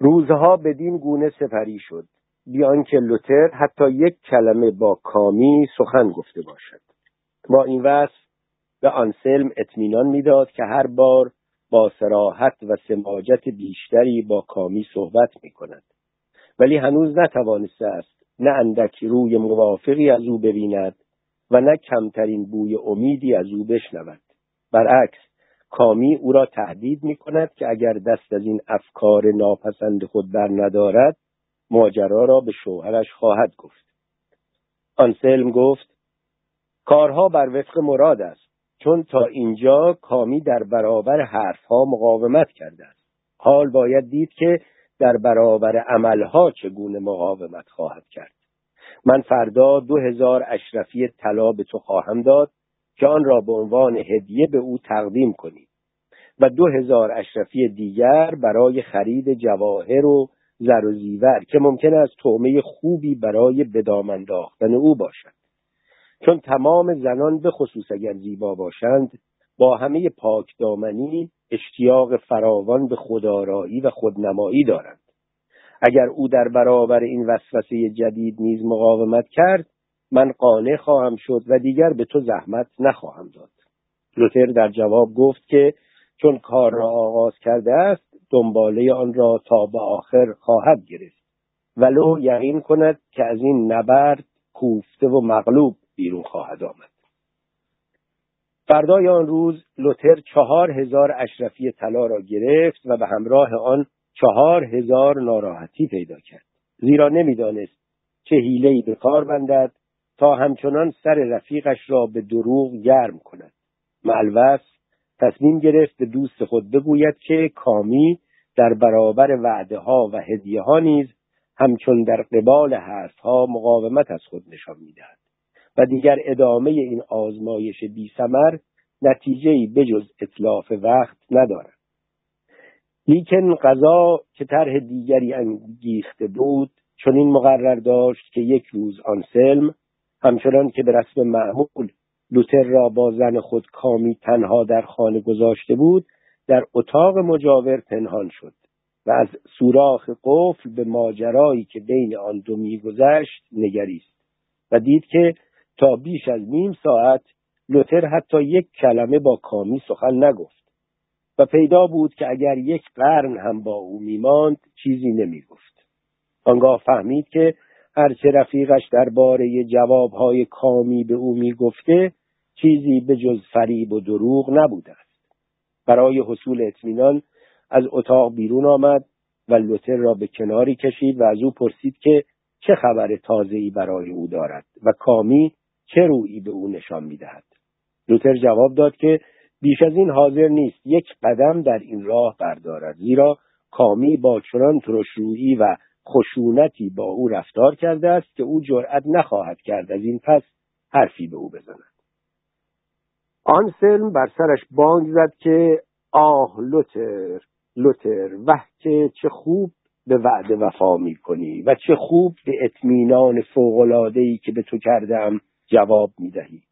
روزها 0.00 0.56
بدین 0.56 0.98
گونه 0.98 1.30
سپری 1.30 1.78
شد. 1.78 2.04
بیان 2.46 2.82
که 2.82 2.96
لوتر 2.96 3.48
حتی 3.48 3.90
یک 3.90 4.16
کلمه 4.30 4.70
با 4.70 4.98
کامی 5.02 5.66
سخن 5.78 6.08
گفته 6.08 6.42
باشد. 6.42 6.80
با 7.48 7.64
این 7.64 7.82
وصف 7.82 8.26
به 8.80 8.90
آنسلم 8.90 9.50
اطمینان 9.56 10.06
می‌داد 10.06 10.50
که 10.50 10.64
هر 10.64 10.86
بار 10.86 11.30
با 11.70 11.92
سراحت 11.98 12.62
و 12.62 12.76
سماجت 12.88 13.48
بیشتری 13.48 14.22
با 14.22 14.40
کامی 14.48 14.86
صحبت 14.94 15.30
می 15.42 15.50
کند 15.50 15.82
ولی 16.58 16.76
هنوز 16.76 17.18
نتوانسته 17.18 17.86
است 17.86 18.22
نه 18.38 18.50
اندک 18.50 19.04
روی 19.04 19.36
موافقی 19.36 20.10
از 20.10 20.22
او 20.22 20.38
ببیند 20.38 20.94
و 21.50 21.60
نه 21.60 21.76
کمترین 21.76 22.50
بوی 22.50 22.76
امیدی 22.76 23.34
از 23.34 23.46
او 23.46 23.64
بشنود. 23.64 24.20
برعکس 24.72 25.25
کامی 25.70 26.16
او 26.16 26.32
را 26.32 26.46
تهدید 26.46 27.04
می 27.04 27.16
کند 27.16 27.54
که 27.54 27.68
اگر 27.68 27.92
دست 27.92 28.32
از 28.32 28.42
این 28.42 28.60
افکار 28.68 29.22
ناپسند 29.34 30.04
خود 30.04 30.32
بر 30.32 30.48
ندارد 30.48 31.16
ماجرا 31.70 32.24
را 32.24 32.40
به 32.40 32.52
شوهرش 32.64 33.12
خواهد 33.12 33.54
گفت. 33.58 33.86
آنسلم 34.96 35.50
گفت 35.50 35.96
کارها 36.84 37.28
بر 37.28 37.48
وفق 37.48 37.78
مراد 37.78 38.22
است 38.22 38.46
چون 38.78 39.02
تا 39.02 39.24
اینجا 39.24 39.98
کامی 40.02 40.40
در 40.40 40.62
برابر 40.72 41.20
حرفها 41.20 41.84
مقاومت 41.84 42.50
کرده 42.50 42.86
است. 42.86 43.06
حال 43.38 43.70
باید 43.70 44.10
دید 44.10 44.28
که 44.32 44.58
در 45.00 45.12
برابر 45.24 45.84
عملها 45.88 46.50
چگونه 46.50 46.98
مقاومت 46.98 47.68
خواهد 47.68 48.04
کرد. 48.10 48.32
من 49.04 49.20
فردا 49.20 49.80
دو 49.80 49.98
هزار 49.98 50.44
اشرفی 50.48 51.08
طلا 51.08 51.52
به 51.52 51.64
تو 51.64 51.78
خواهم 51.78 52.22
داد. 52.22 52.50
که 52.98 53.06
آن 53.06 53.24
را 53.24 53.40
به 53.40 53.52
عنوان 53.52 53.96
هدیه 53.96 54.46
به 54.52 54.58
او 54.58 54.78
تقدیم 54.78 55.32
کنی 55.32 55.66
و 56.40 56.48
دو 56.48 56.66
هزار 56.66 57.12
اشرفی 57.12 57.68
دیگر 57.68 58.34
برای 58.34 58.82
خرید 58.82 59.34
جواهر 59.34 60.06
و 60.06 60.28
زر 60.58 60.84
و 60.84 60.92
زیور 60.92 61.44
که 61.48 61.58
ممکن 61.58 61.94
است 61.94 62.12
تومه 62.18 62.60
خوبی 62.60 63.14
برای 63.14 63.64
بدام 63.64 64.10
انداختن 64.10 64.74
او 64.74 64.94
باشد. 64.94 65.32
چون 66.24 66.40
تمام 66.40 66.94
زنان 66.94 67.40
به 67.40 67.50
خصوص 67.50 67.92
اگر 67.92 68.12
زیبا 68.12 68.54
باشند 68.54 69.10
با 69.58 69.76
همه 69.76 70.08
پاک 70.08 70.46
دامنی 70.58 71.30
اشتیاق 71.50 72.16
فراوان 72.16 72.88
به 72.88 72.96
خدارایی 72.96 73.80
و 73.80 73.90
خودنمایی 73.90 74.64
دارند. 74.64 75.00
اگر 75.82 76.06
او 76.06 76.28
در 76.28 76.48
برابر 76.54 77.00
این 77.00 77.26
وسوسه 77.26 77.90
جدید 77.90 78.36
نیز 78.40 78.64
مقاومت 78.64 79.28
کرد 79.30 79.66
من 80.12 80.32
قانع 80.38 80.76
خواهم 80.76 81.16
شد 81.16 81.42
و 81.46 81.58
دیگر 81.58 81.92
به 81.92 82.04
تو 82.04 82.20
زحمت 82.20 82.66
نخواهم 82.78 83.28
داد. 83.34 83.50
لوتر 84.16 84.46
در 84.46 84.68
جواب 84.68 85.14
گفت 85.14 85.46
که 85.46 85.74
چون 86.16 86.38
کار 86.38 86.72
را 86.72 86.88
آغاز 86.88 87.38
کرده 87.38 87.72
است 87.72 88.16
دنباله 88.30 88.94
آن 88.94 89.14
را 89.14 89.40
تا 89.46 89.66
به 89.72 89.80
آخر 89.80 90.32
خواهد 90.40 90.84
گرفت. 90.88 91.26
ولو 91.76 92.18
یقین 92.20 92.60
کند 92.60 93.00
که 93.12 93.24
از 93.24 93.38
این 93.40 93.72
نبرد 93.72 94.24
کوفته 94.52 95.08
و 95.08 95.20
مغلوب 95.20 95.76
بیرون 95.96 96.22
خواهد 96.22 96.64
آمد. 96.64 96.90
فردای 98.68 99.08
آن 99.08 99.26
روز 99.26 99.64
لوتر 99.78 100.20
چهار 100.34 100.70
هزار 100.70 101.12
اشرفی 101.18 101.72
طلا 101.72 102.06
را 102.06 102.20
گرفت 102.20 102.80
و 102.86 102.96
به 102.96 103.06
همراه 103.06 103.48
آن 103.64 103.86
چهار 104.20 104.64
هزار 104.64 105.22
ناراحتی 105.22 105.86
پیدا 105.86 106.16
کرد. 106.24 106.46
زیرا 106.78 107.08
نمی‌دانست 107.08 107.78
چه 108.24 108.36
حیلهای 108.36 108.82
به 108.86 108.94
کار 108.94 109.24
بندد 109.24 109.72
تا 110.18 110.34
همچنان 110.34 110.90
سر 111.02 111.14
رفیقش 111.14 111.78
را 111.88 112.06
به 112.06 112.20
دروغ 112.20 112.76
گرم 112.76 113.18
کند. 113.18 113.52
معلوس 114.04 114.60
تصمیم 115.20 115.58
گرفت 115.58 115.96
به 115.96 116.06
دوست 116.06 116.44
خود 116.44 116.70
بگوید 116.70 117.18
که 117.18 117.50
کامی 117.54 118.18
در 118.56 118.74
برابر 118.74 119.30
وعده 119.30 119.78
ها 119.78 120.10
و 120.12 120.20
هدیه 120.20 120.62
ها 120.62 120.78
نیز 120.78 121.08
همچون 121.56 122.02
در 122.02 122.24
قبال 122.32 122.74
حرف 122.74 123.18
ها 123.18 123.46
مقاومت 123.46 124.10
از 124.10 124.20
خود 124.30 124.42
نشان 124.48 124.76
می‌دهد 124.80 125.18
و 125.78 125.86
دیگر 125.86 126.16
ادامه 126.24 126.70
این 126.70 127.02
آزمایش 127.08 127.84
بی 127.94 128.10
سمر 128.16 128.58
نتیجه 129.02 129.50
بجز 129.76 130.10
اطلاف 130.20 130.72
وقت 130.72 131.16
ندارد. 131.30 131.76
لیکن 133.08 133.54
قضا 133.54 134.20
که 134.34 134.44
طرح 134.44 134.78
دیگری 134.78 135.34
انگیخته 135.34 136.26
بود 136.26 136.70
چون 136.96 137.16
این 137.16 137.28
مقرر 137.28 137.74
داشت 137.74 138.32
که 138.32 138.40
یک 138.40 138.66
روز 138.66 139.00
آنسلم 139.04 139.74
همچنان 140.26 140.70
که 140.70 140.82
به 140.82 140.92
رسم 140.92 141.22
معمول 141.22 141.88
لوتر 142.30 142.62
را 142.62 142.88
با 142.88 143.10
زن 143.10 143.40
خود 143.40 143.66
کامی 143.72 144.14
تنها 144.14 144.64
در 144.64 144.80
خانه 144.80 145.20
گذاشته 145.20 145.74
بود 145.74 146.06
در 146.48 146.64
اتاق 146.74 147.18
مجاور 147.18 147.80
پنهان 147.80 148.28
شد 148.32 148.52
و 149.06 149.10
از 149.10 149.28
سوراخ 149.58 150.10
قفل 150.24 150.70
به 150.74 150.84
ماجرایی 150.84 151.64
که 151.64 151.80
بین 151.80 152.16
آن 152.16 152.38
دو 152.38 152.56
میگذشت 152.56 153.44
نگریست 153.52 154.16
و 154.70 154.80
دید 154.80 155.04
که 155.04 155.34
تا 155.78 155.96
بیش 155.96 156.28
از 156.28 156.40
نیم 156.48 156.72
ساعت 156.82 157.22
لوتر 157.68 158.06
حتی 158.06 158.42
یک 158.42 158.66
کلمه 158.80 159.18
با 159.18 159.36
کامی 159.36 159.82
سخن 159.88 160.24
نگفت 160.24 160.66
و 161.38 161.46
پیدا 161.46 161.86
بود 161.86 162.14
که 162.14 162.28
اگر 162.28 162.58
یک 162.58 162.82
قرن 162.94 163.38
هم 163.38 163.62
با 163.62 163.74
او 163.74 164.00
میماند 164.00 164.56
چیزی 164.82 165.12
نمی‌گفت. 165.12 165.86
آنگاه 166.44 166.82
فهمید 166.86 167.28
که 167.28 167.54
هرچه 167.96 168.30
رفیقش 168.30 168.82
درباره 168.92 169.64
جوابهای 169.64 170.44
کامی 170.44 171.04
به 171.04 171.14
او 171.14 171.34
می‌گفته 171.34 172.12
چیزی 172.60 173.00
به 173.00 173.16
جز 173.16 173.40
فریب 173.52 173.92
و 173.92 174.00
دروغ 174.00 174.50
نبوده 174.50 174.90
است. 174.90 175.06
برای 175.86 176.22
حصول 176.26 176.62
اطمینان 176.62 177.22
از 177.70 177.84
اتاق 177.92 178.34
بیرون 178.34 178.66
آمد 178.66 179.04
و 179.48 179.54
لوتر 179.54 179.96
را 179.96 180.14
به 180.14 180.26
کناری 180.26 180.76
کشید 180.76 181.20
و 181.20 181.24
از 181.24 181.42
او 181.42 181.50
پرسید 181.50 181.96
که 182.02 182.24
چه 182.60 182.74
خبر 182.74 183.16
تازه‌ای 183.16 183.70
برای 183.70 184.10
او 184.10 184.26
دارد 184.26 184.64
و 184.82 184.92
کامی 184.98 185.52
چه 185.86 186.00
رویی 186.00 186.40
به 186.40 186.50
او 186.50 186.68
نشان 186.68 187.04
می‌دهد. 187.04 187.44
لوتر 188.08 188.34
جواب 188.34 188.74
داد 188.74 188.96
که 188.96 189.20
بیش 189.62 189.82
از 189.82 189.96
این 189.96 190.10
حاضر 190.10 190.48
نیست 190.48 190.86
یک 190.86 191.06
قدم 191.22 191.62
در 191.62 191.78
این 191.78 192.04
راه 192.04 192.36
بردارد 192.40 192.96
زیرا 192.96 193.36
کامی 193.70 194.16
با 194.16 194.40
چنان 194.52 194.80
ترشرویی 194.80 195.54
و 195.54 195.76
خشونتی 196.08 196.90
با 196.96 197.04
او 197.04 197.28
رفتار 197.28 197.74
کرده 197.74 198.08
است 198.08 198.36
که 198.36 198.42
او 198.42 198.60
جرأت 198.60 199.02
نخواهد 199.06 199.60
کرد 199.60 199.92
از 199.92 200.00
این 200.00 200.20
پس 200.24 200.42
حرفی 200.92 201.26
به 201.26 201.36
او 201.36 201.50
بزند. 201.50 201.96
آنسلم 203.44 204.12
بر 204.12 204.26
سرش 204.38 204.60
بانگ 204.70 205.12
زد 205.12 205.32
که 205.38 205.82
آه 206.12 206.56
لوتر 206.60 207.40
لوتر 207.76 208.34
وه 208.46 208.64
که 208.78 209.10
چه 209.22 209.28
خوب 209.28 209.70
به 210.06 210.18
وعده 210.18 210.56
وفا 210.56 210.96
می 210.96 211.14
کنی 211.14 211.62
و 211.62 211.74
چه 211.86 211.96
خوب 211.96 212.34
به 212.46 212.52
اطمینان 212.62 213.42
فوقلادهی 213.54 214.38
که 214.38 214.52
به 214.52 214.62
تو 214.62 214.78
کردم 214.78 215.40
جواب 215.66 216.10
می 216.18 216.30
دهی. 216.30 216.62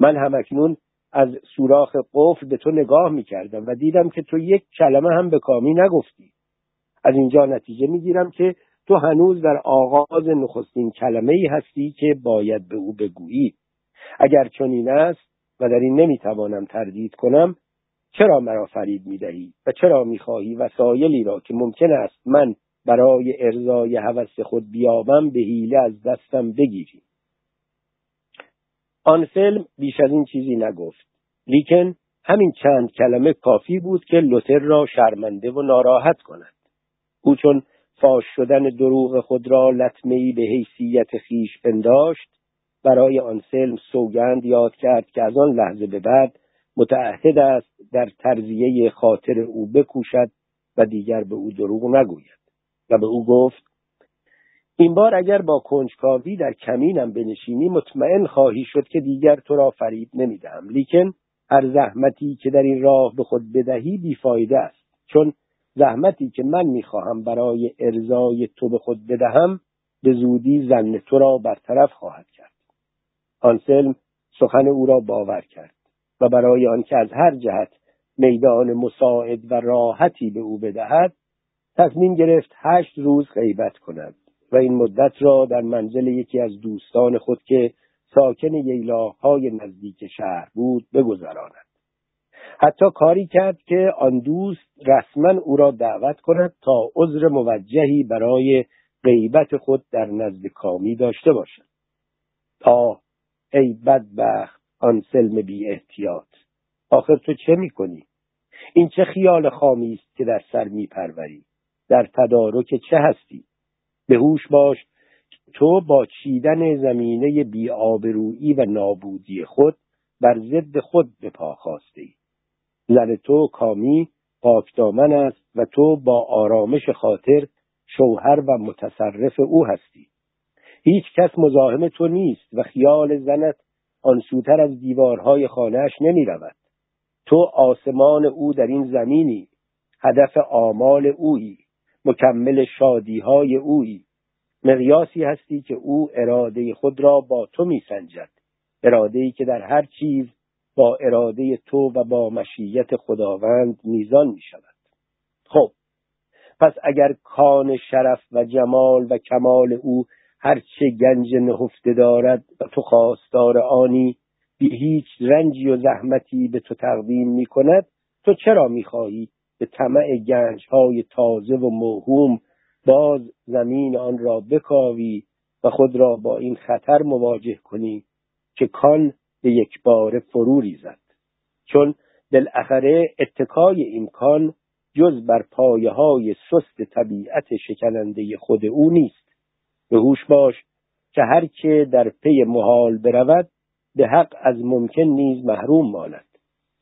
من 0.00 0.16
همکنون 0.16 0.76
از 1.12 1.28
سوراخ 1.56 1.96
قفل 2.14 2.48
به 2.48 2.56
تو 2.56 2.70
نگاه 2.70 3.10
می 3.10 3.22
کردم 3.22 3.64
و 3.66 3.74
دیدم 3.74 4.08
که 4.08 4.22
تو 4.22 4.38
یک 4.38 4.64
کلمه 4.78 5.14
هم 5.14 5.30
به 5.30 5.38
کامی 5.38 5.74
نگفتی. 5.74 6.30
از 7.04 7.14
اینجا 7.14 7.46
نتیجه 7.46 7.86
می 7.86 8.00
گیرم 8.00 8.30
که 8.30 8.54
تو 8.86 8.96
هنوز 8.96 9.42
در 9.42 9.60
آغاز 9.64 10.28
نخستین 10.28 10.90
کلمه 10.90 11.32
ای 11.32 11.46
هستی 11.46 11.94
که 11.98 12.16
باید 12.22 12.68
به 12.68 12.76
او 12.76 12.92
بگویی. 12.92 13.54
اگر 14.18 14.48
چنین 14.48 14.88
است 14.88 15.28
و 15.60 15.68
در 15.68 15.74
این 15.74 16.00
نمی‌توانم 16.00 16.64
تردید 16.64 17.14
کنم 17.14 17.56
چرا 18.12 18.40
مرا 18.40 18.66
فریب 18.66 19.06
می‌دهی 19.06 19.52
و 19.66 19.72
چرا 19.72 20.04
می‌خواهی 20.04 20.54
وسایلی 20.54 21.24
را 21.24 21.40
که 21.40 21.54
ممکن 21.54 21.92
است 21.92 22.26
من 22.26 22.54
برای 22.86 23.34
ارزای 23.38 23.96
هوس 23.96 24.40
خود 24.40 24.70
بیابم 24.70 25.30
به 25.30 25.40
حیله 25.40 25.78
از 25.78 26.02
دستم 26.02 26.52
بگیری؟ 26.52 27.02
آن 29.04 29.24
فیلم 29.24 29.64
بیش 29.78 30.00
از 30.04 30.10
این 30.10 30.24
چیزی 30.24 30.56
نگفت. 30.56 31.06
لیکن 31.46 31.94
همین 32.24 32.52
چند 32.62 32.92
کلمه 32.92 33.32
کافی 33.32 33.78
بود 33.78 34.04
که 34.04 34.16
لوتر 34.16 34.58
را 34.58 34.86
شرمنده 34.86 35.50
و 35.50 35.62
ناراحت 35.62 36.22
کند. 36.22 36.54
او 37.22 37.36
چون 37.36 37.62
فاش 38.00 38.24
شدن 38.36 38.62
دروغ 38.62 39.20
خود 39.20 39.50
را 39.50 39.70
لطمهای 39.70 40.32
به 40.32 40.42
حیثیت 40.42 41.18
خیش 41.18 41.50
پنداشت 41.64 42.28
برای 42.84 43.20
آنسلم 43.20 43.76
سوگند 43.92 44.44
یاد 44.44 44.76
کرد 44.76 45.06
که 45.06 45.22
از 45.22 45.36
آن 45.36 45.52
لحظه 45.54 45.86
به 45.86 46.00
بعد 46.00 46.38
متعهد 46.76 47.38
است 47.38 47.92
در 47.92 48.08
ترزیه 48.18 48.90
خاطر 48.90 49.40
او 49.40 49.66
بکوشد 49.66 50.30
و 50.76 50.86
دیگر 50.86 51.24
به 51.24 51.34
او 51.34 51.52
دروغ 51.52 51.96
نگوید. 51.96 52.44
و 52.90 52.98
به 52.98 53.06
او 53.06 53.26
گفت 53.26 53.62
این 54.78 54.94
بار 54.94 55.14
اگر 55.14 55.42
با 55.42 55.58
کنجکاوی 55.58 56.36
در 56.36 56.52
کمینم 56.52 57.12
بنشینی 57.12 57.68
مطمئن 57.68 58.26
خواهی 58.26 58.64
شد 58.64 58.88
که 58.88 59.00
دیگر 59.00 59.36
تو 59.36 59.56
را 59.56 59.70
فریب 59.70 60.08
نمی‌دهم. 60.14 60.68
لیکن 60.68 61.12
هر 61.50 61.68
زحمتی 61.72 62.38
که 62.42 62.50
در 62.50 62.62
این 62.62 62.82
راه 62.82 63.14
به 63.16 63.24
خود 63.24 63.52
بدهی 63.52 63.98
بیفایده 63.98 64.58
است. 64.58 64.84
چون 65.06 65.32
زحمتی 65.74 66.30
که 66.30 66.42
من 66.42 66.66
می‌خواهم 66.66 67.24
برای 67.24 67.74
ارزای 67.78 68.48
تو 68.56 68.68
به 68.68 68.78
خود 68.78 69.06
بدهم 69.06 69.60
به 70.02 70.12
زودی 70.12 70.68
زن 70.68 70.98
تو 70.98 71.18
را 71.18 71.38
برطرف 71.38 71.92
خواهد 71.92 72.26
کرد. 72.30 72.52
آنسلم 73.40 73.94
سخن 74.40 74.68
او 74.68 74.86
را 74.86 75.00
باور 75.00 75.40
کرد 75.40 75.74
و 76.20 76.28
برای 76.28 76.66
آنکه 76.66 76.96
از 76.96 77.12
هر 77.12 77.36
جهت 77.36 77.72
میدان 78.18 78.72
مساعد 78.72 79.52
و 79.52 79.54
راحتی 79.54 80.30
به 80.30 80.40
او 80.40 80.58
بدهد 80.58 81.12
تصمیم 81.76 82.14
گرفت 82.14 82.52
هشت 82.56 82.98
روز 82.98 83.26
غیبت 83.34 83.78
کند 83.78 84.14
و 84.52 84.56
این 84.56 84.74
مدت 84.74 85.12
را 85.20 85.46
در 85.50 85.60
منزل 85.60 86.06
یکی 86.06 86.40
از 86.40 86.60
دوستان 86.60 87.18
خود 87.18 87.42
که 87.42 87.72
ساکن 88.14 88.54
ییلاهای 88.54 89.50
نزدیک 89.50 90.06
شهر 90.06 90.48
بود 90.54 90.86
بگذراند. 90.94 91.63
حتی 92.58 92.84
کاری 92.94 93.26
کرد 93.26 93.58
که 93.66 93.92
آن 93.98 94.18
دوست 94.18 94.86
رسما 94.86 95.40
او 95.40 95.56
را 95.56 95.70
دعوت 95.70 96.20
کند 96.20 96.52
تا 96.62 96.90
عذر 96.96 97.28
موجهی 97.28 98.02
برای 98.02 98.64
غیبت 99.04 99.56
خود 99.56 99.84
در 99.92 100.06
نزد 100.06 100.46
کامی 100.46 100.96
داشته 100.96 101.32
باشد. 101.32 101.62
تا 102.60 103.00
ای 103.52 103.74
بدبخت 103.86 104.62
آن 104.80 105.02
سلم 105.12 105.42
بی 105.42 105.70
احتیاط. 105.70 106.28
آخر 106.90 107.16
تو 107.16 107.34
چه 107.46 107.54
می‌کنی؟ 107.54 108.04
این 108.74 108.88
چه 108.88 109.04
خیال 109.04 109.50
خامی 109.50 109.94
است 109.94 110.16
که 110.16 110.24
در 110.24 110.40
سر 110.52 110.64
میپروری؟ 110.64 111.44
در 111.88 112.08
تدارک 112.14 112.66
چه 112.90 112.96
هستی؟ 112.98 113.44
به 114.08 114.16
هوش 114.16 114.48
باش 114.50 114.78
تو 115.54 115.80
با 115.80 116.06
چیدن 116.06 116.76
زمینه 116.76 117.44
بیآبرویی 117.44 118.54
و 118.54 118.64
نابودی 118.64 119.44
خود 119.44 119.76
بر 120.20 120.38
ضد 120.38 120.78
خود 120.78 121.18
به 121.20 121.30
پا 121.30 121.54
خواسته 121.54 122.00
ای. 122.00 122.14
زن 122.88 123.16
تو 123.16 123.48
کامی 123.52 124.08
پاکدامن 124.42 125.12
است 125.12 125.56
و 125.56 125.64
تو 125.64 125.96
با 125.96 126.26
آرامش 126.28 126.88
خاطر 126.88 127.46
شوهر 127.86 128.40
و 128.40 128.58
متصرف 128.58 129.40
او 129.40 129.66
هستی 129.66 130.06
هیچ 130.82 131.04
کس 131.16 131.38
مزاحم 131.38 131.88
تو 131.88 132.08
نیست 132.08 132.54
و 132.54 132.62
خیال 132.62 133.18
زنت 133.18 133.56
آنسوتر 134.02 134.60
از 134.60 134.80
دیوارهای 134.80 135.48
خانهاش 135.48 135.92
نمی 136.00 136.24
رود. 136.24 136.54
تو 137.26 137.36
آسمان 137.54 138.26
او 138.26 138.52
در 138.52 138.66
این 138.66 138.84
زمینی 138.84 139.48
هدف 140.00 140.36
آمال 140.50 141.06
اویی 141.06 141.58
مکمل 142.04 142.64
شادیهای 142.78 143.56
اویی 143.56 144.04
مقیاسی 144.64 145.24
هستی 145.24 145.62
که 145.62 145.74
او 145.74 146.10
اراده 146.14 146.74
خود 146.74 147.00
را 147.00 147.20
با 147.20 147.48
تو 147.52 147.64
میسنجد 147.64 148.28
اراده 148.82 149.30
که 149.30 149.44
در 149.44 149.62
هر 149.62 149.84
چیز 149.98 150.26
با 150.76 150.98
اراده 151.00 151.56
تو 151.66 151.78
و 151.78 152.04
با 152.04 152.30
مشیت 152.30 152.96
خداوند 152.96 153.80
میزان 153.84 154.26
می 154.26 154.40
شود 154.50 154.74
خب 155.46 155.70
پس 156.60 156.72
اگر 156.82 157.14
کان 157.22 157.76
شرف 157.90 158.20
و 158.32 158.44
جمال 158.44 159.06
و 159.10 159.18
کمال 159.18 159.72
او 159.72 160.04
هرچه 160.40 160.90
گنج 161.00 161.34
نهفته 161.34 161.92
دارد 161.94 162.44
و 162.60 162.64
تو 162.72 162.80
خواستار 162.80 163.58
آنی 163.58 164.16
بی 164.58 164.76
هیچ 164.76 165.06
رنجی 165.20 165.68
و 165.68 165.76
زحمتی 165.76 166.48
به 166.48 166.60
تو 166.60 166.74
تقدیم 166.74 167.28
می 167.28 167.46
کند 167.46 167.86
تو 168.24 168.34
چرا 168.34 168.68
می 168.68 168.84
خواهی 168.84 169.28
به 169.58 169.66
طمع 169.66 170.16
گنج 170.28 170.66
های 170.70 171.02
تازه 171.10 171.54
و 171.54 171.70
موهوم 171.70 172.40
باز 172.86 173.20
زمین 173.46 173.96
آن 173.96 174.18
را 174.18 174.40
بکاوی 174.40 175.22
و 175.64 175.70
خود 175.70 175.96
را 175.96 176.16
با 176.16 176.38
این 176.38 176.54
خطر 176.54 177.02
مواجه 177.02 177.54
کنی 177.54 178.04
که 178.56 178.66
کان 178.66 179.12
به 179.44 179.50
یک 179.50 179.82
بار 179.82 180.18
فرو 180.18 180.60
ریزد. 180.60 180.98
چون 181.64 181.94
بالاخره 182.32 183.14
اتکای 183.18 183.82
این 183.82 184.06
کان 184.06 184.54
جز 184.94 185.26
بر 185.26 185.44
پایه 185.50 185.90
های 185.90 186.34
سست 186.50 186.82
طبیعت 186.82 187.56
شکننده 187.56 188.36
خود 188.38 188.66
او 188.66 188.90
نیست. 188.90 189.28
به 189.90 189.96
هوش 189.96 190.24
باش 190.28 190.54
که 191.12 191.22
هر 191.22 191.46
که 191.46 191.88
در 191.92 192.08
پی 192.08 192.44
محال 192.44 192.98
برود 192.98 193.48
به 193.94 194.06
حق 194.06 194.34
از 194.40 194.56
ممکن 194.64 195.02
نیز 195.02 195.44
محروم 195.44 195.90
ماند. 195.90 196.28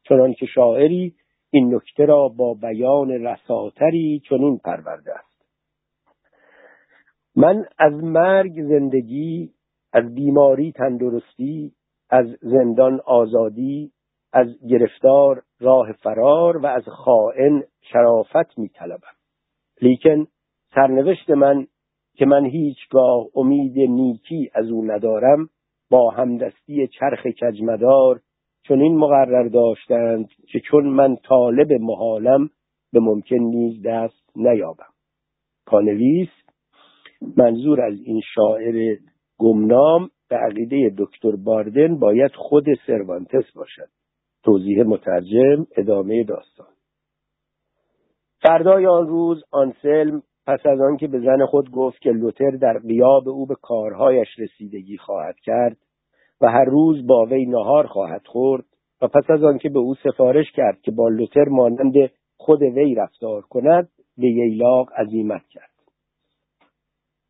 چنان 0.08 0.34
که 0.34 0.46
شاعری 0.46 1.14
این 1.50 1.74
نکته 1.74 2.04
را 2.04 2.28
با 2.28 2.54
بیان 2.54 3.10
رساتری 3.10 4.22
چنین 4.28 4.58
پرورده 4.58 5.14
است. 5.14 5.46
من 7.36 7.64
از 7.78 7.92
مرگ 7.92 8.62
زندگی 8.62 9.50
از 9.92 10.14
بیماری 10.14 10.72
تندرستی 10.72 11.72
از 12.12 12.26
زندان 12.40 13.00
آزادی 13.06 13.92
از 14.32 14.46
گرفتار 14.70 15.42
راه 15.60 15.92
فرار 15.92 16.56
و 16.56 16.66
از 16.66 16.82
خائن 16.88 17.62
شرافت 17.80 18.58
می 18.58 18.68
طلبم. 18.68 19.16
لیکن 19.82 20.26
سرنوشت 20.74 21.30
من 21.30 21.66
که 22.14 22.26
من 22.26 22.44
هیچگاه 22.44 23.26
امید 23.34 23.78
نیکی 23.78 24.50
از 24.54 24.70
او 24.70 24.84
ندارم 24.84 25.48
با 25.90 26.10
همدستی 26.10 26.88
چرخ 26.88 27.26
کجمدار 27.42 28.20
چون 28.66 28.80
این 28.80 28.96
مقرر 28.96 29.48
داشتند 29.48 30.28
که 30.48 30.60
چون 30.60 30.86
من 30.86 31.16
طالب 31.16 31.72
محالم 31.72 32.50
به 32.92 33.00
ممکن 33.00 33.36
نیز 33.36 33.82
دست 33.84 34.36
نیابم 34.36 34.92
کانویس 35.66 36.28
منظور 37.36 37.80
از 37.80 37.94
این 38.04 38.20
شاعر 38.34 38.96
گمنام 39.38 40.10
به 40.32 40.38
عقیده 40.38 40.94
دکتر 40.99 41.37
باردن 41.37 41.99
باید 41.99 42.31
خود 42.34 42.64
سروانتس 42.87 43.52
باشد. 43.55 43.88
توضیح 44.44 44.82
مترجم 44.82 45.67
ادامه 45.76 46.25
داستان. 46.25 46.67
فردای 48.43 48.87
آن 48.87 49.08
روز 49.08 49.44
آنسلم 49.50 50.23
پس 50.46 50.67
از 50.67 50.81
آنکه 50.81 51.08
به 51.08 51.20
زن 51.20 51.46
خود 51.46 51.70
گفت 51.70 52.00
که 52.00 52.11
لوتر 52.11 52.50
در 52.50 52.79
قیاب 52.79 53.29
او 53.29 53.46
به 53.46 53.55
کارهایش 53.62 54.29
رسیدگی 54.38 54.96
خواهد 54.96 55.37
کرد 55.43 55.76
و 56.40 56.50
هر 56.50 56.64
روز 56.64 57.06
با 57.06 57.26
وی 57.26 57.46
نهار 57.46 57.87
خواهد 57.87 58.26
خورد 58.26 58.64
و 59.02 59.08
پس 59.08 59.31
از 59.31 59.43
آنکه 59.43 59.69
به 59.69 59.79
او 59.79 59.94
سفارش 59.94 60.52
کرد 60.52 60.81
که 60.81 60.90
با 60.90 61.08
لوتر 61.08 61.49
مانند 61.49 62.11
خود 62.37 62.62
وی 62.62 62.94
رفتار 62.94 63.43
کند 63.43 63.88
به 64.19 64.26
ییلاق 64.26 64.88
عزیمت 64.96 65.43
کرد. 65.50 65.71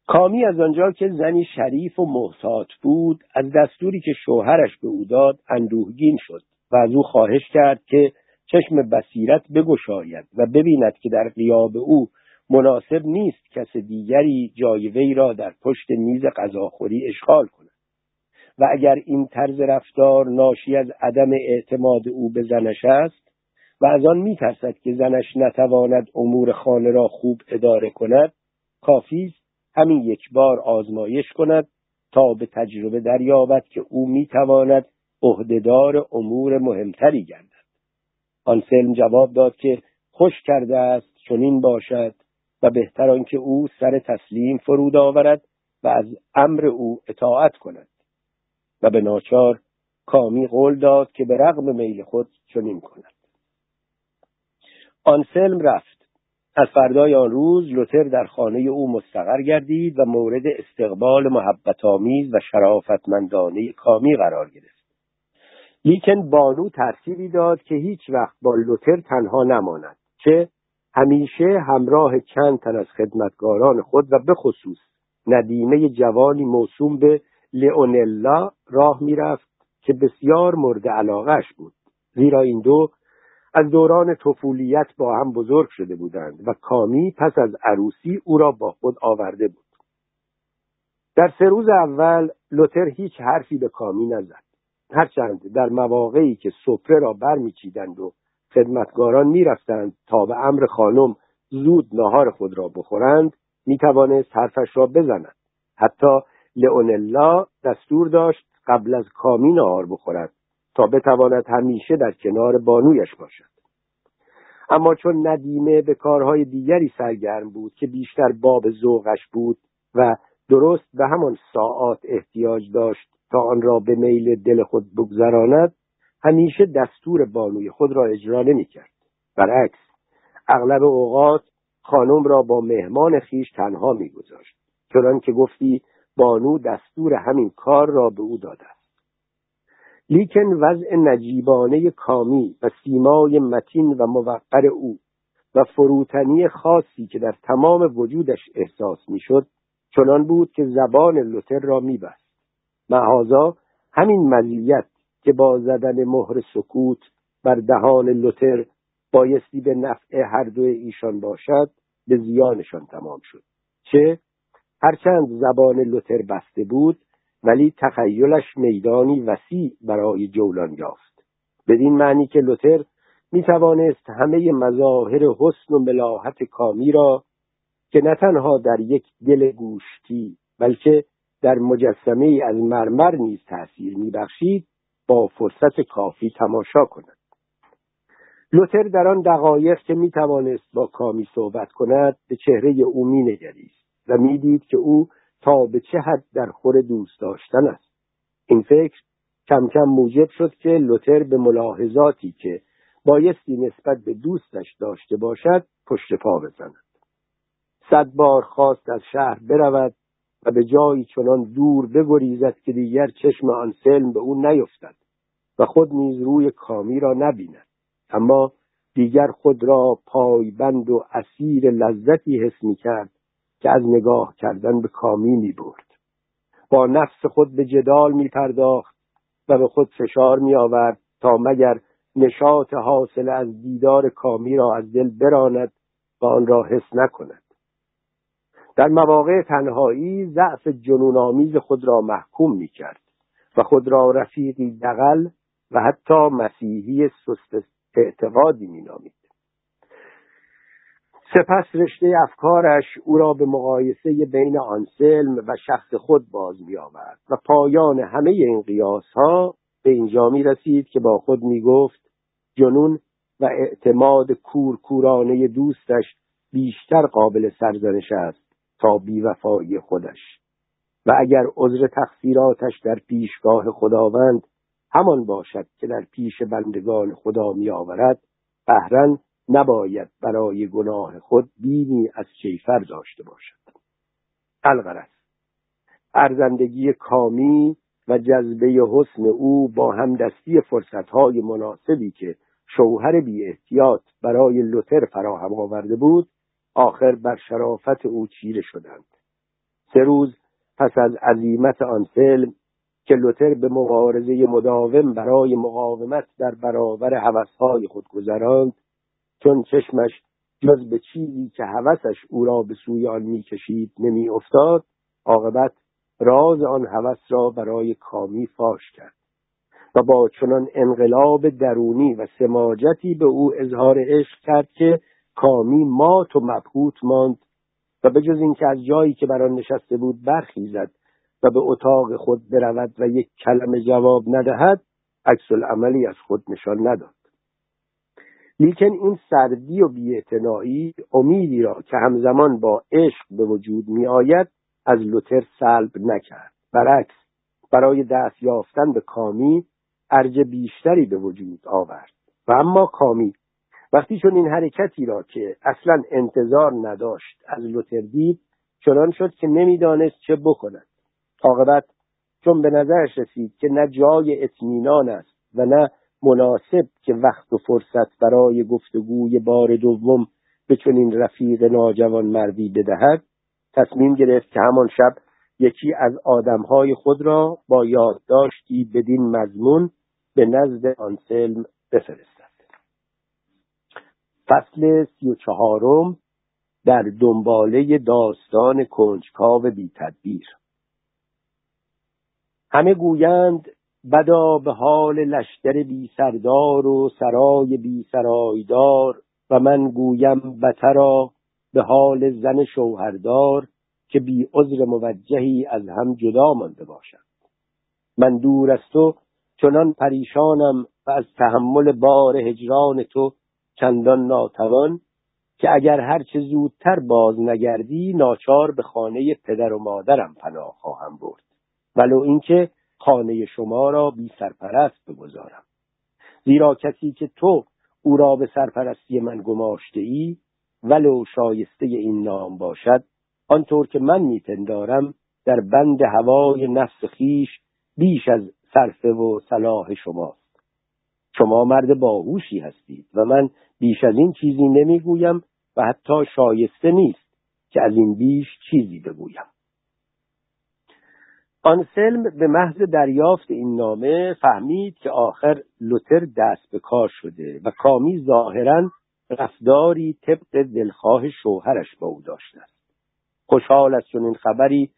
کامی 0.07 0.45
از 0.45 0.61
آنجا 0.61 0.93
که 0.93 1.09
زنی 1.09 1.45
شریف 1.57 1.99
و 1.99 2.07
محتاط 2.07 2.69
بود 2.83 3.21
از 3.35 3.53
دستوری 3.55 4.01
که 4.01 4.13
شوهرش 4.25 4.71
به 4.83 4.89
او 4.89 5.05
داد 5.05 5.39
اندوهگین 5.49 6.17
شد 6.21 6.43
و 6.73 6.77
از 6.77 6.95
او 6.95 7.03
خواهش 7.03 7.43
کرد 7.53 7.81
که 7.87 8.13
چشم 8.47 8.89
بصیرت 8.89 9.43
بگشاید 9.55 10.25
و 10.37 10.47
ببیند 10.47 10.95
که 11.03 11.09
در 11.09 11.29
قیاب 11.35 11.77
او 11.77 12.09
مناسب 12.51 13.03
نیست 13.05 13.53
کس 13.53 13.77
دیگری 13.77 14.53
جای 14.55 14.89
وی 14.89 15.15
را 15.15 15.33
در 15.33 15.53
پشت 15.63 15.91
میز 15.91 16.23
غذاخوری 16.37 17.09
اشغال 17.09 17.47
کند. 17.47 17.69
و 18.59 18.69
اگر 18.73 18.95
این 19.07 19.27
طرز 19.27 19.61
رفتار 19.61 20.27
ناشی 20.27 20.77
از 20.77 20.91
عدم 21.01 21.31
اعتماد 21.33 22.09
او 22.09 22.31
به 22.33 22.43
زنش 22.43 22.85
است 22.85 23.29
و 23.81 23.87
از 23.87 24.07
آن 24.07 24.19
میترسد 24.19 24.75
که 24.79 24.95
زنش 24.95 25.37
نتواند 25.37 26.07
امور 26.15 26.53
خانه 26.53 26.91
را 26.91 27.09
خوب 27.09 27.41
اداره 27.49 27.91
کند 27.91 28.33
کافی 28.83 29.35
همین 29.75 30.03
یک 30.03 30.21
بار 30.33 30.61
آزمایش 30.61 31.33
کند 31.33 31.69
تا 32.13 32.35
به 32.35 32.47
تجربه 32.47 33.01
دریابد 33.01 33.65
که 33.65 33.81
او 33.89 34.09
می‌تواند 34.09 34.87
عهدهدار 35.23 36.07
امور 36.13 36.59
مهمتری 36.59 37.25
گردد. 37.25 37.53
آن 38.45 38.63
سلم 38.71 38.93
جواب 38.93 39.33
داد 39.33 39.57
که 39.57 39.83
خوش 40.11 40.33
کرده 40.47 40.79
است 40.79 41.15
چنین 41.29 41.61
باشد 41.61 42.15
و 42.63 42.71
بهتر 42.71 43.11
آنکه 43.11 43.37
او 43.37 43.69
سر 43.81 43.99
تسلیم 43.99 44.59
فرود 44.59 44.97
آورد 44.97 45.45
و 45.83 45.89
از 45.89 46.07
امر 46.35 46.67
او 46.67 47.01
اطاعت 47.09 47.57
کند. 47.57 47.89
و 48.83 48.91
به 48.91 49.01
ناچار 49.01 49.61
کامی 50.07 50.47
قول 50.47 50.79
داد 50.79 51.13
که 51.13 51.25
به 51.25 51.37
رغم 51.37 51.77
میل 51.77 52.03
خود 52.03 52.29
چنین 52.47 52.81
کند. 52.81 53.13
آنسلم 55.05 55.61
رفت. 55.61 56.02
از 56.57 56.69
فردای 56.75 57.15
آن 57.15 57.31
روز 57.31 57.73
لوتر 57.73 58.03
در 58.03 58.25
خانه 58.25 58.59
او 58.59 58.93
مستقر 58.93 59.43
گردید 59.43 59.99
و 59.99 60.05
مورد 60.05 60.43
استقبال 60.59 61.29
محبت 61.29 61.85
آمیز 61.85 62.35
و 62.35 62.39
شرافتمندانه 62.51 63.73
کامی 63.73 64.17
قرار 64.17 64.51
گرفت. 64.51 64.83
لیکن 65.85 66.31
بانو 66.31 66.69
ترتیبی 66.69 67.29
داد 67.29 67.63
که 67.63 67.75
هیچ 67.75 68.01
وقت 68.11 68.37
با 68.43 68.55
لوتر 68.55 69.01
تنها 69.01 69.45
نماند 69.45 69.97
که 70.19 70.49
همیشه 70.95 71.61
همراه 71.69 72.21
چند 72.21 72.59
تن 72.59 72.77
از 72.77 72.87
خدمتگاران 72.87 73.83
خود 73.83 74.13
و 74.13 74.19
به 74.27 74.35
خصوص 74.35 74.79
ندیمه 75.27 75.89
جوانی 75.89 76.45
موسوم 76.45 76.99
به 76.99 77.21
لئونلا 77.53 78.51
راه 78.71 79.03
می‌رفت 79.03 79.49
که 79.83 79.93
بسیار 79.93 80.55
مورد 80.55 80.89
علاقش 80.89 81.45
بود 81.57 81.73
زیرا 82.15 82.41
این 82.41 82.61
دو 82.61 82.91
از 83.55 83.71
دوران 83.71 84.15
طفولیت 84.15 84.87
با 84.99 85.17
هم 85.17 85.33
بزرگ 85.33 85.69
شده 85.71 85.97
بودند 85.97 86.49
و 86.49 86.53
کامی 86.53 87.11
پس 87.11 87.39
از 87.39 87.57
عروسی 87.65 88.21
او 88.25 88.39
را 88.39 88.53
با 88.53 88.71
خود 88.71 88.97
آورده 89.03 89.49
بود. 89.49 89.65
در 91.17 91.33
سه 91.39 91.45
روز 91.45 91.69
اول 91.69 92.29
لوتر 92.51 92.89
هیچ 92.89 93.21
حرفی 93.21 93.59
به 93.59 93.69
کامی 93.69 94.07
نزد. 94.07 94.43
هرچند 94.93 95.53
در 95.55 95.69
مواقعی 95.69 96.37
که 96.37 96.53
سفره 96.67 96.99
را 96.99 97.13
برمیچیدند 97.13 98.01
و 98.01 98.13
خدمتگاران 98.55 99.27
می‌رفتند 99.27 99.97
تا 100.07 100.27
به 100.27 100.37
امر 100.37 100.67
خانم 100.67 101.17
زود 101.51 101.89
نهار 101.93 102.31
خود 102.31 102.59
را 102.59 102.69
بخورند 102.69 103.37
می‌توانست 103.67 104.37
حرفش 104.37 104.77
را 104.77 104.87
بزند. 104.87 105.33
حتی 105.77 106.21
لئونلا 106.57 107.47
دستور 107.65 108.09
داشت 108.09 108.47
قبل 108.67 108.95
از 108.95 109.05
کامی 109.15 109.53
نهار 109.53 109.87
بخورد. 109.87 110.33
تا 110.75 110.87
بتواند 110.87 111.45
همیشه 111.49 111.97
در 111.97 112.13
کنار 112.13 112.59
بانویش 112.59 113.15
باشد. 113.15 113.53
اما 114.71 114.95
چون 114.95 115.27
ندیمه 115.27 115.83
به 115.83 115.95
کارهای 115.95 116.45
دیگری 116.45 116.93
سرگرم 116.99 117.51
بود 117.51 117.75
که 117.75 117.87
بیشتر 117.87 118.33
باب 118.41 118.71
ذوقش 118.71 119.27
بود 119.33 119.59
و 119.95 120.17
درست 120.49 120.85
به 120.95 121.07
همان 121.07 121.37
ساعات 121.53 121.99
احتیاج 122.05 122.63
داشت 122.75 123.09
تا 123.31 123.41
آن 123.41 123.63
را 123.63 123.79
به 123.79 123.95
میل 123.95 124.43
دل 124.43 124.63
خود 124.63 124.85
بگذراند 124.97 125.75
همیشه 126.25 126.67
دستور 126.67 127.25
بانوی 127.25 127.71
خود 127.71 127.93
را 127.93 128.05
اجرا 128.05 128.43
نمی‌کرد. 128.43 128.91
برعکس 129.37 129.79
اغلب 130.49 130.83
اوقات 130.83 131.43
خانم 131.83 132.23
را 132.23 132.43
با 132.43 132.61
مهمان 132.61 133.21
خیش 133.21 133.51
تنها 133.51 133.93
میگذاشت 133.93 134.57
چنان 134.93 135.21
که 135.21 135.33
گفتی 135.33 135.83
بانو 136.17 136.59
دستور 136.59 137.15
همین 137.15 137.51
کار 137.57 137.91
را 137.91 138.11
به 138.11 138.23
او 138.23 138.39
داده 138.39 138.65
است. 138.65 138.82
لیکن 140.09 140.47
وضع 140.47 140.97
نجیبانه 140.97 141.91
کامی 141.91 142.57
و 142.63 142.71
سیمای 142.85 143.39
متین 143.39 143.87
و 143.87 144.07
موقر 144.07 144.67
او 144.73 144.99
و 145.55 145.65
فروتنی 145.65 146.49
خاصی 146.49 147.07
که 147.07 147.19
در 147.19 147.35
تمام 147.43 147.99
وجودش 147.99 148.41
احساس 148.55 149.09
می‌شد 149.09 149.47
چنان 149.97 150.27
بود 150.27 150.53
که 150.53 150.65
زبان 150.65 151.19
لوتر 151.19 151.59
را 151.59 151.81
میبست. 151.81 152.25
معاذا 152.91 153.57
همین 153.93 154.35
مزیت 154.35 154.87
که 155.23 155.33
با 155.33 155.59
زدن 155.59 156.05
مهر 156.05 156.43
سکوت 156.55 156.99
بر 157.45 157.55
دهان 157.55 158.09
لوتر 158.09 158.65
بایستی 159.13 159.61
به 159.61 159.75
نفع 159.75 160.19
هر 160.19 160.45
دو 160.45 160.63
ایشان 160.63 161.21
باشد 161.21 161.71
به 162.07 162.17
زیانشان 162.17 162.87
تمام 162.87 163.21
شد. 163.23 163.43
چه؟ 163.93 164.19
هرچند 164.83 165.29
زبان 165.29 165.81
لوتر 165.81 166.23
بسته 166.29 166.65
بود 166.65 166.99
ولی 167.43 167.75
تخیلش 167.79 168.57
میدانی 168.57 169.21
وسیع 169.21 169.73
برای 169.81 170.29
جولان 170.29 170.73
یافت. 170.73 171.25
بدین 171.69 171.97
معنی 171.97 172.27
که 172.27 172.41
لوتر 172.41 172.85
می 173.33 173.43
توانست 173.43 174.11
همه 174.11 174.53
مظاهر 174.53 175.23
حسن 175.39 175.75
و 175.75 175.79
ملاحت 175.79 176.43
کامی 176.43 176.93
را 176.93 177.25
که 177.91 178.01
نه 178.01 178.15
تنها 178.15 178.59
در 178.59 178.81
یک 178.81 179.05
دل 179.27 179.51
گوشتی 179.51 180.37
بلکه 180.59 181.05
در 181.43 181.55
مجسمه 181.55 182.41
از 182.45 182.57
مرمر 182.57 183.17
نیز 183.17 183.45
تأثیر 183.47 183.97
میبخشید 183.97 184.67
با 185.09 185.27
فرصت 185.27 185.81
کافی 185.81 186.31
تماشا 186.31 186.85
کند. 186.85 187.17
لوتر 188.53 188.83
در 188.83 189.09
آن 189.09 189.21
دقایق 189.21 189.79
که 189.79 189.95
می 189.95 190.11
توانست 190.11 190.75
با 190.75 190.87
کامی 190.87 191.29
صحبت 191.35 191.73
کند 191.73 192.17
به 192.29 192.37
چهره 192.37 192.71
او 192.71 193.07
می 193.07 193.23
نگریست 193.23 193.87
و 194.09 194.19
می‌دید 194.19 194.65
که 194.65 194.77
او 194.77 195.09
تا 195.43 195.67
به 195.67 195.81
چه 195.81 195.99
حد 195.99 196.25
در 196.35 196.47
خور 196.47 196.81
دوست 196.81 197.21
داشتن 197.21 197.67
است. 197.67 197.93
این 198.47 198.63
فکر 198.63 199.01
کم 199.49 199.69
کم 199.69 199.85
موجب 199.85 200.29
شد 200.39 200.55
که 200.55 200.69
لوتر 200.69 201.23
به 201.23 201.37
ملاحظاتی 201.37 202.33
که 202.33 202.63
بایستی 203.05 203.57
نسبت 203.57 203.99
به 204.05 204.15
دوستش 204.15 204.77
داشته 204.81 205.17
باشد 205.17 205.67
پشت 205.87 206.15
پا 206.15 206.39
بزند. 206.39 206.75
صد 207.91 208.11
بار 208.15 208.43
خواست 208.43 208.91
از 208.91 209.01
شهر 209.13 209.39
برود 209.49 209.95
و 210.47 210.51
به 210.51 210.65
جایی 210.65 211.05
چنان 211.05 211.43
دور 211.45 211.87
بگریزد 211.87 212.57
که 212.65 212.73
دیگر 212.73 213.07
چشم 213.07 213.51
آن 213.51 213.73
سلم 213.85 214.13
به 214.13 214.21
او 214.21 214.43
نیفتد 214.47 214.95
و 215.59 215.67
خود 215.67 215.93
نیز 215.93 216.23
روی 216.23 216.51
کامی 216.51 217.01
را 217.01 217.15
نبیند. 217.17 217.67
اما 218.11 218.53
دیگر 218.95 219.27
خود 219.27 219.65
را 219.65 219.99
پایبند 220.07 220.91
و 220.91 221.05
اسیر 221.13 221.71
لذتی 221.71 222.39
حس 222.39 222.63
می 222.63 222.75
کرد 222.75 223.11
که 223.63 223.71
از 223.71 223.83
نگاه 223.85 224.35
کردن 224.37 224.81
به 224.81 224.89
کامی 224.89 225.37
می 225.37 225.53
برد. 225.53 225.87
با 226.71 226.87
نفس 226.87 227.27
خود 227.27 227.57
به 227.57 227.65
جدال 227.65 228.13
می 228.13 228.29
پرداخت 228.29 228.97
و 229.49 229.59
به 229.59 229.69
خود 229.69 229.91
فشار 229.99 230.39
می 230.39 230.55
آورد 230.55 230.99
تا 231.21 231.37
مگر 231.37 231.81
نشاط 232.17 232.75
حاصل 232.75 233.29
از 233.29 233.63
دیدار 233.63 234.09
کامی 234.09 234.57
را 234.57 234.77
از 234.77 234.93
دل 234.93 235.11
براند 235.21 235.73
و 236.23 236.27
آن 236.27 236.47
را 236.47 236.63
حس 236.63 236.95
نکند. 236.95 237.43
در 238.77 238.89
مواقع 238.89 239.43
تنهایی 239.43 240.27
ضعف 240.27 240.69
جنون 240.69 241.59
خود 241.59 241.85
را 241.85 242.01
محکوم 242.01 242.57
می 242.57 242.69
کرد 242.69 243.01
و 243.57 243.63
خود 243.63 243.89
را 243.89 244.11
رفیقی 244.11 244.71
دقل 244.71 245.29
و 245.71 245.81
حتی 245.81 246.29
مسیحی 246.33 247.09
سست 247.09 247.69
اعتقادی 247.97 248.67
می 248.67 248.83
نامید. 248.83 249.22
سپس 251.35 251.65
رشته 251.75 252.15
افکارش 252.23 252.85
او 253.05 253.19
را 253.19 253.35
به 253.35 253.47
مقایسه 253.47 254.27
بین 254.33 254.59
آنسلم 254.59 255.37
و 255.37 255.57
شخص 255.67 255.95
خود 255.95 256.31
باز 256.31 256.63
می 256.63 256.77
آورد 256.77 257.19
و 257.31 257.37
پایان 257.45 258.01
همه 258.01 258.31
این 258.31 258.63
قیاس 258.63 259.05
ها 259.15 259.55
به 259.85 259.91
اینجا 259.91 260.31
می 260.31 260.43
رسید 260.43 260.87
که 260.89 261.01
با 261.01 261.19
خود 261.19 261.43
می 261.43 261.61
گفت 261.61 262.01
جنون 262.57 262.99
و 263.41 263.45
اعتماد 263.45 264.33
کورکورانه 264.33 265.49
دوستش 265.49 266.05
بیشتر 266.53 267.07
قابل 267.07 267.51
سرزنش 267.61 268.13
است 268.13 268.53
تا 268.81 268.99
بیوفایی 268.99 269.79
خودش. 269.79 270.19
و 271.07 271.13
اگر 271.21 271.45
عذر 271.57 271.87
تقصیراتش 271.87 272.81
در 272.85 272.99
پیشگاه 273.09 273.65
خداوند 273.71 274.43
همان 274.91 275.25
باشد 275.25 275.67
که 275.79 275.87
در 275.87 276.05
پیش 276.11 276.43
بندگان 276.43 277.15
خدا 277.15 277.53
می 277.53 277.71
آورد 277.71 278.19
قهرن 278.67 279.19
نباید 279.49 280.09
برای 280.23 280.69
گناه 280.69 281.19
خود 281.19 281.51
بینی 281.61 282.09
از 282.15 282.27
کیفر 282.43 282.79
داشته 282.79 283.23
باشد. 283.23 283.79
الغرض 284.65 285.09
ارزندگی 286.15 286.93
کامی 286.93 287.77
و 288.09 288.19
جذبه 288.19 288.67
حسن 288.91 289.27
او 289.27 289.69
با 289.69 289.93
همدستی 289.93 290.61
فرصتهای 290.61 291.41
مناسبی 291.41 292.11
که 292.11 292.37
شوهر 292.77 293.21
بی 293.21 293.45
احتیاط 293.47 294.03
برای 294.23 294.63
لوتر 294.63 295.05
فراهم 295.05 295.55
آورده 295.55 295.97
بود 295.97 296.29
آخر 296.75 297.15
بر 297.15 297.37
شرافت 297.49 298.07
او 298.07 298.27
چیره 298.27 298.63
شدند. 298.65 299.05
سه 299.95 300.01
روز 300.01 300.37
پس 300.79 300.91
از 300.99 301.15
عظیمت 301.15 301.83
آن 301.83 302.05
فیلم 302.05 302.55
که 303.05 303.15
لوتر 303.15 303.55
به 303.55 303.69
مبارزه 303.69 304.47
مداوم 304.47 305.15
برای 305.15 305.57
مقاومت 305.57 306.25
در 306.39 306.55
برابر 306.55 307.15
هوسهای 307.15 307.87
خود 307.87 308.05
گذراند 308.09 308.73
چون 309.43 309.63
چشمش 309.63 310.11
جز 310.61 310.91
به 310.91 310.99
چیزی 310.99 311.49
که 311.49 311.65
هوسش 311.65 312.17
او 312.31 312.45
را 312.45 312.63
به 312.63 312.75
سوی 312.75 313.09
آن 313.09 313.23
می‌کشید 313.23 313.93
نمیافتاد 313.99 314.85
عاقبت 315.27 315.73
راز 316.21 316.63
آن 316.63 316.87
هوس 316.87 317.19
را 317.29 317.51
برای 317.51 317.95
کامی 317.95 318.47
فاش 318.47 318.91
کرد 318.95 319.15
و 319.95 320.03
با 320.03 320.29
چنان 320.41 320.69
انقلاب 320.75 321.49
درونی 321.49 322.15
و 322.15 322.27
سماجتی 322.39 323.15
به 323.15 323.25
او 323.25 323.53
اظهار 323.57 323.97
عشق 323.99 324.39
کرد 324.43 324.69
که 324.73 325.01
کامی 325.37 325.85
مات 325.85 326.37
و 326.37 326.41
مبهوت 326.41 327.05
ماند 327.05 327.39
و 328.05 328.11
به 328.11 328.23
جز 328.23 328.39
اینکه 328.41 328.67
از 328.67 328.85
جایی 328.85 329.15
که 329.15 329.27
بر 329.27 329.43
آن 329.43 329.53
نشسته 329.53 329.97
بود 329.97 330.25
برخیزد 330.25 330.91
و 331.43 331.51
به 331.51 331.61
اتاق 331.61 332.17
خود 332.17 332.43
برود 332.51 332.95
و 332.99 333.09
یک 333.09 333.29
کلمه 333.45 333.81
جواب 333.81 334.23
ندهد 334.27 334.81
عکس 335.27 335.53
عملی 335.71 336.07
از 336.07 336.17
خود 336.27 336.43
نشان 336.49 336.89
نداد. 336.89 337.22
لیکن 338.61 338.93
این 338.93 339.19
سردی 339.31 339.83
و 339.83 339.89
بیاعتنایی 339.89 340.95
امیدی 341.13 341.63
را 341.63 341.83
که 341.83 341.97
همزمان 341.97 342.61
با 342.61 342.83
عشق 342.93 343.25
به 343.31 343.45
وجود 343.45 343.89
می 343.89 344.07
آید 344.07 344.49
از 344.87 345.01
لوتر 345.01 345.43
سلب 345.59 345.91
نکرد. 345.97 346.53
برعکس 346.73 347.15
برای 347.73 348.05
دست 348.05 348.43
یافتن 348.43 348.93
به 348.93 349.01
کامی 349.01 349.65
ارج 350.11 350.41
بیشتری 350.41 351.07
به 351.07 351.17
وجود 351.17 351.61
آورد. 351.67 352.13
و 352.49 352.53
اما 352.53 352.87
کامی 352.87 353.33
وقتی 353.93 354.19
چون 354.19 354.37
این 354.37 354.49
حرکتی 354.49 355.07
را 355.07 355.23
که 355.23 355.57
اصلا 355.63 356.03
انتظار 356.11 356.73
نداشت 356.83 357.43
از 357.49 357.65
لوتر 357.65 358.01
دید 358.01 358.41
چنان 358.85 359.11
شد 359.11 359.35
که 359.35 359.47
نمی‌دانست 359.47 360.17
چه 360.27 360.37
بکند. 360.37 360.87
عاقبت 361.43 361.85
چون 362.45 362.63
به 362.63 362.71
نظرش 362.71 363.19
رسید 363.19 363.57
که 363.59 363.69
نه 363.69 363.89
جای 363.89 364.45
اطمینان 364.45 365.09
است 365.09 365.37
و 365.55 365.67
نه 365.67 365.91
مناسب 366.23 366.89
که 367.03 367.15
وقت 367.15 367.53
و 367.53 367.57
فرصت 367.57 368.19
برای 368.21 368.65
گفتگوی 368.65 369.39
بار 369.39 369.77
دوم 369.77 370.27
به 370.69 370.77
چنین 370.77 371.13
رفیق 371.13 371.63
ناجوان 371.63 372.27
مردی 372.27 372.69
بدهد 372.69 373.23
تصمیم 373.75 374.15
گرفت 374.15 374.51
که 374.51 374.61
همان 374.61 374.89
شب 374.89 375.15
یکی 375.59 375.95
از 375.95 376.13
آدمهای 376.25 376.95
خود 376.95 377.23
را 377.23 377.59
با 377.69 377.85
یادداشتی 377.85 378.91
بدین 378.95 379.37
مضمون 379.37 379.91
به 380.35 380.47
نزد 380.47 380.87
آنسلم 380.99 381.65
بفرستد. 381.93 382.53
فصل 384.49 385.05
سی 385.05 385.29
و 385.29 385.35
چهارم 385.35 386.19
در 386.85 387.03
دنباله 387.21 387.99
داستان 387.99 388.85
کنجکاو 388.85 389.63
بی 389.63 389.93
تدبیر 389.95 390.47
همه 392.71 392.95
گویند 392.95 393.69
بدا 394.11 394.59
به 394.59 394.73
حال 394.73 395.25
لشکر 395.25 395.83
بی 395.83 396.11
سردار 396.17 396.87
و 396.87 397.11
سرای 397.19 397.77
بی 397.77 398.07
سرایدار 398.13 399.23
و 399.51 399.61
من 399.61 399.91
گویم 399.91 400.61
بترا 400.61 401.31
به 401.73 401.83
حال 401.83 402.31
زن 402.31 402.65
شوهردار 402.65 403.67
که 404.09 404.21
بی 404.21 404.49
عذر 404.55 404.85
موجهی 404.85 405.67
از 405.67 405.89
هم 405.89 406.15
جدا 406.15 406.55
مانده 406.55 406.85
باشد. 406.85 407.19
من 408.19 408.39
دور 408.39 408.71
از 408.71 408.81
تو 408.93 409.15
چنان 409.61 409.93
پریشانم 409.93 410.87
و 411.07 411.11
از 411.11 411.25
تحمل 411.39 411.93
بار 411.93 412.37
هجران 412.37 413.03
تو 413.03 413.33
چندان 413.81 414.27
ناتوان 414.27 415.01
که 415.59 415.71
اگر 415.75 416.01
هرچه 416.01 416.41
زودتر 416.41 417.01
باز 417.01 417.41
نگردی 417.41 418.13
ناچار 418.13 418.71
به 418.71 418.83
خانه 418.83 419.35
پدر 419.45 419.73
و 419.73 419.79
مادرم 419.79 420.35
پناه 420.35 420.77
خواهم 420.81 421.17
برد. 421.17 421.43
ولو 421.97 422.21
اینکه 422.21 422.71
خانه 423.05 423.47
شما 423.47 423.91
را 423.91 424.11
بی 424.11 424.31
سرپرست 424.39 425.11
بگذارم. 425.11 425.63
زیرا 426.45 426.75
کسی 426.75 427.13
که 427.13 427.31
تو 427.37 427.65
او 428.03 428.17
را 428.17 428.37
به 428.37 428.51
سرپرستی 428.55 429.21
من 429.21 429.43
گماشته 429.45 430.01
ای 430.01 430.37
ولو 430.83 431.25
شایسته 431.35 431.87
این 431.87 432.23
نام 432.23 432.59
باشد 432.59 433.05
آنطور 433.49 433.87
که 433.87 433.99
من 433.99 434.23
میپندارم 434.23 435.15
در 435.47 435.61
بند 435.73 436.03
هوای 436.03 436.69
نفس 436.69 437.05
خیش 437.05 437.49
بیش 437.97 438.29
از 438.29 438.51
صرفه 438.75 439.09
و 439.09 439.41
صلاح 439.41 439.95
شماست. 439.95 440.61
شما 441.39 441.65
مرد 441.65 441.99
باهوشی 441.99 442.59
هستید 442.59 443.07
و 443.15 443.25
من 443.25 443.51
بیش 443.79 444.05
از 444.05 444.15
این 444.17 444.33
چیزی 444.33 444.69
نمی‌گویم 444.69 445.43
و 445.77 445.83
حتی 445.83 446.25
شایسته 446.37 446.91
نیست 446.91 447.37
که 447.71 447.83
از 447.83 447.97
این 447.97 448.15
بیش 448.15 448.49
چیزی 448.71 449.01
بگویم. 449.01 449.52
آنسلم 451.65 452.23
به 452.23 452.47
محض 452.47 452.77
دریافت 452.77 453.51
این 453.51 453.77
نامه 453.77 454.35
فهمید 454.35 454.99
که 454.99 455.11
آخر 455.11 455.63
لوتر 455.81 456.27
دست 456.37 456.71
به 456.73 456.79
کار 456.79 457.09
شده 457.21 457.61
و 457.65 457.71
کامی 457.71 458.19
ظاهرا 458.19 458.91
رفتاری 459.31 460.17
طبق 460.23 460.63
دلخواه 460.75 461.31
شوهرش 461.31 461.97
با 462.01 462.07
او 462.07 462.23
داشته 462.23 462.61
است. 462.61 462.75
خوشحال 463.47 463.95
از 463.95 464.03
چنین 464.13 464.35
خبری 464.35 464.91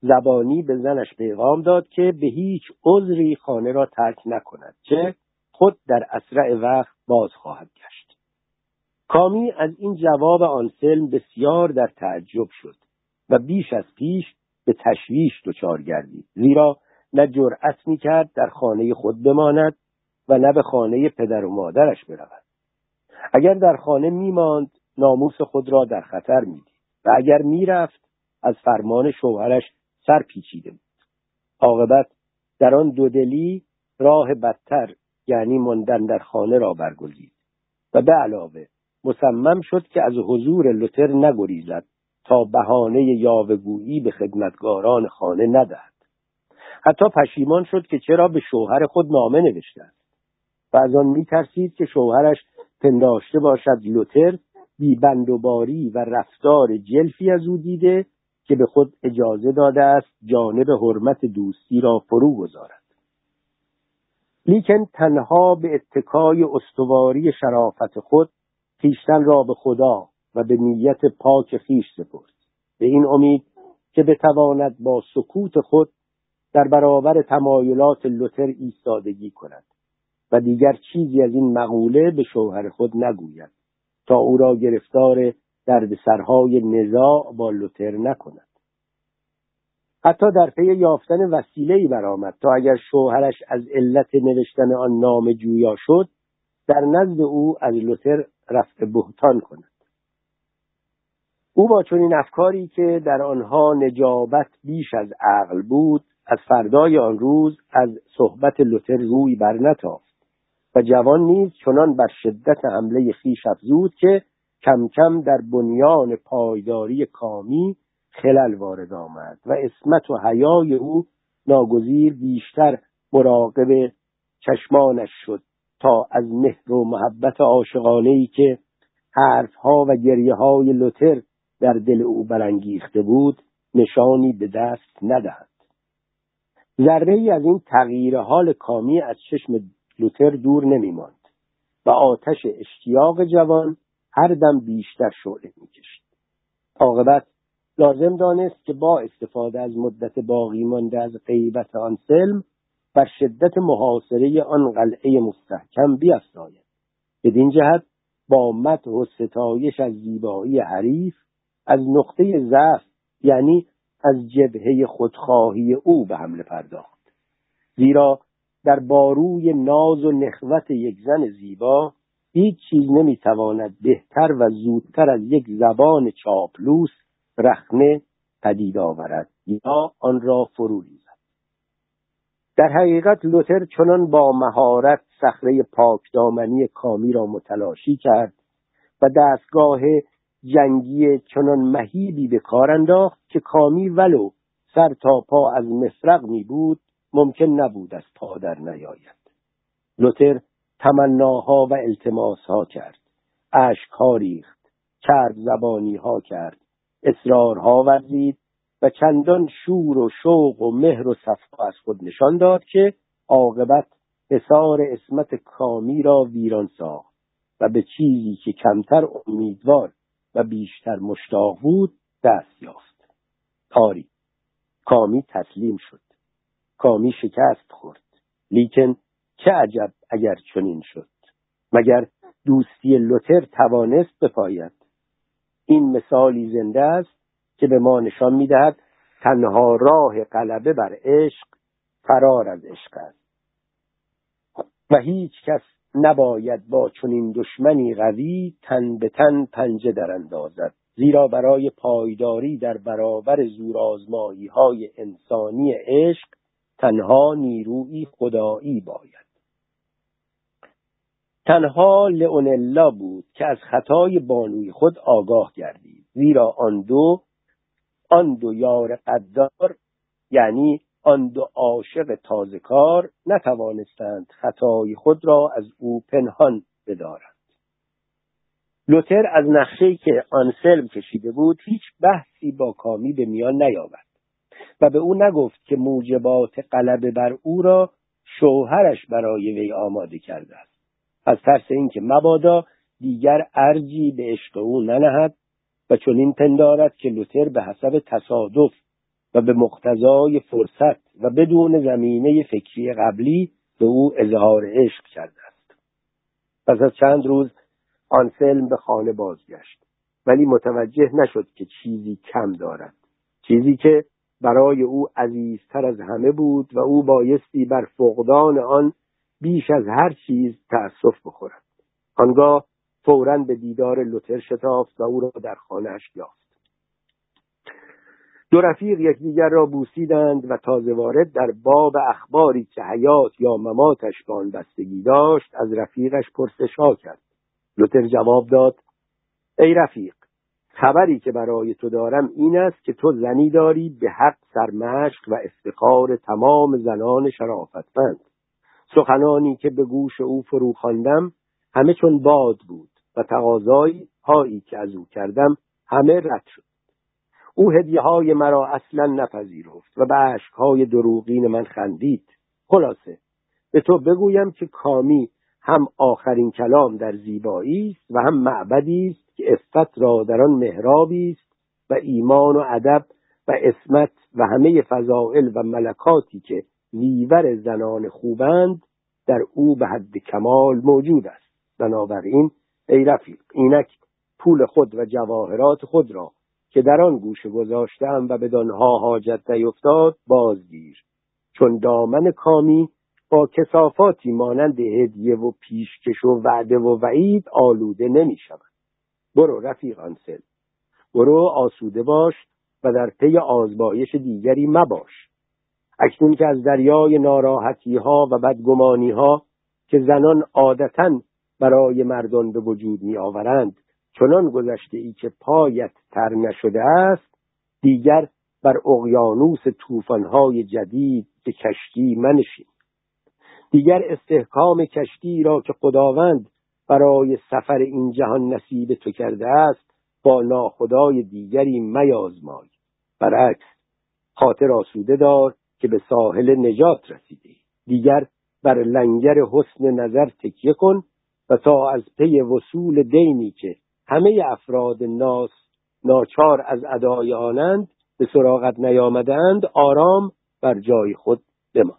زبانی 0.00 0.62
به 0.62 0.76
زنش 0.76 1.14
پیغام 1.14 1.62
داد 1.62 1.88
که 1.88 2.12
به 2.20 2.26
هیچ 2.26 2.62
عذری 2.84 3.36
خانه 3.36 3.72
را 3.72 3.86
ترک 3.86 4.18
نکند 4.26 4.74
چه 4.82 5.14
خود 5.50 5.78
در 5.88 6.06
اسرع 6.10 6.54
وقت 6.54 6.96
باز 7.08 7.30
خواهد 7.32 7.66
گشت. 7.66 8.18
کامی 9.08 9.52
از 9.52 9.70
این 9.78 9.96
جواب 9.96 10.42
آنسلم 10.42 11.10
بسیار 11.10 11.68
در 11.68 11.88
تعجب 11.96 12.48
شد 12.50 12.76
و 13.30 13.38
بیش 13.38 13.72
از 13.72 13.84
پیش 13.96 14.24
به 14.66 14.74
تشویش 14.84 15.32
دچار 15.44 15.82
گردید. 15.82 16.26
زیرا 16.34 16.78
نه 17.12 17.26
جرأت 17.26 17.88
می‌کرد 17.88 18.30
در 18.34 18.48
خانه 18.48 18.94
خود 18.94 19.22
بماند 19.22 19.76
و 20.28 20.38
نه 20.38 20.52
به 20.52 20.62
خانه 20.62 21.08
پدر 21.08 21.44
و 21.44 21.54
مادرش 21.54 22.04
برود. 22.04 22.42
اگر 23.32 23.54
در 23.54 23.76
خانه 23.76 24.10
میماند 24.10 24.70
ناموس 24.98 25.40
خود 25.40 25.68
را 25.68 25.84
در 25.84 26.00
خطر 26.00 26.40
می‌دید 26.40 26.72
و 27.04 27.10
اگر 27.16 27.38
می‌رفت 27.38 28.08
از 28.42 28.54
فرمان 28.64 29.10
شوهرش 29.10 29.62
سر 30.06 30.22
پیچیده 30.22 30.70
بود. 30.70 30.80
عاقبت 31.60 32.06
در 32.60 32.74
آن 32.74 32.90
دودلی 32.90 33.62
راه 33.98 34.34
بدتر 34.34 34.94
یعنی 35.26 35.58
ماندن 35.58 36.06
در 36.06 36.18
خانه 36.18 36.58
را 36.58 36.74
برگزید 36.74 37.32
و 37.94 38.02
به 38.02 38.12
علاوه 38.12 38.66
مصمم 39.04 39.60
شد 39.60 39.86
که 39.86 40.02
از 40.02 40.12
حضور 40.12 40.72
لوتر 40.72 41.06
نگریزد 41.06 41.84
تا 42.24 42.44
بهانه 42.44 43.02
یاوهگویی 43.02 44.00
به 44.00 44.10
خدمتگاران 44.10 45.08
خانه 45.08 45.46
ندهد. 45.46 45.92
حتی 46.84 47.04
پشیمان 47.16 47.64
شد 47.64 47.86
که 47.86 47.98
چرا 47.98 48.28
به 48.28 48.40
شوهر 48.50 48.86
خود 48.86 49.06
نامه 49.10 49.40
نوشته 49.40 49.82
است. 49.82 50.02
و 50.72 50.76
از 50.76 50.94
آن 50.94 51.06
میترسید 51.06 51.74
که 51.74 51.84
شوهرش 51.84 52.36
پنداشته 52.80 53.38
باشد 53.38 53.78
لوتر 53.84 54.38
بیبندوباری 54.78 55.90
و 55.90 55.98
رفتار 55.98 56.76
جلفی 56.76 57.30
از 57.30 57.46
او 57.46 57.56
دیده 57.56 58.06
که 58.44 58.56
به 58.56 58.66
خود 58.66 58.92
اجازه 59.02 59.52
داده 59.52 59.82
است 59.82 60.12
جانب 60.24 60.70
حرمت 60.70 61.24
دوستی 61.24 61.80
را 61.80 61.98
فرو 62.08 62.36
گذارد. 62.36 62.82
لیکن 64.46 64.84
تنها 64.94 65.54
به 65.54 65.74
اتکای 65.74 66.42
استواری 66.42 67.32
شرافت 67.40 67.98
خود 67.98 68.30
خیشتن 68.78 69.24
را 69.24 69.42
به 69.42 69.54
خدا 69.54 70.08
و 70.34 70.44
به 70.44 70.56
نیت 70.56 71.00
پاک 71.20 71.56
خیش 71.56 71.84
سپرد. 71.96 72.32
به 72.78 72.86
این 72.86 73.04
امید 73.04 73.42
که 73.92 74.02
بتواند 74.02 74.76
با 74.80 75.02
سکوت 75.14 75.60
خود 75.60 75.92
در 76.52 76.68
برابر 76.68 77.22
تمایلات 77.22 78.06
لوتر 78.06 78.46
ایستادگی 78.46 79.30
کند 79.30 79.64
و 80.32 80.40
دیگر 80.40 80.76
چیزی 80.92 81.22
از 81.22 81.34
این 81.34 81.58
مقوله 81.58 82.10
به 82.10 82.22
شوهر 82.22 82.68
خود 82.68 82.96
نگوید 82.96 83.50
تا 84.06 84.16
او 84.16 84.36
را 84.36 84.56
گرفتار 84.56 85.32
دردسرهای 85.66 86.60
نزاع 86.60 87.32
با 87.36 87.50
لوتر 87.50 87.90
نکند. 87.90 88.48
حتی 90.04 90.26
در 90.34 90.50
پی 90.50 90.74
یافتن 90.74 91.30
وسیلهای 91.30 91.88
برآمد 91.88 92.34
تا 92.40 92.54
اگر 92.54 92.76
شوهرش 92.90 93.34
از 93.48 93.62
علت 93.74 94.14
نوشتن 94.14 94.74
آن 94.74 95.00
نام 95.00 95.32
جویا 95.32 95.74
شد 95.78 96.08
در 96.68 96.80
نزد 96.80 97.20
او 97.20 97.56
از 97.60 97.74
لوتر 97.74 98.24
رفع 98.50 98.86
بهتان 98.86 99.40
کند. 99.40 99.71
او 101.54 101.68
با 101.68 101.82
چنین 101.82 102.14
افکاری 102.14 102.68
که 102.68 103.02
در 103.04 103.22
آنها 103.22 103.74
نجابت 103.74 104.46
بیش 104.64 104.94
از 104.94 105.12
عقل 105.20 105.62
بود 105.62 106.04
از 106.26 106.38
فردای 106.48 106.98
آن 106.98 107.18
روز 107.18 107.56
از 107.72 107.90
صحبت 108.16 108.60
لوتر 108.60 108.96
روی 108.96 109.36
برنتافت 109.36 110.12
و 110.74 110.82
جوان 110.82 111.20
نیز 111.20 111.52
چنان 111.64 111.96
بر 111.96 112.06
شدت 112.22 112.64
حمله 112.64 113.12
خیش 113.12 113.46
افزود 113.46 113.94
که 113.94 114.22
کم 114.62 114.88
کم 114.88 115.20
در 115.20 115.38
بنیان 115.52 116.16
پایداری 116.16 117.06
کامی 117.06 117.76
خلل 118.12 118.54
وارد 118.54 118.92
آمد 118.92 119.38
و 119.46 119.52
اسمت 119.52 120.10
و 120.10 120.18
حیای 120.28 120.74
او 120.74 121.04
ناگزیر 121.46 122.14
بیشتر 122.14 122.78
مراقب 123.12 123.92
چشمانش 124.40 125.10
شد 125.26 125.42
تا 125.80 126.06
از 126.10 126.24
مهر 126.32 126.72
و 126.72 126.84
محبت 126.84 127.40
عاشقانه 127.40 128.26
که 128.26 128.58
حرفها 129.14 129.84
و 129.88 129.96
گریه 129.96 130.34
های 130.34 130.72
لوتر 130.72 131.22
در 131.62 131.72
دل 131.72 132.02
او 132.02 132.24
برانگیخته 132.24 133.02
بود 133.02 133.42
نشانی 133.74 134.32
به 134.32 134.46
دست 134.46 135.02
ندهد. 135.02 135.48
ذره 136.80 137.14
ای 137.14 137.30
از 137.30 137.44
این 137.44 137.60
تغییر 137.66 138.18
حال 138.18 138.52
کامی 138.52 139.02
از 139.02 139.16
چشم 139.30 139.52
لوتر 139.98 140.30
دور 140.30 140.64
نمیماند 140.64 141.28
و 141.86 141.90
آتش 141.90 142.36
اشتیاق 142.44 143.24
جوان 143.24 143.76
هر 144.12 144.34
دم 144.34 144.60
بیشتر 144.60 145.10
شعله 145.22 145.52
می‌کشید 145.56 146.02
عاقبت 146.80 147.26
لازم 147.78 148.16
دانست 148.16 148.64
که 148.64 148.72
با 148.72 149.00
استفاده 149.00 149.60
از 149.60 149.76
مدت 149.76 150.18
باقی 150.18 150.64
مانده 150.64 151.02
از 151.02 151.12
غیبت 151.26 151.76
آن 151.76 151.98
سلم 152.08 152.44
بر 152.94 153.08
شدت 153.18 153.58
محاصره 153.58 154.42
آن 154.42 154.72
قلعه 154.72 155.20
مستحکم 155.20 155.96
بیافزاید 155.96 156.64
بدین 157.24 157.50
جهت 157.50 157.82
با 158.28 158.52
مدح 158.52 158.90
و 158.90 159.04
ستایش 159.04 159.80
از 159.80 159.92
زیبایی 159.92 160.58
حریف 160.58 161.14
از 161.66 161.80
نقطه 161.88 162.48
ضعف 162.50 162.82
یعنی 163.20 163.66
از 164.04 164.30
جبهه 164.30 164.86
خودخواهی 164.86 165.74
او 165.74 166.06
به 166.06 166.16
حمله 166.16 166.42
پرداخت. 166.42 167.12
زیرا 167.76 168.20
در 168.64 168.80
باروی 168.80 169.52
ناز 169.52 170.04
و 170.04 170.12
نخوت 170.12 170.70
یک 170.70 170.96
زن 171.04 171.28
زیبا 171.28 171.92
هیچ 172.32 172.56
چیز 172.70 172.90
نمی‌تواند 172.90 173.76
بهتر 173.80 174.32
و 174.32 174.50
زودتر 174.50 175.10
از 175.10 175.20
یک 175.22 175.44
زبان 175.48 176.10
چاپلوس 176.10 176.90
رخنه 177.38 178.02
پدید 178.42 178.78
آورد 178.78 179.28
یا 179.46 179.92
آن 180.00 180.20
را 180.20 180.44
فرو 180.56 180.80
ریزد. 180.80 181.02
در 182.56 182.68
حقیقت 182.68 183.24
لوتر 183.24 183.64
چنان 183.76 184.10
با 184.10 184.32
مهارت 184.32 185.00
صخره 185.20 185.62
پاکدامنی 185.72 186.68
کامی 186.74 187.12
را 187.12 187.26
متلاشی 187.26 187.96
کرد 187.96 188.32
و 189.02 189.08
دستگاه 189.16 189.80
جنگی 190.44 191.18
چنان 191.18 191.58
مهیبی 191.58 192.28
به 192.28 192.38
کار 192.38 192.70
انداخت 192.70 193.20
که 193.28 193.40
کامی 193.40 193.88
ولو 193.88 194.30
سر 194.74 194.94
تا 194.94 195.20
پا 195.28 195.52
از 195.52 195.64
مفرق 195.64 196.24
می 196.24 196.44
بود 196.44 196.80
ممکن 197.12 197.44
نبود 197.44 197.94
از 197.94 198.02
پا 198.14 198.38
در 198.38 198.58
نیاید. 198.58 199.22
لوتر 199.98 200.40
تمناها 200.78 201.66
و 201.70 201.74
التماسها 201.74 202.64
کرد 202.64 202.98
اشکها 203.52 204.16
ریخت 204.16 204.58
چرب 205.06 205.34
زبانی 205.36 205.96
ها 205.96 206.20
کرد 206.20 206.58
اصرارها 207.02 207.82
ورزید 207.82 208.38
و 208.82 208.90
چندان 208.90 209.48
شور 209.64 209.98
و 209.98 210.08
شوق 210.22 210.62
و 210.62 210.70
مهر 210.70 211.08
و 211.08 211.14
صفا 211.14 211.64
از 211.64 211.74
خود 211.84 212.04
نشان 212.04 212.36
داد 212.36 212.64
که 212.64 212.94
عاقبت 213.28 213.86
حصار 214.30 214.78
اسمت 214.82 215.34
کامی 215.34 216.02
را 216.02 216.24
ویران 216.24 216.66
ساخت 216.78 217.14
و 217.60 217.68
به 217.68 217.82
چیزی 217.96 218.38
که 218.44 218.52
کمتر 218.52 219.08
امیدوار 219.26 219.92
و 220.34 220.42
بیشتر 220.42 220.96
مشتاق 220.96 221.58
بود 221.60 221.92
دست 222.24 222.62
یافت. 222.62 223.14
آری 223.70 224.08
کامی 224.84 225.22
تسلیم 225.28 225.76
شد. 225.90 226.00
کامی 226.78 227.12
شکست 227.22 227.72
خورد. 227.72 228.02
لیکن 228.50 228.96
چه 229.36 229.50
عجب 229.50 229.92
اگر 230.10 230.34
چنین 230.54 230.82
شد. 230.84 231.08
مگر 231.72 232.06
دوستی 232.46 232.98
لوتر 232.98 233.40
توانست 233.40 234.24
بپاید؟ 234.24 234.72
این 235.66 235.96
مثالی 235.96 236.52
زنده 236.52 236.80
است 236.80 237.22
که 237.56 237.66
به 237.66 237.78
ما 237.78 238.00
نشان 238.00 238.34
می‌دهد 238.34 238.76
تنها 239.22 239.76
راه 239.76 240.24
غلبه 240.24 240.72
بر 240.72 240.96
عشق 241.04 241.46
فرار 242.02 242.48
از 242.48 242.64
عشق 242.64 242.96
است. 242.96 243.22
و 244.90 244.96
هیچ 244.96 245.32
کس 245.44 245.62
نباید 245.94 246.68
با 246.68 246.90
چنین 246.90 247.32
دشمنی 247.32 247.94
قوی 247.94 248.54
تن 248.62 248.98
به 248.98 249.08
تن 249.08 249.44
پنجه 249.44 249.92
در 249.92 250.10
اندازد 250.10 250.74
زیرا 250.96 251.28
برای 251.28 251.70
پایداری 251.70 252.58
در 252.58 252.78
برابر 252.78 253.46
زورآزمایی 253.46 254.46
های 254.46 254.90
انسانی 254.96 255.72
عشق 255.72 256.28
تنها 256.78 257.34
نیروی 257.34 258.04
خدایی 258.04 258.80
باید. 258.80 259.22
تنها 261.46 262.08
لئونلا 262.08 262.90
بود 262.90 263.24
که 263.34 263.46
از 263.46 263.58
خطای 263.70 264.18
بانوی 264.18 264.72
خود 264.72 264.98
آگاه 264.98 265.52
گردید 265.56 266.06
زیرا 266.12 266.54
آن 266.58 266.80
دو 266.82 267.22
آن 268.10 268.34
دو 268.34 268.54
یار 268.54 268.96
قدار 269.06 269.76
یعنی 270.30 270.80
آن 271.02 271.28
دو 271.28 271.48
عاشق 271.54 272.14
تازه 272.24 272.58
کار 272.58 273.10
نتوانستند 273.26 274.26
خطای 274.40 274.94
خود 274.94 275.24
را 275.24 275.50
از 275.56 275.64
او 275.78 276.00
پنهان 276.00 276.62
بدارند. 276.86 277.32
لوتر 278.88 279.26
از 279.34 279.44
نقشه‌ای 279.48 279.96
که 279.96 280.24
آنسلم 280.30 280.88
کشیده 280.88 281.32
بود 281.32 281.58
هیچ 281.64 281.82
بحثی 282.00 282.52
با 282.52 282.72
کامی 282.72 283.12
به 283.12 283.24
میان 283.24 283.62
نیاورد 283.62 284.06
و 284.80 284.90
به 284.90 284.98
او 284.98 285.14
نگفت 285.14 285.64
که 285.64 285.76
موجبات 285.76 286.52
غلبه 286.72 287.10
بر 287.10 287.36
او 287.42 287.62
را 287.62 287.90
شوهرش 288.38 289.06
برای 289.06 289.52
وی 289.52 289.72
آماده 289.72 290.18
کرده 290.18 290.56
است. 290.56 290.72
از 291.26 291.38
ترس 291.44 291.70
اینکه 291.70 292.00
مبادا 292.00 292.64
دیگر 293.00 293.46
ارجی 293.54 294.10
به 294.10 294.22
عشق 294.22 294.56
او 294.56 294.80
ننهد 294.80 295.34
و 295.90 295.96
چنین 295.96 296.32
پندارد 296.32 296.96
که 296.96 297.08
لوتر 297.08 297.48
به 297.48 297.62
حسب 297.62 298.02
تصادف 298.06 298.72
و 299.34 299.40
به 299.40 299.52
مقتضای 299.52 300.40
فرصت 300.40 301.20
و 301.22 301.30
بدون 301.30 301.80
زمینه 301.84 302.42
فکری 302.42 302.92
قبلی 302.92 303.52
به 303.78 303.84
او 303.84 304.12
اظهار 304.16 304.66
عشق 304.66 305.04
کرده 305.04 305.40
است. 305.46 305.74
پس 306.66 306.82
از 306.82 306.92
چند 307.00 307.26
روز 307.26 307.50
آنسلم 308.10 308.68
به 308.68 308.76
خانه 308.76 309.12
بازگشت. 309.12 309.84
ولی 310.26 310.46
متوجه 310.46 311.10
نشد 311.14 311.46
که 311.54 311.64
چیزی 311.64 312.18
کم 312.32 312.52
دارد. 312.52 312.94
چیزی 313.46 313.76
که 313.76 314.04
برای 314.40 314.82
او 314.82 315.08
عزیزتر 315.16 315.86
از 315.86 316.00
همه 316.00 316.32
بود 316.32 316.74
و 316.74 316.80
او 316.80 317.02
بایستی 317.02 317.64
بر 317.64 317.84
فقدان 317.96 318.58
آن 318.58 318.92
بیش 319.40 319.70
از 319.70 319.86
هر 319.86 320.12
چیز 320.26 320.54
تأسف 320.70 321.26
بخورد. 321.26 321.62
آنگاه 322.16 322.64
فورا 323.04 323.38
به 323.38 323.54
دیدار 323.54 324.04
لوتر 324.04 324.40
شتافت 324.40 325.00
و 325.00 325.02
او 325.02 325.20
را 325.20 325.32
در 325.42 325.54
خانهاش 325.54 326.16
یافت. 326.16 326.41
دو 328.52 328.60
رفیق 328.60 329.00
یکدیگر 329.00 329.48
را 329.48 329.66
بوسیدند 329.66 330.50
و 330.50 330.56
تازه 330.56 330.94
وارد 330.94 331.32
در 331.32 331.52
باب 331.62 331.92
اخباری 332.08 332.64
که 332.64 332.82
حیات 332.82 333.40
یا 333.40 333.56
مماتش 333.56 334.22
به 334.26 334.34
آن 334.34 334.50
بستگی 334.50 335.02
داشت 335.02 335.54
از 335.54 335.72
رفیقش 335.72 336.24
پرسش 336.34 336.74
ها 336.78 336.94
کرد. 336.94 337.18
لوتر 337.78 338.06
جواب 338.06 338.48
داد 338.48 338.74
ای 339.58 339.74
رفیق 339.74 340.14
خبری 340.68 341.18
که 341.18 341.32
برای 341.32 341.74
تو 341.74 341.88
دارم 341.88 342.30
این 342.36 342.58
است 342.58 342.84
که 342.84 342.92
تو 342.92 343.12
زنی 343.12 343.50
داری 343.50 343.96
به 344.00 344.10
حق 344.10 344.36
سرمشق 344.54 345.28
و 345.28 345.34
افتخار 345.44 346.16
تمام 346.16 346.76
زنان 346.76 347.30
شرافتمند. 347.30 348.20
سخنانی 348.94 349.56
که 349.56 349.70
به 349.70 349.84
گوش 349.84 350.20
او 350.20 350.42
فرو 350.42 350.72
خواندم 350.72 351.32
همه 351.74 351.94
چون 351.94 352.22
باد 352.22 352.58
بود 352.68 352.90
و 353.16 353.22
تقاضایی 353.22 354.08
هایی 354.24 354.60
که 354.60 354.78
از 354.78 354.94
او 354.94 355.06
کردم 355.10 355.56
همه 355.86 356.20
رد 356.20 356.44
شد. 356.46 356.71
او 357.54 357.70
هدیه 357.70 358.00
های 358.00 358.34
مرا 358.34 358.66
اصلا 358.66 359.06
نپذیرفت 359.06 359.98
و 359.98 360.06
به 360.06 360.14
عشق 360.14 360.54
های 360.54 360.86
دروغین 360.86 361.46
من 361.46 361.64
خندید. 361.64 362.24
خلاصه 362.68 363.18
به 363.72 363.80
تو 363.80 363.98
بگویم 363.98 364.50
که 364.50 364.66
کامی 364.66 365.28
هم 365.60 365.86
آخرین 365.98 366.50
کلام 366.50 366.96
در 366.96 367.16
زیبایی 367.16 367.90
است 367.90 368.10
و 368.10 368.20
هم 368.20 368.34
معبدی 368.34 369.08
است 369.08 369.36
که 369.36 369.52
افت 369.52 369.98
را 369.98 370.24
در 370.28 370.42
آن 370.42 370.50
محرابی 370.50 371.30
است 371.30 371.52
و 371.90 371.94
ایمان 371.94 372.56
و 372.56 372.64
ادب 372.68 373.04
و 373.48 373.52
اسمت 373.62 374.12
و 374.34 374.46
همه 374.46 374.82
فضائل 374.82 375.50
و 375.54 375.62
ملکاتی 375.62 376.40
که 376.40 376.62
نیور 376.92 377.54
زنان 377.54 378.08
خوبند 378.08 378.82
در 379.26 379.38
او 379.54 379.76
به 379.76 379.86
حد 379.86 380.18
کمال 380.18 380.80
موجود 380.84 381.26
است. 381.26 381.52
بنابراین 381.78 382.50
ای 382.88 383.04
رفیق 383.04 383.40
اینک 383.54 383.88
پول 384.38 384.66
خود 384.66 384.94
و 384.94 385.04
جواهرات 385.04 385.84
خود 385.84 386.10
را 386.10 386.30
که 386.72 386.82
در 386.82 387.00
آن 387.00 387.18
گوشه 387.18 387.48
گذاشتم 387.48 388.26
و 388.30 388.38
بدانها 388.38 388.98
حاجت 388.98 389.50
نیفتاد 389.50 390.16
بازگیر. 390.26 390.96
چون 391.52 391.78
دامن 391.78 392.30
کامی 392.30 392.88
با 393.30 393.48
کسافاتی 393.52 394.32
مانند 394.32 394.80
هدیه 394.80 395.36
و 395.36 395.52
پیشکش 395.60 396.24
و 396.24 396.28
وعده 396.28 396.78
و 396.78 396.98
وعید 397.02 397.44
آلوده 397.52 398.08
نمی 398.08 398.36
شود 398.36 398.72
برو 399.36 399.60
رفیق 399.60 399.98
آنسل. 399.98 400.38
برو 401.14 401.46
آسوده 401.54 402.02
باش 402.02 402.34
و 402.84 402.92
در 402.92 403.10
پی 403.20 403.38
آزمایش 403.38 404.14
دیگری 404.14 404.66
مباش. 404.66 405.28
اکنون 405.98 406.34
که 406.34 406.46
از 406.46 406.62
دریای 406.62 407.18
ناراحتی 407.18 407.96
ها 407.96 408.28
و 408.32 408.38
بدگمانی 408.38 409.10
ها 409.10 409.42
که 409.86 410.00
زنان 410.00 410.44
عادتا 410.54 411.20
برای 411.60 412.02
مردان 412.02 412.52
به 412.52 412.60
وجود 412.60 413.02
می 413.02 413.16
آورند 413.16 413.76
چنان 414.18 414.50
گذشته 414.50 414.98
ای 414.98 415.12
که 415.12 415.32
پایت 415.40 415.92
تر 416.10 416.28
نشده 416.28 416.80
است 416.82 417.34
دیگر 417.82 418.28
بر 418.62 418.74
اقیانوس 418.86 419.60
طوفانهای 419.78 420.64
جدید 420.64 421.26
به 421.44 421.52
کشتی 421.52 422.14
منشین. 422.14 422.66
دیگر 423.70 424.02
استحکام 424.04 424.84
کشتی 424.84 425.42
را 425.42 425.60
که 425.60 425.72
خداوند 425.72 426.48
برای 426.88 427.38
سفر 427.50 427.78
این 427.78 428.12
جهان 428.12 428.54
نصیب 428.54 428.94
تو 428.94 429.10
کرده 429.10 429.48
است 429.48 429.90
با 430.24 430.42
ناخدای 430.42 431.22
دیگری 431.22 431.80
میازمای. 431.80 432.68
برعکس 433.20 433.66
خاطر 434.34 434.72
آسوده 434.72 435.16
دار 435.16 435.54
که 435.78 435.88
به 435.88 436.00
ساحل 436.08 436.56
نجات 436.56 437.10
رسیده 437.10 437.50
دیگر 437.86 438.26
بر 438.62 438.82
لنگر 438.82 439.34
حسن 439.52 439.90
نظر 439.90 440.26
تکیه 440.26 440.72
کن 440.72 441.02
و 441.50 441.56
تا 441.56 441.90
از 441.90 442.02
پی 442.18 442.40
وصول 442.40 443.02
دینی 443.02 443.50
که 443.50 443.76
همه 444.12 444.42
افراد 444.50 445.02
ناس 445.02 445.50
ناچار 446.04 446.64
از 446.66 446.84
ادای 446.84 447.34
آنند 447.34 447.88
به 448.18 448.28
سراغت 448.32 448.78
نیامدند 448.78 449.66
آرام 449.74 450.30
بر 450.62 450.80
جای 450.80 451.14
خود 451.14 451.40
بمان 451.74 451.98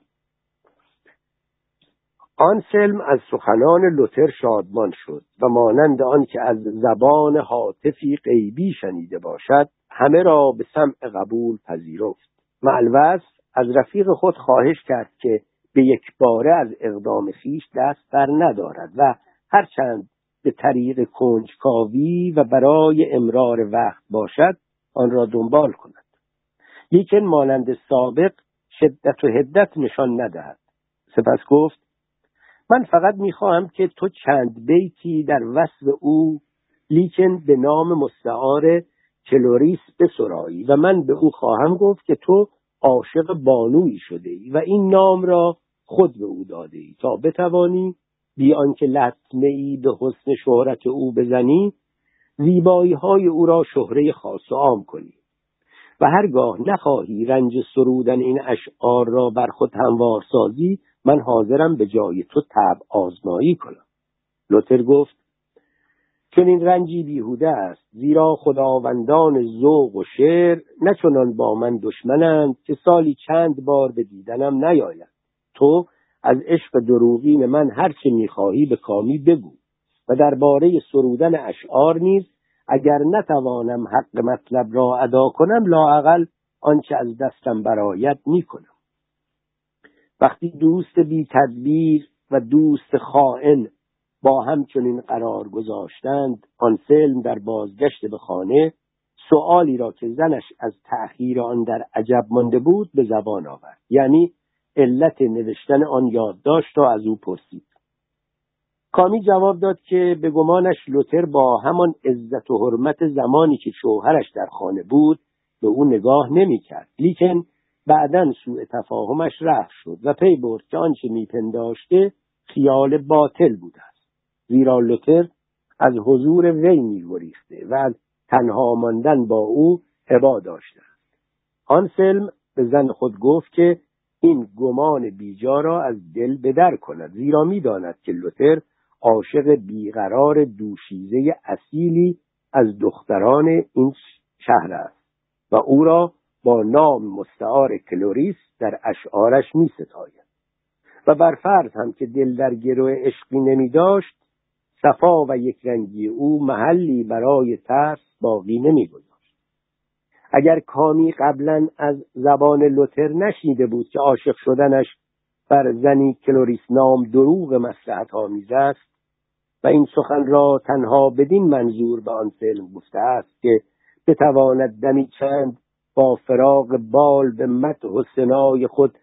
آن 2.38 2.64
سلم 2.72 3.02
از 3.02 3.20
سخنان 3.32 3.82
لوتر 3.82 4.28
شادمان 4.42 4.92
شد 5.06 5.22
و 5.42 5.48
مانند 5.48 6.02
آن 6.02 6.26
که 6.26 6.42
از 6.42 6.58
زبان 6.58 7.38
حاطفی 7.38 8.16
غیبی 8.24 8.74
شنیده 8.82 9.20
باشد 9.20 9.70
همه 9.92 10.24
را 10.24 10.52
به 10.58 10.66
سمع 10.74 11.12
قبول 11.16 11.58
پذیرفت 11.68 12.30
معلوس 12.64 13.22
از 13.56 13.68
رفیق 13.76 14.08
خود 14.10 14.38
خواهش 14.38 14.84
کرد 14.88 15.12
که 15.20 15.42
به 15.74 15.86
یک 15.86 16.02
باره 16.20 16.54
از 16.56 16.68
اقدام 16.82 17.32
خیش 17.32 17.64
دست 17.76 18.12
بر 18.12 18.28
ندارد 18.40 18.90
و 18.98 19.16
هرچند 19.52 20.10
به 20.44 20.52
طریق 20.52 21.04
کنجکاوی 21.04 22.32
و 22.32 22.44
برای 22.44 23.14
امرار 23.14 23.60
وقت 23.74 24.04
باشد 24.10 24.58
آن 24.94 25.12
را 25.12 25.26
دنبال 25.26 25.72
کند. 25.72 25.94
لیکن 26.92 27.20
مانند 27.20 27.78
سابق 27.90 28.32
شدت 28.80 29.24
و 29.24 29.28
هدت 29.28 29.78
نشان 29.78 30.22
ندهد. 30.22 30.58
سپس 31.16 31.40
گفت 31.50 31.80
من 32.70 32.84
فقط 32.84 33.16
می‌خواهم 33.16 33.68
که 33.68 33.88
تو 33.88 34.10
چند 34.26 34.66
بیتی 34.66 35.24
در 35.24 35.44
وصف 35.44 35.88
او 36.02 36.40
لیکن 36.90 37.40
به 37.46 37.56
نام 37.56 38.00
مستعار 38.00 38.82
کلوریس 39.32 39.80
بسرایی 40.00 40.64
و 40.64 40.76
من 40.76 41.06
به 41.06 41.14
او 41.14 41.32
خواهم 41.32 41.78
گفت 41.78 42.06
که 42.06 42.16
تو 42.16 42.48
عاشق 42.82 43.34
بانویی 43.44 44.00
شده 44.00 44.30
ای 44.30 44.50
و 44.50 44.58
این 44.58 44.90
نام 44.90 45.26
را 45.26 45.58
خود 45.86 46.20
به 46.20 46.26
او 46.26 46.44
داده 46.44 46.78
ای 46.78 46.96
تا 47.00 47.16
بتوانی 47.24 47.96
بی 48.38 48.54
آنکه 48.54 48.86
لطمه 48.86 49.48
ای 49.48 49.78
به 49.78 49.90
حسن 50.00 50.36
شهرت 50.46 50.88
او 50.88 51.12
بزنی 51.12 51.74
زیبایی 52.38 52.94
های 52.94 53.28
او 53.28 53.46
را 53.46 53.64
شهره 53.74 54.12
خاص 54.12 54.52
و 54.52 54.56
عام 54.56 54.84
کنی. 54.84 55.14
و 56.02 56.06
هرگاه 56.06 56.58
نخواهی 56.68 57.26
رنج 57.26 57.54
سرودن 57.76 58.20
این 58.20 58.42
اشعار 58.42 59.08
را 59.10 59.30
بر 59.30 59.48
خود 59.48 59.72
هموار 59.74 60.22
سازی 60.32 60.80
من 61.06 61.20
حاضرم 61.20 61.76
به 61.76 61.86
جای 61.86 62.24
تو 62.24 62.42
تب 62.42 62.78
آزمایی 62.90 63.56
کنم. 63.56 63.86
لوتر 64.50 64.84
گفت 64.84 65.16
چون 66.36 66.48
این 66.48 66.62
رنجی 66.62 67.04
بیهوده 67.04 67.48
است 67.50 67.82
زیرا 67.92 68.36
خداوندان 68.36 69.48
ذوق 69.62 69.96
و 69.96 70.04
شعر 70.18 70.60
نه 70.82 70.94
با 71.38 71.56
من 71.56 71.80
دشمنند 71.84 72.56
که 72.66 72.78
سالی 72.86 73.16
چند 73.28 73.66
بار 73.66 73.92
به 73.92 74.04
دیدنم 74.04 74.66
نیاید. 74.66 75.08
تو 75.56 75.86
از 76.24 76.38
عشق 76.46 76.80
دروغین 76.80 77.46
من 77.46 77.72
هرچه 77.72 78.10
می‌خواهی 78.10 78.66
به 78.66 78.76
کامی 78.76 79.18
بگو 79.18 79.52
و 80.10 80.16
درباره 80.16 80.80
سرودن 80.92 81.36
اشعار 81.36 82.00
نیز 82.00 82.24
اگر 82.68 83.00
نتوانم 83.06 83.88
حق 83.88 84.20
مطلب 84.24 84.68
را 84.72 84.98
ادا 84.98 85.30
کنم 85.30 85.66
لااقل 85.66 86.26
آنچه 86.62 86.96
از 86.96 87.18
دستم 87.18 87.64
برایت 87.64 88.18
می‌کنم. 88.26 88.74
وقتی 90.22 90.50
دوست 90.50 91.00
بی 91.00 91.28
تدبیر 91.32 92.08
و 92.32 92.40
دوست 92.40 92.98
خائن 92.98 93.68
با 94.24 94.42
همچنین 94.42 95.02
قرار 95.02 95.50
گذاشتند 95.50 96.48
آنسلم 96.60 97.22
در 97.22 97.40
بازگشت 97.40 98.06
به 98.12 98.18
خانه 98.18 98.74
سؤالی 99.30 99.78
را 99.78 99.92
که 99.92 100.10
زنش 100.10 100.44
از 100.60 100.74
تأخیر 100.84 101.42
آن 101.42 101.64
در 101.64 101.86
عجب 101.96 102.26
مانده 102.30 102.60
بود 102.60 102.90
به 102.94 103.04
زبان 103.04 103.48
آورد. 103.48 103.78
یعنی 103.90 104.34
علت 104.76 105.22
نوشتن 105.22 105.84
آن 105.84 106.08
یادداشت 106.08 106.78
را 106.78 106.92
از 106.92 107.06
او 107.06 107.16
پرسید. 107.16 107.66
کامی 108.92 109.22
جواب 109.22 109.60
داد 109.60 109.80
که 109.82 110.18
به 110.22 110.30
گمانش 110.30 110.78
لوتر 110.88 111.26
با 111.26 111.58
همان 111.58 111.94
عزت 112.06 112.52
و 112.52 112.58
حرمت 112.58 113.08
زمانی 113.08 113.58
که 113.58 113.72
شوهرش 113.82 114.32
در 114.36 114.46
خانه 114.46 114.84
بود 114.84 115.20
به 115.62 115.68
او 115.68 115.86
نگاه 115.86 116.34
نمی‌کرد. 116.34 116.88
لیکن 117.00 117.44
بعدا 117.88 118.32
سوء 118.46 118.66
تفاهمش 118.72 119.32
رفت 119.42 119.72
شد 119.84 119.98
و 120.04 120.14
پی 120.14 120.36
برد 120.36 120.64
که 120.70 120.78
آنچه 120.78 121.08
میپنداشته 121.10 122.14
خیال 122.46 122.98
باطل 122.98 123.56
بوده 123.56 123.82
است. 123.88 124.08
زیرا 124.48 124.80
لوتر 124.80 125.28
از 125.80 125.94
حضور 126.06 126.52
وی 126.52 126.80
میگریخته 126.80 127.66
و 127.70 127.74
از 127.74 127.96
تنها 128.28 128.76
ماندن 128.76 129.28
با 129.28 129.38
او 129.38 129.82
عبا 130.10 130.40
داشته 130.40 130.80
است. 130.80 131.18
آنسلم 131.68 132.30
به 132.56 132.66
زن 132.66 132.88
خود 132.88 133.20
گفت 133.20 133.52
که 133.52 133.80
این 134.24 134.48
گمان 134.58 135.10
بیجا 135.10 135.62
را 135.62 135.84
از 135.84 136.14
دل 136.14 136.38
بدر 136.44 136.76
کند 136.76 137.12
زیرا 137.12 137.44
می‌داند 137.44 137.96
که 138.04 138.12
لوتر 138.12 138.62
عاشق 139.02 139.56
بیقرار 139.68 140.46
دوشیزه 140.46 141.36
اصیلی 141.46 142.20
از 142.54 142.80
دختران 142.80 143.48
این 143.48 143.94
شهر 144.46 144.74
است 144.74 145.04
و 145.52 145.56
او 145.56 145.84
را 145.84 146.14
با 146.44 146.64
نام 146.64 147.06
مستعار 147.20 147.78
کلوریس 147.78 148.36
در 148.60 148.80
اشعارش 148.84 149.56
می 149.56 149.68
ستاید 149.68 150.24
و 151.08 151.16
بر 151.16 151.36
فرض 151.36 151.72
هم 151.76 151.94
که 151.94 152.06
دل 152.06 152.36
در 152.36 152.56
گرو 152.56 152.92
عشقی 152.92 153.40
نمی 153.40 153.70
داشت 153.70 154.16
صفا 154.82 155.26
و 155.26 155.38
یکرنگی 155.38 156.08
او 156.08 156.46
محلی 156.46 157.04
برای 157.04 157.58
ترس 157.58 158.18
باقی 158.22 158.60
نمی 158.60 158.88
گذاشت. 158.88 159.13
اگر 160.34 160.60
کامی 160.60 161.12
قبلا 161.12 161.68
از 161.78 162.06
زبان 162.14 162.64
لوتر 162.64 163.08
نشنیده 163.08 163.66
بود 163.68 163.90
که 163.90 164.00
عاشق 164.00 164.36
شدنش 164.46 164.86
بر 165.50 165.74
زنی 165.74 166.18
کلوریس 166.26 166.60
نام 166.70 167.04
دروغ 167.04 167.54
مصلحت 167.54 168.14
آمیز 168.14 168.52
است 168.52 168.94
و 169.64 169.68
این 169.68 169.88
سخن 169.96 170.26
را 170.26 170.62
تنها 170.66 171.10
بدین 171.10 171.44
منظور 171.44 172.02
به 172.02 172.12
آن 172.12 172.30
فیلم 172.30 172.68
گفته 172.74 173.00
است 173.00 173.42
که 173.42 173.62
بتواند 174.08 174.82
دمی 174.82 175.08
چند 175.20 175.58
با 175.96 176.16
فراغ 176.16 176.78
بال 176.92 177.32
به 177.32 177.46
مت 177.46 177.86
و 177.86 178.04
سنای 178.16 178.68
خود 178.68 178.98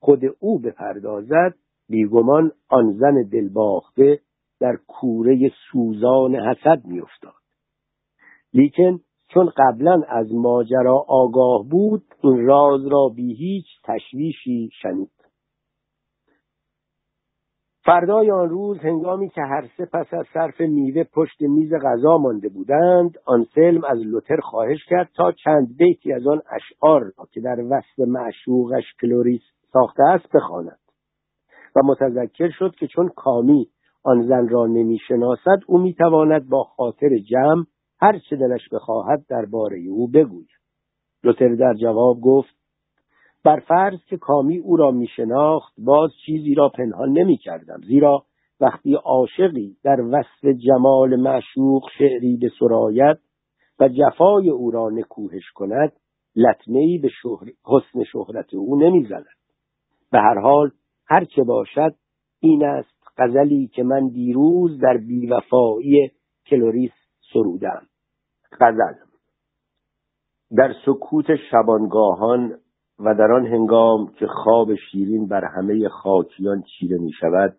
خود 0.00 0.20
او 0.40 0.58
بپردازد 0.58 1.54
بیگمان 1.88 2.52
آن 2.68 2.92
زن 2.92 3.22
دلباخته 3.32 4.20
در 4.60 4.76
کوره 4.88 5.50
سوزان 5.72 6.34
حسد 6.34 6.84
میافتاد. 6.84 7.32
لیکن 8.54 9.00
چون 9.28 9.50
قبلا 9.56 10.02
از 10.08 10.34
ماجرا 10.34 11.04
آگاه 11.08 11.64
بود 11.70 12.02
این 12.22 12.46
راز 12.46 12.86
را 12.86 13.08
بی 13.16 13.34
هیچ 13.34 13.66
تشویشی 13.84 14.70
شنید. 14.82 15.10
فردای 17.84 18.30
آن 18.30 18.48
روز 18.48 18.78
هنگامی 18.78 19.28
که 19.28 19.40
هر 19.40 19.68
سه 19.76 19.84
پس 19.84 20.14
از 20.14 20.26
صرف 20.34 20.60
میوه 20.60 21.04
پشت 21.04 21.40
میز 21.40 21.72
غذا 21.72 22.18
مانده 22.18 22.48
بودند 22.48 23.18
آن 23.24 23.46
سلم 23.54 23.84
از 23.84 23.98
لوتر 23.98 24.36
خواهش 24.40 24.84
کرد 24.88 25.08
تا 25.16 25.32
چند 25.32 25.76
بیتی 25.76 26.12
از 26.12 26.26
آن 26.26 26.42
اشعار 26.50 27.00
را 27.00 27.26
که 27.32 27.40
در 27.40 27.56
وصف 27.70 27.98
معشوقش 27.98 28.84
کلوریس 29.00 29.42
ساخته 29.72 30.02
است 30.02 30.26
بخواند. 30.34 30.78
و 31.76 31.80
متذکر 31.84 32.50
شد 32.50 32.74
که 32.74 32.86
چون 32.86 33.08
کامی 33.08 33.68
آن 34.04 34.26
زن 34.26 34.48
را 34.48 34.66
نمی‌شناسد 34.66 35.58
او 35.66 35.78
می‌تواند 35.78 36.48
با 36.48 36.62
خاطر 36.64 37.08
جمع 37.30 37.64
هر 38.00 38.18
چه 38.18 38.36
دلش 38.36 38.68
بخواهد 38.72 39.26
درباره 39.28 39.78
او 39.78 40.08
بگوید 40.08 40.48
لوتر 41.24 41.54
در 41.54 41.74
جواب 41.74 42.20
گفت 42.20 42.56
بر 43.44 43.60
فرض 43.60 43.98
که 44.08 44.16
کامی 44.16 44.58
او 44.58 44.76
را 44.76 44.90
می 44.90 45.06
شناخت 45.16 45.74
باز 45.78 46.10
چیزی 46.26 46.54
را 46.54 46.68
پنهان 46.68 47.12
نمی 47.12 47.36
کردم 47.36 47.80
زیرا 47.86 48.24
وقتی 48.60 48.94
عاشقی 48.94 49.76
در 49.84 50.00
وصف 50.00 50.44
جمال 50.44 51.16
معشوق 51.16 51.82
شعری 51.98 52.36
به 52.36 52.50
سرایت 52.58 53.18
و 53.80 53.88
جفای 53.88 54.50
او 54.50 54.70
را 54.70 54.90
نکوهش 54.90 55.50
کند 55.54 55.92
لطمهای 56.36 56.98
به 56.98 57.08
شهر... 57.22 57.50
حسن 57.64 58.04
شهرت 58.04 58.54
او 58.54 58.80
نمی‌زند. 58.80 59.26
به 60.12 60.18
هر 60.18 60.38
حال 60.38 60.70
هر 61.06 61.24
چه 61.24 61.42
باشد 61.42 61.94
این 62.40 62.64
است 62.64 62.96
غزلی 63.18 63.66
که 63.66 63.82
من 63.82 64.08
دیروز 64.08 64.78
در 64.78 64.96
بیوفایی 64.96 66.10
کلوریس 66.46 67.05
سرودم 67.32 67.86
غزل. 68.60 68.94
در 70.56 70.72
سکوت 70.86 71.26
شبانگاهان 71.50 72.58
و 72.98 73.14
در 73.14 73.32
آن 73.32 73.46
هنگام 73.46 74.12
که 74.18 74.26
خواب 74.26 74.74
شیرین 74.74 75.28
بر 75.28 75.44
همه 75.44 75.88
خاکیان 75.88 76.62
چیره 76.62 76.98
می 76.98 77.12
شود 77.20 77.56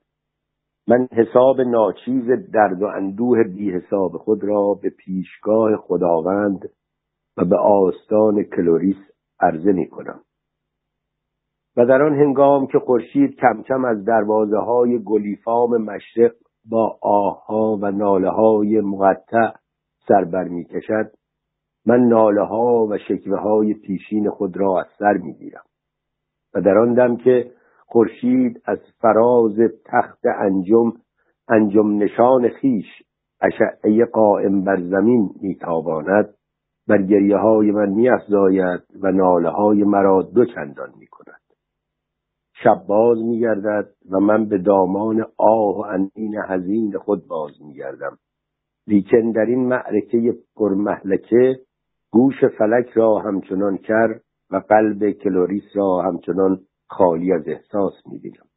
من 0.88 1.08
حساب 1.12 1.62
ناچیز 1.62 2.26
درد 2.54 2.82
و 2.82 2.86
اندوه 2.86 3.44
بی 3.44 3.72
حساب 3.72 4.12
خود 4.18 4.44
را 4.44 4.80
به 4.82 4.90
پیشگاه 4.90 5.78
خداوند 5.78 6.70
و 7.38 7.46
به 7.46 7.58
آستان 7.58 8.44
کلوریس 8.44 8.98
عرضه 9.40 9.72
می 9.72 9.90
کنم 9.90 10.22
و 11.78 11.86
در 11.86 12.02
آن 12.02 12.16
هنگام 12.16 12.68
که 12.68 12.80
خورشید 12.80 13.36
کم 13.36 13.64
کم 13.64 13.86
از 13.86 14.06
دروازه 14.06 14.58
های 14.58 15.04
گلیفام 15.04 15.78
مشرق 15.78 16.32
با 16.70 16.98
آها 17.02 17.78
و 17.82 17.92
ناله 17.92 18.30
های 18.30 18.82
مقطع 18.82 19.52
سر 20.08 20.24
بر 20.24 20.44
می 20.44 20.66
کشد 20.66 21.12
من 21.86 22.00
ناله 22.00 22.42
ها 22.42 22.88
و 22.90 22.98
شکوه 22.98 23.38
های 23.40 23.74
پیشین 23.74 24.30
خود 24.30 24.58
را 24.58 24.80
از 24.80 24.88
سر 25.00 25.14
می‌گیرم 25.14 25.64
و 26.56 26.62
در 26.62 26.78
آن 26.78 26.94
دم 26.94 27.18
که 27.18 27.52
خورشید 27.86 28.62
از 28.66 28.80
فراز 29.02 29.60
تخت 29.86 30.26
انجم 30.40 30.94
انجم 31.50 31.98
نشان 31.98 32.50
خیش 32.50 32.86
اشعه 33.42 34.06
قائم 34.06 34.64
بر 34.64 34.82
زمین 34.82 35.30
میتاباند 35.42 36.34
بر 36.88 37.02
گریه 37.02 37.38
های 37.38 37.72
من 37.72 37.90
میافزاید 37.90 38.82
و 39.02 39.12
ناله 39.12 39.50
های 39.50 39.84
مرا 39.84 40.22
دو 40.22 40.46
چندان 40.46 40.90
می‌کند. 41.00 41.47
شب 42.64 42.84
باز 42.88 43.18
میگردد 43.18 43.90
و 44.12 44.20
من 44.20 44.46
به 44.46 44.58
دامان 44.58 45.26
آه 45.38 45.78
و 45.78 45.80
انین 45.80 46.36
حزین 46.50 46.98
خود 46.98 47.28
باز 47.28 47.52
میگردم. 47.62 48.18
لیکن 48.88 49.32
در 49.32 49.46
این 49.46 49.68
معرکه 49.68 50.36
پرمهلکه 50.56 51.60
گوش 52.12 52.46
فلک 52.58 52.90
را 52.90 53.18
همچنان 53.18 53.78
کر 53.78 54.20
و 54.52 54.58
قلب 54.58 55.12
کلوریس 55.12 55.64
را 55.76 56.02
همچنان 56.02 56.60
خالی 56.90 57.34
از 57.34 57.48
احساس 57.48 57.94
می‌بینم. 58.12 58.48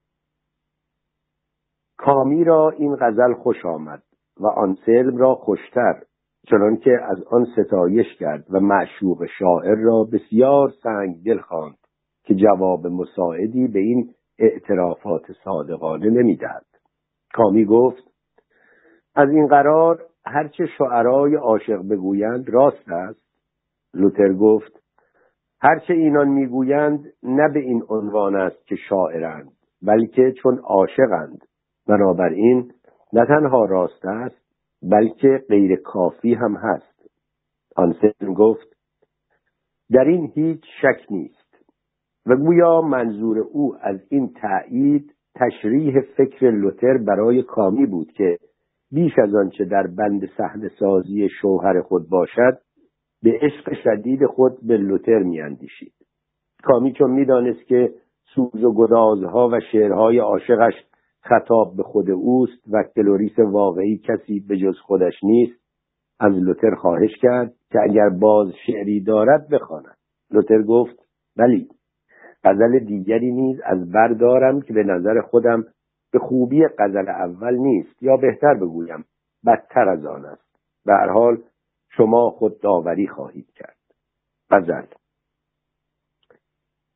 کامی 1.98 2.44
را 2.44 2.70
این 2.70 2.96
غزل 3.00 3.34
خوش 3.34 3.64
آمد 3.64 4.02
و 4.40 4.46
آن 4.46 4.76
سلم 4.86 5.16
را 5.16 5.34
خوشتر 5.34 6.02
چنانکه 6.50 6.98
از 7.02 7.22
آن 7.22 7.46
ستایش 7.56 8.06
کرد 8.18 8.46
و 8.50 8.60
معشوق 8.60 9.26
شاعر 9.38 9.74
را 9.74 10.08
بسیار 10.12 10.72
سنگ 10.82 11.24
دل 11.24 11.38
خواند. 11.38 11.79
که 12.30 12.36
جواب 12.36 12.86
مساعدی 12.86 13.68
به 13.68 13.78
این 13.78 14.14
اعترافات 14.38 15.22
صادقانه 15.44 16.10
نمی‌دهد. 16.10 16.66
کامی 17.34 17.64
گفت 17.64 18.02
از 19.14 19.28
این 19.30 19.46
قرار 19.46 20.06
هرچه 20.26 20.66
شعرای 20.78 21.34
عاشق 21.34 21.88
بگویند 21.90 22.48
راست 22.48 22.88
است. 22.88 23.24
لوتر 23.94 24.32
گفت 24.32 24.82
هرچه 25.60 25.94
اینان 25.94 26.28
می‌گویند 26.28 27.12
نه 27.22 27.48
به 27.54 27.60
این 27.60 27.82
عنوان 27.88 28.36
است 28.36 28.66
که 28.66 28.76
شاعرند 28.76 29.52
بلکه 29.82 30.32
چون 30.42 30.58
عاشقند. 30.58 31.44
بنابراین 31.88 32.72
نه 33.12 33.26
تنها 33.26 33.64
راست 33.64 34.04
است 34.04 34.42
بلکه 34.82 35.44
غیر 35.48 35.76
کافی 35.76 36.34
هم 36.34 36.56
هست. 36.56 37.10
آنسن 37.76 38.34
گفت 38.36 38.76
در 39.92 40.04
این 40.04 40.32
هیچ 40.34 40.64
شک 40.82 41.06
نیست. 41.10 41.39
و 42.26 42.36
گویا 42.36 42.80
منظور 42.80 43.38
او 43.38 43.76
از 43.80 44.00
این 44.08 44.32
تایید 44.32 45.14
تشریح 45.34 46.00
فکر 46.16 46.50
لوتر 46.50 46.98
برای 46.98 47.42
کامی 47.42 47.86
بود 47.86 48.12
که 48.12 48.38
بیش 48.92 49.12
از 49.18 49.34
آنچه 49.34 49.64
در 49.64 49.86
بند 49.86 50.30
صحنه 50.36 50.70
سازی 50.78 51.28
شوهر 51.40 51.80
خود 51.82 52.08
باشد 52.08 52.58
به 53.22 53.38
عشق 53.42 53.72
شدید 53.84 54.26
خود 54.26 54.52
به 54.66 54.76
لوتر 54.76 55.18
میاندیشید. 55.18 55.92
کامی 56.62 56.92
چون 56.92 57.10
می‌دانست 57.10 57.66
که 57.66 57.94
سوز 58.34 58.64
و 58.64 58.74
گدازها 58.74 59.48
و 59.52 59.60
شعرهای 59.72 60.18
عاشقش 60.18 60.74
خطاب 61.22 61.76
به 61.76 61.82
خود 61.82 62.10
اوست 62.10 62.68
و 62.72 62.84
کلوریس 62.96 63.38
واقعی 63.38 63.98
کسی 63.98 64.40
به 64.48 64.56
جز 64.58 64.78
خودش 64.78 65.14
نیست 65.22 65.60
از 66.20 66.32
لوتر 66.32 66.74
خواهش 66.74 67.16
کرد 67.22 67.52
که 67.72 67.78
اگر 67.82 68.08
باز 68.08 68.52
شعری 68.66 69.00
دارد 69.00 69.48
بخواند. 69.48 69.96
لوتر 70.30 70.62
گفت 70.62 70.96
ولی 71.36 71.68
غزل 72.44 72.78
دیگری 72.78 73.32
نیز 73.32 73.60
از 73.64 73.92
بردارم 73.92 74.60
که 74.60 74.72
به 74.72 74.82
نظر 74.82 75.20
خودم 75.20 75.64
به 76.12 76.18
خوبی 76.18 76.66
غزل 76.78 77.08
اول 77.08 77.54
نیست 77.54 78.02
یا 78.02 78.16
بهتر 78.16 78.54
بگویم 78.54 79.04
بدتر 79.46 79.88
از 79.88 80.06
آن 80.06 80.24
است. 80.24 80.50
به 80.84 80.92
هر 80.92 81.08
حال 81.08 81.38
شما 81.90 82.30
خود 82.30 82.60
داوری 82.60 83.06
خواهید 83.06 83.50
کرد. 83.54 83.76
غزل 84.50 84.86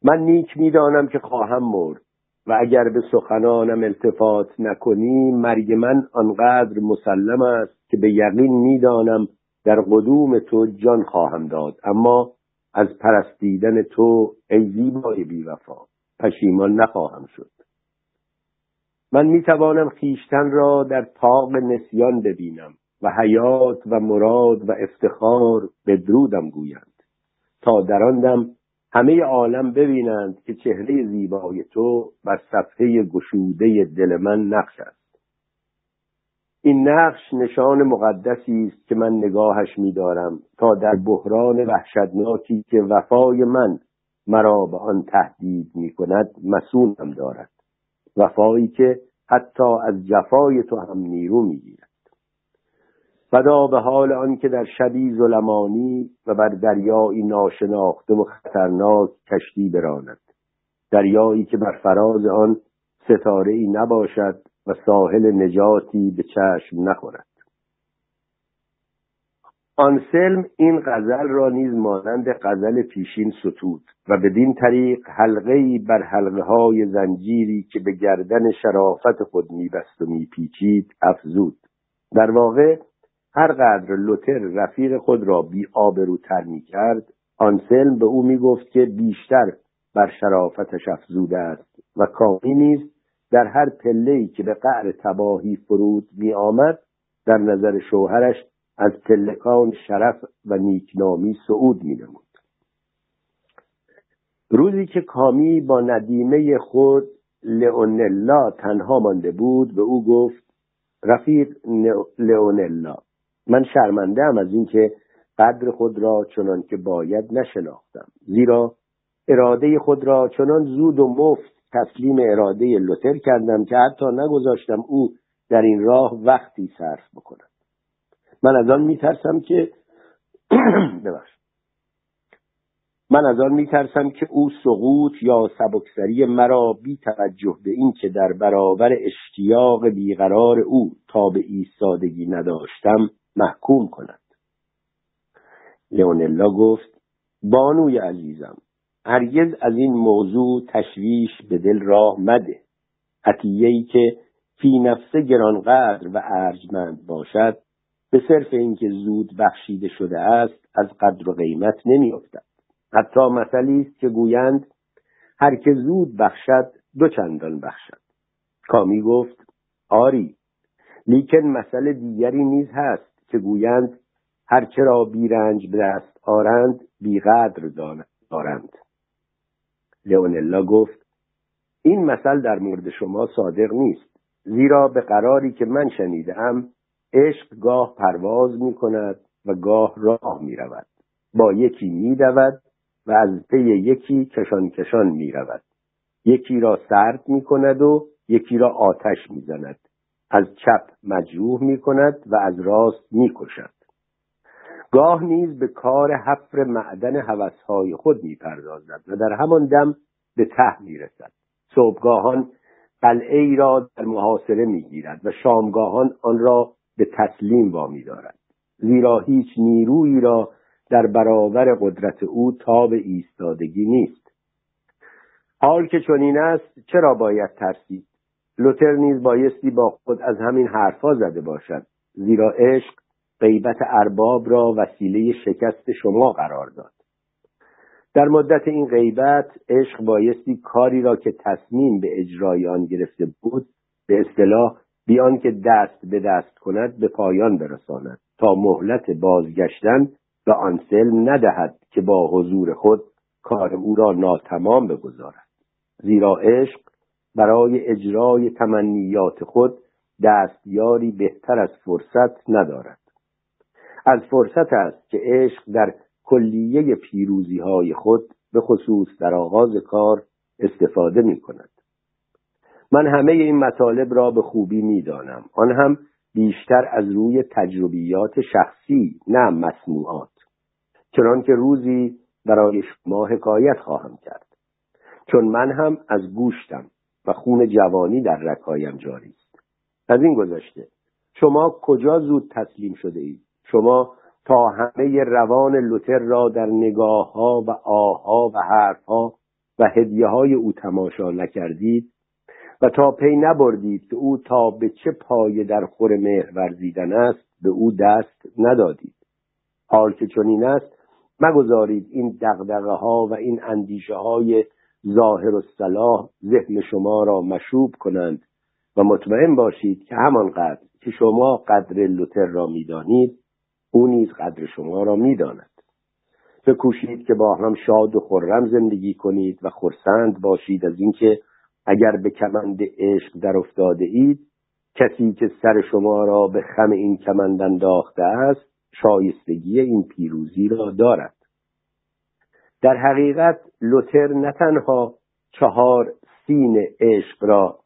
من 0.03 0.19
نیک 0.19 0.57
می‌دانم 0.57 1.09
که 1.09 1.19
خواهم 1.19 1.63
مرد 1.63 2.01
و 2.47 2.59
اگر 2.61 2.85
به 2.85 3.01
سخنانم 3.13 3.83
التفات 3.83 4.61
نکنی 4.61 5.31
مرگ 5.31 5.73
من 5.73 6.09
آنقدر 6.13 6.81
مسلم 6.81 7.43
است 7.43 7.89
که 7.89 7.97
به 7.97 8.11
یقین 8.11 8.53
می‌دانم 8.53 9.29
در 9.65 9.81
قدوم 9.81 10.39
تو 10.39 10.67
جان 10.67 11.03
خواهم 11.03 11.49
داد. 11.49 11.75
اما 11.85 12.33
از 12.75 12.89
پرستیدن 12.99 13.83
تو 13.83 14.35
ای 14.51 14.71
زیبای 14.71 15.25
بیوفا 15.25 15.77
پشیمان 16.21 16.75
نخواهم 16.81 17.27
شد. 17.37 17.51
من 19.13 19.27
می‌توانم 19.27 19.89
خیشتن 19.89 20.51
را 20.51 20.85
در 20.91 21.07
تاق 21.15 21.57
نسیان 21.57 22.23
ببینم 22.23 22.75
و 23.03 23.11
حیات 23.19 23.87
و 23.87 24.01
مراد 24.01 24.69
و 24.69 24.73
افتخار 24.73 25.69
به 25.85 25.97
درودم 25.97 26.51
گویند. 26.51 26.93
تا 27.63 27.81
در 27.81 28.03
آن 28.03 28.21
دم 28.21 28.51
همه 28.93 29.23
عالم 29.23 29.73
ببینند 29.73 30.43
که 30.47 30.55
چهره 30.55 31.07
زیبای 31.07 31.65
تو 31.65 32.11
بر 32.25 32.41
صفحه 32.51 33.03
گشوده 33.03 33.85
دل 33.97 34.17
من 34.17 34.41
نقش 34.41 34.81
است. 34.81 35.04
این 36.67 36.89
نقش 36.89 37.35
نشان 37.35 37.83
مقدسی 37.83 38.73
است 38.73 38.89
که 38.89 38.95
من 38.95 39.13
نگاهش 39.13 39.79
می‌دارم 39.79 40.39
تا 40.59 40.75
در 40.75 40.95
بحران 41.07 41.67
وحشتناکی 41.67 42.65
که 42.71 42.83
وفای 42.83 43.45
من 43.45 43.79
مرا 44.27 44.67
به 44.67 44.77
آن 44.77 45.03
تهدید 45.03 45.71
می‌کند 45.75 46.31
مسئولم 46.45 47.11
دارد. 47.11 47.51
وفایی 48.17 48.69
که 48.69 49.01
حتی 49.29 49.77
از 49.89 50.07
جفای 50.07 50.63
تو 50.63 50.77
هم 50.77 50.99
نیرو 50.99 51.43
می‌گیرد. 51.43 51.89
بدا 53.33 53.67
به 53.67 53.79
حال 53.79 54.13
آن 54.13 54.37
که 54.37 54.49
در 54.49 54.65
شبی 54.79 55.15
ظلمانی 55.15 56.11
و 56.27 56.35
بر 56.35 56.49
دریایی 56.49 57.23
ناشناخته 57.23 58.15
و 58.15 58.25
خطرناک 58.25 59.11
کشتی 59.31 59.69
براند. 59.69 60.21
دریایی 60.91 61.45
که 61.45 61.57
بر 61.57 61.79
فراز 61.83 62.27
آن 62.27 62.57
ستاره 63.05 63.53
ای 63.53 63.67
نباشد 63.67 64.54
و 64.67 64.75
ساحل 64.87 65.33
نجاتی 65.33 66.11
به 66.17 66.23
چشم 66.23 66.89
نخورد. 66.89 67.27
آنسلم 69.77 70.45
این 70.57 70.81
غزل 70.87 71.29
را 71.29 71.49
نیز 71.49 71.75
مانند 71.75 72.29
غزل 72.43 72.83
پیشین 72.83 73.33
ستود 73.43 73.83
و 74.09 74.17
بدین 74.19 74.55
طریق 74.55 74.99
حلقه 75.09 75.79
بر 75.89 76.03
حلقه 76.03 76.43
های 76.43 76.87
زنجیری 76.87 77.63
که 77.73 77.81
به 77.81 77.93
گردن 77.93 78.51
شرافت 78.63 79.23
خود 79.31 79.51
میبست 79.51 80.03
و 80.03 80.07
میپیچید 80.07 80.95
افزود. 81.03 81.57
در 82.13 82.31
واقع 82.31 82.77
هر 83.35 83.53
قدر 83.53 83.97
لوتر 83.97 84.39
رفیق 84.39 84.99
خود 84.99 85.23
را 85.25 85.43
بی 85.43 85.67
آبروتر 85.73 86.45
می 86.45 86.61
کرد 86.61 87.03
آنسلم 87.39 87.99
به 87.99 88.05
او 88.05 88.23
می 88.23 88.39
گفت 88.39 88.69
که 88.69 88.85
بیشتر 88.85 89.53
بر 89.95 90.11
شرافتش 90.21 90.89
افزوده 90.89 91.39
است 91.39 91.79
و 91.97 92.07
کامی 92.07 92.55
نیز 92.55 92.94
در 93.35 93.47
هر 93.47 93.69
پله‌ای 93.69 94.27
که 94.27 94.43
به 94.43 94.55
قعر 94.55 94.93
تباهی 94.93 95.57
فرود 95.57 96.09
می 96.17 96.35
آمد 96.35 96.79
در 97.27 97.39
نظر 97.39 97.79
شوهرش 97.91 98.37
از 98.79 98.93
پلکان 98.93 99.73
شرف 99.87 100.25
و 100.47 100.57
نیکنامی 100.57 101.37
صعود 101.47 101.85
می 101.85 101.95
نمود. 101.95 102.25
روزی 104.51 104.87
که 104.87 105.01
کامی 105.01 105.61
با 105.61 105.81
ندیمه 105.81 106.59
خود 106.59 107.05
لئونلا 107.43 108.51
تنها 108.51 108.99
مانده 108.99 109.31
بود 109.31 109.75
به 109.75 109.83
او 109.83 110.05
گفت 110.05 110.45
رفیق 111.05 111.57
لئونلا 112.19 112.97
من 113.47 113.65
شرمنده 113.75 114.23
ام 114.23 114.39
از 114.39 114.49
اینکه 114.53 114.93
قدر 115.39 115.71
خود 115.71 115.99
را 115.99 116.27
چنان 116.37 116.63
که 116.63 116.77
باید 116.77 117.33
نشناختم 117.33 118.07
زیرا 118.27 118.75
اراده 119.29 119.79
خود 119.79 120.05
را 120.05 120.29
چنان 120.29 120.65
زود 120.65 120.99
و 120.99 121.09
مفت 121.09 121.54
تسلیم 121.75 122.17
اراده 122.19 122.79
لوتر 122.79 123.19
کردم 123.19 123.65
که 123.65 123.77
حتی 123.77 124.05
نگذاشتم 124.05 124.81
او 124.89 125.09
در 125.51 125.63
این 125.63 125.81
راه 125.81 126.21
وقتی 126.23 126.73
صرف 126.79 127.09
بکند. 127.17 127.51
من 128.43 128.57
از 128.57 128.71
آن 128.71 128.83
میترسم 128.83 129.41
که 129.41 129.73
من 133.11 133.27
از 133.27 133.41
آن 133.41 133.53
میترسم 133.53 134.11
که 134.11 134.27
او 134.31 134.51
سقوط 134.65 135.13
یا 135.23 135.51
سبکسری 135.59 136.25
مرا 136.25 136.73
بی 136.83 136.97
توجه 136.97 137.57
به 137.65 137.71
این 137.71 137.93
که 137.93 138.09
در 138.09 138.33
برابر 138.41 138.91
اشتیاق 138.93 139.89
بیقرار 139.89 140.61
او 140.61 140.93
تا 141.09 141.29
به 141.29 141.41
ایستادگی 141.41 142.27
نداشتم 142.27 143.11
محکوم 143.37 143.89
کند. 143.89 144.21
لئونلا 145.91 146.51
گفت 146.51 147.01
بانوی 147.43 147.99
عزیزم 147.99 148.57
هرگز 149.07 149.55
از 149.63 149.77
این 149.77 149.93
موضوع 149.93 150.63
تشویش 150.69 151.31
به 151.51 151.59
دل 151.59 151.81
راه 151.81 152.21
مده. 152.21 152.61
عطیهای 153.25 153.83
که 153.83 154.17
فی 154.61 154.79
نفسه 154.79 155.21
گرانقدر 155.21 156.09
و 156.09 156.23
ارجمند 156.25 157.07
باشد 157.07 157.59
به 158.11 158.23
صرف 158.29 158.47
اینکه 158.53 158.89
زود 158.89 159.37
بخشیده 159.39 159.89
شده 159.89 160.21
است 160.21 160.69
از 160.75 160.87
قدر 161.01 161.29
و 161.29 161.33
قیمت 161.33 161.75
نمیافتد. 161.87 162.43
حتی 162.93 163.21
مثلی 163.21 163.81
است 163.81 163.99
که 163.99 164.09
گویند 164.09 164.67
هر 165.39 165.57
که 165.57 165.75
زود 165.75 166.17
بخشد 166.17 166.73
دو 166.99 167.09
چندان 167.09 167.61
بخشد. 167.61 168.01
کامی 168.69 169.03
گفت 169.03 169.45
آری 169.91 170.37
لیکن 171.07 171.39
مسئله 171.39 171.93
دیگری 171.93 172.45
نیز 172.45 172.69
هست 172.73 173.29
که 173.29 173.39
گویند 173.39 173.99
هرچه 174.49 174.83
را 174.83 175.05
بیرنج 175.05 175.71
به 175.71 175.79
دست 175.79 176.19
آرند 176.23 176.81
بیقدر 177.01 177.69
دارند. 178.31 178.84
لئونلا 180.07 180.63
گفت 180.63 181.07
این 181.85 182.05
مثل 182.05 182.41
در 182.41 182.59
مورد 182.59 182.91
شما 182.91 183.27
صادق 183.37 183.73
نیست 183.73 184.17
زیرا 184.45 184.89
به 184.89 185.01
قراری 185.01 185.53
که 185.53 185.65
من 185.65 185.89
شنیدم 185.89 186.69
عشق 187.13 187.59
گاه 187.61 187.95
پرواز 187.95 188.63
می 188.63 188.75
کند 188.75 189.21
و 189.47 189.55
گاه 189.55 189.95
راه 189.97 190.43
می 190.43 190.57
رود 190.57 190.87
با 191.35 191.53
یکی 191.53 191.91
می 191.91 192.15
و 193.07 193.13
از 193.13 193.47
پی 193.51 193.59
یکی 193.59 194.25
کشان 194.25 194.71
کشان 194.71 195.07
می 195.07 195.33
رود 195.33 195.63
یکی 196.25 196.61
را 196.61 196.79
سرد 196.89 197.29
می 197.29 197.45
کند 197.45 197.83
و 197.83 198.07
یکی 198.29 198.59
را 198.59 198.71
آتش 198.71 199.31
می 199.31 199.41
زند 199.41 199.79
از 200.31 200.45
چپ 200.57 200.91
مجروح 201.03 201.65
می 201.65 201.81
کند 201.81 202.23
و 202.27 202.37
از 202.37 202.61
راست 202.61 203.13
می 203.13 203.33
کشد 203.35 203.84
گاه 204.95 205.25
نیز 205.25 205.59
به 205.59 205.69
کار 205.69 206.17
حفر 206.17 206.65
معدن 206.65 207.21
حوثهای 207.21 207.97
خود 207.97 208.25
می 208.25 208.35
پردازد 208.35 209.01
و 209.09 209.17
در 209.17 209.37
همان 209.41 209.67
دم 209.67 209.95
به 210.37 210.45
ته 210.45 210.83
می 210.83 210.99
رسد 210.99 211.33
صبحگاهان 211.75 212.51
قلعه 213.03 213.39
ای 213.39 213.57
را 213.57 213.91
در 213.97 214.05
محاصره 214.05 214.65
می 214.65 214.83
گیرد 214.83 215.21
و 215.25 215.31
شامگاهان 215.43 216.11
آن 216.23 216.39
را 216.39 216.73
به 216.97 217.09
تسلیم 217.13 217.73
وامی 217.73 218.05
دارد 218.05 218.39
زیرا 218.79 219.21
هیچ 219.21 219.47
نیرویی 219.59 220.21
را 220.21 220.51
در 220.91 221.07
برابر 221.07 221.75
قدرت 221.81 222.23
او 222.23 222.53
تاب 222.53 222.93
ایستادگی 222.93 223.85
نیست. 223.85 224.31
حال 225.61 225.87
که 225.87 226.01
چنین 226.01 226.39
است 226.39 226.81
چرا 226.87 227.15
باید 227.15 227.51
ترسید؟ 227.51 228.07
لوتر 228.59 228.93
نیز 228.93 229.23
بایستی 229.23 229.71
با 229.71 229.91
خود 229.91 230.23
از 230.23 230.37
همین 230.41 230.67
حرفها 230.67 231.15
زده 231.15 231.41
باشد 231.41 231.87
زیرا 232.15 232.51
عشق 232.51 233.04
غیبت 233.45 233.77
ارباب 233.81 234.51
را 234.51 234.75
وسیله 234.77 235.33
شکست 235.45 235.93
شما 236.03 236.33
قرار 236.33 236.71
داد. 236.77 236.93
در 238.15 238.25
مدت 238.25 238.69
این 238.69 238.87
غیبت 238.87 239.51
عشق 239.69 240.05
بایستی 240.05 240.57
کاری 240.57 241.03
را 241.03 241.17
که 241.17 241.35
تصمیم 241.41 242.01
به 242.01 242.21
اجرای 242.21 242.67
آن 242.67 242.87
گرفته 242.87 243.27
بود 243.43 243.67
به 244.09 244.21
اصطلاح 244.21 244.77
بیان 245.07 245.39
که 245.39 245.51
دست 245.51 246.11
به 246.11 246.21
دست 246.21 246.59
کند 246.59 247.01
به 247.01 247.09
پایان 247.09 247.59
برساند 247.59 248.19
تا 248.39 248.55
مهلت 248.55 249.11
بازگشتن 249.11 250.09
به 250.47 250.53
آنسلم 250.53 251.31
ندهد 251.31 251.75
که 251.91 252.01
با 252.01 252.29
حضور 252.33 252.75
خود 252.75 253.01
کار 253.43 253.75
او 253.75 253.95
را 253.95 254.13
ناتمام 254.13 254.87
بگذارد. 254.87 255.49
زیرا 256.03 256.37
عشق 256.37 256.81
برای 257.37 257.81
اجرای 257.87 258.51
تمنیات 258.51 259.45
خود 259.45 259.75
دستیاری 260.23 261.13
بهتر 261.13 261.59
از 261.59 261.71
فرصت 261.85 262.51
ندارد. 262.51 263.04
از 264.07 264.21
فرصت 264.31 264.73
است 264.73 265.11
که 265.11 265.21
عشق 265.25 265.63
در 265.75 265.95
کلیه 266.25 266.95
پیروزی 266.95 267.59
های 267.59 267.95
خود 267.95 268.23
به 268.53 268.61
خصوص 268.61 269.09
در 269.21 269.35
آغاز 269.35 269.71
کار 269.87 270.23
استفاده 270.59 271.23
می 271.23 271.41
کند 271.41 271.69
من 272.93 273.07
همه 273.07 273.33
این 273.33 273.59
مطالب 273.59 274.15
را 274.15 274.31
به 274.31 274.43
خوبی 274.43 274.83
می‌دانم. 274.83 275.45
آن 275.53 275.73
هم 275.73 275.99
بیشتر 276.35 276.89
از 276.93 277.11
روی 277.11 277.43
تجربیات 277.43 278.41
شخصی 278.41 279.21
نه 279.27 279.51
مسموعات 279.51 280.31
چنانکه 281.17 281.53
روزی 281.53 282.19
برای 282.47 282.83
شما 282.83 283.27
حکایت 283.27 283.79
خواهم 283.79 284.19
کرد. 284.23 284.47
چون 285.33 285.45
من 285.45 285.73
هم 285.73 285.99
از 286.09 286.35
گوشتم 286.35 286.85
و 287.27 287.33
خون 287.33 287.69
جوانی 287.69 288.23
در 288.23 288.37
رکایم 288.37 288.97
جاری 288.97 289.29
است. 289.29 289.65
از 290.09 290.23
این 290.23 290.35
گذشته 290.35 290.89
شما 291.35 291.79
کجا 291.83 292.21
زود 292.21 292.51
تسلیم 292.51 292.95
شده 292.95 293.21
اید؟ 293.21 293.41
شما 293.71 294.15
تا 294.47 294.69
همه 294.69 295.25
روان 295.25 295.77
لوتر 295.77 296.19
را 296.19 296.49
در 296.49 296.67
نگاه 296.67 297.33
ها 297.33 297.65
و 297.67 297.71
آها 297.85 298.51
و 298.55 298.59
حرف 298.59 299.05
ها 299.05 299.35
و 299.79 299.89
هدیه 299.97 300.27
های 300.27 300.55
او 300.55 300.73
تماشا 300.73 301.31
نکردید 301.31 302.05
و 302.83 302.89
تا 302.89 303.11
پی 303.11 303.37
نبردید 303.37 304.09
که 304.11 304.17
او 304.17 304.39
تا 304.39 304.71
به 304.71 304.89
چه 304.89 305.11
پایه 305.11 305.65
در 305.65 305.87
خور 305.87 306.17
مهر 306.17 306.51
ورزیدن 306.55 307.13
است 307.13 307.63
به 307.63 307.71
او 307.71 307.93
دست 307.93 308.43
ندادید. 308.59 309.15
حال 309.89 310.13
که 310.13 310.27
چنین 310.27 310.65
است 310.65 310.99
مگذارید 311.41 312.07
این 312.11 312.39
دقدقه 312.41 312.93
ها 312.93 313.27
و 313.31 313.35
این 313.35 313.61
اندیشه 313.63 314.15
های 314.15 314.65
ظاهر 315.15 315.55
و 315.55 315.63
صلاح 315.79 316.29
ذهن 316.45 316.81
شما 316.91 317.25
را 317.25 317.41
مشوب 317.41 317.91
کنند 317.99 318.43
و 318.97 319.05
مطمئن 319.05 319.55
باشید 319.55 320.05
که 320.05 320.15
همانقدر 320.15 320.81
که 321.01 321.11
شما 321.11 321.57
قدر 321.69 322.07
لوتر 322.07 322.47
را 322.47 322.67
می‌دانید 322.67 323.39
او 323.95 324.07
نیز 324.07 324.33
قدر 324.33 324.67
شما 324.67 325.03
را 325.03 325.17
می‌داند. 325.17 325.71
بکوشید 326.67 327.27
که 327.27 327.35
با 327.35 327.55
هم 327.55 327.75
شاد 327.87 328.17
و 328.17 328.21
خرم 328.21 328.69
زندگی 328.69 329.15
کنید 329.15 329.59
و 329.63 329.71
خرسند 329.71 330.41
باشید 330.41 330.87
از 330.87 331.01
اینکه 331.01 331.41
اگر 331.87 332.17
به 332.23 332.31
کمند 332.31 332.79
عشق 332.99 333.39
در 333.43 333.57
افتاده 333.57 334.05
اید 334.05 334.41
کسی 334.95 335.33
که 335.33 335.51
سر 335.63 335.81
شما 335.91 336.25
را 336.25 336.47
به 336.47 336.63
خم 336.77 336.91
این 336.91 337.17
کمند 337.17 337.63
انداخته 337.63 338.23
است 338.23 338.67
شایستگی 339.03 339.81
این 339.81 340.03
پیروزی 340.03 340.69
را 340.69 340.91
دارد. 340.91 341.35
در 342.83 342.97
حقیقت 342.97 343.61
لوتر 343.81 344.27
نه 344.27 344.53
تنها 344.53 345.15
چهار 345.53 346.13
سین 346.47 346.89
عشق 347.01 347.45
را 347.45 347.79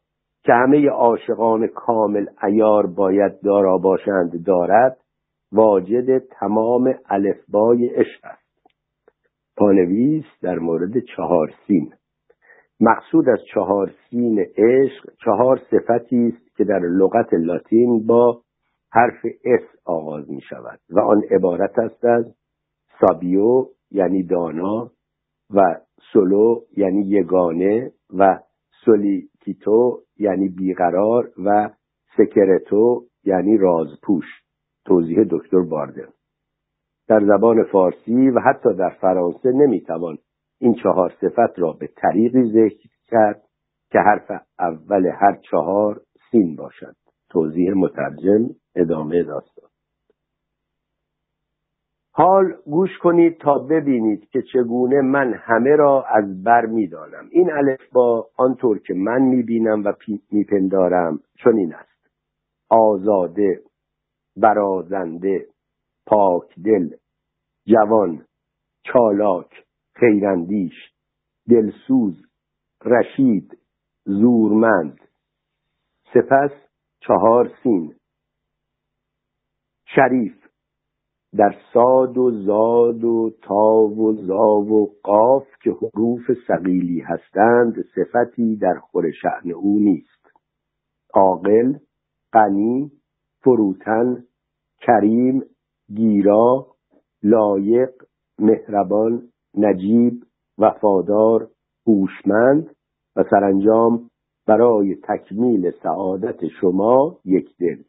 که 0.43 0.53
همه 0.53 0.89
عاشقان 0.89 1.67
کامل 1.67 2.25
ایار 2.43 2.87
باید 2.87 3.41
دارا 3.41 3.77
باشند 3.77 4.45
دارد 4.45 4.97
واجد 5.51 6.17
تمام 6.17 6.93
الفبای 7.05 7.87
عشق 7.87 8.19
است. 8.23 8.49
پانویس 9.57 10.25
در 10.41 10.59
مورد 10.59 10.99
چهار 11.15 11.53
سین. 11.67 11.93
مقصود 12.81 13.29
از 13.29 13.39
چهار 13.53 13.91
سین 14.09 14.39
عشق 14.39 15.09
چهار 15.25 15.61
صفتی 15.71 16.27
است 16.27 16.55
که 16.55 16.63
در 16.63 16.79
لغت 16.79 17.33
لاتین 17.33 18.05
با 18.05 18.41
حرف 18.91 19.25
S 19.43 19.61
آغاز 19.85 20.29
می 20.31 20.41
شود 20.41 20.79
و 20.89 20.99
آن 20.99 21.23
عبارت 21.31 21.79
است 21.79 22.05
از 22.05 22.25
sabio 23.01 23.65
یعنی 23.91 24.23
دانا 24.23 24.91
و 25.53 25.75
سولو 26.13 26.61
یعنی 26.77 27.01
یگانه 27.01 27.91
و 28.17 28.39
solícito 28.85 29.99
یعنی 30.17 30.49
بیقرار 30.49 31.31
و 31.45 31.69
secreto 32.17 33.03
یعنی 33.23 33.57
رازپوش. 33.57 34.25
توضیح 34.89 35.23
دکتر 35.31 35.59
باردن 35.59 36.07
در 37.07 37.25
زبان 37.25 37.63
فارسی 37.63 38.29
و 38.29 38.39
حتی 38.39 38.73
در 38.73 38.89
فرانسه 38.89 39.51
نمی‌توان 39.51 40.17
این 40.59 40.73
چهار 40.83 41.13
صفت 41.21 41.59
را 41.59 41.73
به 41.73 41.87
طریقی 41.87 42.43
ذکر 42.43 42.89
کرد 43.07 43.43
که 43.91 43.99
حرف 43.99 44.41
اول 44.59 45.05
هر 45.05 45.39
چهار 45.51 46.01
سین 46.31 46.55
باشد. 46.55 46.95
توضیح 47.29 47.73
مترجم 47.73 48.49
ادامه 48.75 49.23
داستان. 49.23 49.69
حال 52.11 52.53
گوش 52.65 52.97
کنید 52.97 53.37
تا 53.37 53.57
ببینید 53.57 54.29
که 54.29 54.41
چگونه 54.53 55.01
من 55.01 55.33
همه 55.33 55.75
را 55.75 56.05
از 56.09 56.43
بر 56.43 56.65
می‌دانم. 56.65 57.29
این 57.31 57.51
الف 57.51 57.81
با 57.93 58.27
آنطور 58.37 58.79
که 58.79 58.93
من 58.93 59.21
می‌بینم 59.21 59.83
و 59.83 59.93
میپندارم 60.31 61.19
چنین 61.43 61.73
است. 61.73 61.89
آزاده 62.69 63.68
برازنده 64.37 65.47
پاک 66.05 66.59
دل 66.65 66.89
جوان 67.65 68.25
چالاک 68.83 69.65
خیراندیش 69.95 70.73
دلسوز 71.49 72.25
رشید 72.85 73.57
زورمند. 74.05 74.99
سپس 76.13 76.51
چهار 76.99 77.51
سین. 77.63 77.95
شریف 79.95 80.47
در 81.37 81.55
ساد 81.73 82.17
و 82.17 82.31
زاد 82.31 83.03
و 83.03 83.31
تا 83.41 83.77
و 83.81 84.13
زا 84.13 84.61
و 84.61 84.95
قاف 85.03 85.47
که 85.63 85.71
حروف 85.71 86.21
سقیلی 86.47 86.99
هستند 86.99 87.85
صفتی 87.95 88.55
در 88.55 88.79
خور 88.79 89.11
شعن 89.11 89.51
او 89.51 89.79
نیست. 89.79 90.31
عاقل 91.13 91.73
غنی 92.33 92.91
فروتن 93.43 94.23
کریم 94.81 95.43
گیرا 95.95 96.67
لایق 97.23 97.91
مهربان 98.39 99.21
نجیب 99.57 100.23
وفادار 100.57 101.47
هوشمند 101.87 102.75
و 103.15 103.23
سرانجام 103.29 104.09
برای 104.47 104.95
تکمیل 104.95 105.71
سعادت 105.83 106.47
شما 106.61 107.17
یک 107.25 107.57
دل. 107.59 107.83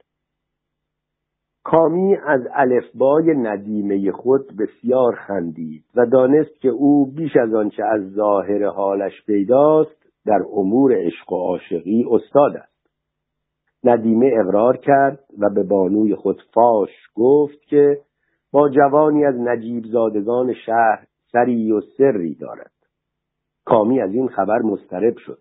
کامی 1.65 2.17
از 2.17 2.41
الفبای 2.53 3.35
ندیمه 3.35 4.13
خود 4.13 4.57
بسیار 4.57 5.15
خندید 5.15 5.85
و 5.95 6.07
دانست 6.07 6.61
که 6.61 6.69
او 6.69 7.07
بیش 7.07 7.37
از 7.37 7.55
آنچه 7.55 7.85
از 7.85 8.11
ظاهر 8.11 8.65
حالش 8.65 9.13
پیداست 9.27 10.07
در 10.27 10.43
امور 10.53 11.07
عشق 11.07 11.33
و 11.33 11.37
عاشقی 11.37 12.07
استاد 12.11 12.57
است. 12.57 12.70
ندیمه 13.85 14.31
اقرار 14.41 14.76
کرد 14.76 15.24
و 15.39 15.51
به 15.51 15.62
بانوی 15.62 16.14
خود 16.14 16.43
فاش 16.55 16.91
گفت 17.14 17.62
که 17.66 18.01
با 18.53 18.68
جوانی 18.68 19.24
از 19.24 19.35
نجیب 19.35 19.85
زادگان 19.85 20.55
شهر 20.66 21.07
سری 21.33 21.72
و 21.72 21.81
سری 21.81 22.35
دارد. 22.35 22.72
کامی 23.64 24.01
از 24.01 24.14
این 24.14 24.28
خبر 24.28 24.59
مسترب 24.59 25.16
شد 25.16 25.39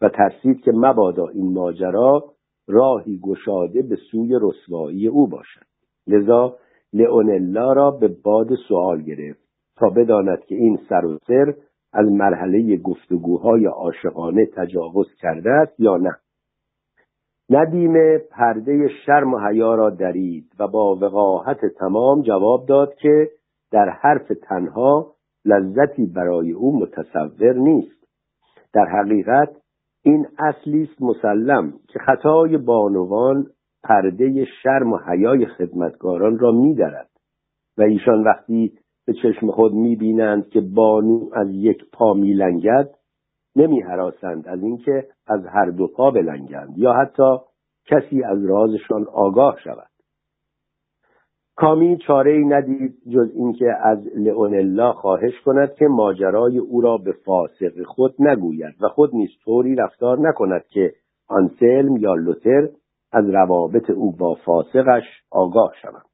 و 0.00 0.08
ترسید 0.08 0.60
که 0.60 0.72
مبادا 0.74 1.26
این 1.28 1.52
ماجرا 1.52 2.24
راهی 2.68 3.20
گشاده 3.22 3.82
به 3.82 3.96
سوی 4.10 4.38
رسوایی 4.42 5.08
او 5.08 5.26
باشد. 5.26 5.66
لذا 6.06 6.56
لئونلا 6.92 7.72
را 7.72 7.90
به 7.90 8.08
باد 8.24 8.48
سوال 8.68 9.02
گرفت 9.02 9.42
تا 9.76 9.90
بداند 9.90 10.44
که 10.44 10.54
این 10.54 10.78
سر 10.88 11.04
و 11.04 11.18
سر 11.26 11.54
از 11.92 12.06
مرحله 12.12 12.76
گفتگوهای 12.76 13.66
عاشقانه 13.66 14.46
تجاوز 14.46 15.06
کرده 15.20 15.50
است 15.50 15.80
یا 15.80 15.96
نه. 15.96 16.16
ندیم 17.50 18.18
پرده 18.30 18.88
شرم 19.06 19.34
و 19.34 19.38
حیا 19.38 19.74
را 19.74 19.90
درید 19.90 20.52
و 20.58 20.68
با 20.68 20.96
وقاحت 20.96 21.66
تمام 21.66 22.22
جواب 22.22 22.66
داد 22.66 22.94
که 22.94 23.30
در 23.72 23.88
حرف 23.88 24.32
تنها 24.48 25.14
لذتی 25.44 26.06
برای 26.06 26.52
او 26.52 26.80
متصور 26.80 27.52
نیست. 27.52 28.04
در 28.74 28.84
حقیقت 28.84 29.48
این 30.04 30.26
اصلی 30.38 30.82
است 30.82 31.02
مسلم 31.02 31.72
که 31.88 31.98
خطای 31.98 32.56
بانوان 32.56 33.46
پرده 33.84 34.44
شرم 34.62 34.92
و 34.92 34.98
حیای 34.98 35.46
خدمتگاران 35.46 36.38
را 36.38 36.52
میدرد 36.52 37.10
و 37.78 37.82
ایشان 37.82 38.24
وقتی 38.24 38.72
به 39.06 39.12
چشم 39.12 39.50
خود 39.50 39.72
می‌بینند 39.74 40.48
که 40.48 40.60
بانو 40.60 41.28
از 41.32 41.48
یک 41.50 41.90
پا 41.92 42.14
میلنگد 42.14 42.90
نمیهراسند 43.56 44.48
از 44.48 44.62
اینکه 44.62 45.08
از 45.32 45.46
هر 45.46 45.70
دو 45.70 45.86
پا 45.86 46.10
بلنگند 46.10 46.78
یا 46.78 46.92
حتی 46.92 47.36
کسی 47.86 48.24
از 48.24 48.44
رازشان 48.44 49.06
آگاه 49.12 49.56
شود. 49.64 49.88
کامی 51.56 51.98
چاره 52.06 52.32
ای 52.32 52.44
ندید 52.44 52.94
جز 53.12 53.30
اینکه 53.34 53.66
از 53.82 53.98
لئونلا 54.16 54.92
خواهش 54.92 55.40
کند 55.44 55.74
که 55.74 55.84
ماجرای 55.84 56.58
او 56.58 56.80
را 56.80 56.96
به 56.96 57.12
فاسق 57.12 57.82
خود 57.86 58.14
نگوید 58.18 58.74
و 58.82 58.88
خود 58.88 59.14
نیز 59.14 59.30
طوری 59.44 59.74
رفتار 59.74 60.18
نکند 60.18 60.64
که 60.66 60.92
آنسلم 61.28 61.96
یا 61.96 62.14
لوتر 62.14 62.68
از 63.12 63.30
روابط 63.30 63.90
او 63.90 64.12
با 64.12 64.34
فاسقش 64.34 65.04
آگاه 65.30 65.72
شوند. 65.82 66.12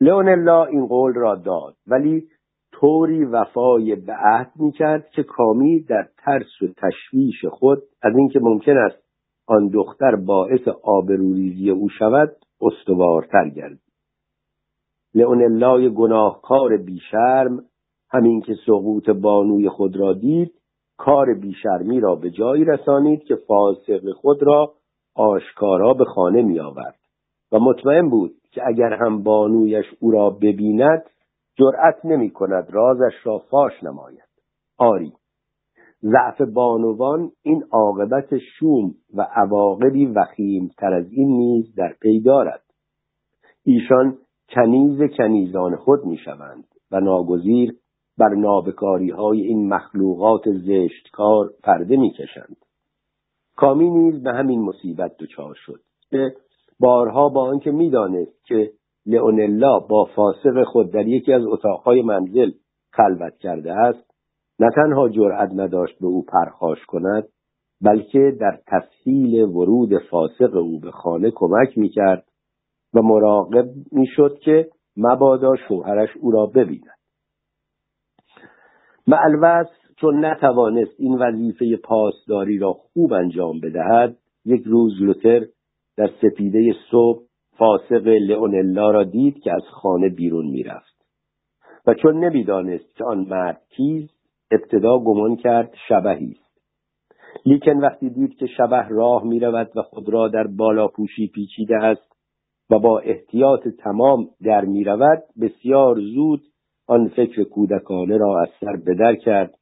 لئونلا 0.00 0.64
این 0.64 0.86
قول 0.86 1.14
را 1.14 1.34
داد 1.34 1.74
ولی 1.86 2.28
طوری 2.72 3.24
وفای 3.24 3.94
به 3.94 4.12
عهد 4.12 4.50
می‌کرد 4.56 5.10
که 5.10 5.22
کامی 5.22 5.80
در 5.80 6.08
ترس 6.24 6.62
و 6.62 6.66
تشویش 6.66 7.44
خود 7.44 7.82
از 8.02 8.16
اینکه 8.16 8.40
ممکن 8.42 8.76
است 8.76 9.02
آن 9.46 9.68
دختر 9.68 10.16
باعث 10.16 10.68
آبروریزی 10.82 11.70
او 11.70 11.88
شود 11.88 12.36
استوارتر 12.60 13.48
گردید. 13.48 13.92
لئونلای 15.14 15.94
گناهکار 15.94 16.76
بیشرم 16.76 17.64
همین 18.10 18.40
که 18.40 18.54
سقوط 18.66 19.10
بانوی 19.10 19.68
خود 19.68 19.96
را 19.96 20.12
دید 20.12 20.52
کار 20.98 21.34
بیشرمی 21.34 22.00
را 22.00 22.14
به 22.14 22.30
جایی 22.30 22.64
رسانید 22.64 23.24
که 23.24 23.34
فاسق 23.34 24.12
خود 24.12 24.42
را 24.42 24.72
آشکارا 25.16 25.94
به 25.94 26.04
خانه 26.04 26.42
می 26.42 26.60
آورد 26.60 26.98
و 27.52 27.58
مطمئن 27.58 28.08
بود 28.08 28.32
که 28.50 28.62
اگر 28.66 28.92
هم 28.92 29.22
بانویش 29.22 29.86
او 30.00 30.10
را 30.10 30.30
ببیند 30.30 31.02
جرأت 31.58 32.04
نمی 32.04 32.30
کند 32.30 32.70
رازش 32.70 33.14
را 33.24 33.38
فاش 33.38 33.82
نماید. 33.82 34.28
آری. 34.78 35.12
ضعف 36.02 36.40
بانوان 36.40 37.30
این 37.42 37.64
عاقبت 37.70 38.38
شوم 38.38 38.94
و 39.14 39.22
عواقبی 39.22 40.06
وخیمتر 40.06 40.92
از 40.92 41.12
این 41.12 41.28
نیز 41.36 41.74
در 41.74 41.92
پی 42.00 42.20
دارد. 42.20 42.62
ایشان 43.64 44.18
کنیز 44.48 45.10
کنیزان 45.18 45.76
خود 45.76 46.04
می‌شوند 46.04 46.64
و 46.90 47.00
ناگزیر 47.00 47.76
بر 48.18 48.28
نابکاری 48.28 49.10
های 49.10 49.40
این 49.40 49.68
مخلوقات 49.68 50.42
زشتکار 50.50 51.50
پرده 51.62 51.96
می‌کشند 51.96 52.56
کامی 53.56 53.90
نیز 53.90 54.22
به 54.22 54.32
همین 54.32 54.60
مصیبت 54.62 55.16
دچار 55.18 55.54
شد 55.54 55.80
که 56.10 56.36
بارها 56.80 57.28
با 57.28 57.48
آنکه 57.48 57.70
می‌دانست 57.70 58.44
که 58.44 58.72
لئونلا 59.06 59.78
با 59.78 60.08
فاسق 60.16 60.64
خود 60.64 60.92
در 60.92 61.06
یکی 61.08 61.32
از 61.32 61.42
اتاقهای 61.46 62.02
منزل 62.02 62.50
خلوت 62.92 63.38
کرده 63.38 63.72
است 63.72 64.10
نه 64.60 64.70
تنها 64.74 65.08
جرأت 65.08 65.50
نداشت 65.54 65.98
به 66.00 66.06
او 66.06 66.24
پرخاش 66.24 66.78
کند 66.86 67.28
بلکه 67.82 68.36
در 68.40 68.58
تسهیل 68.66 69.42
ورود 69.42 69.98
فاسق 70.10 70.56
او 70.56 70.80
به 70.80 70.90
خانه 70.90 71.32
کمک 71.34 71.78
می‌کرد 71.78 72.24
و 72.94 73.02
مراقب 73.02 73.64
می‌شد 73.92 74.38
که 74.38 74.68
مبادا 74.96 75.56
شوهرش 75.68 76.08
او 76.20 76.30
را 76.30 76.46
ببیند. 76.46 76.98
معلوس 79.06 79.66
چون 80.00 80.24
نتوانست 80.24 80.92
این 80.98 81.18
وظیفه 81.18 81.76
پاسداری 81.76 82.58
را 82.58 82.72
خوب 82.72 83.12
انجام 83.12 83.60
بدهد 83.60 84.16
یک 84.44 84.62
روز 84.66 85.02
لوتر 85.02 85.46
در 85.96 86.10
سپیده 86.22 86.72
صبح 86.90 87.22
فاسق 87.58 88.06
لئونلا 88.06 88.90
را 88.90 89.04
دید 89.04 89.40
که 89.40 89.52
از 89.52 89.62
خانه 89.62 90.08
بیرون 90.08 90.46
می‌رفت. 90.46 90.92
و 91.86 91.94
چون 91.94 92.24
نمی‌دانست 92.24 92.96
که 92.96 93.04
آن 93.04 93.18
مرد 93.18 93.62
کیست 93.70 94.22
ابتدا 94.50 94.98
گمان 94.98 95.36
کرد 95.36 95.74
شبهی 95.88 96.36
است. 96.40 96.52
لیکن 97.46 97.78
وقتی 97.78 98.10
دید 98.10 98.36
که 98.36 98.46
شبه 98.46 98.88
راه 98.88 99.24
می‌رود 99.24 99.70
و 99.76 99.82
خود 99.82 100.08
را 100.08 100.28
در 100.28 100.46
بالا 100.46 100.88
پوشی 100.88 101.26
پیچیده 101.26 101.76
است 101.76 102.12
و 102.70 102.78
با 102.78 102.98
احتیاط 102.98 103.68
تمام 103.68 104.28
در 104.42 104.64
می‌رود 104.64 105.22
بسیار 105.40 106.00
زود 106.00 106.42
آن 106.86 107.08
فکر 107.08 107.44
کودکانه 107.44 108.16
را 108.16 108.42
از 108.42 108.48
سر 108.60 108.76
بدر 108.86 109.14
کرد 109.14 109.54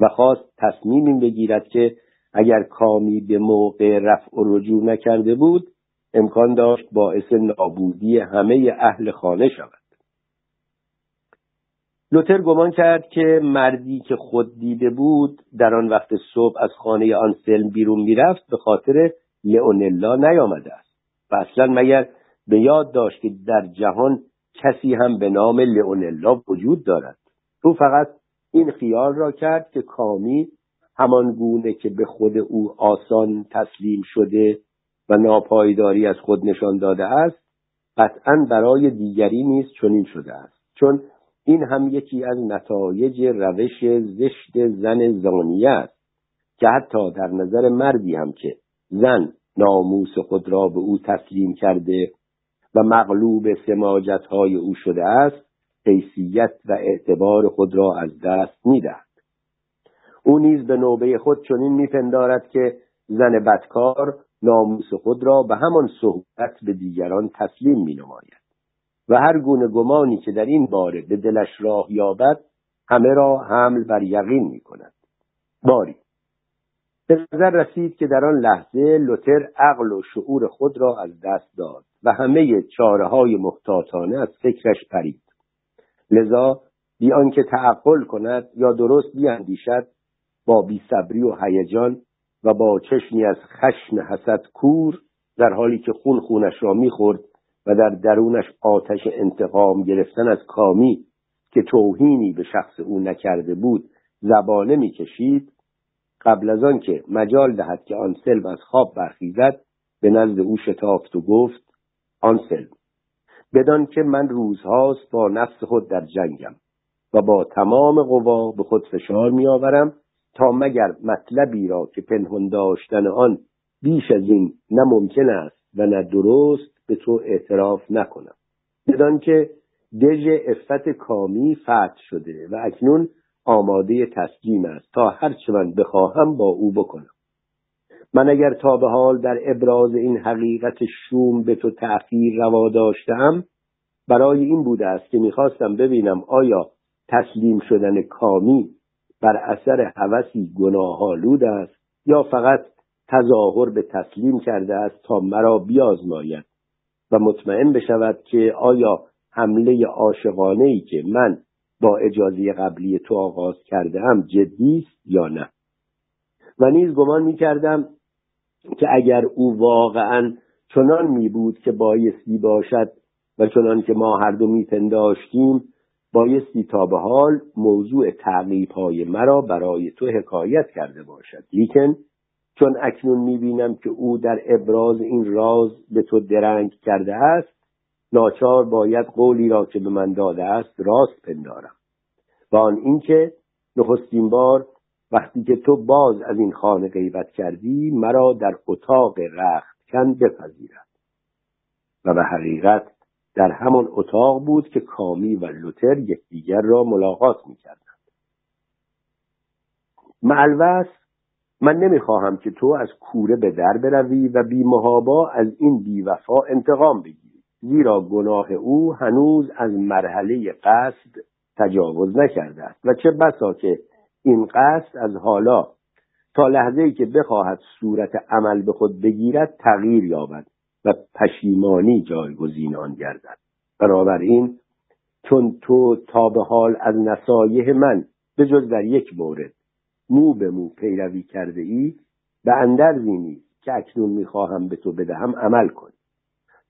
و 0.00 0.08
خواست 0.08 0.54
تصمیمی 0.58 1.20
بگیرد 1.20 1.68
که 1.68 1.96
اگر 2.32 2.62
کامی 2.62 3.20
به 3.20 3.38
موقع 3.38 3.98
رفع 3.98 4.36
و 4.36 4.56
رجوع 4.56 4.84
نکرده 4.84 5.34
بود 5.34 5.66
امکان 6.14 6.54
داشت 6.54 6.84
باعث 6.92 7.32
نابودی 7.32 8.18
همه 8.18 8.76
اهل 8.78 9.10
خانه 9.10 9.48
شود. 9.48 9.84
لوتر 12.12 12.42
گمان 12.42 12.70
کرد 12.70 13.08
که 13.08 13.40
مردی 13.42 14.00
که 14.00 14.16
خود 14.16 14.58
دیده 14.58 14.90
بود 14.90 15.42
در 15.58 15.74
آن 15.74 15.88
وقت 15.88 16.08
صبح 16.34 16.62
از 16.62 16.70
خانه 16.70 17.16
آن 17.16 17.34
سلم 17.46 17.68
بیرون 17.68 18.00
می‌رفت 18.00 18.50
به 18.50 18.56
خاطر 18.56 19.10
لئونلا 19.44 20.16
نیامده 20.16 20.74
است. 20.74 20.94
و 21.30 21.34
اصلا 21.34 21.66
مگر 21.66 22.08
به 22.46 22.60
یاد 22.60 22.92
داشت 22.92 23.20
که 23.20 23.30
در 23.46 23.66
جهان 23.66 24.22
کسی 24.54 24.94
هم 24.94 25.18
به 25.18 25.30
نام 25.30 25.60
لئونلا 25.60 26.42
وجود 26.48 26.84
دارد؟ 26.86 27.18
او 27.64 27.72
فقط 27.72 28.08
این 28.52 28.70
خیال 28.70 29.14
را 29.14 29.32
کرد 29.32 29.70
که 29.70 29.82
کامی 29.82 30.48
همان 30.96 31.32
گونه 31.32 31.72
که 31.72 31.90
به 31.90 32.04
خود 32.04 32.38
او 32.38 32.74
آسان 32.78 33.46
تسلیم 33.50 34.02
شده 34.04 34.58
و 35.08 35.16
ناپایداری 35.16 36.06
از 36.06 36.16
خود 36.16 36.44
نشان 36.44 36.78
داده 36.78 37.04
است 37.04 37.38
قطعا 37.96 38.46
برای 38.50 38.90
دیگری 38.90 39.42
نیز 39.42 39.66
چنین 39.80 40.04
شده 40.04 40.34
است. 40.34 40.60
چون 40.74 41.02
این 41.44 41.62
هم 41.62 41.88
یکی 41.88 42.24
از 42.24 42.38
نتایج 42.38 43.20
روش 43.20 44.00
زشت 44.18 44.68
زن 44.68 45.12
زانیه 45.12 45.70
است 45.70 45.94
که 46.58 46.68
حتی 46.68 47.10
در 47.10 47.26
نظر 47.26 47.68
مردی 47.68 48.14
هم 48.14 48.32
که 48.32 48.56
زن 48.88 49.32
ناموس 49.56 50.18
خود 50.28 50.48
را 50.48 50.68
به 50.68 50.78
او 50.78 50.98
تسلیم 50.98 51.54
کرده 51.54 52.12
و 52.74 52.82
مغلوب 52.82 53.54
سماجت 53.66 54.26
های 54.30 54.54
او 54.54 54.74
شده 54.74 55.04
است 55.04 55.46
حیثیت 55.86 56.52
و 56.64 56.72
اعتبار 56.72 57.48
خود 57.48 57.74
را 57.74 57.96
از 57.98 58.10
دست 58.24 58.66
می‌دهد. 58.66 59.04
او 60.24 60.38
نیز 60.38 60.66
به 60.66 60.76
نوبه 60.76 61.18
خود 61.18 61.44
چنین 61.48 61.72
میپندارد 61.72 62.48
که 62.48 62.76
زن 63.08 63.44
بدکار 63.44 64.18
ناموس 64.44 64.94
خود 65.02 65.24
را 65.24 65.42
به 65.42 65.56
همان 65.56 65.88
صحبت 66.00 66.56
به 66.62 66.72
دیگران 66.72 67.30
تسلیم 67.34 67.84
می 67.84 67.94
نماید 67.94 68.44
و 69.08 69.16
هر 69.16 69.38
گونه 69.38 69.68
گمانی 69.68 70.16
که 70.16 70.32
در 70.32 70.44
این 70.44 70.66
باره 70.66 71.02
به 71.02 71.16
دلش 71.16 71.48
راه 71.60 71.86
یابد 71.88 72.40
همه 72.88 73.14
را 73.14 73.38
حمل 73.38 73.84
بر 73.84 74.02
یقین 74.02 74.48
می 74.48 74.60
کند 74.60 74.92
باری. 75.62 75.96
به 77.08 77.26
نظر 77.32 77.50
رسید 77.50 77.96
که 77.96 78.06
در 78.06 78.24
آن 78.24 78.40
لحظه 78.40 78.98
لوتر 78.98 79.48
عقل 79.56 79.92
و 79.92 80.02
شعور 80.14 80.48
خود 80.48 80.78
را 80.78 80.96
از 81.02 81.20
دست 81.20 81.56
داد 81.58 81.84
و 82.02 82.12
همه 82.12 82.62
چاره 82.62 83.06
های 83.06 83.36
محتاطانه 83.36 84.20
از 84.20 84.28
فکرش 84.42 84.88
پرید. 84.90 85.22
لذا 86.10 86.60
بی 86.98 87.12
آنکه 87.12 87.42
تعقل 87.42 88.04
کند 88.04 88.48
یا 88.56 88.72
درست 88.72 89.16
بیاندیشد 89.16 89.86
با 90.46 90.62
بیصبری 90.62 91.22
و 91.22 91.34
هیجان 91.40 92.00
و 92.44 92.54
با 92.54 92.80
چشمی 92.80 93.24
از 93.24 93.36
خشم 93.36 94.00
حسد 94.00 94.42
کور 94.54 94.98
در 95.36 95.52
حالی 95.52 95.78
که 95.78 95.92
خون 95.92 96.20
خونش 96.20 96.54
را 96.60 96.74
می‌خورد 96.74 97.20
و 97.66 97.74
در 97.74 97.88
درونش 97.88 98.44
آتش 98.62 99.00
انتقام 99.12 99.82
گرفتن 99.82 100.28
از 100.28 100.38
کامی 100.48 101.04
که 101.52 101.62
توهینی 101.62 102.32
به 102.32 102.42
شخص 102.42 102.80
او 102.80 103.00
نکرده 103.00 103.54
بود 103.54 103.84
زبانه 104.20 104.76
می‌کشید. 104.76 105.52
قبل 106.24 106.50
از 106.50 106.64
آن 106.64 106.78
که 106.78 107.04
مجال 107.08 107.56
دهد 107.56 107.84
که 107.84 107.96
آن 107.96 108.14
سلم 108.24 108.46
از 108.46 108.58
خواب 108.60 108.94
برخیزد 108.96 109.60
به 110.02 110.10
نزد 110.10 110.40
او 110.40 110.56
شتافت 110.56 111.16
و 111.16 111.20
گفت 111.20 111.64
آن 112.22 112.40
سلم 112.48 112.68
بدان 113.54 113.86
که 113.86 114.02
من 114.02 114.28
روزهاست 114.28 115.10
با 115.10 115.28
نفس 115.28 115.64
خود 115.64 115.90
در 115.90 116.06
جنگم 116.06 116.54
و 117.14 117.22
با 117.22 117.44
تمام 117.44 118.02
قوا 118.02 118.50
به 118.50 118.62
خود 118.62 118.86
فشار 118.92 119.30
میآورم 119.30 119.92
تا 120.34 120.52
مگر 120.52 120.92
مطلبی 121.04 121.68
را 121.68 121.88
که 121.94 122.00
پنهان 122.00 122.48
داشتن 122.48 123.06
آن 123.06 123.38
بیش 123.82 124.10
از 124.10 124.22
این 124.22 124.52
نه 124.70 124.82
ممکن 124.86 125.30
است 125.30 125.56
و 125.76 125.86
نه 125.86 126.02
درست 126.02 126.86
به 126.88 126.96
تو 126.96 127.20
اعتراف 127.24 127.90
نکنم. 127.90 128.34
بدان 128.88 129.18
که 129.18 129.50
دژ 130.02 130.40
افت 130.46 130.88
کامی 130.88 131.54
فتح 131.54 131.96
شده 132.08 132.48
و 132.50 132.56
اکنون 132.64 133.08
آماده 133.44 134.06
تسلیم 134.06 134.64
است 134.64 134.92
تا 134.92 135.08
هرچه 135.08 135.52
من 135.52 135.72
بخواهم 135.72 136.36
با 136.36 136.44
او 136.44 136.72
بکنم. 136.72 137.06
من 138.14 138.28
اگر 138.28 138.54
تا 138.54 138.76
به 138.76 138.88
حال 138.88 139.20
در 139.20 139.38
ابراز 139.44 139.94
این 139.94 140.16
حقیقت 140.16 140.78
شوم 141.08 141.42
به 141.42 141.54
تو 141.54 141.70
تأخیر 141.70 142.34
روا 142.36 142.68
داشتم 142.68 143.44
برای 144.08 144.44
این 144.44 144.64
بوده 144.64 144.86
است 144.86 145.10
که 145.10 145.18
می‌خواستم 145.18 145.76
ببینم 145.76 146.24
آیا 146.28 146.70
تسلیم 147.08 147.60
شدن 147.68 148.02
کامی 148.02 148.70
بر 149.24 149.36
اثر 149.36 149.92
هوسی 149.96 150.52
گناهالود 150.58 151.44
است 151.44 151.74
یا 152.06 152.22
فقط 152.22 152.60
تظاهر 153.08 153.70
به 153.70 153.82
تسلیم 153.82 154.40
کرده 154.40 154.74
است 154.74 155.02
تا 155.04 155.20
مرا 155.20 155.58
بیازماید 155.58 156.44
و 157.12 157.18
مطمئن 157.18 157.72
بشود 157.72 158.18
که 158.24 158.54
آیا 158.58 159.02
حمله 159.32 159.86
عاشقانه 159.86 160.64
ای 160.64 160.80
که 160.80 161.02
من 161.06 161.38
با 161.80 161.96
اجازه 161.96 162.52
قبلی 162.52 162.98
تو 162.98 163.14
آغاز 163.14 163.54
کرده 163.66 164.00
هم 164.00 164.22
جدی 164.22 164.78
است 164.78 165.06
یا 165.06 165.28
نه؟ 165.28 165.48
و 166.58 166.70
نیز 166.70 166.94
گمان 166.94 167.22
می 167.22 167.36
کردم 167.36 167.88
که 168.78 168.86
اگر 168.90 169.24
او 169.34 169.58
واقعا 169.58 170.36
چنان 170.74 171.06
می 171.06 171.28
بود 171.28 171.58
که 171.58 171.72
بایستی 171.72 172.38
باشد 172.38 172.92
و 173.38 173.46
چنان 173.46 173.82
که 173.82 173.92
ما 173.92 174.18
هر 174.18 174.30
دو 174.30 174.46
می 174.46 174.64
پنداشتیم 174.64 175.73
بایستی 176.14 176.64
تا 176.64 176.86
به 176.86 176.98
حال 176.98 177.40
موضوع 177.56 178.10
تعقیب 178.10 178.70
های 178.70 179.04
مرا 179.04 179.40
برای 179.40 179.90
تو 179.90 180.06
حکایت 180.06 180.70
کرده 180.74 181.02
باشد. 181.02 181.44
لیکن 181.52 181.96
چون 182.58 182.76
اکنون 182.82 183.18
می‌بینم 183.18 183.74
که 183.74 183.90
او 183.90 184.18
در 184.18 184.38
ابراز 184.46 185.00
این 185.00 185.24
راز 185.34 185.70
به 185.90 186.02
تو 186.02 186.20
درنگ 186.20 186.70
کرده 186.82 187.14
است 187.14 187.54
ناچار 188.12 188.64
باید 188.64 189.06
قولی 189.06 189.48
را 189.48 189.64
که 189.64 189.78
به 189.78 189.88
من 189.88 190.12
داده 190.12 190.44
است 190.44 190.74
راست 190.78 191.22
پندارم. 191.22 191.74
و 192.52 192.56
آن 192.56 192.76
اینکه 192.76 193.32
نخستین 193.76 194.30
بار 194.30 194.66
وقتی 195.12 195.44
که 195.44 195.56
تو 195.56 195.84
باز 195.84 196.22
از 196.22 196.38
این 196.38 196.52
خانه 196.52 196.88
غیبت 196.88 197.30
کردی 197.30 197.90
مرا 197.90 198.32
در 198.40 198.54
اتاق 198.66 199.14
رختکن 199.18 200.14
بپذیرد. 200.14 200.88
و 202.04 202.14
به 202.14 202.22
حقیقت 202.22 202.93
در 203.36 203.50
همان 203.50 203.88
اتاق 203.90 204.44
بود 204.44 204.68
که 204.68 204.80
کامی 204.80 205.36
و 205.36 205.46
لوتر 205.46 205.98
یکدیگر 205.98 206.60
را 206.60 206.84
ملاقات 206.84 207.36
می‌کردند. 207.46 207.80
معلوس 210.22 210.86
من 211.60 211.76
نمی‌خواهم 211.76 212.36
که 212.36 212.50
تو 212.50 212.66
از 212.66 212.88
کوره 213.00 213.36
به 213.36 213.50
در 213.50 213.78
بروی 213.82 214.28
و 214.28 214.42
بیمهابا 214.42 215.30
از 215.30 215.46
این 215.58 215.82
بیوفا 215.82 216.42
انتقام 216.48 217.02
بگیری 217.02 217.42
زیرا 217.60 218.00
گناه 218.00 218.52
او 218.52 218.94
هنوز 218.94 219.50
از 219.56 219.72
مرحله 219.72 220.52
قصد 220.52 221.20
تجاوز 221.56 222.16
نکرده 222.16 222.64
است. 222.64 222.86
و 222.86 222.94
چه 222.94 223.10
بسا 223.10 223.54
که 223.54 223.78
این 224.22 224.46
قصد 224.46 224.96
از 224.96 225.16
حالا 225.16 225.66
تا 226.34 226.48
لحظه 226.48 226.82
ای 226.82 226.92
که 226.92 227.06
بخواهد 227.06 227.60
صورت 227.80 228.10
عمل 228.28 228.62
به 228.62 228.72
خود 228.72 229.00
بگیرد 229.00 229.56
تغییر 229.58 230.04
یابد. 230.04 230.46
و 230.84 230.92
پشیمانی 231.14 232.02
جایگزین 232.02 232.76
آن 232.76 232.94
گردد. 232.94 233.38
بنابراین 233.80 234.58
چون 235.28 235.58
تو 235.62 235.96
تا 236.08 236.28
به 236.28 236.42
حال 236.42 236.76
از 236.80 236.94
نصایح 236.96 237.72
من 237.72 238.04
به 238.36 238.46
جز 238.46 238.68
در 238.68 238.84
یک 238.84 239.18
مورد 239.18 239.52
مو 240.08 240.34
به 240.34 240.50
مو 240.50 240.68
پیروی 240.68 241.22
کرده 241.22 241.60
ای 241.60 241.94
به 242.44 242.52
اندرزی 242.52 243.16
نیست 243.18 243.62
که 243.62 243.72
اکنون 243.72 244.10
می‌خواهم 244.10 244.68
به 244.68 244.76
تو 244.76 244.92
بدهم 244.92 245.36
عمل 245.36 245.68
کن 245.68 245.90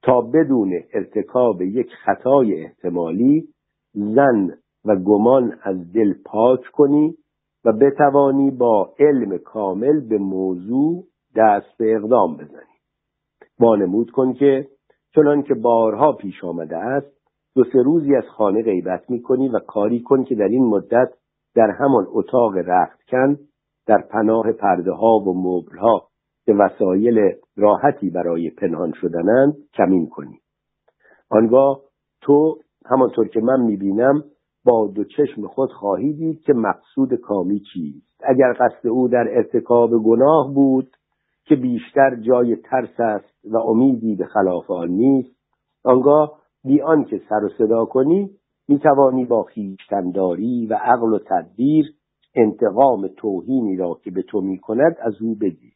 تا 0.03 0.21
بدون 0.21 0.81
ارتکاب 0.93 1.63
یک 1.63 1.91
خطای 2.05 2.63
احتمالی 2.63 3.49
زن 3.95 4.59
و 4.85 4.97
گمان 4.97 5.59
از 5.63 5.93
دل 5.93 6.15
پاک 6.25 6.61
کنی 6.73 7.17
و 7.65 7.73
بتوانی 7.73 8.51
با 8.51 8.95
علم 8.99 9.39
کامل 9.39 10.01
به 10.01 10.19
موضوع 10.19 11.05
دست 11.37 11.77
به 11.79 11.97
اقدام 11.97 12.37
بزنی. 12.37 12.74
وانمود 13.61 14.11
کن 14.11 14.33
که 14.33 14.69
چنان 15.15 15.43
که 15.43 15.55
بارها 15.55 16.13
پیش 16.13 16.45
آمده 16.45 16.77
است 16.77 17.15
دو 17.55 17.65
سه 17.65 17.83
روزی 17.83 18.17
از 18.17 18.25
خانه 18.37 18.63
غیبت 18.63 19.11
می‌کنی 19.11 19.49
و 19.49 19.59
کاری 19.59 20.01
کن 20.03 20.25
که 20.25 20.35
در 20.35 20.49
این 20.49 20.67
مدت 20.67 21.09
در 21.55 21.71
همان 21.71 22.07
اتاق 22.09 22.57
رختکن 22.57 23.39
در 23.87 23.99
پناه 24.11 24.53
پرده 24.53 24.93
ها 24.93 25.17
و 25.17 25.35
مبل 25.35 25.79
ها 25.79 26.09
که 26.45 26.53
وسایل 26.53 27.33
راحتی 27.57 28.11
برای 28.11 28.51
پنهان 28.51 28.93
شدنند 29.01 29.55
کمین 29.75 30.09
کنی. 30.09 30.39
آنگاه 31.31 31.81
تو 32.21 32.59
همانطور 32.87 33.29
که 33.29 33.41
من 33.41 33.61
می‌بینم 33.61 34.25
با 34.65 34.87
دو 34.95 35.05
چشم 35.05 35.47
خود 35.47 35.73
خواهی 35.73 36.13
دید 36.13 36.41
که 36.41 36.53
مقصود 36.53 37.15
کامی 37.15 37.61
چیست. 37.61 38.21
اگر 38.25 38.53
قصد 38.53 38.87
او 38.87 39.09
در 39.09 39.29
ارتکاب 39.31 39.91
گناه 40.05 40.55
بود 40.55 40.97
که 41.45 41.57
بیشتر 41.57 42.17
جای 42.17 42.57
ترس 42.57 43.01
است 43.01 43.45
و 43.45 43.57
امیدی 43.57 44.15
به 44.15 44.27
خلاف 44.27 44.71
آن 44.71 44.89
نیست 44.89 45.37
آنگاه 45.85 46.41
بی 46.65 46.81
که 47.11 47.21
سر 47.29 47.45
و 47.45 47.49
صدا 47.59 47.85
کنی 47.85 48.31
می 48.69 48.79
توانی 48.79 49.25
با 49.25 49.43
خیشتنداری 49.43 50.67
و 50.67 50.75
عقل 50.75 51.13
و 51.13 51.19
تدبیر 51.19 51.87
انتقام 52.35 53.09
توهینی 53.09 53.77
را 53.77 53.99
که 54.05 54.11
به 54.11 54.23
تو 54.23 54.41
می 54.41 54.59
کند 54.59 54.97
از 55.01 55.23
او 55.23 55.35
بگیر. 55.35 55.75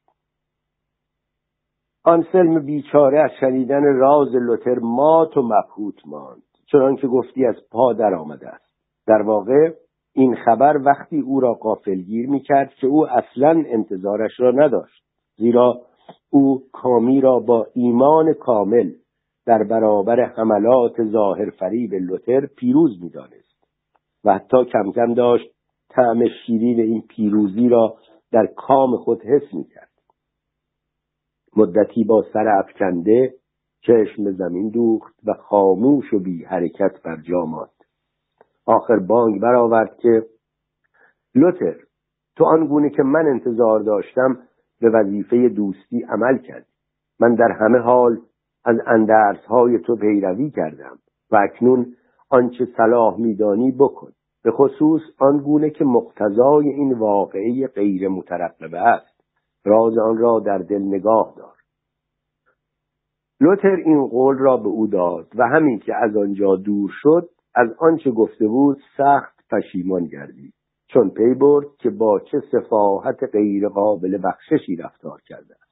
آن 2.05 2.27
سلم 2.33 2.65
بیچاره 2.67 3.21
از 3.21 3.31
شنیدن 3.41 3.83
راز 3.83 4.35
لوتر 4.35 4.79
مات 4.79 5.37
و 5.37 5.43
مبهوت 5.43 6.07
ماند 6.07 6.43
چنان 6.73 6.97
که 6.97 7.07
گفتی 7.07 7.47
از 7.47 7.57
پا 7.71 7.93
در 7.93 8.15
آمده 8.15 8.49
است. 8.49 8.75
در 9.07 9.23
واقع 9.23 9.75
این 10.13 10.37
خبر 10.45 10.77
وقتی 10.85 11.21
او 11.21 11.41
را 11.41 11.55
قافلگیر 11.55 12.29
می 12.29 12.41
کرد 12.41 12.75
که 12.75 12.87
او 12.87 13.09
اصلا 13.09 13.65
انتظارش 13.67 14.41
را 14.41 14.51
نداشت. 14.51 15.08
زیرا 15.39 15.81
او 16.31 16.63
کامی 16.73 17.21
را 17.21 17.39
با 17.39 17.67
ایمان 17.75 18.33
کامل 18.33 18.93
در 19.47 19.65
برابر 19.65 20.21
حملات 20.21 21.05
ظاهر 21.05 21.51
فریب 21.51 21.95
لوتر 21.95 22.47
پیروز 22.47 23.03
می‌دانست 23.03 23.65
و 24.25 24.35
حتی 24.35 24.65
کم 24.65 24.93
کم 24.93 25.15
داشت 25.15 25.51
طعم 25.89 26.29
شیرین 26.29 26.81
این 26.81 27.03
پیروزی 27.09 27.69
را 27.69 27.97
در 28.33 28.47
کام 28.47 28.97
خود 28.97 29.23
حس 29.23 29.55
می‌کرد. 29.55 29.89
مدتی 31.57 32.05
با 32.05 32.25
سر 32.33 32.49
افکنده 32.49 33.35
چشم 33.81 34.33
زمین 34.33 34.69
دوخت 34.69 35.15
و 35.25 35.35
خاموش 35.35 36.13
و 36.15 36.19
بی 36.19 36.45
حرکت 36.45 37.03
بر 37.05 37.17
جا 37.17 37.45
ماند. 37.45 37.71
آخر 38.67 38.99
بانگ 38.99 39.41
برآورد 39.41 39.97
که 39.99 40.27
لوتر 41.35 41.77
تو 42.37 42.45
آنگونه 42.45 42.91
که 42.91 43.03
من 43.03 43.27
انتظار 43.27 43.81
داشتم 43.81 44.48
به 44.81 44.91
وظیفه 44.91 45.49
دوستی 45.49 46.03
عمل 46.03 46.39
کرد. 46.39 46.67
من 47.21 47.35
در 47.35 47.53
همه 47.61 47.79
حال 47.79 48.19
از 48.65 48.77
اندرس 48.87 49.45
های 49.45 49.79
تو 49.79 49.97
پیروی 49.97 50.51
کردم 50.51 50.99
و 51.31 51.37
اکنون 51.37 51.87
آنچه 52.31 52.69
صلاح 52.77 53.21
میدانی 53.21 53.73
بکن. 53.73 54.13
به 54.45 54.51
خصوص 54.51 55.03
آنگونه 55.19 55.71
که 55.71 55.85
مقتضای 55.85 56.69
این 56.69 56.99
واقعه 56.99 57.67
غیر 57.67 58.09
مترقبه 58.09 58.79
است. 58.79 59.21
راز 59.65 59.99
آن 59.99 60.19
را 60.19 60.41
در 60.41 60.59
دل 60.59 60.83
نگاه 60.83 61.35
دار. 61.37 61.55
لوتر 63.41 63.77
این 63.85 64.07
قول 64.07 64.39
را 64.39 64.57
به 64.57 64.69
او 64.69 64.87
داد 64.87 65.27
و 65.35 65.49
همین 65.49 65.79
که 65.79 65.95
از 65.95 66.17
آنجا 66.17 66.57
دور 66.57 66.91
شد 67.03 67.29
از 67.55 67.69
آنچه 67.79 68.11
گفته 68.11 68.47
بود 68.47 68.79
سخت 68.97 69.39
پشیمان 69.51 70.05
گردید. 70.05 70.55
چون 70.89 71.11
پی 71.11 71.35
برد 71.35 71.67
که 71.79 71.91
با 71.91 72.21
چه 72.21 72.43
صفاحت 72.53 73.25
غیر 73.33 73.69
قابل 73.69 74.19
بخششی 74.25 74.77
رفتار 74.77 75.21
کرده 75.27 75.55
است. 75.55 75.69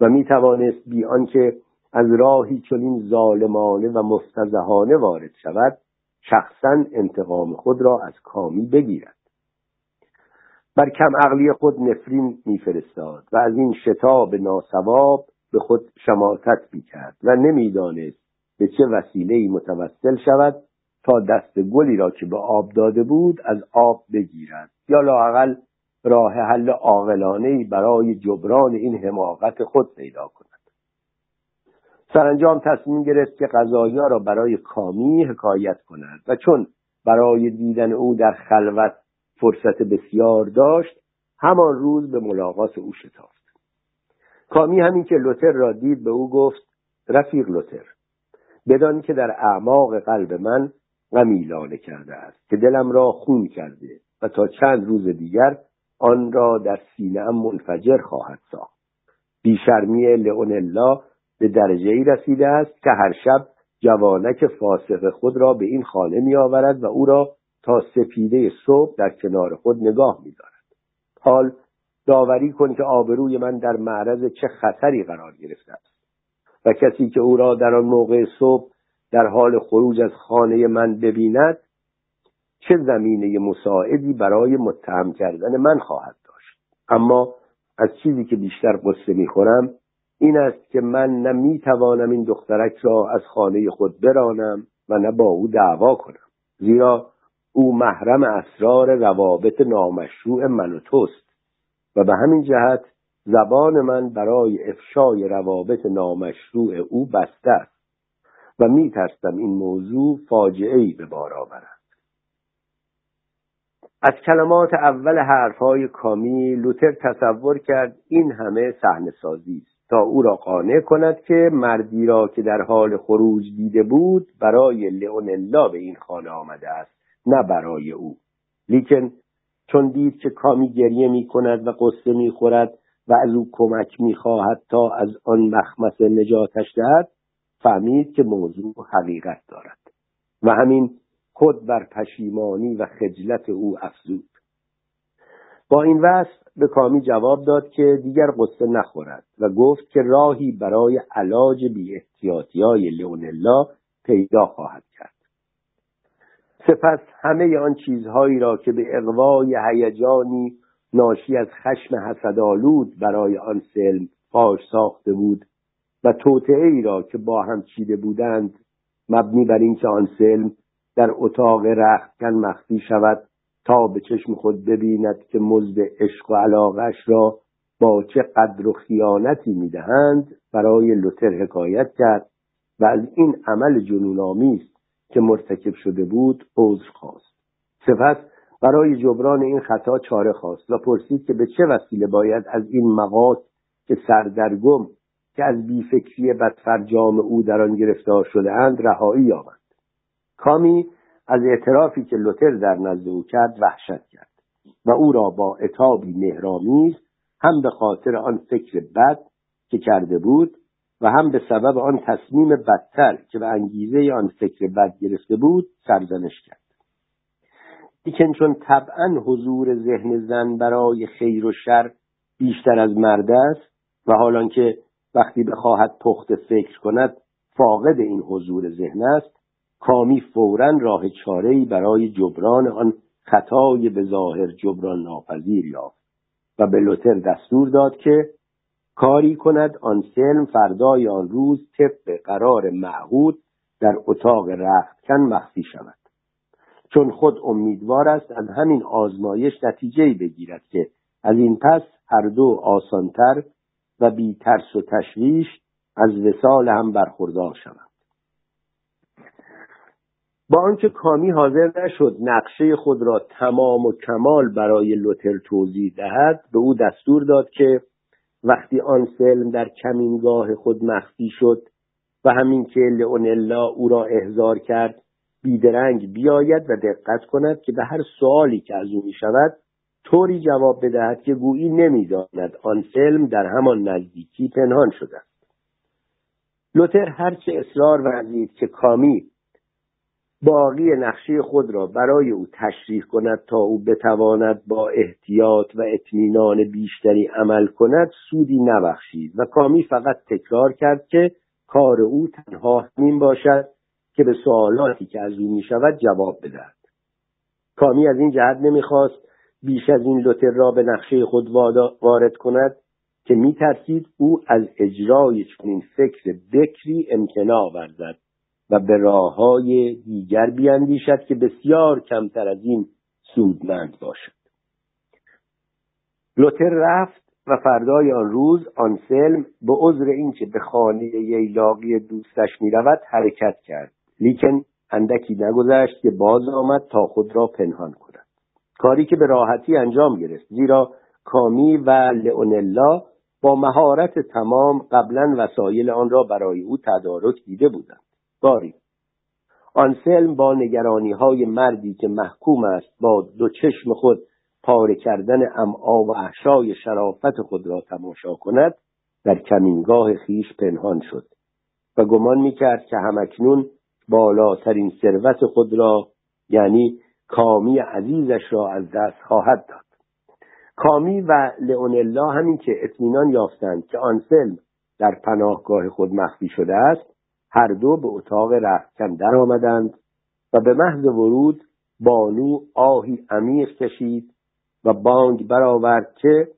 و 0.00 0.08
می 0.08 0.24
توانست 0.24 0.88
بی 0.88 1.04
آنکه 1.04 1.56
از 1.92 2.06
راهی 2.10 2.62
چنین 2.70 3.08
ظالمانه 3.08 3.88
و 3.88 4.02
مفتزهانه 4.02 4.96
وارد 4.96 5.30
شود 5.42 5.78
شخصا 6.20 6.84
انتقام 6.92 7.54
خود 7.54 7.82
را 7.82 8.00
از 8.06 8.14
کامی 8.24 8.66
بگیرد. 8.66 9.16
بر 10.76 10.90
کم 10.90 11.16
عقلی 11.16 11.52
خود 11.52 11.80
نفرین 11.80 12.38
میفرستاد 12.46 13.24
و 13.32 13.36
از 13.36 13.56
این 13.56 13.74
شتاب 13.84 14.34
ناسواب 14.34 15.26
به 15.52 15.58
خود 15.58 15.90
شماتت 16.06 16.68
می‌کرد 16.72 17.16
و 17.22 17.36
نمی‌دانست 17.36 18.22
به 18.58 18.68
چه 18.68 18.84
وسیله 18.92 19.48
متوسل 19.50 20.16
شود 20.24 20.54
تا 21.04 21.20
دست 21.20 21.58
گلی 21.58 21.96
را 21.96 22.10
که 22.10 22.26
به 22.26 22.36
آب 22.36 22.72
داده 22.72 23.02
بود 23.02 23.40
از 23.44 23.64
آب 23.72 24.04
بگیرد. 24.12 24.70
یا 24.88 25.00
لاقل 25.00 25.54
راه 26.04 26.32
حل 26.32 26.70
عاقلانه 26.70 27.68
برای 27.70 28.14
جبران 28.14 28.74
این 28.74 29.04
حماقت 29.04 29.64
خود 29.64 29.94
پیدا 29.94 30.28
کند. 30.34 30.48
سرانجام 32.12 32.60
تصمیم 32.64 33.02
گرفت 33.02 33.36
که 33.36 33.46
غذایا 33.46 34.06
را 34.06 34.18
برای 34.18 34.56
کامی 34.56 35.24
حکایت 35.24 35.82
کند 35.82 36.20
و 36.28 36.36
چون 36.36 36.66
برای 37.06 37.50
دیدن 37.50 37.92
او 37.92 38.14
در 38.14 38.32
خلوت 38.32 38.92
فرصت 39.40 39.82
بسیار 39.82 40.44
داشت 40.44 40.98
همان 41.38 41.74
روز 41.74 42.10
به 42.10 42.20
ملاقات 42.20 42.78
او 42.78 42.92
شتافت. 42.92 43.42
کامی 44.48 44.80
همین 44.80 45.04
که 45.04 45.14
لوتر 45.14 45.52
را 45.52 45.72
دید 45.72 46.04
به 46.04 46.10
او 46.10 46.30
گفت 46.30 46.62
رفیق 47.08 47.48
لوتر 47.48 47.84
بدان 48.68 49.02
که 49.02 49.12
در 49.12 49.30
اعماق 49.30 49.98
قلب 49.98 50.32
من 50.32 50.72
غمی 51.12 51.44
لانه 51.44 51.76
کرده 51.76 52.14
است 52.14 52.48
که 52.48 52.56
دلم 52.56 52.90
را 52.90 53.12
خون 53.12 53.46
کرده 53.46 54.00
و 54.22 54.28
تا 54.28 54.46
چند 54.46 54.86
روز 54.86 55.08
دیگر 55.08 55.58
آن 55.98 56.32
را 56.32 56.58
در 56.58 56.80
سینه 56.96 57.30
منفجر 57.30 57.98
خواهد 57.98 58.38
ساخت 58.50 58.78
بیشرمی 59.42 60.16
لئونلا 60.16 61.00
به 61.40 61.48
درجه 61.48 61.90
ای 61.90 62.04
رسیده 62.04 62.48
است 62.48 62.82
که 62.82 62.90
هر 62.90 63.12
شب 63.24 63.46
جوانک 63.80 64.46
فاسق 64.46 65.10
خود 65.10 65.36
را 65.36 65.54
به 65.54 65.64
این 65.64 65.82
خانه 65.82 66.20
می 66.20 66.36
آورد 66.36 66.82
و 66.82 66.86
او 66.86 67.06
را 67.06 67.28
تا 67.62 67.80
سپیده 67.94 68.50
صبح 68.66 68.94
در 68.98 69.10
کنار 69.10 69.54
خود 69.54 69.76
نگاه 69.76 70.20
می 70.24 70.30
دارد. 70.32 70.52
حال 71.20 71.52
داوری 72.06 72.52
کن 72.52 72.74
که 72.74 72.82
آبروی 72.82 73.38
من 73.38 73.58
در 73.58 73.76
معرض 73.76 74.32
چه 74.40 74.48
خطری 74.48 75.04
قرار 75.04 75.32
گرفته 75.32 75.72
است 75.72 75.92
و 76.64 76.72
کسی 76.72 77.10
که 77.10 77.20
او 77.20 77.36
را 77.36 77.54
در 77.54 77.74
آن 77.74 77.84
موقع 77.84 78.24
صبح 78.38 78.71
در 79.12 79.26
حال 79.26 79.58
خروج 79.58 80.00
از 80.00 80.12
خانه 80.12 80.66
من 80.66 81.00
ببیند 81.00 81.58
چه 82.60 82.76
زمینه 82.76 83.38
مساعدی 83.38 84.12
برای 84.12 84.56
متهم 84.56 85.12
کردن 85.12 85.56
من 85.56 85.78
خواهد 85.78 86.16
داشت. 86.24 86.58
اما 86.88 87.34
از 87.78 87.88
چیزی 88.02 88.24
که 88.24 88.36
بیشتر 88.36 88.76
قصه 88.76 89.14
می‌خورم 89.14 89.70
این 90.18 90.38
است 90.38 90.70
که 90.70 90.80
من 90.80 91.22
نه 91.22 92.10
این 92.10 92.24
دخترک 92.24 92.76
را 92.76 93.08
از 93.10 93.20
خانه 93.34 93.70
خود 93.70 94.00
برانم 94.00 94.66
و 94.88 94.98
نه 94.98 95.10
با 95.10 95.24
او 95.24 95.48
دعوا 95.48 95.94
کنم. 95.94 96.16
زیرا 96.58 97.06
او 97.52 97.76
محرم 97.76 98.22
اسرار 98.22 98.94
روابط 98.94 99.60
نامشروع 99.60 100.46
من 100.46 100.72
و 100.72 100.80
توست 100.80 101.32
و 101.96 102.04
به 102.04 102.12
همین 102.14 102.42
جهت 102.42 102.84
زبان 103.24 103.80
من 103.80 104.08
برای 104.08 104.70
افشای 104.70 105.28
روابط 105.28 105.86
نامشروع 105.86 106.74
او 106.74 107.06
بسته 107.06 107.50
است. 107.50 107.81
و 108.62 108.68
میترسم 108.68 109.36
این 109.36 109.54
موضوع 109.54 110.18
فاجعه 110.28 110.78
ای 110.78 110.92
به 110.92 111.06
بار 111.06 111.34
آورد. 111.34 111.68
از 114.02 114.14
کلمات 114.26 114.74
اول 114.74 115.18
حرفهای 115.18 115.88
کامی 115.88 116.54
لوتر 116.54 116.92
تصور 116.92 117.58
کرد 117.58 117.96
این 118.08 118.32
همه 118.32 118.72
صحنه 118.82 119.10
سازی 119.22 119.62
است 119.66 119.88
تا 119.90 120.00
او 120.00 120.22
را 120.22 120.34
قانع 120.36 120.80
کند 120.80 121.20
که 121.20 121.50
مردی 121.52 122.06
را 122.06 122.28
که 122.28 122.42
در 122.42 122.62
حال 122.62 122.96
خروج 122.96 123.44
دیده 123.56 123.82
بود 123.82 124.26
برای 124.40 124.90
لئونلا 124.90 125.68
به 125.68 125.78
این 125.78 125.94
خانه 125.94 126.30
آمده 126.30 126.70
است 126.70 126.90
نه 127.26 127.42
برای 127.42 127.92
او. 127.92 128.16
لیکن 128.68 129.12
چون 129.66 129.90
دید 129.90 130.18
که 130.18 130.30
کامی 130.30 130.72
گریه 130.72 131.08
می 131.08 131.26
کند 131.26 131.66
و 131.66 131.72
قصه 131.72 132.12
می 132.12 132.30
خورد 132.30 132.72
و 133.08 133.14
از 133.14 133.34
او 133.34 133.48
کمک 133.52 134.00
می 134.00 134.14
خواهد 134.14 134.62
تا 134.70 134.90
از 134.94 135.08
آن 135.24 135.40
مخمس 135.40 136.00
نجاتش 136.00 136.74
دهد 136.76 137.08
فهمید 137.62 138.14
که 138.14 138.22
موضوع 138.22 138.74
حقیقت 138.90 139.42
دارد 139.48 139.78
و 140.42 140.50
همین 140.50 140.90
خود 141.32 141.66
بر 141.66 141.86
پشیمانی 141.90 142.74
و 142.74 142.86
خجلت 142.86 143.48
او 143.48 143.76
افزود. 143.82 144.28
با 145.68 145.82
این 145.82 146.00
وصف 146.00 146.42
به 146.56 146.68
کامی 146.68 147.00
جواب 147.00 147.44
داد 147.44 147.70
که 147.70 147.98
دیگر 148.02 148.26
قصه 148.38 148.66
نخورد 148.66 149.24
و 149.38 149.48
گفت 149.48 149.88
که 149.90 150.00
راهی 150.02 150.52
برای 150.52 151.00
علاج 151.14 151.64
بی 151.74 151.94
احتیاطی 151.94 152.62
های 152.62 152.90
لئونلا 152.90 153.64
پیدا 154.04 154.46
خواهد 154.46 154.84
کرد. 154.98 155.12
سپس 156.66 157.00
همه 157.20 157.58
آن 157.58 157.74
چیزهایی 157.74 158.38
را 158.38 158.56
که 158.56 158.72
به 158.72 158.84
اقوای 158.98 159.56
هیجانی 159.70 160.52
ناشی 160.92 161.36
از 161.36 161.48
خشم 161.48 161.96
حسدآلود 161.96 162.98
برای 163.00 163.38
آن 163.38 163.62
سلم 163.74 164.08
فاش 164.30 164.60
ساخته 164.72 165.12
بود 165.12 165.44
و 166.04 166.12
توطعه 166.12 166.66
ای 166.66 166.82
را 166.82 167.02
که 167.02 167.18
با 167.18 167.42
هم 167.42 167.62
چیده 167.62 167.96
بودند 167.96 168.58
مبنی 169.08 169.44
بر 169.44 169.58
اینکه 169.58 169.88
آن 169.88 170.08
سلم 170.18 170.52
در 170.96 171.10
اتاق 171.12 171.66
رختکن 171.66 172.34
مخفی 172.34 172.80
شود 172.88 173.22
تا 173.64 173.86
به 173.86 174.00
چشم 174.00 174.34
خود 174.34 174.64
ببیند 174.64 175.18
که 175.18 175.38
مزد 175.38 175.80
عشق 176.00 176.30
و 176.30 176.34
علاقش 176.34 176.94
را 177.06 177.38
با 177.80 178.02
چه 178.02 178.22
قدر 178.36 178.68
و 178.68 178.72
خیانتی 178.72 179.52
می‌دهند 179.52 180.36
برای 180.52 180.94
لوتر 180.94 181.42
حکایت 181.42 181.92
کرد 181.98 182.26
و 182.80 182.84
از 182.84 183.00
این 183.14 183.36
عمل 183.46 183.80
جنونآمیز 183.80 184.60
که 185.08 185.20
مرتکب 185.20 185.74
شده 185.74 186.04
بود 186.04 186.44
عذر 186.56 186.88
خواست. 186.94 187.34
سپس 187.86 188.16
برای 188.62 188.96
جبران 188.96 189.42
این 189.42 189.60
خطا 189.60 189.98
چاره 189.98 190.32
خواست 190.32 190.70
و 190.70 190.78
پرسید 190.78 191.26
که 191.26 191.32
به 191.32 191.46
چه 191.46 191.64
وسیله 191.66 192.06
باید 192.06 192.44
از 192.48 192.62
این 192.70 192.92
مقاط 192.92 193.38
که 193.86 193.98
سردرگم 194.06 194.86
که 195.34 195.44
از 195.44 195.66
بیفکری 195.66 196.32
بدفرجام 196.32 197.20
او 197.20 197.42
در 197.42 197.60
آن 197.60 197.76
گرفتار 197.76 198.24
شده 198.32 198.52
اند 198.52 198.86
رهایی 198.86 199.24
یابند 199.24 199.58
کامی 200.36 200.86
از 201.28 201.40
اعترافی 201.42 202.04
که 202.04 202.16
لوتر 202.16 202.50
در 202.50 202.74
نزد 202.74 203.08
او 203.08 203.22
کرد 203.22 203.58
وحشت 203.62 204.06
کرد 204.08 204.28
و 204.84 204.90
او 204.90 205.12
را 205.12 205.30
با 205.30 205.56
اتابی 205.56 206.12
مهرامیز 206.12 206.94
هم 207.40 207.62
به 207.62 207.70
خاطر 207.70 208.16
آن 208.16 208.38
فکر 208.38 208.80
بد 208.96 209.18
که 209.68 209.78
کرده 209.78 210.18
بود 210.18 210.56
و 211.00 211.10
هم 211.10 211.30
به 211.30 211.40
سبب 211.48 211.78
آن 211.78 212.00
تصمیم 212.06 212.48
بدتر 212.48 213.18
که 213.30 213.38
به 213.38 213.46
انگیزه 213.46 214.12
آن 214.12 214.28
فکر 214.28 214.66
بد 214.66 214.94
گرفته 215.00 215.36
بود 215.36 215.66
سرزنش 215.86 216.40
کرد. 216.46 216.60
لیکن 218.06 218.32
چون 218.32 218.54
طبعا 218.54 219.20
حضور 219.26 219.74
ذهن 219.74 220.18
زن 220.26 220.56
برای 220.56 221.06
خیر 221.06 221.46
و 221.46 221.52
شر 221.64 221.90
بیشتر 222.38 222.78
از 222.78 222.96
مرد 222.96 223.30
است 223.30 223.72
و 224.06 224.12
حالان 224.12 224.48
که 224.48 224.78
وقتی 225.14 225.44
بخواهد 225.44 225.96
پخت 226.00 226.34
فکر 226.34 226.80
کند 226.80 227.16
فاقد 227.56 228.00
این 228.00 228.20
حضور 228.20 228.70
ذهن 228.70 229.02
است. 229.02 229.42
کامی 229.80 230.20
فورا 230.20 230.78
راه 230.80 231.08
چارهای 231.08 231.64
برای 231.64 232.08
جبران 232.08 232.68
آن 232.68 232.92
خطای 233.22 233.88
به 233.88 234.04
ظاهر 234.04 234.46
جبران 234.46 235.02
ناپذیر 235.02 235.66
یافت 235.66 235.98
و 236.58 236.66
به 236.66 236.80
لوتر 236.80 237.14
دستور 237.14 237.68
داد 237.68 237.96
که 237.96 238.30
کاری 238.96 239.36
کند 239.36 239.76
آن 239.80 240.04
سلم 240.14 240.44
فردای 240.44 241.08
آن 241.08 241.28
روز 241.28 241.68
طبق 241.78 242.20
قرار 242.24 242.70
معهود 242.70 243.38
در 243.80 243.94
اتاق 244.06 244.48
رختکن 244.48 245.20
مخفی 245.20 245.62
شود. 245.62 245.94
چون 246.94 247.10
خود 247.10 247.38
امیدوار 247.44 248.08
است 248.08 248.32
از 248.32 248.48
همین 248.48 248.82
آزمایش 248.82 249.64
نتیجه 249.64 250.14
بگیرد 250.20 250.62
که 250.70 250.86
از 251.24 251.36
این 251.36 251.56
پس 251.56 251.82
هر 252.08 252.28
دو 252.28 252.60
آسانتر 252.64 253.42
و 254.02 254.10
بی 254.10 254.36
ترس 254.40 254.76
و 254.76 254.82
تشویش 254.82 255.46
از 255.96 256.10
وسال 256.10 256.68
هم 256.68 256.92
برخوردار 256.92 257.54
شوند. 257.64 257.92
با 260.48 260.62
آنکه 260.62 260.88
کامی 260.88 261.30
حاضر 261.30 261.70
نشد 261.84 262.16
نقشه 262.20 262.76
خود 262.76 263.02
را 263.02 263.26
تمام 263.38 263.86
و 263.86 263.92
کمال 264.06 264.48
برای 264.48 264.94
لوتر 264.94 265.38
توضیح 265.44 265.92
دهد 265.96 266.40
به 266.52 266.58
او 266.58 266.74
دستور 266.74 267.24
داد 267.24 267.50
که 267.50 267.80
وقتی 268.44 268.80
آن 268.80 269.08
سلم 269.18 269.50
در 269.50 269.68
کمینگاه 269.68 270.54
خود 270.54 270.84
مخفی 270.84 271.30
شد 271.38 271.62
و 272.24 272.30
همین 272.30 272.64
که 272.64 272.80
لئونلا 272.80 273.64
او 273.64 273.88
را 273.88 274.04
احضار 274.04 274.58
کرد 274.58 275.02
بیدرنگ 275.42 276.12
بیاید 276.12 276.70
و 276.70 276.76
دقت 276.76 277.24
کند 277.24 277.60
که 277.60 277.72
به 277.72 277.84
هر 277.84 278.02
سوالی 278.20 278.60
که 278.60 278.76
از 278.76 278.88
او 278.94 279.02
می 279.04 279.12
شود 279.12 279.52
طوری 280.12 280.40
جواب 280.40 280.86
بدهد 280.86 281.22
که 281.22 281.34
گویی 281.34 281.68
نمی‌داند. 281.68 282.56
آن 282.62 282.84
سلم 282.94 283.26
در 283.26 283.46
همان 283.46 283.88
نزدیکی 283.88 284.48
پنهان 284.48 284.90
شده 284.90 285.16
است. 285.16 285.32
لوتر 286.74 287.08
هرچه 287.08 287.52
اصرار 287.52 288.00
ورزید 288.00 288.54
که 288.54 288.66
کامی 288.66 289.24
باقی 290.42 290.90
نقشه 290.98 291.42
خود 291.42 291.70
را 291.70 291.86
برای 291.86 292.30
او 292.30 292.46
تشریح 292.52 293.02
کند 293.02 293.38
تا 293.48 293.56
او 293.56 293.84
بتواند 293.84 294.62
با 294.66 294.88
احتیاط 294.88 295.74
و 295.74 295.82
اطمینان 295.94 296.70
بیشتری 296.70 297.26
عمل 297.36 297.66
کند 297.66 298.10
سودی 298.30 298.58
نبخشید. 298.62 299.32
و 299.38 299.44
کامی 299.44 299.82
فقط 299.82 300.16
تکرار 300.30 300.72
کرد 300.72 301.06
که 301.06 301.30
کار 301.66 302.00
او 302.00 302.28
تنها 302.28 302.88
همین 302.98 303.18
باشد 303.18 303.68
که 304.14 304.24
به 304.24 304.34
سوالاتی 304.44 305.06
که 305.06 305.20
از 305.20 305.32
او 305.32 305.54
می 305.54 305.62
شود 305.62 305.98
جواب 305.98 306.38
بدهد. 306.42 306.74
کامی 307.76 308.08
از 308.08 308.18
این 308.18 308.30
جهت 308.30 308.56
نمی‌خواست 308.60 309.31
بیش 309.62 309.90
از 309.90 310.02
این 310.02 310.18
لوتر 310.18 310.50
را 310.50 310.70
به 310.70 310.82
نقشه 310.82 311.24
خود 311.24 311.50
وارد 312.00 312.36
کند 312.36 312.76
که 313.24 313.34
میترسید 313.34 314.08
او 314.16 314.40
از 314.46 314.68
اجرای 314.78 315.44
چنین 315.44 315.82
فکر 315.96 316.34
بکری 316.52 317.06
امتناع 317.10 317.72
ورزد 317.74 318.18
و 318.70 318.78
به 318.78 318.96
راه 318.96 319.34
های 319.34 319.94
دیگر 319.94 320.50
بیاندیشد 320.50 321.24
که 321.28 321.34
بسیار 321.34 322.00
کمتر 322.00 322.48
از 322.48 322.58
این 322.64 322.86
سودمند 323.34 323.98
باشد. 324.00 324.32
لوتر 326.36 326.70
رفت 326.70 327.22
و 327.46 327.56
فردای 327.64 328.12
آن 328.12 328.30
روز 328.30 328.68
آنسلم 328.76 329.46
به 329.62 329.72
عذر 329.78 330.04
اینکه 330.04 330.46
به 330.46 330.58
خانه 330.58 331.04
ییلاقی 331.04 331.98
دوستش 331.98 332.50
می‌رود 332.60 333.00
حرکت 333.10 333.56
کرد. 333.62 333.92
لیکن 334.20 334.64
اندکی 334.90 335.34
نگذشت 335.34 336.00
که 336.02 336.10
باز 336.10 336.42
آمد 336.48 336.82
تا 336.90 337.06
خود 337.06 337.36
را 337.36 337.46
پنهان 337.46 337.92
کند. 337.92 338.11
کاری 338.82 339.06
که 339.06 339.16
به 339.16 339.26
راحتی 339.26 339.76
انجام 339.76 340.18
گرفت 340.18 340.46
زیرا 340.48 340.90
کامی 341.24 341.76
و 341.76 341.90
لئونلا 341.90 343.02
با 343.42 343.54
مهارت 343.54 344.18
تمام 344.18 344.78
قبلا 344.90 345.34
وسایل 345.38 345.90
آن 345.90 346.10
را 346.10 346.22
برای 346.22 346.60
او 346.60 346.76
تدارک 346.76 347.34
دیده 347.44 347.68
بودند. 347.68 348.00
باری. 348.40 348.74
آنسلم 349.74 350.34
با 350.34 350.54
نگرانی 350.54 351.12
های 351.12 351.44
مردی 351.44 351.94
که 351.94 352.08
محکوم 352.08 352.64
است 352.64 352.88
با 353.00 353.28
دو 353.38 353.48
چشم 353.48 353.94
خود 353.94 354.18
پاره 354.62 354.94
کردن 354.94 355.42
امعا 355.56 356.04
و 356.04 356.16
احشای 356.16 356.74
شرافت 356.74 357.40
خود 357.40 357.66
را 357.66 357.80
تماشا 357.80 358.34
کند 358.34 358.74
در 359.24 359.38
کمینگاه 359.38 360.14
خیش 360.14 360.46
پنهان 360.58 361.00
شد 361.10 361.24
و 361.96 362.04
گمان 362.04 362.38
می‌کرد 362.38 362.84
که 362.84 362.96
همکنون 362.96 363.66
بالاترین 364.08 364.92
ثروت 365.02 365.44
خود 365.54 365.72
را 365.72 366.08
یعنی 366.48 366.98
کامی 367.32 367.78
عزیزش 367.78 368.42
را 368.50 368.68
از 368.68 368.90
دست 368.90 369.22
خواهد 369.28 369.66
داد. 369.68 369.84
کامی 370.76 371.20
و 371.20 371.50
لئونلا 371.60 372.26
همین 372.26 372.56
که 372.56 372.72
اطمینان 372.82 373.28
یافتند 373.28 373.86
که 373.86 373.98
آنسلم 373.98 374.58
در 374.98 375.14
پناهگاه 375.24 375.88
خود 375.88 376.14
مخفی 376.14 376.48
شده 376.48 376.76
است 376.76 377.14
هر 377.50 377.68
دو 377.68 377.96
به 377.96 378.08
اتاق 378.08 378.52
رختکن 378.52 379.14
در 379.14 379.36
آمدند 379.36 379.94
و 380.52 380.60
به 380.60 380.74
محض 380.74 381.04
ورود 381.04 381.60
بانو 382.00 382.58
آهی 382.74 383.26
عمیق 383.30 383.68
کشید 383.68 384.34
و 384.84 384.92
بانگ 384.92 385.48
برآورد 385.48 386.14
که 386.14 386.48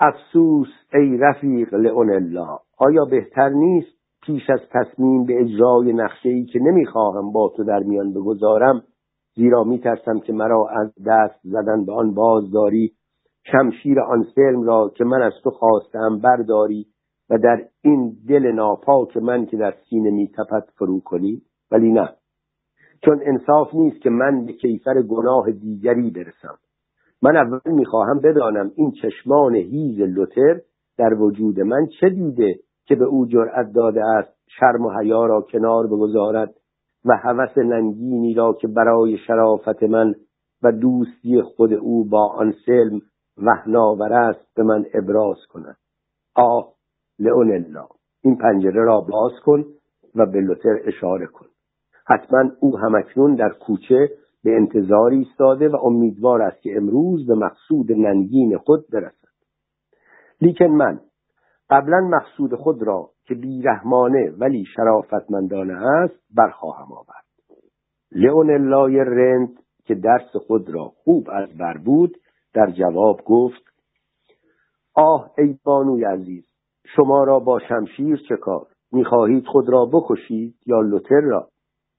افسوس 0.00 0.68
ای 0.94 1.16
رفیق 1.16 1.74
لئونلا 1.74 2.58
آیا 2.78 3.04
بهتر 3.04 3.48
نیست 3.48 3.96
پیش 4.22 4.50
از 4.50 4.60
تصمیم 4.70 5.24
به 5.24 5.40
اجرای 5.40 5.92
نقشه 5.92 6.28
ای 6.28 6.44
که 6.44 6.58
نمی‌خواهم 6.58 7.32
با 7.32 7.52
تو 7.56 7.64
در 7.64 7.78
میان 7.78 8.12
بگذارم 8.12 8.82
زیرا 9.36 9.64
میترسم 9.64 10.18
که 10.18 10.32
مرا 10.32 10.68
از 10.68 10.92
دست 11.06 11.40
زدن 11.42 11.84
به 11.84 11.92
آن 11.92 12.14
بازداری 12.14 12.92
شمشیر 13.52 14.00
آن 14.00 14.26
سلم 14.34 14.62
را 14.62 14.92
که 14.96 15.04
من 15.04 15.22
از 15.22 15.32
تو 15.44 15.50
خواستم 15.50 16.18
برداری 16.18 16.86
و 17.30 17.38
در 17.38 17.64
این 17.82 18.16
دل 18.28 18.52
ناپاک 18.52 19.16
من 19.16 19.46
که 19.46 19.56
در 19.56 19.74
سینه 19.90 20.10
میتپد 20.10 20.68
فرو 20.78 21.00
کنی. 21.00 21.42
ولی 21.70 21.92
نه 21.92 22.08
چون 23.04 23.20
انصاف 23.24 23.74
نیست 23.74 24.02
که 24.02 24.10
من 24.10 24.46
به 24.46 24.52
کیفر 24.52 25.02
گناه 25.02 25.50
دیگری 25.50 26.10
برسم. 26.10 26.58
من 27.22 27.36
اول 27.36 27.60
می‌خواهم 27.66 28.20
بدانم 28.20 28.70
این 28.76 28.92
چشمان 29.02 29.54
هیز 29.54 30.00
لوتر 30.00 30.60
در 30.98 31.14
وجود 31.14 31.60
من 31.60 31.86
چه 32.00 32.08
دیده 32.08 32.58
که 32.86 32.94
به 32.94 33.04
او 33.04 33.26
جرأت 33.26 33.72
داده 33.72 34.04
است 34.04 34.36
شرم 34.46 34.86
و 34.86 34.90
حیا 34.90 35.26
را 35.26 35.40
کنار 35.40 35.86
بگذارد. 35.86 36.54
و 37.06 37.16
هوس 37.16 37.58
ننگینی 37.58 38.34
را 38.34 38.52
که 38.52 38.68
برای 38.68 39.18
شرافت 39.18 39.82
من 39.82 40.14
و 40.62 40.72
دوستی 40.72 41.42
خود 41.42 41.72
او 41.72 42.04
با 42.04 42.26
آن 42.26 42.54
سلم 42.66 43.00
وحناور 43.38 44.12
است 44.12 44.54
به 44.54 44.62
من 44.62 44.84
ابراز 44.94 45.36
کند. 45.48 45.76
آه 46.34 46.72
لئونلا 47.18 47.86
این 48.22 48.36
پنجره 48.36 48.84
را 48.84 49.00
باز 49.00 49.32
کن 49.44 49.64
و 50.14 50.26
به 50.26 50.40
لوتر 50.40 50.80
اشاره 50.84 51.26
کن. 51.26 51.46
حتما 52.06 52.50
او 52.60 52.78
همکنون 52.78 53.34
در 53.34 53.48
کوچه 53.48 54.10
به 54.44 54.56
انتظار 54.56 55.10
ایستاده 55.10 55.68
و 55.68 55.76
امیدوار 55.76 56.42
است 56.42 56.62
که 56.62 56.76
امروز 56.76 57.26
به 57.26 57.34
مقصود 57.34 57.92
ننگین 57.92 58.58
خود 58.58 58.84
برسد. 58.92 59.28
لیکن 60.40 60.66
من 60.66 61.00
قبلا 61.70 62.00
مقصود 62.00 62.54
خود 62.54 62.82
را 62.82 63.10
که 63.26 63.34
بیرحمانه 63.34 64.32
ولی 64.38 64.64
شرافتمندانه 64.76 65.86
است 65.86 66.14
برخواهم 66.34 66.92
آورد. 66.92 67.26
لئون 68.12 68.50
رند 68.96 69.48
که 69.84 69.94
درس 69.94 70.36
خود 70.46 70.70
را 70.70 70.84
خوب 70.84 71.28
از 71.32 71.48
بر 71.58 71.78
بود 71.78 72.16
در 72.54 72.70
جواب 72.70 73.20
گفت 73.24 73.62
آه 74.94 75.30
ای 75.38 75.58
بانوی 75.64 76.04
عزیز 76.04 76.44
شما 76.96 77.24
را 77.24 77.38
با 77.38 77.58
شمشیر 77.58 78.22
چه 78.28 78.36
کار؟ 78.36 78.66
می‌خواهید 78.92 79.46
خود 79.46 79.68
را 79.68 79.86
بکشید 79.92 80.54
یا 80.66 80.80
لوتر 80.80 81.20
را؟ 81.20 81.48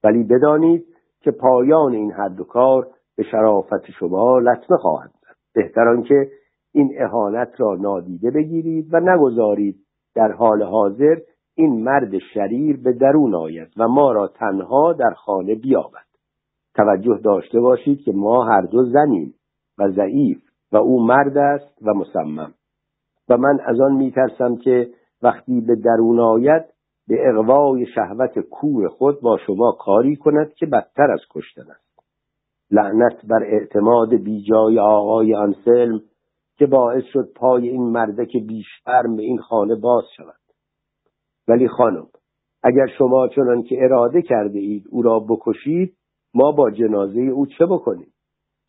ولی 0.04 0.24
بدانید 0.24 0.86
که 1.22 1.32
پایان 1.32 1.94
این 1.94 2.12
حد 2.12 2.40
و 2.40 2.44
کار 2.44 2.88
به 3.18 3.24
شرافت 3.24 3.92
شما 4.00 4.40
لطمه 4.40 4.78
خواهد 4.78 5.10
زد. 5.10 5.36
بهتر 5.54 5.88
آنکه 5.88 6.32
این 6.74 6.94
اهانت 6.98 7.54
را 7.58 7.76
نادیده 7.76 8.32
بگیرید 8.32 8.94
و 8.94 9.00
نگذارید 9.00 9.87
در 10.18 10.32
حال 10.32 10.64
حاضر 10.64 11.18
این 11.56 11.84
مرد 11.84 12.18
شریر 12.34 12.78
به 12.78 12.94
درون 12.94 13.36
آید 13.36 13.68
و 13.78 13.88
ما 13.88 14.12
را 14.12 14.28
تنها 14.28 14.94
در 14.94 15.14
خانه 15.14 15.56
بیابد. 15.56 16.08
توجه 16.76 17.20
داشته 17.24 17.60
باشید 17.60 18.02
که 18.02 18.12
ما 18.12 18.44
هر 18.44 18.62
دو 18.62 18.86
زنیم 18.86 19.34
و 19.80 19.92
ضعیف 19.92 20.38
و 20.72 20.78
او 20.78 21.06
مرد 21.06 21.38
است 21.38 21.78
و 21.82 21.94
مصمم. 21.94 22.54
و 23.30 23.38
من 23.38 23.60
از 23.66 23.80
آن 23.80 23.96
میترسم 23.96 24.56
که 24.56 24.90
وقتی 25.22 25.62
به 25.62 25.76
درون 25.76 26.20
آید 26.20 26.66
به 27.08 27.30
اقوای 27.30 27.86
شهوت 27.86 28.40
کور 28.40 28.88
خود 28.88 29.22
با 29.22 29.38
شما 29.38 29.72
کاری 29.80 30.16
کند 30.16 30.54
که 30.54 30.66
بدتر 30.66 31.12
از 31.12 31.22
کشتن 31.30 31.72
است. 31.72 32.00
لعنت 32.72 33.26
بر 33.26 33.44
اعتماد 33.44 34.14
بیجای 34.14 34.80
آقای 34.80 35.36
آنسلم 35.36 36.02
که 36.58 36.66
باعث 36.66 37.04
شد 37.14 37.34
پای 37.36 37.70
این 37.70 37.84
مردک 37.84 38.38
بیشتر 38.48 39.04
به 39.18 39.24
این 39.24 39.38
خانه 39.38 39.76
باز 39.76 40.04
شود. 40.18 40.40
ولی 41.48 41.68
خانم 41.68 42.08
اگر 42.64 42.88
شما 42.98 43.28
چنان 43.28 43.64
که 43.64 43.84
اراده 43.84 44.22
کرده 44.22 44.60
اید 44.60 44.84
او 44.90 45.02
را 45.02 45.20
بکشید 45.20 45.98
ما 46.34 46.52
با 46.52 46.72
جنازه 46.72 47.20
او 47.20 47.46
چه 47.46 47.66
بکنیم؟ 47.66 48.14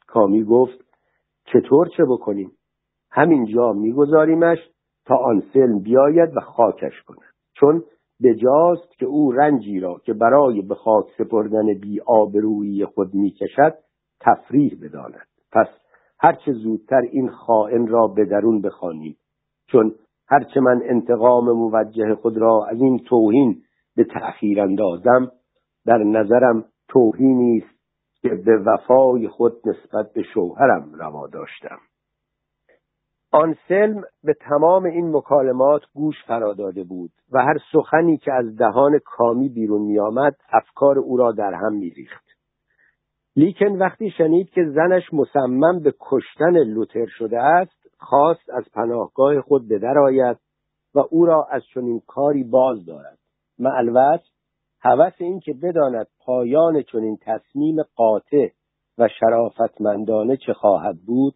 کامی 0.06 0.44
گفت 0.44 0.84
چطور 1.44 1.88
چه 1.96 2.04
بکنیم؟ 2.04 2.52
همینجا 3.10 3.72
میگذاریمش 3.72 4.58
تا 5.06 5.16
آنسلم 5.16 5.78
بیاید 5.78 6.36
و 6.36 6.40
خاکش 6.40 7.02
کند. 7.06 7.34
چون 7.54 7.84
بجاست 8.22 8.98
که 8.98 9.06
او 9.06 9.32
رنجی 9.32 9.80
را 9.80 10.00
که 10.04 10.12
برای 10.12 10.62
به 10.62 10.74
خاک 10.74 11.06
سپردن 11.18 11.74
بی 11.80 12.00
آبرویی 12.06 12.84
خود 12.84 13.14
می‌کشد 13.14 13.74
تفریح 14.20 14.78
بداند. 14.82 15.26
پس 15.52 15.66
هرچه 16.20 16.52
زودتر 16.52 17.00
این 17.00 17.28
خائن 17.28 17.86
را 17.86 18.06
به 18.06 18.24
درون 18.24 18.60
بخوانیم. 18.62 19.16
چون 19.66 19.94
هرچه 20.28 20.60
من 20.60 20.80
انتقام 20.84 21.52
موجه 21.52 22.14
خود 22.14 22.36
را 22.36 22.66
از 22.70 22.80
این 22.80 22.98
توهین 22.98 23.62
به 23.96 24.04
تأخیر 24.04 24.60
اندازم 24.60 25.32
در 25.86 25.98
نظرم 25.98 26.64
توهینی 26.88 27.58
است 27.58 27.78
که 28.22 28.28
به 28.28 28.58
وفای 28.58 29.28
خود 29.28 29.52
نسبت 29.64 30.12
به 30.12 30.22
شوهرم 30.22 30.92
روا 30.94 31.26
داشتم. 31.26 31.78
آنسلم 33.32 34.02
به 34.24 34.34
تمام 34.34 34.84
این 34.84 35.16
مکالمات 35.16 35.82
گوش 35.94 36.14
فرا 36.26 36.54
داده 36.54 36.84
بود 36.84 37.10
و 37.32 37.38
هر 37.38 37.58
سخنی 37.72 38.16
که 38.16 38.32
از 38.32 38.56
دهان 38.56 38.98
کامی 39.04 39.48
بیرون 39.48 39.82
میآمد 39.82 40.36
افکار 40.52 40.98
او 40.98 41.16
را 41.16 41.32
در 41.32 41.54
هم 41.54 41.72
میریخت. 41.72 42.27
لیکن 43.38 43.66
وقتی 43.66 44.10
شنید 44.10 44.50
که 44.50 44.64
زنش 44.74 45.02
مصمم 45.12 45.80
به 45.82 45.94
کشتن 46.00 46.58
لوتر 46.58 47.06
شده 47.06 47.38
است 47.38 47.88
خواست 47.98 48.50
از 48.50 48.64
پناهگاه 48.74 49.40
خود 49.40 49.68
به 49.68 49.80
آید 49.98 50.36
و 50.94 50.98
او 51.10 51.26
را 51.26 51.46
از 51.50 51.62
چنین 51.74 52.02
کاری 52.06 52.44
باز 52.44 52.86
دارد. 52.86 53.18
معلوت 53.58 54.20
این 55.18 55.40
که 55.40 55.52
بداند 55.62 56.06
پایان 56.20 56.82
چنین 56.82 57.18
تصمیم 57.20 57.82
قاطع 57.96 58.48
و 58.98 59.08
شرافتمندانه 59.20 60.36
چه 60.36 60.52
خواهد 60.52 60.96
بود 61.06 61.34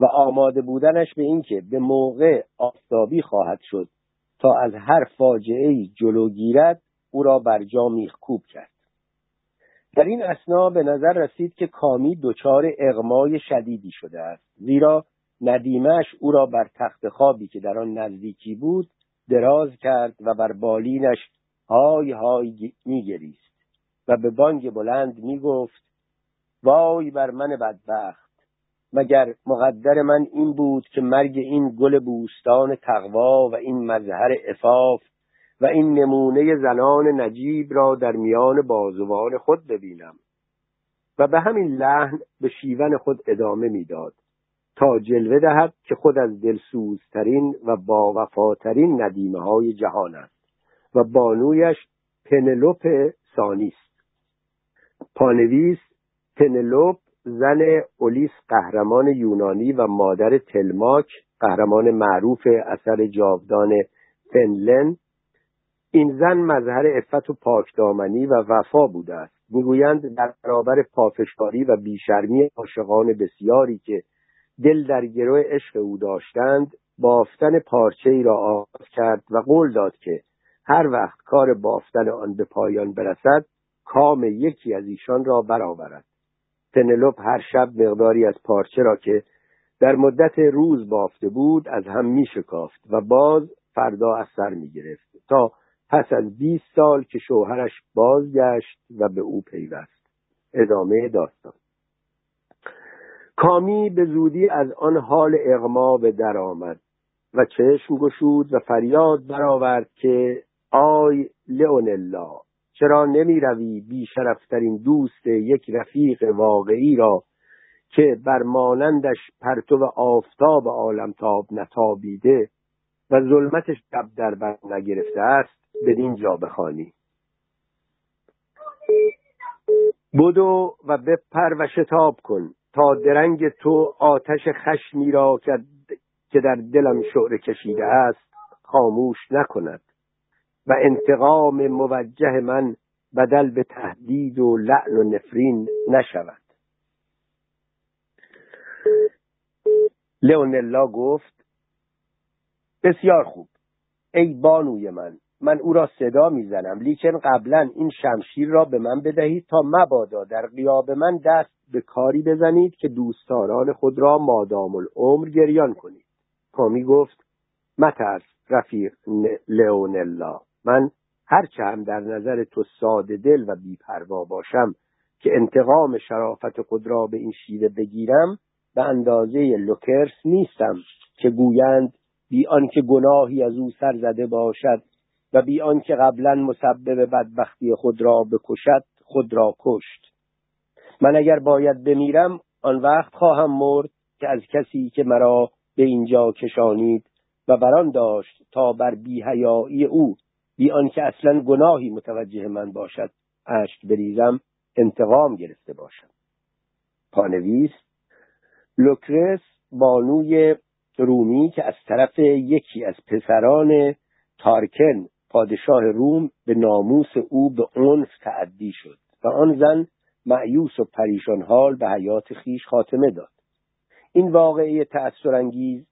و 0.00 0.04
آماده 0.04 0.62
بودنش 0.62 1.14
به 1.14 1.22
اینکه 1.22 1.62
به 1.70 1.78
موقع 1.78 2.42
آفتابی 2.58 3.22
خواهد 3.22 3.58
شد 3.62 3.88
تا 4.38 4.54
از 4.54 4.74
هر 4.74 5.04
فاجعه 5.18 5.86
جلو 5.86 6.28
گیرد 6.28 6.82
او 7.10 7.22
را 7.22 7.38
بر 7.38 7.64
جا 7.64 7.88
میخکوب 7.88 8.42
کرد. 8.46 8.71
در 9.96 10.04
این 10.04 10.22
اسنا 10.22 10.70
به 10.70 10.82
نظر 10.82 11.12
رسید 11.12 11.54
که 11.54 11.66
کامی 11.66 12.16
دچار 12.22 12.72
اغمای 12.78 13.40
شدیدی 13.48 13.90
شده 13.92 14.20
است. 14.20 14.44
زیرا 14.56 15.04
ندیمش 15.40 16.06
او 16.20 16.32
را 16.32 16.46
بر 16.46 16.68
تخت 16.74 17.08
خوابی 17.08 17.48
که 17.48 17.60
در 17.60 17.78
آن 17.78 17.98
نزدیکی 17.98 18.54
بود 18.54 18.88
دراز 19.30 19.70
کرد 19.80 20.14
و 20.20 20.34
بر 20.34 20.52
بالینش 20.52 21.18
های 21.68 22.12
های 22.12 22.72
میگریست 22.84 23.52
و 24.08 24.16
به 24.16 24.30
بانگ 24.30 24.70
بلند 24.70 25.18
می‌گفت 25.18 25.82
وای 26.62 27.10
بر 27.10 27.30
من 27.30 27.48
بدبخت! 27.48 28.22
مگر 28.92 29.34
مقدر 29.46 30.02
من 30.02 30.26
این 30.32 30.52
بود 30.52 30.88
که 30.88 31.00
مرگ 31.00 31.38
این 31.38 31.76
گل 31.80 31.98
بوستان 31.98 32.76
تقوا 32.76 33.48
و 33.48 33.56
این 33.56 33.86
مظهر 33.86 34.30
افاف 34.48 35.02
و 35.62 35.66
این 35.66 35.98
نمونه 35.98 36.56
زنان 36.56 37.20
نجیب 37.20 37.66
را 37.70 37.94
در 37.94 38.12
میان 38.12 38.62
بازوان 38.62 39.38
خود 39.38 39.66
ببینم. 39.66 40.14
و 41.18 41.26
به 41.26 41.40
همین 41.40 41.76
لحن 41.76 42.18
به 42.40 42.48
شیون 42.48 42.98
خود 42.98 43.20
ادامه 43.26 43.68
می‌داد 43.68 44.14
تا 44.76 44.98
جلوه 44.98 45.38
دهد 45.38 45.74
که 45.82 45.94
خود 45.94 46.18
از 46.18 46.40
دلسوزترین 46.40 47.54
و 47.66 47.76
باوفاترین 47.76 49.02
ندیمه 49.02 49.40
های 49.40 49.72
جهان 49.72 50.14
است 50.14 50.42
و 50.94 51.04
بانویش 51.04 51.76
پنلوپ 52.30 53.10
سانیست 53.36 53.92
پانویس 55.14 55.78
پنلوپ 56.36 56.96
زن 57.24 57.82
اولیس 57.98 58.30
قهرمان 58.48 59.08
یونانی 59.08 59.72
و 59.72 59.86
مادر 59.86 60.38
تلماک 60.38 61.06
قهرمان 61.40 61.90
معروف 61.90 62.46
اثر 62.66 63.06
جاودان 63.06 63.72
فنلن 64.32 64.96
این 65.94 66.18
زن 66.18 66.36
مظهر 66.36 66.96
عفت 66.96 67.30
و 67.30 67.34
پاکدامنی 67.34 68.26
و 68.26 68.34
وفا 68.34 68.86
بوده 68.86 69.14
است. 69.14 69.34
می‌گویند 69.50 70.14
در 70.16 70.32
برابر 70.44 70.82
پافشکاری 70.92 71.64
و 71.64 71.76
بیشرمی 71.76 72.50
عاشقان 72.56 73.06
بسیاری 73.06 73.78
که 73.78 74.02
دل 74.64 74.86
در 74.86 75.06
گروه 75.06 75.42
عشق 75.46 75.76
او 75.76 75.98
داشتند 75.98 76.72
بافتن 76.98 77.58
پارچه 77.58 78.10
ای 78.10 78.22
را 78.22 78.36
آغاز 78.36 78.88
کرد 78.92 79.22
و 79.30 79.38
قول 79.38 79.72
داد 79.72 79.96
که 79.96 80.20
هر 80.66 80.86
وقت 80.86 81.18
کار 81.24 81.54
بافتن 81.54 82.08
آن 82.08 82.34
به 82.34 82.44
پایان 82.44 82.92
برسد 82.92 83.44
کام 83.84 84.24
یکی 84.24 84.74
از 84.74 84.84
ایشان 84.86 85.24
را 85.24 85.42
برآورد. 85.42 86.04
پنلوپ 86.74 87.20
هر 87.20 87.42
شب 87.52 87.68
مقداری 87.82 88.26
از 88.26 88.34
پارچه 88.44 88.82
را 88.82 88.96
که 88.96 89.22
در 89.80 89.96
مدت 89.96 90.38
روز 90.38 90.88
بافته 90.88 91.28
بود 91.28 91.68
از 91.68 91.84
هم 91.86 92.04
می 92.04 92.26
شکافت 92.34 92.80
و 92.90 93.00
باز 93.00 93.42
فردا 93.74 94.14
از 94.14 94.26
سر 94.36 94.50
می 94.50 94.70
گرفت 94.70 95.16
تا 95.28 95.52
پس 95.92 96.12
از 96.12 96.38
20 96.38 96.64
سال 96.74 97.02
که 97.02 97.18
شوهرش 97.18 97.72
بازگشت 97.94 98.78
و 98.98 99.08
به 99.08 99.20
او 99.20 99.42
پیوست. 99.42 100.06
ادامه 100.54 101.08
داستان. 101.08 101.52
کامی 103.36 103.90
به 103.90 104.04
زودی 104.04 104.48
از 104.48 104.72
آن 104.72 104.96
حال 104.96 105.36
اغما 105.46 105.96
به 105.96 106.12
در 106.12 106.36
آمد 106.36 106.80
و 107.34 107.44
چشم 107.44 107.96
گشود 107.96 108.54
و 108.54 108.58
فریاد 108.58 109.26
برآورد 109.26 109.90
که 109.94 110.42
آی 110.70 111.28
لئونلا 111.48 112.30
چرا 112.72 113.04
نمی 113.04 113.40
روی 113.40 113.80
بیشرفترین 113.80 114.76
دوست 114.76 115.26
یک 115.26 115.70
رفیق 115.70 116.22
واقعی 116.34 116.96
را 116.96 117.22
که 117.88 118.16
بر 118.26 118.42
مانندش 118.42 119.18
پرتو 119.40 119.84
آفتاب 119.96 120.68
عالمتاب 120.68 121.46
نتابیده 121.50 122.48
و 123.10 123.20
ظلمتش 123.20 123.76
شب 123.90 124.04
در 124.16 124.34
بر 124.34 124.58
نگرفته 124.64 125.20
است؟ 125.20 125.61
بدین 125.86 126.14
جا 126.14 126.36
بخوانی 126.36 126.92
بدو 130.14 130.76
و 130.84 130.98
بپر 130.98 131.54
و 131.58 131.66
شتاب 131.76 132.20
کن 132.22 132.54
تا 132.72 132.94
درنگ 132.94 133.48
تو 133.48 133.94
آتش 133.98 134.40
خشمی 134.64 135.10
را 135.10 135.40
که 136.30 136.40
در 136.40 136.54
دلم 136.54 137.02
شعر 137.02 137.36
کشیده 137.36 137.84
است 137.84 138.32
خاموش 138.62 139.16
نکند 139.30 139.82
و 140.66 140.74
انتقام 140.82 141.68
موجه 141.68 142.40
من 142.40 142.76
بدل 143.16 143.50
به 143.50 143.64
تهدید 143.64 144.38
و 144.38 144.56
لعن 144.56 144.96
و 144.96 145.02
نفرین 145.02 145.68
نشود. 145.88 146.42
لئونلا 150.22 150.86
گفت 150.86 151.44
بسیار 152.82 153.24
خوب. 153.24 153.48
ای 154.14 154.34
بانوی 154.34 154.90
من 154.90 155.18
من 155.42 155.58
او 155.60 155.72
را 155.72 155.88
صدا 155.98 156.28
می‌زنم. 156.28 156.78
لیکن 156.78 157.18
قبلا 157.18 157.70
این 157.74 157.90
شمشیر 158.02 158.48
را 158.48 158.64
به 158.64 158.78
من 158.78 159.00
بدهید 159.00 159.46
تا 159.48 159.60
مبادا 159.64 160.24
در 160.24 160.46
قیاب 160.46 160.90
من 160.90 161.18
دست 161.24 161.50
به 161.72 161.80
کاری 161.80 162.22
بزنید 162.22 162.74
که 162.74 162.88
دوستداران 162.88 163.72
خود 163.72 163.98
را 163.98 164.18
مادام 164.18 164.76
العمر 164.76 165.28
گریان 165.28 165.74
کنید. 165.74 166.04
کامی 166.52 166.84
گفت 166.84 167.16
مترس 167.78 168.22
رفیق 168.50 168.92
لئونلا 169.48 170.40
من 170.64 170.90
هرچه 171.26 171.62
هم 171.62 171.84
در 171.84 172.00
نظر 172.00 172.44
تو 172.44 172.64
ساده 172.80 173.16
دل 173.16 173.44
و 173.48 173.56
بیپروا 173.56 174.24
باشم 174.24 174.74
که 175.20 175.30
انتقام 175.34 175.98
شرافت 175.98 176.62
خود 176.62 176.86
را 176.86 177.06
به 177.06 177.16
این 177.16 177.32
شیوه 177.46 177.68
بگیرم 177.68 178.38
به 178.74 178.82
اندازه 178.82 179.56
لوکرس 179.56 180.12
نیستم 180.24 180.74
که 181.18 181.30
گویند 181.30 181.92
بی 182.30 182.46
آنکه 182.46 182.82
گناهی 182.82 183.42
از 183.42 183.58
او 183.58 183.70
سر 183.70 183.92
زده 184.00 184.26
باشد 184.26 184.82
و 185.32 185.42
بی 185.42 185.60
آنکه 185.60 185.94
قبلا 185.94 186.34
مسبب 186.34 187.10
بدبختی 187.14 187.74
خود 187.74 188.02
را 188.02 188.24
بکشد 188.32 188.84
خود 189.04 189.32
را 189.32 189.54
کشت. 189.58 190.12
من 191.00 191.16
اگر 191.16 191.38
باید 191.38 191.84
بمیرم 191.84 192.40
آن 192.62 192.76
وقت 192.76 193.14
خواهم 193.14 193.58
مرد 193.58 193.90
که 194.20 194.28
از 194.28 194.40
کسی 194.52 194.90
که 194.90 195.04
مرا 195.04 195.50
به 195.76 195.82
اینجا 195.82 196.32
کشانید 196.32 197.06
و 197.48 197.56
بران 197.56 197.90
داشت 197.90 198.42
تا 198.52 198.72
بر 198.72 198.94
بیهیایی 198.94 199.84
او. 199.84 200.16
بی 200.56 200.70
آنکه 200.70 201.02
اصلا 201.02 201.40
گناهی 201.40 201.90
متوجه 201.90 202.48
من 202.48 202.72
باشد 202.72 203.10
اشک 203.46 203.86
بریزم 203.86 204.40
انتقام 204.76 205.36
گرفته 205.36 205.72
باشم. 205.72 206.08
پانویس 207.12 207.70
لوکرس 208.78 209.40
بانوی 209.72 210.56
رومی 210.98 211.50
که 211.50 211.64
از 211.64 211.74
طرف 211.86 212.18
یکی 212.18 212.84
از 212.84 212.94
پسران 213.06 213.94
تارکن 214.38 215.06
پادشاه 215.32 215.80
روم 215.80 216.30
به 216.46 216.54
ناموس 216.54 217.16
او 217.30 217.50
به 217.50 217.64
عنف 217.76 218.08
تعدی 218.20 218.72
شد 218.74 218.98
و 219.24 219.28
آن 219.28 219.58
زن 219.58 219.86
معیوس 220.26 220.80
و 220.80 220.84
پریشان 220.84 221.42
حال 221.42 221.76
به 221.76 221.88
حیات 221.88 222.32
خیش 222.32 222.66
خاتمه 222.66 223.10
داد. 223.10 223.28
این 224.12 224.32
واقعه 224.32 224.84
تأثیرانگیز 224.84 225.86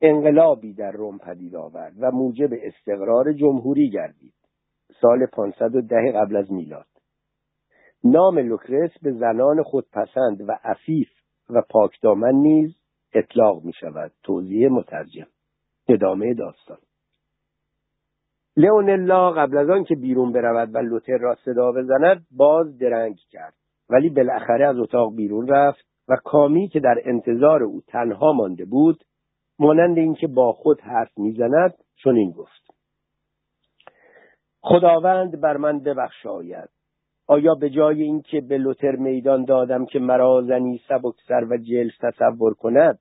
انقلابی 0.00 0.74
در 0.74 0.90
روم 0.90 1.18
پدید 1.18 1.56
آورد 1.56 1.94
و 2.00 2.10
موجب 2.10 2.50
استقرار 2.62 3.32
جمهوری 3.32 3.90
گردید. 3.90 4.34
سال 5.00 5.26
510 5.26 6.12
قبل 6.14 6.36
از 6.36 6.52
میلاد. 6.52 6.86
نام 8.04 8.38
لوکرس 8.38 8.90
به 9.02 9.12
زنان 9.12 9.62
خودپسند 9.62 10.40
و 10.48 10.58
عفیف 10.64 11.08
و 11.50 11.62
پاکدامن 11.70 12.34
نیز 12.34 12.76
اطلاق 13.14 13.64
می 13.64 13.72
شود 13.72 14.12
توضیح 14.22 14.68
مترجم. 14.68 15.26
ادامه 15.88 16.34
داستان. 16.34 16.78
لئونلا 18.56 19.30
قبل 19.30 19.58
از 19.58 19.70
آن 19.70 19.84
که 19.84 19.94
بیرون 19.94 20.32
برود 20.32 20.74
و 20.74 20.78
لوتر 20.78 21.18
را 21.18 21.34
صدا 21.44 21.72
بزند 21.72 22.26
باز 22.30 22.78
درنگ 22.78 23.16
کرد. 23.30 23.54
ولی 23.90 24.10
بالاخره 24.10 24.66
از 24.66 24.78
اتاق 24.78 25.16
بیرون 25.16 25.48
رفت 25.48 25.86
و 26.08 26.16
کامی 26.24 26.68
که 26.68 26.80
در 26.80 26.96
انتظار 27.04 27.62
او 27.62 27.82
تنها 27.86 28.32
مانده 28.32 28.64
بود 28.64 29.04
مانند 29.58 29.98
اینکه 29.98 30.26
با 30.26 30.52
خود 30.52 30.80
حرف 30.80 31.18
می‌زند 31.18 31.74
چنین 32.04 32.30
گفت. 32.30 32.66
خداوند 34.60 35.40
بر 35.40 35.56
من 35.56 35.80
ببخشاید. 35.80 36.68
آیا 37.28 37.54
به 37.54 37.70
جای 37.70 38.02
اینکه 38.02 38.40
به 38.40 38.58
لوتر 38.58 38.96
میدان 38.96 39.44
دادم 39.44 39.86
که 39.86 39.98
مرا 39.98 40.42
زنی 40.42 40.80
سبکسر 40.88 41.44
و 41.50 41.56
جلف 41.56 41.98
تصور 42.02 42.54
کند 42.54 42.98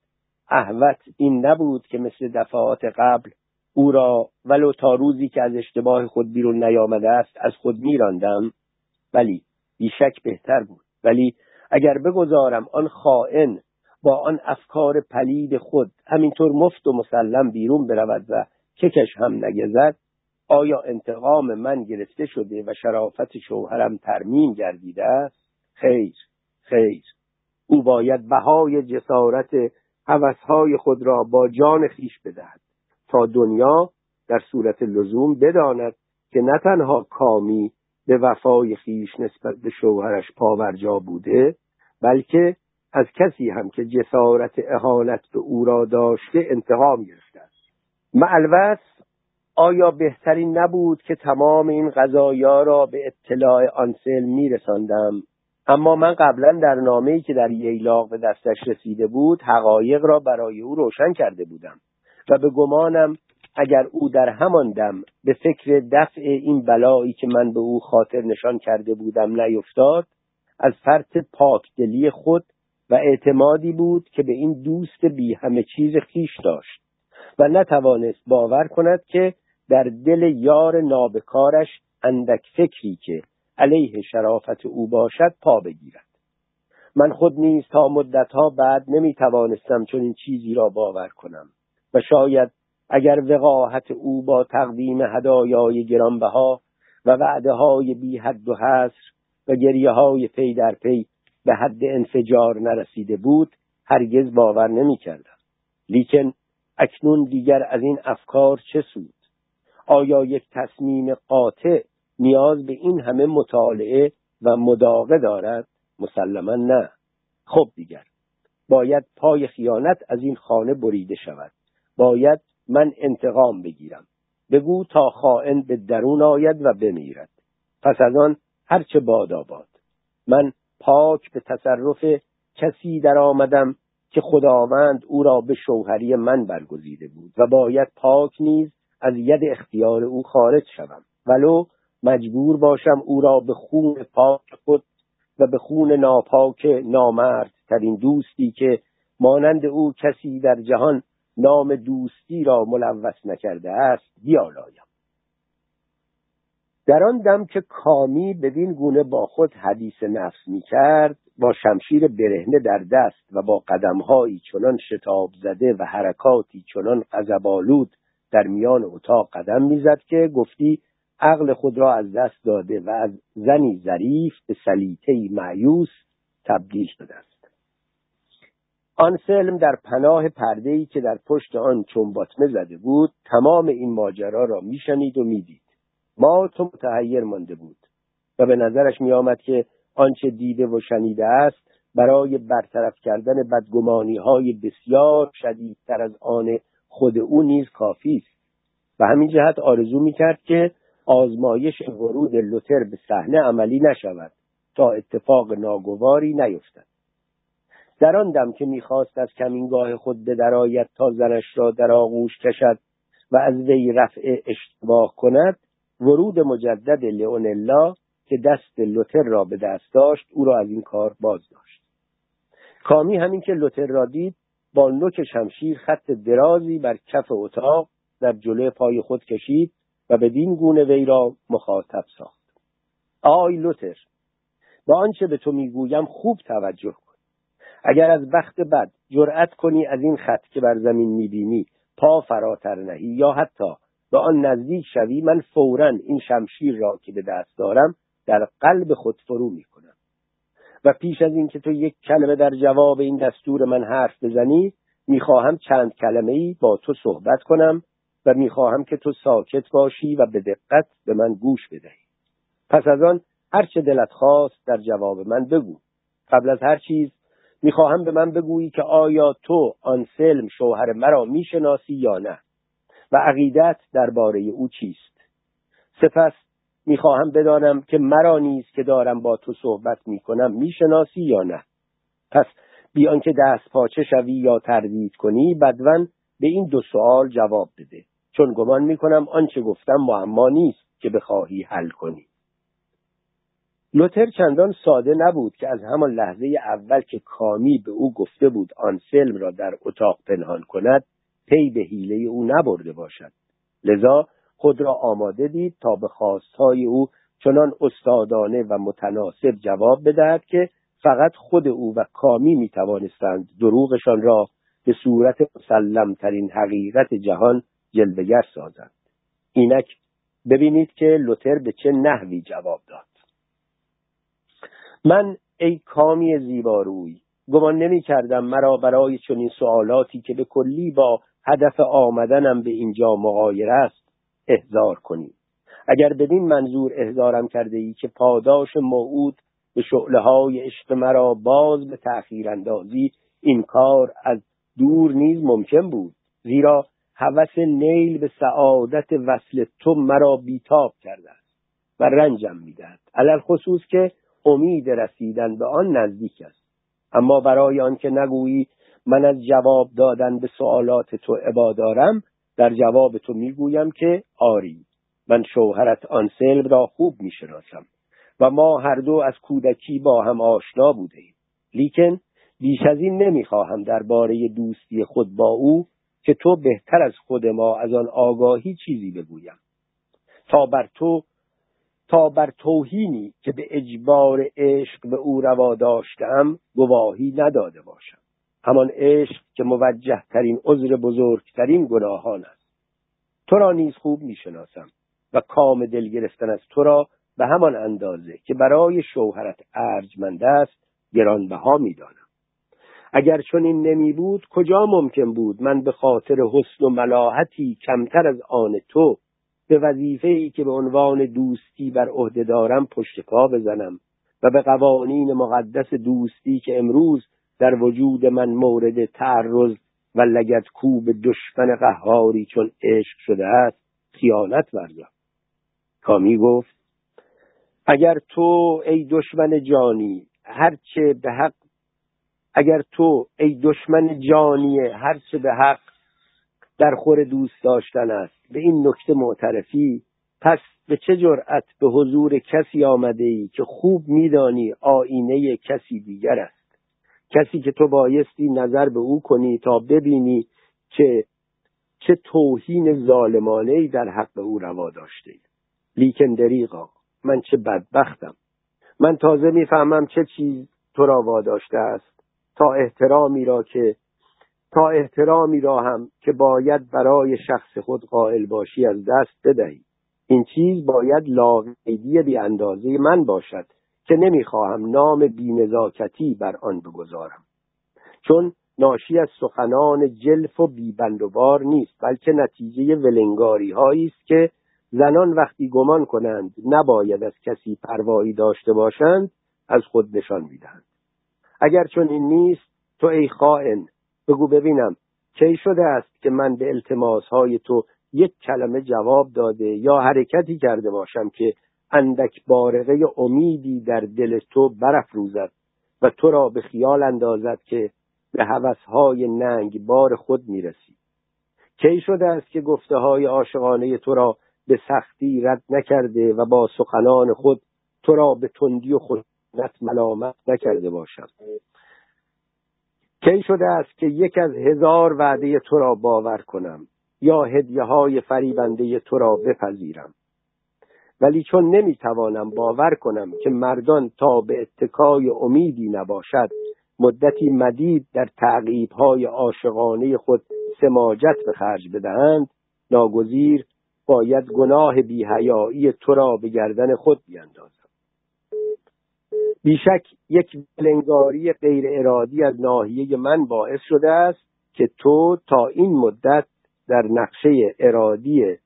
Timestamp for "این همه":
112.74-113.26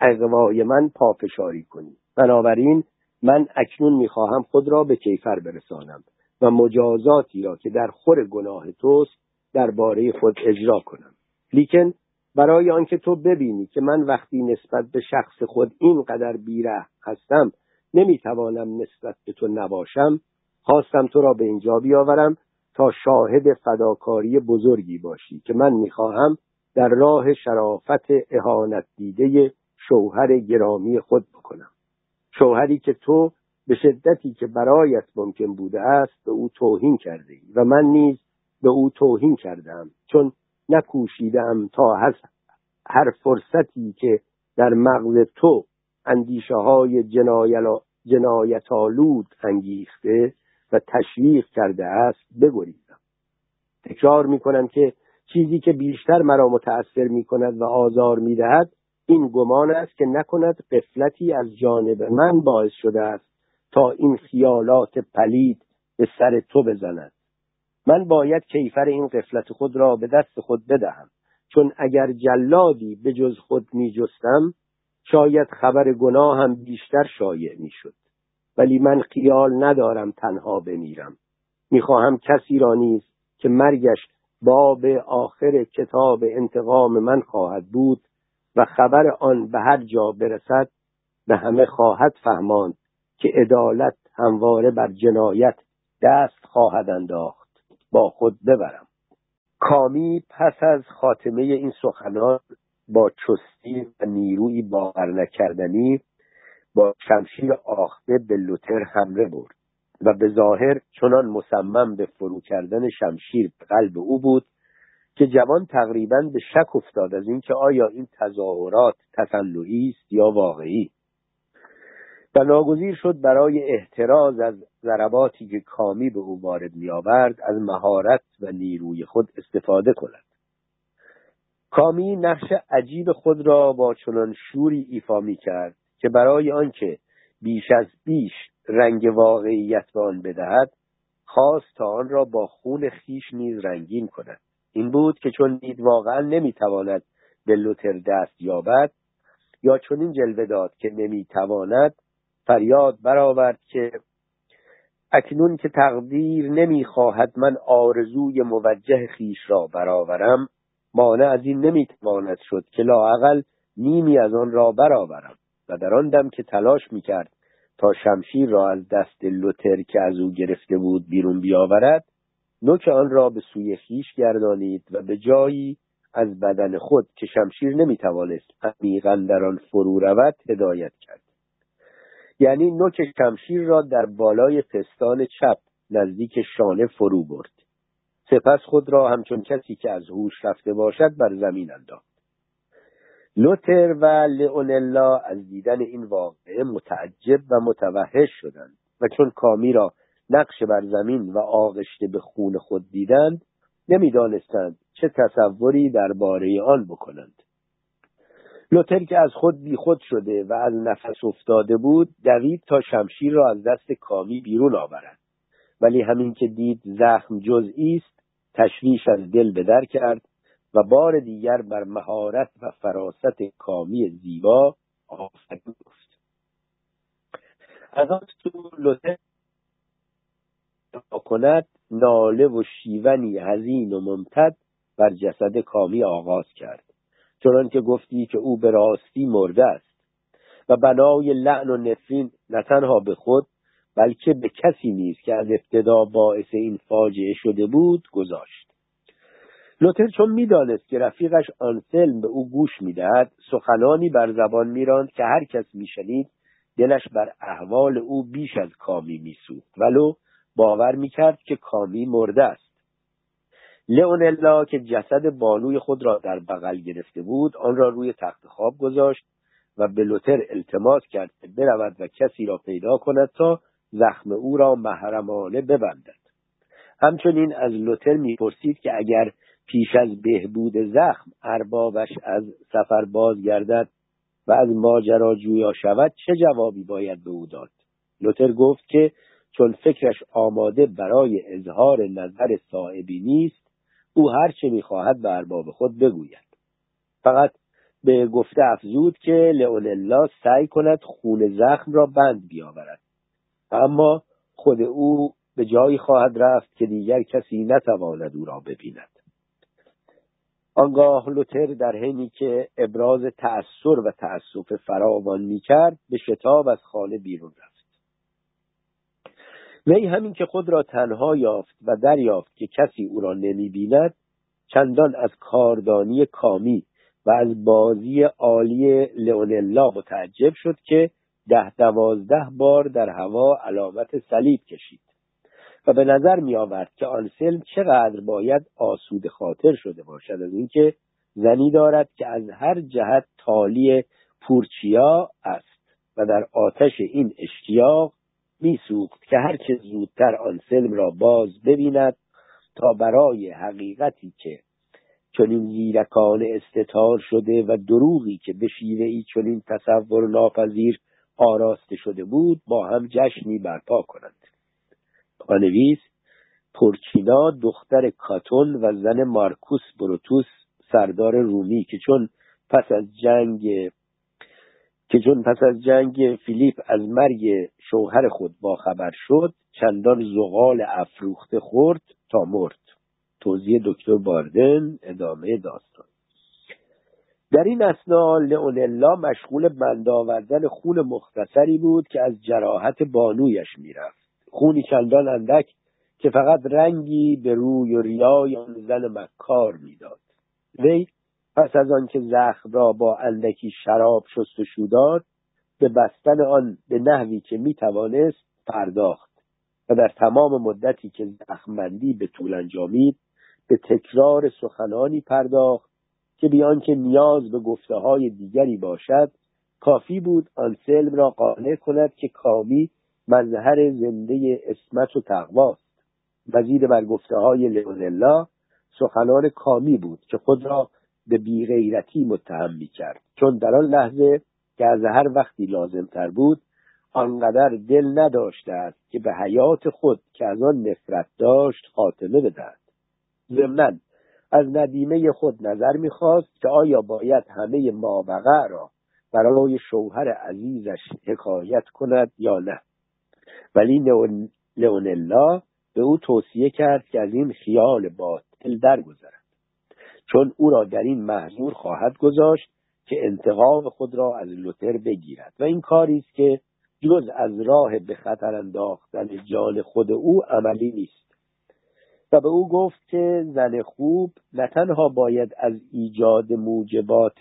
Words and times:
اقوای 0.00 0.62
من 0.62 0.90
پافشاری 0.94 1.62
کنی. 1.62 1.96
بنابراین 2.16 2.84
من 3.22 3.46
اکنون 3.56 3.92
می‌خواهم 3.92 4.42
خود 4.42 4.68
را 4.68 4.84
به 4.84 4.96
کیفر 4.96 5.40
برسانم 5.40 6.04
و 6.40 6.50
مجازاتی 6.50 7.42
را 7.42 7.56
که 7.56 7.70
در 7.70 7.86
خور 7.86 8.24
گناه 8.24 8.72
توست 8.72 9.12
درباره 9.54 10.12
خود 10.12 10.34
اجرا 10.46 10.80
کنم. 10.80 11.14
لیکن 11.52 11.94
برای 12.34 12.70
آنکه 12.70 12.98
تو 12.98 13.16
ببینی 13.16 13.66
که 13.66 13.80
من 13.80 14.02
وقتی 14.02 14.42
نسبت 14.42 14.84
به 14.92 15.00
شخص 15.00 15.42
خود 15.48 15.72
اینقدر 15.78 16.36
بیره 16.36 16.86
هستم 17.06 17.52
نمی‌توانم 17.94 18.82
نسبت 18.82 19.14
به 19.26 19.32
تو 19.32 19.48
نباشم. 19.48 20.20
خواستم 20.62 21.06
تو 21.06 21.20
را 21.20 21.32
به 21.32 21.44
اینجا 21.44 21.78
بیاورم 21.78 22.36
تا 22.74 22.90
شاهد 23.04 23.54
فداکاری 23.54 24.40
بزرگی 24.40 24.98
باشی 24.98 25.42
که 25.44 25.54
من 25.54 25.72
می‌خواهم 25.72 26.36
در 26.74 26.88
راه 26.88 27.34
شرافت 27.34 28.10
اهانت 28.30 28.86
دیده 28.96 29.52
شوهر 29.88 30.38
گرامی 30.38 31.00
خود 31.00 31.26
بکنم. 31.34 31.70
شوهری 32.38 32.78
که 32.78 32.92
تو 32.92 33.32
به 33.66 33.74
شدتی 33.74 34.34
که 34.34 34.46
برایت 34.46 35.04
ممکن 35.16 35.54
بوده 35.54 35.80
است 35.80 36.24
به 36.24 36.32
او 36.32 36.48
توهین 36.54 36.96
کرده 36.96 37.32
ای 37.32 37.52
و 37.56 37.64
من 37.64 37.84
نیز 37.84 38.18
به 38.62 38.70
او 38.70 38.90
توهین 38.90 39.36
کردم 39.36 39.90
چون 40.06 40.32
نکوشیدم 40.68 41.68
تا 41.72 41.94
هر 42.86 43.10
فرصتی 43.22 43.92
که 43.92 44.20
در 44.56 44.68
مغز 44.68 45.28
تو 45.36 45.64
اندیشه 46.06 46.54
های 46.54 47.02
جنایت 48.04 48.72
آلود 48.72 49.26
انگیخته 49.44 50.34
و 50.72 50.80
تشویق 50.88 51.46
کرده 51.46 51.84
است 51.84 52.40
بگریزم. 52.42 52.98
تکرار 53.84 54.26
می 54.26 54.38
کنم 54.38 54.68
که 54.68 54.92
چیزی 55.32 55.58
که 55.60 55.72
بیشتر 55.72 56.22
مرا 56.22 56.48
متأثر 56.48 57.08
می 57.08 57.24
کند 57.24 57.60
و 57.60 57.64
آزار 57.64 58.18
می 58.18 58.34
دهد 58.34 58.72
این 59.06 59.30
گمان 59.32 59.70
است 59.70 59.96
که 59.96 60.06
نکند 60.06 60.56
قفلتی 60.70 61.32
از 61.32 61.56
جانب 61.56 62.02
من 62.02 62.40
باعث 62.40 62.72
شده 62.72 63.00
است 63.00 63.26
تا 63.72 63.90
این 63.90 64.16
خیالات 64.16 64.98
پلید 64.98 65.62
به 65.96 66.08
سر 66.18 66.40
تو 66.40 66.62
بزند. 66.62 67.12
من 67.86 68.04
باید 68.04 68.44
کیفر 68.44 68.84
این 68.84 69.08
قفلت 69.08 69.52
خود 69.52 69.76
را 69.76 69.96
به 69.96 70.06
دست 70.06 70.40
خود 70.40 70.66
بدهم 70.66 71.08
چون 71.48 71.72
اگر 71.76 72.12
جلادی 72.12 72.94
به 72.94 73.12
جز 73.12 73.38
خود 73.38 73.66
می 73.72 73.90
جستم 73.90 74.54
شاید 75.10 75.48
خبر 75.50 75.92
گناه 75.92 76.38
هم 76.38 76.54
بیشتر 76.54 77.04
شایع 77.18 77.56
می 77.58 77.70
شد 77.72 77.94
ولی 78.58 78.78
من 78.78 79.00
خیال 79.00 79.64
ندارم 79.64 80.10
تنها 80.10 80.60
بمیرم. 80.60 81.16
می‌خواهم 81.70 82.18
کسی 82.18 82.58
را 82.58 82.74
نیز 82.74 83.02
که 83.38 83.48
مرگش 83.48 83.98
باب 84.42 84.86
آخر 85.06 85.64
کتاب 85.64 86.24
انتقام 86.24 86.98
من 86.98 87.20
خواهد 87.20 87.66
بود 87.66 88.00
و 88.56 88.64
خبر 88.64 89.10
آن 89.20 89.50
به 89.50 89.60
هر 89.60 89.76
جا 89.76 90.12
برسد 90.12 90.68
به 91.26 91.36
همه 91.36 91.66
خواهد 91.66 92.14
فهماند 92.24 92.74
که 93.16 93.32
عدالت 93.34 93.96
همواره 94.14 94.70
بر 94.70 94.92
جنایت 94.92 95.56
دست 96.02 96.44
خواهد 96.44 96.90
انداخت. 96.90 97.48
با 97.92 98.08
خود 98.08 98.38
ببرم. 98.46 98.86
کامی 99.60 100.22
پس 100.30 100.62
از 100.62 100.82
خاتمه 100.86 101.42
این 101.42 101.72
سخنان 101.82 102.38
با 102.88 103.10
چستی 103.10 103.86
و 104.00 104.06
نیروی 104.06 104.62
باور 104.62 105.22
نکردنی 105.22 106.00
با 106.74 106.94
شمشیر 107.08 107.52
آخته 107.64 108.18
به 108.28 108.36
لوتر 108.36 108.84
حمله 108.94 109.28
برد 109.28 109.54
و 110.00 110.14
به 110.18 110.28
ظاهر 110.28 110.80
چنان 111.00 111.26
مصمم 111.26 111.96
به 111.96 112.06
فرو 112.06 112.40
کردن 112.40 112.88
شمشیر 112.88 113.50
قلب 113.68 113.98
او 113.98 114.20
بود 114.20 114.44
که 115.16 115.26
جوان 115.26 115.66
تقریبا 115.66 116.30
به 116.32 116.40
شک 116.52 116.76
افتاد 116.76 117.14
از 117.14 117.28
اینکه 117.28 117.54
آیا 117.54 117.86
این 117.86 118.08
تظاهرات 118.18 118.94
تسلحی 119.12 119.94
است 119.96 120.12
یا 120.12 120.30
واقعی. 120.30 120.90
و 122.36 122.44
ناگزیر 122.44 122.94
شد 122.94 123.20
برای 123.20 123.74
احتراز 123.74 124.40
از 124.40 124.64
ضرباتی 124.82 125.48
که 125.48 125.60
کامی 125.60 126.10
به 126.10 126.18
او 126.18 126.40
وارد 126.40 126.74
میآورد 126.74 127.40
از 127.40 127.56
مهارت 127.60 128.22
و 128.40 128.52
نیروی 128.52 129.04
خود 129.04 129.28
استفاده 129.36 129.92
کند. 129.92 130.24
کامی 131.74 132.16
نقش 132.16 132.52
عجیب 132.70 133.12
خود 133.12 133.46
را 133.46 133.72
با 133.72 133.94
چنان 133.94 134.34
شوری 134.52 134.86
ایفا 134.90 135.20
می 135.20 135.36
کرد 135.36 135.76
که 135.98 136.08
برای 136.08 136.52
آنکه 136.52 136.98
بیش 137.42 137.64
از 137.70 137.86
بیش 138.04 138.32
رنگ 138.68 139.04
واقعیت 139.16 139.84
به 139.94 140.00
آن 140.00 140.22
بدهد 140.22 140.70
خواست 141.24 141.76
تا 141.76 141.86
آن 141.86 142.08
را 142.08 142.24
با 142.24 142.46
خون 142.46 142.90
خیش 142.90 143.22
نیز 143.32 143.64
رنگین 143.64 144.06
کند. 144.08 144.40
این 144.72 144.90
بود 144.90 145.18
که 145.18 145.30
چون 145.30 145.56
دید 145.56 145.80
واقعا 145.80 146.20
نمی‌تواند 146.20 147.02
به 147.46 147.56
لوتر 147.56 147.92
دست 148.06 148.40
یابد 148.40 148.90
یا 149.62 149.78
چون 149.78 150.00
این 150.00 150.12
جلوه 150.12 150.46
داد 150.46 150.72
که 150.78 150.90
نمی‌تواند 150.90 151.94
فریاد 152.46 152.98
برآورد 153.02 153.58
که 153.66 153.92
اکنون 155.12 155.56
که 155.56 155.68
تقدیر 155.68 156.50
نمی‌خواهد 156.50 157.32
من 157.36 157.56
آرزوی 157.66 158.42
موجه 158.42 159.06
خیش 159.06 159.38
را 159.48 159.66
برآورم 159.74 160.48
مانع 160.94 161.30
از 161.30 161.40
این 161.44 161.60
نمی‌تواند 161.60 162.38
شد 162.40 162.64
که 162.70 162.82
لااقل 162.82 163.42
نیمی 163.76 164.18
از 164.18 164.34
آن 164.34 164.50
را 164.50 164.72
برآورم 164.72 165.34
و 165.68 165.76
در 165.76 165.94
آن 165.94 166.08
دم 166.08 166.28
که 166.28 166.42
تلاش 166.42 166.92
می‌کرد 166.92 167.30
تا 167.78 167.92
شمشیر 168.04 168.48
را 168.48 168.70
از 168.70 168.88
دست 168.88 169.24
لوتر 169.24 169.82
که 169.82 170.00
از 170.00 170.18
او 170.18 170.32
گرفته 170.32 170.78
بود 170.78 171.08
بیرون 171.08 171.40
بیاورد 171.40 172.04
نوک 172.62 172.88
آن 172.88 173.10
را 173.10 173.30
به 173.30 173.40
سوی 173.52 173.76
خیش 173.76 174.14
گردانید 174.16 174.82
و 174.90 175.02
به 175.02 175.16
جایی 175.16 175.76
از 176.14 176.40
بدن 176.40 176.78
خود 176.78 177.06
که 177.16 177.26
شمشیر 177.26 177.76
نمی‌توانست 177.76 178.50
عمیقا 178.62 179.16
در 179.28 179.44
آن 179.44 179.60
فرو 179.70 179.98
رود 179.98 180.34
هدایت 180.48 180.92
کرد. 181.00 181.20
یعنی 182.38 182.70
نوک 182.70 182.96
شمشیر 183.18 183.62
را 183.62 183.82
در 183.82 184.06
بالای 184.06 184.62
پستان 184.62 185.26
چپ 185.40 185.58
نزدیک 185.90 186.38
شانه 186.56 186.86
فرو 186.86 187.24
برد. 187.24 187.53
سپس 188.30 188.60
خود 188.64 188.88
را 188.88 189.08
همچون 189.08 189.42
کسی 189.42 189.74
که 189.74 189.90
از 189.90 190.10
هوش 190.10 190.44
رفته 190.44 190.72
باشد 190.72 191.16
بر 191.18 191.34
زمین 191.34 191.72
انداخت. 191.72 192.14
لوتر 193.36 193.92
و 193.92 194.06
لئونلا 194.06 195.16
از 195.16 195.48
دیدن 195.48 195.80
این 195.80 196.04
واقعه 196.04 196.64
متعجب 196.64 197.40
و 197.50 197.60
متوحش 197.60 198.30
شدند 198.40 198.76
و 199.00 199.08
چون 199.16 199.30
کامی 199.30 199.72
را 199.72 199.92
نقش 200.30 200.62
بر 200.62 200.80
زمین 200.80 201.32
و 201.32 201.38
آغشته 201.38 202.06
به 202.06 202.18
خون 202.18 202.58
خود 202.58 202.90
دیدند 202.90 203.42
نمی‌دانستند 203.88 204.76
چه 204.92 205.08
تصوری 205.08 205.90
درباره 205.90 206.62
آن 206.62 206.84
بکنند. 206.84 207.34
لوتر 208.72 209.04
که 209.04 209.18
از 209.18 209.30
خود 209.34 209.62
بیخود 209.62 210.00
شده 210.00 210.44
و 210.44 210.52
از 210.52 210.74
نفس 210.74 211.24
افتاده 211.24 211.76
بود 211.76 212.08
دوید 212.24 212.62
تا 212.66 212.80
شمشیر 212.80 213.32
را 213.32 213.50
از 213.50 213.62
دست 213.62 213.92
کامی 213.92 214.40
بیرون 214.40 214.76
آورد. 214.76 215.18
ولی 215.80 216.02
همین 216.02 216.34
که 216.34 216.46
دید 216.46 216.80
زخم 216.84 217.38
جزئی 217.38 217.96
است 217.96 218.13
تشویش 218.54 219.08
از 219.08 219.30
دل 219.30 219.52
به 219.52 219.62
در 219.62 219.84
کرد 219.84 220.22
و 220.74 220.82
بار 220.82 221.20
دیگر 221.20 221.62
بر 221.62 221.84
مهارت 221.84 222.50
و 222.62 222.70
فراست 222.70 223.42
کامی 223.58 224.08
زیبا 224.10 224.76
آفرین 225.08 225.74
گفت. 225.86 226.20
از 227.92 228.10
آن 228.10 228.26
سو 228.42 228.70
لوتر 228.78 229.16
کند 231.24 231.66
ناله 231.90 232.46
و 232.46 232.62
شیونی 232.62 233.38
هزین 233.38 233.92
و 233.92 234.00
ممتد 234.00 234.56
بر 234.98 235.10
جسد 235.10 235.58
کامی 235.58 236.04
آغاز 236.04 236.46
کرد. 236.56 236.84
چنان 237.42 237.68
که 237.68 237.80
گفتی 237.80 238.26
که 238.26 238.38
او 238.38 238.56
به 238.56 238.70
راستی 238.70 239.26
مرده 239.26 239.64
است 239.64 239.94
و 240.68 240.76
بنای 240.76 241.32
لعن 241.32 241.70
و 241.70 241.76
نفرین 241.76 242.30
نه 242.50 242.62
تنها 242.62 243.00
به 243.00 243.14
خود 243.14 243.46
بلکه 243.96 244.34
به 244.34 244.48
کسی 244.48 244.92
نیست 244.92 245.20
که 245.20 245.34
از 245.34 245.46
ابتدا 245.50 246.04
باعث 246.04 246.46
این 246.52 246.78
فاجعه 246.88 247.34
شده 247.36 247.66
بود 247.66 248.08
گذاشت. 248.12 248.70
لوتر 249.80 250.06
چون 250.16 250.30
می‌دانست 250.30 250.88
که 250.88 250.98
رفیقش 250.98 251.44
آنسلم 251.58 252.20
به 252.20 252.28
او 252.28 252.50
گوش 252.50 252.70
می‌دهد 252.82 253.32
سخنانی 253.50 254.10
بر 254.10 254.32
زبان 254.32 254.68
میراند 254.68 255.10
که 255.10 255.22
هر 255.22 255.44
کس 255.44 255.74
میشنید 255.74 256.30
دلش 256.78 257.08
بر 257.08 257.32
احوال 257.40 257.98
او 257.98 258.24
بیش 258.24 258.56
از 258.56 258.70
کامی 258.78 259.18
میسوخت. 259.18 259.78
ولو 259.78 260.12
باور 260.56 260.94
می‌کرد 260.94 261.38
که 261.42 261.56
کامی 261.56 262.06
مرده 262.06 262.44
است. 262.44 262.74
لئونلا 263.88 264.64
که 264.64 264.80
جسد 264.80 265.30
بانوی 265.30 265.78
خود 265.78 266.04
را 266.04 266.20
در 266.24 266.38
بغل 266.38 266.76
گرفته 266.76 267.22
بود 267.22 267.56
آن 267.56 267.76
را 267.76 267.88
روی 267.88 268.12
تخت 268.12 268.46
خواب 268.46 268.74
گذاشت 268.78 269.24
و 269.78 269.88
به 269.88 270.04
لوتر 270.04 270.42
التماس 270.50 271.02
کرد 271.10 271.30
برود 271.56 271.96
و 272.00 272.06
کسی 272.06 272.46
را 272.46 272.58
پیدا 272.58 272.96
کند 272.96 273.28
تا 273.34 273.60
زخم 273.94 274.32
او 274.32 274.56
را 274.56 274.74
محرمانه 274.74 275.60
ببندد. 275.60 276.24
همچنین 277.00 277.54
از 277.54 277.72
لوتر 277.72 278.14
می‌پرسید 278.14 278.78
که 278.78 278.96
اگر 278.96 279.30
پیش 279.66 279.88
از 280.00 280.22
بهبود 280.22 280.72
زخم 280.76 281.30
اربابش 281.42 282.08
از 282.22 282.44
سفر 282.72 283.04
بازگردد 283.04 283.88
و 284.46 284.52
از 284.52 284.68
ماجرا 284.68 285.34
جویا 285.34 285.72
شود 285.82 286.12
چه 286.26 286.32
جوابی 286.36 286.84
باید 286.84 287.24
به 287.24 287.30
او 287.30 287.46
داد؟ 287.46 287.70
لوتر 288.20 288.52
گفت 288.52 288.84
که 288.88 289.12
چون 289.56 289.72
فکرش 289.72 290.16
آماده 290.32 290.86
برای 290.86 291.42
اظهار 291.46 292.08
نظر 292.08 292.56
صاحبی 292.70 293.20
نیست 293.20 293.68
او 294.14 294.30
هر 294.30 294.50
چه 294.60 294.70
می‌خواهد 294.70 295.22
به 295.22 295.30
ارباب 295.30 295.70
خود 295.70 295.98
بگوید. 295.98 296.44
فقط 297.22 297.50
به 298.04 298.26
گفته 298.26 298.62
افزود 298.72 299.18
که 299.18 299.52
لئونلا 299.54 300.26
سعی 300.42 300.66
کند 300.66 300.98
خون 301.02 301.48
زخم 301.48 301.92
را 301.92 302.06
بند 302.06 302.48
بیاورد. 302.48 303.03
اما 303.70 304.22
خود 304.54 304.82
او 304.82 305.34
به 305.56 305.64
جایی 305.64 305.98
خواهد 305.98 306.38
رفت 306.38 306.76
که 306.76 306.86
دیگر 306.86 307.22
کسی 307.22 307.64
نتواند 307.64 308.36
او 308.36 308.44
را 308.44 308.60
ببیند. 308.60 309.08
آنگاه 310.74 311.28
لوتر 311.28 311.66
در 311.66 311.96
حینی 311.96 312.28
که 312.28 312.68
ابراز 312.78 313.22
تأثر 313.24 314.00
و 314.04 314.12
تأسف 314.18 314.76
فراوان 314.86 315.40
می‌کرد 315.42 315.98
به 316.10 316.18
شتاب 316.18 316.68
از 316.68 316.78
خانه 316.82 317.18
بیرون 317.18 317.50
رفت. 317.50 317.74
وی 319.86 320.06
همین 320.06 320.32
که 320.32 320.46
خود 320.46 320.68
را 320.68 320.82
تنها 320.82 321.36
یافت 321.36 321.76
و 321.86 321.96
دریافت 321.96 322.56
که 322.56 322.66
کسی 322.66 323.04
او 323.04 323.20
را 323.20 323.34
نمی‌بیند 323.34 324.14
چندان 324.66 325.14
از 325.16 325.30
کاردانی 325.40 326.26
کامی 326.26 326.82
و 327.26 327.30
از 327.30 327.64
بازی 327.64 328.22
عالی 328.22 329.06
لئونلا 329.06 329.90
متعجب 329.90 330.52
شد 330.54 330.76
که 330.84 331.10
ده 331.48 331.70
دوازده 331.70 332.46
بار 332.56 332.88
در 332.88 333.08
هوا 333.08 333.58
علامت 333.64 334.18
صلیب 334.18 334.60
کشید 334.60 335.00
و 335.86 335.92
به 335.92 336.04
نظر 336.04 336.40
می 336.40 336.56
آورد 336.56 336.90
که 336.96 337.06
آنسلم 337.06 337.62
چقدر 337.74 338.20
باید 338.20 338.62
آسود 338.76 339.28
خاطر 339.28 339.74
شده 339.74 340.02
باشد 340.02 340.32
از 340.32 340.54
اینکه 340.54 340.94
زنی 341.34 341.70
دارد 341.70 342.08
که 342.16 342.26
از 342.26 342.50
هر 342.50 342.80
جهت 342.80 343.24
تالی 343.38 344.04
پورچیا 344.40 345.30
است 345.44 345.74
و 346.16 346.26
در 346.26 346.46
آتش 346.52 346.92
این 346.98 347.34
اشتیاق 347.38 348.12
میسوخت 348.60 349.22
که 349.22 349.36
هرچه 349.38 349.74
زودتر 349.82 350.36
آنسلم 350.36 350.92
را 350.92 351.10
باز 351.10 351.62
ببیند 351.66 352.16
تا 352.76 352.92
برای 352.92 353.50
حقیقتی 353.50 354.32
که 354.38 354.58
چنین 355.36 355.68
زیرکان 355.68 356.42
استتار 356.42 357.18
شده 357.30 357.64
و 357.68 357.76
دروغی 357.88 358.38
که 358.44 358.52
به 358.52 358.66
شیوه 358.78 359.04
ای 359.04 359.24
چنین 359.34 359.62
تصور 359.66 360.28
ناپذیر 360.28 361.00
آراسته 361.36 361.96
شده 361.96 362.24
بود 362.24 362.60
با 362.66 362.86
هم 362.86 363.06
جشنی 363.06 363.58
برپا 363.58 364.02
کنند. 364.02 364.36
پانویس 365.40 365.98
پورچینا 366.74 367.50
دختر 367.62 368.10
کاتون 368.10 368.74
و 368.74 369.02
زن 369.02 369.22
مارکوس 369.24 369.80
بروتوس 370.00 370.46
سردار 370.92 371.36
رومی 371.36 371.84
که 371.84 371.98
چون 372.06 372.28
پس 372.70 372.92
از 372.92 373.04
جنگ 373.22 373.60
که 375.08 375.20
چون 375.24 375.42
پس 375.42 375.62
از 375.62 375.82
جنگ 375.82 376.38
فیلیپ 376.46 376.80
از 376.86 377.00
مرگ 377.00 377.70
شوهر 377.90 378.28
خود 378.28 378.54
باخبر 378.60 379.10
شد 379.14 379.54
چندان 379.80 380.24
زغال 380.34 380.80
افروخته 380.88 381.60
خورد 381.60 382.02
تا 382.30 382.38
مرد. 382.48 382.78
توضیح 383.40 383.80
دکتر 383.84 384.16
باردن 384.16 384.98
ادامه 385.02 385.56
داستان. 385.56 386.06
در 387.54 387.64
این 387.64 387.82
اسنا 387.82 388.38
لئونلا 388.38 389.16
مشغول 389.16 389.68
بند 389.68 390.08
آوردن 390.08 390.68
خون 390.68 391.00
مختصری 391.00 391.78
بود 391.78 392.08
که 392.08 392.20
از 392.20 392.44
جراحت 392.44 393.02
بانویش 393.02 393.78
می‌رفت. 393.78 394.28
خونی 394.50 394.82
چندان 394.90 395.28
اندک 395.28 395.66
که 396.18 396.30
فقط 396.30 396.60
رنگی 396.64 397.36
به 397.36 397.54
روی 397.54 397.94
و 397.94 398.02
ریای 398.02 398.56
آن 398.56 398.74
زن 398.74 399.08
مکار 399.08 399.76
می‌داد. 399.76 400.20
وی 400.78 401.06
پس 401.56 401.76
از 401.76 401.92
آنکه 401.92 402.20
زخم 402.20 402.70
را 402.72 402.92
با 402.92 403.16
اندکی 403.16 403.70
شراب 403.84 404.24
شست 404.34 404.90
داد 404.92 405.24
به 405.80 405.88
بستن 405.88 406.44
آن 406.44 406.76
به 406.88 406.98
نحوی 406.98 407.40
که 407.40 407.58
می‌توانست 407.58 408.44
پرداخت 408.66 409.30
و 409.88 409.94
در 409.94 410.08
تمام 410.16 410.62
مدتی 410.62 411.10
که 411.10 411.26
زخمبندی 411.48 412.14
به 412.14 412.26
طول 412.26 412.54
انجامید 412.54 413.16
به 413.68 413.76
تکرار 413.76 414.50
سخنانی 414.60 415.20
پرداخت 415.20 415.93
که 416.44 416.50
بیان 416.50 416.80
که 416.80 416.94
نیاز 416.94 417.50
به 417.50 417.58
گفته 417.58 417.94
های 417.94 418.30
دیگری 418.30 418.76
باشد 418.76 419.30
کافی 419.80 420.20
بود 420.20 420.50
آنسلم 420.56 421.14
را 421.14 421.30
قانع 421.30 421.76
کند 421.76 422.14
که 422.14 422.28
کامی 422.28 422.90
مظهر 423.28 423.90
زنده 423.90 424.60
اسمت 424.66 425.16
و 425.16 425.20
تقواست. 425.20 425.88
وزیر 426.52 426.86
بر 426.86 427.04
گفته 427.04 427.36
های 427.36 427.68
لئونلا 427.68 428.46
سخنان 428.98 429.48
کامی 429.48 429.98
بود 429.98 430.18
که 430.28 430.38
خود 430.38 430.66
را 430.66 430.90
به 431.26 431.38
بیغیرتی 431.38 432.24
متهم 432.24 432.74
می 432.78 432.86
کرد 432.86 433.20
چون 433.36 433.58
در 433.58 433.74
آن 433.74 433.84
لحظه 433.84 434.40
که 434.76 434.86
از 434.86 435.04
هر 435.04 435.28
وقتی 435.34 435.66
لازمتر 435.66 436.30
بود 436.30 436.60
آنقدر 437.12 437.68
دل 437.88 438.18
نداشته 438.18 438.72
است 438.72 439.10
که 439.10 439.18
به 439.18 439.34
حیات 439.34 439.88
خود 439.88 440.20
که 440.32 440.46
از 440.46 440.62
آن 440.62 440.88
نفرت 440.88 441.26
داشت 441.38 441.86
خاتمه 441.94 442.40
بدهد. 442.40 442.78
ضمنا 443.50 443.92
از 444.54 444.76
ندیمه 444.76 445.32
خود 445.32 445.66
نظر 445.66 445.96
می‌خواست 445.96 446.60
که 446.60 446.68
آیا 446.68 447.00
باید 447.00 447.44
همه 447.50 447.90
ماوقع 447.90 448.68
را 448.70 448.90
برای 449.32 449.78
شوهر 449.90 450.28
عزیزش 450.28 451.00
حکایت 451.26 451.84
کند 451.94 452.32
یا 452.38 452.58
نه. 452.58 452.80
ولی 453.74 453.98
لئونلا 454.76 455.62
به 455.94 456.02
او 456.02 456.18
توصیه 456.18 456.70
کرد 456.70 457.04
که 457.04 457.20
از 457.20 457.34
این 457.34 457.52
خیال 457.52 458.08
باطل 458.08 458.78
درگذرد. 458.82 459.44
چون 460.32 460.52
او 460.56 460.70
را 460.70 460.84
در 460.84 461.02
این 461.02 461.22
محضور 461.22 461.72
خواهد 461.72 462.16
گذاشت 462.18 462.70
که 463.06 463.16
انتقام 463.24 463.88
خود 463.88 464.14
را 464.14 464.38
از 464.38 464.48
لوتر 464.48 464.98
بگیرد. 464.98 465.52
و 465.60 465.64
این 465.64 465.80
کاری 465.80 466.18
است 466.18 466.34
که 466.34 466.60
جز 467.02 467.28
از 467.36 467.60
راه 467.60 467.98
به 467.98 468.14
خطر 468.14 468.54
انداختن 468.54 469.28
جان 469.44 469.82
خود 469.82 470.12
او 470.12 470.42
عملی 470.48 470.92
نیست. 470.92 471.23
و 472.34 472.40
به 472.40 472.48
او 472.48 472.68
گفت 472.68 473.08
که 473.08 473.44
زن 473.46 473.82
خوب 473.82 474.30
نه 474.52 474.68
تنها 474.68 475.08
باید 475.08 475.52
از 475.58 475.72
ایجاد 475.92 476.52
موجبات 476.52 477.38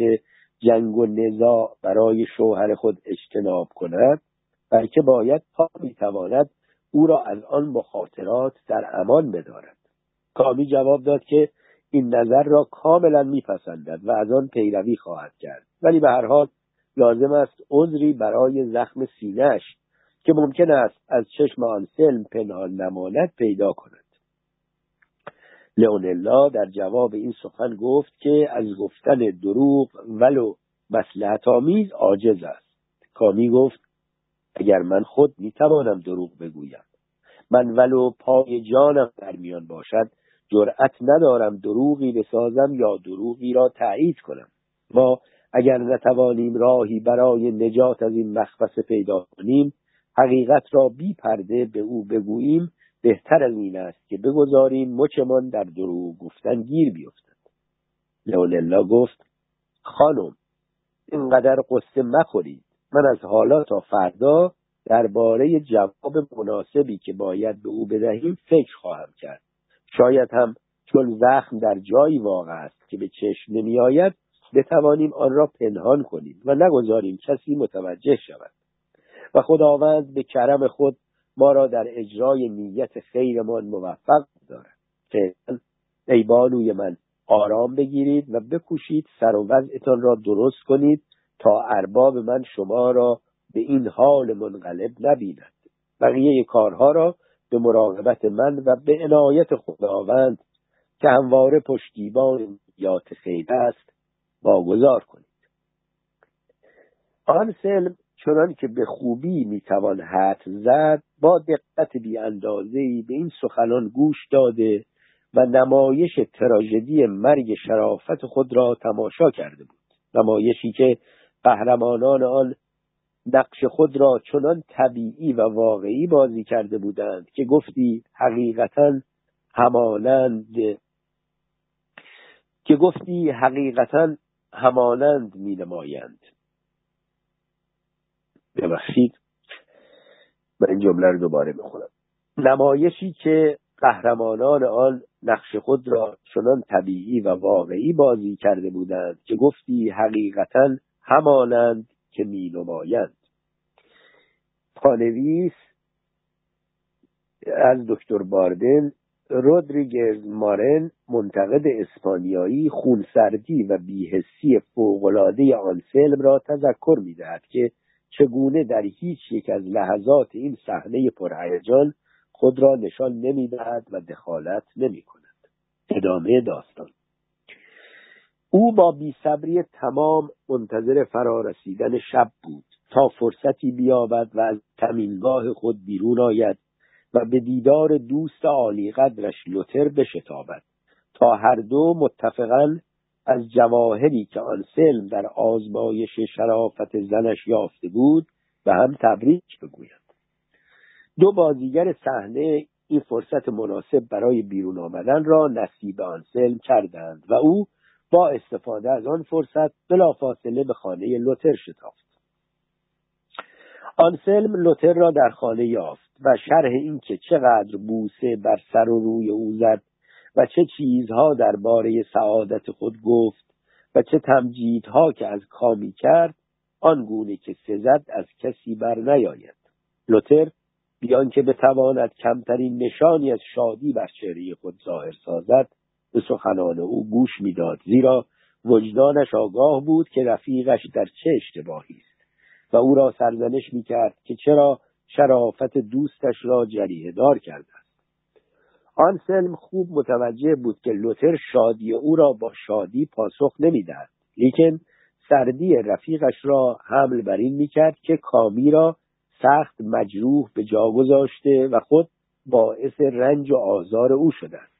جنگ 0.60 0.98
و 0.98 1.06
نزاع 1.06 1.76
برای 1.84 2.26
شوهر 2.38 2.76
خود 2.76 2.98
اجتناب 3.06 3.68
کند 3.76 4.22
بلکه 4.72 5.02
باید 5.02 5.42
تا 5.58 5.68
می‌تواند 5.80 6.50
او 6.92 7.08
را 7.08 7.24
از 7.24 7.44
آن 7.44 7.66
مخاطرات 7.66 8.54
در 8.68 8.86
امان 8.94 9.32
بدارد. 9.32 9.78
کامی 10.34 10.68
جواب 10.68 11.04
داد 11.04 11.24
که 11.24 11.50
این 11.92 12.16
نظر 12.16 12.44
را 12.44 12.68
کاملا 12.72 13.24
میپسندد 13.24 14.00
و 14.04 14.12
از 14.12 14.32
آن 14.32 14.48
پیروی 14.48 14.96
خواهد 14.96 15.32
کرد. 15.40 15.64
ولی 15.82 16.00
به 16.00 16.10
هر 16.10 16.26
حال 16.26 16.48
لازم 16.98 17.32
است 17.32 17.62
عذری 17.72 18.14
برای 18.14 18.66
زخم 18.66 19.06
سینهش 19.20 19.64
که 20.24 20.34
ممکن 20.34 20.72
است 20.72 20.98
از 21.10 21.26
چشم 21.38 21.64
آن 21.64 21.88
سلم 21.98 22.24
پنهان 22.24 22.72
نماند 22.72 23.34
پیدا 23.38 23.74
کند. 23.74 24.03
لئونلا 25.78 26.50
در 26.50 26.66
جواب 26.66 27.14
این 27.14 27.34
سخن 27.44 27.76
گفت 27.76 28.14
که 28.20 28.48
از 28.52 28.66
گفتن 28.80 29.20
دروغ 29.44 29.90
ولو 30.08 30.54
مسلحت 30.90 31.48
آمیز 31.48 31.92
عاجز 31.92 32.44
است. 32.44 32.74
کامی 33.14 33.50
گفت 33.50 33.80
اگر 34.56 34.80
من 34.80 35.04
خود 35.04 35.36
می‌توانم 35.38 36.00
دروغ 36.00 36.32
بگویم 36.40 36.84
من 37.52 37.70
ولو 37.70 38.12
پای 38.20 38.62
جانم 38.62 39.12
در 39.18 39.36
میان 39.36 39.68
باشد 39.68 40.10
جرأت 40.52 40.92
ندارم 41.02 41.58
دروغی 41.58 42.12
بسازم 42.12 42.74
یا 42.76 42.98
دروغی 43.06 43.54
را 43.54 43.70
تایید 43.70 44.20
کنم. 44.20 44.48
ما 44.94 45.20
اگر 45.54 45.78
نتوانیم 45.78 46.56
راهی 46.56 47.00
برای 47.00 47.52
نجات 47.52 48.04
از 48.04 48.14
این 48.14 48.40
مخفصه 48.40 48.82
پیدا 48.82 49.28
کنیم 49.38 49.74
حقیقت 50.18 50.64
را 50.72 50.90
بی 50.90 51.14
پرده 51.14 51.66
به 51.66 51.80
او 51.80 52.06
بگوییم 52.06 52.72
بهتر 53.04 53.44
از 53.44 53.54
این 53.54 53.78
است 53.78 54.08
که 54.08 54.18
بگذاریم 54.18 54.96
مچمان 54.96 55.50
در 55.50 55.64
دروغ 55.64 56.18
گفتن 56.18 56.62
گیر 56.62 56.94
بیفتد. 56.94 57.38
لئونلا 58.26 58.84
گفت 58.84 59.26
خانم 59.82 60.36
اینقدر 61.12 61.56
قصه 61.70 62.02
مخورید. 62.02 62.64
من 62.94 63.06
از 63.12 63.20
حالا 63.26 63.64
تا 63.64 63.80
فردا 63.80 64.54
درباره 64.86 65.60
جواب 65.60 66.14
مناسبی 66.38 66.98
که 66.98 67.14
باید 67.14 67.64
به 67.64 67.70
او 67.70 67.86
بدهیم 67.86 68.38
فکر 68.46 68.76
خواهم 68.82 69.14
کرد. 69.18 69.42
شاید 69.98 70.30
هم 70.34 70.56
چون 70.86 71.18
زخم 71.20 71.60
در 71.60 71.80
جایی 71.80 72.20
واقع 72.20 72.52
است 72.52 72.90
که 72.90 72.98
به 72.98 73.08
چشم 73.08 73.54
نمیآید 73.54 74.14
بتوانیم 74.56 75.14
آن 75.14 75.32
را 75.32 75.52
پنهان 75.60 76.04
کنیم 76.04 76.42
و 76.46 76.56
نگذاریم 76.56 77.18
کسی 77.28 77.56
متوجه 77.56 78.16
شود. 78.16 78.52
و 79.36 79.42
خداوند 79.42 80.14
به 80.14 80.24
کرم 80.24 80.68
خود 80.68 80.98
ما 81.38 81.52
را 81.52 81.68
در 81.68 81.86
اجرای 81.88 82.50
نیت 82.50 83.00
خیرمان 83.00 83.66
موفق 83.66 84.26
دارد. 84.50 84.78
فعلا 85.12 85.60
ای 86.08 86.24
بانوی 86.24 86.72
من 86.72 86.98
آرام 87.28 87.76
بگیرید 87.76 88.36
و 88.36 88.40
بکوشید 88.40 89.06
سر 89.20 89.36
و 89.36 89.48
وضعتان 89.48 90.02
را 90.02 90.16
درست 90.26 90.64
کنید 90.68 91.04
تا 91.40 91.62
ارباب 91.62 92.18
من 92.18 92.44
شما 92.56 92.92
را 92.92 93.22
به 93.54 93.60
این 93.60 93.88
حال 93.88 94.34
منقلب 94.34 94.92
نبیند. 95.00 95.54
بقیه 96.02 96.44
کارها 96.44 96.92
را 96.92 97.16
به 97.50 97.60
مراقبت 97.60 98.26
من 98.26 98.60
و 98.66 98.76
به 98.86 98.98
عنایت 99.04 99.56
خداوند 99.56 100.38
که 101.00 101.10
همواره 101.10 101.60
پشتیبان 101.60 102.60
یات 102.78 103.14
خیبه 103.14 103.56
است 103.56 103.94
واگذار 104.44 105.04
کنید. 105.04 105.26
آن 107.26 107.56
سلم 107.62 107.96
چنان 108.26 108.54
که 108.54 108.68
به 108.68 108.86
خوبی 108.86 109.46
می‌توان 109.46 110.02
حد 110.02 110.42
زد 110.46 111.04
با 111.22 111.40
دقت 111.40 111.98
بی 111.98 112.18
به 113.08 113.14
این 113.14 113.32
سخنان 113.42 113.90
گوش 113.90 114.18
داده 114.32 114.86
و 115.34 115.46
نمایش 115.46 116.20
تراژدی 116.34 117.06
مرگ 117.06 117.54
شرافت 117.68 118.26
خود 118.26 118.56
را 118.56 118.78
تماشا 118.82 119.32
کرده 119.32 119.64
بود. 119.64 119.78
نمایشی 120.14 120.72
که 120.72 120.98
قهرمانان 121.44 122.24
آن 122.24 122.56
نقش 123.26 123.64
خود 123.64 123.98
را 123.98 124.22
چنان 124.32 124.64
طبیعی 124.70 125.34
و 125.34 125.42
واقعی 125.42 126.08
بازی 126.08 126.44
کرده 126.44 126.78
بودند 126.78 127.30
که 127.34 127.46
گفتی 127.46 128.04
حقیقتا 128.16 128.92
همانند 129.56 130.56
که 132.66 132.76
گفتی 132.76 133.30
حقیقتا 133.30 134.16
همانند 134.54 135.36
می 135.36 135.56
نمایند 135.56 136.20
ببخشید. 138.56 139.14
من 140.60 140.70
این 140.70 140.80
جمله 140.80 141.08
رو 141.08 141.20
دوباره 141.20 141.54
می‌خونم. 141.54 141.88
نمایشی 142.38 143.14
که 143.24 143.58
قهرمانان 143.78 144.64
آن 144.64 145.02
نقش 145.24 145.56
خود 145.56 145.88
را 145.88 146.18
چنان 146.34 146.62
طبیعی 146.70 147.20
و 147.20 147.30
واقعی 147.30 147.94
بازی 147.94 148.36
کرده 148.36 148.70
بودند 148.70 149.20
که 149.24 149.36
گفتی 149.36 149.90
حقیقتا 149.90 150.70
همانند 151.02 151.90
که 152.12 152.24
می 152.24 152.50
نمایند 152.50 153.18
پانویس 154.76 155.54
از 157.48 157.86
دکتر 157.88 158.18
باردن 158.18 158.92
رودریگز 159.30 160.26
مارن 160.26 160.92
منتقد 161.10 161.62
اسپانیایی 161.66 162.70
خونسردی 162.70 163.64
و 163.64 163.78
بیهسی 163.78 164.60
فوقالعاده 164.76 165.56
آنسلم 165.56 166.22
را 166.22 166.40
تذکر 166.40 167.00
می‌دهد 167.04 167.42
که 167.50 167.72
چگونه 168.18 168.64
در 168.64 168.82
هیچ 169.00 169.32
یک 169.32 169.50
از 169.50 169.64
لحظات 169.64 170.28
این 170.32 170.58
صحنه 170.66 171.10
پرهیجان 171.10 171.94
خود 172.32 172.60
را 172.60 172.76
نشان 172.76 173.14
نمی‌دهد 173.14 173.88
و 173.92 174.02
دخالت 174.02 174.64
نمی 174.78 175.02
کند. 175.02 175.24
ادامه 175.90 176.42
داستان 176.42 176.90
او 178.50 178.72
با 178.72 178.92
بیصبری 178.92 179.64
تمام 179.64 180.30
منتظر 180.50 181.04
فرارسیدن 181.04 182.00
شب 182.12 182.32
بود 182.44 182.66
تا 182.92 183.08
فرصتی 183.20 183.72
بیابد 183.72 184.30
و 184.34 184.40
از 184.40 184.62
تمینگاه 184.78 185.54
خود 185.54 185.86
بیرون 185.86 186.20
آید 186.20 186.58
و 187.14 187.26
به 187.26 187.40
دیدار 187.40 187.98
دوست 187.98 188.46
عالی 188.46 188.92
قدرش 188.92 189.36
لوتر 189.48 189.90
بشتابد 189.90 190.64
تا 191.14 191.36
هر 191.36 191.56
دو 191.56 191.94
متفقا 191.98 192.80
از 193.26 193.52
جواهری 193.52 194.26
که 194.26 194.40
آنسلم 194.40 195.08
در 195.08 195.28
آزمایش 195.36 196.20
شرافت 196.36 197.00
زنش 197.00 197.48
یافته 197.48 197.90
بود 197.90 198.28
و 198.66 198.74
هم 198.74 198.96
تبریک 199.02 199.60
بگویند 199.62 200.04
دو 201.20 201.32
بازیگر 201.32 201.94
صحنه 202.06 202.66
این 202.88 203.00
فرصت 203.00 203.50
مناسب 203.50 204.00
برای 204.12 204.42
بیرون 204.42 204.78
آمدن 204.78 205.24
را 205.24 205.48
نصیب 205.48 206.02
آنسلم 206.02 206.58
کردند 206.64 207.24
و 207.30 207.34
او 207.34 207.66
با 208.12 208.30
استفاده 208.30 208.92
از 208.92 209.08
آن 209.08 209.24
فرصت 209.24 209.74
بلافاصله 209.90 210.64
به 210.64 210.74
خانه 210.74 211.18
لوتر 211.18 211.56
شتافت. 211.56 212.04
آنسلم 213.98 214.56
لوتر 214.56 214.94
را 214.94 215.12
در 215.12 215.30
خانه 215.30 215.66
یافت 215.66 216.12
و 216.26 216.38
شرح 216.50 216.72
اینکه 216.72 217.18
چقدر 217.18 217.78
بوسه 217.88 218.36
بر 218.44 218.58
سر 218.74 218.90
و 218.90 219.00
روی 219.00 219.30
او 219.30 219.52
زد 219.52 219.82
و 220.36 220.46
چه 220.46 220.66
چیزها 220.78 221.34
درباره 221.34 222.04
سعادت 222.14 222.72
خود 222.72 222.94
گفت 223.04 223.54
و 223.96 224.02
چه 224.02 224.20
تمجیدها 224.20 225.12
که 225.12 225.28
از 225.28 225.42
کامی 225.50 225.92
کرد 225.92 226.36
آنگونه 226.82 227.38
که 227.38 227.54
سزد 227.68 228.06
از 228.10 228.26
کسی 228.40 228.76
بر 228.76 228.96
نیاید. 228.96 229.56
لوتر 230.08 230.50
بیان 231.00 231.30
که 231.30 231.42
بتواند 231.42 232.14
کمترین 232.14 232.84
نشانی 232.84 233.32
از 233.32 233.40
شادی 233.56 233.94
بر 233.94 234.08
چهره 234.22 234.54
خود 234.62 234.76
ظاهر 234.86 235.12
سازد 235.26 235.70
به 236.14 236.22
سخنان 236.28 236.80
او 236.80 237.10
گوش 237.10 237.42
می‌داد 237.42 237.80
زیرا 237.86 238.26
وجدانش 238.66 239.34
آگاه 239.34 239.86
بود 239.86 240.10
که 240.10 240.24
رفیقش 240.24 240.80
در 240.94 241.06
چه 241.06 241.30
اشتباهی 241.36 241.96
است. 241.96 242.14
و 242.74 242.78
او 242.78 242.96
را 242.96 243.14
سرزنش 243.20 243.74
می‌کرد 243.74 244.16
که 244.24 244.36
چرا 244.36 244.80
شرافت 245.08 245.78
دوستش 245.78 246.36
را 246.44 246.66
جریه 246.66 247.12
دار 247.12 247.40
کرده 247.40 247.83
آنسلم 248.96 249.56
خوب 249.56 249.88
متوجه 249.92 250.56
بود 250.56 250.78
که 250.84 250.92
لوتر 250.92 251.38
شادی 251.52 251.94
او 251.94 252.16
را 252.16 252.34
با 252.34 252.52
شادی 252.68 253.06
پاسخ 253.06 253.54
نمی‌دهد. 253.60 254.10
لیکن 254.38 254.80
سردی 255.30 255.76
رفیقش 255.76 256.34
را 256.44 256.78
حمل 256.86 257.22
بر 257.22 257.38
این 257.38 257.56
می‌کرد 257.56 257.96
که 258.02 258.18
کامی 258.18 258.72
را 258.72 258.96
سخت 259.42 259.82
مجروح 259.82 260.50
به 260.56 260.64
جا 260.64 260.92
گذاشته 260.92 261.68
و 261.68 261.80
خود 261.80 262.08
باعث 262.46 263.02
رنج 263.02 263.52
و 263.52 263.56
آزار 263.56 264.14
او 264.14 264.32
شده 264.32 264.58
است. 264.58 264.74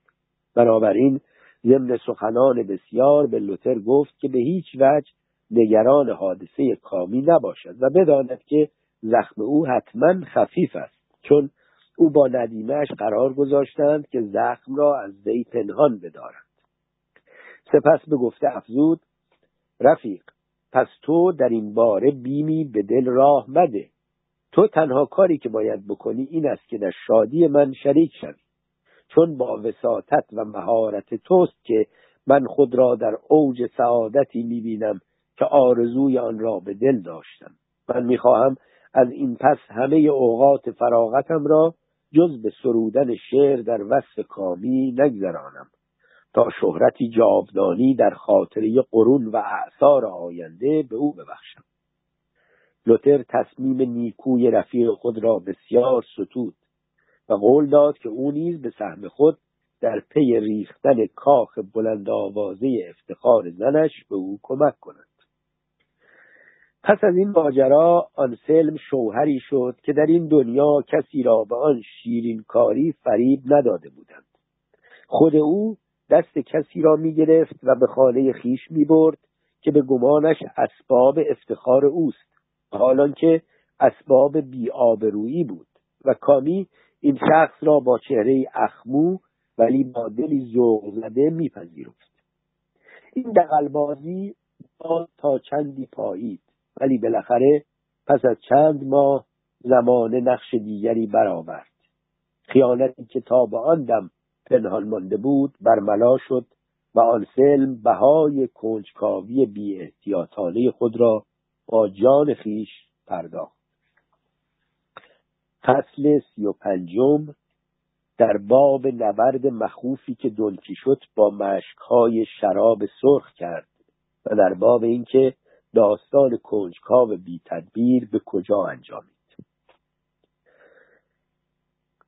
بنابراین 0.56 1.20
ضمن 1.66 1.98
سخنان 2.06 2.64
بسیار 2.64 3.28
به 3.28 3.40
لوتر 3.40 3.80
گفت 3.80 4.20
که 4.20 4.28
به 4.28 4.40
هیچ 4.40 4.66
وجه 4.76 5.12
نگران 5.52 6.10
حادثه 6.10 6.76
کامی 6.82 7.22
نباشد 7.22 7.76
و 7.84 7.90
بداند 7.90 8.40
که 8.44 8.70
زخم 9.02 9.42
او 9.42 9.68
حتما 9.68 10.22
خفیف 10.26 10.76
است 10.76 10.98
چون 11.22 11.50
او 11.98 12.10
با 12.10 12.28
ندیمش 12.28 12.88
قرار 12.98 13.34
گذاشتند 13.34 14.08
که 14.08 14.22
زخم 14.22 14.76
را 14.76 15.00
از 15.00 15.28
وی 15.28 15.44
پنهان 15.44 16.00
بدارند. 16.00 16.44
سپس 17.72 18.10
به 18.10 18.18
گفته 18.18 18.58
افزود 18.58 19.00
رفیق 19.80 20.24
پس 20.72 20.88
تو 21.02 21.32
در 21.32 21.50
این 21.50 21.74
باره 21.74 22.12
بیمی 22.12 22.64
به 22.64 22.82
دل 22.82 23.06
راه 23.06 23.46
مده. 23.50 23.90
تو 24.52 24.68
تنها 24.68 25.06
کاری 25.06 25.38
که 25.38 25.50
باید 25.50 25.88
بکنی 25.88 26.28
این 26.32 26.48
است 26.48 26.68
که 26.68 26.78
در 26.78 26.92
شادی 27.08 27.48
من 27.48 27.74
شریک 27.74 28.12
شوی. 28.22 28.34
چون 29.08 29.38
با 29.38 29.62
وساطت 29.64 30.26
و 30.34 30.46
مهارت 30.46 31.16
توست 31.16 31.64
که 31.64 31.88
من 32.28 32.46
خود 32.46 32.76
را 32.76 32.96
در 32.96 33.18
اوج 33.30 33.66
سعادتی 33.78 34.44
می‌بینم 34.44 35.00
که 35.38 35.46
آرزوی 35.46 36.18
آن 36.18 36.40
را 36.40 36.60
به 36.60 36.74
دل 36.74 37.02
داشتم. 37.02 37.52
من 37.90 38.06
می‌خواهم 38.06 38.56
از 38.94 39.12
این 39.12 39.36
پس 39.36 39.58
همه 39.70 39.96
اوقات 39.98 40.72
فراغتم 40.72 41.46
را 41.46 41.74
جز 42.14 42.42
به 42.42 42.52
سرودن 42.64 43.16
شعر 43.16 43.62
در 43.62 43.84
وصف 43.84 44.28
کامی 44.30 44.92
نگذرانم 44.92 45.68
تا 46.34 46.50
شهرتی 46.62 47.10
جاودانی 47.10 47.96
در 47.96 48.10
خاطره 48.10 48.82
قرون 48.92 49.26
و 49.26 49.36
اعثار 49.36 50.06
آینده 50.06 50.84
به 50.90 50.96
او 50.96 51.14
ببخشم. 51.14 51.64
لوتر 52.86 53.24
تصمیم 53.30 53.82
نیکوی 53.82 54.52
رفیق 54.52 54.90
خود 54.90 55.24
را 55.24 55.40
بسیار 55.40 56.04
ستود 56.14 56.56
و 57.30 57.34
قول 57.34 57.70
داد 57.70 57.98
که 57.98 58.10
او 58.10 58.32
نیز 58.32 58.62
به 58.62 58.70
سهم 58.70 59.08
خود 59.08 59.38
در 59.82 60.00
پی 60.10 60.40
ریختن 60.40 61.06
کاخ 61.16 61.60
بلند 61.74 62.10
آوازه 62.10 62.68
افتخار 62.90 63.50
زنش 63.50 63.92
به 64.10 64.16
او 64.16 64.40
کمک 64.44 64.80
کند. 64.80 65.13
پس 66.84 67.04
از 67.04 67.16
این 67.16 67.30
ماجرا 67.30 68.10
سلم 68.48 68.76
شوهری 68.90 69.40
شد 69.40 69.76
که 69.84 69.94
در 69.94 70.06
این 70.06 70.28
دنیا 70.28 70.82
کسی 70.88 71.24
را 71.24 71.44
به 71.50 71.56
آن 71.56 71.82
شیرین 71.82 72.44
کاری 72.48 72.92
فریب 72.92 73.40
نداده 73.46 73.90
بودند. 73.90 74.26
خود 75.08 75.36
او 75.36 75.78
دست 76.10 76.38
کسی 76.38 76.82
را 76.82 76.96
می 76.96 77.14
گرفت 77.14 77.56
و 77.64 77.76
به 77.76 77.88
خانه 77.88 78.32
خیش 78.32 78.60
می 78.70 78.86
برد 78.86 79.18
که 79.62 79.72
به 79.72 79.82
گمانش 79.82 80.38
اسباب 80.58 81.20
افتخار 81.30 81.86
اوست. 81.86 82.34
حالان 82.72 83.14
که 83.14 83.42
اسباب 83.80 84.38
بیآبرویی 84.38 85.44
بود 85.44 85.68
و 86.06 86.14
کامی 86.14 86.68
این 87.00 87.18
شخص 87.18 87.56
را 87.62 87.80
با 87.80 88.00
چهره 88.00 88.46
اخمو 88.54 89.18
ولی 89.58 89.84
با 89.84 90.10
دلی 90.10 90.52
ذوق 90.54 90.94
زده 90.96 91.30
میپذیرفت. 91.30 92.14
این 93.14 93.32
دقلبازی 93.32 94.36
تا 95.18 95.40
چندی 95.40 95.86
پایید. 95.92 96.42
ولی 96.82 96.98
بالاخره 96.98 97.66
پس 98.08 98.26
از 98.26 98.38
چند 98.50 98.84
ماه 98.84 99.26
زمان 99.60 100.16
نقش 100.16 100.54
دیگری 100.54 101.08
برآورد. 101.08 101.68
خیانتی 102.42 103.06
که 103.06 103.22
تا 103.22 103.46
به 103.46 103.58
آن 103.58 103.84
دم 103.84 104.10
پنهان 104.46 104.90
مانده 104.90 105.18
بود 105.18 105.54
برملا 105.62 106.18
شد 106.28 106.46
و 106.96 107.00
آن 107.00 107.26
سلم 107.36 107.82
بهای 107.82 108.48
کنجکاوی 108.48 109.46
بی 109.46 109.82
احتیاطانه 109.82 110.72
خود 110.72 111.00
را 111.00 111.24
با 111.68 111.88
جان 111.88 112.34
خیش 112.34 112.70
پرداخت. 113.08 113.58
فصل 115.64 116.20
سی 116.20 116.46
و 116.46 116.52
پنجم 116.52 117.26
در 118.18 118.38
باب 118.38 118.88
نبرد 118.88 119.48
مخوفی 119.48 120.16
که 120.16 120.32
شد 120.84 121.00
با 121.16 121.30
مشکهای 121.30 122.26
شراب 122.40 122.80
سرخ 123.02 123.34
کرد 123.34 123.68
و 124.26 124.36
در 124.36 124.54
باب 124.54 124.84
اینکه 124.84 125.34
داستان 125.76 126.38
کنجکاو 126.38 127.18
بی 127.26 127.42
تدبیر 127.46 128.10
به 128.12 128.20
کجا 128.26 128.64
انجامید؟ 128.64 129.14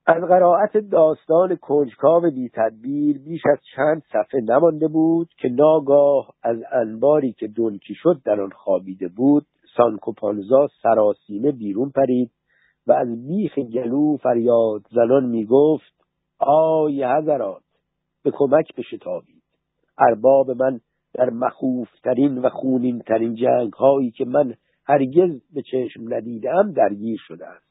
از 0.07 0.23
قرائت 0.23 0.77
داستان 0.77 1.55
کنجکاو 1.55 2.31
بی 2.31 2.49
تدبیر 2.53 3.17
بیش 3.17 3.41
از 3.51 3.57
چند 3.75 4.03
صفحه 4.11 4.41
نمانده 4.41 4.87
بود 4.87 5.29
که 5.37 5.49
ناگاه 5.49 6.33
از 6.43 6.57
انباری 6.71 7.33
که 7.33 7.47
دنکی 7.47 7.93
شد 7.95 8.21
در 8.25 8.41
آن 8.41 8.49
خوابیده 8.49 9.07
بود 9.07 9.45
سانکوپانزا 9.77 10.67
سراسیمه 10.83 11.51
بیرون 11.51 11.89
پرید 11.89 12.31
و 12.87 12.91
از 12.91 13.27
بیخ 13.27 13.59
گلو 13.59 14.17
فریاد 14.17 14.81
زنان 14.91 15.25
می 15.25 15.45
گفت 15.45 15.93
آی 16.39 17.03
حضرات 17.03 17.63
به 18.23 18.31
کمک 18.31 18.75
بشتابید. 18.77 19.43
ارباب 19.97 20.51
من 20.51 20.79
در 21.15 21.29
مخوفترین 21.29 22.37
و 22.37 22.49
خونینترین 22.49 23.35
جنگ 23.35 23.73
هایی 23.73 24.11
که 24.11 24.25
من 24.25 24.53
هرگز 24.85 25.41
به 25.53 25.61
چشم 25.61 26.13
ندیدم 26.13 26.71
درگیر 26.71 27.19
شده 27.27 27.47
است. 27.47 27.65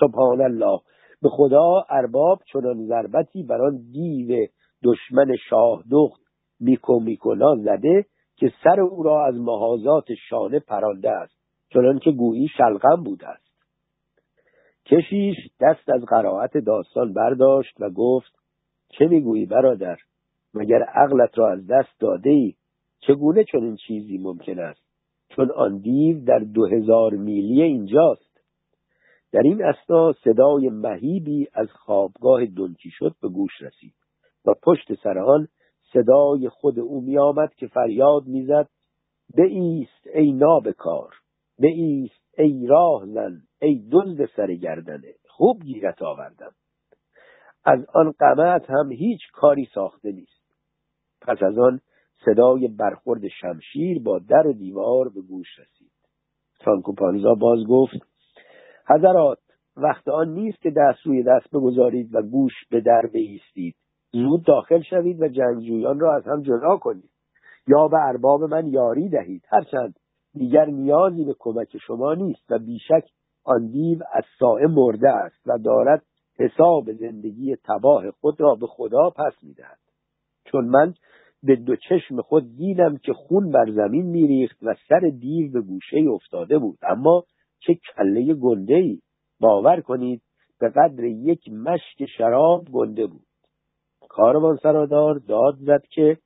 سبحان 0.00 0.40
الله 0.40 0.80
به 1.22 1.28
خدا 1.28 1.84
ارباب 1.90 2.38
چنان 2.52 2.86
ضربتی 2.86 3.42
بر 3.42 3.62
آن 3.62 3.76
دیو 3.92 4.46
دشمن 4.84 5.36
شاه 5.48 5.82
دخت 5.90 6.20
میکو 6.60 7.00
میکونا 7.00 7.56
زده 7.56 8.04
که 8.36 8.52
سر 8.64 8.80
او 8.80 9.02
را 9.02 9.26
از 9.26 9.34
محاذات 9.34 10.04
شانه 10.28 10.58
پرانده 10.58 11.10
است 11.10 11.34
چنان 11.70 11.98
که 11.98 12.10
گویی 12.10 12.48
شلغم 12.48 13.04
بوده 13.04 13.28
است. 13.28 13.44
کشیش 14.86 15.36
دست 15.60 15.90
از 15.90 16.04
قرائت 16.04 16.56
داستان 16.56 17.12
برداشت 17.12 17.80
و 17.80 17.90
گفت 17.90 18.32
چه 18.88 19.06
می‌گویی 19.06 19.46
برادر؟ 19.46 19.96
مگر 20.54 20.82
عقلت 20.82 21.38
را 21.38 21.52
از 21.52 21.66
دست 21.66 22.00
داده 22.00 22.30
ای 22.30 22.54
چگونه 23.00 23.44
چون 23.44 23.76
چیزی 23.76 24.18
ممکن 24.18 24.58
است؟ 24.58 24.84
چون 25.28 25.50
آن 25.50 25.78
دیو 25.78 26.24
در 26.24 26.38
دو 26.38 26.66
هزار 26.66 27.12
میلی 27.12 27.62
اینجاست. 27.62 28.40
در 29.32 29.40
این 29.44 29.64
اسنا 29.64 30.12
صدای 30.12 30.68
مهیبی 30.68 31.48
از 31.54 31.68
خوابگاه 31.72 32.46
دنکی 32.46 32.90
شد 32.90 33.14
به 33.22 33.28
گوش 33.28 33.62
رسید 33.62 33.94
و 34.46 34.54
پشت 34.62 34.94
سر 35.02 35.18
آن 35.18 35.48
صدای 35.92 36.48
خود 36.48 36.78
او 36.78 37.00
میآمد 37.00 37.54
که 37.54 37.66
فریاد 37.66 38.26
می‌زد 38.26 38.68
ایست 39.38 40.06
ای 40.14 40.32
نابکار 40.32 41.14
ایست 41.58 42.24
ای 42.38 42.66
راه 42.66 43.06
زن 43.06 43.42
ای 43.62 43.88
دزد 43.92 44.26
سر 44.36 44.54
گردنه 44.54 45.14
خوب 45.28 45.62
گیرت 45.62 46.02
آوردم. 46.02 46.52
از 47.64 47.86
آن 47.94 48.12
قمت 48.18 48.70
هم 48.70 48.92
هیچ 48.92 49.20
کاری 49.32 49.68
ساخته 49.74 50.12
نیست. 50.12 50.44
پس 51.20 51.42
از 51.42 51.58
آن 51.58 51.80
صدای 52.24 52.68
برخورد 52.68 53.28
شمشیر 53.28 54.02
با 54.02 54.18
در 54.18 54.46
و 54.46 54.52
دیوار 54.52 55.08
به 55.08 55.20
گوش 55.20 55.58
رسید. 55.58 55.90
فرانکو 56.64 56.92
پانزا 56.92 57.34
باز 57.34 57.58
گفت 57.68 57.96
حضرات 58.88 59.38
وقت 59.76 60.08
آن 60.08 60.28
نیست 60.28 60.60
که 60.60 60.70
دست 60.70 60.98
روی 61.04 61.22
دست 61.22 61.50
بگذارید 61.52 62.14
و 62.14 62.22
گوش 62.22 62.52
به 62.70 62.80
در 62.80 63.02
بایستید. 63.12 63.74
زود 64.12 64.44
داخل 64.44 64.82
شوید 64.82 65.22
و 65.22 65.28
جنگجویان 65.28 66.00
را 66.00 66.14
از 66.14 66.24
هم 66.26 66.42
جدا 66.42 66.76
کنید. 66.76 67.10
یا 67.68 67.88
به 67.88 67.96
ارباب 68.08 68.44
من 68.44 68.66
یاری 68.66 69.08
دهید. 69.08 69.44
هرچند 69.48 69.94
دیگر 70.34 70.64
نیازی 70.64 71.24
به 71.24 71.34
کمک 71.38 71.78
شما 71.86 72.14
نیست 72.14 72.50
و 72.50 72.58
بیشک 72.58 73.04
آن 73.44 73.66
دیو 73.66 73.98
از 74.12 74.24
سائه 74.38 74.66
مرده 74.66 75.10
است 75.10 75.46
و 75.46 75.58
دارد 75.58 76.02
حساب 76.38 76.92
زندگی 76.92 77.56
تباه 77.64 78.10
خود 78.10 78.40
را 78.40 78.54
به 78.54 78.66
خدا 78.66 79.10
پس 79.10 79.32
می‌دهد. 79.42 79.78
چون 80.44 80.64
من 80.64 80.94
به 81.44 81.56
دو 81.56 81.76
چشم 81.76 82.20
خود 82.20 82.56
دیدم 82.56 82.96
که 82.96 83.12
خون 83.12 83.50
بر 83.50 83.70
زمین 83.70 84.06
میریخت 84.06 84.58
و 84.62 84.74
سر 84.88 85.00
دیو 85.20 85.52
به 85.52 85.60
گوشه 85.60 85.96
افتاده 86.10 86.58
بود. 86.58 86.78
اما 86.82 87.24
چه 87.60 87.74
کله 87.74 88.34
گنده 88.34 88.74
ای 88.74 88.98
باور 89.40 89.80
کنید 89.80 90.22
به 90.60 90.68
قدر 90.68 91.04
یک 91.04 91.48
مشک 91.52 92.06
شراب 92.18 92.64
گنده 92.72 93.06
بود. 93.06 93.26
کاروان 94.08 94.56
سرادار 94.62 95.18
داد 95.18 95.54
زد 95.60 95.82
که 95.90 96.18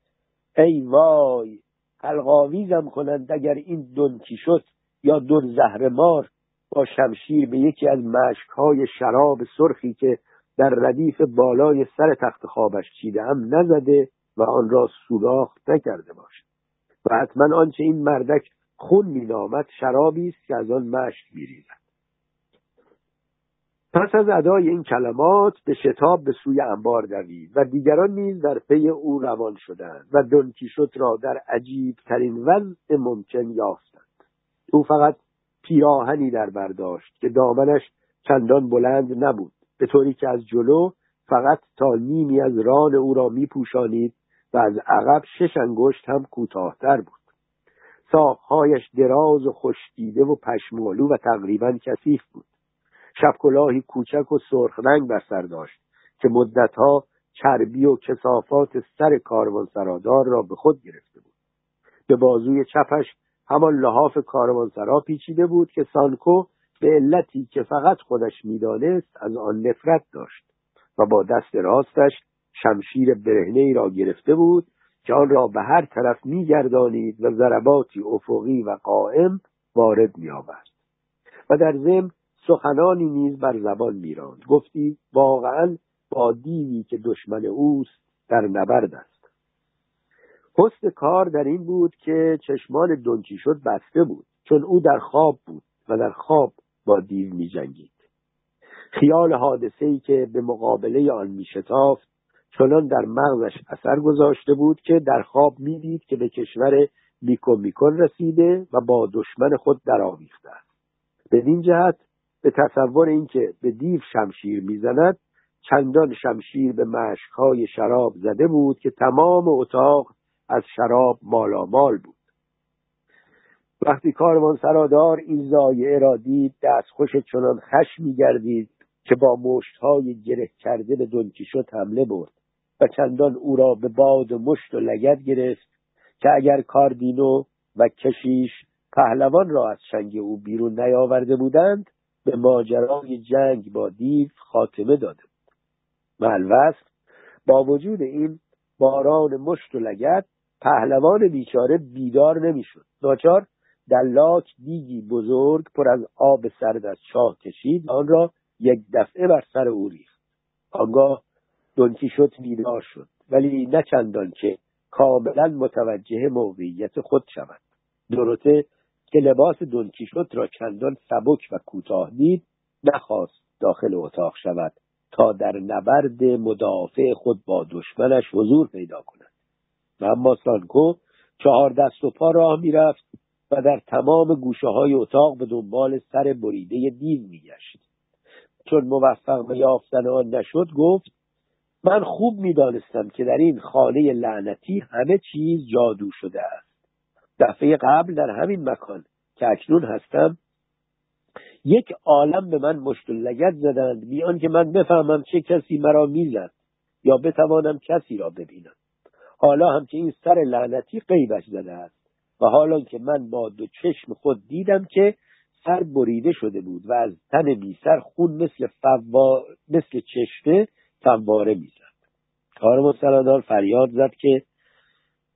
ای 0.59 0.81
وای 0.81 1.59
حلقاویزم 2.01 2.91
کنند 2.91 3.33
اگر 3.33 3.55
این 3.55 3.93
دنکی 3.97 4.37
شد 4.37 4.65
یا 5.03 5.19
دور 5.19 5.43
زهر 5.47 5.89
مار 5.89 6.29
با 6.71 6.85
شمشیر 6.97 7.49
به 7.49 7.59
یکی 7.59 7.89
از 7.89 7.99
مشکهای 7.99 8.87
شراب 8.99 9.39
سرخی 9.57 9.95
که 9.95 10.19
در 10.59 10.69
ردیف 10.69 11.21
بالای 11.21 11.87
سر 11.97 12.15
تخت 12.21 12.47
خوابش 12.47 12.85
چیده 13.01 13.23
هم 13.23 13.55
نزده 13.55 14.09
و 14.39 14.43
آن 14.43 14.71
را 14.71 14.89
سوراخ 15.09 15.55
نکرده 15.69 16.13
باشد. 16.13 16.45
و 17.11 17.15
حتما 17.15 17.57
آنچه 17.57 17.83
این 17.83 18.03
مردک 18.03 18.49
خون 18.77 19.07
مینامد 19.07 19.67
شرابی 19.81 20.29
است 20.29 20.47
که 20.47 20.57
از 20.57 20.71
آن 20.71 20.89
مشک 20.89 21.25
میریزد. 21.35 21.79
پس 23.93 24.15
از 24.15 24.29
ادای 24.29 24.69
این 24.69 24.83
کلمات 24.83 25.55
به 25.65 25.75
شتاب 25.75 26.25
به 26.25 26.33
سوی 26.45 26.61
انبار 26.61 27.03
دوید 27.03 27.53
و 27.57 27.65
دیگران 27.65 28.11
نیز 28.11 28.43
در 28.43 28.59
پی 28.59 28.89
او 28.89 29.19
روان 29.19 29.57
شدند 29.59 30.07
و 30.13 30.23
دنکیشوت 30.23 30.97
را 30.97 31.19
در 31.23 31.41
عجیب 31.49 31.97
ترین 32.07 32.37
وضع 32.37 32.97
ممکن 32.97 33.51
یافتند. 33.51 34.03
او 34.73 34.83
فقط 34.83 35.17
پیراهنی 35.63 36.31
در 36.31 36.51
برداشت 36.51 37.21
که 37.21 37.29
دامنش 37.29 37.83
چندان 38.23 38.69
بلند 38.69 39.25
نبود 39.25 39.53
به 39.79 39.87
طوری 39.87 40.15
که 40.15 40.29
از 40.29 40.47
جلو 40.47 40.91
فقط 41.27 41.59
تا 41.77 41.95
نیمی 41.95 42.41
از 42.41 42.59
ران 42.59 42.95
او 42.95 43.15
را 43.15 43.29
میپوشانید 43.29 44.15
و 44.53 44.59
از 44.59 44.79
عقب 44.87 45.23
شش 45.39 45.57
انگشت 45.57 46.09
هم 46.09 46.25
کوتاهتر 46.25 46.97
بود. 46.97 47.19
ساقهایش 48.13 48.91
دراز 48.97 49.47
و 49.47 49.53
خشکیده 49.53 50.25
و 50.25 50.35
پشمالو 50.35 51.09
و 51.09 51.17
تقریبا 51.17 51.79
کثیف 51.83 52.23
بود. 52.33 52.45
شبکلاهی 53.21 53.81
کوچک 53.81 54.33
و 54.33 54.39
سرخ 54.51 54.79
رنگ 54.85 55.09
بر 55.09 55.23
سر 55.29 55.43
داشت 55.43 55.81
که 56.21 56.29
مدتها 56.29 57.05
چربی 57.33 57.85
و 57.85 57.97
کسافات 57.97 58.71
سر 58.99 59.19
کاروان 59.19 59.67
سرادار 59.75 60.27
را 60.27 60.43
به 60.43 60.55
خود 60.55 60.83
گرفته 60.83 61.21
بود. 61.21 61.33
به 62.07 62.17
بازوی 62.17 62.65
چپش 62.65 63.07
همان 63.51 63.75
لحاف 63.75 64.19
کاروانسرا 64.27 65.01
پیچیده 65.01 65.47
بود 65.47 65.71
که 65.71 65.87
سانکو 65.93 66.45
به 66.81 66.89
علتی 66.89 67.49
که 67.51 67.63
فقط 67.63 67.97
خودش 68.01 68.45
می‌دانست 68.45 69.17
از 69.21 69.37
آن 69.37 69.67
نفرت 69.67 70.05
داشت 70.13 70.45
و 70.99 71.07
با 71.07 71.23
دست 71.23 71.55
راستش 71.55 72.13
شمشیر 72.63 73.15
برهنه 73.15 73.61
ای 73.61 73.73
را 73.73 73.91
گرفته 73.91 74.35
بود 74.35 74.67
که 75.05 75.15
آن 75.15 75.29
را 75.29 75.47
به 75.47 75.63
هر 75.63 75.85
طرف 75.85 76.27
میگردانید 76.27 77.25
و 77.25 77.31
ضرباتی 77.31 78.01
افقی 78.01 78.63
و 78.63 78.79
قائم 78.83 79.41
وارد 79.77 80.19
میآورد. 80.19 80.67
و 81.51 81.57
در 81.57 81.73
ضمن 81.73 82.11
سخنانی 82.47 83.05
نیز 83.05 83.39
بر 83.39 83.59
زبان 83.59 83.97
میراند. 83.97 84.43
گفتی 84.49 84.99
واقعا 85.13 85.77
با 86.11 86.33
دیوی 86.33 86.83
که 86.83 86.99
دشمن 87.05 87.47
اوست 87.47 88.01
در 88.29 88.41
نبرد 88.41 88.95
است. 88.95 89.19
حسن 90.59 90.91
کار 90.91 91.29
در 91.29 91.45
این 91.45 91.65
بود 91.65 91.97
که 91.97 92.39
چشمان 92.47 93.03
دنچی 93.03 93.37
شد 93.39 93.61
بسته 93.67 94.05
بود 94.05 94.27
چون 94.45 94.65
او 94.65 94.81
در 94.81 94.99
خواب 94.99 95.39
بود 95.47 95.63
و 95.89 95.97
در 95.97 96.11
خواب 96.11 96.53
با 96.87 97.01
دیو 97.01 97.35
می 97.35 97.49
جنگید. 97.49 97.91
خیال 98.91 99.33
حادثه 99.33 99.87
ای 99.87 99.99
که 99.99 100.29
به 100.33 100.41
مقابله 100.41 101.13
آن 101.13 101.29
می 101.29 101.45
شتافت 101.45 102.09
چنان 102.59 102.87
در 102.87 103.05
مغزش 103.07 103.55
اثر 103.69 104.01
گذاشته 104.01 104.55
بود 104.55 104.81
که 104.81 105.01
در 105.07 105.23
خواب 105.23 105.55
می‌دید 105.59 106.05
که 106.05 106.17
به 106.17 106.29
کشور 106.29 106.89
میکن 107.23 107.61
میکن 107.61 107.97
رسیده 107.97 108.67
و 108.73 108.81
با 108.81 109.09
دشمن 109.15 109.57
خود 109.57 109.81
درآویخته 109.87 110.49
است. 110.51 110.69
بدین 111.33 111.63
جهت 111.63 111.97
به 112.43 112.51
تصور 112.51 113.09
اینکه 113.09 113.55
به 113.63 113.71
دیو 113.71 114.01
شمشیر 114.13 114.65
می‌زند 114.65 115.19
چندان 115.71 116.15
شمشیر 116.15 116.73
به 116.73 116.85
مشکهای 116.85 117.67
شراب 117.67 118.13
زده 118.17 118.47
بود 118.47 118.79
که 118.79 118.91
تمام 118.91 119.49
اتاق 119.49 120.07
از 120.49 120.63
شراب 120.77 121.19
مالامال 121.23 121.99
بود. 121.99 122.15
وقتی 123.87 124.13
کاروان 124.13 124.57
سرادار 124.57 125.19
این 125.19 125.49
زایعه 125.51 125.99
را 125.99 126.17
دید 126.17 126.55
دستخوش 126.63 127.17
چنان 127.33 127.61
خش 127.61 127.99
میگردید 127.99 128.71
که 129.05 129.15
با 129.15 129.37
مشتهای 129.37 130.23
گره 130.23 130.51
کرده 130.59 130.97
به 130.97 131.07
دونکیشوت 131.07 131.75
حمله 131.75 132.05
برد. 132.05 132.38
و 132.81 132.87
چندان 132.97 133.35
او 133.35 133.57
را 133.57 133.75
به 133.75 133.89
باد 133.89 134.33
مشت 134.33 134.75
و 134.75 134.81
لگت 134.81 135.23
گرفت 135.23 135.69
که 136.21 136.29
اگر 136.37 136.61
کاردینو 136.61 137.45
و 137.77 137.89
کشیش 137.89 138.51
پهلوان 138.93 139.49
را 139.51 139.71
از 139.71 139.79
چنگ 139.91 140.17
او 140.17 140.41
بیرون 140.41 140.81
نیاورده 140.81 141.37
بودند 141.37 141.91
به 142.25 142.37
ماجرای 142.37 143.19
جنگ 143.19 143.73
با 143.73 143.89
دیو 143.89 144.29
خاتمه 144.37 144.97
داده 144.97 145.23
بود. 145.23 145.55
ملوست 146.21 146.91
با 147.47 147.65
وجود 147.65 148.03
این 148.03 148.41
باران 148.79 149.37
مشت 149.37 149.75
و 149.75 149.79
لگت 149.79 150.25
پهلوان 150.61 151.29
بیچاره 151.29 151.79
بیدار 151.79 152.41
نمی‌شد. 152.49 152.85
ناچار 153.03 153.47
دلاک 153.91 154.45
دیگی 154.65 155.01
بزرگ 155.01 155.65
پر 155.75 155.89
از 155.89 156.07
آب 156.17 156.49
سرد 156.61 156.87
از 156.87 156.99
چاه 157.13 157.37
کشید 157.39 157.91
آن 157.91 158.09
را 158.09 158.33
یک 158.61 158.81
دفعه 158.95 159.27
بر 159.27 159.45
سر 159.53 159.69
او 159.69 159.89
ریخت. 159.89 160.21
آنگاه 160.73 161.23
شد 162.17 162.33
بیدار 162.43 162.81
شد. 162.95 163.09
ولی 163.31 163.67
نه 163.67 163.83
چندان 163.91 164.33
که 164.41 164.59
کاملا 164.91 165.47
متوجه 165.47 166.29
موقعیت 166.29 167.01
خود 167.01 167.25
شود. 167.35 167.61
دروته 168.11 168.65
که 169.07 169.19
لباس 169.19 169.57
شد 170.07 170.29
را 170.33 170.47
چندان 170.47 170.97
سبک 171.09 171.49
و 171.53 171.59
کوتاه 171.67 172.11
دید 172.11 172.47
نخواست 172.85 173.43
داخل 173.61 173.95
اتاق 173.95 174.35
شود 174.43 174.73
تا 175.13 175.33
در 175.33 175.53
نبرد 175.57 176.25
مدافع 176.25 177.15
خود 177.15 177.45
با 177.47 177.67
دشمنش 177.71 178.25
حضور 178.33 178.69
پیدا 178.69 179.03
کند. 179.07 179.33
و 180.01 180.05
اما 180.05 180.37
سانکو 180.45 180.95
چهار 181.39 181.73
دست 181.73 182.05
و 182.05 182.11
پا 182.11 182.31
راه 182.31 182.61
می‌رفت 182.61 183.05
و 183.51 183.63
در 183.63 183.81
تمام 183.87 184.35
گوشه 184.35 184.67
های 184.67 184.95
اتاق 184.95 185.39
به 185.39 185.47
دنبال 185.47 185.99
سر 185.99 186.35
بریده 186.43 186.91
دیو 186.99 187.29
میگشت. 187.29 187.79
چون 188.71 188.85
موفق 188.85 189.47
به 189.47 189.59
یافتن 189.59 190.07
آن 190.07 190.35
نشد 190.35 190.67
گفت 190.77 191.18
من 191.85 192.05
خوب 192.05 192.39
می‌دانستم 192.39 193.09
که 193.09 193.25
در 193.25 193.37
این 193.39 193.59
خانه 193.59 194.13
لعنتی 194.13 194.83
همه 194.91 195.19
چیز 195.33 195.61
جادو 195.73 196.11
شده 196.21 196.43
است. 196.43 196.69
دفعه 197.41 197.77
قبل 197.77 198.15
در 198.15 198.31
همین 198.31 198.69
مکان 198.69 199.05
که 199.37 199.49
اکنون 199.49 199.85
هستم 199.85 200.39
یک 201.65 201.93
عالم 202.05 202.51
به 202.51 202.59
من 202.59 202.77
مشت 202.77 203.11
لگت 203.11 203.55
زدند 203.55 204.09
بیان 204.09 204.39
که 204.39 204.49
من 204.49 204.73
بفهمم 204.73 205.23
چه 205.33 205.41
کسی 205.41 205.79
مرا 205.79 206.07
می‌زد 206.07 206.51
یا 207.05 207.17
بتوانم 207.17 207.79
کسی 207.79 208.17
را 208.17 208.31
ببینم. 208.31 208.73
حالا 209.39 209.71
هم 209.71 209.87
که 209.87 209.97
این 209.97 210.13
سر 210.25 210.35
لعنتی 210.35 211.01
قیبش 211.01 211.45
زده 211.47 211.73
است 211.73 211.99
و 212.41 212.47
حالا 212.47 212.81
که 212.81 212.99
من 212.99 213.31
با 213.31 213.49
دو 213.49 213.67
چشم 213.83 214.15
خود 214.15 214.43
دیدم 214.49 214.85
که 214.85 215.15
سر 215.65 215.83
بریده 215.83 216.33
شده 216.33 216.61
بود 216.61 216.83
و 216.87 216.93
از 216.93 217.13
تن 217.31 217.55
بی 217.55 217.79
سر 217.85 218.01
خون 218.01 218.33
مثل, 218.33 218.67
فوا... 218.67 219.43
مثل 219.69 220.01
چشمه 220.01 220.67
فواره 221.03 221.55
می‌زد. 221.55 221.99
کار 222.61 222.95
سرادار 223.01 223.41
فریاد 223.41 223.91
زد 223.91 224.11
که 224.21 224.43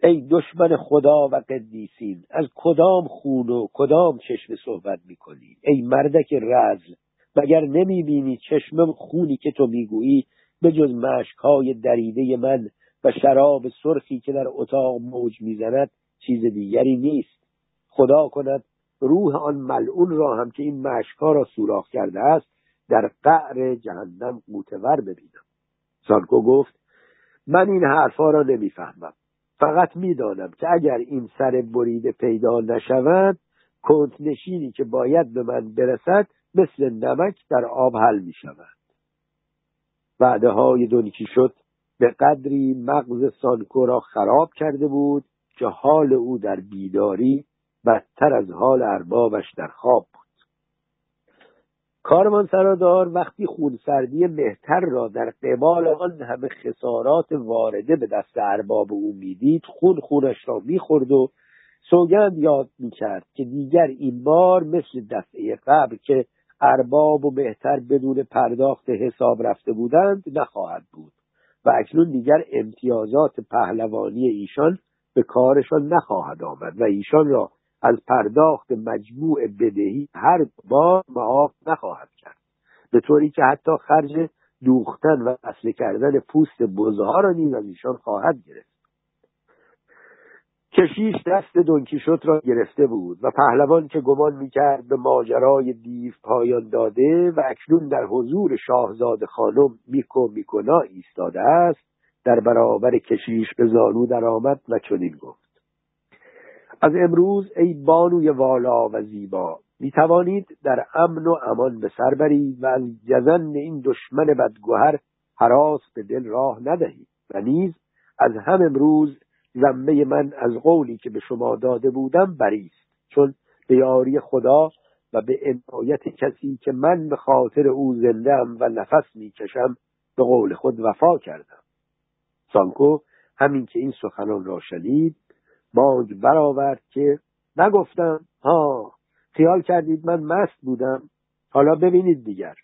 ای 0.03 0.29
دشمن 0.31 0.77
خدا 0.77 1.29
و 1.33 1.43
قدیسین 1.49 2.23
از 2.31 2.47
کدام 2.55 3.05
خون 3.09 3.51
و 3.51 3.67
کدام 3.73 4.19
چشم 4.19 4.55
صحبت 4.65 5.01
می‌کنی؟ 5.09 5.57
ای 5.63 5.83
مردک 5.83 6.33
رزل 6.33 6.95
مگر 7.37 7.61
نمی‌بینی 7.61 8.37
چشم 8.37 8.93
خونی 8.93 9.37
که 9.37 9.51
تو 9.51 9.67
می‌گویی 9.67 10.27
به 10.63 10.73
جز 10.73 10.95
مشکهای 10.95 11.75
دریده 11.75 12.37
من 12.37 12.69
و 13.05 13.13
شراب 13.23 13.69
سرخی 13.83 14.21
که 14.21 14.33
در 14.33 14.45
اتاق 14.47 15.01
موج 15.01 15.41
می‌زند 15.41 15.91
چیز 16.27 16.45
دیگری 16.45 16.97
نیست؟ 16.97 17.43
خدا 17.89 18.29
کند 18.29 18.65
روح 19.01 19.37
آن 19.37 19.55
ملعون 19.55 20.11
را 20.11 20.37
هم 20.37 20.51
که 20.51 20.63
این 20.63 20.89
مشکها 20.89 21.33
را 21.33 21.45
سوراخ 21.45 21.89
کرده 21.89 22.21
است 22.21 22.47
در 22.89 23.11
قعر 23.23 23.75
جهنم 23.75 24.43
قوتور 24.47 25.01
ببینم. 25.01 25.43
سانکو 26.09 26.43
گفت 26.43 26.75
من 27.47 27.69
این 27.69 27.85
حرفها 27.85 28.31
را 28.31 28.43
نمی‌فهمم. 28.43 29.13
فقط 29.61 29.97
می‌دانم 29.97 30.51
که 30.51 30.67
اگر 30.73 30.97
این 30.97 31.29
سر 31.39 31.63
بریده 31.75 32.13
پیدا 32.13 32.61
نشود 32.61 33.39
کنت 33.83 34.21
نشینی 34.21 34.73
که 34.73 34.85
باید 34.85 35.33
به 35.35 35.43
من 35.43 35.75
برسد 35.75 36.27
مثل 36.55 36.91
نمک 36.91 37.39
در 37.51 37.65
آب 37.65 37.97
حل 37.97 38.19
می 38.19 38.33
شود 38.33 38.77
وعده 40.21 40.49
های 40.49 40.87
دونکی 40.87 41.27
شد 41.35 41.55
به 41.99 42.15
قدری 42.21 42.75
مغز 42.75 43.35
سانکو 43.43 43.87
را 43.87 44.01
خراب 44.01 44.51
کرده 44.57 44.89
بود 44.89 45.25
که 45.59 45.67
حال 45.67 46.13
او 46.13 46.39
در 46.39 46.57
بیداری 46.57 47.45
بدتر 47.87 48.35
از 48.35 48.51
حال 48.51 48.83
اربابش 48.83 49.45
در 49.57 49.69
خواب 49.69 50.07
بود. 50.13 50.22
کارمان 52.03 52.47
سرادار 52.47 53.09
وقتی 53.15 53.47
خونسردی 53.47 54.27
مهتر 54.27 54.81
را 54.81 55.09
در 55.09 55.33
قبال 55.43 55.89
آن 55.89 56.23
همه 56.23 56.49
خسارات 56.49 57.33
وارده 57.33 57.97
به 57.97 58.07
دست 58.07 58.39
ارباب 58.39 58.93
او 58.93 59.13
می‌دید 59.19 59.63
خون 59.65 60.01
خونش 60.01 60.37
را 60.47 60.59
می‌خورد 60.65 61.13
و 61.13 61.29
سوگند 61.91 62.39
یاد 62.39 62.69
می‌کرد 62.79 63.27
که 63.35 63.45
دیگر 63.45 63.87
این 63.87 64.25
بار 64.25 64.65
مثل 64.65 65.01
دفعه 65.11 65.59
قبل 65.67 65.97
که 65.97 66.25
ارباب 66.61 67.25
و 67.25 67.31
مهتر 67.31 67.81
بدون 67.91 68.23
پرداخت 68.23 68.91
حساب 68.91 69.47
رفته 69.47 69.73
بودند 69.73 70.23
نخواهد 70.33 70.83
بود 70.93 71.13
و 71.65 71.71
اکنون 71.81 72.11
دیگر 72.11 72.45
امتیازات 72.53 73.41
پهلوانی 73.51 74.29
ایشان 74.29 74.79
به 75.15 75.23
کارشان 75.23 75.87
نخواهد 75.93 76.43
آمد 76.43 76.81
و 76.81 76.85
ایشان 76.85 77.29
را 77.29 77.51
از 77.83 77.97
پرداخت 78.09 78.73
مجموع 78.73 79.47
بدهی 79.47 80.09
هر 80.15 80.47
بار 80.69 81.03
معاف 81.09 81.53
نخواهد 81.67 82.09
کرد. 82.19 82.37
به 82.93 83.01
طوری 83.01 83.31
که 83.31 83.43
حتی 83.43 83.71
خرج 83.89 84.31
دوختن 84.65 85.23
و 85.23 85.37
اصله 85.45 85.73
کردن 85.73 86.21
پوست 86.21 86.63
بزها 86.77 87.21
را 87.21 87.33
نیز 87.33 87.55
از 87.55 87.65
ایشان 87.65 87.97
خواهد 87.97 88.37
گرفت. 88.47 88.73
کشیش 90.73 91.15
دست 91.27 91.59
دونکیشوت 91.67 92.27
را 92.27 92.41
گرفته 92.45 92.87
بود 92.87 93.19
و 93.23 93.31
پهلوان 93.31 93.89
که 93.89 94.01
گمان 94.01 94.37
می‌کرد 94.37 94.89
به 94.89 94.97
ماجرای 94.97 95.73
دیو 95.73 96.13
پایان 96.23 96.69
داده 96.69 97.31
و 97.31 97.41
اکنون 97.45 97.89
در 97.89 98.05
حضور 98.05 98.57
شاهزاده 98.57 99.27
خانم 99.27 99.69
میکو 99.89 100.29
میکونا 100.29 100.81
ایستاده 100.81 101.41
است 101.41 101.81
در 102.25 102.41
برابر 102.41 102.99
کشیش 102.99 103.49
به 103.59 103.67
زانو 103.67 104.07
درآمد 104.07 104.61
و 104.69 104.79
چنین 104.79 105.17
گفت. 105.21 105.52
از 106.81 106.93
امروز 106.95 107.53
ای 107.57 107.75
بانوی 107.75 108.29
والا 108.29 108.89
و 108.89 109.03
زیبا 109.03 109.61
می 109.81 109.91
توانید 109.91 110.47
در 110.65 110.87
امن 110.95 111.27
و 111.27 111.37
امان 111.47 111.81
به 111.81 111.91
سر 111.97 112.15
برید 112.15 112.63
و 112.63 112.67
از 112.67 112.83
جزن 113.09 113.55
این 113.55 113.83
دشمن 113.85 114.27
بدگوهر 114.27 114.99
حراس 115.37 115.81
به 115.95 116.03
دل 116.03 116.25
راه 116.25 116.59
ندهید 116.65 117.09
و 117.35 117.41
نیز 117.41 117.75
از 118.19 118.33
هم 118.37 118.63
امروز 118.63 119.19
زمه 119.55 120.05
من 120.05 120.33
از 120.39 120.55
قولی 120.55 120.97
که 120.97 121.11
به 121.11 121.21
شما 121.21 121.57
داده 121.57 121.91
بودم 121.91 122.37
بریست 122.41 123.09
چون 123.09 123.35
به 123.69 123.77
یاری 123.77 124.21
خدا 124.21 124.71
و 125.13 125.23
به 125.23 125.39
عنایت 125.47 126.09
کسی 126.09 126.59
که 126.63 126.73
من 126.73 127.09
به 127.09 127.17
خاطر 127.17 127.69
او 127.69 127.95
زندم 127.95 128.57
و 128.61 128.69
نفس 128.69 129.05
می‌کشم 129.15 129.77
به 130.17 130.23
قول 130.23 130.55
خود 130.55 130.81
وفا 130.81 131.19
کردم. 131.19 131.63
سانکو 132.53 132.99
همین 133.37 133.67
که 133.67 133.79
این 133.79 133.93
سخنان 134.03 134.45
را 134.45 134.61
شنید 134.61 135.17
بانگ 135.75 136.21
برآورد 136.21 136.83
که 136.91 137.19
نگفتم 137.57 138.21
ها 138.43 138.93
خیال 139.33 139.63
کردید 139.63 140.07
من 140.07 140.21
مست 140.23 140.61
بودم. 140.63 141.03
حالا 141.51 141.75
ببینید 141.75 142.25
دیگر. 142.25 142.55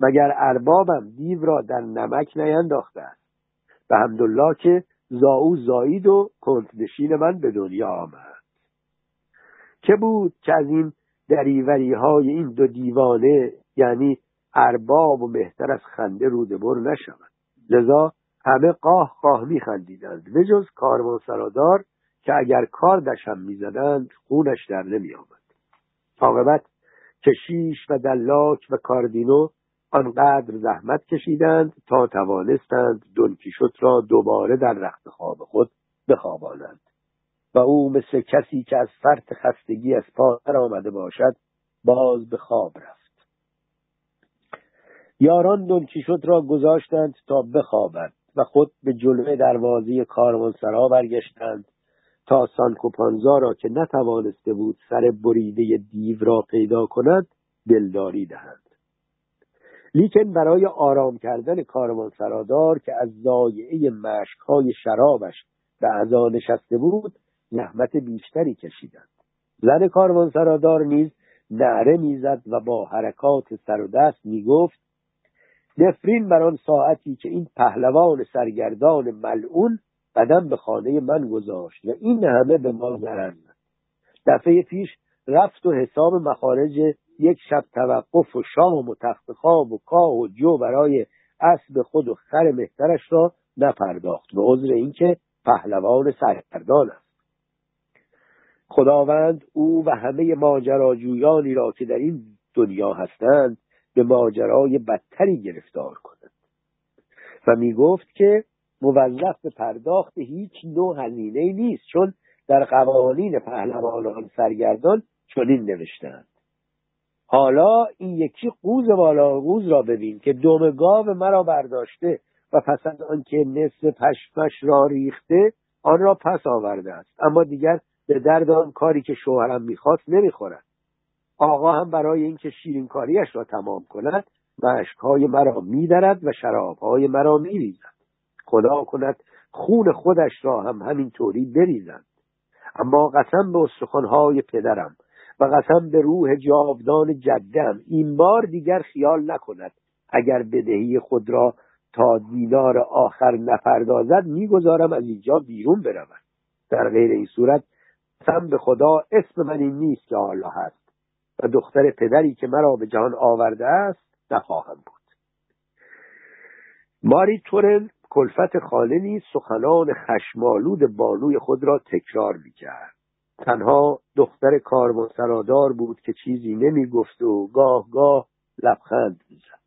مگر 0.00 0.32
اربابم 0.36 1.10
دیو 1.16 1.44
را 1.44 1.62
در 1.62 1.80
نمک 1.80 2.36
نینداخته 2.36 3.00
است؟ 3.00 3.20
به 3.88 3.96
حمدالله 3.96 4.54
که 4.54 4.84
زاو 5.10 5.56
زایید 5.56 6.06
و 6.06 6.30
کنتنشین 6.40 7.16
من 7.16 7.38
به 7.38 7.50
دنیا 7.50 7.88
آمد. 7.88 8.34
که 9.82 9.96
بود 10.00 10.34
که 10.42 10.52
از 10.52 10.66
این 10.66 10.92
دریوری 11.28 11.92
های 11.92 12.28
این 12.28 12.52
دو 12.52 12.66
دیوانه 12.66 13.52
یعنی 13.76 14.18
ارباب 14.54 15.22
و 15.22 15.28
مهتر 15.28 15.72
از 15.72 15.80
خنده 15.96 16.28
رودبر 16.28 16.80
نشود. 16.80 17.30
لذا 17.70 18.12
همه 18.44 18.72
قاه 18.72 19.16
قاه 19.22 19.44
میخندیدند 19.44 20.24
بجز 20.34 20.64
کاروان 20.74 21.18
سرادار 21.26 21.84
که 22.24 22.32
اگر 22.34 22.64
کار 22.64 23.00
دشم 23.00 23.38
می‌زدند 23.38 24.10
خونش 24.28 24.66
در 24.68 24.82
نمی 24.82 25.14
آمد 25.14 25.44
عاقبت 26.20 26.64
کشیش 27.26 27.78
و 27.90 27.98
دلاک 27.98 28.66
و 28.70 28.76
کاردینو 28.82 29.48
آنقدر 29.92 30.58
زحمت 30.58 31.06
کشیدند 31.06 31.72
تا 31.86 32.06
توانستند 32.06 33.04
دونکیشوت 33.14 33.72
را 33.80 34.00
دوباره 34.08 34.56
در 34.56 34.72
رخت 34.72 35.08
خواب 35.08 35.36
خود 35.38 35.70
بخوابانند. 36.08 36.80
و 37.54 37.58
او 37.58 37.92
مثل 37.92 38.20
کسی 38.20 38.62
که 38.62 38.76
از 38.76 38.88
فرط 39.02 39.32
خستگی 39.32 39.94
از 39.94 40.04
پا 40.16 40.40
آمده 40.46 40.90
باشد 40.90 41.36
باز 41.84 42.28
به 42.28 42.36
خواب 42.36 42.72
رفت. 42.78 43.28
یاران 45.20 45.66
دونکیشوت 45.66 46.24
را 46.24 46.42
گذاشتند 46.42 47.14
تا 47.26 47.42
بخوابد 47.42 48.12
و 48.36 48.44
خود 48.44 48.72
به 48.82 48.94
جلوه 48.94 49.36
دروازه 49.36 50.04
کاروانسرا 50.04 50.88
برگشتند 50.88 51.64
تا 52.26 52.46
سانکوپانزا 52.56 53.38
را 53.38 53.54
که 53.54 53.68
نتوانسته 53.68 54.52
بود 54.52 54.76
سر 54.88 55.12
بریده 55.24 55.78
دیو 55.92 56.18
را 56.20 56.44
پیدا 56.50 56.86
کند 56.86 57.26
دلداری 57.68 58.26
دهند. 58.26 58.64
لیکن 59.94 60.32
برای 60.32 60.66
آرام 60.66 61.18
کردن 61.18 61.62
کاروان 61.62 62.10
سرادار 62.18 62.78
که 62.78 62.92
از 63.00 63.08
زایعه 63.22 63.90
مشکهای 63.90 64.72
شرابش 64.82 65.34
به 65.80 65.88
عزا 65.88 66.28
نشسته 66.28 66.78
بود 66.78 67.12
زحمت 67.50 67.96
بیشتری 67.96 68.54
کشیدند. 68.54 69.08
زن 69.58 69.88
کاروان 69.88 70.30
سرادار 70.30 70.84
نیز 70.84 71.12
نعره 71.50 71.96
می‌زد 71.96 72.42
و 72.46 72.60
با 72.60 72.84
حرکات 72.84 73.54
سر 73.66 73.80
و 73.80 73.88
دست 73.88 74.26
می‌گفت 74.26 74.80
نفرین 75.78 76.28
بر 76.28 76.42
آن 76.42 76.56
ساعتی 76.66 77.16
که 77.16 77.28
این 77.28 77.46
پهلوان 77.56 78.24
سرگردان 78.32 79.10
ملعون 79.10 79.78
قدم 80.16 80.48
به 80.48 80.56
خانه 80.56 81.00
من 81.00 81.28
گذاشت 81.28 81.84
و 81.84 81.90
این 82.00 82.24
همه 82.24 82.58
به 82.58 82.72
ما 82.72 82.96
زرند. 82.96 83.44
دفعه 84.26 84.62
پیش 84.62 84.88
رفت 85.28 85.66
و 85.66 85.72
حساب 85.72 86.14
مخارج 86.14 86.76
یک 87.18 87.38
شب 87.50 87.64
توقف 87.74 88.36
و 88.36 88.42
شام 88.54 88.88
و 88.88 88.94
تخت 88.94 89.32
خواب 89.32 89.72
و 89.72 89.78
کاه 89.86 90.12
و 90.12 90.28
جو 90.28 90.58
برای 90.58 91.06
اسب 91.40 91.82
خود 91.82 92.08
و 92.08 92.14
خر 92.14 92.50
مهترش 92.50 93.00
را 93.10 93.32
نپرداخت 93.56 94.34
به 94.34 94.42
عذر 94.42 94.72
اینکه 94.72 95.16
پهلوان 95.44 96.14
سرگردان 96.20 96.90
است. 96.90 97.04
خداوند 98.68 99.44
او 99.52 99.84
و 99.86 99.90
همه 99.90 100.34
ماجراجویانی 100.34 101.54
را 101.54 101.72
که 101.72 101.84
در 101.84 101.94
این 101.94 102.22
دنیا 102.54 102.92
هستند 102.92 103.58
به 103.94 104.02
ماجرای 104.02 104.78
بدتری 104.78 105.42
گرفتار 105.42 105.94
کند. 105.94 106.30
و 107.46 107.56
می 107.56 107.72
گفت 107.72 108.06
که 108.14 108.44
موظف 108.84 109.40
به 109.42 109.50
پرداخت 109.50 110.18
هیچ 110.18 110.52
نوع 110.64 111.04
هزینه 111.04 111.52
نیست 111.52 111.82
چون 111.92 112.14
در 112.48 112.64
قوانین 112.64 113.38
پهلوانان 113.38 114.30
سرگردان 114.36 115.02
چنین 115.34 115.64
نوشتند 115.64 116.26
حالا 117.26 117.86
این 117.98 118.10
یکی 118.10 118.50
قوز 118.62 118.88
والا 118.88 119.40
قوز 119.40 119.68
را 119.68 119.82
ببین 119.82 120.18
که 120.18 120.32
دم 120.32 120.70
گاو 120.70 121.06
مرا 121.06 121.42
برداشته 121.42 122.20
و 122.52 122.60
پس 122.60 122.86
از 122.86 123.02
آنکه 123.02 123.44
نصف 123.46 123.84
پشمش 123.84 124.52
را 124.62 124.86
ریخته 124.86 125.52
آن 125.82 125.98
را 125.98 126.14
پس 126.14 126.46
آورده 126.46 126.92
است. 126.92 127.10
اما 127.22 127.44
دیگر 127.44 127.78
به 128.08 128.18
درد 128.18 128.50
آن 128.50 128.72
کاری 128.72 129.02
که 129.02 129.14
شوهرم 129.14 129.62
می‌خواست 129.62 130.08
نمی‌خورد. 130.08 130.64
آقا 131.38 131.72
هم 131.72 131.90
برای 131.90 132.22
اینکه 132.22 132.50
شیرینکاریش 132.50 133.28
را 133.36 133.44
تمام 133.44 133.84
کند 133.88 134.24
مشکهای 134.62 135.26
مرا 135.26 135.60
میدرد 135.60 136.24
و 136.24 136.32
شرابهای 136.32 137.06
مرا 137.06 137.38
میریزد. 137.38 137.93
خدا 138.46 138.84
کند 138.84 139.16
خون 139.50 139.92
خودش 139.92 140.32
را 140.42 140.62
هم 140.62 140.82
همینطوری 140.82 141.44
بریزند 141.44 142.04
اما 142.76 143.08
قسم 143.08 143.52
به 143.52 143.58
استخوانهای 143.58 144.42
پدرم 144.42 144.96
و 145.40 145.44
قسم 145.44 145.90
به 145.90 146.00
روح 146.00 146.36
جاودان 146.36 147.18
جدم 147.18 147.80
این 147.86 148.16
بار 148.16 148.42
دیگر 148.42 148.78
خیال 148.78 149.30
نکند 149.30 149.72
اگر 150.08 150.42
بدهی 150.42 150.98
خود 150.98 151.30
را 151.30 151.54
تا 151.92 152.18
دینار 152.18 152.78
آخر 152.78 153.30
نپردازد 153.30 154.26
می‌گذارم 154.26 154.92
از 154.92 155.02
اینجا 155.02 155.38
بیرون 155.38 155.82
برود. 155.82 156.24
در 156.70 156.90
غیر 156.90 157.10
این 157.10 157.26
صورت 157.26 157.64
قسم 158.20 158.48
به 158.48 158.58
خدا 158.58 159.02
اسم 159.12 159.42
من 159.42 159.58
این 159.58 159.78
نیست 159.78 160.08
که 160.08 160.16
حالا 160.16 160.48
هست 160.48 160.88
و 161.42 161.48
دختر 161.48 161.90
پدری 161.90 162.34
که 162.34 162.46
مرا 162.46 162.76
به 162.76 162.86
جهان 162.86 163.14
آورده 163.14 163.66
است 163.66 164.04
نخواهم 164.30 164.74
بود. 164.74 165.04
ماری 167.02 167.42
تورن 167.44 167.90
کلفت 168.14 168.58
خانه 168.58 168.98
نیز 168.98 169.22
سخنان 169.32 169.94
خشمالود 169.94 170.96
بانوی 170.96 171.38
خود 171.38 171.64
را 171.64 171.78
تکرار 171.78 172.36
می‌کرد. 172.36 172.94
تنها 173.38 174.00
دختر 174.16 174.58
کاروان 174.58 175.08
سرادار 175.16 175.72
بود 175.72 176.00
که 176.00 176.12
چیزی 176.24 176.54
نمی‌گفت 176.54 177.22
و 177.22 177.46
گاه 177.46 177.90
گاه 177.90 178.26
لبخند 178.62 179.24
می‌زد. 179.30 179.64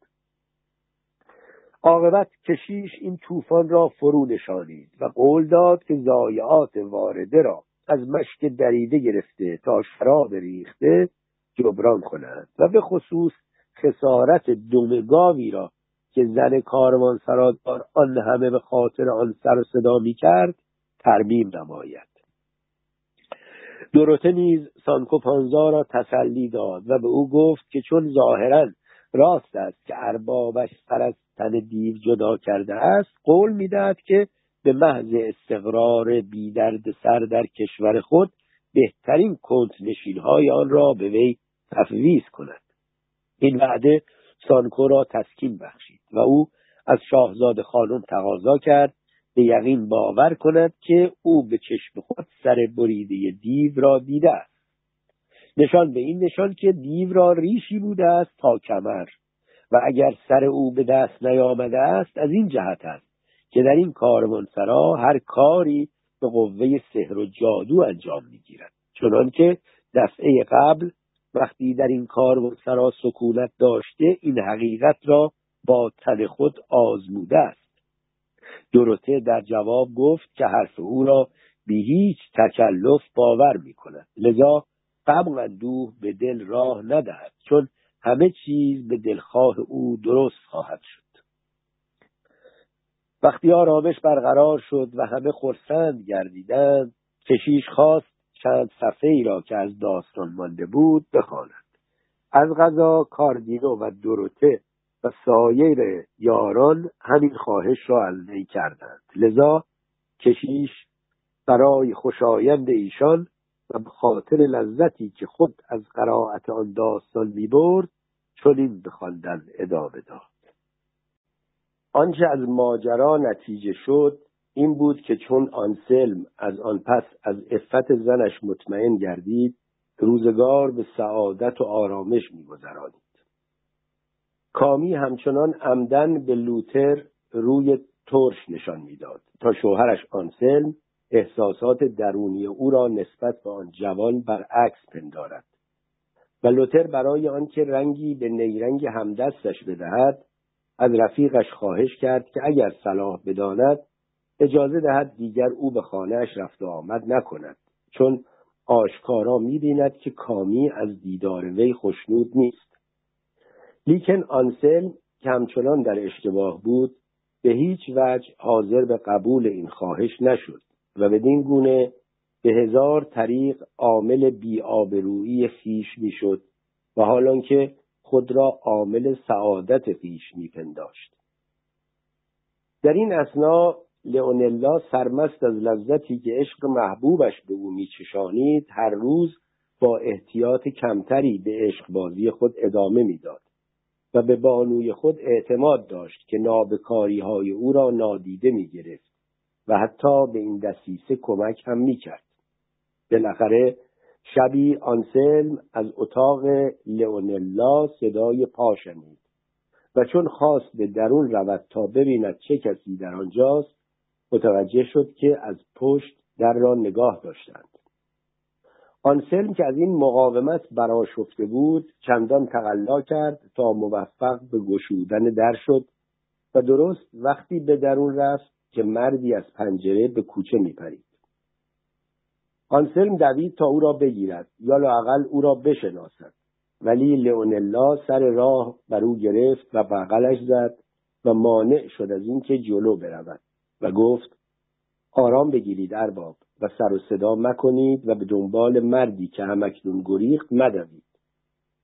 عاقبت 1.83 2.27
کشیش 2.45 2.91
این 3.01 3.17
طوفان 3.17 3.69
را 3.69 3.87
فرو 3.87 4.25
نشانید 4.25 4.91
و 4.99 5.05
قول 5.05 5.47
داد 5.47 5.83
که 5.83 5.95
ضایعات 5.95 6.77
وارده 6.77 7.41
را 7.41 7.63
از 7.87 8.09
مشک 8.09 8.45
دریده 8.45 8.99
گرفته 8.99 9.57
تا 9.57 9.81
شراب 9.81 10.33
ریخته 10.33 11.09
جبران 11.55 12.01
کنند 12.01 12.47
و 12.59 12.67
به 12.67 12.81
خصوص 12.81 13.33
خسارت 13.77 14.49
دمگاوی 14.49 15.51
را 15.51 15.71
که 16.13 16.25
زن 16.25 16.59
کاروان 16.59 17.19
سرادار 17.25 17.85
آن 17.93 18.17
همه 18.17 18.49
به 18.49 18.59
خاطر 18.59 19.09
آن 19.09 19.33
سر 19.43 19.57
و 19.57 19.63
صدا 19.63 19.99
می 19.99 20.13
کرد 20.13 20.55
ترمیم 20.99 21.51
نماید. 21.53 22.07
دروته 23.93 24.31
نیز 24.31 24.69
سانکو 24.85 25.19
پانزا 25.19 25.69
را 25.69 25.85
تسلی 25.89 26.49
داد 26.49 26.83
و 26.89 26.99
به 26.99 27.07
او 27.07 27.29
گفت 27.29 27.69
که 27.69 27.81
چون 27.81 28.09
ظاهرا 28.13 28.67
راست 29.13 29.55
است 29.55 29.85
که 29.85 29.93
اربابش 29.97 30.69
سر 30.89 31.01
از 31.01 31.13
تن 31.37 31.59
دیو 31.69 31.97
جدا 31.97 32.37
کرده 32.37 32.75
است 32.75 33.09
قول 33.23 33.53
می‌دهد 33.53 33.97
که 34.01 34.27
به 34.63 34.73
محض 34.73 35.13
استقرار 35.13 36.21
بیدرد 36.21 36.83
سر 37.03 37.19
در 37.19 37.45
کشور 37.45 38.01
خود 38.01 38.31
بهترین 38.73 39.37
کنت 39.41 39.71
های 40.23 40.51
آن 40.51 40.69
را 40.69 40.93
به 40.93 41.09
وی 41.09 41.35
تفویض 41.71 42.23
کند. 42.31 42.61
این 43.39 43.57
وعده 43.57 44.01
سانکو 44.47 44.87
را 44.87 45.05
تسکین 45.11 45.57
بخشید 45.57 45.99
و 46.11 46.19
او 46.19 46.47
از 46.87 46.99
شاهزاده 47.09 47.63
خانم 47.63 48.01
تقاضا 48.09 48.57
کرد 48.57 48.93
به 49.35 49.43
یقین 49.43 49.89
باور 49.89 50.33
کند 50.33 50.73
که 50.81 51.11
او 51.21 51.47
به 51.47 51.57
چشم 51.57 52.01
خود 52.01 52.25
سر 52.43 52.55
بریده 52.77 53.37
دیو 53.41 53.71
را 53.75 53.99
دیده 53.99 54.31
است. 54.31 54.57
نشان 55.57 55.93
به 55.93 55.99
این 55.99 56.23
نشان 56.23 56.53
که 56.53 56.71
دیو 56.71 57.13
را 57.13 57.31
ریشی 57.31 57.79
بوده 57.79 58.05
است 58.05 58.31
تا 58.37 58.57
کمر 58.57 59.05
و 59.71 59.81
اگر 59.87 60.13
سر 60.27 60.43
او 60.45 60.73
به 60.73 60.83
دست 60.83 61.23
نیامده 61.23 61.79
است 61.79 62.17
از 62.17 62.31
این 62.31 62.47
جهت 62.47 62.85
است 62.85 63.07
که 63.49 63.63
در 63.63 63.75
این 63.77 63.91
کاروانسرا 63.91 64.95
هر 64.95 65.19
کاری 65.19 65.89
به 66.21 66.27
قوه 66.27 66.77
سحر 66.93 67.17
و 67.17 67.25
جادو 67.25 67.81
انجام 67.81 68.23
می‌گیرد. 68.31 68.71
چنانکه 68.93 69.57
دفعه 69.93 70.45
قبل 70.51 70.89
وقتی 71.33 71.73
در 71.73 71.87
این 71.87 72.05
کاروانسرا 72.05 72.91
سکونت 73.03 73.51
داشته 73.59 74.17
این 74.21 74.39
حقیقت 74.39 74.97
را 75.05 75.31
با 75.67 75.91
تن 75.97 76.27
خود 76.27 76.53
آزموده 76.69 77.37
است. 77.37 77.67
دروته 78.73 79.19
در 79.19 79.41
جواب 79.41 79.87
گفت 79.95 80.35
که 80.35 80.45
حرف 80.45 80.79
او 80.79 81.03
را 81.03 81.27
به 81.67 81.73
هیچ 81.73 82.17
تکلف 82.33 83.01
باور 83.15 83.57
می 83.57 83.73
کند. 83.73 84.07
لذا 84.17 84.65
غم 85.07 85.27
و 85.27 85.39
اندوه 85.39 85.93
به 86.01 86.13
دل 86.13 86.45
راه 86.45 86.81
ندهد 86.85 87.31
چون 87.49 87.67
همه 88.01 88.29
چیز 88.45 88.87
به 88.87 88.97
دلخواه 88.97 89.55
او 89.67 89.97
درست 90.03 90.45
خواهد 90.45 90.79
شد. 90.83 91.07
وقتی 93.23 93.51
آرامش 93.51 93.99
برقرار 93.99 94.63
شد 94.69 94.89
و 94.93 95.05
همه 95.05 95.31
خرسند 95.31 96.03
گردیدند 96.07 96.95
کشیش 97.29 97.69
خواست 97.75 98.16
چند 98.47 98.69
صفحه 98.79 99.09
ای 99.09 99.23
را 99.23 99.41
که 99.41 99.55
از 99.55 99.79
داستان 99.79 100.33
مانده 100.33 100.65
بود 100.65 101.05
بخواند. 101.13 101.51
از 102.31 102.49
غذا 102.57 103.03
کاردینو 103.03 103.77
و 103.79 103.91
دروته 104.03 104.61
و 105.03 105.11
سایر 105.25 106.05
یاران 106.17 106.89
همین 107.01 107.35
خواهش 107.35 107.77
را 107.87 108.07
از 108.07 108.29
وی 108.29 108.45
کردند. 108.45 109.01
لذا 109.15 109.63
کشیش 110.19 110.69
برای 111.47 111.93
خوشایند 111.93 112.69
ایشان 112.69 113.27
و 113.69 113.79
به 113.79 113.89
خاطر 113.89 114.37
لذتی 114.37 115.09
که 115.09 115.25
خود 115.25 115.61
از 115.69 115.83
قرائت 115.83 116.49
آن 116.49 116.73
داستان 116.73 117.27
می‌برد 117.27 117.89
چنین 118.43 118.81
بخواندن 118.81 119.41
ادامه 119.59 120.01
داد. 120.01 120.21
آنچه 121.93 122.25
از 122.31 122.39
ماجرا 122.39 123.17
نتیجه 123.17 123.73
شد 123.85 124.19
این 124.57 124.77
بود 124.77 125.01
که 125.01 125.15
چون 125.15 125.49
آنسلم 125.53 126.25
از 126.39 126.59
آن 126.59 126.79
پس 126.79 127.03
از 127.23 127.35
افت 127.51 127.95
زنش 127.95 128.43
مطمئن 128.43 128.97
گردید 128.97 129.55
روزگار 129.97 130.71
به 130.71 130.85
سعادت 130.97 131.61
و 131.61 131.63
آرامش 131.63 132.31
میگذرانید. 132.31 133.01
کامی 134.53 134.93
همچنان 134.93 135.53
عمدن 135.53 136.25
به 136.25 136.35
لوتر 136.35 137.03
روی 137.31 137.77
ترش 138.07 138.49
نشان 138.49 138.81
می‌داد 138.81 139.21
تا 139.39 139.53
شوهرش 139.53 139.99
آنسلم 140.11 140.73
احساسات 141.11 141.83
درونی 141.83 142.45
او 142.45 142.69
را 142.69 142.87
نسبت 142.87 143.35
به 143.43 143.49
آن 143.49 143.71
جوان 143.71 144.21
برعکس 144.21 144.79
پندارد 144.93 145.45
و 146.43 146.47
لوتر 146.47 146.83
برای 146.87 147.29
آنکه 147.29 147.63
رنگی 147.63 148.15
به 148.15 148.29
نیرنگ 148.29 148.85
همدستش 148.85 149.63
بدهد 149.67 150.25
از 150.79 150.91
رفیقش 150.93 151.51
خواهش 151.51 151.95
کرد 151.95 152.29
که 152.29 152.39
اگر 152.43 152.69
صلاح 152.83 153.19
بداند 153.25 153.79
اجازه 154.39 154.79
دهد 154.79 155.13
دیگر 155.17 155.49
او 155.49 155.71
به 155.71 155.81
خانهاش 155.81 156.29
رفت 156.37 156.61
و 156.61 156.67
آمد 156.67 157.03
نکند 157.07 157.57
چون 157.91 158.23
آشکارا 158.65 159.37
می‌بیند 159.37 159.97
که 159.97 160.09
کامی 160.09 160.69
از 160.69 161.01
دیدار 161.01 161.45
وی 161.45 161.73
خشنود 161.73 162.31
نیست. 162.35 162.77
لیکن 163.87 164.23
آنسل 164.23 164.89
که 165.21 165.29
همچنان 165.29 165.81
در 165.81 165.99
اشتباه 165.99 166.61
بود 166.61 166.95
به 167.41 167.49
هیچ 167.49 167.79
وجه 167.95 168.29
حاضر 168.39 168.85
به 168.85 168.97
قبول 168.97 169.47
این 169.47 169.67
خواهش 169.67 170.21
نشد 170.21 170.61
و 170.95 171.09
بدین 171.09 171.41
گونه 171.41 171.93
به 172.41 172.53
هزار 172.53 173.03
طریق 173.03 173.63
عامل 173.77 174.29
بیآبرویی 174.29 175.47
خیش 175.47 175.87
می‌شد 175.97 176.41
و 176.97 177.03
حالان 177.03 177.41
که 177.41 177.75
خود 178.01 178.31
را 178.31 178.59
عامل 178.63 179.15
سعادت 179.27 179.93
خویش 179.93 180.35
میپنداشت. 180.35 181.15
در 182.83 182.93
این 182.93 183.13
اسنا 183.13 183.77
لئونلا 184.05 184.79
سرمست 184.91 185.43
از 185.43 185.55
لذتی 185.55 186.19
که 186.19 186.31
عشق 186.33 186.65
محبوبش 186.65 187.41
به 187.47 187.53
او 187.53 187.71
میچشانید 187.71 188.67
هر 188.69 188.89
روز 188.89 189.37
با 189.79 189.97
احتیاط 189.97 190.67
کمتری 190.67 191.37
به 191.37 191.51
عشق 191.51 191.85
بازی 191.91 192.31
خود 192.31 192.53
ادامه 192.57 193.03
می‌داد 193.03 193.41
و 194.13 194.21
به 194.21 194.35
بانوی 194.35 194.93
خود 194.93 195.15
اعتماد 195.19 195.87
داشت 195.87 196.27
که 196.27 196.37
نابکاری 196.37 197.19
های 197.19 197.51
او 197.51 197.73
را 197.73 197.89
نادیده 197.89 198.51
می 198.51 198.67
گرفت 198.67 199.11
و 199.67 199.77
حتی 199.77 200.27
به 200.33 200.39
این 200.39 200.59
دسیسه 200.59 201.15
کمک 201.21 201.61
هم 201.65 201.77
می 201.77 201.95
کرد. 201.95 202.23
بالاخره 203.11 203.77
شبی 204.35 204.75
آنسلم 204.75 205.57
از 205.73 205.93
اتاق 205.95 206.43
لئونلا 206.85 207.87
صدای 207.99 208.45
پا 208.45 208.75
شنید 208.75 209.19
و 209.95 210.05
چون 210.05 210.27
خواست 210.27 210.77
به 210.77 210.87
درون 210.87 211.31
رود 211.31 211.65
تا 211.69 211.87
ببیند 211.87 212.37
چه 212.47 212.57
کسی 212.57 212.97
در 212.97 213.15
آنجاست 213.15 213.76
متوجه 214.31 214.83
شد 214.93 215.13
که 215.13 215.37
از 215.43 215.55
پشت 215.75 216.17
در 216.39 216.53
را 216.53 216.75
نگاه 216.75 217.19
داشتند. 217.23 217.69
آنسلم 219.03 219.53
که 219.53 219.65
از 219.65 219.77
این 219.77 219.95
مقاومت 219.95 220.61
براشفته 220.71 221.45
بود 221.45 221.91
چندان 222.07 222.45
تقلا 222.45 223.01
کرد 223.01 223.39
تا 223.55 223.73
موفق 223.73 224.39
به 224.51 224.59
گشودن 224.59 225.23
در 225.23 225.53
شد 225.65 225.85
و 226.55 226.61
درست 226.61 227.13
وقتی 227.13 227.59
به 227.59 227.77
درون 227.77 228.15
رفت 228.15 228.53
که 228.71 228.83
مردی 228.83 229.33
از 229.33 229.43
پنجره 229.55 230.07
به 230.07 230.21
کوچه 230.21 230.57
میپرید. 230.57 231.05
آنسلم 232.69 233.17
دوید 233.17 233.55
تا 233.57 233.65
او 233.65 233.79
را 233.79 233.93
بگیرد 233.93 234.47
یا 234.59 234.77
لاقل 234.77 235.23
او 235.29 235.41
را 235.41 235.55
بشناسد. 235.55 236.33
ولی 236.81 237.15
لئونلا 237.15 237.97
سر 238.07 238.19
راه 238.19 238.75
بر 238.89 239.03
او 239.03 239.17
گرفت 239.17 239.75
و 239.75 239.83
بغلش 239.83 240.37
زد 240.47 240.77
و 241.25 241.33
مانع 241.33 241.87
شد 241.87 242.11
از 242.11 242.21
اینکه 242.21 242.57
جلو 242.57 242.97
برود. 242.97 243.39
و 243.81 243.91
گفت 243.91 244.37
آرام 245.11 245.51
بگیرید 245.51 245.93
ارباب 245.93 246.35
و 246.61 246.67
سر 246.77 246.93
و 246.93 246.99
صدا 247.09 247.35
مکنید 247.35 248.07
و 248.07 248.15
به 248.15 248.25
دنبال 248.25 248.79
مردی 248.79 249.27
که 249.27 249.43
همکنون 249.43 250.03
گریخت 250.05 250.53
مدوید. 250.53 251.03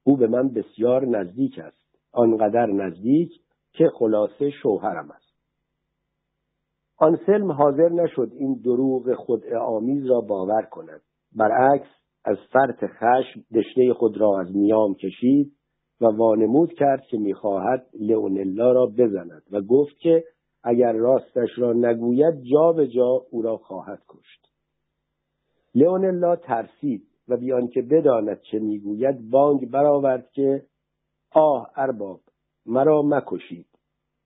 او 0.03 0.17
به 0.17 0.27
من 0.27 0.49
بسیار 0.49 1.05
نزدیک 1.05 1.59
است 1.59 1.83
آنقدر 2.11 2.65
نزدیک 2.65 3.31
که 3.71 3.89
خلاصه 3.99 4.49
شوهرم 4.49 5.11
است. 5.11 5.33
آنسلم 6.97 7.51
حاضر 7.51 7.89
نشد 7.89 8.31
این 8.33 8.61
دروغ 8.65 9.13
خود 9.13 9.45
آمیز 9.61 10.05
را 10.05 10.21
باور 10.21 10.61
کند. 10.71 11.01
برعکس 11.35 11.89
از 12.25 12.37
فرط 12.51 12.85
خشم 12.85 13.43
دشنه 13.55 13.93
خود 13.93 14.17
را 14.17 14.39
از 14.39 14.55
نیام 14.55 14.93
کشید 14.95 15.53
و 16.01 16.05
وانمود 16.05 16.73
کرد 16.73 17.01
که 17.01 17.17
می‌خواهد 17.17 17.85
لئونلا 17.99 18.71
را 18.71 18.85
بزند 18.85 19.43
و 19.51 19.61
گفت 19.61 19.97
که 19.99 20.23
اگر 20.63 20.93
راستش 20.93 21.49
را 21.57 21.73
نگوید 21.73 22.43
جا 22.43 22.71
به 22.71 22.87
جا 22.87 23.25
او 23.31 23.41
را 23.41 23.57
خواهد 23.57 24.01
کشت. 24.07 24.49
لئونلا 25.75 26.35
ترسید 26.35 27.07
و 27.27 27.37
بیان 27.37 27.67
که 27.67 27.81
بداند 27.81 28.41
چه 28.41 28.59
می‌گوید 28.59 29.29
بانگ 29.29 29.71
برآورد 29.71 30.31
که 30.31 30.65
آه 31.31 31.71
ارباب 31.75 32.19
مرا 32.65 33.01
مکشید. 33.01 33.65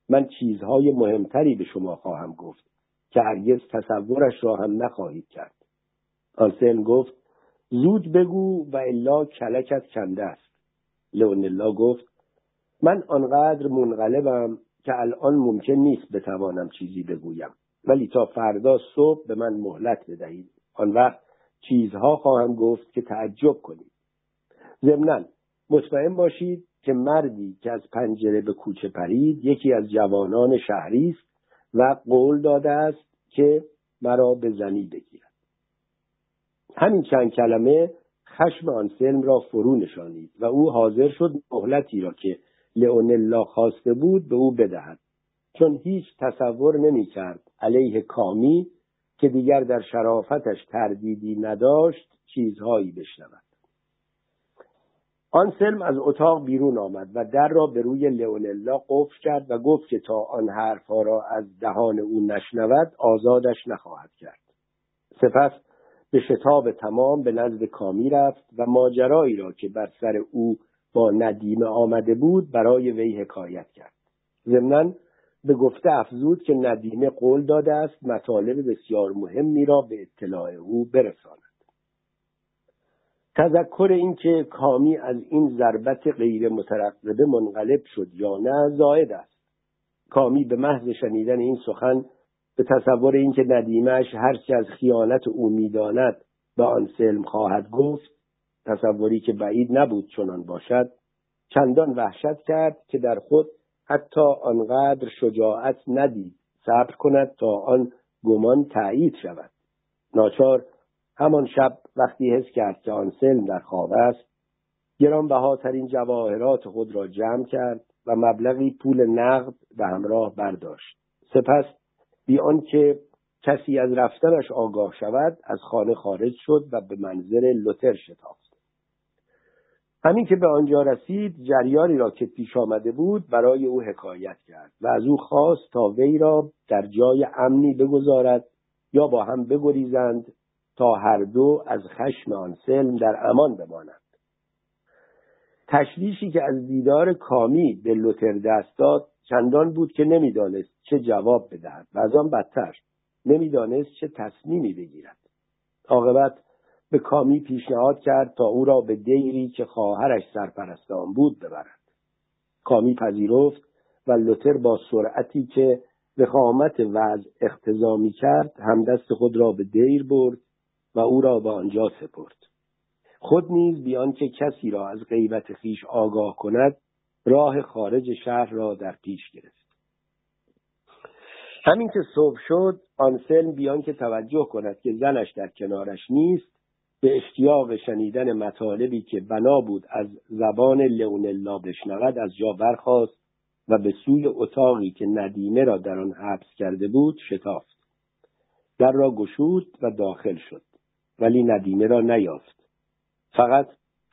من 0.09 0.27
چیزهای 0.39 0.91
مهمتری 0.91 1.55
به 1.55 1.63
شما 1.63 1.95
خواهم 1.95 2.33
گفت 2.33 2.63
که 3.09 3.21
هرگز 3.21 3.59
تصورش 3.71 4.43
را 4.43 4.55
هم 4.55 4.83
نخواهید 4.83 5.27
کرد. 5.27 5.55
آنسن 6.37 6.83
گفت 6.83 7.13
زود 7.69 8.11
بگو 8.11 8.71
و 8.71 8.77
الا 8.77 9.25
کلکت 9.25 9.87
کنده 9.87 10.23
است. 10.23 10.51
لئونلا 11.13 11.71
گفت 11.71 12.05
من 12.83 13.03
آنقدر 13.07 13.67
منقلبم 13.67 14.59
که 14.83 14.99
الان 14.99 15.35
ممکن 15.35 15.73
نیست 15.73 16.11
بتوانم 16.11 16.69
چیزی 16.69 17.03
بگویم. 17.03 17.49
ولی 17.83 18.07
تا 18.07 18.25
فردا 18.25 18.77
صبح 18.95 19.27
به 19.27 19.35
من 19.35 19.53
مهلت 19.53 20.11
بدهید. 20.11 20.51
آن 20.73 20.91
وقت 20.91 21.19
چیزها 21.61 22.15
خواهم 22.15 22.55
گفت 22.55 22.93
که 22.93 23.01
تعجب 23.01 23.53
کنید. 23.53 23.91
ضمنا 24.85 25.25
مطمئن 25.69 26.15
باشید 26.15 26.67
که 26.81 26.93
مردی 26.93 27.57
که 27.61 27.71
از 27.71 27.81
پنجره 27.93 28.41
به 28.41 28.53
کوچه 28.53 28.89
پرید 28.89 29.45
یکی 29.45 29.73
از 29.73 29.89
جوانان 29.89 30.57
شهری 30.57 31.09
است 31.09 31.27
و 31.73 31.95
قول 32.05 32.41
داده 32.41 32.71
است 32.71 33.05
که 33.29 33.63
مرا 34.01 34.33
به 34.33 34.51
زنی 34.51 34.85
بگیرد. 34.85 35.31
همین 36.75 37.01
چند 37.01 37.31
کلمه 37.31 37.91
خشم 38.27 38.69
آنسلم 38.69 39.21
را 39.21 39.39
فرو 39.39 39.75
نشانید 39.75 40.31
و 40.39 40.45
او 40.45 40.71
حاضر 40.71 41.09
شد 41.09 41.33
مهلتی 41.51 42.01
را 42.01 42.13
که 42.13 42.39
لئونلا 42.77 43.43
خواسته 43.43 43.93
بود 43.93 44.29
به 44.29 44.35
او 44.35 44.51
بدهد. 44.51 44.99
چون 45.59 45.79
هیچ 45.83 46.05
تصور 46.19 46.77
نمی 46.77 47.05
کرد 47.05 47.39
علیه 47.61 48.01
کامی 48.01 48.67
که 49.17 49.29
دیگر 49.29 49.59
در 49.59 49.81
شرافتش 49.81 50.65
تردیدی 50.71 51.35
نداشت 51.35 52.19
چیزهایی 52.33 52.91
بشنود. 52.91 53.47
آنسلم 55.31 55.81
از 55.81 55.95
اتاق 55.97 56.45
بیرون 56.45 56.77
آمد 56.77 57.07
و 57.15 57.25
در 57.25 57.47
را 57.47 57.67
به 57.67 57.81
روی 57.81 58.09
لئونلا 58.09 58.77
قفل 58.89 59.15
کرد 59.21 59.51
و 59.51 59.57
گفت 59.57 59.89
که 59.89 59.99
تا 59.99 60.19
آن 60.19 60.49
حرفها 60.49 61.01
را 61.01 61.23
از 61.31 61.59
دهان 61.59 61.99
او 61.99 62.27
نشنود 62.27 62.91
آزادش 62.99 63.67
نخواهد 63.67 64.09
کرد. 64.17 64.39
سپس 65.21 65.51
به 66.11 66.19
شتاب 66.19 66.71
تمام 66.71 67.23
به 67.23 67.31
نزد 67.31 67.63
کامی 67.63 68.09
رفت 68.09 68.43
و 68.57 68.65
ماجرایی 68.65 69.35
را 69.35 69.51
که 69.51 69.69
بر 69.69 69.91
سر 70.01 70.17
او 70.31 70.57
با 70.93 71.11
ندیمه 71.11 71.65
آمده 71.65 72.15
بود 72.15 72.51
برای 72.51 72.91
وی 72.91 73.21
حکایت 73.21 73.71
کرد. 73.71 73.93
ضمنا 74.45 74.93
به 75.43 75.53
گفته 75.53 75.91
افزود 75.91 76.43
که 76.43 76.53
ندیمه 76.53 77.09
قول 77.09 77.45
داده 77.45 77.73
است 77.73 78.03
مطالب 78.03 78.71
بسیار 78.71 79.11
مهمی 79.11 79.65
را 79.65 79.81
به 79.81 80.01
اطلاع 80.01 80.53
او 80.53 80.85
برساند. 80.85 81.41
تذکر 83.35 83.89
اینکه 83.91 84.47
کامی 84.49 84.97
از 84.97 85.17
این 85.29 85.57
ضربت 85.57 86.07
غیر 86.07 86.49
مترقبه 86.49 87.25
منقلب 87.25 87.81
شد 87.95 88.07
یا 88.13 88.37
نه 88.37 88.69
زائد 88.77 89.11
است. 89.11 89.37
کامی 90.09 90.43
به 90.43 90.55
محض 90.55 90.89
شنیدن 90.89 91.39
این 91.39 91.57
سخن 91.65 92.05
به 92.57 92.63
تصور 92.63 93.15
اینکه 93.15 93.43
ندیمش 93.43 94.05
هرچه 94.13 94.55
از 94.55 94.65
خیانت 94.65 95.27
او 95.27 95.49
می‌داند 95.49 96.17
به 96.57 96.63
آن 96.63 96.89
سلم 96.97 97.23
خواهد 97.23 97.69
گفت 97.69 98.16
تصوری 98.67 99.19
که 99.19 99.33
بعید 99.33 99.77
نبود 99.77 100.07
چنان 100.15 100.43
باشد 100.43 100.91
چندان 101.49 101.89
وحشت 101.93 102.41
کرد 102.47 102.77
که 102.87 102.97
در 102.97 103.19
خود 103.19 103.47
حتی 103.85 104.21
آنقدر 104.41 105.07
شجاعت 105.19 105.77
ندید 105.87 106.35
صبر 106.65 106.95
کند 106.99 107.35
تا 107.39 107.51
آن 107.51 107.91
گمان 108.23 108.65
تایید 108.65 109.15
شود. 109.21 109.49
ناچار 110.15 110.65
همان 111.17 111.45
شب 111.45 111.77
وقتی 111.95 112.35
حس 112.35 112.45
کرد 112.55 112.81
که 112.81 112.91
آن 112.91 113.11
سلم 113.19 113.45
در 113.45 113.59
خواب 113.59 113.93
است 113.93 114.27
گرانبهاترین 114.99 115.87
جواهرات 115.87 116.67
خود 116.67 116.95
را 116.95 117.07
جمع 117.07 117.45
کرد 117.45 117.81
و 118.07 118.15
مبلغی 118.15 118.77
پول 118.81 119.05
نقد 119.05 119.53
به 119.77 119.85
همراه 119.85 120.35
برداشت. 120.35 120.97
سپس 121.33 121.65
بی 122.25 122.39
آنکه 122.39 122.99
کسی 123.43 123.79
از 123.79 123.93
رفتنش 123.93 124.51
آگاه 124.51 124.93
شود 124.99 125.37
از 125.43 125.59
خانه 125.59 125.95
خارج 125.95 126.33
شد 126.35 126.65
و 126.71 126.81
به 126.81 126.95
منظر 126.99 127.53
لوتر 127.55 127.93
شتافت. 127.93 128.46
همین 130.03 130.25
که 130.25 130.35
به 130.35 130.47
آنجا 130.47 130.81
رسید 130.81 131.43
جریانی 131.43 131.97
را 131.97 132.09
که 132.09 132.25
پیش 132.25 132.57
آمده 132.57 132.91
بود 132.91 133.27
برای 133.29 133.65
او 133.65 133.81
حکایت 133.81 134.37
کرد 134.47 134.71
و 134.81 134.87
از 134.87 135.05
او 135.05 135.17
خواست 135.17 135.71
تا 135.73 135.83
وی 135.97 136.17
را 136.17 136.51
در 136.67 136.81
جای 136.81 137.27
امنی 137.37 137.73
بگذارد 137.73 138.45
یا 138.93 139.07
با 139.07 139.23
هم 139.23 139.43
بگریزند 139.47 140.33
تا 140.77 140.93
هر 140.93 141.23
دو 141.23 141.63
از 141.67 141.81
خشم 141.81 142.33
آن 142.33 142.57
سلم 142.65 142.95
در 142.95 143.27
امان 143.29 143.55
بمانند. 143.55 144.01
تشویشی 145.67 146.31
که 146.31 146.43
از 146.43 146.67
دیدار 146.67 147.13
کامی 147.13 147.81
به 147.83 147.93
لوتر 147.93 148.33
دست 148.33 148.77
داد 148.77 149.07
چندان 149.29 149.73
بود 149.73 149.91
که 149.91 150.03
نمی‌دانست 150.03 150.69
چه 150.83 150.99
جواب 150.99 151.47
بدهد 151.51 151.87
و 151.93 151.99
از 151.99 152.15
آن 152.15 152.29
بدتر 152.29 152.77
نمی‌دانست 153.25 153.89
چه 153.99 154.07
تصمیمی 154.07 154.73
بگیرد. 154.73 155.17
عاقبت 155.89 156.33
به 156.91 156.99
کامی 156.99 157.39
پیشنهاد 157.39 157.99
کرد 157.99 158.33
تا 158.37 158.43
او 158.43 158.65
را 158.65 158.81
به 158.81 158.95
دیری 158.95 159.49
که 159.49 159.65
خواهرش 159.65 160.23
سرپرستان 160.33 161.13
بود 161.13 161.39
ببرد. 161.39 161.79
کامی 162.63 162.95
پذیرفت 162.95 163.61
و 164.07 164.11
لوتر 164.11 164.53
با 164.53 164.79
سرعتی 164.91 165.45
که 165.45 165.81
وخامت 166.17 166.79
وضع 166.79 167.29
اختزامی 167.41 168.11
کرد 168.11 168.53
همدست 168.59 169.13
خود 169.13 169.37
را 169.37 169.51
به 169.51 169.63
دیر 169.63 170.03
برد 170.03 170.37
و 170.95 170.99
او 170.99 171.21
را 171.21 171.39
به 171.39 171.49
آنجا 171.49 171.89
سپرد. 172.01 172.37
خود 173.19 173.51
نیز 173.51 173.83
بیان 173.83 174.11
که 174.11 174.29
کسی 174.29 174.69
را 174.69 174.89
از 174.89 174.99
غیبت 175.09 175.53
خیش 175.53 175.85
آگاه 175.85 176.35
کند 176.35 176.77
راه 177.25 177.61
خارج 177.61 178.13
شهر 178.25 178.49
را 178.49 178.75
در 178.75 178.95
پیش 179.03 179.31
گرفت. 179.31 179.67
همین 181.65 181.89
که 181.89 181.99
صبح 182.15 182.37
شد 182.47 182.81
آنسلم 182.97 183.51
بیان 183.51 183.81
که 183.81 183.93
توجه 183.93 184.47
کند 184.51 184.79
که 184.79 184.93
زنش 184.93 185.31
در 185.31 185.47
کنارش 185.47 185.99
نیست 186.09 186.56
به 187.01 187.17
اشتیاق 187.17 187.75
شنیدن 187.75 188.33
مطالبی 188.33 189.01
که 189.01 189.19
بنا 189.19 189.61
بود 189.61 189.85
از 189.89 190.07
زبان 190.29 190.81
لئونلا 190.81 191.57
بشنود 191.57 192.19
از 192.19 192.35
جا 192.35 192.53
برخاست 192.53 193.17
و 193.67 193.77
به 193.77 193.93
سوی 194.05 194.25
اتاقی 194.25 194.91
که 194.91 195.05
ندیمه 195.05 195.63
را 195.63 195.77
در 195.77 195.99
آن 195.99 196.11
حبس 196.11 196.47
کرده 196.57 196.87
بود 196.87 197.17
شتافت. 197.29 197.77
در 198.79 198.91
را 198.91 199.11
گشود 199.11 199.67
و 199.81 199.91
داخل 199.91 200.35
شد 200.49 200.61
ولی 201.19 201.43
ندیمه 201.43 201.87
را 201.87 202.01
نیافت. 202.01 202.63
فقط 203.33 203.67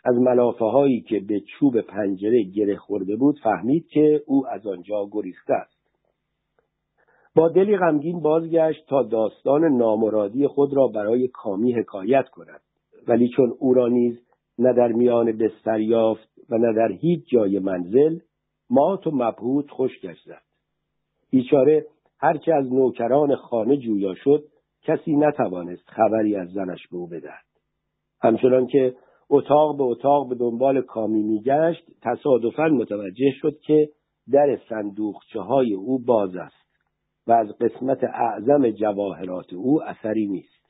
از 0.05 0.16
ملافه 0.16 0.65
هایی 0.65 1.01
که 1.01 1.20
به 1.20 1.40
چوب 1.40 1.81
پنجره 1.81 2.43
گره 2.43 2.77
خورده 2.77 3.16
بود 3.16 3.40
فهمید 3.43 3.86
که 3.86 4.23
او 4.27 4.47
از 4.48 4.66
آنجا 4.66 5.09
گریخته 5.12 5.55
است. 5.55 5.74
با 7.36 7.48
دلی 7.48 7.77
غمگین 7.77 8.20
بازگشت 8.20 8.86
تا 8.86 9.02
داستان 9.02 9.65
نامرادی 9.65 10.47
خود 10.47 10.74
را 10.74 10.86
برای 10.86 11.28
کامی 11.28 11.73
حکایت 11.73 12.28
کند. 12.28 12.61
ولی 13.09 13.28
چون 13.28 13.55
او 13.59 13.74
را 13.74 13.89
نیز 13.89 14.20
نه 14.59 14.72
در 14.72 14.89
میان 14.89 15.32
بستر 15.32 15.81
یافت 15.81 16.28
و 16.51 16.59
نه 16.59 16.72
در 16.72 16.93
هیچ 16.93 17.28
جای 17.28 17.59
منزل 17.59 18.18
مات 18.70 19.06
و 19.06 19.10
مبهوت 19.14 19.66
خشکش 19.70 20.16
زد 20.26 20.43
بیچاره 21.31 21.86
هرچه 22.18 22.55
از 22.55 22.72
نوکران 22.72 23.36
خانه 23.36 23.76
جویا 23.76 24.14
شد 24.14 24.44
کسی 24.82 25.16
نتوانست 25.16 25.89
خبری 25.89 26.36
از 26.36 26.48
زنش 26.48 26.89
به 26.89 26.97
او 26.97 27.06
بدهد. 27.06 27.44
همچنان 28.22 28.66
که 28.66 28.94
اتاق 29.31 29.76
به 29.76 29.82
اتاق 29.82 30.28
به 30.28 30.35
دنبال 30.35 30.82
کامی 30.82 31.22
میگشت 31.22 31.85
تصادفا 32.02 32.68
متوجه 32.68 33.31
شد 33.40 33.59
که 33.59 33.89
در 34.32 34.59
صندوقچه 34.68 35.40
های 35.40 35.74
او 35.74 35.98
باز 35.98 36.36
است 36.36 36.64
و 37.26 37.32
از 37.32 37.48
قسمت 37.59 38.05
اعظم 38.05 38.70
جواهرات 38.70 39.52
او 39.52 39.82
اثری 39.82 40.26
نیست. 40.26 40.64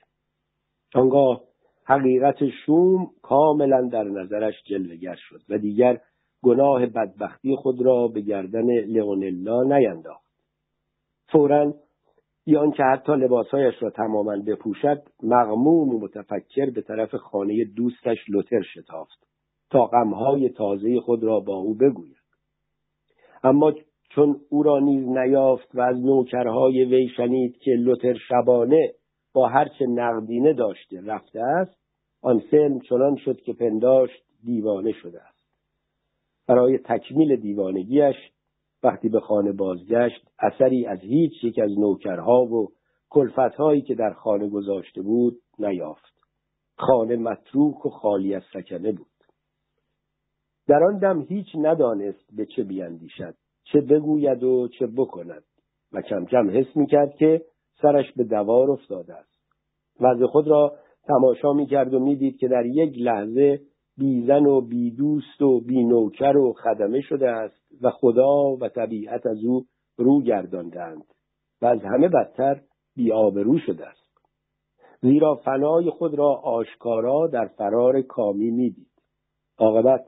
آنگاه 0.95 1.41
حقیقت 1.87 2.49
شوم 2.67 3.11
کاملا 3.23 3.89
در 3.93 4.05
نظرش 4.05 4.55
جلوگر 4.65 5.17
شد 5.19 5.41
و 5.49 5.59
دیگر 5.59 6.01
گناه 6.43 6.87
بدبختی 6.87 7.57
خود 7.57 7.83
را 7.83 8.09
به 8.09 8.21
گردن 8.21 8.67
لئونلا 8.67 9.63
نینداخت. 9.63 10.25
فورا 11.33 11.75
بیان 12.47 12.71
که 12.71 12.83
حتی 12.83 13.13
لباسهایش 13.13 13.75
را 13.81 13.91
تماما 13.91 14.37
بپوشد 14.47 15.03
مغموم 15.23 15.89
و 15.89 16.01
متفکر 16.01 16.71
به 16.71 16.83
طرف 16.83 17.15
خانه 17.15 17.65
دوستش 17.65 18.19
لوتر 18.29 18.63
شتافت 18.63 19.27
تا 19.71 19.87
غمهای 19.87 20.49
تازه 20.49 21.01
خود 21.01 21.25
را 21.25 21.41
با 21.41 21.57
او 21.57 21.75
بگوید. 21.75 22.17
اما 23.45 23.73
چون 24.11 24.41
او 24.51 24.63
را 24.63 24.79
نیز 24.79 25.09
نیافت 25.09 25.75
و 25.75 25.81
از 25.81 25.97
نوکرهای 26.01 26.85
وی 26.85 27.09
شنید 27.17 27.57
که 27.57 27.71
لوتر 27.71 28.15
شبانه 28.29 28.93
با 29.35 29.49
هرچه 29.49 29.87
نقدینه 29.87 30.53
داشته 30.53 31.01
رفته 31.07 31.41
است 31.41 31.77
آن 32.23 32.43
سلم 32.51 32.81
چنان 32.81 33.17
شد 33.17 33.41
که 33.41 33.53
پنداشت 33.53 34.23
دیوانه 34.45 34.93
شده 34.93 35.23
است. 35.23 35.39
برای 36.49 36.79
تکمیل 36.79 37.37
دیوانگیش 37.37 38.17
وقتی 38.83 39.09
به 39.09 39.21
خانه 39.21 39.53
بازگشت 39.53 40.29
اثری 40.39 40.87
از 40.87 40.99
هیچ 41.01 41.45
یک 41.45 41.59
از 41.59 41.79
نوکرها 41.79 42.45
و 42.45 42.69
کلفتهایی 43.11 43.83
که 43.83 43.95
در 43.95 44.13
خانه 44.13 44.49
گذاشته 44.49 45.03
بود 45.03 45.41
نیافت. 45.59 46.15
خانه 46.77 47.17
متروک 47.17 47.87
و 47.87 47.91
خالی 47.91 48.35
از 48.35 48.43
سکنه 48.53 48.93
بود. 48.93 49.07
در 50.69 50.85
آن 50.85 50.99
دم 50.99 51.21
هیچ 51.21 51.47
ندانست 51.55 52.37
به 52.37 52.47
چه 52.47 52.63
بیاندیشد 52.65 53.35
چه 53.65 53.81
بگوید 53.81 54.43
و 54.43 54.69
چه 54.69 54.87
بکند. 54.87 55.45
و 55.93 56.03
کم 56.03 56.25
کم 56.25 56.51
حس 56.51 56.77
می‌کرد 56.77 57.15
که 57.15 57.43
سرش 57.83 58.13
به 58.13 58.25
دوار 58.25 58.71
افتاده 58.71 59.15
است. 59.15 59.35
وضع 60.01 60.27
خود 60.27 60.49
را 60.49 60.73
تماشا 61.07 61.53
می‌کرد 61.53 61.95
و 61.95 61.99
می‌دید 61.99 62.37
که 62.37 62.49
در 62.49 62.67
یک 62.67 62.95
لحظه 62.99 63.61
بیزن 63.99 64.47
و 64.47 64.61
بیدوست 64.61 65.43
و 65.43 65.61
بینوکر 65.61 66.37
و 66.37 66.53
خدمه 66.53 67.01
شده 67.01 67.31
است 67.31 67.83
و 67.83 67.91
خدا 67.91 68.57
و 68.61 68.69
طبیعت 68.69 69.27
از 69.27 69.45
او 69.45 69.65
رو 69.97 70.23
گرداندند 70.23 71.05
و 71.63 71.67
از 71.67 71.81
همه 71.81 72.09
بدتر 72.09 72.61
بیآبرو 72.97 73.59
شده 73.59 73.87
است. 73.87 74.05
زیرا 75.03 75.35
فنای 75.35 75.91
خود 75.91 76.15
را 76.15 76.31
آشکارا 76.45 77.27
در 77.27 77.47
فرار 77.47 78.03
کامی 78.03 78.51
می‌دید. 78.51 78.91
عاقبت 79.59 80.05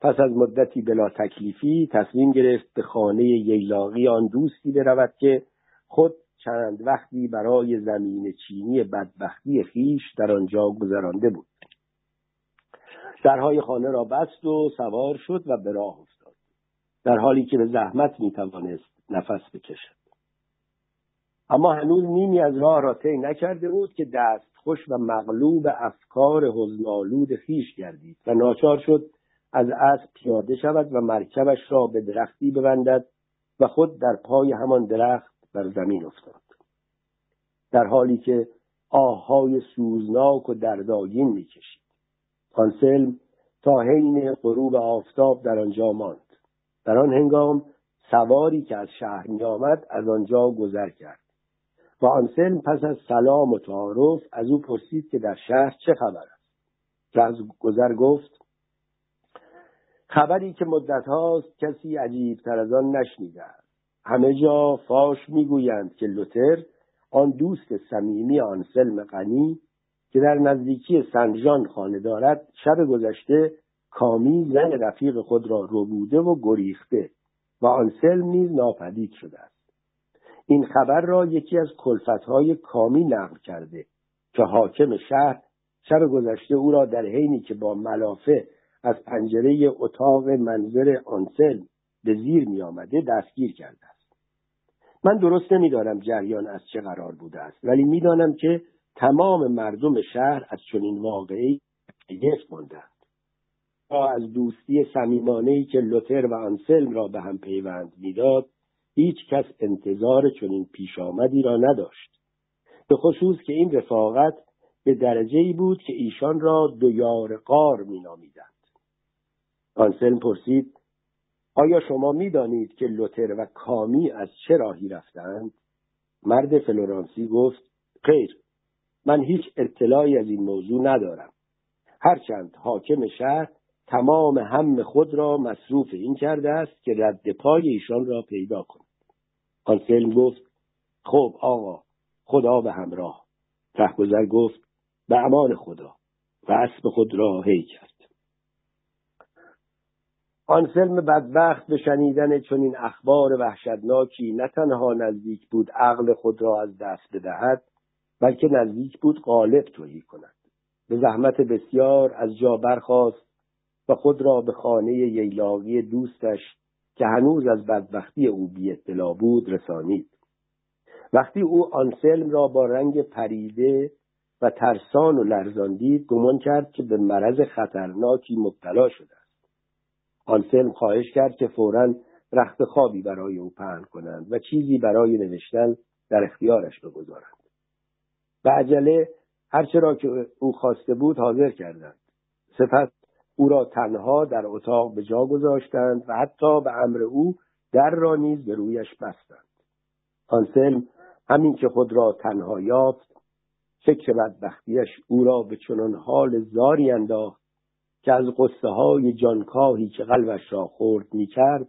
پس 0.00 0.20
از 0.20 0.30
مدتی 0.30 0.82
بلا 0.82 1.08
تکلیفی 1.08 1.88
تصمیم 1.92 2.32
گرفت 2.32 2.74
به 2.74 2.82
خانه 2.82 3.24
ییلاقی 3.24 4.08
آن 4.08 4.26
دوستی 4.26 4.72
برود 4.72 5.14
که 5.18 5.42
خود 5.88 6.14
چند 6.36 6.86
وقتی 6.86 7.28
برای 7.28 7.80
زمین 7.80 8.32
چینی 8.32 8.82
بدبختی 8.82 9.62
خیش 9.62 10.02
در 10.18 10.32
آنجا 10.32 10.70
گذرانده 10.70 11.30
بود. 11.30 11.46
درهای 13.24 13.60
خانه 13.60 13.90
را 13.90 14.04
بست 14.04 14.44
و 14.44 14.70
سوار 14.76 15.16
شد 15.16 15.42
و 15.46 15.56
به 15.56 15.72
راه 15.72 16.00
افتاد 16.00 16.34
در 17.04 17.18
حالی 17.18 17.44
که 17.44 17.58
به 17.58 17.66
زحمت 17.66 18.20
می 18.20 18.30
توانست 18.30 19.10
نفس 19.10 19.50
بکشد. 19.54 19.94
اما 21.50 21.74
هنوز 21.74 22.04
نیمی 22.04 22.40
از 22.40 22.56
راه 22.56 22.80
را 22.80 22.94
طی 22.94 23.18
نکرده 23.18 23.68
بود 23.68 23.92
که 23.92 24.04
دست 24.14 24.56
خوش 24.56 24.88
و 24.88 24.98
مغلوب 24.98 25.66
افکار 25.78 26.44
حزنآلود 26.44 27.34
خیش 27.34 27.74
گردید 27.74 28.16
و 28.26 28.34
ناچار 28.34 28.78
شد 28.78 29.10
از 29.52 29.66
اسب 29.70 30.10
پیاده 30.14 30.56
شود 30.56 30.94
و 30.94 31.00
مرکبش 31.00 31.58
را 31.68 31.86
به 31.86 32.00
درختی 32.00 32.50
ببندد 32.50 33.04
و 33.60 33.66
خود 33.66 34.00
در 34.00 34.16
پای 34.24 34.52
همان 34.52 34.86
درخت 34.86 35.33
بر 35.54 35.68
زمین 35.68 36.04
افتاد. 36.04 36.40
در 37.72 37.84
حالی 37.84 38.18
که 38.18 38.48
آههای 38.90 39.62
سوزناک 39.76 40.48
و 40.48 40.54
دردآگین 40.54 41.28
می‌کشید. 41.28 41.82
آنسلم 42.54 43.20
تا 43.62 43.80
حین 43.80 44.34
غروب 44.34 44.74
آفتاب 44.76 45.42
در 45.42 45.58
آنجا 45.58 45.92
ماند. 45.92 46.36
در 46.84 46.98
آن 46.98 47.12
هنگام 47.12 47.64
سواری 48.10 48.62
که 48.62 48.76
از 48.76 48.88
شهر 48.98 49.26
می 49.26 49.44
آمد 49.44 49.86
از 49.90 50.08
آنجا 50.08 50.50
گذر 50.50 50.88
کرد. 50.88 51.20
و 52.02 52.06
آنسلم 52.06 52.60
پس 52.60 52.84
از 52.84 52.96
سلام 53.08 53.52
و 53.52 53.58
تعارف 53.58 54.22
از 54.32 54.50
او 54.50 54.60
پرسید 54.60 55.10
که 55.10 55.18
در 55.18 55.34
شهر 55.48 55.74
چه 55.86 55.94
خبر 55.94 56.24
است. 56.32 56.44
از 57.18 57.34
گذر 57.58 57.94
گفت 57.94 58.30
خبری 60.08 60.52
که 60.52 60.64
مدت 60.64 61.04
هاست 61.06 61.58
کسی 61.58 61.96
عجیب 61.96 62.38
تر 62.38 62.58
از 62.58 62.72
آن 62.72 62.96
نشنیده 62.96 63.44
همه 64.06 64.34
جا 64.34 64.76
فاش 64.76 65.28
می‌گویند 65.28 65.96
که 65.96 66.06
لوتر 66.06 66.56
آن 67.10 67.30
دوست 67.30 67.76
صمیمی 67.90 68.40
آنسلم 68.40 69.04
غنی 69.04 69.58
که 70.10 70.20
در 70.20 70.34
نزدیکی 70.34 71.02
سنجان 71.12 71.66
خانه 71.66 71.98
دارد 71.98 72.48
شب 72.64 72.84
گذشته 72.88 73.52
کامی 73.90 74.44
زن 74.52 74.72
رفیق 74.72 75.20
خود 75.20 75.50
را 75.50 75.68
ربوده 75.70 76.20
و 76.20 76.36
گریخته 76.42 77.10
و 77.62 77.66
آنسلم 77.66 78.24
نیز 78.24 78.52
ناپدید 78.52 79.10
شده 79.12 79.40
است. 79.40 79.54
این 80.46 80.66
خبر 80.66 81.00
را 81.00 81.26
یکی 81.26 81.58
از 81.58 81.68
کلفتهای 81.78 82.54
کامی 82.54 83.04
نقل 83.04 83.36
کرده 83.38 83.84
که 84.32 84.42
حاکم 84.42 84.96
شهر 84.96 85.42
شب 85.82 86.06
گذشته 86.12 86.54
او 86.54 86.70
را 86.70 86.86
در 86.86 87.06
حینی 87.06 87.40
که 87.40 87.54
با 87.54 87.74
ملافه 87.74 88.48
از 88.82 88.96
پنجره 89.06 89.72
اتاق 89.78 90.28
منظر 90.28 90.96
آنسلم 91.06 91.66
به 92.04 92.14
زیر 92.14 92.48
می 92.48 92.62
آمده 92.62 93.02
دستگیر 93.08 93.52
کرده 93.52 93.93
من 95.04 95.18
درست 95.18 95.52
نمی‌دانم 95.52 96.00
جریان 96.00 96.46
از 96.46 96.60
چه 96.72 96.80
قرار 96.80 97.14
بوده 97.14 97.40
است 97.40 97.64
ولی 97.64 97.84
می‌دانم 97.84 98.34
که 98.34 98.62
تمام 98.96 99.52
مردم 99.52 100.02
شهر 100.12 100.46
از 100.50 100.58
چنین 100.72 101.02
واقعی 101.02 101.60
گرفت 102.08 102.52
ماندند 102.52 102.90
تا 103.88 104.08
از 104.08 104.32
دوستی 104.32 104.84
صمیمانهای 104.94 105.64
که 105.64 105.80
لوتر 105.80 106.26
و 106.26 106.34
آنسلم 106.34 106.90
را 106.90 107.08
به 107.08 107.20
هم 107.20 107.38
پیوند 107.38 107.92
می‌داد 107.96 108.46
هیچ 108.94 109.16
کس 109.30 109.44
انتظار 109.60 110.30
چنین 110.40 110.66
پیش 110.72 110.98
آمدی 110.98 111.42
را 111.42 111.56
نداشت. 111.56 112.10
به 112.88 112.96
خصوص 112.96 113.36
که 113.46 113.52
این 113.52 113.72
رفاقت 113.72 114.34
به 114.84 114.94
درجه 114.94 115.38
ای 115.38 115.52
بود 115.52 115.82
که 115.86 115.92
ایشان 115.92 116.40
را 116.40 116.76
دو 116.80 116.90
یار 116.90 117.36
قار 117.36 117.82
مینامیدند. 117.82 118.54
آنسلم 119.76 120.18
پرسید 120.18 120.72
آیا 121.54 121.80
شما 121.88 122.12
می‌دانید 122.12 122.74
که 122.74 122.86
لوتر 122.86 123.34
و 123.38 123.46
کامی 123.54 124.10
از 124.10 124.28
چه 124.48 124.56
راهی 124.56 124.88
رفتند؟ 124.88 125.50
مرد 126.22 126.58
فلورانسی 126.58 127.28
گفت 127.28 127.62
خیر 128.04 128.36
من 129.06 129.24
هیچ 129.24 129.44
اطلاعی 129.56 130.18
از 130.18 130.26
این 130.26 130.42
موضوع 130.42 130.82
ندارم. 130.82 131.32
هرچند 132.00 132.56
حاکم 132.56 133.06
شهر 133.18 133.48
تمام 133.86 134.38
هم 134.38 134.82
خود 134.82 135.14
را 135.14 135.36
مصروف 135.36 135.88
این 135.92 136.14
کرده 136.14 136.50
است 136.50 136.82
که 136.82 136.94
رد 136.98 137.32
پای 137.32 137.68
ایشان 137.68 138.06
را 138.06 138.22
پیدا 138.22 138.62
کند. 138.62 138.86
آنسلم 139.64 140.14
گفت 140.14 140.42
خب 141.04 141.34
آقا 141.40 141.82
خدا 142.24 142.60
به 142.60 142.72
همراه. 142.72 143.24
رهگذر 143.74 144.26
گفت 144.26 144.60
به 145.08 145.16
امان 145.16 145.54
خدا 145.56 145.94
و 146.48 146.52
اسب 146.52 146.88
خود 146.88 147.14
را 147.14 147.42
هی 147.42 147.62
کرد 147.62 147.93
آنسلم 150.46 150.96
بدبخت 150.96 151.66
به 151.66 151.76
شنیدن 151.76 152.40
چنین 152.40 152.76
اخبار 152.76 153.32
وحشتناکی 153.32 154.32
نه 154.32 154.48
تنها 154.48 154.92
نزدیک 154.92 155.48
بود 155.48 155.70
عقل 155.70 156.14
خود 156.14 156.42
را 156.42 156.62
از 156.62 156.78
دست 156.78 157.16
بدهد 157.16 157.62
بلکه 158.20 158.48
نزدیک 158.48 159.00
بود 159.00 159.20
غالب 159.20 159.64
توهی 159.64 160.00
کند. 160.00 160.34
به 160.88 160.98
زحمت 160.98 161.40
بسیار 161.40 162.14
از 162.16 162.36
جا 162.38 162.56
برخاست 162.56 163.26
و 163.88 163.94
خود 163.94 164.22
را 164.22 164.40
به 164.40 164.52
خانه 164.52 164.92
ییلاقی 164.92 165.82
دوستش 165.82 166.40
که 166.96 167.06
هنوز 167.06 167.46
از 167.46 167.66
بدبختی 167.66 168.26
او 168.26 168.48
بی 168.48 168.72
اطلاع 168.72 169.16
بود 169.16 169.52
رسانید. 169.52 170.10
وقتی 171.12 171.40
او 171.40 171.74
آنسلم 171.74 172.30
را 172.30 172.48
با 172.48 172.66
رنگ 172.66 173.02
پریده 173.02 173.90
و 174.42 174.50
ترسان 174.50 175.18
و 175.18 175.24
لرزان 175.24 175.76
دید 175.76 176.06
گمان 176.06 176.38
کرد 176.38 176.72
که 176.72 176.82
به 176.82 176.96
مرض 176.96 177.40
خطرناکی 177.40 178.36
مبتلا 178.36 178.88
شده 178.88 179.23
آنسلم 180.26 180.72
خواهش 180.72 181.12
کرد 181.12 181.36
که 181.36 181.48
فورا 181.48 181.94
رخت 182.32 182.64
خوابی 182.64 183.02
برای 183.02 183.38
او 183.38 183.50
پهن 183.50 183.84
کنند 183.90 184.32
و 184.32 184.38
چیزی 184.38 184.78
برای 184.78 185.18
نوشتن 185.18 185.76
در 186.10 186.24
اختیارش 186.24 186.80
بگذارند. 186.80 187.24
به 188.44 188.50
عجله 188.50 189.08
هرچه 189.50 189.78
را 189.78 189.94
که 189.94 190.26
او 190.38 190.52
خواسته 190.52 190.94
بود 190.94 191.18
حاضر 191.18 191.50
کردند. 191.50 191.98
سپس 192.58 192.88
او 193.36 193.48
را 193.48 193.64
تنها 193.64 194.24
در 194.24 194.46
اتاق 194.46 194.94
به 194.94 195.02
جا 195.02 195.26
گذاشتند 195.26 196.04
و 196.08 196.16
حتی 196.16 196.60
به 196.64 196.72
امر 196.72 197.02
او 197.02 197.34
در 197.72 197.90
را 197.90 198.16
نیز 198.16 198.44
به 198.44 198.54
رویش 198.54 198.94
بستند. 198.94 199.48
آنسلم 200.28 200.86
همین 201.28 201.54
که 201.54 201.68
خود 201.68 201.92
را 201.92 202.16
تنها 202.20 202.60
یافت 202.60 203.14
فکر 203.84 204.12
بدبختیش 204.12 204.88
او 205.08 205.24
را 205.24 205.42
به 205.42 205.56
چنان 205.56 205.94
حال 205.94 206.40
زاری 206.40 206.90
انداخت 206.90 207.43
که 208.04 208.12
از 208.12 208.26
قصه 208.38 208.68
های 208.68 209.12
جانکاهی 209.12 209.88
که 209.88 210.04
قلبش 210.04 210.52
را 210.52 210.66
خورد 210.66 211.14
می 211.14 211.26
کرد 211.26 211.66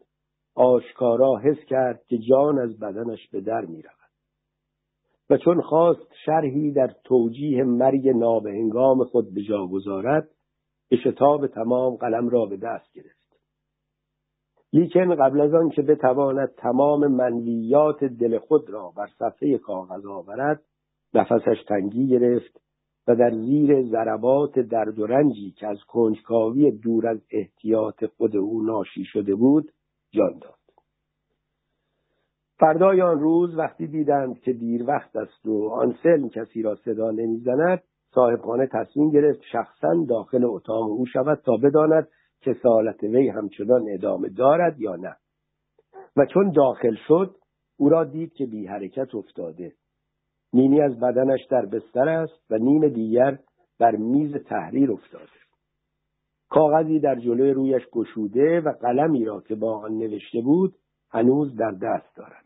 آشکارا 0.55 1.37
حس 1.37 1.65
کرد 1.67 2.03
که 2.07 2.17
جان 2.17 2.59
از 2.59 2.79
بدنش 2.79 3.29
به 3.29 3.41
در 3.41 3.65
می 3.65 3.81
رود. 3.81 3.95
و 5.29 5.37
چون 5.37 5.61
خواست 5.61 6.07
شرحی 6.25 6.71
در 6.71 6.95
توجیه 7.03 7.63
مرگ 7.63 8.09
نابهنگام 8.09 9.03
خود 9.03 9.33
به 9.33 9.41
جا 9.41 9.67
گذارد 9.67 10.29
به 10.89 10.97
شتاب 10.97 11.47
تمام 11.47 11.95
قلم 11.95 12.29
را 12.29 12.45
به 12.45 12.57
دست 12.57 12.93
گرفت 12.93 13.25
لیکن 14.73 15.15
قبل 15.15 15.41
از 15.41 15.53
آن 15.53 15.69
که 15.69 15.81
بتواند 15.81 16.53
تمام 16.57 17.07
منویات 17.07 18.03
دل 18.03 18.37
خود 18.37 18.69
را 18.69 18.93
بر 18.97 19.07
صفحه 19.19 19.57
کاغذ 19.57 20.05
آورد 20.05 20.61
نفسش 21.13 21.63
تنگی 21.67 22.07
گرفت 22.07 22.64
و 23.07 23.15
در 23.15 23.31
زیر 23.31 23.83
ضربات 23.83 24.59
درد 24.59 24.99
و 24.99 25.07
رنجی 25.07 25.51
که 25.51 25.67
از 25.67 25.77
کنجکاوی 25.87 26.71
دور 26.71 27.07
از 27.07 27.21
احتیاط 27.31 28.05
خود 28.05 28.37
او 28.37 28.63
ناشی 28.63 29.03
شده 29.03 29.35
بود 29.35 29.71
جان 30.11 30.39
داد. 30.41 30.55
فردای 32.59 33.01
آن 33.01 33.19
روز 33.19 33.57
وقتی 33.57 33.87
دیدند 33.87 34.39
که 34.39 34.53
دیر 34.53 34.83
وقت 34.83 35.15
است 35.15 35.47
و 35.47 35.69
آن 35.69 35.95
سلم 36.03 36.29
کسی 36.29 36.61
را 36.61 36.75
صدا 36.75 37.11
نمی‌زند 37.11 37.83
صاحبخانه 38.13 38.67
تصمیم 38.67 39.09
گرفت 39.09 39.41
شخصا 39.51 40.05
داخل 40.09 40.45
اتاق 40.45 40.89
او 40.89 41.05
شود 41.05 41.41
تا 41.45 41.57
بداند 41.57 42.07
که 42.41 42.55
سالت 42.63 43.03
وی 43.03 43.29
همچنان 43.29 43.85
ادامه 43.89 44.29
دارد 44.29 44.81
یا 44.81 44.95
نه. 44.95 45.15
و 46.17 46.25
چون 46.25 46.51
داخل 46.51 46.95
شد 47.07 47.35
او 47.77 47.89
را 47.89 48.03
دید 48.03 48.33
که 48.33 48.45
بی 48.45 48.67
حرکت 48.67 49.15
افتاده. 49.15 49.71
نیمی 50.55 50.81
از 50.81 50.99
بدنش 50.99 51.45
در 51.51 51.65
بستر 51.65 52.09
است 52.09 52.51
و 52.51 52.57
نیم 52.57 52.87
دیگر 52.87 53.39
بر 53.79 53.95
میز 53.95 54.35
تحریر 54.35 54.91
افتاده. 54.91 55.25
کاغذی 56.49 56.99
در 56.99 57.15
جلوی 57.15 57.51
رویش 57.51 57.83
گشوده 57.91 58.61
و 58.61 58.71
قلمی 58.81 59.25
را 59.25 59.41
که 59.41 59.55
با 59.55 59.77
آن 59.77 59.97
نوشته 59.97 60.41
بود 60.41 60.75
هنوز 61.11 61.55
در 61.55 61.71
دست 61.71 62.15
دارد. 62.15 62.45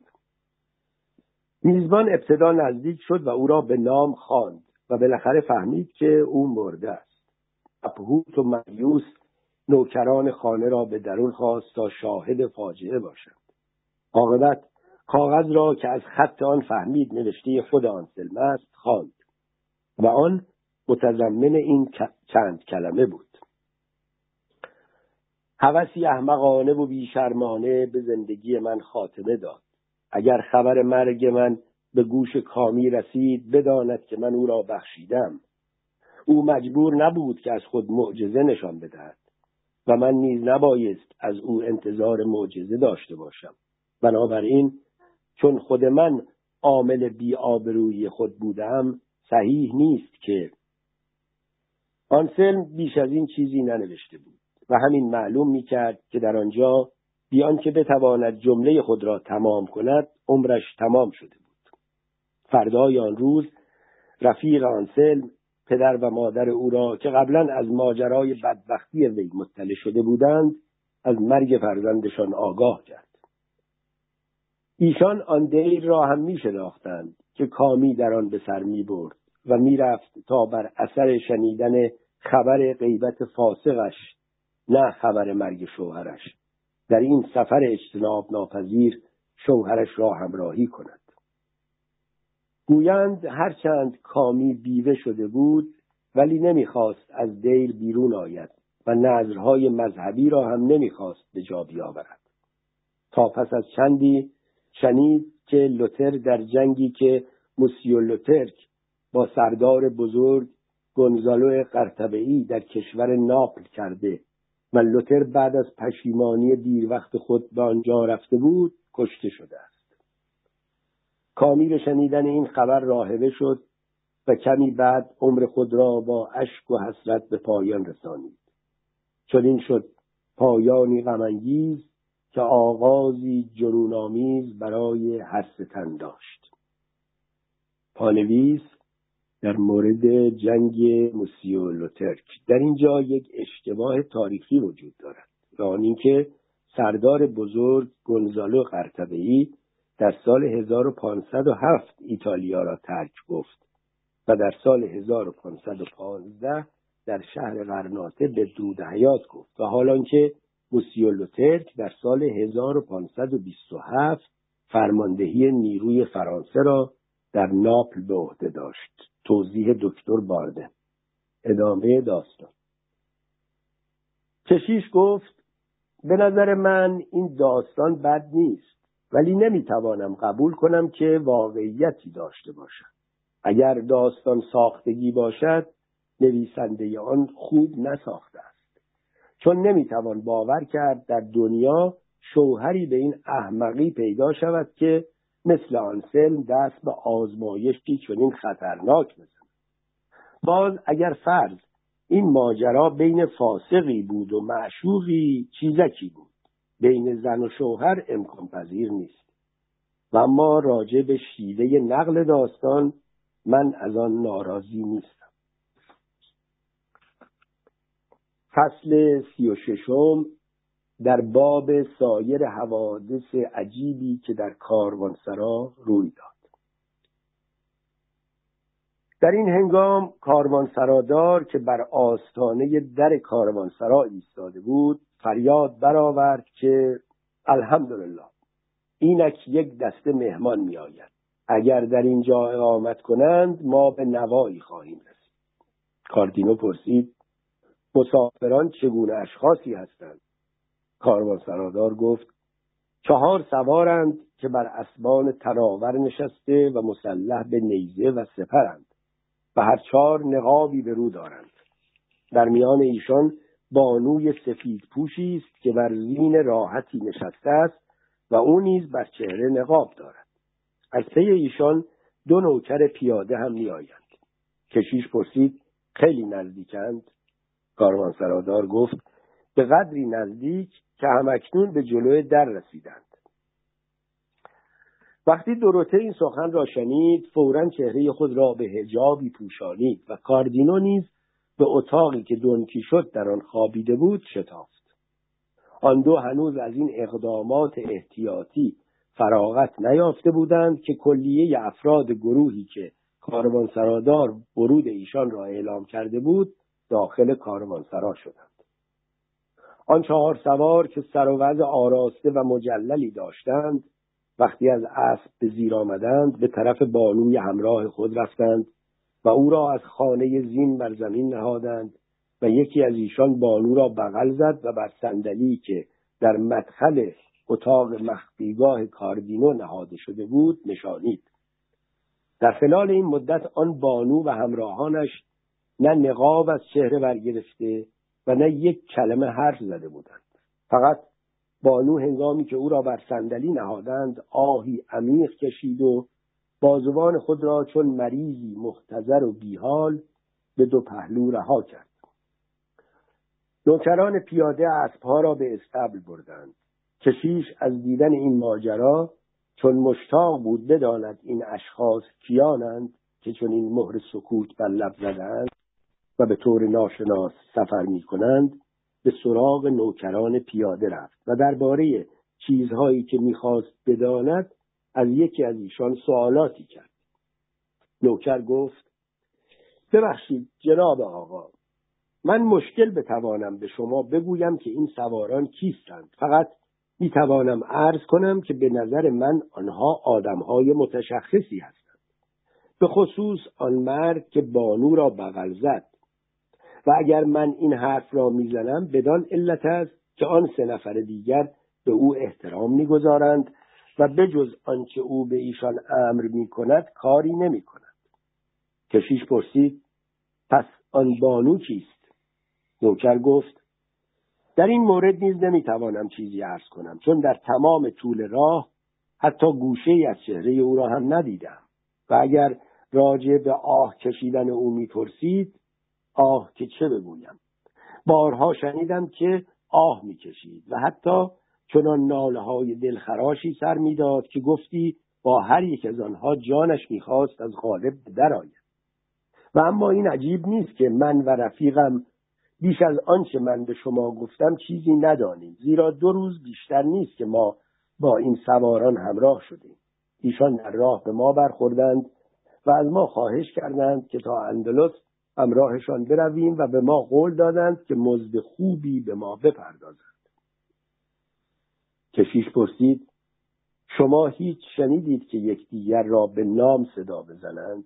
میزبان 1.63 2.09
ابتدا 2.09 2.51
نزدیک 2.51 2.99
شد 3.01 3.23
و 3.23 3.29
او 3.29 3.47
را 3.47 3.61
به 3.61 3.77
نام 3.77 4.13
خواند 4.13 4.63
و 4.89 4.97
بالاخره 4.97 5.41
فهمید 5.41 5.91
که 5.91 6.09
او 6.09 6.47
مرده 6.47 6.91
است. 6.91 7.09
اپهوت 7.83 8.37
و 8.37 8.43
مریوس 8.43 9.03
نوکران 9.69 10.31
خانه 10.31 10.69
را 10.69 10.85
به 10.85 10.99
درون 10.99 11.31
خواست 11.31 11.75
تا 11.75 11.89
شاهد 11.89 12.47
فاجعه 12.47 12.99
باشند 12.99 13.35
عاقبت 14.13 14.68
کاغذ 15.11 15.51
را 15.51 15.75
که 15.75 15.87
از 15.87 16.01
خط 16.01 16.41
آن 16.41 16.61
فهمید 16.61 17.13
نوشته 17.13 17.61
خود 17.61 17.85
آنسلم 17.85 18.37
است 18.37 18.73
خواند 18.73 19.13
و 19.97 20.07
آن 20.07 20.45
متضمن 20.87 21.55
این 21.55 21.91
چند 22.27 22.63
کلمه 22.63 23.05
بود. 23.05 23.27
هوسی 25.59 26.05
احمقانه 26.05 26.73
و 26.73 26.85
بیشرمانه 26.85 27.85
به 27.85 28.01
زندگی 28.01 28.59
من 28.59 28.79
خاتمه 28.79 29.37
داد. 29.37 29.61
اگر 30.11 30.41
خبر 30.51 30.81
مرگ 30.81 31.25
من 31.25 31.57
به 31.93 32.03
گوش 32.03 32.35
کامی 32.35 32.89
رسید 32.89 33.51
بداند 33.51 34.05
که 34.05 34.17
من 34.17 34.35
او 34.35 34.45
را 34.45 34.61
بخشیدم. 34.61 35.39
او 36.25 36.45
مجبور 36.45 36.95
نبود 36.95 37.41
که 37.41 37.51
از 37.51 37.61
خود 37.63 37.91
معجزه 37.91 38.43
نشان 38.43 38.79
بدهد 38.79 39.17
و 39.87 39.97
من 39.97 40.13
نیز 40.13 40.43
نبایست 40.43 41.11
از 41.19 41.35
او 41.35 41.63
انتظار 41.63 42.23
معجزه 42.23 42.77
داشته 42.77 43.15
باشم. 43.15 43.53
بنابراین 44.01 44.79
چون 45.41 45.59
خود 45.59 45.85
من 45.85 46.21
عامل 46.63 47.09
بیآبرویی 47.09 48.09
خود 48.09 48.39
بودم 48.39 48.99
صحیح 49.29 49.75
نیست 49.75 50.21
که 50.21 50.51
آنسلم 52.09 52.63
بیش 52.75 52.97
از 52.97 53.11
این 53.11 53.27
چیزی 53.35 53.61
ننوشته 53.61 54.17
بود 54.17 54.39
و 54.69 54.75
همین 54.85 55.09
معلوم 55.09 55.51
می 55.51 55.63
کرد 55.63 55.99
که 56.09 56.19
در 56.19 56.37
آنجا 56.37 56.89
بیان 57.29 57.57
که 57.57 57.71
بتواند 57.71 58.39
جمله 58.39 58.81
خود 58.81 59.03
را 59.03 59.19
تمام 59.19 59.65
کند 59.65 60.07
عمرش 60.27 60.63
تمام 60.79 61.11
شده 61.11 61.35
بود. 61.35 61.79
فردای 62.51 62.99
آن 62.99 63.17
روز 63.17 63.45
رفیق 64.21 64.63
آنسلم 64.63 65.29
پدر 65.67 65.97
و 66.01 66.09
مادر 66.09 66.49
او 66.49 66.69
را 66.69 66.97
که 66.97 67.09
قبلا 67.09 67.47
از 67.53 67.67
ماجرای 67.67 68.33
بدبختی 68.33 69.07
وی 69.07 69.29
مطلع 69.33 69.73
شده 69.83 70.01
بودند 70.01 70.51
از 71.03 71.21
مرگ 71.21 71.57
فرزندشان 71.61 72.33
آگاه 72.33 72.83
کرد. 72.83 73.08
ایشان 74.81 75.21
آن 75.21 75.45
دیر 75.45 75.83
را 75.83 76.05
هم 76.05 76.19
می 76.19 76.37
شناختند 76.37 77.15
که 77.33 77.47
کامی 77.47 77.95
در 77.95 78.13
آن 78.13 78.29
به 78.29 78.41
سر 78.45 78.63
می 78.63 78.83
برد 78.83 79.15
و 79.45 79.57
می‌رفت 79.57 80.19
تا 80.27 80.45
بر 80.45 80.71
اثر 80.77 81.17
شنیدن 81.27 81.89
خبر 82.19 82.73
غیبت 82.73 83.25
فاسقش 83.25 83.95
نه 84.67 84.91
خبر 84.91 85.33
مرگ 85.33 85.65
شوهرش. 85.75 86.21
در 86.89 86.99
این 86.99 87.25
سفر 87.33 87.61
اجتناب 87.63 88.27
ناپذیر 88.31 89.01
شوهرش 89.45 89.89
را 89.95 90.13
همراهی 90.13 90.67
کند. 90.67 90.99
گویند 92.65 93.25
هرچند 93.25 94.01
کامی 94.03 94.53
بیوه 94.53 94.95
شده 94.95 95.27
بود 95.27 95.67
ولی 96.15 96.39
نمی‌خواست 96.39 97.11
از 97.13 97.41
دیر 97.41 97.71
بیرون 97.71 98.13
آید 98.13 98.49
و 98.87 98.95
نظرهای 98.95 99.69
مذهبی 99.69 100.29
را 100.29 100.47
هم 100.47 100.65
نمی‌خواست 100.65 101.33
به 101.33 101.41
جا 101.41 101.63
بیاورد. 101.63 102.19
تا 103.11 103.29
پس 103.29 103.53
از 103.53 103.63
چندی 103.75 104.31
شنید 104.81 105.33
که 105.47 105.57
لوتر 105.57 106.11
در 106.11 106.43
جنگی 106.43 106.89
که 106.89 107.23
موسیو 107.57 107.99
لوترک 107.99 108.53
با 109.13 109.29
سردار 109.35 109.89
بزرگ 109.89 110.47
گونزالو 110.93 111.63
قرطبه‌ای 111.63 112.43
در 112.43 112.59
کشور 112.59 113.15
ناپل 113.15 113.63
کرده 113.63 114.19
و 114.73 114.79
لوتر 114.79 115.23
بعد 115.23 115.55
از 115.55 115.75
پشیمانی 115.77 116.55
دیر 116.55 116.89
وقت 116.89 117.17
خود 117.17 117.49
به 117.51 117.61
آنجا 117.61 118.05
رفته 118.05 118.37
بود 118.37 118.73
کشته 118.93 119.29
شده 119.29 119.59
است. 119.59 120.03
کامی 121.35 121.69
به 121.69 121.77
شنیدن 121.77 122.25
این 122.25 122.45
خبر 122.45 122.79
راهبه 122.79 123.29
شد 123.29 123.63
و 124.27 124.35
کمی 124.35 124.71
بعد 124.71 125.09
عمر 125.21 125.45
خود 125.45 125.73
را 125.73 125.99
با 125.99 126.29
اشک 126.35 126.71
و 126.71 126.77
حسرت 126.77 127.29
به 127.29 127.37
پایان 127.37 127.85
رسانید. 127.85 128.37
چون 129.27 129.45
این 129.45 129.59
شد 129.59 129.85
پایانی 130.37 131.03
غمانگیز 131.03 131.88
که 132.31 132.41
آغازی 132.41 133.49
جنونآمیز 133.55 134.59
برای 134.59 135.23
ستن 135.53 135.97
داشت. 135.97 136.51
پانویس 137.95 138.61
در 139.41 139.57
مورد 139.57 140.29
جنگ 140.29 140.81
موسیو 141.13 141.71
لوترک 141.71 142.23
در 142.47 142.55
اینجا 142.55 143.01
یک 143.01 143.27
اشتباه 143.33 144.01
تاریخی 144.01 144.59
وجود 144.59 144.93
دارد. 144.99 145.29
و 145.59 145.63
آن 145.63 145.83
اینکه 145.83 146.27
سردار 146.77 147.27
بزرگ 147.27 147.87
گونزالو 148.03 148.63
قرطبه‌ای 148.63 149.47
در 149.97 150.15
سال 150.25 150.43
1507 150.43 151.95
ایتالیا 151.99 152.61
را 152.63 152.75
ترک 152.83 153.11
گفت 153.27 153.65
و 154.27 154.35
در 154.35 154.51
سال 154.63 154.83
1515 154.83 156.65
در 157.05 157.21
شهر 157.33 157.63
غرناطه 157.63 158.27
بدرود 158.27 158.81
حیات 158.81 159.27
گفت 159.29 159.59
و 159.59 159.63
حالا 159.63 160.03
که 160.03 160.33
موسیو 160.71 161.11
لوترک 161.11 161.75
در 161.77 161.91
سال 162.01 162.23
1527 162.23 164.21
فرماندهی 164.67 165.51
نیروی 165.51 166.05
فرانسه 166.05 166.59
را 166.65 166.93
در 167.33 167.47
ناپل 167.47 168.01
به 168.01 168.13
عهده 168.13 168.49
داشت. 168.49 169.11
توضیح 169.25 169.73
دکتر 169.81 170.19
بارده. 170.27 170.69
ادامه 171.43 172.01
داستان. 172.01 172.49
کشیش 174.45 174.83
گفت 174.93 175.43
به 176.03 176.17
نظر 176.17 176.53
من 176.53 177.01
این 177.11 177.35
داستان 177.35 178.01
بد 178.01 178.29
نیست 178.33 178.79
ولی 179.11 179.35
نمی‌توانم 179.35 180.15
قبول 180.15 180.53
کنم 180.53 180.89
که 180.89 181.19
واقعیتی 181.23 182.11
داشته 182.11 182.51
باشد. 182.51 182.85
اگر 183.43 183.73
داستان 183.73 184.43
ساختگی 184.51 185.11
باشد 185.11 185.67
نویسنده 186.21 186.99
آن 186.99 187.27
خوب 187.35 187.79
نساخته 187.79 188.39
چون 189.39 189.67
نمی‌توان 189.67 190.21
باور 190.21 190.63
کرد 190.63 191.05
در 191.05 191.19
دنیا 191.19 191.97
شوهری 192.33 192.85
به 192.85 192.95
این 192.95 193.15
احمقی 193.25 193.91
پیدا 193.91 194.33
شود 194.33 194.69
که 194.75 195.05
مثل 195.45 195.75
آنسلم 195.75 196.43
دست 196.43 196.81
به 196.83 196.91
آزمایشی 197.05 197.97
چنین 198.07 198.31
خطرناک 198.31 199.13
بزند. 199.13 199.49
باز 200.43 200.79
اگر 200.85 201.15
فرض 201.25 201.57
این 202.07 202.31
ماجرا 202.31 202.89
بین 202.89 203.25
فاسقی 203.25 204.01
بود 204.01 204.33
و 204.33 204.41
معشوقی 204.41 205.47
چیزکی 205.59 206.09
بود. 206.15 206.29
بین 206.79 207.15
زن 207.15 207.43
و 207.43 207.49
شوهر 207.49 208.03
امکان 208.07 208.47
پذیر 208.47 208.91
نیست. 208.91 209.29
و 210.13 210.17
اما 210.17 210.59
راجع 210.59 211.01
به 211.01 211.17
شیوه 211.17 211.79
نقل 211.79 212.23
داستان 212.23 212.93
من 213.45 213.73
از 213.75 213.97
آن 213.97 214.21
ناراضی 214.21 214.83
نیستم. 214.83 215.18
فصل 218.55 219.21
سی 219.35 219.49
و 219.49 219.55
ششم 219.55 220.25
در 221.03 221.21
باب 221.21 221.83
سایر 221.99 222.45
حوادث 222.45 223.35
عجیبی 223.55 224.17
که 224.17 224.33
در 224.33 224.49
کاروانسرا 224.49 225.73
روی 225.77 226.09
داد 226.09 226.51
در 229.21 229.31
این 229.31 229.49
هنگام 229.49 230.13
کاروانسرادار 230.21 231.43
که 231.43 231.57
بر 231.57 231.81
آستانه 231.91 232.79
در 232.79 233.17
کاروانسرا 233.17 234.03
ایستاده 234.03 234.59
بود 234.59 235.01
فریاد 235.23 235.79
برآورد 235.79 236.45
که 236.55 236.99
الحمدلله 237.45 238.23
اینک 238.99 239.47
یک 239.47 239.77
دسته 239.77 240.11
مهمان 240.11 240.59
می 240.59 240.77
آید. 240.77 241.11
اگر 241.47 241.81
در 241.81 242.01
اینجا 242.01 242.49
اقامت 242.49 243.01
کنند 243.01 243.65
ما 243.65 243.91
به 243.91 244.05
نوایی 244.05 244.59
خواهیم 244.59 244.97
رسید 244.97 245.33
کاردینو 246.09 246.55
پرسید 246.55 247.15
مسافران 247.99 248.69
چگونه 248.69 249.13
اشخاصی 249.13 249.73
هستند؟ 249.73 250.21
کاروانسرادار 250.99 251.93
گفت 251.95 252.27
چهار 253.07 253.45
سوارند 253.49 254.19
که 254.37 254.47
بر 254.47 254.65
اسبان 254.65 255.31
تراور 255.31 255.97
نشسته 255.97 256.69
و 256.69 256.81
مسلح 256.81 257.43
به 257.43 257.59
نیزه 257.59 258.09
و 258.09 258.25
سپرند 258.35 258.85
و 259.55 259.61
هر 259.61 259.77
چهار 259.91 260.25
نقابی 260.25 260.81
به 260.81 260.93
رو 260.93 261.09
دارند. 261.09 261.51
در 262.31 262.45
میان 262.45 262.81
ایشان 262.81 263.33
بانوی 263.71 264.33
سفید 264.45 264.81
پوشی 264.91 265.35
است 265.43 265.61
که 265.61 265.71
بر 265.71 265.89
زین 265.95 266.43
راحتی 266.43 266.97
نشسته 266.97 267.49
است 267.49 267.79
و 268.31 268.35
او 268.35 268.59
نیز 268.59 268.91
بر 268.91 269.05
چهره 269.17 269.49
نقاب 269.49 269.93
دارد. 269.97 270.27
از 270.91 271.03
پی 271.03 271.31
ایشان 271.31 271.83
دو 272.27 272.39
نوکر 272.41 272.87
پیاده 272.87 273.37
هم 273.37 273.51
میآیند. 273.51 273.89
کشیش 274.71 275.07
پرسید 275.07 275.61
خیلی 275.95 276.25
نزدیکند؟ 276.25 277.03
کاروانسرادار 277.79 278.67
گفت 278.67 278.97
به 279.55 279.65
قدری 279.65 280.05
نزدیک 280.05 280.69
که 280.97 281.07
همکنون 281.07 281.71
به 281.71 281.83
جلوی 281.83 282.23
در 282.23 282.45
رسیدند. 282.45 283.05
وقتی 285.27 285.55
دروته 285.55 285.97
این 285.97 286.13
سخن 286.19 286.51
را 286.51 286.65
شنید 286.65 287.25
فورا 287.33 287.69
چهره 287.69 288.11
خود 288.11 288.37
را 288.37 288.53
به 288.53 288.65
هجابی 288.65 289.29
پوشانید 289.29 290.03
و 290.09 290.17
کاردینو 290.23 290.79
نیز 290.79 291.03
به 291.57 291.65
اتاقی 291.67 292.23
که 292.23 292.35
دونکی 292.35 292.81
شد 292.81 293.11
در 293.13 293.29
آن 293.29 293.39
خوابیده 293.39 293.95
بود 293.95 294.23
شتافت. 294.33 294.79
آن 295.81 296.01
دو 296.01 296.15
هنوز 296.15 296.57
از 296.57 296.75
این 296.75 296.91
اقدامات 296.93 297.73
احتیاطی 297.77 298.75
فراغت 299.13 299.81
نیافته 299.81 300.31
بودند 300.31 300.81
که 300.81 300.93
کلیه 300.93 301.59
افراد 301.59 302.11
گروهی 302.11 302.63
که 302.63 302.91
کاروانسرادار 303.21 304.33
ورود 304.57 304.87
ایشان 304.87 305.31
را 305.31 305.45
اعلام 305.45 305.85
کرده 305.85 306.19
بود 306.19 306.53
داخل 306.89 307.35
کاروانسرا 307.35 308.13
شدند. 308.13 308.49
آن 309.87 310.01
چهار 310.01 310.39
سوار 310.43 310.87
که 310.87 311.01
سر 311.01 311.27
و 311.27 311.37
وضع 311.37 311.63
آراسته 311.63 312.31
و 312.31 312.43
مجللی 312.43 313.11
داشتند 313.11 313.83
وقتی 314.39 314.69
از 314.69 314.83
اسب 314.83 315.31
به 315.39 315.47
زیر 315.47 315.75
آمدند 315.75 316.39
به 316.39 316.47
طرف 316.47 316.81
بانوی 316.81 317.37
همراه 317.37 317.87
خود 317.87 318.19
رفتند 318.19 318.65
و 319.23 319.29
او 319.29 319.49
را 319.49 319.71
از 319.73 319.81
خانه 319.83 320.41
زین 320.41 320.77
بر 320.77 320.93
زمین 320.93 321.33
نهادند 321.33 321.93
و 322.41 322.49
یکی 322.49 322.83
از 322.83 322.93
ایشان 322.93 323.39
بانو 323.39 323.75
را 323.75 323.89
بغل 323.89 324.31
زد 324.31 324.59
و 324.63 324.73
بر 324.73 324.89
صندلی 325.01 325.57
که 325.57 325.85
در 326.21 326.37
مدخل 326.37 327.11
اتاق 327.49 327.93
مخفیگاه 328.01 328.85
کاردینو 328.85 329.53
نهاده 329.53 329.95
شده 329.97 330.25
بود 330.25 330.59
نشانید. 330.65 331.23
در 332.41 332.51
خلال 332.51 332.91
این 332.91 333.05
مدت 333.05 333.41
آن 333.55 333.79
بانو 333.79 334.23
و 334.25 334.29
همراهانش 334.29 335.09
نه 335.79 335.95
نقاب 335.95 336.49
از 336.49 336.61
چهره 336.73 336.99
برگرفته 336.99 337.85
و 338.27 338.35
نه 338.35 338.51
یک 338.51 338.85
کلمه 338.95 339.27
حرف 339.27 339.59
زده 339.59 339.89
بودند. 339.89 340.21
فقط 340.69 340.99
بانو 341.63 341.99
هنگامی 341.99 342.45
که 342.45 342.55
او 342.55 342.69
را 342.69 342.81
بر 342.81 343.01
صندلی 343.09 343.51
نهادند 343.51 344.23
آهی 344.29 344.83
عمیق 344.91 345.31
کشید 345.35 345.81
و 345.81 346.07
بازوان 346.61 347.19
خود 347.19 347.43
را 347.43 347.65
چون 347.73 347.85
مریضی 347.85 348.55
محتضر 348.57 349.23
و 349.23 349.31
بیحال 349.31 350.01
به 350.57 350.65
دو 350.65 350.81
پهلو 350.81 351.31
رها 351.31 351.61
کرد. 351.61 351.89
نوکران 353.65 354.19
پیاده 354.19 354.69
اسبها 354.69 355.21
را 355.21 355.33
به 355.35 355.53
استبل 355.53 355.99
بردند 355.99 356.53
کشیش 357.01 357.45
از 357.59 357.83
دیدن 357.83 358.11
این 358.11 358.37
ماجرا 358.37 359.13
چون 359.55 359.75
مشتاق 359.75 360.43
بود 360.43 360.67
بداند 360.67 361.19
این 361.23 361.43
اشخاص 361.45 362.03
کیانند 362.27 362.93
که 363.21 363.33
چون 363.33 363.51
این 363.51 363.73
مهر 363.73 363.99
سکوت 364.13 364.57
بر 364.57 364.67
لب 364.67 364.95
زدند 364.99 365.49
و 366.19 366.25
به 366.25 366.35
طور 366.35 366.67
ناشناس 366.67 367.31
سفر 367.55 367.81
می 367.81 368.01
کنند 368.01 368.61
به 369.03 369.13
سراغ 369.23 369.67
نوکران 369.67 370.39
پیاده 370.39 370.89
رفت 370.89 371.17
و 371.27 371.35
درباره 371.35 372.05
چیزهایی 372.47 373.03
که 373.03 373.17
می‌خواست 373.17 373.73
بداند 373.87 374.51
از 374.95 375.07
یکی 375.07 375.43
از 375.43 375.55
ایشان 375.55 375.95
سوالاتی 375.95 376.63
کرد. 376.63 376.89
نوکر 378.01 378.41
گفت 378.41 378.91
ببخشید 379.93 380.49
جناب 380.59 381.01
آقا 381.01 381.47
من 382.23 382.41
مشکل 382.41 382.89
بتوانم 382.89 383.57
به 383.57 383.67
شما 383.67 384.03
بگویم 384.03 384.57
که 384.57 384.69
این 384.69 384.87
سواران 384.95 385.47
کیستند. 385.47 386.09
فقط 386.17 386.47
می‌توانم 386.99 387.63
عرض 387.63 388.01
کنم 388.07 388.41
که 388.41 388.53
به 388.53 388.69
نظر 388.69 389.09
من 389.09 389.41
آنها 389.51 390.01
آدمهای 390.05 390.73
متشخصی 390.73 391.59
هستند. 391.59 391.99
به 392.79 392.87
خصوص 392.87 393.39
آن 393.57 393.73
مرد 393.73 394.29
که 394.29 394.41
بانو 394.41 394.95
را 394.95 395.09
بغل 395.09 395.53
زد. 395.53 395.88
و 396.87 396.91
اگر 396.97 397.23
من 397.23 397.55
این 397.59 397.73
حرف 397.73 398.13
را 398.13 398.29
می‌زنم 398.29 398.87
بدان 398.93 399.25
علت 399.31 399.65
است 399.65 399.91
که 400.15 400.25
آن 400.25 400.49
سه 400.57 400.65
نفر 400.65 400.93
دیگر 400.93 401.49
به 401.85 401.91
او 401.91 402.15
احترام 402.15 402.73
می‌گذارند 402.73 403.53
و 403.99 404.07
بجز 404.07 404.55
آنچه 404.65 405.01
او 405.01 405.25
به 405.25 405.35
ایشان 405.35 405.79
امر 405.89 406.27
می 406.27 406.47
کند 406.47 406.85
کاری 406.95 407.33
نمی 407.33 407.61
کند. 407.61 407.83
کشیش 408.91 409.25
پرسید 409.25 409.81
پس 410.49 410.65
آن 410.91 411.15
بانو 411.21 411.57
کیست؟ 411.57 412.11
نوکر 412.81 413.19
گفت 413.19 413.61
در 414.55 414.67
این 414.67 414.81
مورد 414.81 415.23
نیز 415.23 415.43
نمی‌توانم 415.43 416.07
چیزی 416.07 416.41
عرض 416.41 416.69
کنم 416.71 416.99
چون 417.05 417.19
در 417.19 417.33
تمام 417.33 417.89
طول 417.89 418.27
راه 418.27 418.69
حتی 419.17 419.47
گوشه 419.59 419.91
ای 419.91 420.05
از 420.05 420.17
چهره 420.25 420.51
او 420.51 420.75
را 420.75 420.87
هم 420.87 421.13
ندیدم 421.13 421.59
و 422.09 422.13
اگر 422.13 422.57
راجع 422.91 423.37
به 423.37 423.51
آه 423.53 423.97
کشیدن 423.97 424.49
او 424.49 424.71
می‌پرسید 424.71 425.58
آه 426.19 426.51
که 426.55 426.67
چه 426.67 426.89
بگویم. 426.89 427.39
بارها 428.05 428.53
شنیدم 428.53 429.07
که 429.07 429.45
آه 429.69 430.05
می‌کشید 430.05 430.63
و 430.69 430.79
حتی 430.79 431.27
چنان 431.73 431.99
ناله 432.07 432.39
های 432.39 432.75
دلخراشی 432.75 433.53
سر 433.59 433.73
می‌داد 433.77 434.27
که 434.27 434.39
گفتی 434.39 434.95
با 435.23 435.41
هر 435.41 435.63
یک 435.63 435.85
از 435.85 435.99
آنها 435.99 436.35
جانش 436.35 436.91
می‌خواست 436.91 437.41
از 437.41 437.51
غالب 437.61 437.93
درآید 438.15 438.51
و 439.55 439.59
اما 439.59 439.89
این 439.89 440.07
عجیب 440.07 440.47
نیست 440.47 440.75
که 440.77 440.89
من 440.89 441.17
و 441.17 441.29
رفیقم 441.29 442.03
بیش 442.61 442.81
از 442.81 442.99
آنچه 443.05 443.39
من 443.39 443.65
به 443.65 443.73
شما 443.73 444.11
گفتم 444.11 444.55
چیزی 444.67 444.91
ندانیم 444.91 445.57
زیرا 445.63 445.91
دو 445.91 446.11
روز 446.11 446.43
بیشتر 446.43 446.81
نیست 446.81 447.17
که 447.17 447.25
ما 447.25 447.55
با 447.99 448.17
این 448.17 448.37
سواران 448.45 448.97
همراه 448.97 449.41
شدیم. 449.49 449.75
ایشان 450.21 450.55
در 450.55 450.71
راه 450.71 451.03
به 451.03 451.11
ما 451.11 451.33
برخوردند 451.33 452.05
و 452.65 452.71
از 452.71 452.87
ما 452.87 453.07
خواهش 453.07 453.51
کردند 453.55 454.07
که 454.07 454.19
تا 454.19 454.43
اندلس 454.43 454.91
همراهشان 455.39 456.05
برویم 456.05 456.57
و 456.57 456.67
به 456.67 456.81
ما 456.81 457.01
قول 457.01 457.35
دادند 457.35 457.83
که 457.83 457.95
مزد 457.95 458.39
خوبی 458.39 458.99
به 458.99 459.15
ما 459.15 459.35
بپردازند. 459.35 460.15
کشیش 462.13 462.49
پرسید 462.55 463.09
شما 463.97 464.27
هیچ 464.27 464.59
شنیدید 464.75 465.27
که 465.27 465.37
یکدیگر 465.37 466.03
را 466.03 466.27
به 466.27 466.43
نام 466.43 466.87
صدا 466.95 467.21
بزنند؟ 467.21 467.83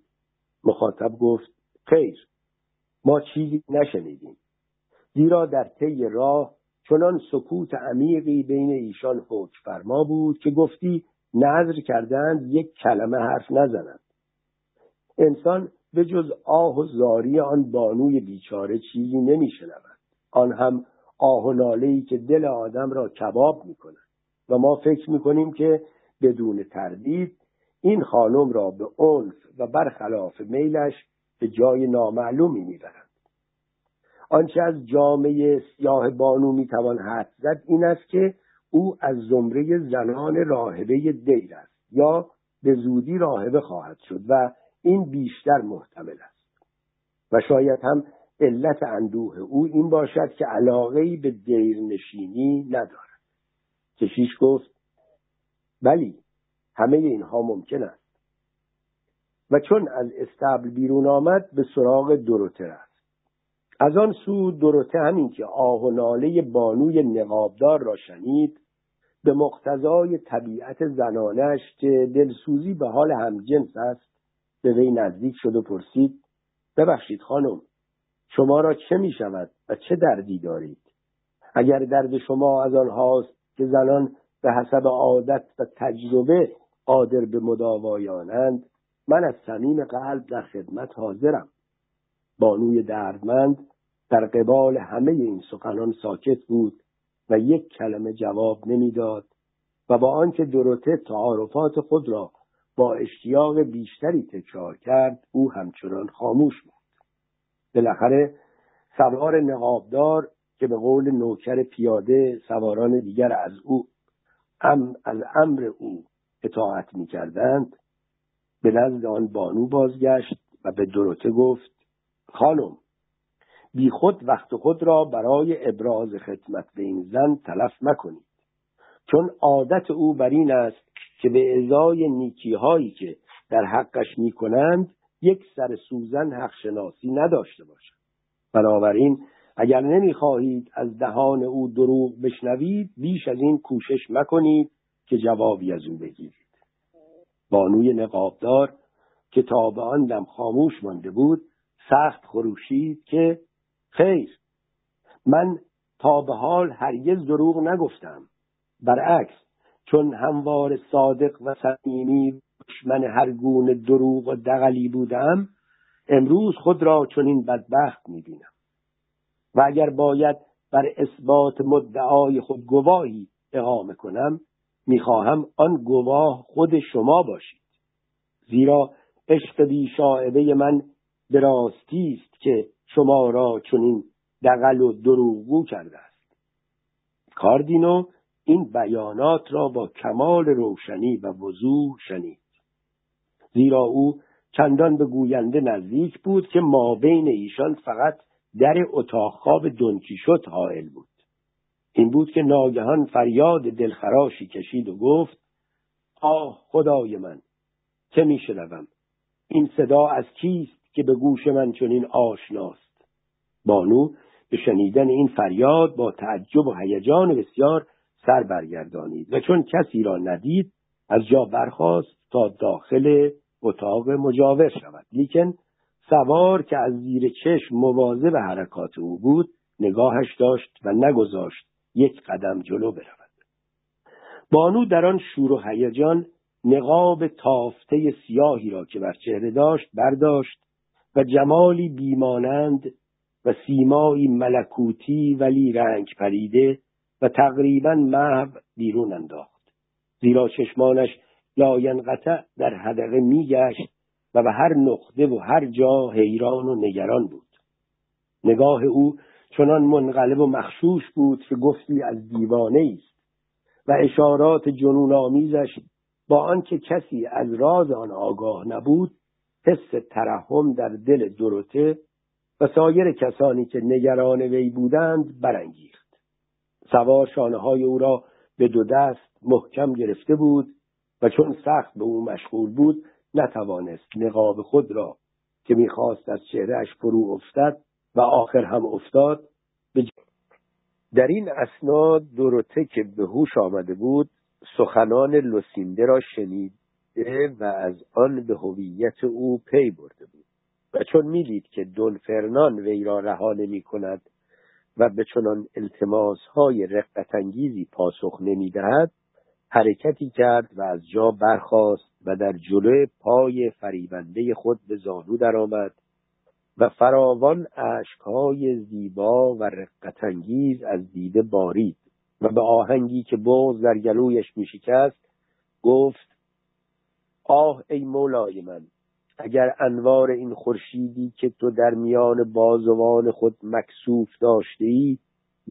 مخاطب 0.63 1.11
گفت 1.19 1.51
خیر 1.85 2.27
ما 3.05 3.21
چیزی 3.21 3.63
نشنیدیم. 3.69 4.37
زیرا 5.13 5.45
در 5.45 5.63
طی 5.63 6.09
راه 6.09 6.55
چنان 6.89 7.21
سکوت 7.31 7.73
عمیقی 7.73 8.43
بین 8.43 8.69
ایشان 8.69 9.25
حکم 9.29 9.59
فرما 9.63 10.03
بود 10.03 10.37
که 10.37 10.51
گفتی 10.51 11.03
نظر 11.33 11.79
کردند 11.81 12.47
یک 12.47 12.73
کلمه 12.73 13.17
حرف 13.17 13.51
نزنند 13.51 13.99
انسان 15.17 15.71
به 15.93 16.05
جز 16.05 16.31
آه 16.45 16.79
و 16.79 16.85
زاری 16.85 17.39
آن 17.39 17.71
بانوی 17.71 18.19
بیچاره 18.19 18.79
چیزی 18.79 19.17
نمیشنود 19.17 19.97
آن 20.31 20.51
هم 20.51 20.85
آه 21.17 21.45
و 21.45 21.53
نالهی 21.53 22.01
که 22.01 22.17
دل 22.17 22.45
آدم 22.45 22.91
را 22.91 23.09
کباب 23.09 23.65
می‌کند 23.65 23.95
و 24.49 24.57
ما 24.57 24.75
فکر 24.75 25.09
می‌کنیم 25.09 25.53
که 25.53 25.81
بدون 26.21 26.63
تردید 26.63 27.37
این 27.81 28.03
خانم 28.03 28.51
را 28.51 28.71
به 28.71 28.85
عنف 28.97 29.35
و 29.57 29.67
برخلاف 29.67 30.41
میلش 30.41 30.93
به 31.39 31.47
جای 31.47 31.87
نامعلومی 31.87 32.63
می‌برند 32.63 33.09
آنچه 34.29 34.61
از 34.61 34.85
جامعه 34.85 35.63
سیاه 35.77 36.09
بانو 36.09 36.51
می‌توان 36.51 36.99
حد 36.99 37.29
زد 37.37 37.63
این 37.65 37.83
است 37.83 38.07
که 38.07 38.33
او 38.71 38.97
از 39.01 39.17
زمره 39.17 39.79
زنان 39.79 40.35
راهبه 40.45 41.11
دیر 41.11 41.55
است 41.55 41.73
یا 41.91 42.27
به 42.63 42.75
زودی 42.75 43.17
راهبه 43.17 43.61
خواهد 43.61 43.97
شد 44.09 44.21
و 44.29 44.51
این 44.83 45.11
بیشتر 45.11 45.57
محتمل 45.57 46.15
است. 46.21 46.43
و 47.31 47.39
شاید 47.47 47.79
هم 47.83 48.03
علت 48.39 48.83
اندوه 48.83 49.39
او 49.39 49.65
این 49.65 49.89
باشد 49.89 50.33
که 50.37 50.45
علاقهای 50.45 51.17
به 51.17 51.31
دیرنشینی 51.31 52.63
ندارد. 52.63 53.19
کشیش 53.97 54.29
گفت 54.39 54.69
بلی 55.81 56.19
همه 56.75 56.97
اینها 56.97 57.41
ممکن 57.41 57.83
است. 57.83 58.03
و 59.51 59.59
چون 59.59 59.87
از 59.87 60.11
استبل 60.17 60.69
بیرون 60.69 61.07
آمد 61.07 61.49
به 61.53 61.65
سراغ 61.75 62.15
دروته 62.15 62.63
رفت. 62.63 62.93
از 63.79 63.97
آن 63.97 64.13
سو 64.25 64.51
دروته 64.51 64.99
همین 64.99 65.29
که 65.29 65.45
آه 65.45 65.81
و 65.81 65.91
ناله 65.91 66.41
بانوی 66.41 67.03
نقابدار 67.03 67.83
را 67.83 67.95
شنید 67.95 68.59
به 69.23 69.33
مقتضای 69.33 70.17
طبیعت 70.17 70.87
زنانش 70.87 71.59
که 71.77 72.11
دلسوزی 72.15 72.73
به 72.73 72.87
حال 72.89 73.11
همجنس 73.11 73.77
است 73.77 74.12
به 74.63 74.73
وی 74.73 74.91
نزدیک 74.91 75.35
شد 75.37 75.55
و 75.55 75.61
پرسید 75.61 76.23
ببخشید 76.77 77.21
خانم 77.21 77.61
شما 78.35 78.61
را 78.61 78.73
چه 78.73 78.97
می 78.97 79.11
شود 79.11 79.51
و 79.69 79.75
چه 79.75 79.95
دردی 79.95 80.39
دارید؟ 80.39 80.81
اگر 81.55 81.79
درد 81.79 82.17
شما 82.17 82.63
از 82.63 82.73
آنهاست 82.73 83.33
که 83.57 83.65
زنان 83.65 84.15
به 84.41 84.53
حسب 84.53 84.87
عادت 84.87 85.45
و 85.59 85.65
تجربه 85.75 86.55
قادر 86.85 87.25
به 87.25 87.39
مداوایانند 87.39 88.65
من 89.07 89.23
از 89.23 89.35
صمیم 89.45 89.85
قلب 89.85 90.25
در 90.25 90.41
خدمت 90.41 90.99
حاضرم. 90.99 91.49
بانوی 92.39 92.83
دردمند 92.83 93.67
در 94.09 94.25
قبال 94.25 94.77
همه 94.77 95.11
این 95.11 95.41
سخنان 95.51 95.93
ساکت 96.01 96.45
بود 96.47 96.73
و 97.29 97.39
یک 97.39 97.67
کلمه 97.67 98.13
جواب 98.13 98.67
نمی‌داد 98.67 99.25
و 99.89 99.97
با 99.97 100.11
آنکه 100.11 100.45
دروته 100.45 100.97
تعارفات 100.97 101.79
خود 101.79 102.09
را 102.09 102.31
با 102.77 102.95
اشتیاق 102.95 103.59
بیشتری 103.59 104.23
تکرار 104.23 104.77
کرد 104.77 105.23
او 105.31 105.51
همچنان 105.51 106.07
خاموش 106.07 106.61
بود. 106.61 106.73
بالاخره 107.75 108.35
سوار 108.97 109.41
نقابدار 109.41 110.27
که 110.59 110.67
به 110.67 110.75
قول 110.75 111.11
نوکر 111.11 111.63
پیاده 111.63 112.41
سواران 112.47 112.99
دیگر 112.99 113.33
از 113.33 113.51
او 113.63 113.87
ام 114.61 114.93
از 115.05 115.17
امر 115.35 115.63
او 115.63 116.05
اطاعت 116.43 116.93
می 116.93 117.07
کردند 117.07 117.75
به 118.63 118.71
نزد 118.71 119.05
آن 119.05 119.27
بانو 119.27 119.67
بازگشت 119.67 120.39
و 120.65 120.71
به 120.71 120.85
دروته 120.85 121.29
گفت 121.29 121.71
خانم 122.27 122.77
بی 123.73 123.89
خود 123.89 124.27
وقت 124.27 124.55
خود 124.55 124.83
را 124.83 125.05
برای 125.05 125.69
ابراز 125.69 126.09
خدمت 126.09 126.65
به 126.75 126.83
این 126.83 127.03
زن 127.11 127.35
تلف 127.45 127.71
مکنید 127.81 128.25
چون 129.11 129.29
عادت 129.41 129.91
او 129.91 130.13
بر 130.13 130.29
این 130.29 130.51
است 130.51 130.92
که 131.23 131.29
به 131.29 131.57
ازای 131.57 132.09
نیکی 132.09 132.53
هایی 132.53 132.91
که 132.91 133.15
در 133.49 133.65
حقش 133.65 134.17
می 134.17 134.31
کنند 134.31 134.95
یک 135.21 135.43
سر 135.55 135.75
سوزن 135.89 136.33
حق 136.33 136.51
شناسی 136.63 137.11
نداشته 137.11 137.63
باشد. 137.63 137.95
بنابراین 138.53 139.17
اگر 139.57 139.81
نمی‌خواهید 139.81 140.71
از 140.73 140.97
دهان 140.97 141.43
او 141.43 141.67
دروغ 141.67 142.21
بشنوید 142.23 142.89
بیش 142.97 143.27
از 143.27 143.37
این 143.39 143.57
کوشش 143.57 143.99
مکنید 144.09 144.71
که 145.07 145.17
جوابی 145.17 145.73
از 145.73 145.81
او 145.87 145.97
بگیرید. 145.97 146.33
بانوی 147.51 147.93
نقابدار 147.93 148.73
که 149.31 149.43
تا 149.43 149.69
به 149.69 149.81
آن 149.81 150.05
دم 150.05 150.23
خاموش 150.23 150.83
مانده 150.83 151.11
بود 151.11 151.41
سخت 151.89 152.25
خروشید 152.25 153.03
که 153.03 153.39
خیر 153.89 154.29
من 155.25 155.57
تا 155.99 156.21
به 156.21 156.33
حال 156.33 156.71
هرگز 156.71 157.25
دروغ 157.27 157.57
نگفتم. 157.57 158.21
برعکس 158.81 159.42
چون 159.85 160.13
هموار 160.13 160.77
صادق 160.91 161.41
و 161.41 161.55
صمیمی 161.55 162.41
دشمن 162.67 163.03
هر 163.03 163.31
گونه 163.31 163.73
دروغ 163.73 164.27
و 164.27 164.35
دغلی 164.35 164.89
بودم 164.89 165.47
امروز 166.07 166.55
خود 166.55 166.83
را 166.83 167.07
چنین 167.15 167.45
بدبخت 167.45 168.09
می‌بینم. 168.09 168.51
و 169.55 169.63
اگر 169.65 169.89
باید 169.89 170.37
بر 170.71 170.85
اثبات 170.97 171.61
مدعای 171.61 172.41
خود 172.41 172.65
گواهی 172.65 173.27
اقامه 173.53 173.93
کنم 173.93 174.39
می‌خواهم 174.87 175.45
آن 175.57 175.83
گواه 175.83 176.45
خود 176.47 176.79
شما 176.79 177.23
باشید. 177.23 177.61
زیرا 178.47 178.93
عشق 179.27 179.63
بیشاعبه 179.63 180.53
من 180.53 180.81
به 181.29 181.39
راستی 181.39 182.19
است 182.21 182.41
که 182.41 182.67
شما 182.85 183.29
را 183.29 183.61
چنین 183.71 184.03
دقل 184.43 184.81
و 184.81 184.93
دروغگو 184.93 185.65
کرده 185.65 185.97
است. 185.97 186.37
کاردینو 187.35 188.03
این 188.45 188.71
بیانات 188.73 189.53
را 189.53 189.67
با 189.67 189.87
کمال 189.87 190.45
روشنی 190.45 191.17
و 191.17 191.27
وضوح 191.27 191.95
شنید. 192.07 192.39
زیرا 193.53 193.81
او 193.81 194.19
چندان 194.51 194.97
به 194.97 195.05
گوینده 195.05 195.61
نزدیک 195.61 196.19
بود 196.19 196.47
که 196.47 196.59
ما 196.59 196.95
بین 196.95 197.27
ایشان 197.27 197.73
فقط 197.73 198.17
در 198.59 198.75
اتاق 198.91 199.33
خواب 199.33 199.69
دنکیشوت 199.69 200.47
حائل 200.47 200.89
بود. 200.89 201.07
این 201.93 202.09
بود 202.09 202.31
که 202.31 202.41
ناگهان 202.41 203.05
فریاد 203.05 203.61
دلخراشی 203.61 204.47
کشید 204.47 204.89
و 204.89 204.97
گفت 204.97 205.37
آه 206.21 206.61
خدای 206.67 207.17
من 207.17 207.41
چه 208.11 208.23
میشنوم؟ 208.23 208.87
این 209.47 209.69
صدا 209.77 210.07
از 210.07 210.25
کیست 210.41 210.93
که 210.93 211.03
به 211.03 211.15
گوش 211.15 211.47
من 211.47 211.71
چنین 211.71 212.05
آشناست؟ 212.05 213.05
بانو 213.65 214.09
به 214.49 214.57
شنیدن 214.57 215.09
این 215.09 215.27
فریاد 215.27 215.95
با 215.95 216.11
تعجب 216.11 216.67
و 216.67 216.73
هیجان 216.73 217.35
بسیار 217.35 217.87
سر 218.25 218.43
برگردانید. 218.43 219.33
و 219.33 219.39
چون 219.39 219.63
کسی 219.63 220.03
را 220.03 220.17
ندید 220.17 220.73
از 221.09 221.21
جا 221.31 221.45
برخاست 221.45 222.17
تا 222.31 222.47
داخل 222.59 223.29
اتاق 223.61 224.09
مجاور 224.09 224.69
شود. 224.69 225.05
لیکن 225.11 225.53
سوار 226.09 226.61
که 226.63 226.77
از 226.77 226.93
زیر 226.93 227.31
چشم 227.43 227.75
موازه 227.75 228.29
به 228.29 228.41
حرکات 228.41 228.99
او 228.99 229.19
بود 229.19 229.49
نگاهش 229.79 230.35
داشت 230.39 230.77
و 230.85 230.91
نگذاشت 230.91 231.67
یک 231.95 232.21
قدم 232.21 232.61
جلو 232.61 232.91
برود. 232.91 233.23
بانو 234.51 234.85
در 234.85 235.05
آن 235.05 235.19
شور 235.35 235.51
و 235.51 235.61
هیجان 235.65 236.25
نقاب 236.65 237.27
تافته 237.27 238.15
سیاهی 238.27 238.69
را 238.69 238.85
که 238.85 238.99
بر 238.99 239.13
چهره 239.13 239.51
داشت 239.51 239.89
برداشت 239.93 240.59
و 241.15 241.23
جمالی 241.23 241.89
بیمانند 241.89 242.91
و 243.45 243.53
سیمایی 243.67 244.27
ملکوتی 244.27 245.35
ولی 245.35 245.71
رنگ 245.71 246.07
پریده 246.19 246.79
و 247.23 247.29
تقریبا 247.29 247.95
محو 247.95 248.49
بیرون 248.77 249.13
انداخت. 249.13 249.71
زیرا 250.21 250.49
چشمانش 250.57 251.09
لاینقطع 251.57 252.41
در 252.57 252.73
حدقه 252.73 253.19
میگشت 253.19 253.93
و 254.33 254.43
به 254.43 254.51
هر 254.51 254.73
نقطه 254.73 255.27
و 255.27 255.37
هر 255.37 255.65
جا 255.65 256.09
حیران 256.09 256.65
و 256.65 256.75
نگران 256.75 257.27
بود. 257.27 257.47
نگاه 258.43 258.83
او 258.83 259.15
چنان 259.57 259.81
منقلب 259.81 260.39
و 260.39 260.47
مخشوش 260.47 261.03
بود 261.15 261.43
که 261.49 261.55
گفتی 261.55 262.03
از 262.03 262.29
دیوانه 262.29 262.97
است 262.97 263.13
و 263.87 263.93
اشارات 264.03 264.69
جنون 264.69 265.13
آمیزش 265.13 265.69
با 266.29 266.43
آنکه 266.43 266.77
کسی 266.77 267.25
از 267.25 267.53
راز 267.53 267.91
آن 267.91 268.11
آگاه 268.11 268.67
نبود 268.67 269.11
حس 269.65 270.03
ترحم 270.11 270.73
در 270.73 270.89
دل 270.89 271.29
دروته 271.29 271.97
و 272.61 272.67
سایر 272.75 273.11
کسانی 273.11 273.65
که 273.65 273.79
نگران 273.83 274.41
وی 274.41 274.69
بودند 274.69 275.41
برانگیخت. 275.41 276.02
سوار 276.93 277.27
شانه 277.35 277.57
های 277.57 277.83
او 277.83 277.97
را 277.97 278.23
به 278.57 278.67
دو 278.67 278.83
دست 278.83 279.37
محکم 279.41 279.93
گرفته 279.93 280.35
بود 280.35 280.67
و 281.21 281.29
چون 281.29 281.57
سخت 281.65 281.93
به 281.95 282.03
او 282.03 282.25
مشغول 282.25 282.73
بود 282.75 283.05
نتوانست 283.33 284.17
نقاب 284.17 284.61
خود 284.61 284.91
را 284.91 285.17
که 285.65 285.75
می‌خواست 285.75 286.29
از 286.29 286.39
چهرهش 286.51 286.93
فرو 286.99 287.31
افتد 287.31 287.77
و 288.15 288.21
آخر 288.21 288.65
هم 288.65 288.85
افتاد 288.85 289.43
در 291.15 291.27
این 291.27 291.49
اسناد 291.49 292.23
دروته 292.37 292.85
که 292.85 293.03
به 293.17 293.23
هوش 293.23 293.57
آمده 293.57 293.93
بود 293.93 294.29
سخنان 294.77 295.35
لوسینده 295.35 296.05
را 296.05 296.19
شنیده 296.35 297.55
و 297.59 297.63
از 297.63 298.03
آن 298.13 298.47
به 298.47 298.55
هویت 298.55 299.23
او 299.23 299.57
پی 299.57 299.91
برده 299.91 300.25
بود 300.25 300.45
و 300.93 301.03
چون 301.11 301.25
می‌دید 301.25 301.67
که 301.67 301.83
دون 301.83 302.17
فرنان 302.17 302.79
وی 302.79 303.03
را 303.03 303.19
رها 303.19 303.53
نمی 303.53 303.81
کند 303.81 304.21
و 304.97 305.09
به 305.09 305.25
چنان 305.33 305.67
التماس 305.75 306.39
های 306.53 306.87
رقتانگیزی 306.87 307.85
پاسخ 307.91 308.37
نمی‌دهد 308.41 309.11
حرکتی 309.69 310.29
کرد 310.29 310.69
و 310.75 310.81
از 310.81 311.09
جا 311.13 311.31
برخاست 311.31 312.11
و 312.25 312.35
در 312.35 312.53
جلو 312.53 313.05
پای 313.19 313.69
فریبنده 313.69 314.53
خود 314.53 314.79
به 314.87 314.95
زانو 314.95 315.37
درآمد 315.37 315.91
و 316.77 316.89
فراوان 316.89 317.67
اشکهای 317.77 318.75
زیبا 318.79 319.55
و 319.55 319.63
رقتانگیز 319.63 320.83
از 320.83 321.11
دیده 321.11 321.41
بارید 321.41 321.97
و 322.41 322.49
به 322.49 322.61
آهنگی 322.61 323.23
که 323.23 323.37
بغز 323.37 323.81
در 323.81 323.97
گلویش 323.97 324.57
میشکست 324.57 325.29
گفت 325.81 326.27
آه 327.43 327.83
ای 327.89 328.05
مولای 328.05 328.61
من! 328.61 328.81
اگر 329.37 329.75
انوار 329.79 330.31
این 330.31 330.53
خورشیدی 330.53 331.33
که 331.37 331.49
تو 331.49 331.71
در 331.71 331.89
میان 331.89 332.53
بازوان 332.53 333.31
خود 333.31 333.57
مکسوف 333.63 334.29
داشته 334.41 334.85
ای 334.85 335.17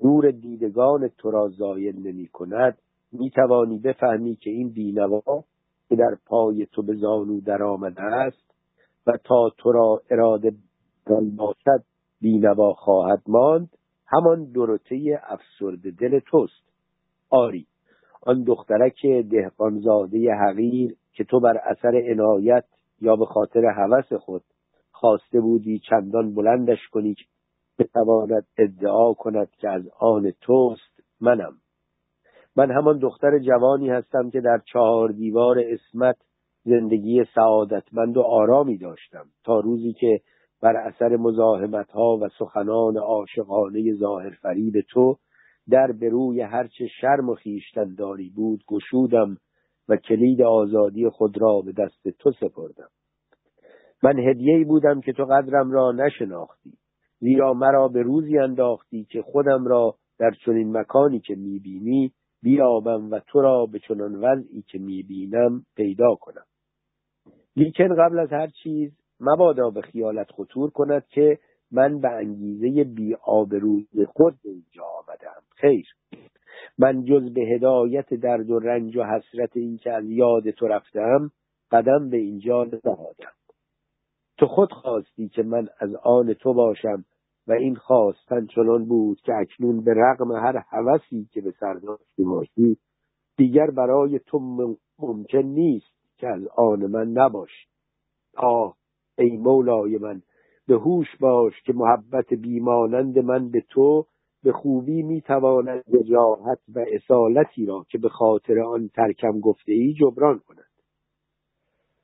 نور 0.05 0.31
دیدگان 0.31 1.09
تو 1.19 1.31
را 1.31 1.49
زایل 1.49 2.09
نمی 2.09 2.27
کند 2.27 2.79
می 3.13 3.31
توانی 3.31 3.79
بفهمی 3.79 4.37
که 4.37 4.51
این 4.51 4.69
بینوا 4.69 5.45
که 5.89 5.97
در 5.97 6.17
پای 6.27 6.67
تو 6.67 6.83
به 6.83 6.95
زانو 6.95 7.41
در 7.41 7.63
آمده 7.63 8.03
است 8.03 8.55
و 9.07 9.13
تا 9.25 9.51
تو 9.59 9.73
را 9.73 10.03
اراده 10.11 10.53
باشد 11.37 11.85
بینوا 12.21 12.73
خواهد 12.73 13.23
ماند. 13.27 13.77
همان 14.07 14.45
دورته 14.45 15.21
افسرد 15.23 15.97
دل 15.99 16.19
توست. 16.19 16.63
آری 17.31 17.67
آن 18.23 18.43
دخترک 18.43 19.07
دهقانزاده 19.07 20.35
حقیر 20.35 20.97
که 21.13 21.25
تو 21.25 21.41
بر 21.41 21.57
اثر 21.57 22.03
عنایت 22.11 22.65
یا 23.03 23.17
به 23.17 23.27
خاطر 23.27 23.65
هوس 23.65 24.13
خود 24.13 24.43
خواسته 24.91 25.41
بودی 25.41 25.79
چندان 25.79 26.35
بلندش 26.35 26.89
کنی 26.93 27.15
که 27.15 27.25
بتواند 27.79 28.47
ادعا 28.59 29.13
کند 29.13 29.51
که 29.51 29.69
از 29.69 29.83
آن 30.01 30.33
توست 30.41 31.01
منم. 31.21 31.53
من 32.57 32.71
همان 32.71 32.99
دختر 32.99 33.39
جوانی 33.39 33.91
هستم 33.91 34.31
که 34.31 34.41
در 34.41 34.61
چهار 34.73 35.09
دیوار 35.09 35.57
اسمت 35.59 36.17
زندگی 36.65 37.25
سعادتمند 37.35 38.17
و 38.17 38.21
آرامی 38.21 38.79
داشتم 38.79 39.25
تا 39.45 39.61
روزی 39.61 39.93
که 39.93 40.21
بر 40.63 40.77
اثر 40.77 41.17
مزاحمت 41.17 41.91
ها 41.91 42.19
و 42.23 42.29
سخنان 42.39 42.97
عاشقانه 42.97 43.95
ظاهر 43.95 44.31
فریب 44.31 44.75
تو 44.81 45.17
در 45.71 45.93
به 45.93 46.09
روی 46.09 46.41
هرچه 46.41 46.87
شرم 47.01 47.29
و 47.29 47.35
خیشتنداری 47.35 48.31
بود 48.37 48.65
گشودم 48.69 49.37
کلید 49.97 50.43
آزادی 50.43 51.09
خود 51.09 51.41
را 51.41 51.61
به 51.61 51.73
دست 51.73 52.09
تو 52.19 52.33
سپردم. 52.33 52.89
من 54.03 54.19
هدیه‌ای 54.19 54.65
بودم 54.65 55.01
که 55.01 55.13
تو 55.13 55.25
قدرم 55.25 55.71
را 55.71 55.93
نشناختی 55.93 56.73
زیرا 57.21 57.55
مرا 57.55 57.89
به 57.89 58.03
روزی 58.03 58.39
انداختی 58.39 59.05
که 59.05 59.23
خودم 59.23 59.65
را 59.65 59.95
در 60.19 60.31
چنین 60.45 60.77
مکانی 60.77 61.21
که 61.21 61.35
می‌بینی 61.35 62.13
بیابم 62.43 63.11
و 63.11 63.21
تو 63.27 63.41
را 63.41 63.67
به 63.67 63.79
چنان 63.79 64.15
وضعی 64.15 64.63
که 64.63 64.79
می‌بینم 64.79 65.65
پیدا 65.77 66.15
کنم. 66.15 66.45
لیکن 67.57 67.95
قبل 67.95 68.19
از 68.19 68.33
هر 68.33 68.47
چیز 68.47 68.93
مبادا 69.21 69.71
به 69.71 69.81
خیالت 69.81 70.31
خطور 70.33 70.71
کند 70.71 71.07
که 71.07 71.39
من 71.71 72.01
به 72.01 72.11
انگیزه 72.11 72.85
بی 72.85 73.15
آبروی 73.15 73.87
خود 74.07 74.35
به 74.45 74.51
اینجا 74.51 74.83
آمدم. 74.85 75.43
خیر. 75.51 75.87
من 76.79 77.05
جز 77.05 77.35
به 77.35 77.41
هدایت 77.41 78.15
درد 78.15 78.51
و 78.51 78.59
رنج 78.59 78.97
و 78.97 79.03
حسرت 79.03 79.57
این 79.57 79.77
که 79.77 79.93
از 79.93 80.05
یاد 80.05 80.51
تو 80.51 80.67
رفتم 80.67 81.31
قدم 81.71 82.11
به 82.11 82.17
اینجا 82.17 82.65
نهادم. 82.85 83.33
تو 84.39 84.47
خود 84.47 84.73
خواستی 84.73 85.29
که 85.29 85.43
من 85.43 85.69
از 85.79 85.95
آن 85.95 86.35
تو 86.35 86.55
باشم 86.55 87.05
و 87.47 87.53
این 87.53 87.75
خواستن 87.75 88.47
چنان 88.47 88.85
بود 88.85 89.21
که 89.21 89.33
اکنون 89.35 89.85
به 89.85 89.95
رغم 89.97 90.33
هر 90.33 90.65
هوسی 90.69 91.29
که 91.33 91.41
به 91.41 91.51
سر 91.61 91.75
داشته 91.75 92.25
باشی 92.25 92.77
دیگر 93.37 93.71
برای 93.71 94.19
تو 94.19 94.39
ممکن 94.99 95.39
نیست 95.39 96.17
که 96.17 96.29
از 96.29 96.47
آن 96.57 96.87
من 96.87 97.09
نباشی. 97.09 97.67
آه 98.37 98.77
ای 99.19 99.37
مولای 99.37 99.99
من 99.99 100.23
به 100.67 100.75
هوش 100.75 101.17
باش 101.21 101.63
که 101.63 101.73
محبت 101.73 102.35
بیمانند 102.35 103.19
من 103.19 103.51
به 103.51 103.61
تو 103.61 104.07
به 104.43 104.53
خوبی 104.53 105.03
می‌تواند 105.03 105.85
وجاهت 105.89 106.59
و 106.75 106.85
اصالتی 106.93 107.67
را 107.67 107.87
که 107.89 107.99
به 107.99 108.09
خاطر 108.09 108.61
آن 108.61 108.89
ترکم 108.89 109.41
گفته 109.41 109.73
ای 109.73 109.95
جبران 109.95 110.39
کند. 110.39 110.71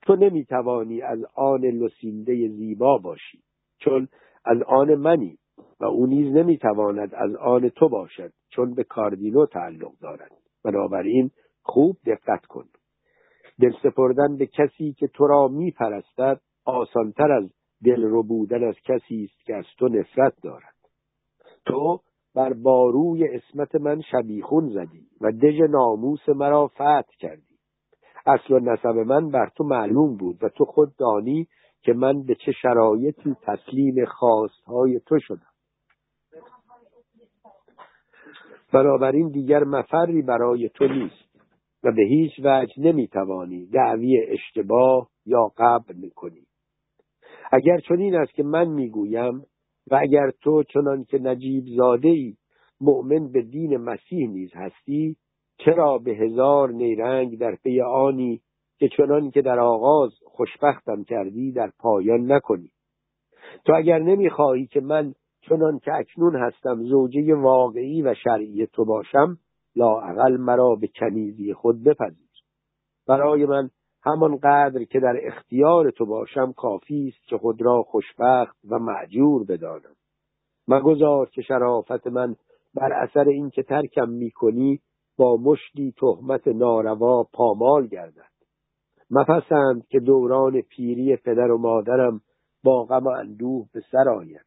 تو 0.02 0.16
نمی‌توانی 0.16 1.02
از 1.02 1.18
آن 1.34 1.60
لسینده 1.60 2.48
زیبا 2.48 2.98
باشی 2.98 3.38
چون 3.78 4.08
از 4.44 4.62
آن 4.62 4.94
منی 4.94 5.38
و 5.80 5.84
او 5.84 6.06
نیز 6.06 6.36
نمی‌تواند 6.36 7.14
از 7.14 7.34
آن 7.34 7.68
تو 7.68 7.88
باشد 7.88 8.32
چون 8.48 8.74
به 8.74 8.84
کاردینو 8.84 9.46
تعلق 9.46 9.92
دارد. 10.00 10.32
بنابراین 10.64 11.30
خوب 11.62 11.96
دقت 12.06 12.46
کن. 12.46 12.64
دل 13.60 13.72
سپردن 13.82 14.36
به 14.36 14.46
کسی 14.46 14.92
که 14.92 15.06
تو 15.06 15.26
را 15.26 15.48
میپرستد 15.48 16.40
آسانتر 16.64 17.32
از 17.32 17.50
دل 17.84 18.02
رو 18.02 18.22
بودن 18.22 18.68
از 18.68 18.74
کسی 18.84 19.24
است 19.24 19.44
که 19.44 19.54
از 19.54 19.64
تو 19.78 19.88
نفرت 19.88 20.34
دارد. 20.42 20.74
تو 21.66 22.00
بر 22.38 22.52
باروی 22.52 23.28
اسمت 23.28 23.74
من 23.74 24.00
شبیخون 24.00 24.68
زدی 24.68 25.06
و 25.20 25.32
دژ 25.32 25.60
ناموس 25.70 26.28
مرا 26.28 26.66
فتح 26.66 27.16
کردی. 27.18 27.58
اصل 28.26 28.54
و 28.54 28.58
نسب 28.58 28.96
من 28.96 29.30
بر 29.30 29.50
تو 29.56 29.64
معلوم 29.64 30.16
بود 30.16 30.44
و 30.44 30.48
تو 30.48 30.64
خود 30.64 30.96
دانی 30.98 31.46
که 31.82 31.92
من 31.92 32.22
به 32.22 32.34
چه 32.34 32.52
شرایطی 32.52 33.36
تسلیم 33.42 34.04
خواستهای 34.04 35.00
تو 35.06 35.18
شدم. 35.20 35.52
بنابراین 38.72 39.28
دیگر 39.28 39.64
مفری 39.64 40.22
برای 40.22 40.68
تو 40.68 40.88
نیست 40.88 41.28
و 41.84 41.92
به 41.92 42.02
هیچ 42.02 42.32
وجه 42.44 42.72
نمی‌توانی 42.78 43.66
دعوی 43.66 44.26
اشتباه 44.28 45.08
یا 45.26 45.52
قبل 45.56 45.94
می‌کنی 45.94 46.46
اگر 47.52 47.78
چنین 47.78 48.16
است 48.16 48.32
که 48.32 48.42
من 48.42 48.68
می‌گویم 48.68 49.42
و 49.90 49.98
اگر 50.02 50.30
تو 50.30 50.62
چنان 50.62 51.04
که 51.04 51.18
نجیب 51.18 51.64
زاده 51.76 52.08
ای 52.08 52.34
مؤمن 52.80 53.32
به 53.32 53.42
دین 53.42 53.76
مسیح 53.76 54.28
نیز 54.28 54.50
هستی 54.54 55.16
چرا 55.58 55.98
به 55.98 56.10
هزار 56.10 56.70
نیرنگ 56.70 57.38
در 57.38 57.54
پی 57.54 57.80
آنی 57.80 58.40
که 58.78 58.88
چنان 58.88 59.30
که 59.30 59.42
در 59.42 59.58
آغاز 59.58 60.10
خوشبختم 60.26 61.04
کردی 61.04 61.52
در 61.52 61.72
پایان 61.78 62.32
نکنی؟ 62.32 62.70
تو 63.64 63.72
اگر 63.74 63.98
نمی‌خواهی 63.98 64.66
که 64.66 64.80
من 64.80 65.14
چنان 65.40 65.78
که 65.78 65.94
اکنون 65.94 66.36
هستم 66.36 66.82
زوجه 66.82 67.34
واقعی 67.34 68.02
و 68.02 68.14
شرعی 68.14 68.66
تو 68.66 68.84
باشم 68.84 69.38
لااقل 69.76 70.36
مرا 70.36 70.74
به 70.74 70.88
کنیزی 71.00 71.54
خود 71.54 71.84
بپذیر. 71.84 72.28
برای 73.08 73.46
من 73.46 73.70
همان 74.02 74.36
قدر 74.36 74.84
که 74.84 75.00
در 75.00 75.20
اختیار 75.22 75.90
تو 75.90 76.06
باشم 76.06 76.52
کافی 76.52 77.14
است 77.16 77.28
که 77.28 77.38
خود 77.38 77.62
را 77.62 77.82
خوشبخت 77.82 78.56
و 78.70 78.78
معجور 78.78 79.44
بدانم. 79.44 79.96
مگذار 80.68 81.28
که 81.30 81.42
شرافت 81.42 82.06
من 82.06 82.36
بر 82.74 82.92
اثر 82.92 83.28
اینکه 83.28 83.62
ترکم 83.62 84.08
می‌کنی 84.08 84.80
با 85.18 85.36
مشتی 85.36 85.94
تهمت 86.00 86.48
ناروا 86.48 87.24
پامال 87.32 87.86
گردد. 87.86 88.28
مپسند 89.10 89.86
که 89.86 90.00
دوران 90.00 90.60
پیری 90.60 91.16
پدر 91.16 91.50
و 91.50 91.58
مادرم 91.58 92.20
با 92.64 92.84
غم 92.84 93.04
و 93.04 93.08
اندوه 93.08 93.66
به 93.72 93.82
سر 93.92 94.08
آید. 94.08 94.46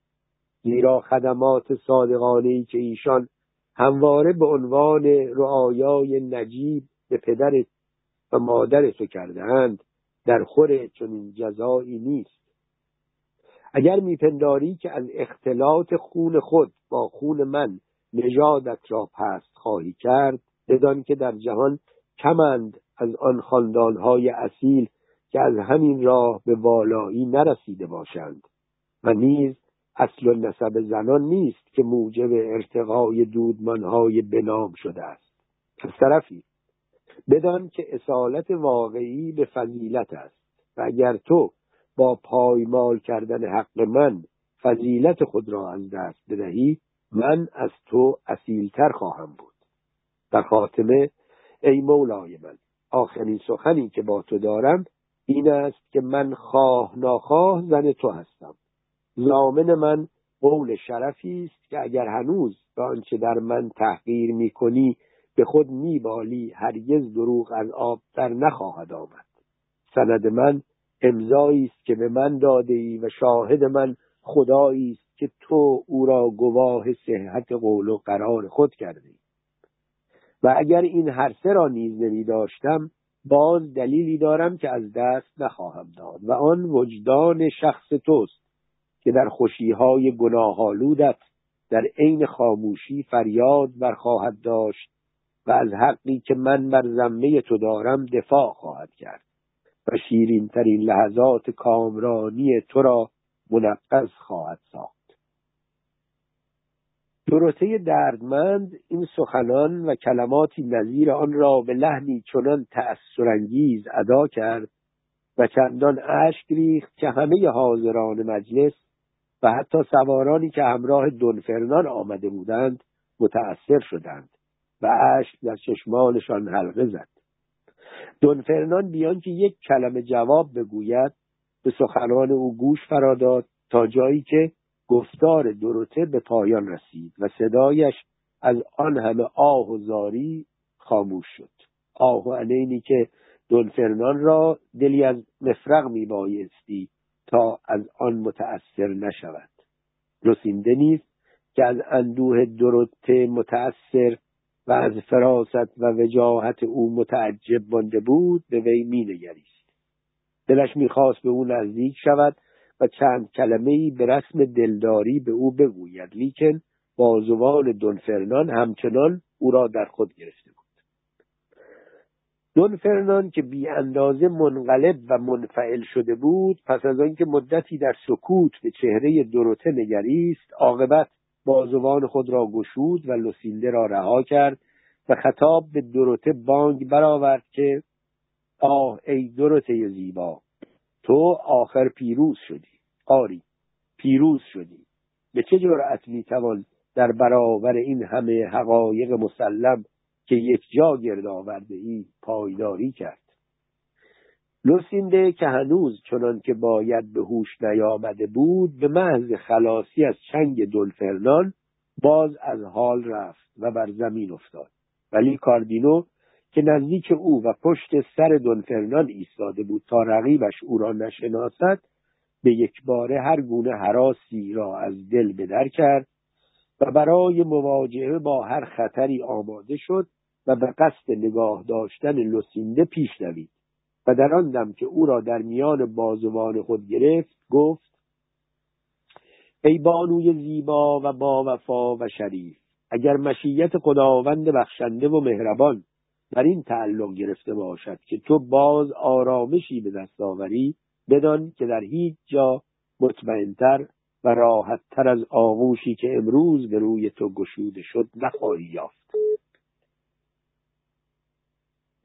زیرا 0.63 0.99
خدمات 0.99 1.75
صادقانه 1.75 2.63
که 2.63 2.77
ایشان 2.77 3.27
همواره 3.75 4.33
به 4.33 4.45
عنوان 4.45 5.03
رعایای 5.35 6.19
نجیب 6.19 6.83
به 7.09 7.17
پدر 7.17 7.51
و 8.31 8.39
مادر 8.39 8.91
تو 8.91 9.05
کردهاند. 9.05 9.83
در 10.25 10.43
خور 10.43 10.87
چنین 10.87 11.33
جزایی 11.33 11.99
نیست. 11.99 12.41
اگر 13.73 13.99
میپنداری 13.99 14.75
که 14.75 14.91
از 14.91 15.09
اختلاط 15.13 15.95
خون 15.95 16.39
خود 16.39 16.73
با 16.89 17.07
خون 17.07 17.43
من 17.43 17.79
نژادت 18.13 18.79
را 18.89 19.09
پست 19.13 19.51
خواهی 19.53 19.93
کرد 19.93 20.39
بدان 20.67 21.03
که 21.03 21.15
در 21.15 21.31
جهان 21.31 21.79
کمند 22.17 22.77
از 22.97 23.15
آن 23.15 23.41
خاندانهای 23.41 24.29
اصیل 24.29 24.89
که 25.29 25.39
از 25.39 25.57
همین 25.57 26.03
راه 26.03 26.41
به 26.45 26.55
والایی 26.55 27.25
نرسیده 27.25 27.87
باشند. 27.87 28.41
و 29.03 29.13
نیز 29.13 29.55
اصل 29.95 30.27
و 30.27 30.33
نسب 30.33 30.81
زنان 30.81 31.21
نیست 31.21 31.73
که 31.73 31.83
موجب 31.83 32.29
ارتقای 32.31 33.25
دودمانهای 33.25 34.21
بنام 34.21 34.73
شده 34.73 35.03
است. 35.03 35.31
از 35.83 35.91
طرفی 35.99 36.43
بدان 37.29 37.69
که 37.69 37.95
اصالت 37.95 38.51
واقعی 38.51 39.31
به 39.31 39.45
فضیلت 39.45 40.13
است. 40.13 40.41
و 40.77 40.81
اگر 40.81 41.17
تو 41.17 41.51
با 41.97 42.19
پایمال 42.23 42.99
کردن 42.99 43.45
حق 43.45 43.79
من 43.79 44.23
فضیلت 44.61 45.23
خود 45.23 45.49
را 45.49 45.71
از 45.71 45.89
دست 45.89 46.19
بدهی 46.29 46.77
من 47.11 47.47
از 47.53 47.71
تو 47.85 48.17
اصیلتر 48.27 48.89
خواهم 48.89 49.35
بود. 49.37 49.53
در 50.31 50.41
خاتمه 50.41 51.09
ای 51.63 51.81
مولای 51.81 52.37
من 52.43 52.57
آخرین 52.91 53.39
سخنی 53.47 53.89
که 53.89 54.01
با 54.01 54.21
تو 54.21 54.37
دارم 54.37 54.85
این 55.25 55.51
است 55.51 55.91
که 55.91 56.01
من 56.01 56.33
خواه 56.33 56.99
ناخواه 56.99 57.63
زن 57.69 57.91
تو 57.91 58.09
هستم. 58.09 58.53
زامن 59.15 59.73
من 59.73 60.07
قول 60.41 60.75
شرفی 60.75 61.49
است 61.51 61.69
که 61.69 61.81
اگر 61.81 62.07
هنوز 62.07 62.57
به 62.75 62.83
آنچه 62.83 63.17
در 63.17 63.33
من 63.33 63.69
تحقیر 63.69 64.33
می‌کنی 64.33 64.97
به 65.35 65.45
خود 65.45 65.69
میبالی 65.69 66.51
هرگز 66.55 67.13
دروغ 67.13 67.51
از 67.51 67.71
آب 67.71 68.01
در 68.13 68.29
نخواهد 68.29 68.93
آمد. 68.93 69.25
سند 69.95 70.27
من 70.27 70.61
امضایی 71.01 71.65
است 71.65 71.85
که 71.85 71.95
به 71.95 72.09
من 72.09 72.37
داده 72.37 72.73
ای 72.73 72.97
و 72.97 73.09
شاهد 73.09 73.63
من 73.63 73.95
خدایی 74.21 74.91
است 74.91 75.17
که 75.17 75.29
تو 75.39 75.83
او 75.87 76.05
را 76.05 76.29
گواه 76.29 76.93
صحت 76.93 77.51
قول 77.51 77.87
و 77.87 77.97
قرار 77.97 78.47
خود 78.47 78.75
کردی 78.75 79.15
و 80.43 80.55
اگر 80.57 80.81
این 80.81 81.09
هر 81.09 81.33
سه 81.43 81.53
را 81.53 81.67
نیز 81.67 82.01
نمی 82.01 82.23
داشتم 82.23 82.91
باز 83.25 83.73
دلیلی 83.73 84.17
دارم 84.17 84.57
که 84.57 84.69
از 84.69 84.93
دست 84.93 85.41
نخواهم 85.41 85.87
داد 85.97 86.23
و 86.23 86.33
آن 86.33 86.63
وجدان 86.65 87.49
شخص 87.49 87.89
توست 88.05 88.41
که 89.01 89.11
در 89.11 89.29
خوشیهای 89.29 90.17
گناهالودت 90.17 91.17
در 91.69 91.83
عین 91.97 92.25
خاموشی 92.25 93.03
فریاد 93.03 93.69
برخواهد 93.79 94.41
داشت 94.43 94.89
و 95.47 95.51
از 95.51 95.73
حقی 95.73 96.19
که 96.19 96.35
من 96.35 96.69
بر 96.69 96.81
زمه 96.87 97.41
تو 97.41 97.57
دارم 97.57 98.05
دفاع 98.05 98.53
خواهد 98.53 98.89
کرد 98.97 99.21
و 99.87 99.97
شیرین 100.09 100.47
ترین 100.47 100.81
لحظات 100.81 101.49
کامرانی 101.49 102.61
تو 102.69 102.81
را 102.81 103.09
منقض 103.51 104.09
خواهد 104.09 104.59
ساخت. 104.71 105.01
دروته 107.27 107.77
دردمند 107.77 108.71
این 108.87 109.07
سخنان 109.15 109.85
و 109.85 109.95
کلماتی 109.95 110.63
نظیر 110.63 111.11
آن 111.11 111.33
را 111.33 111.61
به 111.61 111.73
لحنی 111.73 112.23
چنان 112.33 112.65
تأثرانگیز 112.71 113.87
ادا 113.93 114.27
کرد 114.27 114.69
و 115.37 115.47
چندان 115.47 115.99
اشک 115.99 116.45
ریخت 116.49 116.97
که 116.97 117.09
همه 117.09 117.49
حاضران 117.49 118.23
مجلس 118.23 118.73
و 119.43 119.51
حتی 119.51 119.77
سوارانی 119.91 120.49
که 120.49 120.63
همراه 120.63 121.09
دونفرنان 121.09 121.87
آمده 121.87 122.29
بودند 122.29 122.83
متأثر 123.19 123.79
شدند. 123.89 124.29
و 124.81 124.87
اشک 125.19 125.35
در 125.43 125.55
چشمانشان 125.55 126.47
حلقه 126.47 126.85
زد. 126.85 127.07
دونفرنان 128.21 128.91
بیان 128.91 129.19
که 129.19 129.31
یک 129.31 129.55
کلمه 129.67 130.01
جواب 130.01 130.59
بگوید 130.59 131.11
به 131.63 131.73
سخنان 131.79 132.31
او 132.31 132.57
گوش 132.57 132.79
فراداد 132.89 133.45
تا 133.69 133.87
جایی 133.87 134.21
که 134.21 134.51
گفتار 134.87 135.51
دروته 135.51 136.05
به 136.05 136.19
پایان 136.19 136.67
رسید 136.67 137.13
و 137.19 137.27
صدایش 137.37 137.93
از 138.41 138.57
آن 138.77 138.97
همه 138.97 139.23
آه 139.35 139.69
و 139.69 139.77
زاری 139.77 140.45
خاموش 140.77 141.25
شد. 141.37 141.49
آه 141.95 142.27
و 142.27 142.33
علینی 142.33 142.81
که 142.81 143.07
دونفرنان 143.49 144.19
را 144.19 144.59
دلی 144.79 145.03
از 145.03 145.15
مفرق 145.41 145.87
میبایستی 145.87 146.89
تا 147.27 147.59
از 147.67 147.89
آن 147.99 148.13
متأثر 148.13 148.87
نشود. 148.87 149.49
رسینده 150.23 150.75
نیست 150.75 151.11
که 151.55 151.65
از 151.65 151.77
اندوه 151.91 152.45
دروته 152.45 153.27
متأثر 153.27 154.17
از 154.71 154.93
فراست 154.93 155.77
و 155.77 155.91
وجاهت 155.91 156.63
او 156.63 156.95
متعجب 156.95 157.61
مانده 157.69 157.99
بود 157.99 158.43
به 158.49 158.59
وی 158.59 158.83
مینگریست. 158.83 159.69
دلش 160.47 160.77
می‌خواست 160.77 161.21
به 161.21 161.29
او 161.29 161.45
نزدیک 161.45 161.95
شود 162.03 162.35
و 162.79 162.87
چند 162.87 163.31
کلمه 163.31 163.71
ای 163.71 163.91
به 163.91 164.05
رسم 164.05 164.45
دلداری 164.45 165.19
به 165.19 165.31
او 165.31 165.51
بگوید 165.51 166.09
لیکن 166.15 166.61
بازوان 166.97 167.71
دونفرنان 167.71 168.49
همچنان 168.49 169.21
او 169.39 169.51
را 169.51 169.67
در 169.67 169.85
خود 169.85 170.13
گرفته 170.13 170.51
بود. 170.51 170.61
دونفرنان 172.55 173.29
که 173.29 173.41
بی 173.41 173.67
اندازه 173.67 174.27
منقلب 174.27 174.95
و 175.09 175.17
منفعل 175.17 175.83
شده 175.93 176.15
بود 176.15 176.61
پس 176.65 176.85
از 176.85 176.99
آنکه 176.99 177.25
مدتی 177.25 177.77
در 177.77 177.93
سکوت 178.07 178.51
به 178.63 178.71
چهره 178.71 179.23
دروته 179.23 179.71
نگریست 179.71 180.53
عاقبت 180.59 181.07
بازوان 181.45 182.07
خود 182.07 182.29
را 182.29 182.47
گشود 182.47 183.09
و 183.09 183.13
لوسینده 183.13 183.69
را 183.69 183.85
رها 183.85 184.23
کرد 184.23 184.59
و 185.09 185.15
خطاب 185.15 185.65
به 185.73 185.81
دروته 185.81 186.33
بانگ 186.45 186.89
برآورد 186.89 187.43
که 187.51 187.83
آه 188.59 188.99
ای 189.07 189.27
دروته 189.27 189.87
زیبا 189.87 190.41
تو 191.03 191.37
آخر 191.45 191.89
پیروز 191.89 192.37
شدی. 192.47 192.67
آری 193.07 193.41
پیروز 193.97 194.41
شدی. 194.53 194.85
به 195.33 195.43
چه 195.43 195.59
جرأت 195.59 196.07
می‌توان 196.07 196.65
در 196.95 197.11
برابر 197.11 197.75
این 197.75 198.03
همه 198.03 198.45
حقایق 198.45 199.11
مسلم 199.11 199.83
که 200.25 200.35
یک 200.35 200.61
جا 200.77 200.97
گرد 200.97 201.27
آورده 201.27 201.75
ای 201.75 202.05
پایداری 202.21 202.91
کرد؟ 202.91 203.30
لوسینده 204.65 205.31
که 205.31 205.47
هنوز 205.47 206.01
چنان 206.09 206.39
که 206.39 206.53
باید 206.53 207.13
به 207.13 207.21
هوش 207.21 207.61
نیامده 207.61 208.27
بود 208.27 208.79
به 208.79 208.87
محض 208.87 209.33
خلاصی 209.33 210.05
از 210.05 210.15
چنگ 210.31 210.71
دلفرنان 210.71 211.53
باز 212.03 212.37
از 212.41 212.63
حال 212.63 213.03
رفت 213.03 213.51
و 213.59 213.71
بر 213.71 213.91
زمین 213.91 214.31
افتاد. 214.31 214.67
ولی 215.11 215.37
کاردینو 215.37 216.03
که 216.51 216.61
نزدیک 216.61 217.11
او 217.11 217.43
و 217.43 217.53
پشت 217.63 217.89
سر 218.15 218.37
دونفرنان 218.43 219.07
ایستاده 219.09 219.63
بود 219.63 219.83
تا 219.87 220.03
رقیبش 220.03 220.63
او 220.63 220.77
را 220.77 220.93
نشناسد 220.93 221.79
به 222.43 222.53
یک 222.53 222.73
باره 222.85 223.21
هر 223.21 223.41
گونه 223.41 223.71
حراسی 223.71 224.53
را 224.53 224.79
از 224.79 225.09
دل 225.09 225.33
بدر 225.33 225.67
کرد 225.67 226.07
و 226.81 226.91
برای 226.91 227.43
مواجهه 227.43 228.19
با 228.19 228.43
هر 228.43 228.65
خطری 228.65 229.23
آماده 229.23 229.77
شد 229.77 230.07
و 230.47 230.55
به 230.55 230.73
قصد 230.77 231.11
نگاه 231.11 231.63
داشتن 231.67 232.15
لسینده 232.15 232.85
پیش 232.85 233.09
دوید. 233.19 233.49
و 234.07 234.15
در 234.15 234.35
آن 234.35 234.51
دم 234.51 234.73
که 234.73 234.85
او 234.85 235.05
را 235.05 235.21
در 235.21 235.37
میان 235.37 235.95
بازوان 235.95 236.61
خود 236.61 236.87
گرفت 236.87 237.35
گفت 237.49 237.91
ای 239.63 239.77
بانوی 239.77 240.33
زیبا 240.33 240.99
و 241.03 241.13
با 241.13 241.43
وفا 241.43 241.95
و 241.95 242.07
شریف 242.17 242.57
اگر 242.91 243.17
مشیت 243.17 243.77
خداوند 243.77 244.49
بخشنده 244.49 245.07
و 245.07 245.19
مهربان 245.19 245.83
بر 246.31 246.43
این 246.43 246.63
تعلق 246.63 247.13
گرفته 247.13 247.53
باشد 247.53 247.99
که 248.07 248.17
تو 248.17 248.39
باز 248.39 248.91
آرامشی 248.91 249.81
به 249.81 249.91
دست 249.91 250.21
آوری 250.21 250.75
بدان 251.09 251.53
که 251.57 251.65
در 251.65 251.83
هیچ 251.83 252.17
جا 252.25 252.61
مطمئنتر 252.99 253.87
و 254.23 254.29
راحتتر 254.29 255.07
از 255.07 255.25
آغوشی 255.29 255.95
که 255.95 256.13
امروز 256.17 256.69
به 256.69 256.79
روی 256.79 257.09
تو 257.09 257.29
گشوده 257.29 257.81
شد 257.81 258.09
نخواهی 258.15 258.63
یافت. 258.63 259.11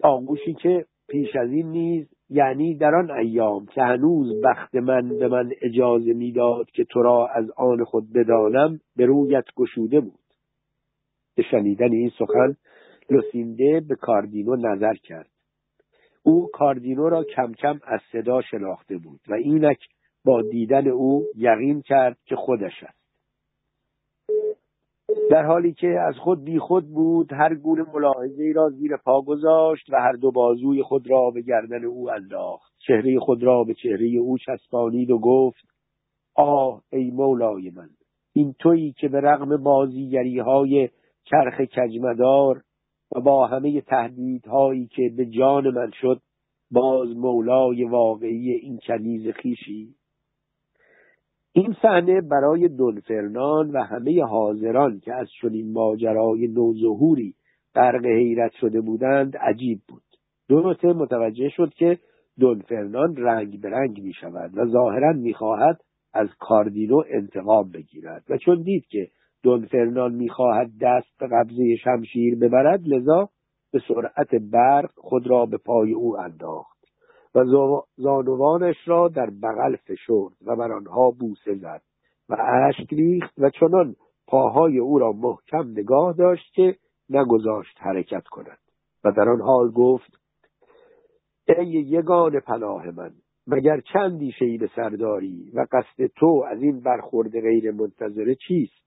آغوشی 0.03 0.55
که 0.55 0.87
پیش 1.09 1.37
از 1.37 1.51
این 1.51 1.67
نیز 1.67 2.07
یعنی 2.31 2.75
در 2.75 2.95
آن 2.95 3.11
ایام 3.11 3.67
که 3.67 3.83
هنوز 3.83 4.43
بخت 4.45 4.75
من 4.75 5.09
به 5.09 5.29
من 5.29 5.51
اجازه 5.63 6.13
می‌داد 6.13 6.71
که 6.71 6.85
تو 6.85 7.03
را 7.03 7.29
از 7.35 7.51
آن 7.57 7.85
خود 7.85 8.13
بدانم 8.13 8.81
به 8.97 9.07
رویت 9.07 9.45
گشوده 9.57 10.01
بود. 10.01 10.21
به 11.37 11.43
شنیدن 11.43 11.93
این 11.93 12.11
سخن 12.19 12.57
لوسینده 13.11 13.81
به 13.89 13.95
کاردینو 13.95 14.57
نظر 14.57 14.95
کرد. 14.95 15.31
او 16.23 16.49
کاردینو 16.53 17.09
را 17.09 17.25
کم 17.25 17.53
کم 17.53 17.81
از 17.85 18.01
صدا 18.13 18.41
شناخته 18.43 18.99
بود 18.99 19.21
و 19.29 19.35
اینک 19.35 19.79
با 20.25 20.43
دیدن 20.43 20.89
او 20.89 21.25
یقین 21.37 21.83
کرد 21.83 22.19
که 22.25 22.37
خودش 22.37 22.83
است 22.83 22.96
در 25.31 25.45
حالی 25.45 25.73
که 25.73 26.01
از 26.09 26.15
خود 26.17 26.45
بی 26.45 26.59
خود 26.59 26.89
بود 26.89 27.33
هر 27.33 27.55
گونه 27.55 27.85
ملاحظه 27.95 28.53
را 28.55 28.71
زیر 28.71 28.97
پا 28.97 29.23
گذاشت 29.23 29.91
و 29.91 29.97
هر 29.97 30.13
دو 30.13 30.31
بازوی 30.31 30.83
خود 30.83 31.11
را 31.11 31.31
به 31.31 31.43
گردن 31.43 31.85
او 31.85 32.11
انداخت. 32.11 32.73
چهره 32.87 33.19
خود 33.19 33.43
را 33.43 33.65
به 33.65 33.75
چهره 33.75 34.07
او 34.07 34.39
چسبانید 34.39 35.11
و 35.11 35.19
گفت 35.19 35.65
آه 36.35 36.83
ای 36.93 37.11
مولای 37.11 37.71
من 37.71 37.89
این 38.33 38.55
تویی 38.59 38.93
که 38.93 39.09
به 39.09 39.21
رغم 39.21 39.63
بازیگری 39.63 40.39
های 40.39 40.89
چرخ 41.25 41.61
کجمدار 41.61 42.63
و 43.17 43.21
با 43.21 43.47
همه 43.47 43.81
تهدیدهایی 43.81 44.87
که 44.87 45.13
به 45.17 45.27
جان 45.27 45.71
من 45.71 45.91
شد 46.01 46.21
باز 46.71 47.17
مولای 47.17 47.85
واقعی 47.85 48.53
این 48.53 48.79
کنیز 48.87 49.29
خیشی 49.29 49.95
این 51.59 51.77
صحنه 51.83 52.21
برای 52.21 52.69
دونفرنان 52.69 53.71
و 53.71 53.83
همه 53.83 54.25
حاضران 54.25 55.01
که 55.01 55.15
از 55.15 55.27
چنین 55.41 55.73
ماجرای 55.73 56.49
نوظهوری 56.49 57.35
غرق 57.75 58.07
حیرت 58.07 58.53
شده 58.61 58.81
بودند 58.81 59.37
عجیب 59.37 59.79
بود. 59.89 60.03
دونوته 60.49 60.93
متوجه 60.93 61.49
شد 61.49 61.75
که 61.75 61.99
دونفرنان 62.39 63.17
رنگ 63.17 63.61
به 63.61 63.71
رنگ 63.71 64.03
می 64.03 64.13
شود 64.13 64.59
و 64.59 64.67
ظاهرا 64.67 65.13
می 65.13 65.35
خواهد 65.35 65.81
از 66.15 66.29
کاردینو 66.39 67.03
انتقام 67.11 67.71
بگیرد 67.71 68.25
و 68.29 68.37
چون 68.37 68.63
دید 68.63 68.87
که 68.87 69.09
دونفرنان 69.43 70.15
می‌خواهد 70.15 70.71
دست 70.81 71.19
به 71.21 71.27
قبضه 71.27 71.77
شمشیر 71.77 72.39
ببرد 72.39 72.81
لذا 72.87 73.29
به 73.73 73.81
سرعت 73.89 74.35
برق 74.53 74.91
خود 74.97 75.27
را 75.27 75.47
به 75.47 75.59
پای 75.59 75.93
او 75.93 76.19
انداخت. 76.21 76.76
و 77.37 77.45
زانوانش 77.97 78.77
را 78.87 79.09
در 79.09 79.31
بغل 79.43 79.77
فشرد 79.77 80.33
و 80.47 80.57
بر 80.57 80.73
آنها 80.73 81.11
بوسه 81.11 81.55
زد 81.55 81.83
و 82.29 82.37
اشک 82.69 82.93
ریخت 82.93 83.35
و 83.39 83.51
چنان 83.51 83.97
پاهای 84.27 84.79
او 84.79 84.99
را 84.99 85.13
محکم 85.13 85.71
نگاه 85.71 86.13
داشت 86.13 86.55
که 86.55 86.77
نگذاشت 87.11 87.79
حرکت 87.81 88.25
کند 88.31 88.59
و 89.05 89.13
در 89.13 89.29
آن 89.29 89.41
حال 89.41 89.71
گفت 89.71 90.21
ای 91.49 91.67
یگان 91.67 92.41
پناه 92.41 92.91
من 92.91 93.11
مگر 93.47 93.81
چندی 93.81 94.33
شی 94.33 94.59
به 94.59 94.71
سرداری 94.77 95.51
و 95.55 95.67
قصد 95.73 96.07
تو 96.07 96.45
از 96.49 96.63
این 96.63 96.81
برخورد 96.81 97.41
غیر 97.41 97.71
منتظره 97.71 98.35
چیست؟ 98.49 98.87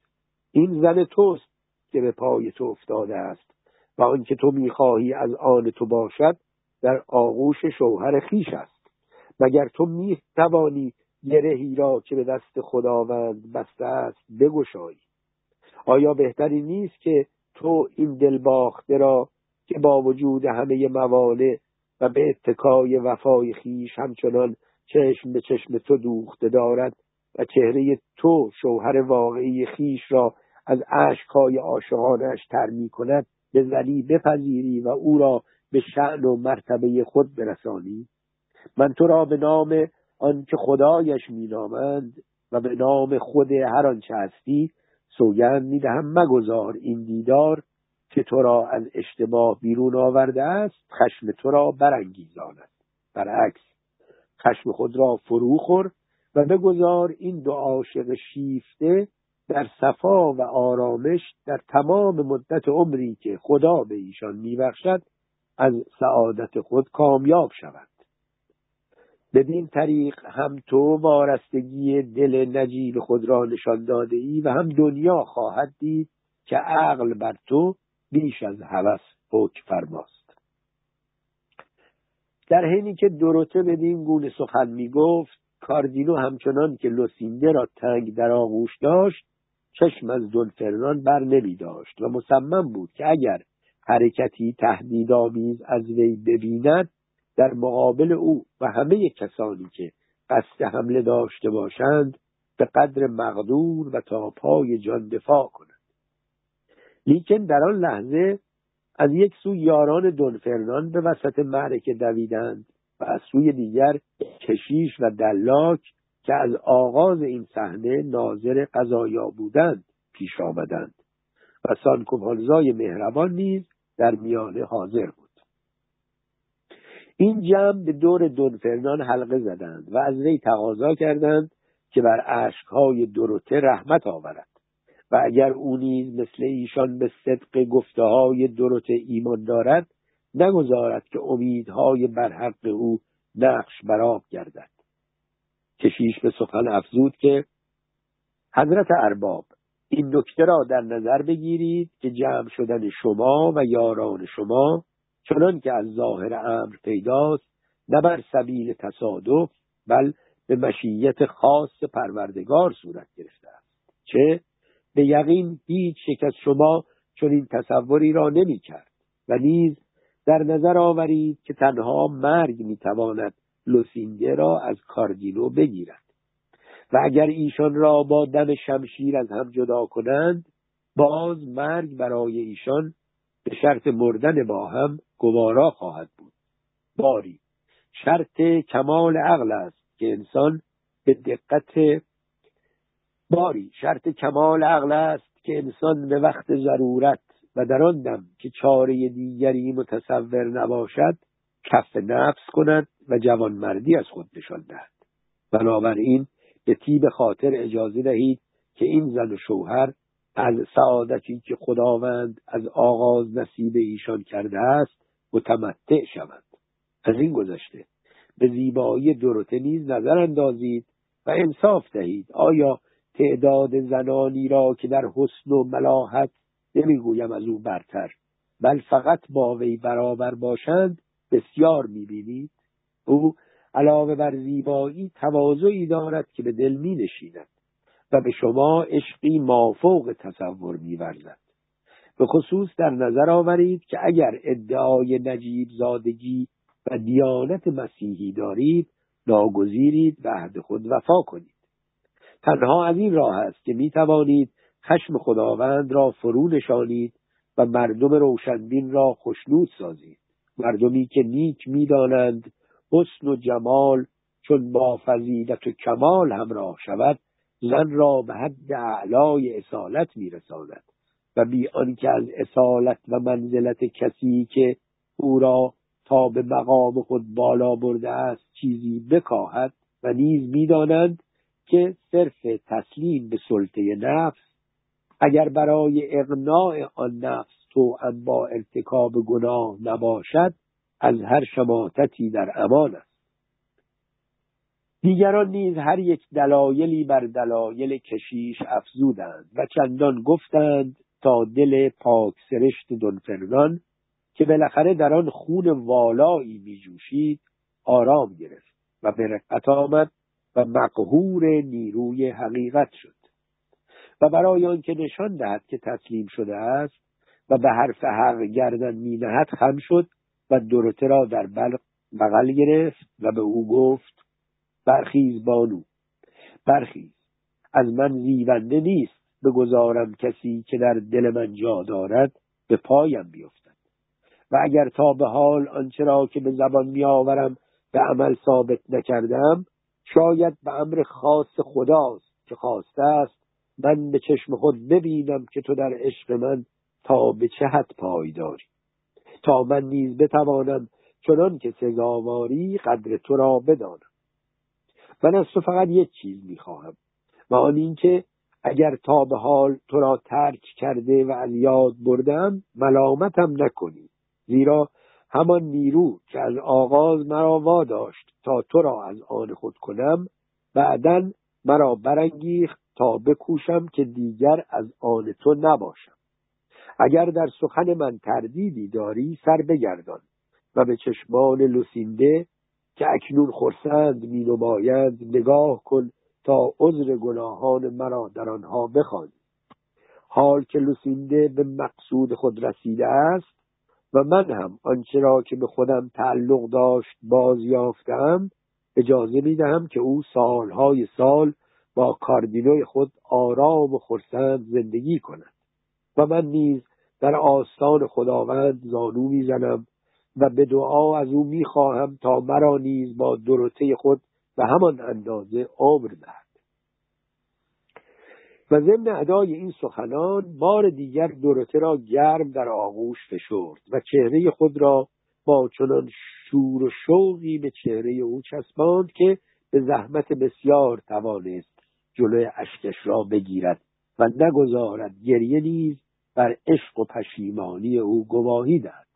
این 0.51 0.81
زن 0.81 1.03
توست 1.03 1.49
که 1.91 2.01
به 2.01 2.11
پای 2.11 2.51
تو 2.51 2.63
افتاده 2.63 3.15
است 3.15 3.51
و 3.97 4.03
آنکه 4.03 4.35
تو 4.35 4.51
می‌خواهی 4.51 5.13
از 5.13 5.35
آن 5.35 5.71
تو 5.71 5.85
باشد 5.85 6.37
در 6.81 7.03
آغوش 7.07 7.65
شوهر 7.77 8.19
خیش 8.19 8.47
است. 8.53 8.79
مگر 9.39 9.67
تو 9.67 9.85
می‌توانی 9.85 10.93
گرهی 11.29 11.75
را 11.75 12.01
که 12.05 12.15
به 12.15 12.23
دست 12.23 12.61
خداوند 12.61 13.53
بسته 13.53 13.85
است 13.85 14.19
بگشایی 14.39 14.99
آیا 15.85 16.13
بهتری 16.13 16.61
نیست 16.61 17.01
که 17.01 17.25
تو 17.55 17.87
این 17.95 18.17
دلباخته 18.17 18.97
را 18.97 19.29
که 19.67 19.79
با 19.79 20.01
وجود 20.01 20.45
همه 20.45 20.87
موانع 20.87 21.57
و 22.01 22.09
به 22.09 22.29
اتکای 22.29 22.97
وفای 22.97 23.53
خیش 23.53 23.99
همچنان 23.99 24.55
چشم 24.85 25.33
به 25.33 25.41
چشم 25.41 25.77
تو 25.77 25.97
دوخته 25.97 26.49
دارد 26.49 26.93
و 27.39 27.45
چهره 27.45 27.97
تو 28.17 28.51
شوهر 28.61 28.97
واقعی 28.97 29.65
خیش 29.65 30.01
را 30.09 30.33
از 30.67 30.81
عشقهای 30.81 31.57
عاشقانش 31.57 32.45
تر 32.49 32.65
می 32.65 32.89
کند 32.89 33.25
به 33.53 33.63
زنی 33.63 34.01
بپذیری 34.01 34.79
و 34.79 34.89
او 34.89 35.17
را 35.17 35.43
به 35.71 35.79
شعن 35.95 36.25
و 36.25 36.35
مرتبه 36.35 37.03
خود 37.03 37.35
برسانی. 37.35 38.07
من 38.77 38.93
تو 38.93 39.07
را 39.07 39.25
به 39.25 39.37
نام 39.37 39.87
آنکه 40.19 40.57
خدایش 40.57 41.29
مینامند 41.29 42.13
و 42.51 42.59
به 42.59 42.75
نام 42.75 43.17
خود 43.17 43.51
هر 43.51 43.87
آنچه 43.87 44.15
هستی 44.15 44.71
سوگند 45.17 45.63
می‌دهم 45.63 46.19
مگذار 46.19 46.73
این 46.81 47.03
دیدار 47.03 47.63
که 48.09 48.23
تو 48.23 48.41
را 48.41 48.67
از 48.67 48.83
اشتباه 48.93 49.59
بیرون 49.59 49.95
آورده 49.95 50.43
است 50.43 50.75
خشم 50.91 51.31
تو 51.31 51.51
را 51.51 51.71
برانگیزاند. 51.71 52.69
برعکس 53.15 53.61
خشم 54.41 54.71
خود 54.71 54.95
را 54.95 55.15
فرو 55.15 55.57
خور 55.57 55.91
و 56.35 56.45
بگذار 56.45 57.15
این 57.19 57.39
دو 57.39 57.51
عاشق 57.51 58.13
شیفته 58.33 59.07
در 59.49 59.67
صفا 59.81 60.33
و 60.33 60.41
آرامش 60.41 61.21
در 61.45 61.59
تمام 61.69 62.15
مدت 62.15 62.67
عمری 62.67 63.15
که 63.15 63.37
خدا 63.41 63.83
به 63.83 63.95
ایشان 63.95 64.35
میبخشد 64.35 65.01
از 65.59 65.73
سعادت 65.99 66.61
خود 66.61 66.89
کامیاب 66.89 67.51
شود. 67.61 67.87
بدین 69.33 69.67
طریق 69.67 70.25
هم 70.25 70.55
تو 70.67 70.97
وارستگی 71.01 72.01
دل 72.01 72.57
نجیب 72.57 72.99
خود 72.99 73.25
را 73.25 73.45
نشان 73.45 73.85
داده 73.85 74.15
ای 74.15 74.41
و 74.41 74.49
هم 74.49 74.69
دنیا 74.69 75.23
خواهد 75.23 75.73
دید 75.79 76.09
که 76.45 76.55
عقل 76.57 77.13
بر 77.13 77.35
تو 77.47 77.75
بیش 78.11 78.43
از 78.43 78.61
هوس 78.61 79.01
حکم 79.31 79.61
فرماست. 79.65 80.33
در 82.49 82.65
حینی 82.65 82.95
که 82.95 83.09
دروته 83.09 83.63
بدین 83.63 84.03
گونه 84.03 84.31
سخن 84.37 84.69
می‌گفت 84.69 85.39
کاردینو 85.61 86.15
همچنان 86.15 86.77
که 86.77 86.89
لوسینده 86.89 87.51
را 87.51 87.67
تنگ 87.75 88.15
در 88.15 88.31
آغوش 88.31 88.77
داشت 88.81 89.25
چشم 89.73 90.09
از 90.09 90.29
دونفرنان 90.29 91.03
بر 91.03 91.19
نمی 91.19 91.55
داشت 91.55 92.01
و 92.01 92.07
مصمم 92.07 92.73
بود 92.73 92.89
که 92.93 93.09
اگر 93.09 93.41
حرکتی 93.89 94.53
تهدیدآمیز 94.53 95.61
از 95.65 95.89
وی 95.89 96.15
ببیند 96.15 96.89
در 97.37 97.53
مقابل 97.53 98.11
او 98.11 98.45
و 98.61 98.67
همه 98.67 99.09
کسانی 99.09 99.69
که 99.73 99.91
قصد 100.29 100.61
حمله 100.61 101.01
داشته 101.01 101.49
باشند 101.49 102.17
به 102.57 102.65
قدر 102.75 103.07
مقدور 103.07 103.95
و 103.95 104.01
تا 104.01 104.29
پای 104.29 104.77
جان 104.77 105.07
دفاع 105.07 105.49
کند 105.53 105.79
لیکن 107.05 107.45
در 107.45 107.59
آن 107.63 107.79
لحظه 107.79 108.39
از 108.99 109.13
یک 109.13 109.33
سو 109.43 109.55
یاران 109.55 110.09
دونفرنان 110.09 110.91
به 110.91 111.01
وسط 111.01 111.39
معرکه 111.39 111.93
دویدند 111.93 112.65
و 112.99 113.03
از 113.03 113.21
سوی 113.31 113.51
دیگر 113.51 113.99
کشیش 114.41 114.99
و 114.99 115.09
دلاک 115.09 115.79
که 116.23 116.33
از 116.33 116.55
آغاز 116.63 117.21
این 117.21 117.47
صحنه 117.55 118.01
ناظر 118.01 118.65
قضایا 118.73 119.29
بودند 119.37 119.83
پیش 120.13 120.39
آمدند 120.39 120.93
و 121.69 121.75
سانکوپالزای 121.83 122.71
مهربان 122.71 123.31
نیز 123.31 123.65
در 123.99 124.15
میانه 124.15 124.65
حاضر 124.65 125.05
بود. 125.05 125.29
این 127.17 127.41
جمع 127.41 127.83
به 127.85 127.93
دور 127.93 128.27
دونفرنان 128.27 129.01
حلقه 129.01 129.39
زدند 129.39 129.93
و 129.93 129.97
از 129.97 130.15
وی 130.15 130.37
تقاضا 130.37 130.95
کردند 130.95 131.51
که 131.91 132.01
بر 132.01 132.19
عشقهای 132.19 133.05
دروته 133.05 133.59
رحمت 133.59 134.07
آورد. 134.07 134.47
و 135.11 135.21
اگر 135.25 135.49
او 135.49 135.77
نیز 135.77 136.19
مثل 136.19 136.43
ایشان 136.43 136.97
به 136.97 137.11
صدق 137.25 137.63
گفته 137.63 138.01
های 138.01 138.47
دروته 138.47 138.93
ایمان 138.93 139.43
دارد 139.43 139.87
نگذارد 140.33 141.03
که 141.03 141.19
امیدهای 141.19 142.07
برحق 142.07 142.65
او 142.65 142.99
نقش 143.35 143.73
براب 143.83 144.23
گردد. 144.29 144.69
کشیش 145.79 146.19
به 146.23 146.31
سخن 146.39 146.67
افزود 146.67 147.15
که 147.15 147.45
حضرت 148.55 148.87
ارباب 149.03 149.45
این 149.89 150.15
نکته 150.15 150.45
را 150.45 150.63
در 150.69 150.81
نظر 150.81 151.21
بگیرید 151.21 151.91
که 152.01 152.11
جمع 152.11 152.49
شدن 152.49 152.89
شما 152.89 153.53
و 153.55 153.65
یاران 153.65 154.25
شما 154.35 154.83
چنان 155.29 155.59
که 155.59 155.73
از 155.73 155.85
ظاهر 155.85 156.33
امر 156.33 156.75
پیداست 156.83 157.43
نه 157.89 158.01
بر 158.01 158.23
سبیل 158.31 158.73
تصادف 158.73 159.51
بل 159.87 160.11
به 160.47 160.55
مشیت 160.55 161.25
خاص 161.25 161.83
پروردگار 161.93 162.73
صورت 162.81 163.07
گرفته 163.17 163.47
است. 163.47 163.69
چه؟ 164.05 164.41
به 164.95 165.05
یقین 165.05 165.59
هیچ 165.67 165.97
یک 166.07 166.23
از 166.23 166.33
شما 166.43 166.83
چون 167.15 167.31
این 167.31 167.47
تصوری 167.51 168.11
را 168.11 168.29
نمی 168.29 168.59
کرد 168.59 168.91
و 169.29 169.37
نیز 169.37 169.77
در 170.25 170.37
نظر 170.37 170.77
آورید 170.77 171.39
که 171.43 171.53
تنها 171.53 172.07
مرگ 172.07 172.59
می‌تواند 172.59 173.33
لوسینگه 173.67 174.35
را 174.35 174.59
از 174.59 174.77
کاردینو 174.87 175.49
بگیرد. 175.49 176.08
و 176.93 176.97
اگر 177.03 177.25
ایشان 177.25 177.75
را 177.75 178.03
با 178.03 178.25
دم 178.25 178.55
شمشیر 178.55 179.17
از 179.17 179.31
هم 179.31 179.51
جدا 179.51 179.85
کنند 179.85 180.45
باز 180.95 181.47
مرگ 181.47 181.97
برای 181.97 182.39
ایشان 182.39 182.93
به 183.43 183.55
شرط 183.61 183.87
مردن 183.87 184.47
با 184.47 184.67
هم 184.67 184.97
گوارا 185.17 185.69
خواهد 185.69 186.09
بود. 186.17 186.33
باری 186.97 187.39
شرط 188.05 188.41
کمال 188.69 189.17
عقل 189.17 189.51
است 189.51 189.97
که 189.97 190.11
انسان 190.11 190.61
به 191.05 191.13
دقت 191.13 192.03
باری 193.29 193.71
شرط 193.81 194.09
کمال 194.09 194.63
عقل 194.63 194.91
است 194.91 195.43
که 195.43 195.57
انسان 195.57 196.09
به 196.09 196.19
وقت 196.19 196.55
ضرورت 196.55 197.19
و 197.55 197.65
در 197.65 197.83
آن 197.83 198.01
دم 198.01 198.23
که 198.39 198.49
چاره 198.49 199.09
دیگری 199.09 199.71
متصور 199.71 200.43
نباشد 200.43 201.17
کف 201.63 201.95
نفس 201.95 202.45
کند 202.53 202.87
و 203.09 203.17
جوانمردی 203.17 203.95
از 203.95 204.05
خود 204.05 204.29
نشان 204.35 204.65
دهد. 204.69 204.91
بنابراین 205.51 206.27
به 206.65 206.75
تیب 206.75 207.09
خاطر 207.09 207.51
اجازه 207.53 208.01
دهید 208.01 208.39
که 208.75 208.85
این 208.85 209.09
زن 209.09 209.31
و 209.31 209.37
شوهر 209.37 209.93
از 210.35 210.55
سعادتی 210.75 211.41
که 211.45 211.55
خداوند 211.59 212.41
از 212.47 212.67
آغاز 212.67 213.37
نصیب 213.37 213.75
ایشان 213.75 214.23
کرده 214.23 214.59
است 214.59 215.01
متمتع 215.33 216.05
شوند. 216.13 216.43
از 217.03 217.15
این 217.15 217.33
گذشته 217.33 217.85
به 218.37 218.47
زیبایی 218.47 219.13
دروته 219.13 219.59
نیز 219.59 219.89
نظر 219.89 220.17
اندازید 220.17 220.85
و 221.25 221.29
انصاف 221.29 221.91
دهید. 221.91 222.25
آیا 222.33 222.79
تعداد 223.13 223.79
زنانی 223.79 224.47
را 224.47 224.75
که 224.79 224.87
در 224.87 225.03
حسن 225.15 225.51
و 225.51 225.63
ملاحت 225.63 226.29
نمی‌گویم 226.75 227.31
از 227.31 227.43
او 227.43 227.59
برتر 227.59 228.09
بل 228.61 228.79
فقط 228.89 229.19
با 229.29 229.55
وی 229.55 229.77
برابر 229.77 230.35
باشند 230.35 231.01
بسیار 231.31 231.85
می‌بینید؟ 231.85 232.51
او 233.07 233.33
علاوه 233.79 234.15
بر 234.15 234.35
زیبایی 234.35 235.11
تواضعی 235.15 235.87
دارد 235.87 236.27
که 236.31 236.43
به 236.43 236.51
دل 236.51 236.73
می 236.73 236.95
نشیند 236.95 237.47
و 238.11 238.21
به 238.21 238.31
شما 238.31 238.83
عشقی 238.83 239.39
مافوق 239.39 240.13
تصور 240.19 240.77
میورزد. 240.77 241.37
به 242.17 242.25
خصوص 242.25 242.69
در 242.77 242.89
نظر 242.89 243.29
آورید 243.29 243.85
که 243.85 243.97
اگر 244.03 244.39
ادعای 244.43 245.19
نجیب 245.19 245.67
زادگی 245.77 246.47
و 246.91 246.97
دیانت 246.97 247.67
مسیحی 247.67 248.31
دارید 248.31 248.87
ناگزیرید 249.27 250.21
به 250.23 250.29
عهد 250.29 250.59
خود 250.59 250.85
وفا 250.85 251.21
کنید. 251.27 251.55
تنها 252.43 252.85
از 252.85 252.97
این 252.97 253.13
راه 253.13 253.35
است 253.35 253.65
که 253.65 253.73
می 253.73 253.89
توانید 253.89 254.49
خشم 254.85 255.17
خداوند 255.17 255.91
را 255.91 256.11
فرو 256.11 256.47
نشانید 256.47 257.13
و 257.57 257.65
مردم 257.65 258.13
روشنبین 258.13 258.91
را 258.91 259.13
خشنود 259.13 259.69
سازید. 259.77 260.19
مردمی 260.57 261.07
که 261.07 261.23
نیک 261.23 261.67
می‌دانند 261.67 262.51
حسن 262.91 263.27
و 263.27 263.35
جمال 263.35 264.05
چون 264.41 264.71
با 264.71 264.99
فضیلت 265.05 265.67
و 265.67 265.71
کمال 265.71 266.31
همراه 266.31 266.75
شود 266.85 267.19
زن 267.61 267.89
را 267.91 268.21
به 268.21 268.33
حد 268.33 268.71
اعلای 268.71 269.57
اصالت 269.57 270.17
میرساند 270.17 270.83
و 271.37 271.45
بی 271.45 271.67
آنکه 271.67 272.09
از 272.09 272.23
اصالت 272.37 272.99
و 273.07 273.19
منزلت 273.19 273.83
کسی 273.83 274.47
که 274.51 274.75
او 275.17 275.39
را 275.39 275.73
تا 276.05 276.29
به 276.29 276.41
مقام 276.41 277.01
خود 277.01 277.35
بالا 277.35 277.75
برده 277.75 278.09
است 278.09 278.45
چیزی 278.61 278.99
بکاهد 279.11 279.73
و 280.03 280.13
نیز 280.13 280.49
می‌دانند 280.49 281.23
که 281.67 281.95
صرف 282.11 282.45
تسلیم 282.67 283.29
به 283.29 283.37
سلطه 283.49 283.95
نفس 283.99 284.49
اگر 285.21 285.49
برای 285.49 286.19
اقناع 286.19 286.89
آن 286.95 287.17
نفس 287.17 287.67
تو 287.73 287.97
با 288.25 288.47
ارتکاب 288.47 289.11
گناه 289.11 289.77
نباشد 289.83 290.53
از 291.01 291.21
هر 291.21 291.43
شماتتی 291.43 292.29
در 292.29 292.51
امان 292.55 292.95
است. 292.95 293.09
دیگران 295.01 295.49
نیز 295.49 295.77
هر 295.77 295.99
یک 295.99 296.21
دلایلی 296.35 297.03
بر 297.03 297.19
دلایل 297.19 297.97
کشیش 297.97 298.57
افزودند 298.67 299.45
و 299.55 299.65
چندان 299.75 300.21
گفتند 300.21 300.95
تا 301.21 301.45
دل 301.55 301.89
پاک 301.99 302.33
سرشت 302.49 302.93
دونفرنان 302.99 303.79
که 304.33 304.45
بالاخره 304.45 304.93
در 304.93 305.13
آن 305.13 305.29
خون 305.29 305.69
والایی 305.69 306.57
میجوشید 306.57 307.39
آرام 307.85 308.33
گرفت 308.33 308.73
و 309.03 309.11
به 309.11 309.27
رقت 309.27 309.69
آمد 309.69 310.11
و 310.55 310.65
مقهور 310.65 311.45
نیروی 311.45 312.29
حقیقت 312.29 312.89
شد. 312.93 313.15
و 314.21 314.29
برای 314.29 314.65
آنکه 314.65 314.93
نشان 314.93 315.35
دهد 315.35 315.65
که 315.67 315.77
تسلیم 315.77 316.25
شده 316.29 316.55
است 316.55 316.99
و 317.49 317.57
به 317.57 317.69
حرف 317.69 318.03
حق 318.03 318.41
گردن 318.41 318.95
مینهد 318.95 319.49
خم 319.49 319.77
شد 319.79 320.07
و 320.49 320.59
دورته 320.59 321.07
را 321.07 321.25
در 321.25 321.47
بغل 322.19 322.51
گرفت 322.51 323.09
و 323.19 323.31
به 323.31 323.41
او 323.41 323.67
گفت 323.67 324.13
برخیز 324.85 325.45
بانو. 325.45 325.81
برخیز. 326.65 327.13
از 327.73 327.93
من 327.93 328.13
زیونده 328.13 328.79
نیست 328.79 329.19
بگذارم 329.43 330.13
کسی 330.13 330.63
که 330.67 330.77
در 330.77 330.93
دل 330.93 331.31
من 331.35 331.53
جا 331.53 331.83
دارد 331.83 332.31
به 332.67 332.77
پایم 332.77 333.31
بیفتد. 333.31 333.75
و 334.51 334.57
اگر 334.63 334.89
تا 334.89 335.13
به 335.13 335.27
حال 335.27 335.67
آنچه 335.67 336.03
را 336.03 336.27
که 336.27 336.39
به 336.39 336.51
زبان 336.51 336.87
میآورم 336.87 337.57
به 337.91 337.99
عمل 337.99 338.35
ثابت 338.45 338.79
نکردم 338.89 339.65
شاید 340.13 340.57
به 340.63 340.73
امر 340.73 341.03
خاص 341.03 341.59
خداست 341.63 342.47
که 342.47 342.55
خواسته 342.55 343.03
است 343.03 343.39
من 343.83 344.11
به 344.11 344.19
چشم 344.19 344.55
خود 344.55 344.87
ببینم 344.87 345.45
که 345.53 345.61
تو 345.61 345.75
در 345.75 345.93
عشق 345.99 346.31
من 346.31 346.65
تا 347.03 347.31
به 347.31 347.47
چه 347.47 347.65
حد 347.65 347.91
پایداری. 347.97 348.63
تا 349.43 349.63
من 349.63 349.83
نیز 349.83 350.17
بتوانم 350.17 350.87
چنان 351.21 351.57
که 351.57 351.73
سزاواری 351.79 352.77
قدر 352.77 353.17
تو 353.17 353.35
را 353.35 353.59
بدانم. 353.59 353.99
من 355.23 355.35
از 355.35 355.45
تو 355.53 355.61
فقط 355.61 355.87
یک 355.89 356.11
چیز 356.21 356.45
می‌خواهم 356.45 356.93
و 357.49 357.55
آن 357.55 357.75
اینکه 357.75 358.23
اگر 358.63 358.95
تا 358.95 359.25
به 359.25 359.37
حال 359.37 359.77
تو 359.87 359.99
را 359.99 360.21
ترک 360.25 360.61
کرده 360.77 361.25
و 361.25 361.31
از 361.31 361.51
یاد 361.51 361.93
بردم 362.05 362.63
ملامتم 362.75 363.63
نکنی. 363.63 364.09
زیرا 364.45 364.89
همان 365.31 365.63
نیرو 365.63 366.19
که 366.27 366.39
از 366.39 366.57
آغاز 366.57 367.27
مرا 367.27 367.59
واداشت 367.59 368.29
تا 368.43 368.61
تو 368.61 368.81
را 368.81 369.03
از 369.03 369.21
آن 369.21 369.53
خود 369.53 369.77
کنم 369.77 370.27
بعدا 370.75 371.31
مرا 371.65 371.95
برانگیخت 371.95 372.79
تا 372.95 373.17
بکوشم 373.17 373.85
که 373.85 374.03
دیگر 374.03 374.65
از 374.69 374.93
آن 374.99 375.33
تو 375.33 375.55
نباشم. 375.59 376.18
اگر 376.99 377.25
در 377.25 377.47
سخن 377.61 377.93
من 377.93 378.17
تردیدی 378.17 378.87
داری 378.87 379.37
سر 379.45 379.57
بگردان 379.69 380.19
و 380.75 380.85
به 380.85 380.97
چشمان 380.97 381.61
لوسینده 381.61 382.45
که 382.95 383.05
اکنون 383.09 383.51
خرسند 383.51 384.25
می 384.25 384.45
نگاه 385.21 385.83
کن 385.83 386.11
تا 386.43 386.73
عذر 386.79 387.15
گناهان 387.15 387.89
مرا 387.89 388.31
در 388.35 388.49
آنها 388.49 388.87
بخوانی. 388.87 389.31
حال 390.29 390.63
که 390.63 390.79
لوسینده 390.79 391.47
به 391.47 391.63
مقصود 391.63 392.33
خود 392.33 392.65
رسیده 392.65 393.07
است 393.07 393.59
و 394.13 394.23
من 394.23 394.51
هم 394.51 394.79
آنچه 394.83 395.19
را 395.19 395.41
که 395.41 395.55
به 395.55 395.67
خودم 395.67 396.09
تعلق 396.13 396.69
داشت 396.69 397.17
باز 397.23 397.59
یافتم 397.59 398.49
اجازه 398.97 399.41
می 399.41 399.55
دهم 399.55 399.87
که 399.87 399.99
او 399.99 400.21
سالهای 400.33 401.07
سال 401.17 401.53
با 401.95 402.17
کاردینوی 402.21 402.85
خود 402.85 403.11
آرام 403.29 403.93
و 403.93 403.97
خرسند 403.97 404.65
زندگی 404.65 405.19
کند 405.19 405.53
و 406.17 406.25
من 406.25 406.45
نیز 406.45 406.81
در 407.21 407.35
آستان 407.35 408.07
خداوند 408.07 408.81
زانو 408.83 409.29
می‌زنم 409.29 409.85
و 410.37 410.49
به 410.49 410.65
دعا 410.65 411.17
از 411.17 411.27
او 411.27 411.43
می‌خواهم 411.43 412.17
تا 412.21 412.39
مرا 412.39 412.77
نیز 412.77 413.17
با 413.17 413.35
دروته 413.35 413.95
خود 413.95 414.21
به 414.57 414.65
همان 414.65 415.01
اندازه 415.01 415.67
عمر 415.77 416.07
دهد. 416.07 416.49
و 418.71 418.79
ضمن 418.79 419.07
ادای 419.07 419.53
این 419.53 419.71
سخنان 419.81 420.57
بار 420.59 420.89
دیگر 420.89 421.27
دورته 421.27 421.79
را 421.79 421.97
گرم 421.97 422.51
در 422.51 422.69
آغوش 422.69 423.17
فشرد 423.29 423.81
و 423.91 424.01
چهره 424.11 424.51
خود 424.51 424.81
را 424.81 425.07
با 425.45 425.69
چنان 425.77 426.09
شور 426.49 426.83
و 426.83 426.89
شوقی 427.05 427.57
به 427.57 427.71
چهره 427.83 428.11
او 428.11 428.41
چسباند 428.41 429.11
که 429.11 429.37
به 429.71 429.81
زحمت 429.81 430.33
بسیار 430.33 431.01
توانست 431.07 431.79
جلوی 432.13 432.45
اشکش 432.57 432.95
را 433.03 433.23
بگیرد 433.31 433.81
و 434.19 434.27
نگذارد 434.37 435.15
گریه 435.25 435.59
نیز 435.61 436.01
بر 436.35 436.55
عشق 436.67 436.99
و 436.99 437.05
پشیمانی 437.05 437.97
او 437.97 438.25
گواهی 438.25 438.79
دهد 438.79 439.09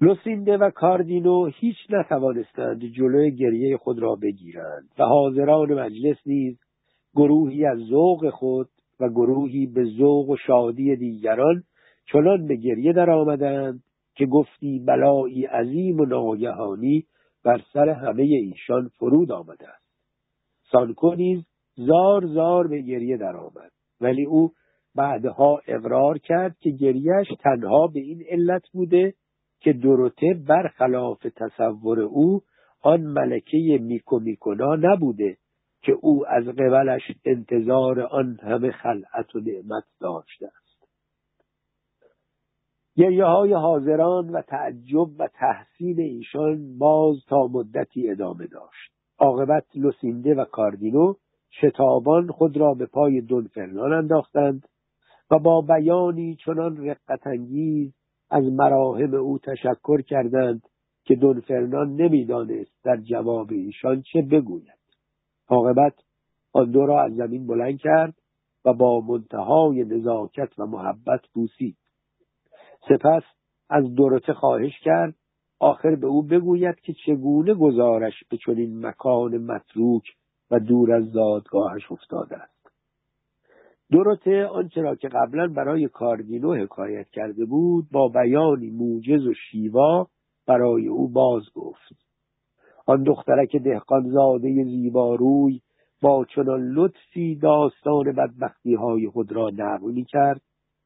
لوسینده 0.00 0.56
و 0.56 0.70
کاردینو 0.70 1.46
هیچ 1.46 1.76
نتوانستند 1.90 2.84
جلوی 2.84 3.36
گریه 3.36 3.76
خود 3.76 3.98
را 3.98 4.14
بگیرند 4.14 4.88
و 4.98 5.04
حاضران 5.04 5.74
مجلس 5.74 6.16
نیز 6.26 6.58
گروهی 7.14 7.64
از 7.64 7.78
ذوق 7.78 8.30
خود 8.30 8.68
و 9.00 9.08
گروهی 9.08 9.66
به 9.66 9.84
ذوق 9.84 10.30
و 10.30 10.36
شادی 10.36 10.96
دیگران 10.96 11.62
چنان 12.12 12.46
به 12.46 12.56
گریه 12.56 12.92
در 12.92 13.10
آمدند 13.10 13.82
که 14.14 14.26
گفتی 14.26 14.84
بلایی 14.86 15.44
عظیم 15.44 16.00
و 16.00 16.04
ناگهانی 16.04 17.06
بر 17.44 17.60
سر 17.72 17.88
همه 17.88 18.22
ایشان 18.22 18.88
فرود 18.88 19.32
آمده 19.32 19.68
است. 19.68 19.86
سانکو 20.72 21.14
نیز 21.14 21.44
زار 21.76 22.26
زار 22.26 22.66
به 22.66 22.80
گریه 22.80 23.16
در 23.16 23.36
آمد 23.36 23.72
ولی 24.00 24.24
او 24.24 24.52
بعدها 24.96 25.60
اقرار 25.66 26.18
کرد 26.18 26.56
که 26.58 26.70
گریهش 26.70 27.26
تنها 27.40 27.86
به 27.86 28.00
این 28.00 28.24
علت 28.30 28.62
بوده 28.72 29.14
که 29.60 29.72
دروته 29.72 30.34
برخلاف 30.48 31.26
تصور 31.36 32.00
او 32.00 32.42
آن 32.82 33.00
ملکه 33.00 33.78
میکو 33.80 34.18
میکونا 34.18 34.74
نبوده 34.74 35.36
که 35.82 35.92
او 35.92 36.26
از 36.28 36.44
قبلش 36.44 37.02
انتظار 37.24 38.00
آن 38.00 38.38
همه 38.42 38.70
خلعت 38.70 39.34
و 39.34 39.40
نعمت 39.40 39.84
داشته 40.00 40.46
است. 40.46 40.88
گریه 42.96 43.24
های 43.24 43.52
حاضران 43.52 44.30
و 44.30 44.42
تعجب 44.42 45.20
و 45.20 45.28
تحسین 45.34 46.00
ایشان 46.00 46.78
باز 46.78 47.16
تا 47.28 47.46
مدتی 47.52 48.10
ادامه 48.10 48.46
داشت. 48.46 48.92
عاقبت 49.18 49.64
لوسینده 49.74 50.34
و 50.34 50.44
کاردینو 50.44 51.14
شتابان 51.50 52.26
خود 52.26 52.56
را 52.56 52.74
به 52.74 52.86
پای 52.86 53.20
دونفرنان 53.20 53.92
انداختند 53.92 54.68
و 55.30 55.38
با 55.38 55.60
بیانی 55.60 56.36
چنان 56.44 56.76
رقتانگیز 56.76 57.94
از 58.30 58.44
مراهم 58.44 59.14
او 59.14 59.38
تشکر 59.38 60.02
کردند 60.02 60.62
که 61.04 61.14
دونفرنان 61.14 61.96
نمی‌دانست 61.96 62.84
در 62.84 62.96
جواب 62.96 63.50
ایشان 63.50 64.02
چه 64.02 64.22
بگوید. 64.22 64.78
عاقبت 65.48 65.94
آن 66.52 66.70
دو 66.70 66.86
را 66.86 67.02
از 67.02 67.14
زمین 67.14 67.46
بلند 67.46 67.78
کرد 67.78 68.14
و 68.64 68.72
با 68.72 69.00
منتهای 69.00 69.84
نزاکت 69.84 70.58
و 70.58 70.66
محبت 70.66 71.20
بوسید. 71.34 71.76
سپس 72.88 73.22
از 73.70 73.94
دورته 73.94 74.32
خواهش 74.32 74.80
کرد 74.82 75.14
آخر 75.60 75.94
به 75.94 76.06
او 76.06 76.22
بگوید 76.22 76.80
که 76.80 76.92
چگونه 77.06 77.54
گزارش 77.54 78.24
به 78.30 78.36
چنین 78.36 78.86
مکان 78.86 79.38
متروک 79.38 80.02
و 80.50 80.58
دور 80.58 80.92
از 80.92 81.04
زادگاهش 81.04 81.92
افتاده 81.92 82.36
است. 82.36 82.55
دورته 83.90 84.46
آنچه 84.46 84.80
را 84.80 84.94
که 84.94 85.08
قبلا 85.08 85.46
برای 85.46 85.88
کاردینو 85.88 86.54
حکایت 86.54 87.08
کرده 87.08 87.44
بود 87.44 87.86
با 87.92 88.08
بیانی 88.08 88.70
موجز 88.70 89.26
و 89.26 89.34
شیوا 89.34 90.08
برای 90.46 90.88
او 90.88 91.08
باز 91.08 91.42
گفت. 91.54 92.06
آن 92.86 93.02
دخترک 93.02 93.56
دهقانزاده 93.56 94.64
زیباروی 94.64 95.60
با 96.02 96.24
چنان 96.34 96.60
لطفی 96.60 97.36
داستان 97.36 98.12
بدبختی 98.12 98.74
های 98.74 99.08
خود 99.08 99.32
را 99.32 99.50
نقل 99.50 100.02
کرد 100.02 100.40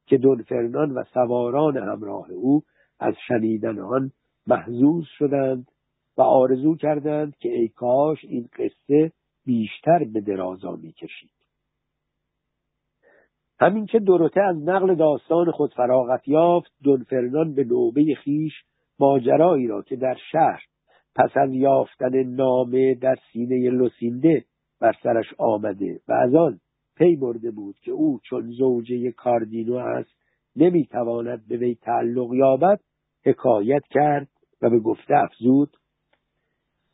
که 0.05 0.17
دونفرنان 0.17 0.91
و 0.91 1.03
سواران 1.13 1.77
همراه 1.77 2.31
او 2.31 2.61
از 2.99 3.13
شنیدن 3.27 3.79
آن 3.79 4.11
محزوز 4.47 5.05
شدند 5.17 5.67
و 6.17 6.21
آرزو 6.21 6.75
کردند 6.75 7.35
که 7.35 7.49
ای 7.49 7.67
کاش 7.67 8.25
این 8.25 8.49
قصه 8.53 9.11
بیشتر 9.45 10.03
به 10.13 10.21
درازا 10.21 10.77
کشید 10.77 11.40
همین 13.61 13.85
که 13.85 13.99
دروته 13.99 14.41
از 14.41 14.57
نقل 14.57 14.95
داستان 14.95 15.51
خود 15.51 15.73
فراغت 15.73 16.27
یافت 16.27 16.71
دونفرنان 16.83 17.53
به 17.53 17.63
نوبه 17.63 18.15
خیش 18.23 18.53
ماجرایی 18.99 19.67
را 19.67 19.81
که 19.81 19.95
در 19.95 20.17
شهر 20.31 20.61
پس 21.15 21.29
از 21.35 21.53
یافتن 21.53 22.23
نامه 22.23 22.95
در 22.95 23.15
سینه 23.33 23.69
لوسینده 23.69 24.45
بر 24.79 24.95
سرش 25.03 25.25
آمده 25.37 25.99
و 26.07 26.13
از 26.13 26.35
آن 26.35 26.59
پی 26.97 27.15
برده 27.15 27.51
بود 27.51 27.75
که 27.81 27.91
او 27.91 28.19
چون 28.29 28.51
زوجه 28.51 29.11
کاردینو 29.11 29.75
است 29.75 30.11
نمی‌تواند 30.55 31.47
به 31.47 31.57
وی 31.57 31.75
تعلق 31.75 32.33
یابد 32.33 32.79
حکایت 33.25 33.83
کرد 33.89 34.27
و 34.61 34.69
به 34.69 34.79
گفته 34.79 35.15
افزود 35.17 35.69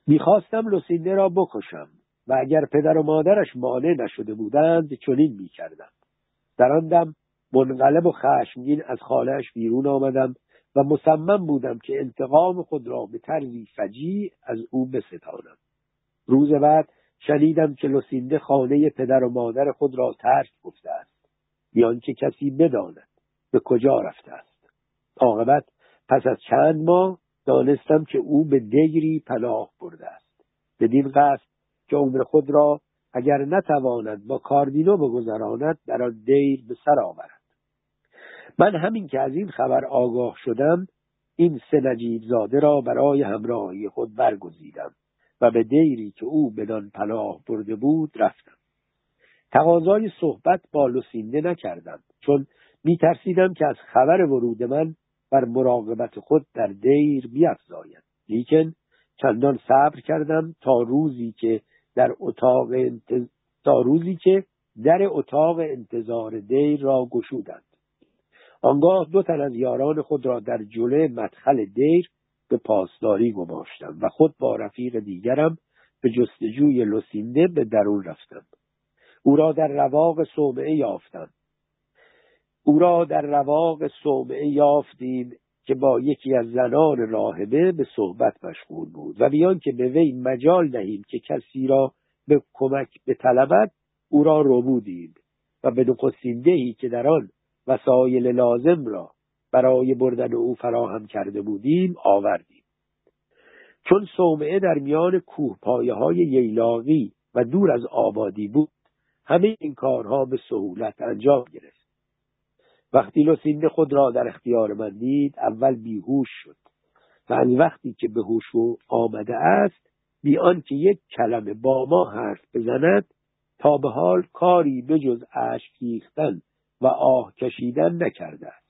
می‌خواستم 0.08 0.68
لوسینده 0.68 1.14
را 1.14 1.30
بکشم 1.30 1.88
و 2.28 2.38
اگر 2.42 2.66
پدر 2.66 2.98
و 2.98 3.04
مادرش 3.04 3.56
مانع 3.56 3.96
نشده 4.04 4.34
بودند 4.34 4.94
چنین 4.94 5.38
می‌کردم. 5.40 5.97
در 6.58 6.72
آن 6.72 6.88
دم 6.88 7.16
منقلب 7.54 8.06
و 8.06 8.12
خشمگین 8.12 8.84
از 8.88 9.00
خالهاش 9.02 9.54
بیرون 9.54 9.88
آمدم 9.88 10.34
و 10.76 10.84
مصمم 10.84 11.46
بودم 11.48 11.80
که 11.80 12.00
انتقام 12.00 12.64
خود 12.64 12.88
را 12.88 13.06
به 13.06 13.18
طرزی 13.18 13.66
فجی 13.76 14.32
از 14.44 14.60
او 14.72 14.86
بستانم. 14.86 15.58
روز 16.26 16.52
بعد 16.52 16.90
شنیدم 17.20 17.76
که 17.76 17.88
لوسینده 17.88 18.40
خانه 18.40 18.90
پدر 18.90 19.24
و 19.24 19.30
مادر 19.30 19.72
خود 19.72 19.98
را 19.98 20.16
ترک 20.20 20.52
گفته 20.64 20.90
است. 20.90 21.30
بیان 21.74 22.00
که 22.00 22.14
کسی 22.14 22.50
بداند 22.50 23.08
به 23.52 23.60
کجا 23.60 24.00
رفته 24.00 24.32
است. 24.32 24.70
عاقبت 25.18 25.66
پس 26.10 26.28
از 26.28 26.38
چند 26.50 26.84
ماه 26.84 27.20
دانستم 27.46 28.04
که 28.04 28.18
او 28.18 28.46
به 28.46 28.60
دیری 28.60 29.24
پناه 29.28 29.70
برده 29.82 30.08
است. 30.08 30.42
بدین 30.80 31.08
قصد 31.08 31.48
که 31.88 31.96
عمر 31.96 32.24
خود 32.24 32.50
را 32.50 32.82
اگر 33.14 33.38
نتواند 33.38 34.28
با 34.28 34.38
کاردینو 34.38 34.98
بگذراند 34.98 35.80
در 35.88 36.04
آن 36.04 36.22
دیر 36.26 36.64
به 36.68 36.76
سر 36.86 37.00
آورد. 37.00 37.42
من 38.60 38.76
همین 38.76 39.08
که 39.08 39.20
از 39.20 39.34
این 39.34 39.48
خبر 39.48 39.86
آگاه 39.86 40.36
شدم 40.44 40.88
این 41.36 41.60
سه 41.72 41.80
نجیب 41.80 42.22
زاده 42.24 42.60
را 42.60 42.82
برای 42.82 43.22
همراهی 43.22 43.90
خود 43.90 44.16
برگزیدم 44.16 44.92
و 45.42 45.52
به 45.52 45.64
دیری 45.64 46.12
که 46.12 46.26
او 46.26 46.52
بدان 46.52 46.90
پناه 46.90 47.40
برده 47.48 47.76
بود 47.76 48.12
رفتم. 48.16 48.58
تقاضای 49.52 50.12
صحبت 50.20 50.62
با 50.72 50.88
لوسینده 50.88 51.42
نکردم 51.42 52.00
چون 52.22 52.48
میترسیدم 52.84 53.54
که 53.54 53.66
از 53.66 53.76
خبر 53.94 54.22
ورود 54.22 54.64
من 54.64 54.96
بر 55.32 55.46
مراقبت 55.46 56.20
خود 56.20 56.46
در 56.54 56.68
دیر 56.68 57.28
بیافزاید 57.28 58.04
لیکن 58.30 58.74
چندان 59.22 59.60
صبر 59.68 60.00
کردم 60.00 60.56
تا 60.62 60.82
روزی 60.82 61.32
که 61.32 61.62
در 61.98 62.16
اتاق 62.20 62.68
تا 63.64 63.82
روزی 63.82 64.16
که 64.16 64.44
در 64.84 65.00
اتاق 65.02 65.60
انتظار 65.60 66.40
دیر 66.40 66.82
را 66.82 67.08
گشودند. 67.12 67.64
آنگاه 68.62 69.08
دو 69.12 69.24
تن 69.24 69.42
از 69.42 69.56
یاران 69.56 70.02
خود 70.02 70.26
را 70.26 70.40
در 70.40 70.58
جلوی 70.64 71.08
مدخل 71.08 71.66
دیر 71.66 72.10
به 72.50 72.58
پاسداری 72.58 73.32
گماشتم 73.32 73.98
و 74.02 74.10
خود 74.10 74.36
با 74.40 74.56
رفیق 74.56 75.00
دیگرم 75.00 75.58
به 76.02 76.10
جستجوی 76.10 76.86
لوسینده 76.86 77.48
به 77.48 77.66
درون 77.66 78.04
رفتم. 78.04 78.46
او 79.24 79.36
را 79.36 79.52
در 79.52 79.68
رواق 79.68 80.24
صومعه 80.24 80.76
یافتم. 80.76 81.30
او 82.64 82.80
را 82.80 83.06
در 83.06 83.22
رواق 83.22 83.88
صومعه 84.04 84.48
یافتیم 84.48 85.32
که 85.68 85.76
با 85.76 86.00
یکی 86.00 86.36
از 86.36 86.52
زنان 86.52 87.10
راهبه 87.10 87.72
به 87.72 87.88
صحبت 87.96 88.44
مشغول 88.44 88.90
بود. 88.90 89.16
و 89.20 89.30
بیان 89.30 89.60
که 89.60 89.72
به 89.72 89.90
وی 89.90 90.12
مجال 90.12 90.70
دهیم 90.70 91.02
که 91.08 91.20
کسی 91.20 91.68
را 91.68 91.94
به 92.28 92.42
کمک 92.54 92.88
به 93.06 93.14
طلبت 93.14 93.72
او 94.10 94.24
را 94.24 94.42
ربودیم 94.42 95.14
و 95.64 95.72
به 95.72 95.84
نخستین 95.84 96.74
که 96.74 96.90
در 96.90 97.08
آن 97.08 97.30
وسایل 97.68 98.28
لازم 98.28 98.86
را 98.86 99.12
برای 99.52 99.94
بردن 99.94 100.34
او 100.34 100.56
فراهم 100.56 101.06
کرده 101.06 101.42
بودیم 101.42 101.96
آوردیم. 102.04 102.64
چون 103.90 104.08
صومعه 104.18 104.60
در 104.60 104.74
میان 104.74 105.20
کوهپایه 105.20 105.94
های 105.94 106.18
ییلاقی 106.18 107.12
و 107.36 107.44
دور 107.44 107.72
از 107.72 107.86
آبادی 107.86 108.48
بود 108.48 108.70
همه 109.26 109.56
این 109.60 109.74
کارها 109.74 110.26
به 110.26 110.40
سهولت 110.50 111.02
انجام 111.02 111.44
گرفت. 111.54 111.77
وقتی 112.98 113.24
لوسینده 113.24 113.70
خود 113.70 113.94
را 113.94 114.12
در 114.12 114.28
اختیار 114.28 114.74
من 114.74 114.90
دید 114.90 115.40
اول 115.40 115.76
بیهوش 115.76 116.28
شد. 116.44 116.56
و 117.30 117.34
از 117.34 117.48
وقتی 117.48 117.94
که 117.94 118.08
به 118.08 118.22
هوش 118.22 118.78
آمده 118.88 119.36
است 119.36 119.90
بی 120.24 120.38
آنکه 120.38 120.76
یک 120.76 121.00
کلمه 121.18 121.54
با 121.54 121.86
ما 121.86 122.10
حرف 122.10 122.42
بزند 122.54 123.06
تا 123.60 123.78
به 123.78 123.90
حال 123.90 124.24
کاری 124.34 124.82
بجز 124.82 125.24
اشک 125.34 125.72
ریختن 125.82 126.42
و 126.82 126.88
آه 126.88 127.34
کشیدن 127.42 128.04
نکرده 128.04 128.48
است. 128.48 128.68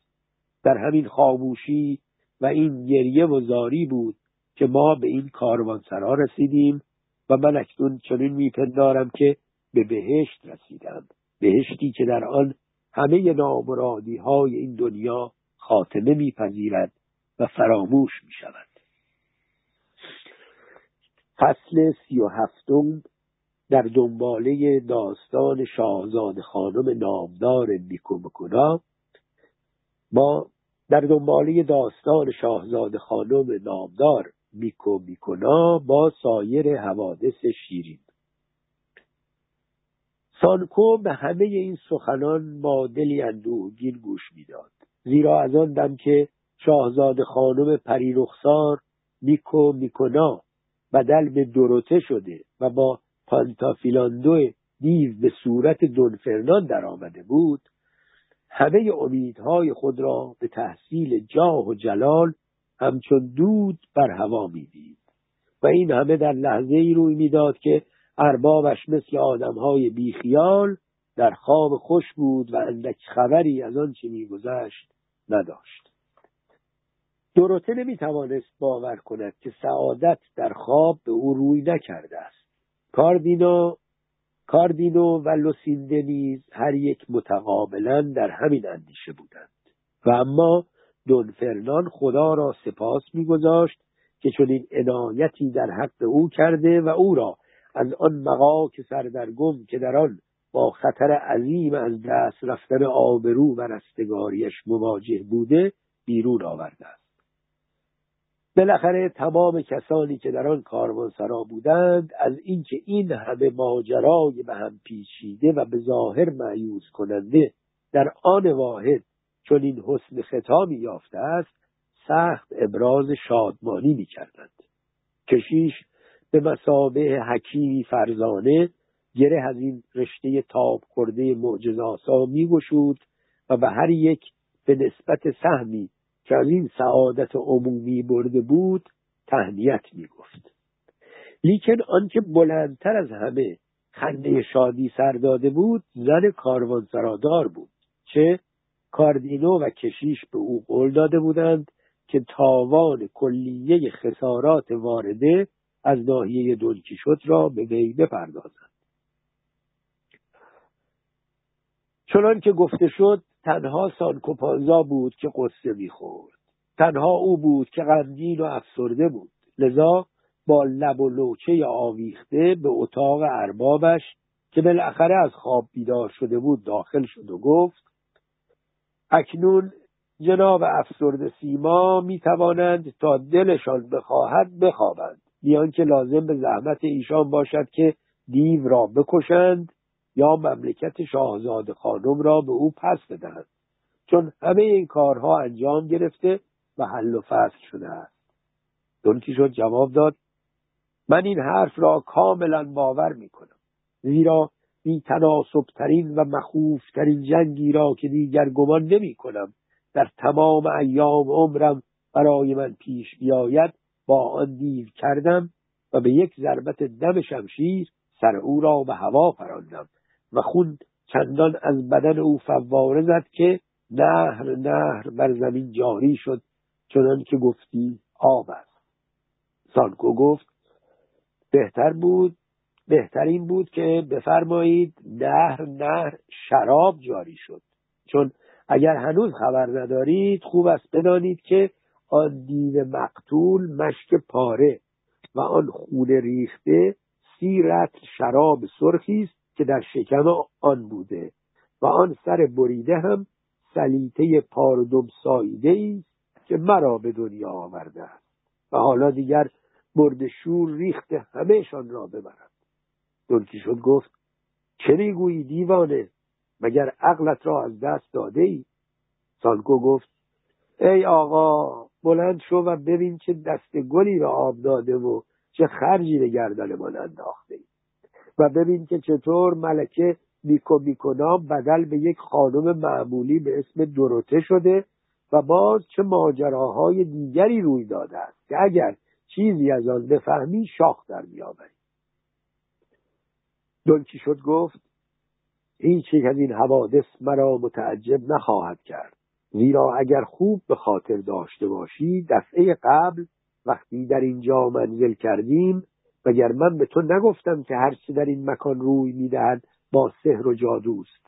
در 0.63 0.77
همین 0.77 1.07
خاموشی 1.07 1.99
و 2.41 2.45
این 2.45 2.85
گریه 2.85 3.25
و 3.25 3.41
زاری 3.41 3.85
بود 3.85 4.15
که 4.55 4.65
ما 4.65 4.95
به 4.95 5.07
این 5.07 5.29
کاروانسرا 5.29 6.13
رسیدیم 6.13 6.81
و 7.29 7.37
من 7.37 7.57
اکنون 7.57 7.99
چنین 8.09 8.33
میپندارم 8.33 9.09
که 9.17 9.37
به 9.73 9.83
بهشت 9.83 10.45
رسیدم. 10.45 11.07
بهشتی 11.39 11.91
که 11.91 12.05
در 12.05 12.25
آن 12.25 12.53
همه 12.97 13.33
نامرادی 13.33 14.17
های 14.17 14.55
این 14.55 14.75
دنیا 14.75 15.31
خاتمه 15.57 16.13
میپذیرد 16.13 16.91
و 17.39 17.47
فراموش 17.47 18.11
می 18.23 18.31
شود. 18.31 18.67
فصل 21.37 21.93
سی 22.07 22.19
و 22.19 22.27
هفتم 22.27 23.03
در 23.69 23.81
دنباله 23.81 24.79
داستان 24.79 25.65
شاهزاده 25.65 26.41
خانم 26.41 26.97
نامدار 26.97 27.67
میکومکونا 27.67 28.81
با 30.11 30.47
در 30.89 30.99
دنباله 30.99 31.63
داستان 31.63 32.31
شاهزاده 32.31 32.97
خانم 32.97 33.63
نامدار 33.63 34.31
میکو 34.53 34.99
میکونا 34.99 35.79
با 35.79 36.11
سایر 36.21 36.81
حوادث 36.81 37.45
شیرین 37.67 37.99
سانکو 40.41 40.97
به 40.97 41.13
همه 41.13 41.45
این 41.45 41.77
سخنان 41.89 42.61
با 42.61 42.87
دلی 42.87 43.21
اندوهگین 43.21 43.97
گوش 44.01 44.21
می‌داد. 44.35 44.71
زیرا 45.03 45.41
از 45.41 45.55
آن 45.55 45.73
دم 45.73 45.95
که 45.95 46.27
شاهزاده 46.65 47.23
خانم 47.23 47.77
پریرخسار 47.77 48.77
میکو 49.21 49.73
میکونا 49.73 50.41
بدل 50.93 51.29
به 51.29 51.45
دروته 51.45 51.99
شده 51.99 52.39
و 52.59 52.69
با 52.69 52.99
پانتافیلاندو 53.27 54.49
دیو 54.79 55.13
به 55.21 55.31
صورت 55.43 55.85
دونفرنان 55.85 56.65
در 56.65 56.85
آمده 56.85 57.23
بود 57.23 57.61
همه 58.49 58.91
امیدهای 58.99 59.73
خود 59.73 59.99
را 59.99 60.35
به 60.39 60.47
تحصیل 60.47 61.25
جاه 61.25 61.67
و 61.67 61.73
جلال 61.73 62.33
همچون 62.79 63.33
دود 63.35 63.79
بر 63.95 64.11
هوا 64.11 64.47
می‌دید. 64.47 64.97
و 65.63 65.67
این 65.67 65.91
همه 65.91 66.17
در 66.17 66.33
لحظه 66.33 66.75
ای 66.75 66.93
روی 66.93 67.15
می‌داد 67.15 67.57
که 67.57 67.81
اربابش 68.17 68.89
مثل 68.89 69.17
آدمهای 69.17 69.89
بیخیال 69.89 70.77
در 71.15 71.31
خواب 71.31 71.77
خوش 71.77 72.13
بود 72.15 72.53
و 72.53 72.57
اندک 72.57 72.97
خبری 73.15 73.63
از 73.63 73.77
آنچه 73.77 74.07
میگذشت 74.07 74.93
نداشت. 75.29 75.91
دروته 77.35 77.73
نمی‌توانست 77.73 78.59
باور 78.59 78.95
کند 78.95 79.33
که 79.41 79.53
سعادت 79.61 80.19
در 80.35 80.53
خواب 80.53 80.99
به 81.05 81.11
او 81.11 81.33
روی 81.33 81.61
نکرده 81.61 82.17
است. 82.17 82.47
کاردینو 82.91 83.75
کاردینو 84.47 85.17
و 85.17 85.29
لوسینده 85.29 86.01
نیز 86.01 86.43
هر 86.51 86.73
یک 86.73 87.05
متقابلا 87.09 88.01
در 88.01 88.29
همین 88.29 88.67
اندیشه 88.67 89.11
بودند. 89.11 89.49
و 90.05 90.09
اما 90.09 90.65
دون 91.07 91.31
فرنان 91.31 91.89
خدا 91.89 92.33
را 92.33 92.55
سپاس 92.65 93.03
میگذاشت 93.13 93.81
که 94.19 94.29
چنین 94.37 94.67
عنایتی 94.71 95.51
در 95.51 95.71
حق 95.81 96.01
او 96.01 96.29
کرده 96.29 96.81
و 96.81 96.89
او 96.89 97.15
را 97.15 97.37
از 97.77 97.93
آن 97.93 98.13
مقاک 98.13 98.81
سردرگم 98.89 99.65
که 99.69 99.79
در 99.79 99.95
آن 99.95 100.19
با 100.51 100.71
خطر 100.71 101.11
عظیم 101.11 101.73
از 101.73 102.01
دست 102.01 102.43
رفتن 102.43 102.83
آبرو 102.83 103.55
و 103.55 103.61
رستگاریش 103.61 104.53
مواجه 104.67 105.23
بوده 105.29 105.73
بیرون 106.05 106.43
آورده 106.43 106.87
است 106.87 107.07
بالاخره 108.57 109.09
تمام 109.09 109.61
کسانی 109.61 110.17
که 110.17 110.31
در 110.31 110.47
آن 110.47 110.61
کاروانسرا 110.61 111.43
بودند 111.43 112.09
از 112.19 112.37
اینکه 112.43 112.77
این 112.85 113.11
همه 113.11 113.49
ماجرای 113.49 114.43
به 114.43 114.55
هم 114.55 114.79
پیچیده 114.83 115.51
و 115.51 115.65
به 115.65 115.77
ظاهر 115.77 116.29
معیوز 116.29 116.89
کننده 116.93 117.53
در 117.93 118.13
آن 118.23 118.51
واحد 118.51 119.03
چون 119.43 119.63
این 119.63 119.83
حسن 119.87 120.21
ختامی 120.21 120.75
یافته 120.75 121.17
است 121.17 121.57
سخت 122.07 122.47
ابراز 122.51 123.05
شادمانی 123.27 123.93
می 123.93 124.05
کردند. 124.05 124.51
کشیش 125.29 125.73
به 126.31 126.39
مسابه 126.39 127.21
حکیمی 127.21 127.83
فرزانه 127.83 128.69
گره 129.15 129.41
از 129.49 129.57
این 129.57 129.83
رشته 129.95 130.41
تاب 130.41 130.81
خورده 130.87 131.35
معجزاسا 131.35 132.25
می 132.25 132.47
گشود 132.47 132.99
و 133.49 133.57
به 133.57 133.69
هر 133.69 133.89
یک 133.89 134.21
به 134.65 134.75
نسبت 134.75 135.31
سهمی 135.41 135.89
که 136.23 136.35
از 136.35 136.47
این 136.47 136.69
سعادت 136.77 137.35
عمومی 137.35 138.03
برده 138.03 138.41
بود 138.41 138.89
تهنیت 139.27 139.83
می‌گفت. 139.93 140.51
لیکن 141.43 141.81
آنکه 141.87 142.21
بلندتر 142.21 142.97
از 142.97 143.11
همه 143.11 143.57
خنده 143.93 144.43
شادی 144.53 144.91
سر 144.97 145.11
داده 145.11 145.49
بود 145.49 145.83
زن 145.95 146.31
کاروانسرادار 146.31 147.47
بود 147.47 147.69
چه 148.13 148.39
کاردینو 148.91 149.59
و 149.59 149.69
کشیش 149.69 150.25
به 150.31 150.37
او 150.37 150.63
قول 150.67 150.91
داده 150.91 151.19
بودند 151.19 151.71
که 152.07 152.25
تاوان 152.27 153.09
کلیه 153.13 153.91
خسارات 153.91 154.71
وارده 154.71 155.47
از 155.87 155.99
ناحیه 156.09 156.55
دلکیشوت 156.55 157.19
را 157.25 157.49
به 157.49 157.65
وی 157.65 157.93
بپردازند. 157.93 158.69
چنان 162.05 162.39
که 162.39 162.51
گفته 162.51 162.87
شد 162.87 163.23
تنها 163.43 163.91
سانکوپانزا 163.99 164.83
بود 164.83 165.15
که 165.15 165.29
قصه 165.35 165.73
می‌خورد. 165.73 166.33
تنها 166.77 167.11
او 167.11 167.37
بود 167.37 167.69
که 167.69 167.83
غمگین 167.83 168.41
و 168.41 168.43
افسرده 168.43 169.09
بود. 169.09 169.29
لذا 169.57 170.05
با 170.47 170.63
لب 170.63 170.99
و 170.99 171.09
لوچه 171.09 171.65
آویخته 171.65 172.55
به 172.63 172.69
اتاق 172.69 173.21
اربابش 173.21 174.01
که 174.51 174.61
بالاخره 174.61 175.15
از 175.15 175.31
خواب 175.31 175.67
بیدار 175.73 176.09
شده 176.09 176.39
بود 176.39 176.63
داخل 176.63 177.05
شد 177.05 177.31
و 177.31 177.37
گفت 177.37 177.83
اکنون 179.11 179.71
جناب 180.21 180.63
افسرده 180.63 181.33
سیما 181.41 182.01
می 182.01 182.19
توانند 182.19 182.93
تا 182.99 183.17
دلشان 183.17 183.89
بخواهد 183.89 184.59
بخوابند. 184.59 185.21
بیان 185.43 185.71
که 185.71 185.83
لازم 185.83 186.25
به 186.25 186.35
زحمت 186.35 186.77
ایشان 186.81 187.29
باشد 187.29 187.69
که 187.71 187.93
دیو 188.27 188.67
را 188.67 188.87
بکشند 188.87 189.71
یا 190.15 190.35
مملکت 190.35 191.03
شاهزاده 191.03 191.73
خانم 191.73 192.21
را 192.21 192.41
به 192.41 192.51
او 192.51 192.71
پس 192.77 192.99
بدهند. 193.09 193.45
چون 194.07 194.31
همه 194.41 194.63
این 194.63 194.85
کارها 194.85 195.39
انجام 195.39 195.87
گرفته 195.87 196.39
و 196.77 196.85
حل 196.85 197.15
و 197.15 197.21
فصل 197.21 197.57
شده 197.71 197.89
است. 197.89 198.17
شد 199.25 199.51
جواب 199.51 199.91
داد 199.91 200.15
من 201.09 201.25
این 201.25 201.39
حرف 201.39 201.71
را 201.75 202.03
کاملا 202.05 202.63
باور 202.63 203.13
می 203.13 203.29
کنم 203.29 203.57
زیرا 204.01 204.51
بی 204.83 205.03
ترین 205.75 206.15
و 206.15 206.23
مخوفترین 206.23 207.23
جنگی 207.23 207.71
را 207.71 207.93
که 207.99 208.07
دیگر 208.07 208.49
گمان 208.49 208.83
نمی 208.83 209.15
کنم 209.15 209.53
در 209.93 210.09
تمام 210.17 210.67
ایام 210.67 211.29
عمرم 211.29 211.81
برای 212.13 212.55
من 212.55 212.75
پیش 212.79 213.19
بیاید 213.19 213.73
با 214.07 214.29
آن 214.29 214.57
دیو 214.57 214.85
کردم 214.95 215.49
و 215.93 215.99
به 215.99 216.11
یک 216.11 216.33
ضربت 216.39 216.83
دم 216.83 217.21
شمشیر 217.21 217.87
سر 218.21 218.35
او 218.35 218.61
را 218.61 218.83
به 218.83 218.93
هوا 218.93 219.31
پراندم 219.31 219.89
و 220.33 220.41
خون 220.41 220.77
چندان 221.13 221.55
از 221.61 221.89
بدن 221.89 222.19
او 222.19 222.37
فواره 222.37 223.01
زد 223.01 223.27
که 223.31 223.59
نهر 223.91 224.55
نهر 224.55 225.09
بر 225.09 225.33
زمین 225.33 225.71
جاری 225.71 226.15
شد 226.15 226.41
چنان 226.89 227.23
که 227.23 227.37
گفتی 227.37 227.99
آب 228.19 228.49
است. 228.49 228.77
سانکو 229.75 230.13
گفت 230.13 230.47
بهتر 231.51 231.93
بود 231.93 232.37
بهترین 232.87 233.47
بود 233.47 233.69
که 233.69 234.07
بفرمایید 234.11 234.93
نهر 235.05 235.65
نهر 235.65 236.17
شراب 236.49 236.99
جاری 236.99 237.35
شد. 237.37 237.61
چون 238.07 238.31
اگر 238.67 238.95
هنوز 238.95 239.33
خبر 239.33 239.65
ندارید 239.65 240.43
خوب 240.43 240.67
است 240.67 240.95
بدانید 240.95 241.41
که 241.41 241.69
آن 242.09 242.45
دیو 242.45 242.85
مقتول 242.85 243.75
مشک 243.75 244.15
پاره 244.29 244.79
و 245.35 245.39
آن 245.39 245.67
خونه 245.67 246.19
ریخته 246.19 246.95
سی 247.39 247.61
رتل 247.61 247.99
شراب 248.17 248.59
سرخی 248.79 249.23
است 249.23 249.55
که 249.55 249.63
در 249.63 249.81
شکم 249.93 250.23
آن 250.61 250.89
بوده 250.89 251.31
و 251.81 251.85
آن 251.85 252.15
سر 252.25 252.47
بریده 252.57 252.99
هم 252.99 253.25
سلیته 253.73 254.41
پاردم 254.51 255.07
ساییده 255.23 255.99
است 255.99 256.47
که 256.47 256.57
مرا 256.57 256.97
به 256.97 257.11
دنیا 257.11 257.49
آورده 257.49 258.03
است 258.03 258.25
و 258.71 258.77
حالا 258.77 259.11
دیگر 259.11 259.47
مرد 259.95 260.27
شور 260.27 260.71
ریخت 260.71 261.13
همهشان 261.13 261.89
را 261.89 262.07
ببرد 262.07 262.51
شد 263.63 263.79
گفت 263.79 264.11
چه 264.77 264.93
می‌گویی 264.93 265.43
دیوانه 265.43 266.09
مگر 266.61 266.93
عقلت 266.99 267.47
را 267.47 267.63
از 267.63 267.79
دست 267.79 268.13
داده 268.13 268.41
ای؟ 268.41 268.65
سانکو 269.43 269.79
گفت 269.79 270.09
ای 270.79 271.05
آقا 271.05 271.87
بلند 272.07 272.39
شو 272.49 272.55
و 272.55 272.75
ببین 272.75 273.17
چه 273.17 273.33
دست 273.33 273.77
گلی 273.77 274.19
به 274.19 274.25
آب 274.25 274.61
داده 274.61 274.95
و 274.95 275.21
چه 275.51 275.67
خرجی 275.67 276.19
به 276.19 276.27
گردنمان 276.27 276.97
انداخته 276.97 277.59
و 278.39 278.49
ببین 278.49 278.85
که 278.85 278.99
چطور 278.99 279.53
ملکه 279.53 280.17
میکو 280.43 280.79
میکنام 280.79 281.47
بدل 281.47 281.85
به 281.85 281.97
یک 281.97 282.17
خانم 282.17 282.77
معمولی 282.79 283.39
به 283.39 283.59
اسم 283.59 283.85
دروته 283.85 284.39
شده 284.41 284.85
و 285.31 285.41
باز 285.41 285.81
چه 285.95 286.03
ماجراهای 286.03 287.03
دیگری 287.03 287.61
روی 287.61 287.85
داده 287.85 288.17
است 288.17 288.47
که 288.47 288.55
اگر 288.61 288.95
چیزی 289.35 289.71
از 289.71 289.87
آن 289.87 290.07
بفهمی 290.07 290.67
شاخ 290.77 291.07
در 291.07 291.21
میآوری. 291.21 291.69
دلچی 293.85 294.19
شد 294.19 294.39
گفت 294.45 294.79
هیچ 295.79 296.13
یک 296.13 296.25
از 296.25 296.37
این 296.37 296.53
حوادث 296.53 297.05
مرا 297.21 297.57
متعجب 297.57 298.31
نخواهد 298.31 298.81
کرد. 298.83 299.16
زیرا 299.51 299.95
اگر 299.95 300.21
خوب 300.21 300.61
به 300.67 300.75
خاطر 300.75 301.17
داشته 301.17 301.67
باشی 301.67 302.25
دفعه 302.29 302.77
قبل 302.83 303.25
وقتی 303.65 304.05
در 304.05 304.19
اینجا 304.19 304.69
منزل 304.69 305.13
کردیم 305.13 305.83
وگر 306.25 306.51
من 306.51 306.77
به 306.77 306.85
تو 306.85 307.01
نگفتم 307.01 307.63
که 307.63 307.75
هرچه 307.75 308.13
در 308.13 308.25
این 308.25 308.49
مکان 308.49 308.79
روی 308.79 309.11
می‌دهد 309.11 309.63
با 309.91 310.11
سحر 310.23 310.47
و 310.47 310.53
جادوست 310.53 311.27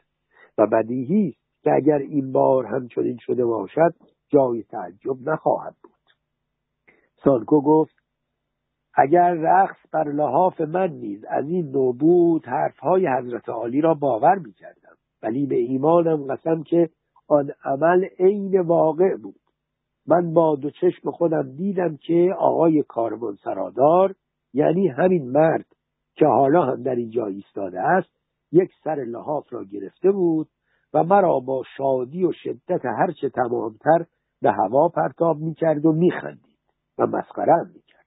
و 0.58 0.68
بدیهی 0.68 1.36
که 1.64 1.72
اگر 1.74 1.98
این 1.98 2.32
بار 2.32 2.66
همچنین 2.66 3.18
شده 3.18 3.46
باشد 3.46 3.94
جای 4.30 4.64
تعجب 4.64 5.30
نخواهد 5.30 5.76
بود. 5.84 5.92
سانکو 7.24 7.62
گفت 7.62 7.96
اگر 8.94 9.34
رقص 9.34 9.78
بر 9.92 10.12
لحاف 10.12 10.62
من 10.62 10.90
نیز 10.92 11.26
از 11.26 11.46
این 11.48 11.72
نوع 11.72 11.96
بود 11.98 12.46
حرفهای 12.46 13.08
حضرت 13.08 13.50
عالی 13.50 13.82
را 13.82 13.94
باور 13.94 14.36
می‌کردم. 14.36 14.96
ولی 15.24 15.46
به 15.46 15.56
ایمانم 15.56 16.34
قسم 16.34 16.64
که 16.64 16.90
آن 17.30 17.51
عمل 17.64 18.06
عین 18.19 18.59
واقع 18.59 19.16
بود. 19.16 19.40
من 20.08 20.33
با 20.33 20.56
دو 20.56 20.69
چشم 20.69 21.11
خودم 21.11 21.56
دیدم 21.56 21.98
که 21.98 22.35
آقای 22.38 22.83
کارمون 22.88 23.35
سرادار 23.43 24.16
یعنی 24.53 24.88
همین 24.88 25.32
مرد 25.32 25.66
که 26.16 26.25
حالا 26.25 26.66
هم 26.66 26.83
در 26.83 26.95
اینجا 26.95 27.25
ایستاده 27.25 27.82
است 27.82 28.09
یک 28.51 28.69
سر 28.83 28.95
لحاف 28.95 29.53
را 29.53 29.64
گرفته 29.64 30.11
بود 30.11 30.48
و 30.93 31.03
مرا 31.03 31.40
با 31.40 31.64
شادی 31.77 32.25
و 32.25 32.32
شدت 32.32 32.85
هرچه 32.85 33.30
تمامتر 33.30 34.06
به 34.41 34.51
هوا 34.51 34.90
پرتاب 34.90 35.38
می‌کرد 35.38 35.85
و 35.85 35.91
میخندید 35.91 36.59
و 36.98 37.08
مسخرم 37.08 37.72
می‌کرد. 37.74 38.06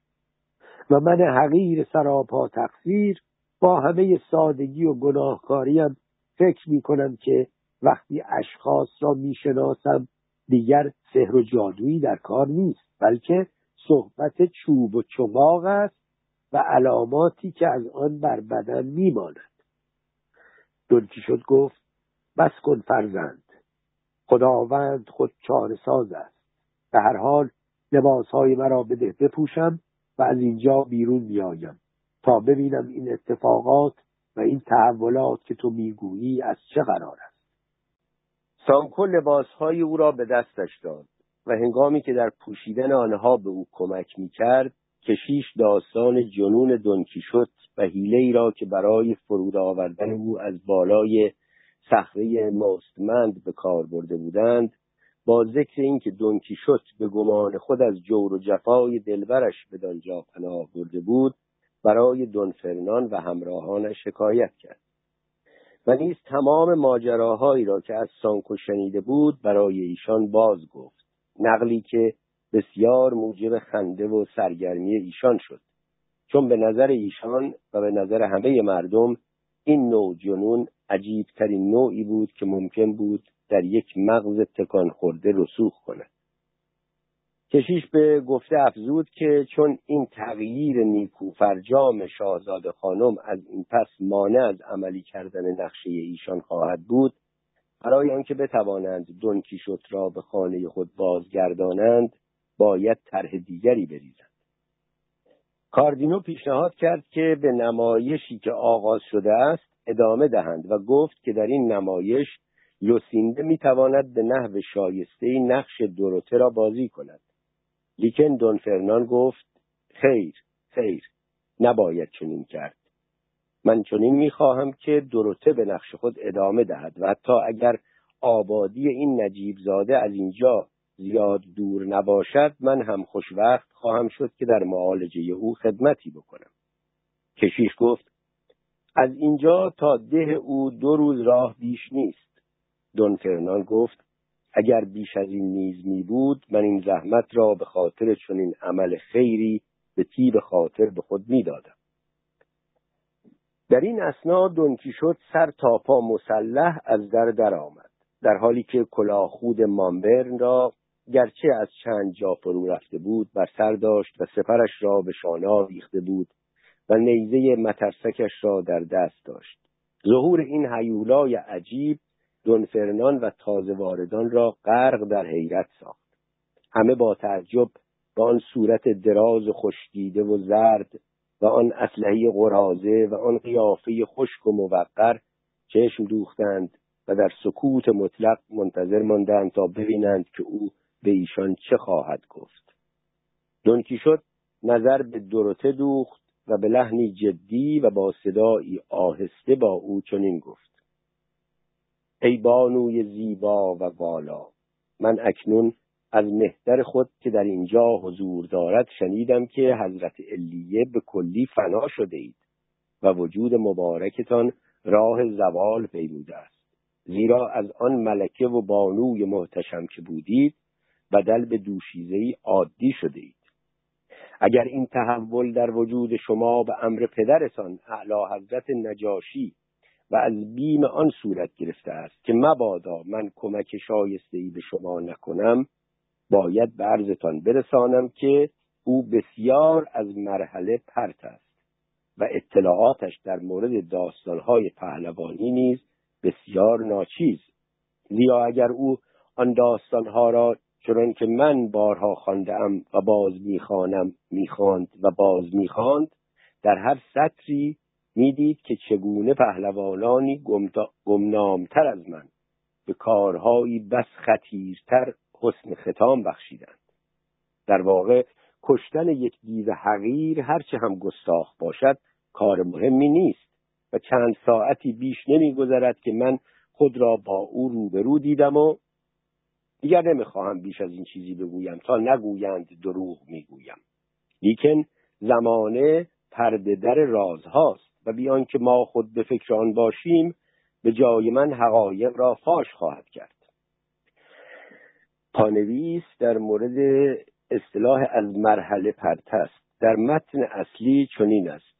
و 0.89 0.99
من 0.99 1.21
حقیر 1.21 1.83
سراپا 1.93 2.47
تقصیر 2.47 3.21
با 3.61 3.79
همه 3.79 4.19
سادگی 4.31 4.85
و 4.85 4.93
گناهکاریم 4.93 5.97
فکر 6.37 6.69
می‌کنم 6.69 7.15
که 7.15 7.47
وقتی 7.83 8.21
اشخاص 8.21 8.89
را 9.01 9.13
می‌شناسم 9.13 10.07
دیگر 10.47 10.91
سحر 11.13 11.35
و 11.35 11.43
جادویی 11.43 11.99
در 11.99 12.15
کار 12.15 12.47
نیست 12.47 12.81
بلکه 12.99 13.47
صحبت 13.87 14.45
چوب 14.45 14.95
و 14.95 15.03
چماق 15.17 15.65
است 15.65 15.95
و 16.53 16.57
علاماتی 16.57 17.51
که 17.51 17.67
از 17.67 17.87
آن 17.87 18.19
بر 18.19 18.39
بدن 18.39 18.85
میماند. 18.85 19.35
شد 21.27 21.43
گفت 21.47 21.81
بس 22.37 22.51
کن 22.63 22.79
فرزند 22.79 23.43
خداوند 24.27 25.09
خود 25.09 25.33
چاره 25.39 25.75
ساز 25.85 26.13
است. 26.13 26.35
به 26.91 26.99
هر 26.99 27.17
حال 27.17 27.49
لباسهای 27.91 28.55
مرا 28.55 28.83
بده 28.83 29.15
بپوشم 29.19 29.79
و 30.17 30.23
از 30.23 30.37
اینجا 30.37 30.81
بیرون 30.81 31.23
میآیم 31.23 31.79
تا 32.23 32.39
ببینم 32.39 32.87
این 32.87 33.13
اتفاقات 33.13 33.93
و 34.35 34.39
این 34.39 34.59
تحولات 34.59 35.43
که 35.43 35.55
تو 35.55 35.69
می‌گویی 35.69 36.41
از 36.41 36.57
چه 36.73 36.83
قرار 36.83 37.17
است. 37.27 37.32
سانکو 38.67 39.05
لباسهای 39.05 39.81
او 39.81 39.97
را 39.97 40.11
به 40.11 40.25
دستش 40.25 40.79
داد 40.83 41.05
و 41.47 41.51
هنگامی 41.53 42.01
که 42.01 42.13
در 42.13 42.31
پوشیدن 42.45 42.91
آنها 42.91 43.37
به 43.37 43.49
او 43.49 43.67
کمک 43.71 44.19
می‌کرد 44.19 44.73
کشیش 45.07 45.45
داستان 45.57 46.29
جنون 46.29 46.81
دنکی 46.85 47.21
شد 47.21 47.49
و 47.77 47.83
حیله 47.83 48.17
ای 48.17 48.31
را 48.31 48.51
که 48.51 48.65
برای 48.65 49.15
فرود 49.27 49.57
آوردن 49.57 50.11
او 50.11 50.39
از 50.41 50.65
بالای 50.65 51.31
صخره 51.89 52.49
مستمند 52.49 53.43
به 53.43 53.51
کار 53.51 53.85
برده 53.85 54.17
بودند 54.17 54.73
با 55.25 55.45
ذکر 55.45 55.81
اینکه 55.81 56.11
دنکی 56.11 56.55
شد 56.65 56.81
به 56.99 57.07
گمان 57.07 57.57
خود 57.57 57.81
از 57.81 58.03
جور 58.03 58.33
و 58.33 58.39
جفای 58.39 58.99
دلبرش 58.99 59.55
به 59.71 59.77
دانجا 59.77 60.25
پناه 60.35 60.67
برده 60.75 60.99
بود 60.99 61.33
برای 61.83 62.25
دونفرنان 62.25 63.05
و 63.05 63.15
همراهانش 63.15 64.03
شکایت 64.03 64.51
کرد. 64.59 64.82
و 65.87 65.95
نیز 65.95 66.15
تمام 66.25 66.73
ماجراهایی 66.73 67.65
را 67.65 67.81
که 67.81 67.93
از 67.93 68.09
سانکو 68.21 68.57
شنیده 68.57 69.01
بود 69.01 69.41
برای 69.41 69.81
ایشان 69.81 70.31
باز 70.31 70.59
گفت. 70.73 71.05
نقلی 71.39 71.81
که 71.81 72.13
بسیار 72.53 73.13
موجب 73.13 73.59
خنده 73.59 74.07
و 74.07 74.25
سرگرمی 74.35 74.95
ایشان 74.95 75.37
شد. 75.41 75.59
چون 76.27 76.47
به 76.47 76.57
نظر 76.57 76.87
ایشان 76.87 77.53
و 77.73 77.81
به 77.81 77.91
نظر 77.91 78.21
همه 78.21 78.61
مردم 78.61 79.15
این 79.63 79.89
نوع 79.89 80.15
جنون 80.15 80.67
عجیبترین 80.89 81.71
نوعی 81.71 82.03
بود 82.03 82.31
که 82.31 82.45
ممکن 82.45 82.93
بود 82.93 83.23
در 83.49 83.63
یک 83.63 83.97
مغز 83.97 84.39
تکان 84.39 84.89
خورده 84.89 85.31
رسوخ 85.35 85.73
کند. 85.85 86.12
کشیش 87.53 87.85
به 87.85 88.21
گفته 88.21 88.59
افزود 88.59 89.09
که 89.09 89.45
چون 89.55 89.77
این 89.85 90.05
تغییر 90.05 90.83
نیکو 90.83 91.31
فرجام 91.31 92.07
شاهزاده 92.07 92.71
خانم 92.71 93.15
از 93.25 93.39
این 93.47 93.65
پس 93.69 93.87
مانع 93.99 94.47
از 94.47 94.61
عملی 94.61 95.01
کردن 95.01 95.51
نقشه 95.51 95.89
ایشان 95.89 96.39
خواهد 96.39 96.79
بود 96.87 97.13
برای 97.83 98.11
آنکه 98.11 98.33
بتوانند 98.33 99.05
دونکیشوت 99.21 99.79
را 99.89 100.09
به 100.09 100.21
خانه 100.21 100.67
خود 100.67 100.89
بازگردانند 100.95 102.15
باید 102.57 102.97
طرح 103.05 103.37
دیگری 103.47 103.85
بریزند. 103.85 104.31
کاردینو 105.71 106.19
پیشنهاد 106.19 106.75
کرد 106.75 107.03
که 107.09 107.37
به 107.41 107.51
نمایشی 107.51 108.39
که 108.39 108.51
آغاز 108.51 109.01
شده 109.11 109.33
است 109.33 109.63
ادامه 109.87 110.27
دهند 110.27 110.71
و 110.71 110.77
گفت 110.87 111.23
که 111.23 111.33
در 111.33 111.45
این 111.45 111.71
نمایش 111.71 112.27
لوسینده 112.81 113.43
می‌تواند 113.43 114.13
به 114.13 114.23
نحو 114.23 114.61
شایسته 114.73 115.39
نقش 115.39 115.81
دروته 115.97 116.37
را 116.37 116.49
بازی 116.49 116.89
کند. 116.89 117.19
لیکن 117.97 118.35
دون 118.35 118.57
فرنان 118.57 119.05
گفت 119.05 119.45
خیر 120.01 120.33
خیر 120.69 121.03
نباید 121.59 122.09
چنین 122.19 122.43
کرد. 122.43 122.77
من 123.65 123.83
چنین 123.83 124.15
می‌خواهم 124.15 124.71
که 124.71 125.07
دروته 125.11 125.53
به 125.53 125.65
نقش 125.65 125.95
خود 125.95 126.15
ادامه 126.21 126.63
دهد 126.63 126.93
و 127.01 127.07
حتی 127.07 127.33
اگر 127.47 127.79
آبادی 128.21 128.87
این 128.87 129.21
نجیب 129.21 129.57
زاده 129.65 129.97
از 129.97 130.13
اینجا 130.13 130.67
زیاد 130.97 131.41
دور 131.55 131.85
نباشد 131.85 132.55
من 132.59 132.81
هم 132.81 133.03
خوشوقت 133.03 133.63
خواهم 133.73 134.07
شد 134.07 134.31
که 134.37 134.45
در 134.45 134.63
معالجه 134.63 135.31
او 135.31 135.53
خدمتی 135.53 136.11
بکنم. 136.11 136.49
کشیش 137.37 137.71
گفت 137.77 138.11
از 138.95 139.15
اینجا 139.17 139.73
تا 139.77 139.97
ده 139.97 140.31
او 140.31 140.71
دو 140.71 140.95
روز 140.95 141.21
راه 141.21 141.55
بیش 141.59 141.79
نیست. 141.91 142.41
دون 142.95 143.15
فرنان 143.15 143.63
گفت 143.63 144.03
اگر 144.53 144.85
بیش 144.85 145.17
از 145.17 145.29
این 145.29 145.45
نیز 145.53 145.87
می 145.87 146.03
بود 146.03 146.45
من 146.51 146.63
این 146.63 146.83
زحمت 146.85 147.25
را 147.33 147.55
به 147.55 147.65
خاطر 147.65 148.15
چنین 148.27 148.53
عمل 148.61 148.97
خیری 148.97 149.61
به 149.95 150.03
تیب 150.03 150.39
خاطر 150.39 150.89
به 150.89 151.01
خود 151.01 151.23
می‌دادم. 151.27 151.75
در 153.69 153.79
این 153.79 154.01
اسنا 154.01 154.47
دنکی 154.47 154.91
شد 154.91 155.17
سر 155.33 155.51
تا 155.51 155.77
پا 155.85 156.01
مسلح 156.01 156.77
از 156.85 157.09
در 157.09 157.31
در 157.31 157.53
آمد 157.53 157.89
در 158.21 158.37
حالی 158.37 158.63
که 158.63 158.85
کلاهخود 158.91 159.61
مامبرن 159.61 160.39
را 160.39 160.73
گرچه 161.13 161.47
از 161.61 161.67
چند 161.83 162.13
جا 162.13 162.33
فرو 162.33 162.67
رفته 162.67 162.97
بود 162.97 163.29
بر 163.35 163.45
سر 163.57 163.73
داشت 163.73 164.21
و 164.21 164.25
سپرش 164.35 164.69
را 164.81 165.01
به 165.01 165.11
شانا 165.21 165.65
ریخته 165.65 166.01
بود 166.01 166.27
و 166.89 166.97
نیزه 166.97 167.55
مترسکش 167.61 168.31
را 168.41 168.61
در 168.61 168.79
دست 168.79 169.25
داشت. 169.25 169.59
ظهور 170.07 170.41
این 170.41 170.65
حیولای 170.65 171.35
عجیب 171.35 171.99
دونفرنان 172.43 173.17
و 173.17 173.29
تازه 173.39 173.73
واردان 173.73 174.31
را 174.31 174.55
غرق 174.65 175.03
در 175.03 175.25
حیرت 175.25 175.67
ساخت. 175.79 176.03
همه 176.71 176.95
با 176.95 177.15
تعجب 177.15 177.67
به 178.15 178.23
آن 178.23 178.39
صورت 178.53 178.87
دراز 178.87 179.47
و 179.47 179.53
خشکیده 179.53 180.23
و 180.23 180.37
زرد 180.37 180.91
و 181.41 181.45
آن 181.45 181.71
اسلحه 181.71 182.31
قرازه 182.33 183.07
و 183.11 183.15
آن 183.15 183.37
قیافه 183.37 184.05
خشک 184.05 184.47
و 184.47 184.51
موقر 184.51 185.17
چشم 185.67 186.03
دوختند 186.03 186.77
و 187.07 187.15
در 187.15 187.29
سکوت 187.43 187.89
مطلق 187.89 188.37
منتظر 188.49 189.01
ماندند 189.01 189.51
تا 189.51 189.67
ببینند 189.67 190.25
که 190.29 190.43
او 190.43 190.69
به 191.03 191.11
ایشان 191.11 191.55
چه 191.69 191.77
خواهد 191.77 192.23
گفت. 192.29 192.75
دونکی 193.63 193.97
شد 193.97 194.23
نظر 194.63 195.01
به 195.01 195.19
دروته 195.19 195.71
دوخت 195.71 196.21
و 196.47 196.57
به 196.57 196.67
لحنی 196.67 197.13
جدی 197.13 197.79
و 197.79 197.89
با 197.89 198.13
صدایی 198.23 198.79
آهسته 198.89 199.55
با 199.55 199.71
او 199.71 200.01
چنین 200.01 200.39
گفت. 200.39 200.72
ای 202.23 202.37
بانوی 202.37 203.03
زیبا 203.03 203.75
و 203.75 203.89
بالا. 203.89 204.45
من 204.99 205.19
اکنون 205.19 205.73
از 206.11 206.25
مهتر 206.25 206.83
خود 206.83 207.09
که 207.19 207.29
در 207.29 207.43
اینجا 207.43 207.97
حضور 207.97 208.45
دارد 208.45 208.87
شنیدم 208.99 209.45
که 209.45 209.75
حضرت 209.75 210.13
علیه 210.31 210.85
به 210.93 211.01
کلی 211.05 211.45
فنا 211.45 211.87
شده 211.87 212.17
اید 212.17 212.35
و 213.01 213.13
وجود 213.13 213.55
مبارکتان 213.55 214.51
راه 214.83 215.29
زوال 215.29 215.87
پیموده 215.87 216.37
است. 216.37 216.77
زیرا 217.05 217.49
از 217.49 217.71
آن 217.79 217.95
ملکه 217.95 218.47
و 218.47 218.61
بانوی 218.61 219.25
محتشم 219.25 219.85
که 219.95 220.01
بودید 220.01 220.55
بدل 221.13 221.45
به 221.45 221.57
دوشیزه 221.57 222.33
عادی 222.43 222.93
شده 223.01 223.19
اید. 223.19 223.35
اگر 224.39 224.63
این 224.63 224.85
تحول 224.85 225.53
در 225.53 225.71
وجود 225.71 226.15
شما 226.15 226.63
به 226.63 226.73
امر 226.83 227.05
پدرتان 227.05 227.79
اعلی 227.87 228.35
حضرت 228.35 228.69
نجاشی 228.69 229.55
و 230.11 230.15
از 230.15 230.55
بیم 230.55 230.83
آن 230.83 231.09
صورت 231.21 231.55
گرفته 231.57 231.91
است 231.91 232.23
که 232.23 232.33
مبادا 232.33 233.03
من 233.05 233.29
کمک 233.35 233.77
شایسته 233.87 234.37
ای 234.37 234.49
به 234.49 234.61
شما 234.61 234.99
نکنم 234.99 235.65
باید 236.29 236.77
به 236.77 236.83
عرضتان 236.83 237.41
برسانم 237.41 238.09
که 238.09 238.49
او 238.83 239.03
بسیار 239.03 239.85
از 239.93 240.17
مرحله 240.17 240.81
پرت 240.87 241.23
است 241.23 241.53
و 242.17 242.27
اطلاعاتش 242.31 243.19
در 243.23 243.39
مورد 243.39 243.89
داستانهای 243.89 244.69
پهلوانی 244.69 245.51
نیز 245.51 245.79
بسیار 246.23 246.85
ناچیز. 246.85 247.39
زیرا 248.09 248.45
اگر 248.45 248.71
او 248.71 248.97
آن 249.35 249.53
داستانها 249.53 250.29
را 250.29 250.55
چون 250.85 251.13
که 251.13 251.25
من 251.25 251.71
بارها 251.71 252.15
خواندم 252.15 252.77
و 252.93 253.01
باز 253.01 253.33
می‌خوانم 253.45 254.13
می‌خواند 254.31 254.87
و 255.03 255.11
باز 255.17 255.45
می‌خواند 255.53 256.07
در 256.63 256.75
هر 256.75 256.97
سطری 257.13 257.77
می‌دید 258.15 258.61
که 258.61 258.75
چگونه 258.89 259.33
پهلوانانی 259.33 260.43
گمنامتر 261.05 261.87
از 261.87 262.09
من 262.09 262.23
به 262.87 262.93
کارهایی 262.93 263.79
بس 263.79 264.05
خطیرتر 264.05 265.13
حسن 265.41 265.75
ختام 265.75 266.23
بخشیدند. 266.23 266.79
در 267.67 267.81
واقع 267.81 268.23
کشتن 268.63 269.07
یک 269.07 269.33
دیو 269.43 269.73
حقیر 269.73 270.41
هرچه 270.41 270.77
هم 270.77 270.95
گستاخ 270.95 271.57
باشد 271.59 271.97
کار 272.33 272.63
مهمی 272.63 273.09
نیست 273.09 273.53
و 273.93 273.99
چند 273.99 274.35
ساعتی 274.45 274.93
بیش 274.93 275.17
نمیگذرد 275.27 275.99
که 275.99 276.11
من 276.11 276.37
خود 276.71 276.97
را 276.97 277.17
با 277.25 277.37
او 277.37 277.69
روبرو 277.69 278.19
دیدم 278.19 278.57
و 278.57 278.77
دیگر 279.81 280.01
نمی‌خواهم 280.01 280.61
بیش 280.61 280.81
از 280.81 280.91
این 280.91 281.03
چیزی 281.03 281.35
بگویم 281.35 281.77
تا 281.77 281.97
نگویند 281.97 282.67
دروغ 282.83 283.17
می‌گویم. 283.27 283.77
لیکن 284.41 284.85
زمانه 285.19 286.07
پرده 286.31 286.75
در 286.75 286.95
رازهاست. 286.95 287.92
و 288.05 288.13
بیان 288.13 288.45
که 288.45 288.59
ما 288.59 288.85
خود 288.85 289.13
به 289.13 289.23
فکر 289.23 289.53
آن 289.53 289.73
باشیم 289.73 290.35
به 290.83 290.91
جای 290.91 291.29
من 291.29 291.53
حقایق 291.53 292.11
را 292.17 292.35
فاش 292.35 292.73
خواهد 292.73 293.09
کرد. 293.09 293.35
پانویس 295.33 296.03
در 296.19 296.37
مورد 296.37 296.77
اصطلاح 297.51 298.01
از 298.11 298.37
مرحله 298.37 298.91
پرتست. 298.91 299.63
در 299.81 299.95
متن 299.95 300.43
اصلی 300.43 301.07
چنین 301.17 301.49
است. 301.49 301.73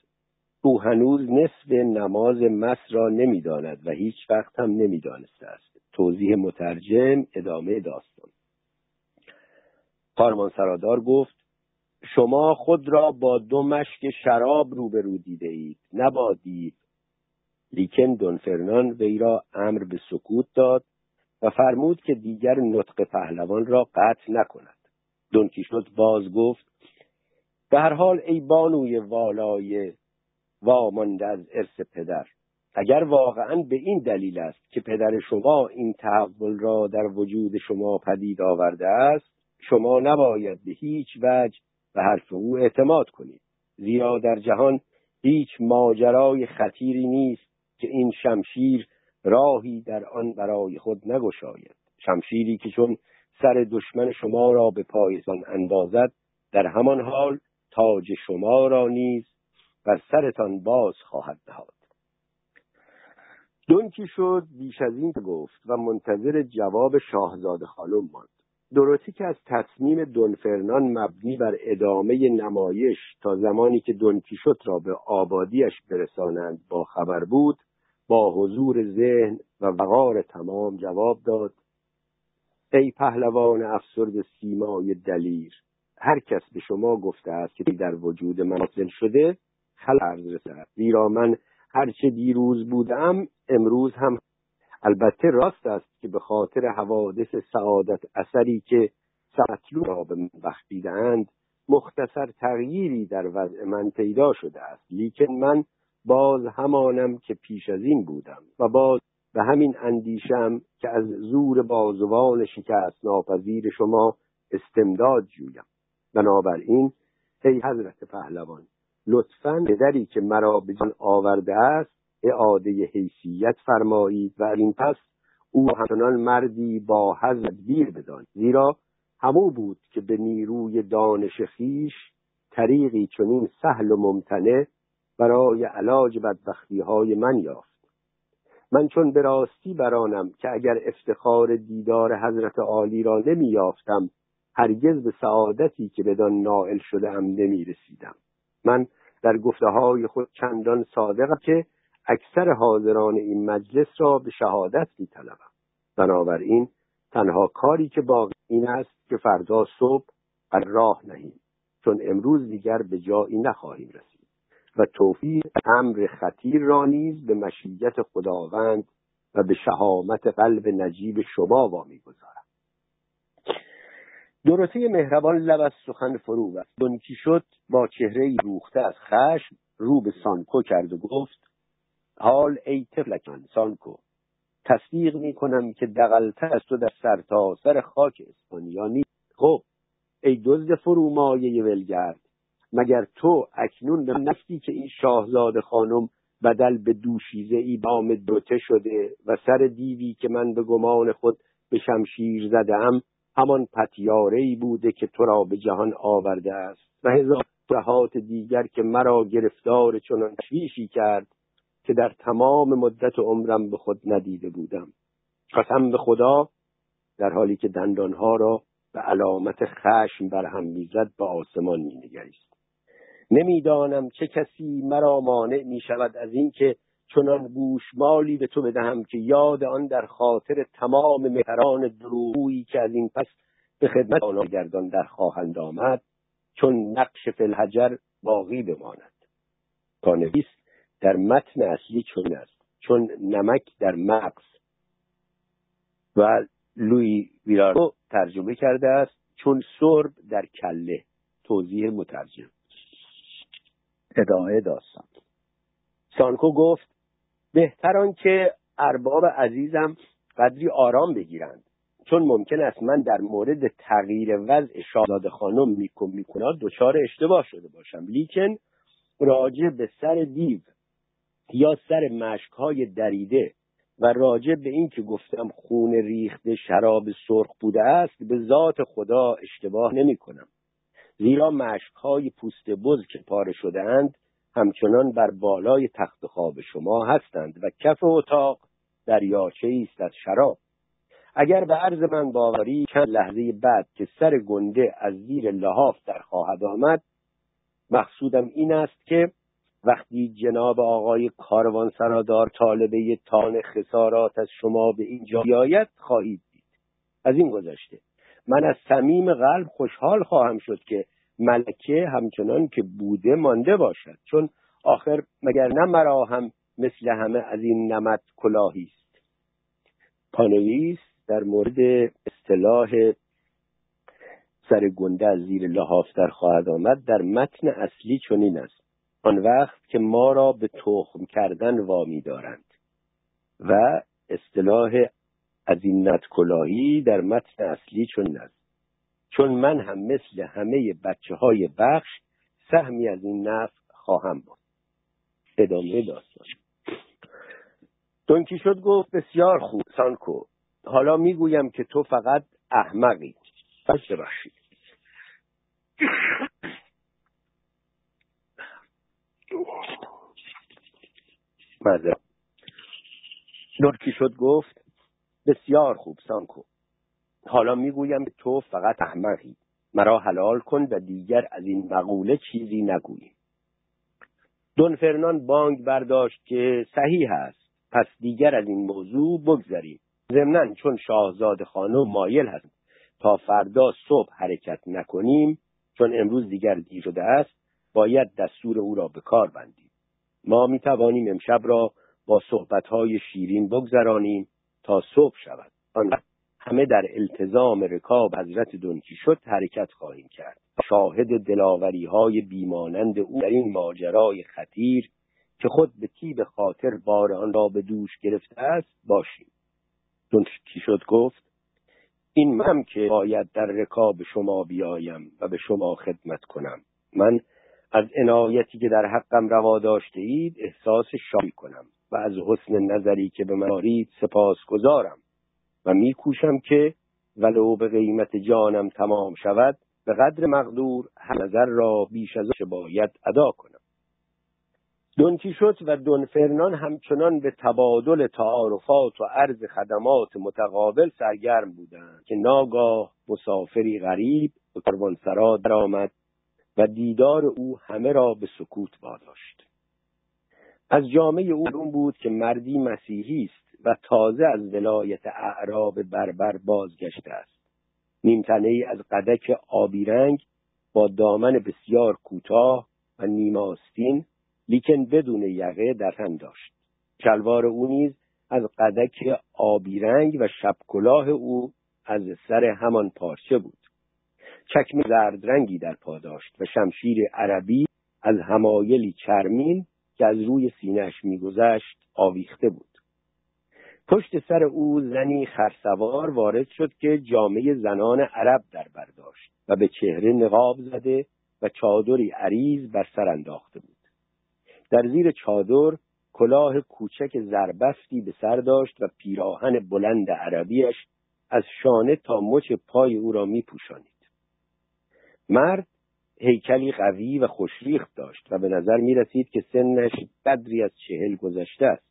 او 0.64 0.82
هنوز 0.82 1.30
نصف 1.30 1.72
نماز 1.72 2.42
مس 2.42 2.77
را 2.92 3.10
نمی‌داند 3.10 3.88
و 3.88 3.92
هیچ 3.92 4.16
وقت 4.30 4.60
هم 4.60 4.72
نمی‌دانسته 4.72 5.48
است. 5.48 5.77
توضیح 5.93 6.35
مترجم 6.35 7.26
ادامه 7.35 7.80
داستان. 7.80 8.30
کارمان 10.16 10.52
سرادار 10.58 11.02
گفت 11.02 11.42
شما 12.16 12.56
خود 12.56 12.90
را 12.90 13.11
با 13.11 13.40
دو 13.40 13.64
مشک 13.64 14.09
شراب 14.24 14.74
روبرو 14.74 15.17
دیده 15.17 15.48
اید. 15.48 15.77
نبادید 15.93 16.75
لیکن 17.72 18.16
دونفرنان 18.16 18.92
وی 18.92 19.17
را 19.17 19.43
امر 19.53 19.83
به 19.83 20.00
سکوت 20.09 20.45
داد 20.56 20.83
و 21.42 21.50
فرمود 21.50 22.01
که 22.01 22.14
دیگر 22.14 22.56
نطق 22.56 23.03
پهلوان 23.03 23.66
را 23.66 23.83
قطع 23.95 24.32
نکند. 24.32 24.77
دونکیشوت 25.32 25.95
باز 25.95 26.33
گفت 26.33 26.66
به 27.72 27.80
هر 27.80 27.93
حال 27.93 28.22
ای 28.25 28.40
بانوی 28.40 28.98
والای 28.98 29.93
وامانده 30.61 31.25
از 31.25 31.40
ارث 31.53 31.82
پدر 31.93 32.25
اگر 32.75 33.03
واقعا 33.03 33.56
به 33.69 33.75
این 33.75 34.00
دلیل 34.00 34.40
است 34.40 34.72
که 34.72 34.82
پدر 34.82 35.19
شما 35.30 35.67
این 35.67 35.93
تحول 35.93 36.59
را 36.59 36.88
در 36.88 37.06
وجود 37.06 37.58
شما 37.58 37.98
پدید 37.98 38.42
آورده 38.42 38.88
است 38.88 39.25
شما 39.69 40.00
نباید 40.00 40.59
به 40.66 40.72
هیچ 40.72 41.08
وجه 41.22 41.59
به 41.93 42.01
حرف 42.01 42.33
او 42.33 42.57
اعتماد 42.57 43.09
کنید. 43.09 43.41
زیرا 43.77 44.19
در 44.19 44.35
جهان 44.35 44.80
هیچ 45.22 45.49
ماجرای 45.59 46.45
خطیری 46.45 47.07
نیست 47.07 47.47
که 47.80 47.88
این 47.88 48.11
شمشیر 48.23 48.88
راهی 49.23 49.81
در 49.81 50.05
آن 50.05 50.33
برای 50.33 50.80
خود 50.80 51.11
نگشاید. 51.11 51.75
شمشیری 52.05 52.57
که 52.57 52.69
چون 52.69 52.97
سر 53.41 53.65
دشمن 53.72 54.11
شما 54.11 54.51
را 54.51 54.69
به 54.69 54.83
پایتان 54.83 55.43
اندازد 55.47 56.11
در 56.51 56.67
همان 56.67 57.01
حال 57.01 57.39
تاج 57.72 58.05
شما 58.27 58.67
را 58.67 58.88
نیز 58.88 59.25
بر 59.85 60.01
سرتان 60.11 60.63
باز 60.63 60.95
خواهد 61.09 61.39
نهاد 61.47 61.73
دونکی 63.67 64.07
شد 64.07 64.47
بیش 64.57 64.81
از 64.81 64.97
این 64.97 65.11
گفت 65.11 65.61
و 65.65 65.77
منتظر 65.77 66.41
جواب 66.41 66.97
شاهزاده 67.11 67.65
خانم 67.65 68.09
ماند. 68.11 68.33
دروتی 68.76 69.11
که 69.11 69.26
از 69.26 69.35
تصمیم 69.45 70.03
دونفرنان 70.03 70.84
مبنی 70.98 71.38
بر 71.38 71.58
ادامه 71.60 72.30
نمایش 72.30 72.98
تا 73.22 73.35
زمانی 73.35 73.80
که 73.80 73.93
دونکیشوت 73.93 74.68
را 74.68 74.80
به 74.80 74.93
آبادیش 75.08 75.74
برسانند 75.90 76.60
با 76.69 76.84
خبر 76.84 77.24
بود 77.24 77.58
با 78.08 78.34
حضور 78.34 78.84
ذهن 78.84 79.38
و 79.61 79.66
وقار 79.66 80.22
تمام 80.22 80.77
جواب 80.77 81.19
داد. 81.26 81.53
ای 82.74 82.92
پهلوان 82.92 83.64
افسرد 83.64 84.22
سیمای 84.40 84.93
دلیر 84.93 85.53
هر 85.98 86.19
کس 86.19 86.42
به 86.53 86.60
شما 86.60 86.98
گفته 86.98 87.32
است 87.32 87.56
که 87.56 87.64
در 87.64 87.95
وجود 87.95 88.42
من 88.42 88.68
شده 89.00 89.38
خل 89.76 90.00
عرض 90.02 90.38
زیرا 90.76 91.10
من 91.10 91.35
هرچه 91.74 92.10
دیروز 92.10 92.69
بودم 92.69 93.27
امروز 93.50 93.93
هم 93.93 94.18
البته 94.84 95.30
راست 95.30 95.68
است 95.68 96.02
که 96.02 96.08
به 96.08 96.20
خاطر 96.20 96.68
حوادث 96.68 97.36
سعادت 97.53 98.00
اثری 98.16 98.64
که 98.66 98.90
سمطلو 99.38 99.84
را 99.84 100.03
به 100.03 100.16
من 100.16 100.30
بخشیدهاند 100.44 101.28
مختصر 101.70 102.32
تغییری 102.40 103.06
در 103.06 103.28
وضع 103.28 103.64
من 103.64 103.90
پیدا 103.90 104.34
شده 104.34 104.62
است. 104.62 104.84
لیکن 104.90 105.34
من 105.34 105.64
باز 106.06 106.45
همانم 106.45 107.18
که 107.18 107.34
پیش 107.34 107.70
از 107.70 107.82
این 107.82 108.06
بودم 108.06 108.44
و 108.60 108.68
باز 108.68 109.00
به 109.34 109.44
همین 109.44 109.76
اندیشم 109.82 110.62
که 110.80 110.90
از 110.90 111.06
زور 111.06 111.62
بازوان 111.62 112.45
شکست 112.45 113.06
ناپذیر 113.06 113.70
شما 113.70 114.18
استمداد 114.52 115.28
جویم. 115.28 115.64
بنابراین 116.14 116.92
ای 117.45 117.62
حضرت 117.64 118.03
پهلوان 118.03 118.68
لطفا 119.08 119.66
پدری 119.68 120.06
که 120.06 120.22
مرا 120.22 120.60
به 120.60 120.74
جان 120.74 120.94
آورده 121.00 121.56
است 121.56 122.02
اعاده 122.24 122.85
حیثیت 122.93 123.56
فرمایید 123.66 124.34
و 124.38 124.43
این 124.43 124.74
پس 124.74 124.95
او 125.52 125.77
همچنان 125.77 126.16
مردی 126.16 126.80
با 126.80 127.18
حضرت 127.22 127.53
بیر 127.68 127.92
بدان. 127.92 128.26
زیرا 128.34 128.77
همو 129.19 129.52
بود 129.52 129.77
که 129.92 130.02
به 130.02 130.18
نیروی 130.18 130.84
دانش 130.84 131.42
خیش 131.42 131.93
طریقی 132.52 133.08
چنین 133.08 133.50
سهل 133.61 133.92
و 133.92 133.98
ممتنع 133.98 134.66
برای 135.19 135.64
علاج 135.64 136.19
بدبختی 136.19 136.80
های 136.80 137.16
من 137.16 137.38
یافت. 137.38 137.74
من 138.72 138.88
چون 138.88 139.11
به 139.11 139.22
راستی 139.22 139.74
برانم 139.74 140.32
که 140.40 140.50
اگر 140.52 140.80
افتخار 140.85 141.56
دیدار 141.56 142.16
حضرت 142.27 142.60
عالی 142.60 143.03
را 143.03 143.24
نمییافتم 143.26 144.10
هرگز 144.56 145.03
به 145.03 145.14
سعادتی 145.22 145.90
که 145.90 146.03
بدان 146.03 146.42
نائل 146.42 146.77
شده 146.82 147.10
ام 147.10 147.24
نمی 147.24 147.64
رسیدم 147.64 148.16
من 148.66 148.88
در 149.24 149.38
گفته 149.38 149.66
های 149.66 150.08
خود 150.08 150.30
چندان 150.34 150.84
صادقم 150.84 151.38
که 151.42 151.66
اکثر 152.07 152.53
حاضران 152.53 153.15
این 153.15 153.45
مجلس 153.45 153.88
را 153.98 154.19
به 154.19 154.32
شهادت 154.32 154.88
می 154.99 155.07
طلبم 155.07 155.51
بنابراین 155.98 156.69
تنها 157.11 157.48
کاری 157.53 157.90
که 157.90 158.01
باقی 158.01 158.33
این 158.49 158.67
است 158.67 159.07
که 159.09 159.17
فردا 159.17 159.65
صبح 159.80 160.06
بر 160.51 160.64
راه 160.64 161.01
نهیم 161.06 161.40
چون 161.83 161.99
امروز 162.03 162.49
دیگر 162.49 162.77
به 162.77 162.99
جایی 162.99 163.38
نخواهیم 163.38 163.90
رسید 163.90 164.27
و 164.77 164.85
توفیق 164.85 165.43
امر 165.65 166.07
خطیر 166.19 166.61
را 166.61 166.85
نیز 166.85 167.25
به 167.25 167.33
مشیت 167.33 168.01
خداوند 168.01 168.83
و 169.35 169.43
به 169.43 169.53
شهامت 169.53 170.27
قلب 170.27 170.67
نجیب 170.67 171.22
شما 171.35 171.69
وامی 171.69 171.99
گذارم 171.99 172.43
دورته 174.45 174.88
مهربان 174.88 175.38
لب 175.38 175.61
از 175.61 175.72
سخن 175.85 176.17
فرو 176.17 176.51
بست 176.51 176.69
دونکی 176.80 177.15
شد؟ 177.15 177.43
با 177.69 177.88
چهره 177.88 178.35
روخته 178.43 178.80
از 178.80 178.93
خشم 178.93 179.56
رو 179.77 180.01
به 180.01 180.14
سانکو 180.23 180.61
کرد 180.61 180.93
و 180.93 180.98
گفت 180.98 181.52
حال 182.19 182.58
ای 182.66 182.85
تفلکان 182.92 183.45
سانکو. 183.53 183.95
تصدیق 184.66 185.16
می 185.16 185.33
کنم 185.33 185.74
که 185.74 185.85
دقلتر 185.85 186.56
از 186.56 186.61
تو 186.69 186.77
در 186.77 186.90
سرتاسر 187.01 187.74
سر 187.74 187.82
خاک 187.82 188.22
اسپانیا 188.27 188.88
نیست. 188.88 189.09
خب 189.35 189.61
ای 190.24 190.42
دزد 190.45 190.75
فرومایه 190.75 191.64
ولگرد 191.64 192.19
مگر 192.74 193.06
تو 193.16 193.48
اکنون 193.53 194.06
به 194.06 194.14
نفتی 194.14 194.59
که 194.59 194.72
این 194.72 194.88
شاهزاده 195.01 195.61
خانم 195.61 196.09
بدل 196.43 196.77
به 196.77 196.93
دوشیزه 196.93 197.56
ای 197.56 197.77
بام 197.77 198.16
دوته 198.16 198.58
شده 198.58 199.09
و 199.25 199.38
سر 199.45 199.67
دیوی 199.67 200.14
که 200.14 200.27
من 200.27 200.53
به 200.53 200.64
گمان 200.64 201.11
خود 201.11 201.38
به 201.69 201.77
شمشیر 201.77 202.50
زدم 202.50 203.01
همان 203.38 203.66
پتیاره 203.66 204.42
ای 204.42 204.56
بوده 204.56 204.92
که 204.92 205.08
تو 205.08 205.25
را 205.25 205.43
به 205.43 205.58
جهان 205.58 205.93
آورده 206.00 206.53
است؟ 206.53 206.82
و 207.03 207.09
هزار 207.09 207.43
دیگر 208.27 208.67
که 208.67 208.82
مرا 208.82 209.25
گرفتار 209.25 210.00
چنان 210.00 210.35
تشویشی 210.35 210.88
کرد 210.88 211.27
که 211.84 211.94
در 211.94 212.10
تمام 212.20 212.70
مدت 212.80 213.20
عمرم 213.20 213.70
به 213.70 213.78
خود 213.78 214.02
ندیده 214.06 214.50
بودم. 214.50 214.88
قسم 215.53 215.92
به 215.92 215.98
خدا 215.98 216.50
در 217.18 217.30
حالی 217.30 217.56
که 217.56 217.68
دندانها 217.68 218.36
را 218.36 218.64
به 218.94 219.00
علامت 219.00 219.66
خشم 219.66 220.30
بر 220.30 220.45
هم 220.45 220.64
می‌زد 220.64 221.12
به 221.18 221.26
آسمان 221.26 221.80
مینگریست. 221.80 222.53
نمی‌دانم 223.32 224.10
چه 224.10 224.28
کسی 224.28 224.82
مرا 224.84 225.20
مانع 225.20 225.64
می 225.64 225.80
شود 225.80 226.18
از 226.18 226.34
اینکه 226.34 226.76
چنان 227.16 227.48
گوشمالی 227.48 228.38
به 228.38 228.48
تو 228.48 228.62
بدهم 228.62 229.03
که 229.03 229.18
یاد 229.18 229.64
آن 229.64 229.88
در 229.88 230.06
خاطر 230.06 230.66
تمام 230.74 231.28
مهران 231.28 231.88
دروغویی 231.88 232.64
که 232.64 232.80
از 232.80 232.95
این 232.95 233.10
پس 233.16 233.26
به 233.80 233.88
خدمت 233.88 234.24
آنها 234.24 234.45
گردان 234.45 234.88
در 234.90 235.03
خواهند 235.03 235.58
آمد 235.58 236.02
چون 236.56 237.00
نقش 237.00 237.30
فلحجر 237.30 237.95
باقی 238.24 238.64
بماند. 238.64 239.12
پانویس 240.03 240.45
در 241.03 241.15
متن 241.15 241.61
اصلی 241.61 242.03
چون 242.03 242.35
است. 242.35 242.61
چون 242.80 243.09
نمک 243.22 243.61
در 243.80 243.95
مغز 243.95 244.43
و 246.15 246.45
لوی 246.77 247.30
ویرارو 247.45 247.93
ترجمه 248.09 248.56
کرده 248.56 248.88
است 248.88 249.17
چون 249.35 249.61
سرب 249.80 250.11
در 250.30 250.45
کله. 250.45 251.03
توضیح 251.43 251.90
مترجم. 251.90 252.49
ادامه 254.15 254.61
داستان. 254.61 255.03
سانکو 256.17 256.53
گفت 256.53 256.88
بهتر 257.53 258.11
که 258.11 258.53
ارباب 258.77 259.25
عزیزم 259.25 259.95
قدری 260.38 260.69
آرام 260.69 261.14
بگیرند. 261.14 261.64
چون 262.06 262.22
ممکن 262.22 262.59
است 262.59 262.83
من 262.83 263.01
در 263.01 263.17
مورد 263.22 263.67
تغییر 263.67 264.38
وضع 264.40 264.82
شاهزاده 264.93 265.30
خانم 265.30 265.69
میکن 265.69 266.11
می‌کند 266.14 266.59
دچار 266.61 266.98
اشتباه 266.98 267.45
شده 267.51 267.67
باشم. 267.67 268.06
لیکن 268.06 268.56
راجع 269.19 269.69
به 269.69 269.90
سر 270.01 270.25
دیو 270.33 270.59
یا 271.53 271.75
سر 271.90 272.07
مشکهای 272.07 272.85
دریده 272.85 273.53
و 273.99 274.14
راجع 274.15 274.56
به 274.56 274.69
این 274.69 274.90
که 274.90 275.01
گفتم 275.01 275.48
خون 275.48 275.93
ریخته 275.93 276.56
شراب 276.56 277.03
سرخ 277.27 277.48
بوده 277.59 277.82
است 277.83 278.23
به 278.23 278.40
ذات 278.40 278.83
خدا 278.83 279.35
اشتباه 279.41 279.93
نمی 279.93 280.15
کنم 280.15 280.48
زیرا 281.17 281.51
مشکهای 281.51 282.30
پوست 282.30 282.69
بز 282.69 283.06
که 283.09 283.19
پاره 283.27 283.51
شده 283.51 283.82
اند 283.82 284.15
همچنان 284.56 285.11
بر 285.11 285.32
بالای 285.32 285.88
تخت 285.88 286.25
خواب 286.25 286.61
شما 286.61 287.06
هستند 287.06 287.53
و 287.64 287.69
کف 287.80 288.03
اتاق 288.03 288.59
دریاچه 289.06 289.67
است 289.90 290.01
از 290.01 290.11
شراب. 290.23 290.57
اگر 291.35 291.65
به 291.65 291.73
عرض 291.73 291.99
من 291.99 292.32
باوری 292.32 292.85
چند 292.93 293.09
لحظه 293.09 293.51
بعد 293.64 293.88
که 293.93 294.07
سر 294.19 294.40
گنده 294.40 294.95
از 295.01 295.14
زیر 295.14 295.51
لحاف 295.51 295.98
در 296.06 296.19
خواهد 296.19 296.64
آمد 296.64 297.01
مقصودم 297.90 298.49
این 298.56 298.73
است 298.73 299.06
که 299.06 299.32
وقتی 299.84 300.34
جناب 300.34 300.80
آقای 300.80 301.30
کاروان 301.38 301.92
سرادار 301.98 302.50
طالبه 302.50 303.20
تان 303.26 303.62
خسارات 303.62 304.40
از 304.40 304.48
شما 304.62 304.92
به 304.92 305.03
اینجا 305.03 305.42
بیاید 305.42 305.88
خواهید 305.95 306.42
دید. 306.52 306.64
از 307.26 307.36
این 307.36 307.50
گذشته. 307.50 308.00
من 308.48 308.64
از 308.64 308.76
صمیم 308.90 309.34
قلب 309.34 309.68
خوشحال 309.68 310.24
خواهم 310.24 310.58
شد 310.58 310.80
که 310.80 311.06
ملکه 311.40 312.08
همچنان 312.14 312.68
که 312.68 312.84
بوده 313.00 313.36
مانده 313.36 313.78
باشد. 313.78 314.18
چون 314.26 314.50
آخر 314.84 315.24
مگر 315.44 315.68
نه 315.68 315.86
مرا 315.86 316.26
هم 316.26 316.52
مثل 316.78 317.10
همه 317.10 317.40
از 317.40 317.60
این 317.60 317.94
نمت 317.94 318.22
کلاهی 318.36 318.84
است. 318.84 319.26
پانویس 320.34 321.00
در 321.28 321.44
مورد 321.44 321.80
اصطلاح 322.26 322.90
سر 324.70 324.90
گنده 324.90 325.28
از 325.28 325.40
زیر 325.40 325.68
لحاف 325.68 326.06
در 326.16 326.28
خواهد 326.28 326.70
آمد. 326.70 327.06
در 327.08 327.22
متن 327.22 327.68
اصلی 327.68 328.20
چنین 328.30 328.58
است. 328.58 328.83
آن 329.24 329.38
وقت 329.38 329.88
که 329.88 330.00
ما 330.00 330.32
را 330.32 330.52
به 330.52 330.68
تخم 330.68 331.26
کردن 331.26 331.80
وامی 331.80 332.22
دارند 332.22 332.66
و 333.60 334.02
اصطلاح 334.30 334.92
از 335.68 335.77
این 335.84 336.18
کلاهی 336.30 337.02
در 337.02 337.22
متن 337.22 337.64
اصلی 337.64 338.06
چون 338.06 338.38
است. 338.38 338.64
چون 339.30 339.52
من 339.52 339.80
هم 339.80 340.00
مثل 340.00 340.42
همه 340.42 340.93
بچه 341.03 341.35
های 341.35 341.69
بخش 341.77 342.10
سهمی 342.72 343.08
از 343.08 343.24
این 343.24 343.48
نفع 343.48 343.74
خواهم 343.90 344.40
بود. 344.40 344.58
ادامه 345.58 346.06
داستان. 346.06 346.48
دونکی 348.27 348.58
شد 348.58 348.82
گفت 348.82 349.16
بسیار 349.16 349.60
خوب 349.60 349.82
سانکو. 349.98 350.43
حالا 350.85 351.18
می‌گویم 351.18 351.69
که 351.69 351.84
تو 351.84 352.03
فقط 352.03 352.43
احمقی. 352.72 353.35
پس 353.85 354.00
ببخشید. 354.10 354.53
دونکی 363.80 364.12
شد 364.12 364.36
گفت 364.38 364.82
بسیار 365.48 365.95
خوب 365.95 366.18
سانکو. 366.28 366.62
حالا 367.48 367.76
می‌گویم 367.76 368.26
تو 368.38 368.60
فقط 368.60 369.02
احمقی. 369.02 369.56
مرا 369.94 370.20
حلال 370.20 370.60
کن 370.60 370.88
و 370.92 371.00
دیگر 371.00 371.48
از 371.52 371.66
این 371.66 371.88
مقوله 371.92 372.38
چیزی 372.52 372.82
نگویی. 372.82 373.32
دون 374.78 374.95
فرنان 374.95 375.45
بانگ 375.45 375.84
برداشت 375.84 376.45
که 376.45 376.86
صحیح 376.95 377.32
است. 377.32 377.64
پس 377.92 378.06
دیگر 378.20 378.56
از 378.56 378.68
این 378.68 378.86
موضوع 378.86 379.42
بگذریم. 379.42 380.00
ضمنا 380.32 380.74
چون 380.74 380.98
شاهزاده 380.98 381.66
خانم 381.66 382.08
مایل 382.08 382.48
هست 382.48 382.72
تا 383.20 383.38
فردا 383.38 383.92
صبح 384.08 384.30
حرکت 384.38 384.80
نکنیم 384.88 385.58
چون 385.98 386.20
امروز 386.20 386.50
دیگر 386.50 386.76
دیر 386.76 387.03
شده 387.03 387.24
است 387.24 387.53
باید 387.94 388.36
دستور 388.38 388.80
او 388.80 388.95
را 388.95 389.08
به 389.08 389.22
کار 389.22 389.50
بندیم. 389.50 389.83
ما 390.47 390.67
می 390.67 390.80
توانیم 390.80 391.31
امشب 391.31 391.61
را 391.63 391.91
با 392.25 392.41
صحبتهای 392.49 393.19
شیرین 393.19 393.69
بگذرانیم 393.69 394.47
تا 394.83 395.01
صبح 395.15 395.35
شود. 395.45 395.72
آن 395.93 396.09
همه 396.59 396.85
در 396.85 397.03
التزام 397.13 397.83
رکاب 397.83 398.35
حضرت 398.35 398.75
دنکی 398.75 399.15
شد 399.15 399.39
حرکت 399.43 399.91
خواهیم 399.91 400.27
کرد. 400.31 400.57
شاهد 400.89 401.43
دلاوری 401.45 402.05
های 402.05 402.41
بیمانند 402.41 403.19
او 403.19 403.41
در 403.41 403.47
این 403.47 403.72
ماجرای 403.72 404.43
خطیر 404.43 405.09
که 405.59 405.69
خود 405.69 405.91
به 405.99 406.07
تیب 406.07 406.43
خاطر 406.43 406.97
بار 407.05 407.33
آن 407.33 407.53
را 407.53 407.67
به 407.67 407.81
دوش 407.81 408.17
گرفته 408.22 408.61
است 408.61 408.97
باشیم. 409.07 409.47
دنکی 410.31 410.80
شد 410.85 410.99
گفت 411.07 411.43
این 412.33 412.55
من 412.55 412.83
که 412.83 413.07
باید 413.09 413.51
در 413.53 413.65
رکاب 413.65 414.15
شما 414.33 414.63
بیایم 414.63 415.31
و 415.41 415.47
به 415.47 415.57
شما 415.57 415.95
خدمت 415.95 416.41
کنم. 416.45 416.81
من 417.15 417.39
از 417.93 418.05
عنایتی 418.15 418.80
که 418.80 418.89
در 418.89 419.05
حقم 419.05 419.47
روا 419.47 419.80
داشته 419.80 420.22
اید 420.22 420.55
احساس 420.59 421.05
شادی 421.31 421.51
کنم 421.51 421.85
و 422.11 422.15
از 422.15 422.31
حسن 422.47 422.80
نظری 422.80 423.30
که 423.30 423.45
به 423.45 423.55
من 423.55 423.67
دارید 423.67 424.09
سپاس 424.22 424.57
گذارم 424.67 425.17
و 425.85 425.93
میکوشم 425.93 426.59
که 426.59 426.93
ولو 427.38 427.75
به 427.75 427.88
قیمت 427.88 428.35
جانم 428.35 428.89
تمام 428.89 429.33
شود 429.35 429.77
به 430.05 430.13
قدر 430.13 430.45
مقدور 430.45 431.05
هر 431.17 431.43
نظر 431.43 431.65
را 431.65 432.07
بیش 432.11 432.38
از 432.38 432.49
باید 432.69 433.09
ادا 433.25 433.51
کنم. 433.57 433.80
دونکیشوت 435.17 435.81
و 435.81 435.97
دونفرنان 435.97 436.73
همچنان 436.73 437.39
به 437.39 437.51
تبادل 437.59 438.27
تعارفات 438.27 439.22
و 439.22 439.23
عرض 439.23 439.63
خدمات 439.65 440.30
متقابل 440.35 441.09
سرگرم 441.19 441.72
بودند 441.72 442.23
که 442.25 442.35
ناگاه 442.35 443.11
مسافری 443.27 443.99
غریب 443.99 444.51
به 444.75 444.81
کاروانسرا 444.81 445.57
درآمد 445.57 446.11
و 446.77 446.88
دیدار 446.88 447.45
او 447.45 447.80
همه 447.85 448.11
را 448.11 448.34
به 448.34 448.48
سکوت 448.58 448.92
واداشت. 449.02 449.64
از 450.90 451.10
جامعه 451.10 451.52
او 451.52 451.64
معلوم 451.64 451.92
بود 451.92 452.18
که 452.18 452.30
مردی 452.30 452.77
مسیحی 452.77 453.43
است 453.43 453.85
و 453.85 453.95
تازه 454.03 454.45
از 454.45 454.74
ولایت 454.74 455.26
اعراب 455.26 456.03
بربر 456.03 456.58
بازگشته 456.66 457.32
است. 457.32 457.60
نیمتنه 458.24 458.68
ای 458.68 458.84
از 458.84 459.00
قدک 459.11 459.52
آبی 459.68 460.06
رنگ 460.06 460.40
با 460.93 461.08
دامن 461.08 461.52
بسیار 461.52 462.18
کوتاه 462.24 462.88
و 463.19 463.27
نیماستین 463.27 464.26
لیکن 464.68 465.06
بدون 465.06 465.42
یقه 465.42 465.93
در 465.93 466.14
هم 466.18 466.38
داشت. 466.38 466.74
شلوار 467.24 467.66
او 467.66 467.88
نیز 467.88 468.18
از 468.50 468.64
قدک 468.77 469.40
آبی 469.53 470.00
رنگ 470.00 470.38
و 470.40 470.48
شب 470.61 470.76
کلاه 470.88 471.30
او 471.30 471.74
از 472.06 472.22
سر 472.48 472.66
همان 472.66 473.10
پارچه 473.10 473.58
بود. 473.58 473.83
چکمه 474.67 475.03
زرد 475.09 475.45
رنگی 475.45 475.77
در 475.77 475.95
پا 476.01 476.19
داشت 476.19 476.61
و 476.61 476.66
شمشیر 476.66 477.17
عربی 477.33 477.85
از 478.24 478.40
همایلی 478.40 479.14
چرمین 479.25 479.85
که 480.17 480.25
از 480.25 480.42
روی 480.42 480.72
سینهش 480.82 481.24
میگذشت 481.24 481.98
آویخته 482.16 482.69
بود 482.69 482.93
پشت 484.08 484.40
سر 484.48 484.64
او 484.64 485.01
زنی 485.01 485.45
خرسوار 485.45 486.30
وارد 486.30 486.67
شد 486.67 486.93
که 486.93 487.17
جامعه 487.17 487.74
زنان 487.74 488.19
عرب 488.19 488.61
در 488.72 488.88
برداشت 488.95 489.51
و 489.67 489.75
به 489.75 489.88
چهره 489.88 490.33
نقاب 490.33 490.75
زده 490.80 491.25
و 491.61 491.69
چادری 491.69 492.30
عریض 492.30 492.92
بر 492.92 493.08
سر 493.16 493.30
انداخته 493.30 493.80
بود 493.80 493.98
در 494.92 495.08
زیر 495.08 495.32
چادر 495.32 495.98
کلاه 496.33 496.82
کوچک 496.82 497.40
زربفتی 497.40 498.22
به 498.22 498.33
سر 498.42 498.56
داشت 498.56 499.01
و 499.01 499.08
پیراهن 499.17 499.80
بلند 499.90 500.32
عربیش 500.32 500.95
از 501.50 501.64
شانه 501.83 502.16
تا 502.16 502.40
مچ 502.42 502.72
پای 502.88 503.16
او 503.16 503.32
را 503.32 503.45
می 503.45 503.61
پوشانید. 503.61 504.12
مرد 505.49 505.88
هیکلی 506.39 506.91
قوی 506.91 507.39
و 507.39 507.47
خوشریخت 507.47 508.15
داشت 508.15 508.47
و 508.51 508.57
به 508.57 508.69
نظر 508.69 508.97
می 508.97 509.15
رسید 509.15 509.49
که 509.49 509.61
سنش 509.73 510.11
قدری 510.45 510.83
از 510.83 510.91
چهل 511.07 511.35
گذشته 511.35 511.85
است. 511.85 512.05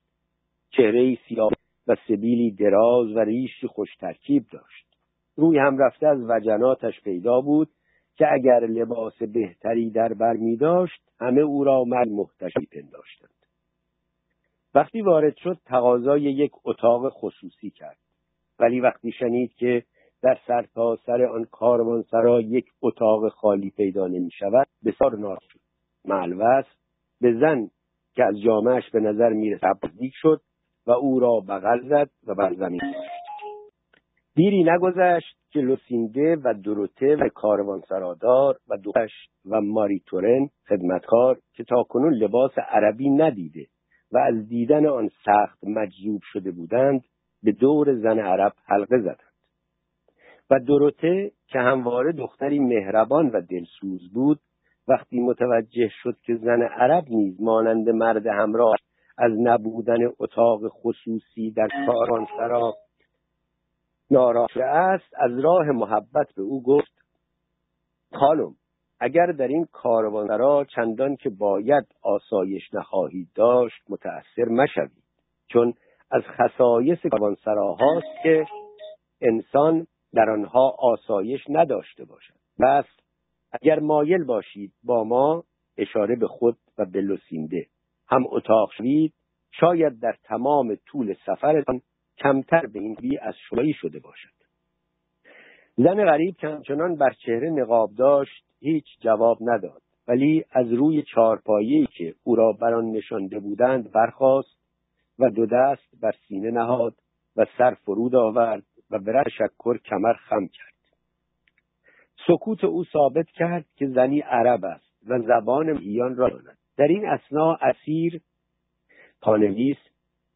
چهره 0.70 1.18
سیاه 1.28 1.50
و 1.86 1.96
سبیلی 2.08 2.50
دراز 2.50 3.16
و 3.16 3.18
ریشی 3.18 3.66
خوش 3.66 3.96
ترکیب 3.96 4.44
داشت. 4.52 4.86
روی 5.36 5.58
هم 5.58 5.78
رفته 5.78 6.06
از 6.06 6.18
وجناتش 6.30 7.00
پیدا 7.00 7.40
بود 7.40 7.68
که 8.16 8.32
اگر 8.32 8.60
لباس 8.60 9.22
بهتری 9.22 9.90
در 9.90 10.14
بر 10.14 10.32
می 10.32 10.56
داشت 10.56 11.00
همه 11.20 11.40
او 11.40 11.64
را 11.64 11.84
مرد 11.84 12.08
محتشی 12.08 12.66
پنداشتند 12.72 13.30
وقتی 14.74 15.02
وارد 15.02 15.36
شد 15.36 15.58
تقاضای 15.64 16.22
یک 16.22 16.52
اتاق 16.64 17.08
خصوصی 17.08 17.70
کرد 17.70 17.98
ولی 18.58 18.80
وقتی 18.80 19.12
شنید 19.12 19.54
که 19.54 19.84
در 20.23 20.39
سرتاسر 20.47 21.02
سر 21.07 21.25
آن 21.25 21.44
کاروانسرا 21.44 22.41
یک 22.41 22.67
اتاق 22.83 23.28
خالی 23.28 23.70
پیدا 23.70 24.07
نمی 24.07 24.31
شود 24.31 24.67
بسیار 24.84 25.17
معلوس 26.05 26.65
به 27.20 27.34
زن 27.41 27.68
که 28.15 28.25
از 28.25 28.41
جامعش 28.41 28.91
به 28.91 29.01
نظر 29.01 29.28
می‌رسد 29.28 29.78
نزدیک 29.84 30.12
شد 30.17 30.41
و 30.86 30.91
او 30.91 31.20
را 31.20 31.41
بغل 31.49 31.89
زد 31.89 32.10
و 32.26 32.34
بر 32.34 32.55
زمین 32.55 32.81
دیری 34.34 34.65
نگذشت 34.65 35.36
که 35.51 35.60
لوسینده 35.60 36.36
و 36.44 36.55
دروته 36.65 37.17
و 37.17 37.28
کاروان 37.28 37.81
سرادار 37.89 38.59
و 38.68 38.76
دوش 38.76 39.10
و 39.51 39.60
ماری 39.60 40.02
تورن 40.07 40.49
خدمتکار 40.68 41.39
که 41.52 41.65
تاکنون 41.65 42.15
لباس 42.15 42.52
عربی 42.70 43.10
ندیده 43.10 43.67
و 44.12 44.18
از 44.18 44.49
دیدن 44.49 44.86
آن 44.86 45.09
سخت 45.25 45.65
مجذوب 45.65 46.20
شده 46.33 46.51
بودند 46.51 47.05
به 47.42 47.52
دور 47.52 47.94
زن 47.94 48.18
عرب 48.18 48.52
حلقه 48.65 48.99
زدند. 48.99 49.31
و 50.52 50.58
دروته 50.58 51.32
که 51.47 51.58
همواره 51.58 52.12
دختری 52.12 52.58
مهربان 52.58 53.28
و 53.28 53.40
دلسوز 53.40 54.12
بود 54.14 54.40
وقتی 54.89 55.20
متوجه 55.20 55.89
شد 56.02 56.16
که 56.22 56.34
زن 56.36 56.62
عرب 56.62 57.05
نیز 57.08 57.42
مانند 57.42 57.89
مرد 57.89 58.26
همراه 58.26 58.76
از 59.18 59.32
نبودن 59.39 59.98
اتاق 60.18 60.60
خصوصی 60.68 61.50
در 61.50 61.68
کاروانسرا 61.86 62.74
ناراحت 64.10 64.56
است 64.56 65.14
از 65.18 65.39
راه 65.39 65.66
محبت 65.66 66.26
به 66.36 66.42
او 66.42 66.62
گفت 66.62 66.92
خانم 68.14 68.55
اگر 69.00 69.26
در 69.26 69.48
این 69.48 69.66
کاروانسرا 69.72 70.66
چندان 70.74 71.16
که 71.16 71.31
باید 71.31 71.84
آسایش 72.02 72.74
نخواهید 72.74 73.28
داشت 73.34 73.82
متأثر 73.89 74.44
مشوید 74.50 75.02
چون 75.48 75.74
از 76.10 76.22
خصایص 76.22 76.98
کاروانسراهاست 77.10 78.22
که 78.22 78.47
انسان 79.20 79.86
در 80.15 80.31
آنها 80.31 80.76
آسایش 80.78 81.41
نداشته 81.49 82.05
باشد. 82.05 82.34
بس 82.60 82.84
اگر 83.52 83.78
مایل 83.78 84.24
باشید 84.24 84.73
با 84.84 85.05
ما 85.05 85.44
اشاره 85.76 86.16
به 86.16 86.26
خود 86.26 86.57
و 86.78 86.84
به 86.84 87.00
لسینده 87.00 87.66
هم 88.08 88.24
اتاق 88.26 88.73
شوید 88.76 89.12
شاید 89.50 90.00
در 90.00 90.16
تمام 90.24 90.74
طول 90.86 91.15
سفرتان 91.26 91.81
کمتر 92.18 92.66
به 92.66 92.78
این 92.78 92.94
بی 92.94 93.18
از 93.18 93.34
شمایی 93.49 93.73
شده 93.73 93.99
باشد. 93.99 94.28
زن 95.76 96.05
غریب 96.05 96.36
که 96.36 96.49
همچنان 96.49 96.97
بر 96.97 97.12
چهره 97.26 97.50
نقاب 97.50 97.91
داشت 97.94 98.44
هیچ 98.60 98.84
جواب 99.00 99.39
نداد. 99.41 99.82
ولی 100.08 100.44
از 100.50 100.73
روی 100.73 101.02
چارپایی 101.02 101.86
که 101.86 102.15
او 102.24 102.36
را 102.36 102.52
بر 102.52 102.74
آن 102.74 102.91
نشانده 102.91 103.39
بودند 103.39 103.92
برخاست 103.92 104.57
و 105.18 105.31
دو 105.31 105.47
دست 105.47 106.00
بر 106.00 106.12
سینه 106.28 106.50
نهاد 106.50 106.94
و 107.36 107.47
سر 107.58 107.74
فرود 107.74 108.15
آورد. 108.15 108.62
و 108.92 108.98
به 108.98 109.22
شکر 109.30 109.78
کمر 109.78 110.12
خم 110.12 110.46
کرد. 110.46 110.72
سکوت 112.26 112.64
او 112.64 112.84
ثابت 112.84 113.26
کرد 113.26 113.66
که 113.76 113.86
زنی 113.86 114.20
عرب 114.20 114.64
است 114.64 115.08
و 115.08 115.18
زبان 115.18 115.78
ایان 115.78 116.16
را 116.16 116.28
داند. 116.28 116.58
در 116.76 116.88
این 116.88 117.06
اسنا 117.06 117.58
اسیر 117.60 118.20
پانویس 119.20 119.76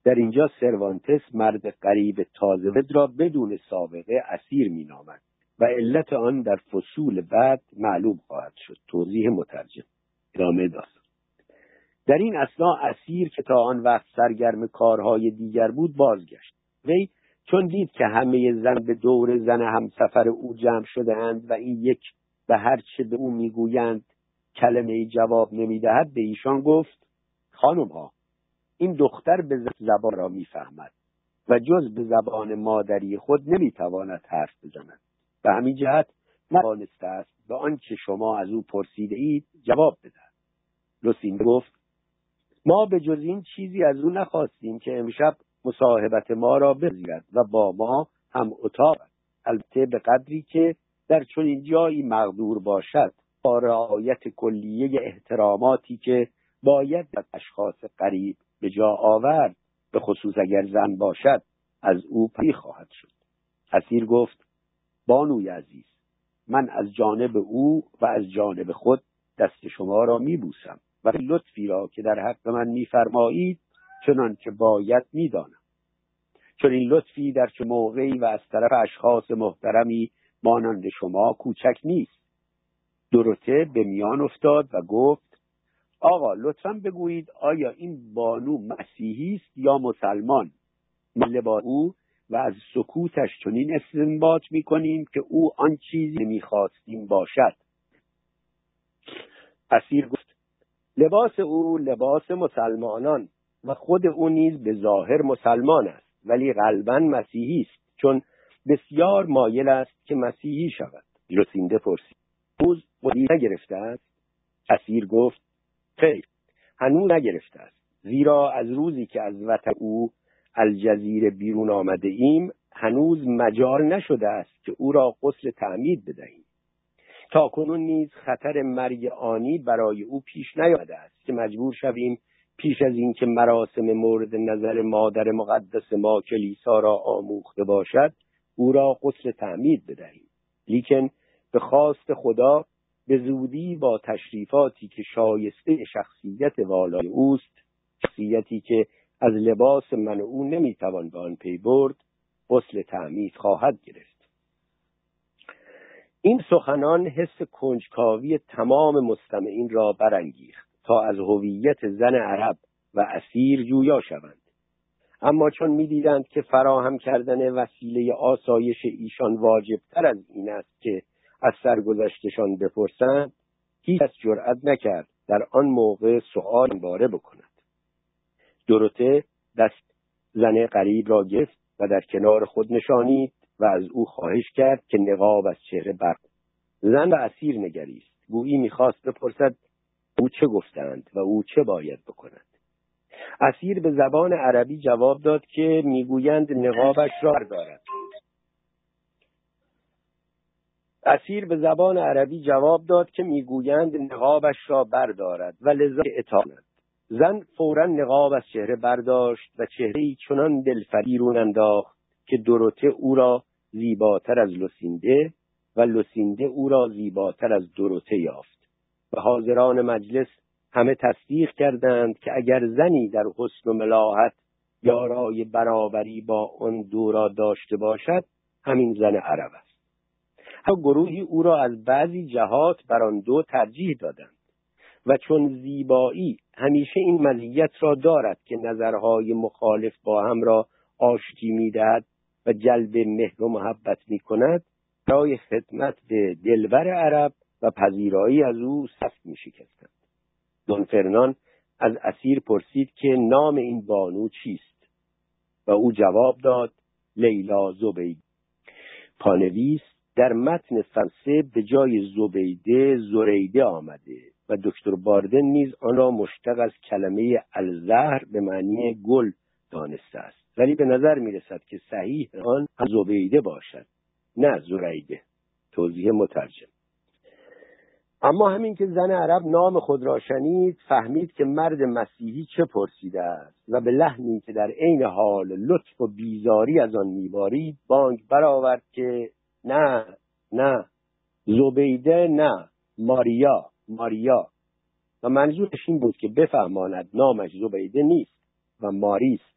در 0.05 0.15
اینجا 0.15 0.51
سروانتس 0.61 1.21
مرد 1.35 1.67
قریب 1.67 2.27
تازه 2.35 2.71
را 2.95 3.07
بدون 3.07 3.59
سابقه 3.71 4.23
اسیر 4.29 4.69
مینامد 4.69 5.21
و 5.59 5.65
علت 5.65 6.13
آن 6.13 6.43
در 6.43 6.57
فصول 6.57 7.21
بعد 7.21 7.63
معلوم 7.77 8.17
خواهد 8.27 8.53
شد. 8.57 8.77
توضیح 8.89 9.29
مترجم. 9.29 9.85
ادامه 10.35 10.69
داستان 10.69 11.03
در 12.07 12.15
این 12.15 12.37
اسنا 12.37 12.75
اسیر 12.75 13.29
که 13.29 13.43
تا 13.43 13.55
آن 13.55 13.81
وقت 13.81 14.07
سرگرم 14.17 14.67
کارهای 14.67 15.31
دیگر 15.31 15.71
بود 15.71 15.97
بازگشت. 15.97 16.55
وی 16.85 17.09
چون 17.51 17.67
دید 17.67 17.91
که 17.91 18.05
همه 18.05 18.53
زن 18.53 18.75
به 18.75 18.95
دور 18.95 19.39
زن 19.39 19.63
همسفر 19.63 20.29
او 20.29 20.55
جمع 20.55 20.85
شدهاند 20.85 21.51
و 21.51 21.53
این 21.53 21.85
یک 21.85 22.01
به 22.49 22.57
هر 22.57 22.81
چه 22.97 23.05
به 23.05 23.17
او 23.17 23.31
می‌گویند 23.31 24.05
کلمه 24.57 25.07
جواب 25.07 25.53
نمی‌دهد 25.53 26.15
به 26.15 26.21
ایشان 26.21 26.61
گفت 26.61 27.07
خانم 27.51 27.89
ها 27.89 28.13
این 28.79 28.93
دختر 28.93 29.41
به 29.41 29.57
زبان 29.79 30.13
را 30.13 30.29
می‌فهمد 30.29 30.93
و 31.49 31.59
جز 31.59 31.95
به 31.95 32.05
زبان 32.05 32.55
مادری 32.55 33.17
خود 33.17 33.41
نمی‌تواند 33.47 34.23
حرف 34.29 34.65
بزند. 34.65 35.01
به 35.43 35.53
همین 35.53 35.77
جهت 35.77 36.07
نتوانسته 36.51 37.07
است 37.07 37.31
به 37.49 37.55
آنچه 37.55 37.97
شما 38.07 38.39
از 38.39 38.51
او 38.51 38.63
پرسیده 38.63 39.17
اید 39.17 39.47
جواب 39.63 39.99
بدهد. 40.05 40.33
لوسین 41.03 41.37
گفت 41.37 41.73
ما 42.67 42.87
به 42.87 43.01
جز 43.01 43.19
این 43.19 43.43
چیزی 43.43 43.85
از 43.85 44.01
او 44.01 44.11
نخواستیم 44.11 44.79
که 44.79 44.99
امشب 44.99 45.37
مصاحبت 45.67 46.31
ما 46.31 46.59
را 46.59 46.75
بزیرد 46.75 47.25
و 47.33 47.45
با 47.45 47.73
ما 47.73 48.09
هم 48.33 48.51
اتاق 48.63 48.97
البته 49.47 49.87
به 49.87 49.99
قدری 49.99 50.43
که 50.43 50.77
در 51.09 51.25
چنین 51.25 51.63
جایی 51.63 52.03
مقدور 52.03 52.59
باشد 52.59 53.15
با 53.43 53.59
رعایت 53.59 54.29
کلیه 54.29 55.01
احتراماتی 55.03 55.97
که 55.97 56.29
باید 56.63 57.07
از 57.17 57.25
اشخاص 57.35 57.85
قریب 57.99 58.37
به 58.61 58.71
جا 58.71 58.89
آورد 58.89 59.57
به 59.93 60.01
خصوص 60.01 60.35
اگر 60.39 60.67
زن 60.67 60.97
باشد 60.97 61.43
از 61.83 62.05
او 62.11 62.29
پی 62.29 62.53
خواهد 62.53 62.89
شد. 62.91 63.13
اسیر 63.73 64.07
گفت 64.07 64.47
بانوی 65.07 65.49
عزیز 65.49 65.85
من 66.49 66.69
از 66.71 66.95
جانب 66.95 67.37
او 67.37 67.85
و 68.01 68.07
از 68.07 68.31
جانب 68.31 68.73
خود 68.73 69.03
دست 69.39 69.69
شما 69.69 70.05
را 70.05 70.19
میبوسم 70.19 70.81
و 71.05 71.13
لطفی 71.21 71.67
را 71.67 71.89
که 71.93 72.03
در 72.03 72.21
حق 72.29 72.49
من 72.49 72.69
میفرمایید 72.69 73.61
چنان 74.07 74.37
که 74.37 74.51
باید 74.51 75.07
می‌دانم. 75.13 75.61
چون 76.57 76.73
این 76.73 76.89
لطفی 76.89 77.33
در 77.33 77.47
چه 77.47 77.65
موقعی 77.65 78.19
و 78.19 78.25
از 78.25 78.41
طرف 78.53 78.73
اشخاص 78.83 79.31
محترمی 79.31 80.11
مانند 80.43 80.89
شما 80.89 81.33
کوچک 81.33 81.79
نیست. 81.85 82.19
دروته 83.13 83.71
به 83.75 83.85
میان 83.85 84.21
افتاد 84.21 84.69
و 84.73 84.83
گفت 84.83 85.41
آقا 86.01 86.35
لطفا 86.35 86.81
بگویید 86.85 87.29
آیا 87.41 87.71
این 87.71 88.15
بانو 88.15 88.59
مسیحی 88.59 89.35
است 89.35 89.59
یا 89.59 89.79
مسلمان؟ 89.79 90.51
با 91.45 91.61
او 91.61 91.95
و 92.31 92.37
از 92.37 92.55
سکوتش 92.75 93.31
چنین 93.45 93.75
استنباط 93.75 94.43
می‌کنیم 94.51 95.05
که 95.15 95.21
او 95.29 95.51
آن 95.57 95.77
چیزی 95.91 96.17
نمی‌خواستیم 96.25 97.07
باشد. 97.07 97.57
اسیر 99.71 100.09
گفت 100.09 100.37
لباس 100.97 101.41
او 101.41 101.79
لباس 101.79 102.31
مسلمانان. 102.31 103.29
و 103.67 103.75
خود 103.75 104.07
او 104.07 104.29
نیز 104.29 104.63
به 104.63 104.75
ظاهر 104.75 105.23
مسلمان 105.23 105.89
است 105.89 106.07
ولی 106.25 106.53
قلبا 106.53 106.99
مسیحی 106.99 107.61
است 107.61 107.97
چون 107.97 108.23
بسیار 108.69 109.27
مایل 109.27 109.69
است 109.69 110.07
که 110.07 110.15
مسیحی 110.15 110.71
شود. 110.71 111.05
لوسینده 111.31 111.79
پرسید 111.79 112.17
روز 112.61 112.85
مدیر 113.03 113.33
نگرفته 113.33 113.77
است؟ 113.77 114.03
اسیر 114.71 115.07
گفت 115.07 115.41
خیر 115.99 116.25
هنوز 116.79 117.13
نگرفته 117.13 117.61
است. 117.61 117.77
زیرا 118.03 118.51
از 118.51 118.71
روزی 118.71 119.07
که 119.07 119.23
از 119.23 119.43
وطن 119.43 119.73
او 119.77 120.13
الجزیره 120.55 121.31
بیرون 121.31 121.71
آمده 121.71 122.09
ایم 122.09 122.51
هنوز 122.73 123.29
مجال 123.29 123.83
نشده 123.83 124.29
است 124.29 124.65
که 124.65 124.73
او 124.79 124.93
را 124.93 125.17
قسل 125.23 125.51
تعمید 125.51 126.05
بدهیم. 126.05 126.45
تا 127.31 127.49
کنون 127.49 127.81
نیز 127.81 128.11
خطر 128.13 128.63
مرگ 128.63 129.07
آنی 129.07 129.59
برای 129.59 130.03
او 130.03 130.21
پیش 130.21 130.57
نیامده 130.57 130.99
است 130.99 131.25
که 131.27 131.33
مجبور 131.33 131.75
شویم 131.75 132.19
پیش 132.59 132.83
از 132.83 132.95
اینکه 132.95 133.27
مراسم 133.27 133.93
مورد 133.93 134.35
نظر 134.35 134.83
مادر 134.83 135.31
مقدس 135.31 135.93
ما 135.93 136.21
کلیسا 136.21 136.79
را 136.79 136.97
آموخته 136.97 137.65
باشد 137.65 138.13
او 138.57 138.73
را 138.73 138.99
قسل 139.03 139.31
تعمید 139.31 139.87
بدهیم. 139.87 140.27
لیکن 140.69 141.11
به 141.53 141.59
خواست 141.59 142.15
خدا 142.15 142.65
به 143.07 143.19
زودی 143.19 143.77
با 143.77 144.01
تشریفاتی 144.05 144.89
که 144.89 145.03
شایسته 145.03 145.85
شخصیت 145.85 146.59
والای 146.59 147.07
اوست 147.07 147.63
شخصیتی 148.03 148.61
که 148.61 148.87
از 149.21 149.33
لباس 149.33 149.93
من 149.93 150.21
او 150.21 150.45
نمی‌توان 150.45 151.11
به 151.11 151.19
آن 151.19 151.37
پی 151.37 151.59
برد 151.59 151.97
غسل 152.51 152.83
تعمید 152.83 153.37
خواهد 153.37 153.79
گرفت. 153.85 154.17
این 156.21 156.43
سخنان 156.51 157.07
حس 157.07 157.43
کنجکاوی 157.53 158.39
تمام 158.39 159.05
مستمعین 159.05 159.71
را 159.71 159.93
برانگیخت. 159.93 160.66
تا 160.87 161.01
از 161.01 161.19
هویت 161.19 161.89
زن 161.89 162.15
عرب 162.15 162.57
و 162.95 163.01
اسیر 163.01 163.63
جویا 163.63 164.01
شوند. 164.01 164.41
اما 165.23 165.51
چون 165.51 165.71
می‌دیدند 165.71 166.27
که 166.29 166.43
فراهم 166.43 166.99
کردن 166.99 167.51
وسیله 167.51 168.15
آسایش 168.15 168.77
ایشان 168.85 169.37
واجبتر 169.37 170.07
از 170.07 170.31
این 170.31 170.51
است 170.51 170.81
که 170.81 171.03
از 171.43 171.53
سرگذشتشان 171.63 172.57
بپرسند 172.57 173.33
هیچ 173.83 174.01
جرأت 174.23 174.59
نکرد 174.63 175.09
در 175.29 175.47
آن 175.53 175.67
موقع 175.67 176.21
سؤال 176.35 176.79
باره 176.79 177.09
بکند. 177.09 177.51
دروته 178.69 179.25
دست 179.59 179.95
زن 180.33 180.67
قریب 180.67 181.09
را 181.09 181.25
گرفت 181.25 181.59
و 181.81 181.89
در 181.89 182.01
کنار 182.01 182.45
خود 182.45 182.73
نشانید 182.73 183.33
و 183.59 183.65
از 183.65 183.83
او 183.93 184.05
خواهش 184.05 184.51
کرد 184.55 184.83
که 184.89 184.99
نقاب 184.99 185.47
از 185.47 185.57
چهره 185.71 185.93
بر 185.93 186.15
زن 186.81 187.13
و 187.13 187.15
اسیر 187.15 187.59
نگریست. 187.59 188.17
گویی 188.29 188.57
می‌خواست 188.57 189.09
بپرسد 189.09 189.55
او 190.19 190.29
چه 190.29 190.47
گفتند 190.47 191.11
و 191.15 191.19
او 191.19 191.43
چه 191.43 191.63
باید 191.63 192.01
بکند. 192.07 192.47
اسیر 193.41 193.81
به 193.81 193.93
زبان 193.93 194.33
عربی 194.33 194.79
جواب 194.79 195.23
داد 195.23 195.47
که 195.47 195.83
می‌گویند 195.85 196.53
نقابش 196.53 197.11
را 197.23 197.33
بردارد. 197.33 197.81
اسیر 201.07 201.47
به 201.47 201.57
زبان 201.57 201.99
عربی 201.99 202.41
جواب 202.41 202.87
داد 202.87 203.11
که 203.11 203.23
می‌گویند 203.23 203.97
نقابش 203.97 204.57
را 204.69 204.85
بردارد 204.85 205.55
و 205.61 205.71
لذا 205.71 206.03
اطاعت. 206.07 206.65
زن 207.09 207.41
فورا 207.57 207.87
نقاب 207.87 208.33
از 208.33 208.43
چهره 208.53 208.77
برداشت 208.77 209.51
و 209.59 209.67
چهره 209.67 210.01
ای 210.01 210.17
چنان 210.29 210.63
دلفریرون 210.63 211.37
انداخت 211.37 211.97
که 212.27 212.37
دروته 212.37 212.87
او 212.87 213.15
را 213.15 213.43
زیباتر 213.71 214.41
از 214.41 214.51
لوسینده 214.51 215.33
و 215.77 215.81
لوسینده 215.81 216.45
او 216.45 216.69
را 216.69 216.89
زیباتر 216.89 217.53
از 217.53 217.75
دروته 217.75 218.17
یافت. 218.17 218.56
و 219.13 219.21
حاضران 219.21 219.83
مجلس 219.83 220.29
همه 220.73 220.95
تصدیق 220.95 221.51
کردند 221.51 222.19
که 222.19 222.33
اگر 222.37 222.67
زنی 222.67 223.09
در 223.09 223.25
حسن 223.37 223.71
و 223.71 223.73
ملاحت 223.73 224.33
یارای 224.83 225.45
برابری 225.45 226.21
با 226.21 226.51
آن 226.61 226.83
دو 226.83 227.13
را 227.13 227.29
داشته 227.29 227.77
باشد 227.77 228.25
همین 228.65 228.95
زن 228.95 229.17
عرب 229.17 229.51
است. 229.55 229.77
هم 230.65 230.75
گروهی 230.75 231.21
او 231.21 231.43
را 231.43 231.63
از 231.63 231.85
بعضی 231.85 232.27
جهات 232.27 232.87
بر 232.89 233.03
آن 233.03 233.21
دو 233.21 233.43
ترجیح 233.43 233.97
دادند 234.01 234.37
و 235.07 235.17
چون 235.17 235.49
زیبایی 235.49 236.37
همیشه 236.57 237.01
این 237.01 237.29
مزیت 237.29 237.71
را 237.81 237.95
دارد 237.95 238.39
که 238.45 238.57
نظرهای 238.57 239.33
مخالف 239.33 239.93
با 240.05 240.25
هم 240.25 240.43
را 240.43 240.67
آشتی 240.99 241.51
می‌دهد 241.51 242.05
و 242.47 242.53
جلب 242.53 242.97
مهر 242.97 243.43
و 243.43 243.49
محبت 243.49 243.99
می 244.09 244.19
کند 244.19 244.63
برای 245.07 245.37
خدمت 245.37 245.95
به 246.09 246.37
دلبر 246.45 246.89
عرب 246.89 247.33
پذیرایی 247.71 248.43
از 248.43 248.57
او 248.57 248.87
سخت 249.01 249.27
می 249.27 249.37
شکستند 249.37 249.91
دون 250.67 250.85
فرنان 250.85 251.35
از 251.81 251.97
اسیر 252.03 252.41
پرسید 252.41 252.91
که 252.95 253.09
نام 253.09 253.57
این 253.57 253.87
بانو 253.87 254.29
چیست؟ 254.29 254.89
و 255.67 255.71
او 255.71 255.93
جواب 255.93 256.39
داد 256.43 256.73
لیلا 257.17 257.73
زبید. 257.73 258.23
پانویس 259.19 259.81
در 260.17 260.33
متن 260.33 260.83
فلسه 260.83 261.43
به 261.55 261.63
جای 261.63 262.13
زبیده 262.17 262.99
زریده 263.13 263.65
آمده 263.65 264.21
و 264.49 264.57
دکتر 264.65 264.91
باردن 264.91 265.43
نیز 265.43 265.75
آن 265.81 265.97
را 265.97 266.11
مشتق 266.11 266.59
از 266.59 266.73
کلمه 266.91 267.45
الزهر 267.55 268.25
به 268.33 268.41
معنی 268.41 268.95
گل 269.07 269.31
دانسته 269.71 270.19
است. 270.19 270.59
ولی 270.59 270.75
به 270.75 270.85
نظر 270.85 271.15
می 271.15 271.33
رسد 271.33 271.61
که 271.69 271.81
صحیح 271.91 272.31
آن 272.45 272.67
زبیده 272.93 273.41
باشد 273.41 273.87
نه 274.37 274.61
زریده. 274.61 275.21
توضیح 275.73 276.11
مترجم. 276.11 276.67
اما 278.23 278.51
همین 278.51 278.75
که 278.75 278.87
زن 278.87 279.11
عرب 279.11 279.47
نام 279.47 279.81
خود 279.81 280.03
را 280.03 280.19
شنید 280.19 280.79
فهمید 280.89 281.33
که 281.33 281.45
مرد 281.45 281.83
مسیحی 281.83 282.47
چه 282.57 282.65
پرسیده 282.65 283.23
است 283.23 283.65
و 283.69 283.81
به 283.81 283.91
لحنی 283.91 284.41
که 284.41 284.53
در 284.53 284.71
عین 284.71 285.03
حال 285.03 285.47
لطف 285.47 286.01
و 286.01 286.07
بیزاری 286.07 286.81
از 286.81 286.95
آن 286.95 287.07
میبارید 287.07 287.77
بانک 287.89 288.21
برآورد 288.31 288.83
که 288.93 289.31
نه 289.65 290.05
نه. 290.53 290.85
زبیده 291.47 292.29
نه. 292.31 292.69
ماریا 292.99 293.71
ماریا. 293.89 294.47
و 295.23 295.29
منظورش 295.29 295.89
این 295.89 295.99
بود 295.99 296.17
که 296.17 296.29
بفهماند 296.29 297.09
نامش 297.15 297.51
زبیده 297.61 298.03
نیست 298.03 298.37
و 298.81 298.93
ماریست 298.93 299.57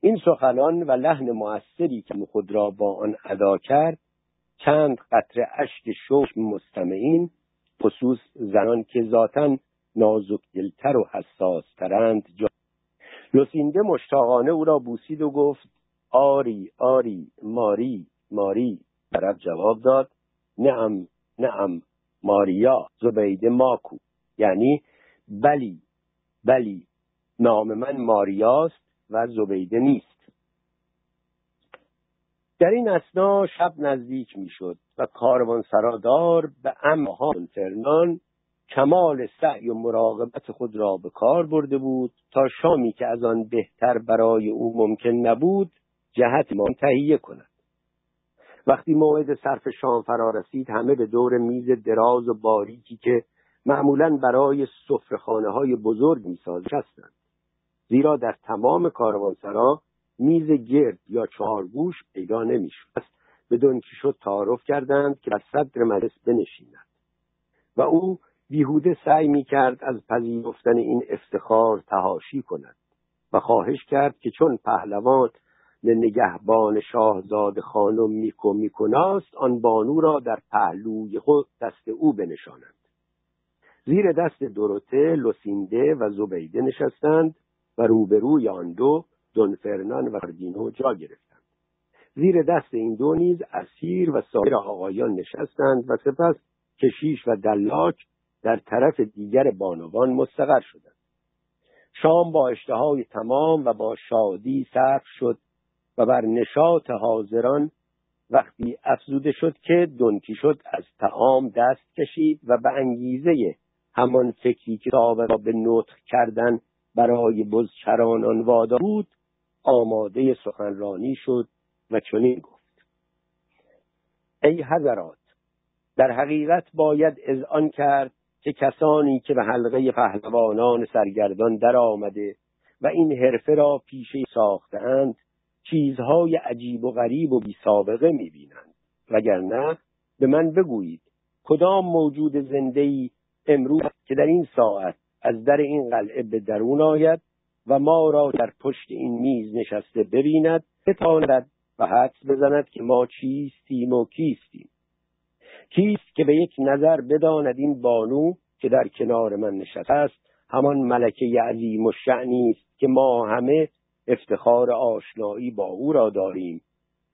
این 0.00 0.16
سخنان 0.24 0.82
و 0.82 0.92
لحن 0.92 1.30
موثری 1.30 2.02
که 2.02 2.14
خود 2.32 2.50
را 2.50 2.70
با 2.70 2.96
آن 2.96 3.16
ادا 3.24 3.58
کرد 3.58 3.98
چند 4.56 4.98
قطره 5.12 5.48
اشک 5.58 5.92
شوش 6.08 6.28
مستمعین 6.36 7.30
خصوص 7.84 8.18
زنان 8.34 8.84
که 8.84 9.02
ذاتا 9.02 9.58
نازک 9.96 10.40
دلتر 10.54 10.96
و 10.96 11.08
حساسترند 11.12 12.22
جا 12.36 12.46
لوسینده 13.34 13.80
مشتاقانه 13.80 14.50
او 14.50 14.64
را 14.64 14.78
بوسید 14.78 15.22
و 15.22 15.30
گفت 15.30 15.68
آری 16.10 16.70
آری 16.78 17.26
ماری 17.42 18.06
ماری. 18.30 18.80
طرف 19.12 19.38
جواب 19.38 19.82
داد 19.82 20.10
نعم 20.58 21.08
نعم 21.38 21.82
ماریا 22.22 22.88
زبیده 23.00 23.48
ماکو. 23.48 23.96
یعنی 24.38 24.82
بلی 25.28 25.82
بلی. 26.44 26.86
نام 27.38 27.74
من 27.74 27.96
ماریاست 27.96 28.82
و 29.10 29.26
زبیده 29.26 29.78
نیست. 29.78 30.30
در 32.58 32.70
این 32.70 32.88
اسنا 32.88 33.46
شب 33.46 33.74
نزدیک 33.78 34.38
می‌شد. 34.38 34.76
و 34.98 35.06
کاروان 35.06 35.62
سرادار 35.62 36.50
به 36.62 36.74
امها 36.82 37.32
فرنان 37.54 38.20
کمال 38.74 39.26
سعی 39.40 39.68
و 39.68 39.74
مراقبت 39.74 40.52
خود 40.52 40.76
را 40.76 40.96
به 41.02 41.10
کار 41.10 41.46
برده 41.46 41.78
بود 41.78 42.10
تا 42.32 42.48
شامی 42.62 42.92
که 42.92 43.06
از 43.06 43.24
آن 43.24 43.44
بهتر 43.44 43.98
برای 43.98 44.50
او 44.50 44.72
ممکن 44.76 45.10
نبود 45.10 45.70
جهت 46.12 46.52
ما 46.52 46.64
تهیه 46.80 47.18
کند. 47.18 47.48
وقتی 48.66 48.94
موعد 48.94 49.34
صرف 49.34 49.68
شام 49.80 50.02
فرا 50.02 50.30
رسید 50.30 50.70
همه 50.70 50.94
به 50.94 51.06
دور 51.06 51.38
میز 51.38 51.70
دراز 51.70 52.28
و 52.28 52.34
باریکی 52.34 52.96
که 52.96 53.24
معمولا 53.66 54.18
برای 54.22 54.66
سفرخانه 54.88 55.48
های 55.48 55.76
بزرگ 55.76 56.26
می‌سازد 56.26 56.74
هستند 56.74 57.12
زیرا 57.88 58.16
در 58.16 58.34
تمام 58.42 58.90
کاروانسرا 58.90 59.80
میز 60.18 60.50
گرد 60.50 60.98
یا 61.08 61.26
چهارگوش 61.26 61.94
پیدا 62.14 62.42
نمی‌شد. 62.42 63.02
به 63.50 63.80
شد 64.02 64.16
تعارف 64.20 64.64
کردند 64.64 65.20
که 65.20 65.30
از 65.34 65.40
صدر 65.52 65.82
مجلس 65.82 66.18
بنشیند. 66.26 66.86
و 67.76 67.82
او 67.82 68.18
بیهوده 68.50 68.96
سعی 69.04 69.28
می 69.28 69.44
کرد 69.44 69.84
از 69.84 70.06
پذیرفتن 70.08 70.76
این 70.76 71.02
افتخار 71.08 71.80
تهاشی 71.80 72.42
کند 72.42 72.76
و 73.32 73.40
خواهش 73.40 73.84
کرد 73.84 74.18
که 74.18 74.30
چون 74.30 74.56
پهلوان 74.56 75.30
نگهبان 75.84 76.80
شاهزاده 76.80 77.60
خانم 77.60 78.10
میکو 78.10 78.52
میکناست 78.52 79.34
آن 79.36 79.60
بانو 79.60 80.00
را 80.00 80.20
در 80.20 80.38
پهلوی 80.50 81.18
خود 81.18 81.46
دست 81.60 81.88
او 81.88 82.12
بنشانند 82.12 82.74
زیر 83.86 84.12
دست 84.12 84.42
دروته 84.42 85.16
لوسینده 85.16 85.94
و 85.94 86.10
زبیده 86.10 86.60
نشستند 86.60 87.34
و 87.78 87.82
روبروی 87.82 88.48
آن 88.48 88.72
دو 88.72 89.04
دونفرنان 89.34 90.08
و 90.08 90.18
فردینو 90.18 90.70
جا 90.70 90.94
گرفتند. 90.94 91.33
زیر 92.14 92.42
دست 92.42 92.74
این 92.74 92.94
دو 92.94 93.14
نیز 93.14 93.42
اسیر 93.52 94.10
و 94.10 94.22
سایر 94.32 94.54
آقایان 94.54 95.10
نشستند 95.10 95.84
و 95.88 95.96
سپس 95.96 96.36
کشیش 96.82 97.28
و 97.28 97.36
دلاک 97.36 97.96
در 98.42 98.56
طرف 98.56 99.00
دیگر 99.00 99.50
بانوان 99.50 100.12
مستقر 100.12 100.60
شدند. 100.60 100.94
شام 102.02 102.32
با 102.32 102.48
اشتهای 102.48 103.04
تمام 103.04 103.64
و 103.64 103.72
با 103.72 103.96
شادی 104.08 104.66
سرخ 104.74 105.02
شد 105.18 105.38
و 105.98 106.06
بر 106.06 106.20
نشاط 106.20 106.90
حاضران 106.90 107.70
وقتی 108.30 108.76
افزوده 108.84 109.32
شد 109.32 109.56
که 109.62 109.88
دنکی 109.98 110.34
شد 110.34 110.60
از 110.72 110.84
تعام 110.98 111.48
دست 111.48 111.94
کشید 111.96 112.40
و 112.46 112.58
به 112.62 112.72
انگیزه 112.72 113.54
همان 113.94 114.30
فکری 114.30 114.76
که 114.76 114.90
را 114.92 115.36
به 115.44 115.52
نطق 115.54 115.96
کردن 116.06 116.60
برای 116.94 117.44
بزچرانان 117.44 118.40
وادا 118.40 118.76
بود 118.76 119.06
آماده 119.64 120.36
سخنرانی 120.44 121.14
شد 121.14 121.48
و 121.90 122.00
چنین 122.00 122.40
گفت. 122.40 122.86
ای 124.42 124.62
حضرات 124.62 125.18
در 125.96 126.10
حقیقت 126.10 126.64
باید 126.74 127.14
آن 127.50 127.68
کرد 127.68 128.12
که 128.40 128.52
کسانی 128.52 129.20
که 129.20 129.34
به 129.34 129.42
حلقه 129.42 129.92
پهلوانان 129.92 130.86
سرگردان 130.92 131.56
در 131.56 131.76
آمده 131.76 132.36
و 132.80 132.86
این 132.86 133.12
حرفه 133.12 133.54
را 133.54 133.82
پیشه 133.86 134.22
ساختند 134.34 135.14
چیزهای 135.70 136.36
عجیب 136.36 136.84
و 136.84 136.92
غریب 136.92 137.32
و 137.32 137.40
بی 137.40 137.56
سابقه 137.64 138.10
می‌بینند. 138.10 138.74
وگرنه 139.10 139.78
به 140.18 140.26
من 140.26 140.50
بگویید 140.50 141.00
کدام 141.44 141.84
موجود 141.84 142.36
زنده 142.36 142.80
ای 142.80 143.10
امروز 143.46 143.82
که 144.06 144.14
در 144.14 144.26
این 144.26 144.46
ساعت 144.56 144.94
از 145.22 145.44
در 145.44 145.56
این 145.56 145.90
قلعه 145.90 146.22
به 146.22 146.40
درون 146.40 146.80
آید 146.80 147.20
و 147.66 147.78
ما 147.78 148.10
را 148.10 148.30
در 148.30 148.52
پشت 148.60 148.90
این 148.90 149.20
میز 149.20 149.54
نشسته 149.54 150.02
ببیند 150.02 150.64
بتاند 150.86 151.50
و 151.78 151.86
حدس 151.86 152.26
بزند 152.28 152.68
که 152.68 152.82
ما 152.82 153.06
چیستیم 153.06 153.92
و 153.92 154.04
کیستیم 154.04 154.68
کیست 155.70 156.14
که 156.16 156.24
به 156.24 156.36
یک 156.36 156.54
نظر 156.58 157.00
بداند 157.00 157.58
این 157.58 157.82
بانو 157.82 158.32
که 158.58 158.68
در 158.68 158.88
کنار 158.88 159.36
من 159.36 159.54
نشسته 159.54 159.92
است 159.92 160.14
همان 160.50 160.76
ملکه 160.76 161.42
عظیم 161.50 161.86
و 161.86 161.92
شعنی 162.04 162.50
است 162.50 162.78
که 162.78 162.86
ما 162.86 163.26
همه 163.26 163.68
افتخار 164.08 164.72
آشنایی 164.72 165.50
با 165.50 165.66
او 165.66 165.92
را 165.92 166.10
داریم 166.10 166.60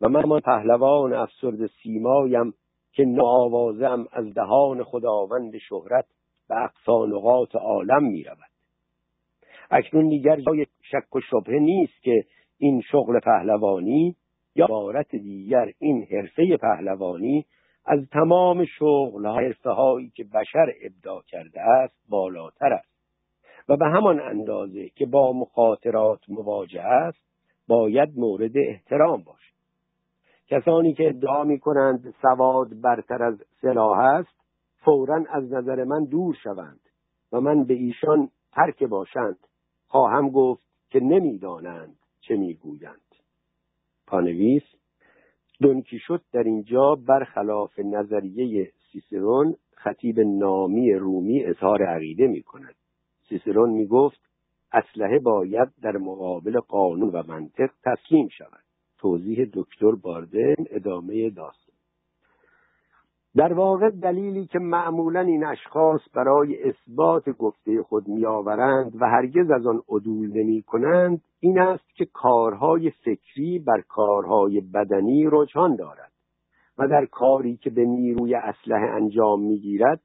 و 0.01 0.09
من 0.09 0.23
همان 0.23 0.41
پهلوان 0.41 1.13
افسرد 1.13 1.67
سیمایم 1.83 2.55
که 2.93 3.05
ناوازم 3.05 4.07
از 4.13 4.35
دهان 4.35 4.85
خداوند 4.85 5.59
شهرت 5.59 6.07
به 6.49 6.65
اقصا 6.65 7.07
نقاط 7.07 7.57
عالم 7.57 8.05
می 8.05 8.25
رود. 8.25 8.51
اکنون 9.71 10.09
دیگر 10.09 10.37
جای 10.37 10.67
شک 10.83 11.17
و 11.17 11.21
شبهه 11.21 11.59
نیست 11.59 12.03
که 12.03 12.25
این 12.59 12.81
شغل 12.81 13.21
پهلوانی 13.21 14.17
یا 14.55 14.67
بارت 14.67 15.11
دیگر 15.17 15.73
این 15.79 16.07
حرفه 16.11 16.57
پهلوانی 16.57 17.47
از 17.87 18.09
تمام 18.13 18.65
شغل 18.65 19.27
حرفه 19.27 19.71
هایی 19.71 20.13
که 20.17 20.25
بشر 20.25 20.73
ابدا 20.83 21.23
کرده 21.27 21.61
است 21.61 21.97
بالاتر 22.09 22.73
است 22.73 22.91
و 23.69 23.77
به 23.77 23.87
همان 23.87 24.21
اندازه 24.21 24.89
که 24.89 25.07
با 25.07 25.33
مخاطرات 25.33 26.21
مواجه 26.29 26.83
است 26.83 27.19
باید 27.69 28.19
مورد 28.19 28.53
احترام 28.57 29.23
باشد. 29.23 29.55
کسانی 30.49 30.95
که 30.95 31.09
ادعا 31.09 31.45
می 31.45 31.59
کنند 31.59 32.15
سواد 32.23 32.81
برتر 32.81 33.23
از 33.23 33.45
سلاح 33.61 33.99
است 33.99 34.41
فورا 34.85 35.25
از 35.31 35.53
نظر 35.53 35.85
من 35.85 36.05
دور 36.05 36.35
شوند 36.43 36.81
و 37.33 37.41
من 37.41 37.65
به 37.65 37.75
ایشان 37.75 38.29
ترک 38.53 38.85
باشند. 38.85 39.39
خواهم 39.87 40.31
گفت 40.31 40.63
که 40.91 41.01
نمی‌دانند 41.01 41.97
چه 42.21 42.37
می‌گویند. 42.37 43.10
پانویس 44.11 44.63
شد 46.07 46.23
در 46.33 46.43
اینجا 46.43 46.95
برخلاف 47.09 47.79
نظریه 47.79 48.73
سیسرون 48.93 49.55
خطیب 49.75 50.21
نامی 50.21 50.93
رومی 50.93 51.45
اظهار 51.45 51.83
عقیده 51.83 52.27
می 52.27 52.43
کند 52.43 52.75
سیسرون 53.29 53.71
می 53.71 53.87
گفت 53.87 54.21
اسلحه 54.73 55.19
باید 55.19 55.69
در 55.83 55.97
مقابل 55.97 56.61
قانون 56.61 57.11
و 57.11 57.23
منطق 57.29 57.71
تسلیم 57.85 58.29
شود. 58.29 58.65
توضیح 58.99 59.47
دکتر 59.55 59.91
باردن 59.91 60.55
ادامه 60.71 61.31
داستان. 61.31 61.75
در 63.37 63.53
واقع 63.53 63.91
دلیلی 63.91 64.47
که 64.47 64.59
معمولا 64.59 65.21
این 65.21 65.45
اشخاص 65.45 66.01
برای 66.15 66.69
اثبات 66.69 67.29
گفته 67.29 67.83
خود 67.83 68.09
میآورند 68.09 68.93
و 69.01 69.05
هرگز 69.05 69.51
از 69.51 69.67
آن 69.67 69.83
عدول 69.89 70.31
نمی 70.33 70.63
کنند 70.63 71.23
این 71.41 71.59
است 71.59 71.95
که 71.95 72.05
کارهای 72.05 72.91
فکری 72.91 73.59
بر 73.59 73.81
کارهای 73.89 74.61
بدنی 74.61 75.29
رجحان 75.33 75.77
دارد 75.77 76.13
و 76.79 76.89
در 76.89 77.07
کاری 77.07 77.57
که 77.57 77.71
به 77.71 77.85
نیروی 77.85 78.35
اسلحه 78.35 78.87
انجام 78.87 79.43
می‌گیرد 79.43 80.01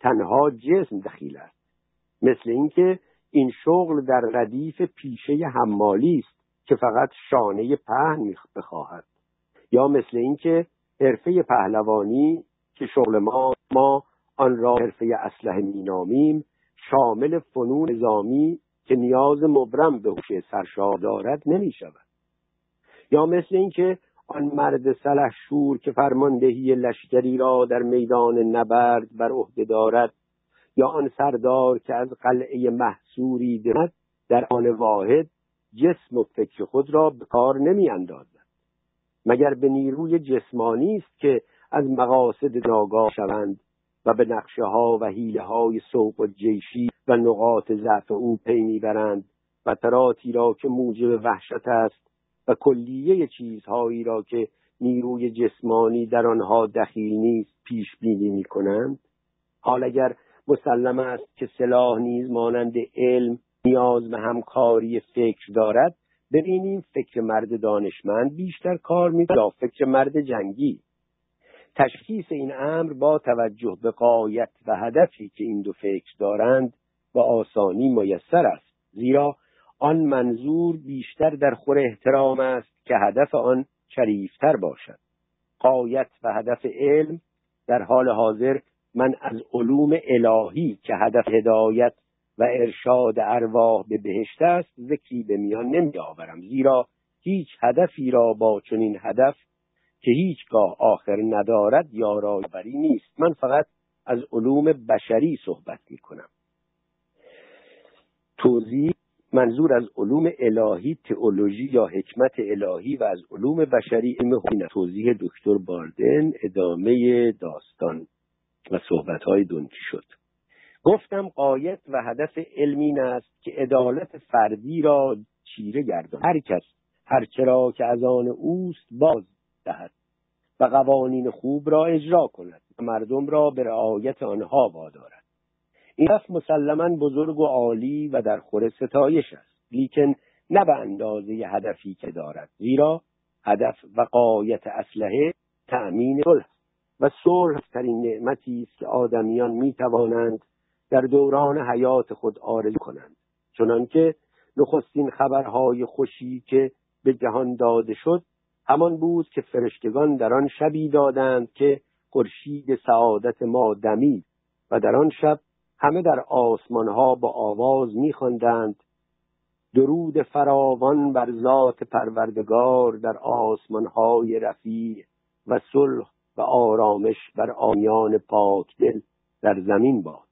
تنها 0.00 0.50
جسم 0.50 1.00
دخیل 1.00 1.36
است. 1.36 1.58
مثل 2.22 2.50
اینکه 2.50 2.98
این 3.30 3.50
شغل 3.64 4.04
در 4.04 4.20
ردیف 4.20 4.82
پیشه 4.82 5.32
حمالی 5.54 6.22
است 6.24 6.38
که 6.66 6.76
فقط 6.76 7.08
شانه 7.30 7.76
پهن 7.76 8.34
بخواهد. 8.56 9.04
یا 9.72 9.88
مثل 9.88 10.16
اینکه 10.16 10.66
حرفه 11.00 11.42
پهلوانی 11.42 12.44
که 12.74 12.86
شغل 12.86 13.18
ما 13.18 13.52
ما 13.72 14.02
آن 14.36 14.56
را 14.56 14.76
حرفه 14.76 15.18
اسلحه 15.20 15.60
مینامیم 15.60 16.44
شامل 16.90 17.38
فنون 17.38 17.90
نظامی 17.90 18.58
که 18.88 18.96
نیاز 18.96 19.42
مبرم 19.42 19.98
به 19.98 20.10
هوش 20.10 20.44
سرشار 20.50 20.98
دارد 20.98 21.42
نمی 21.46 21.72
شود 21.72 22.08
یا 23.10 23.26
مثل 23.26 23.56
اینکه 23.56 23.98
آن 24.28 24.44
مرد 24.44 24.92
سلح 24.92 25.30
شور 25.48 25.78
که 25.78 25.92
فرماندهی 25.92 26.74
لشکری 26.74 27.36
را 27.36 27.64
در 27.64 27.82
میدان 27.82 28.38
نبرد 28.38 29.08
بر 29.16 29.30
عهده 29.30 29.64
دارد 29.64 30.14
یا 30.76 30.88
آن 30.88 31.08
سردار 31.08 31.78
که 31.78 31.94
از 31.94 32.08
قلعه 32.08 32.70
محصوری 32.70 33.58
دهد 33.58 33.92
در 34.28 34.46
آن 34.50 34.70
واحد 34.70 35.26
جسم 35.74 36.16
و 36.16 36.22
فکر 36.22 36.64
خود 36.64 36.94
را 36.94 37.10
به 37.10 37.24
کار 37.24 37.58
نمی 37.58 37.90
اندازد 37.90 38.46
مگر 39.26 39.54
به 39.54 39.68
نیروی 39.68 40.18
جسمانی 40.18 40.96
است 40.96 41.18
که 41.18 41.42
از 41.72 41.84
مقاصد 41.84 42.68
ناگاه 42.68 43.10
شوند؟ 43.16 43.60
و 44.08 44.14
به 44.14 44.24
نقشه 44.24 44.64
ها 44.64 44.98
و 45.00 45.04
حیله 45.04 45.42
های 45.42 45.80
سوق 45.92 46.20
و 46.20 46.26
جیشی 46.26 46.88
و 47.08 47.16
نقاط 47.16 47.72
ضعف 47.72 48.10
او 48.10 48.36
پی 48.36 48.60
می‌برند 48.60 49.24
و 49.66 49.74
تراتی 49.74 50.32
را 50.32 50.56
که 50.60 50.68
موجب 50.68 51.24
وحشت 51.24 51.68
است 51.68 52.10
و 52.48 52.54
کلیه 52.54 53.26
چیزهایی 53.26 54.04
را 54.04 54.22
که 54.22 54.48
نیروی 54.80 55.30
جسمانی 55.30 56.06
در 56.06 56.26
آنها 56.26 56.66
دخیل 56.66 57.14
نیست 57.14 57.54
پیش 57.64 57.86
بینی 58.00 58.28
می 58.28 58.44
کنند 58.44 58.98
حال 59.60 59.84
اگر 59.84 60.14
مسلم 60.48 60.98
است 60.98 61.36
که 61.36 61.48
سلاح 61.58 61.98
نیز 61.98 62.30
مانند 62.30 62.74
علم 62.96 63.38
نیاز 63.64 64.10
به 64.10 64.18
همکاری 64.18 65.00
فکر 65.00 65.52
دارد 65.54 65.94
ببینیم 66.32 66.80
فکر 66.80 67.20
مرد 67.20 67.60
دانشمند 67.60 68.36
بیشتر 68.36 68.76
کار 68.76 69.10
می 69.10 69.26
یا 69.36 69.48
فکر 69.48 69.84
مرد 69.84 70.20
جنگی. 70.20 70.80
تشخیص 71.76 72.24
این 72.30 72.52
امر 72.52 72.92
با 72.92 73.18
توجه 73.18 73.78
به 73.82 73.90
قایت 73.90 74.50
و 74.66 74.76
هدفی 74.76 75.28
که 75.28 75.44
این 75.44 75.62
دو 75.62 75.72
فکر 75.72 76.12
دارند 76.18 76.72
و 77.14 77.18
آسانی 77.18 77.88
میسر 77.88 78.46
است. 78.46 78.72
زیرا 78.92 79.36
آن 79.78 79.96
منظور 79.96 80.76
بیشتر 80.76 81.30
در 81.30 81.54
خور 81.54 81.78
احترام 81.78 82.40
است 82.40 82.84
که 82.84 82.94
هدف 82.96 83.34
آن 83.34 83.64
شریفتر 83.88 84.56
باشد. 84.56 84.98
قایت 85.58 86.10
و 86.22 86.34
هدف 86.34 86.66
علم 86.66 87.20
در 87.66 87.82
حال 87.82 88.08
حاضر 88.08 88.58
من 88.94 89.14
از 89.20 89.42
علوم 89.54 89.98
الهی 90.08 90.78
که 90.82 90.94
هدف 90.96 91.28
هدایت 91.28 91.94
و 92.38 92.42
ارشاد 92.42 93.14
ارواح 93.18 93.84
به 93.88 93.98
بهشت 93.98 94.42
است 94.42 94.68
ذکری 94.80 95.22
به 95.22 95.36
میان 95.36 95.66
نمی 95.66 95.98
آورم 95.98 96.40
زیرا 96.40 96.86
هیچ 97.20 97.48
هدفی 97.60 98.10
را 98.10 98.32
با 98.32 98.60
چنین 98.60 98.98
هدف 99.00 99.36
که 100.00 100.10
هیچگاه 100.10 100.76
آخر 100.78 101.16
ندارد 101.30 101.94
یارایبری 101.94 102.78
نیست. 102.78 103.20
من 103.20 103.32
فقط 103.32 103.66
از 104.06 104.24
علوم 104.32 104.64
بشری 104.64 105.38
صحبت 105.44 105.80
می 105.90 105.98
کنم 105.98 106.28
توضیح 108.38 108.90
منظور 109.32 109.76
از 109.76 109.84
علوم 109.96 110.30
الهی 110.38 110.98
تئولوژی 111.04 111.68
یا 111.72 111.86
حکمت 111.86 112.32
الهی 112.38 112.96
و 112.96 113.04
از 113.04 113.18
علوم 113.30 113.64
بشری 113.64 114.16
علم 114.20 114.40
توضیح 114.70 115.12
دکتر 115.12 115.58
باردن 115.66 116.32
ادامه 116.42 117.32
داستان 117.32 118.06
و 118.70 118.78
صحبتهای 118.88 119.44
دنکی 119.44 119.80
شد. 119.90 120.04
گفتم 120.82 121.28
قایت 121.28 121.80
و 121.88 122.02
هدف 122.02 122.38
علمی 122.56 123.00
است 123.00 123.42
که 123.42 123.50
عدالت 123.50 124.18
فردی 124.18 124.82
را 124.82 125.16
چیره 125.44 125.82
گردان 125.82 126.20
هر 126.24 126.38
کس 126.38 126.62
هر 127.06 127.24
چرا 127.24 127.72
که 127.76 127.84
از 127.84 128.04
آن 128.04 128.28
اوست 128.28 128.86
باز 128.90 129.24
دهد 129.68 129.90
و 130.60 130.64
قوانین 130.64 131.30
خوب 131.30 131.70
را 131.70 131.84
اجرا 131.84 132.26
کند 132.26 132.62
و 132.78 132.82
مردم 132.82 133.26
را 133.26 133.50
به 133.50 133.62
رعایت 133.62 134.22
آنها 134.22 134.70
وادارد. 134.74 135.24
این 135.96 136.10
هدف 136.10 136.30
مسلما 136.30 136.96
بزرگ 136.96 137.38
و 137.38 137.46
عالی 137.46 138.08
و 138.08 138.22
در 138.22 138.38
خور 138.38 138.68
ستایش 138.68 139.32
است 139.32 139.48
لیکن 139.70 140.14
نه 140.50 140.64
به 140.64 140.74
اندازه 140.76 141.32
هدفی 141.32 141.94
که 141.94 142.10
دارد 142.10 142.50
زیرا 142.58 143.02
هدف 143.44 143.76
و 143.96 144.02
قایت 144.02 144.66
اسلحه 144.66 145.32
تأمین 145.68 146.22
صلح 146.24 146.46
و 147.00 147.10
صلح 147.24 147.60
ترین 147.72 148.06
نعمتی 148.06 148.62
است 148.62 148.78
که 148.78 148.86
آدمیان 148.86 149.50
می 149.50 149.72
توانند 149.72 150.38
در 150.90 151.00
دوران 151.00 151.70
حیات 151.70 152.14
خود 152.14 152.38
آرزو 152.38 152.78
کنند. 152.78 153.16
چنانکه 153.56 154.14
نخستین 154.56 155.10
خبرهای 155.10 155.84
خوشی 155.84 156.40
که 156.46 156.70
به 157.04 157.14
جهان 157.14 157.56
داده 157.56 157.94
شد 157.94 158.22
همان 158.68 158.96
بود 158.96 159.28
که 159.28 159.40
فرشتگان 159.40 160.16
در 160.16 160.34
آن 160.34 160.48
شبی 160.58 160.88
دادند 160.88 161.52
که 161.52 161.80
خورشید 162.10 162.74
سعادت 162.86 163.42
ما 163.42 163.74
دمید 163.74 164.24
و 164.70 164.80
در 164.80 164.96
آن 164.96 165.10
شب 165.20 165.40
همه 165.78 166.02
در 166.02 166.20
آسمانها 166.28 167.14
با 167.14 167.30
آواز 167.30 167.96
میخواندند. 167.96 168.76
درود 169.74 170.22
فراوان 170.22 171.12
بر 171.12 171.32
ذات 171.32 171.82
پروردگار 171.82 172.92
در 172.92 173.16
آسمانهای 173.22 174.40
رفیع 174.40 175.04
و 175.46 175.60
صلح 175.72 176.06
و 176.36 176.40
آرامش 176.40 177.16
بر 177.36 177.50
آمیان 177.50 178.18
پاک 178.18 178.66
دل 178.78 179.00
در 179.42 179.60
زمین 179.60 180.02
باد. 180.02 180.28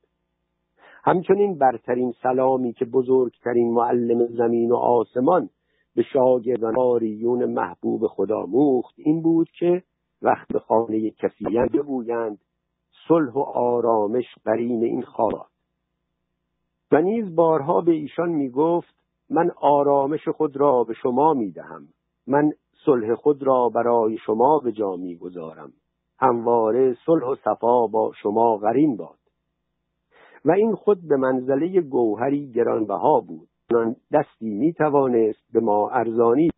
همچنین 1.04 1.58
برترین 1.58 2.14
سلامی 2.22 2.72
که 2.72 2.84
بزرگترین 2.84 3.74
معلم 3.74 4.26
زمین 4.26 4.72
و 4.72 4.76
آسمان 4.76 5.50
به 5.96 6.02
شاگردان 6.02 6.78
آریون 6.78 7.44
محبوب 7.44 8.06
خدا 8.06 8.46
موخت 8.46 8.94
این 8.98 9.22
بود 9.22 9.48
که 9.58 9.82
وقت 10.22 10.48
به 10.48 10.58
خانه 10.58 11.10
کفیان 11.10 11.66
بگویند 11.66 12.38
صلح 13.08 13.32
و 13.32 13.38
آرامش 13.54 14.24
برین 14.44 14.84
این 14.84 15.02
خارات 15.02 15.46
و 16.92 17.02
نیز 17.02 17.34
بارها 17.34 17.80
به 17.80 17.92
ایشان 17.92 18.28
می‌گفت 18.28 18.94
من 19.30 19.50
آرامش 19.60 20.28
خود 20.28 20.56
را 20.56 20.84
به 20.84 20.94
شما 20.94 21.34
می‌دهم 21.34 21.88
من 22.26 22.52
صلح 22.84 23.14
خود 23.14 23.42
را 23.42 23.68
برای 23.68 24.18
شما 24.18 24.58
به 24.58 24.72
جا 24.72 24.96
می‌گذارم. 24.96 25.72
همواره 26.18 26.96
صلح 27.06 27.26
و 27.26 27.34
صفا 27.34 27.86
با 27.86 28.12
شما 28.22 28.56
غرین 28.56 28.96
باد. 28.96 29.18
و 30.44 30.52
این 30.52 30.74
خود 30.74 31.08
به 31.08 31.16
منزله 31.16 31.80
گوهری 31.80 32.52
گرانبها 32.52 33.20
بود. 33.20 33.48
دستی 34.12 34.50
می 34.50 34.72
توانست 34.72 35.52
به 35.52 35.60
ما 35.60 35.90
ارزانی 35.90 36.50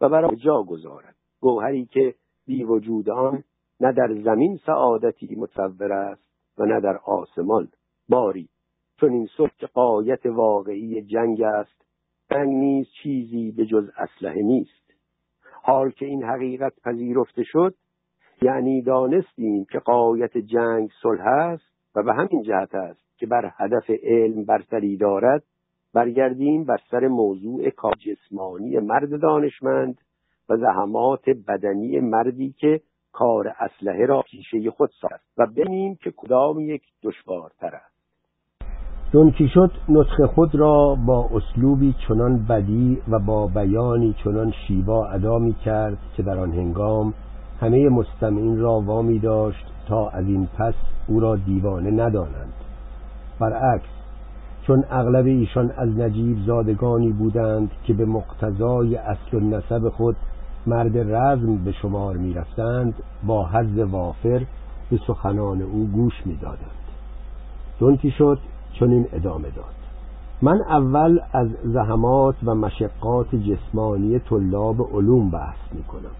و 0.00 0.08
برای 0.08 0.36
جا 0.36 0.62
گذارد. 0.62 1.14
گوهری 1.40 1.86
که 1.86 2.14
بی 2.46 2.64
وجود 2.64 3.10
آن 3.10 3.44
نه 3.80 3.92
در 3.92 4.14
زمین 4.24 4.56
سعادتی 4.66 5.36
متصور 5.36 5.92
است 5.92 6.30
و 6.58 6.64
نه 6.64 6.80
در 6.80 6.96
آسمان. 6.96 7.68
باری 8.08 8.48
چون 9.00 9.12
این 9.12 9.28
صبح 9.36 9.56
که 9.58 9.66
قایت 9.66 10.26
واقعی 10.26 11.02
جنگ 11.02 11.42
است 11.42 11.86
جنگ 12.30 12.48
نیز 12.48 12.86
چیزی 13.02 13.50
به 13.50 13.66
جز 13.66 13.90
اسلحه 13.96 14.42
نیست. 14.42 14.92
حال 15.62 15.90
که 15.90 16.06
این 16.06 16.22
حقیقت 16.24 16.72
پذیرفته 16.84 17.42
شد 17.42 17.74
یعنی 18.42 18.82
دانستیم 18.82 19.64
که 19.64 19.78
قایت 19.78 20.38
جنگ 20.38 20.90
صلح 21.02 21.26
است 21.26 21.76
و 21.96 22.02
به 22.02 22.14
همین 22.14 22.42
جهت 22.42 22.74
است 22.74 23.18
که 23.18 23.26
بر 23.26 23.52
هدف 23.56 23.90
علم 24.02 24.44
برتری 24.44 24.96
دارد 24.96 25.42
برگردیم 25.96 26.64
بر 26.64 26.80
سر 26.90 27.08
موضوع 27.08 27.70
کار 27.70 27.92
جسمانی 27.92 28.78
مرد 28.78 29.20
دانشمند 29.20 29.98
و 30.48 30.56
زحمات 30.56 31.30
بدنی 31.48 32.00
مردی 32.00 32.54
که 32.58 32.80
کار 33.12 33.54
اسلحه 33.58 34.06
را 34.06 34.22
پیشه 34.22 34.70
خود 34.70 34.90
ساخت 35.00 35.24
و 35.38 35.46
ببینیم 35.46 35.98
که 36.02 36.12
کدام 36.16 36.60
یک 36.60 36.82
دشوارتر 37.02 37.76
است. 37.76 37.96
دون 39.12 39.30
کیشوت 39.30 39.70
نطخ 39.88 40.20
خود 40.34 40.54
را 40.54 40.96
با 41.06 41.30
اسلوبی 41.34 41.94
چنان 42.08 42.46
بدی 42.46 43.02
و 43.08 43.18
با 43.18 43.46
بیانی 43.46 44.14
چنان 44.24 44.52
شیوا 44.66 45.06
ادا 45.06 45.38
می 45.38 45.54
کرد 45.54 45.98
که 46.16 46.22
در 46.22 46.38
آن 46.38 46.52
هنگام 46.52 47.14
همه 47.60 47.88
مستمعین 47.88 48.58
را 48.58 48.80
وامی 48.80 49.18
داشت 49.18 49.66
تا 49.88 50.08
از 50.08 50.26
این 50.26 50.48
پس 50.58 50.74
او 51.08 51.20
را 51.20 51.36
دیوانه 51.36 51.90
ندانند. 51.90 52.54
برعکس 53.40 53.95
چون 54.66 54.84
اغلب 54.90 55.26
ایشان 55.26 55.70
از 55.76 55.88
نجیب 55.88 56.38
زادگانی 56.46 57.12
بودند 57.12 57.70
که 57.84 57.94
به 57.94 58.04
مقتضای 58.04 58.96
اصل 58.96 59.36
و 59.36 59.40
نسب 59.40 59.88
خود 59.88 60.16
مرد 60.66 60.98
رزم 60.98 61.56
به 61.56 61.72
شمار 61.72 62.16
می 62.16 62.34
رفتند 62.34 62.94
با 63.26 63.46
حز 63.46 63.78
وافر 63.78 64.42
به 64.90 65.00
سخنان 65.06 65.62
او 65.62 65.88
گوش 65.92 66.26
می 66.26 66.36
دادند 66.36 66.86
دونکی 67.78 68.10
شد 68.10 68.38
چنین 68.72 69.06
ادامه 69.12 69.50
داد. 69.50 69.76
من 70.42 70.60
اول 70.68 71.20
از 71.32 71.48
زحمات 71.64 72.34
و 72.44 72.54
مشقات 72.54 73.34
جسمانی 73.34 74.18
طلاب 74.18 74.88
علوم 74.94 75.30
بحث 75.30 75.58
می 75.72 75.82
کنم 75.82 76.14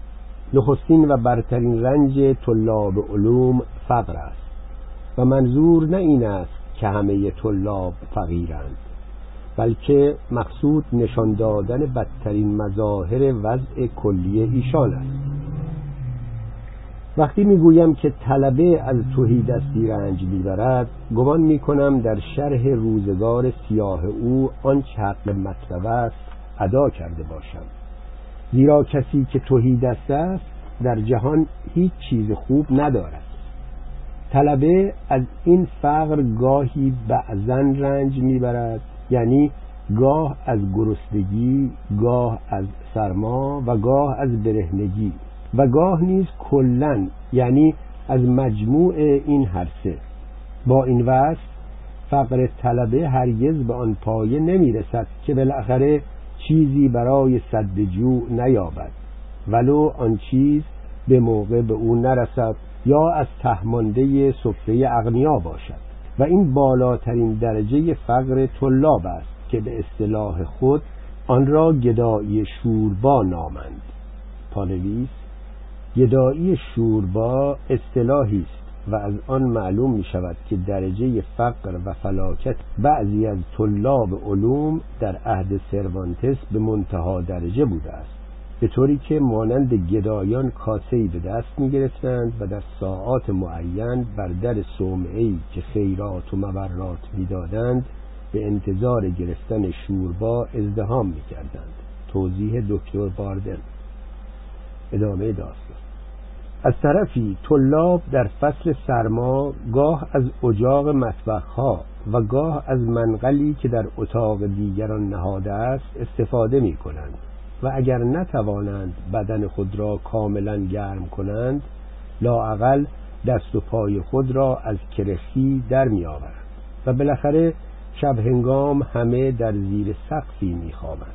نخستین 0.53 1.11
و 1.11 1.17
برترین 1.17 1.83
رنج 1.83 2.35
طلاب 2.45 2.93
علوم 3.11 3.61
فقر 3.87 4.15
است 4.15 4.47
و 5.17 5.25
منظور 5.25 5.87
نه 5.87 5.97
این 5.97 6.25
است 6.25 6.66
که 6.77 6.87
همه 6.87 7.31
طلاب 7.31 7.93
فقیرند 8.15 8.77
بلکه 9.57 10.15
مقصود 10.31 10.85
نشان 10.93 11.33
دادن 11.33 11.79
بدترین 11.79 12.55
مظاهر 12.55 13.33
وضع 13.43 13.87
کلی 13.95 14.41
ایشان 14.41 14.93
است. 14.93 15.27
وقتی 17.17 17.43
می‌گویم 17.43 17.95
که 17.95 18.13
طلبه 18.25 18.81
از 18.81 18.95
توهی 19.15 19.41
دستی 19.41 19.87
رنج 19.87 20.23
می‌برد 20.23 20.87
گمان 21.15 21.41
می‌کنم 21.41 22.01
در 22.01 22.19
شرح 22.35 22.67
روزگار 22.67 23.53
سیاه 23.69 24.05
او 24.05 24.49
آنچه 24.63 25.01
حق 25.01 25.29
مطلب 25.29 25.85
است 25.85 26.15
ادا 26.59 26.89
کرده 26.89 27.23
باشم. 27.23 27.65
زیرا 28.53 28.83
کسی 28.83 29.27
که 29.31 29.39
توهی 29.39 29.75
دست 29.75 30.11
است 30.11 30.45
در 30.83 30.95
جهان 30.95 31.45
هیچ 31.75 31.91
چیز 32.09 32.31
خوب 32.31 32.65
ندارد. 32.71 33.26
طلبه 34.31 34.93
از 35.09 35.21
این 35.45 35.67
فقر 35.81 36.21
گاهی 36.21 36.93
بعضا 37.07 37.59
رنج 37.59 38.19
می‌برد. 38.19 38.81
یعنی 39.09 39.51
گاه 39.95 40.37
از 40.45 40.59
گرسنگی 40.75 41.71
گاه 42.01 42.39
از 42.49 42.65
سرما 42.93 43.63
و 43.65 43.77
گاه 43.77 44.19
از 44.19 44.43
برهنگی. 44.43 45.11
و 45.53 45.67
گاه 45.67 46.03
نیز 46.03 46.25
کلا 46.39 47.07
یعنی 47.33 47.73
از 48.09 48.21
مجموع 48.21 48.93
این 49.25 49.45
هر 49.45 49.67
سه. 49.83 49.95
با 50.67 50.83
این 50.83 51.01
وصف 51.01 51.39
فقر 52.09 52.47
طلبه 52.61 53.09
هرگز 53.09 53.55
به 53.63 53.73
آن 53.73 53.97
پایه 54.01 54.39
نمی‌رسد 54.39 55.07
که 55.25 55.33
بالاخره 55.33 56.01
چیزی 56.47 56.89
برای 56.89 57.41
صد 57.51 57.79
جو 57.97 58.21
نیابد. 58.29 58.91
ولو 59.47 59.91
آن 59.97 60.19
چیز 60.31 60.63
به 61.07 61.19
موقع 61.19 61.61
به 61.61 61.73
او 61.73 61.95
نرسد. 61.95 62.55
یا 62.85 63.09
از 63.09 63.27
تهمانده 63.39 64.31
سفره 64.31 64.89
اغنیا 64.91 65.39
باشد. 65.39 65.87
و 66.19 66.23
این 66.23 66.53
بالاترین 66.53 67.33
درجه 67.33 67.93
فقر 67.93 68.45
طلاب 68.59 69.07
است 69.07 69.49
که 69.49 69.59
به 69.59 69.79
اصطلاح 69.79 70.43
خود 70.43 70.81
آن 71.27 71.47
را 71.47 71.73
گدایی 71.73 72.45
شوربا 72.45 73.23
نامند. 73.23 73.81
پانویس 74.51 75.09
گدایی 75.95 76.57
شوربا 76.75 77.57
اصطلاحی 77.69 78.41
است 78.41 78.91
و 78.91 78.95
از 78.95 79.13
آن 79.27 79.43
معلوم 79.43 79.93
می 79.93 80.03
شود 80.03 80.35
که 80.49 80.55
درجه 80.55 81.23
فقر 81.37 81.79
و 81.85 81.93
فلاکت 81.93 82.55
بعضی 82.77 83.27
از 83.27 83.37
طلاب 83.57 84.09
علوم 84.25 84.81
در 84.99 85.15
عهد 85.15 85.61
سروانتس 85.71 86.37
به 86.51 86.59
منتها 86.59 87.21
درجه 87.21 87.65
بوده 87.65 87.91
است. 87.91 88.16
به 88.59 88.67
طوری 88.67 88.97
که 88.97 89.19
مانند 89.19 89.73
گدایان 89.73 90.51
کاسهی 90.51 91.07
به 91.07 91.19
دست 91.19 91.59
می 91.59 91.89
و 92.39 92.47
در 92.47 92.63
ساعات 92.79 93.29
معین 93.29 94.05
بر 94.15 94.27
در 94.27 94.55
صومعی 94.77 95.39
که 95.51 95.61
خیرات 95.61 96.33
و 96.33 96.37
مبرات 96.37 96.99
می 97.17 97.25
دادند 97.25 97.85
به 98.31 98.45
انتظار 98.45 99.09
گرفتن 99.09 99.71
شوربا 99.71 100.47
ازدهام 100.55 101.07
می 101.07 101.21
کردند 101.29 101.73
توضیح 102.07 102.63
دکتر 102.69 103.07
باردن. 103.07 103.57
ادامه 104.91 105.31
داستان. 105.31 105.77
از 106.63 106.73
طرفی 106.81 107.37
طلاب 107.49 108.01
در 108.11 108.27
فصل 108.41 108.73
سرما 108.87 109.53
گاه 109.73 110.07
از 110.13 110.23
اجاق 110.43 110.89
مطبخها 110.89 111.81
و 112.13 112.21
گاه 112.21 112.63
از 112.67 112.79
منقلی 112.79 113.55
که 113.61 113.67
در 113.67 113.85
اتاق 113.97 114.45
دیگران 114.45 115.09
نهاده 115.09 115.53
است 115.53 115.85
استفاده 115.99 116.59
می 116.59 116.75
کنند 116.75 117.17
و 117.63 117.71
اگر 117.73 117.97
نتوانند 117.97 118.93
بدن 119.13 119.47
خود 119.47 119.75
را 119.79 119.97
کاملا 119.97 120.57
گرم 120.57 121.05
کنند 121.05 121.61
لاعقل 122.21 122.85
دست 123.27 123.55
و 123.55 123.59
پای 123.59 124.01
خود 124.01 124.31
را 124.31 124.57
از 124.63 124.77
کرخی 124.97 125.63
در 125.69 125.87
می 125.87 126.05
آورند 126.05 126.33
و 126.85 126.93
بالاخره 126.93 127.53
شب 128.01 128.19
هنگام 128.19 128.81
همه 128.93 129.31
در 129.31 129.51
زیر 129.51 129.95
سقفی 130.09 130.53
می 130.53 130.71
خوابند. 130.71 131.13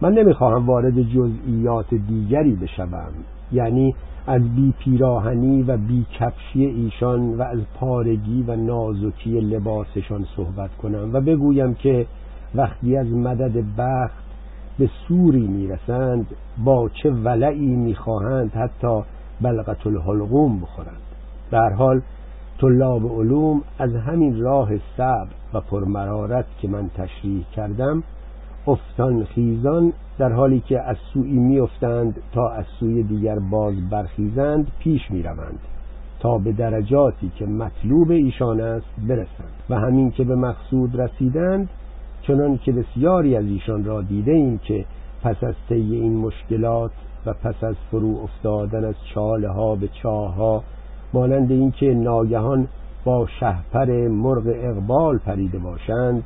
من 0.00 0.12
نمی‌خواهم 0.12 0.66
وارد 0.66 1.02
جزئیات 1.02 1.94
دیگری 1.94 2.54
بشوم 2.56 3.12
یعنی 3.52 3.94
از 4.26 4.54
بی 4.56 4.74
پیراهنی 4.78 5.62
و 5.62 5.76
بی 5.76 6.06
کفشی 6.18 6.64
ایشان 6.64 7.34
و 7.34 7.42
از 7.42 7.58
پارگی 7.80 8.44
و 8.46 8.56
نازکی 8.56 9.40
لباسشان 9.40 10.26
صحبت 10.36 10.70
کنم 10.82 11.10
و 11.12 11.20
بگویم 11.20 11.74
که 11.74 12.06
وقتی 12.54 12.96
از 12.96 13.06
مدد 13.06 13.64
بخت 13.78 14.23
به 14.78 14.90
سوری 15.08 15.46
می‌رسند 15.46 16.26
با 16.64 16.90
چه 17.02 17.10
ولعی 17.10 17.76
می‌خواهند 17.76 18.52
حتی 18.52 19.02
بلغت 19.40 19.86
الحلقوم 19.86 20.60
بخورند 20.60 21.02
در 21.50 21.72
حال 21.72 22.00
طلاب 22.60 23.20
علوم 23.20 23.62
از 23.78 23.94
همین 23.94 24.40
راه 24.40 24.70
صبر 24.96 25.28
و 25.54 25.60
پرمرارت 25.60 26.44
که 26.60 26.68
من 26.68 26.88
تشریح 26.88 27.44
کردم 27.56 28.02
افتان 28.66 29.24
خیزان 29.24 29.92
در 30.18 30.32
حالی 30.32 30.60
که 30.60 30.80
از 30.80 30.96
سوی 31.12 31.30
میافتند 31.30 32.20
تا 32.32 32.48
از 32.48 32.64
سوی 32.80 33.02
دیگر 33.02 33.38
باز 33.38 33.74
برخیزند 33.90 34.72
پیش 34.78 35.10
می‌روند 35.10 35.58
تا 36.20 36.38
به 36.38 36.52
درجاتی 36.52 37.32
که 37.36 37.46
مطلوب 37.46 38.10
ایشان 38.10 38.60
است 38.60 38.86
برسند 39.08 39.54
و 39.70 39.74
همین 39.74 40.10
که 40.10 40.24
به 40.24 40.36
مقصود 40.36 41.00
رسیدند 41.00 41.68
چنان 42.26 42.58
که 42.58 42.72
بسیاری 42.72 43.36
از 43.36 43.44
ایشان 43.44 43.84
را 43.84 44.02
دیده 44.02 44.32
ایم 44.32 44.58
که 44.58 44.84
پس 45.22 45.44
از 45.44 45.54
طی 45.68 45.74
این 45.74 46.16
مشکلات 46.16 46.90
و 47.26 47.32
پس 47.32 47.64
از 47.64 47.74
فرو 47.90 48.20
افتادن 48.22 48.84
از 48.84 48.94
چاله 49.14 49.48
ها 49.48 49.74
به 49.74 49.88
چاه 50.02 50.34
ها 50.34 50.62
مانند 51.12 51.50
اینکه 51.50 51.94
ناگهان 51.94 52.68
با 53.04 53.26
شهپر 53.40 54.08
مرغ 54.08 54.42
اقبال 54.46 55.18
پریده 55.18 55.58
باشند 55.58 56.24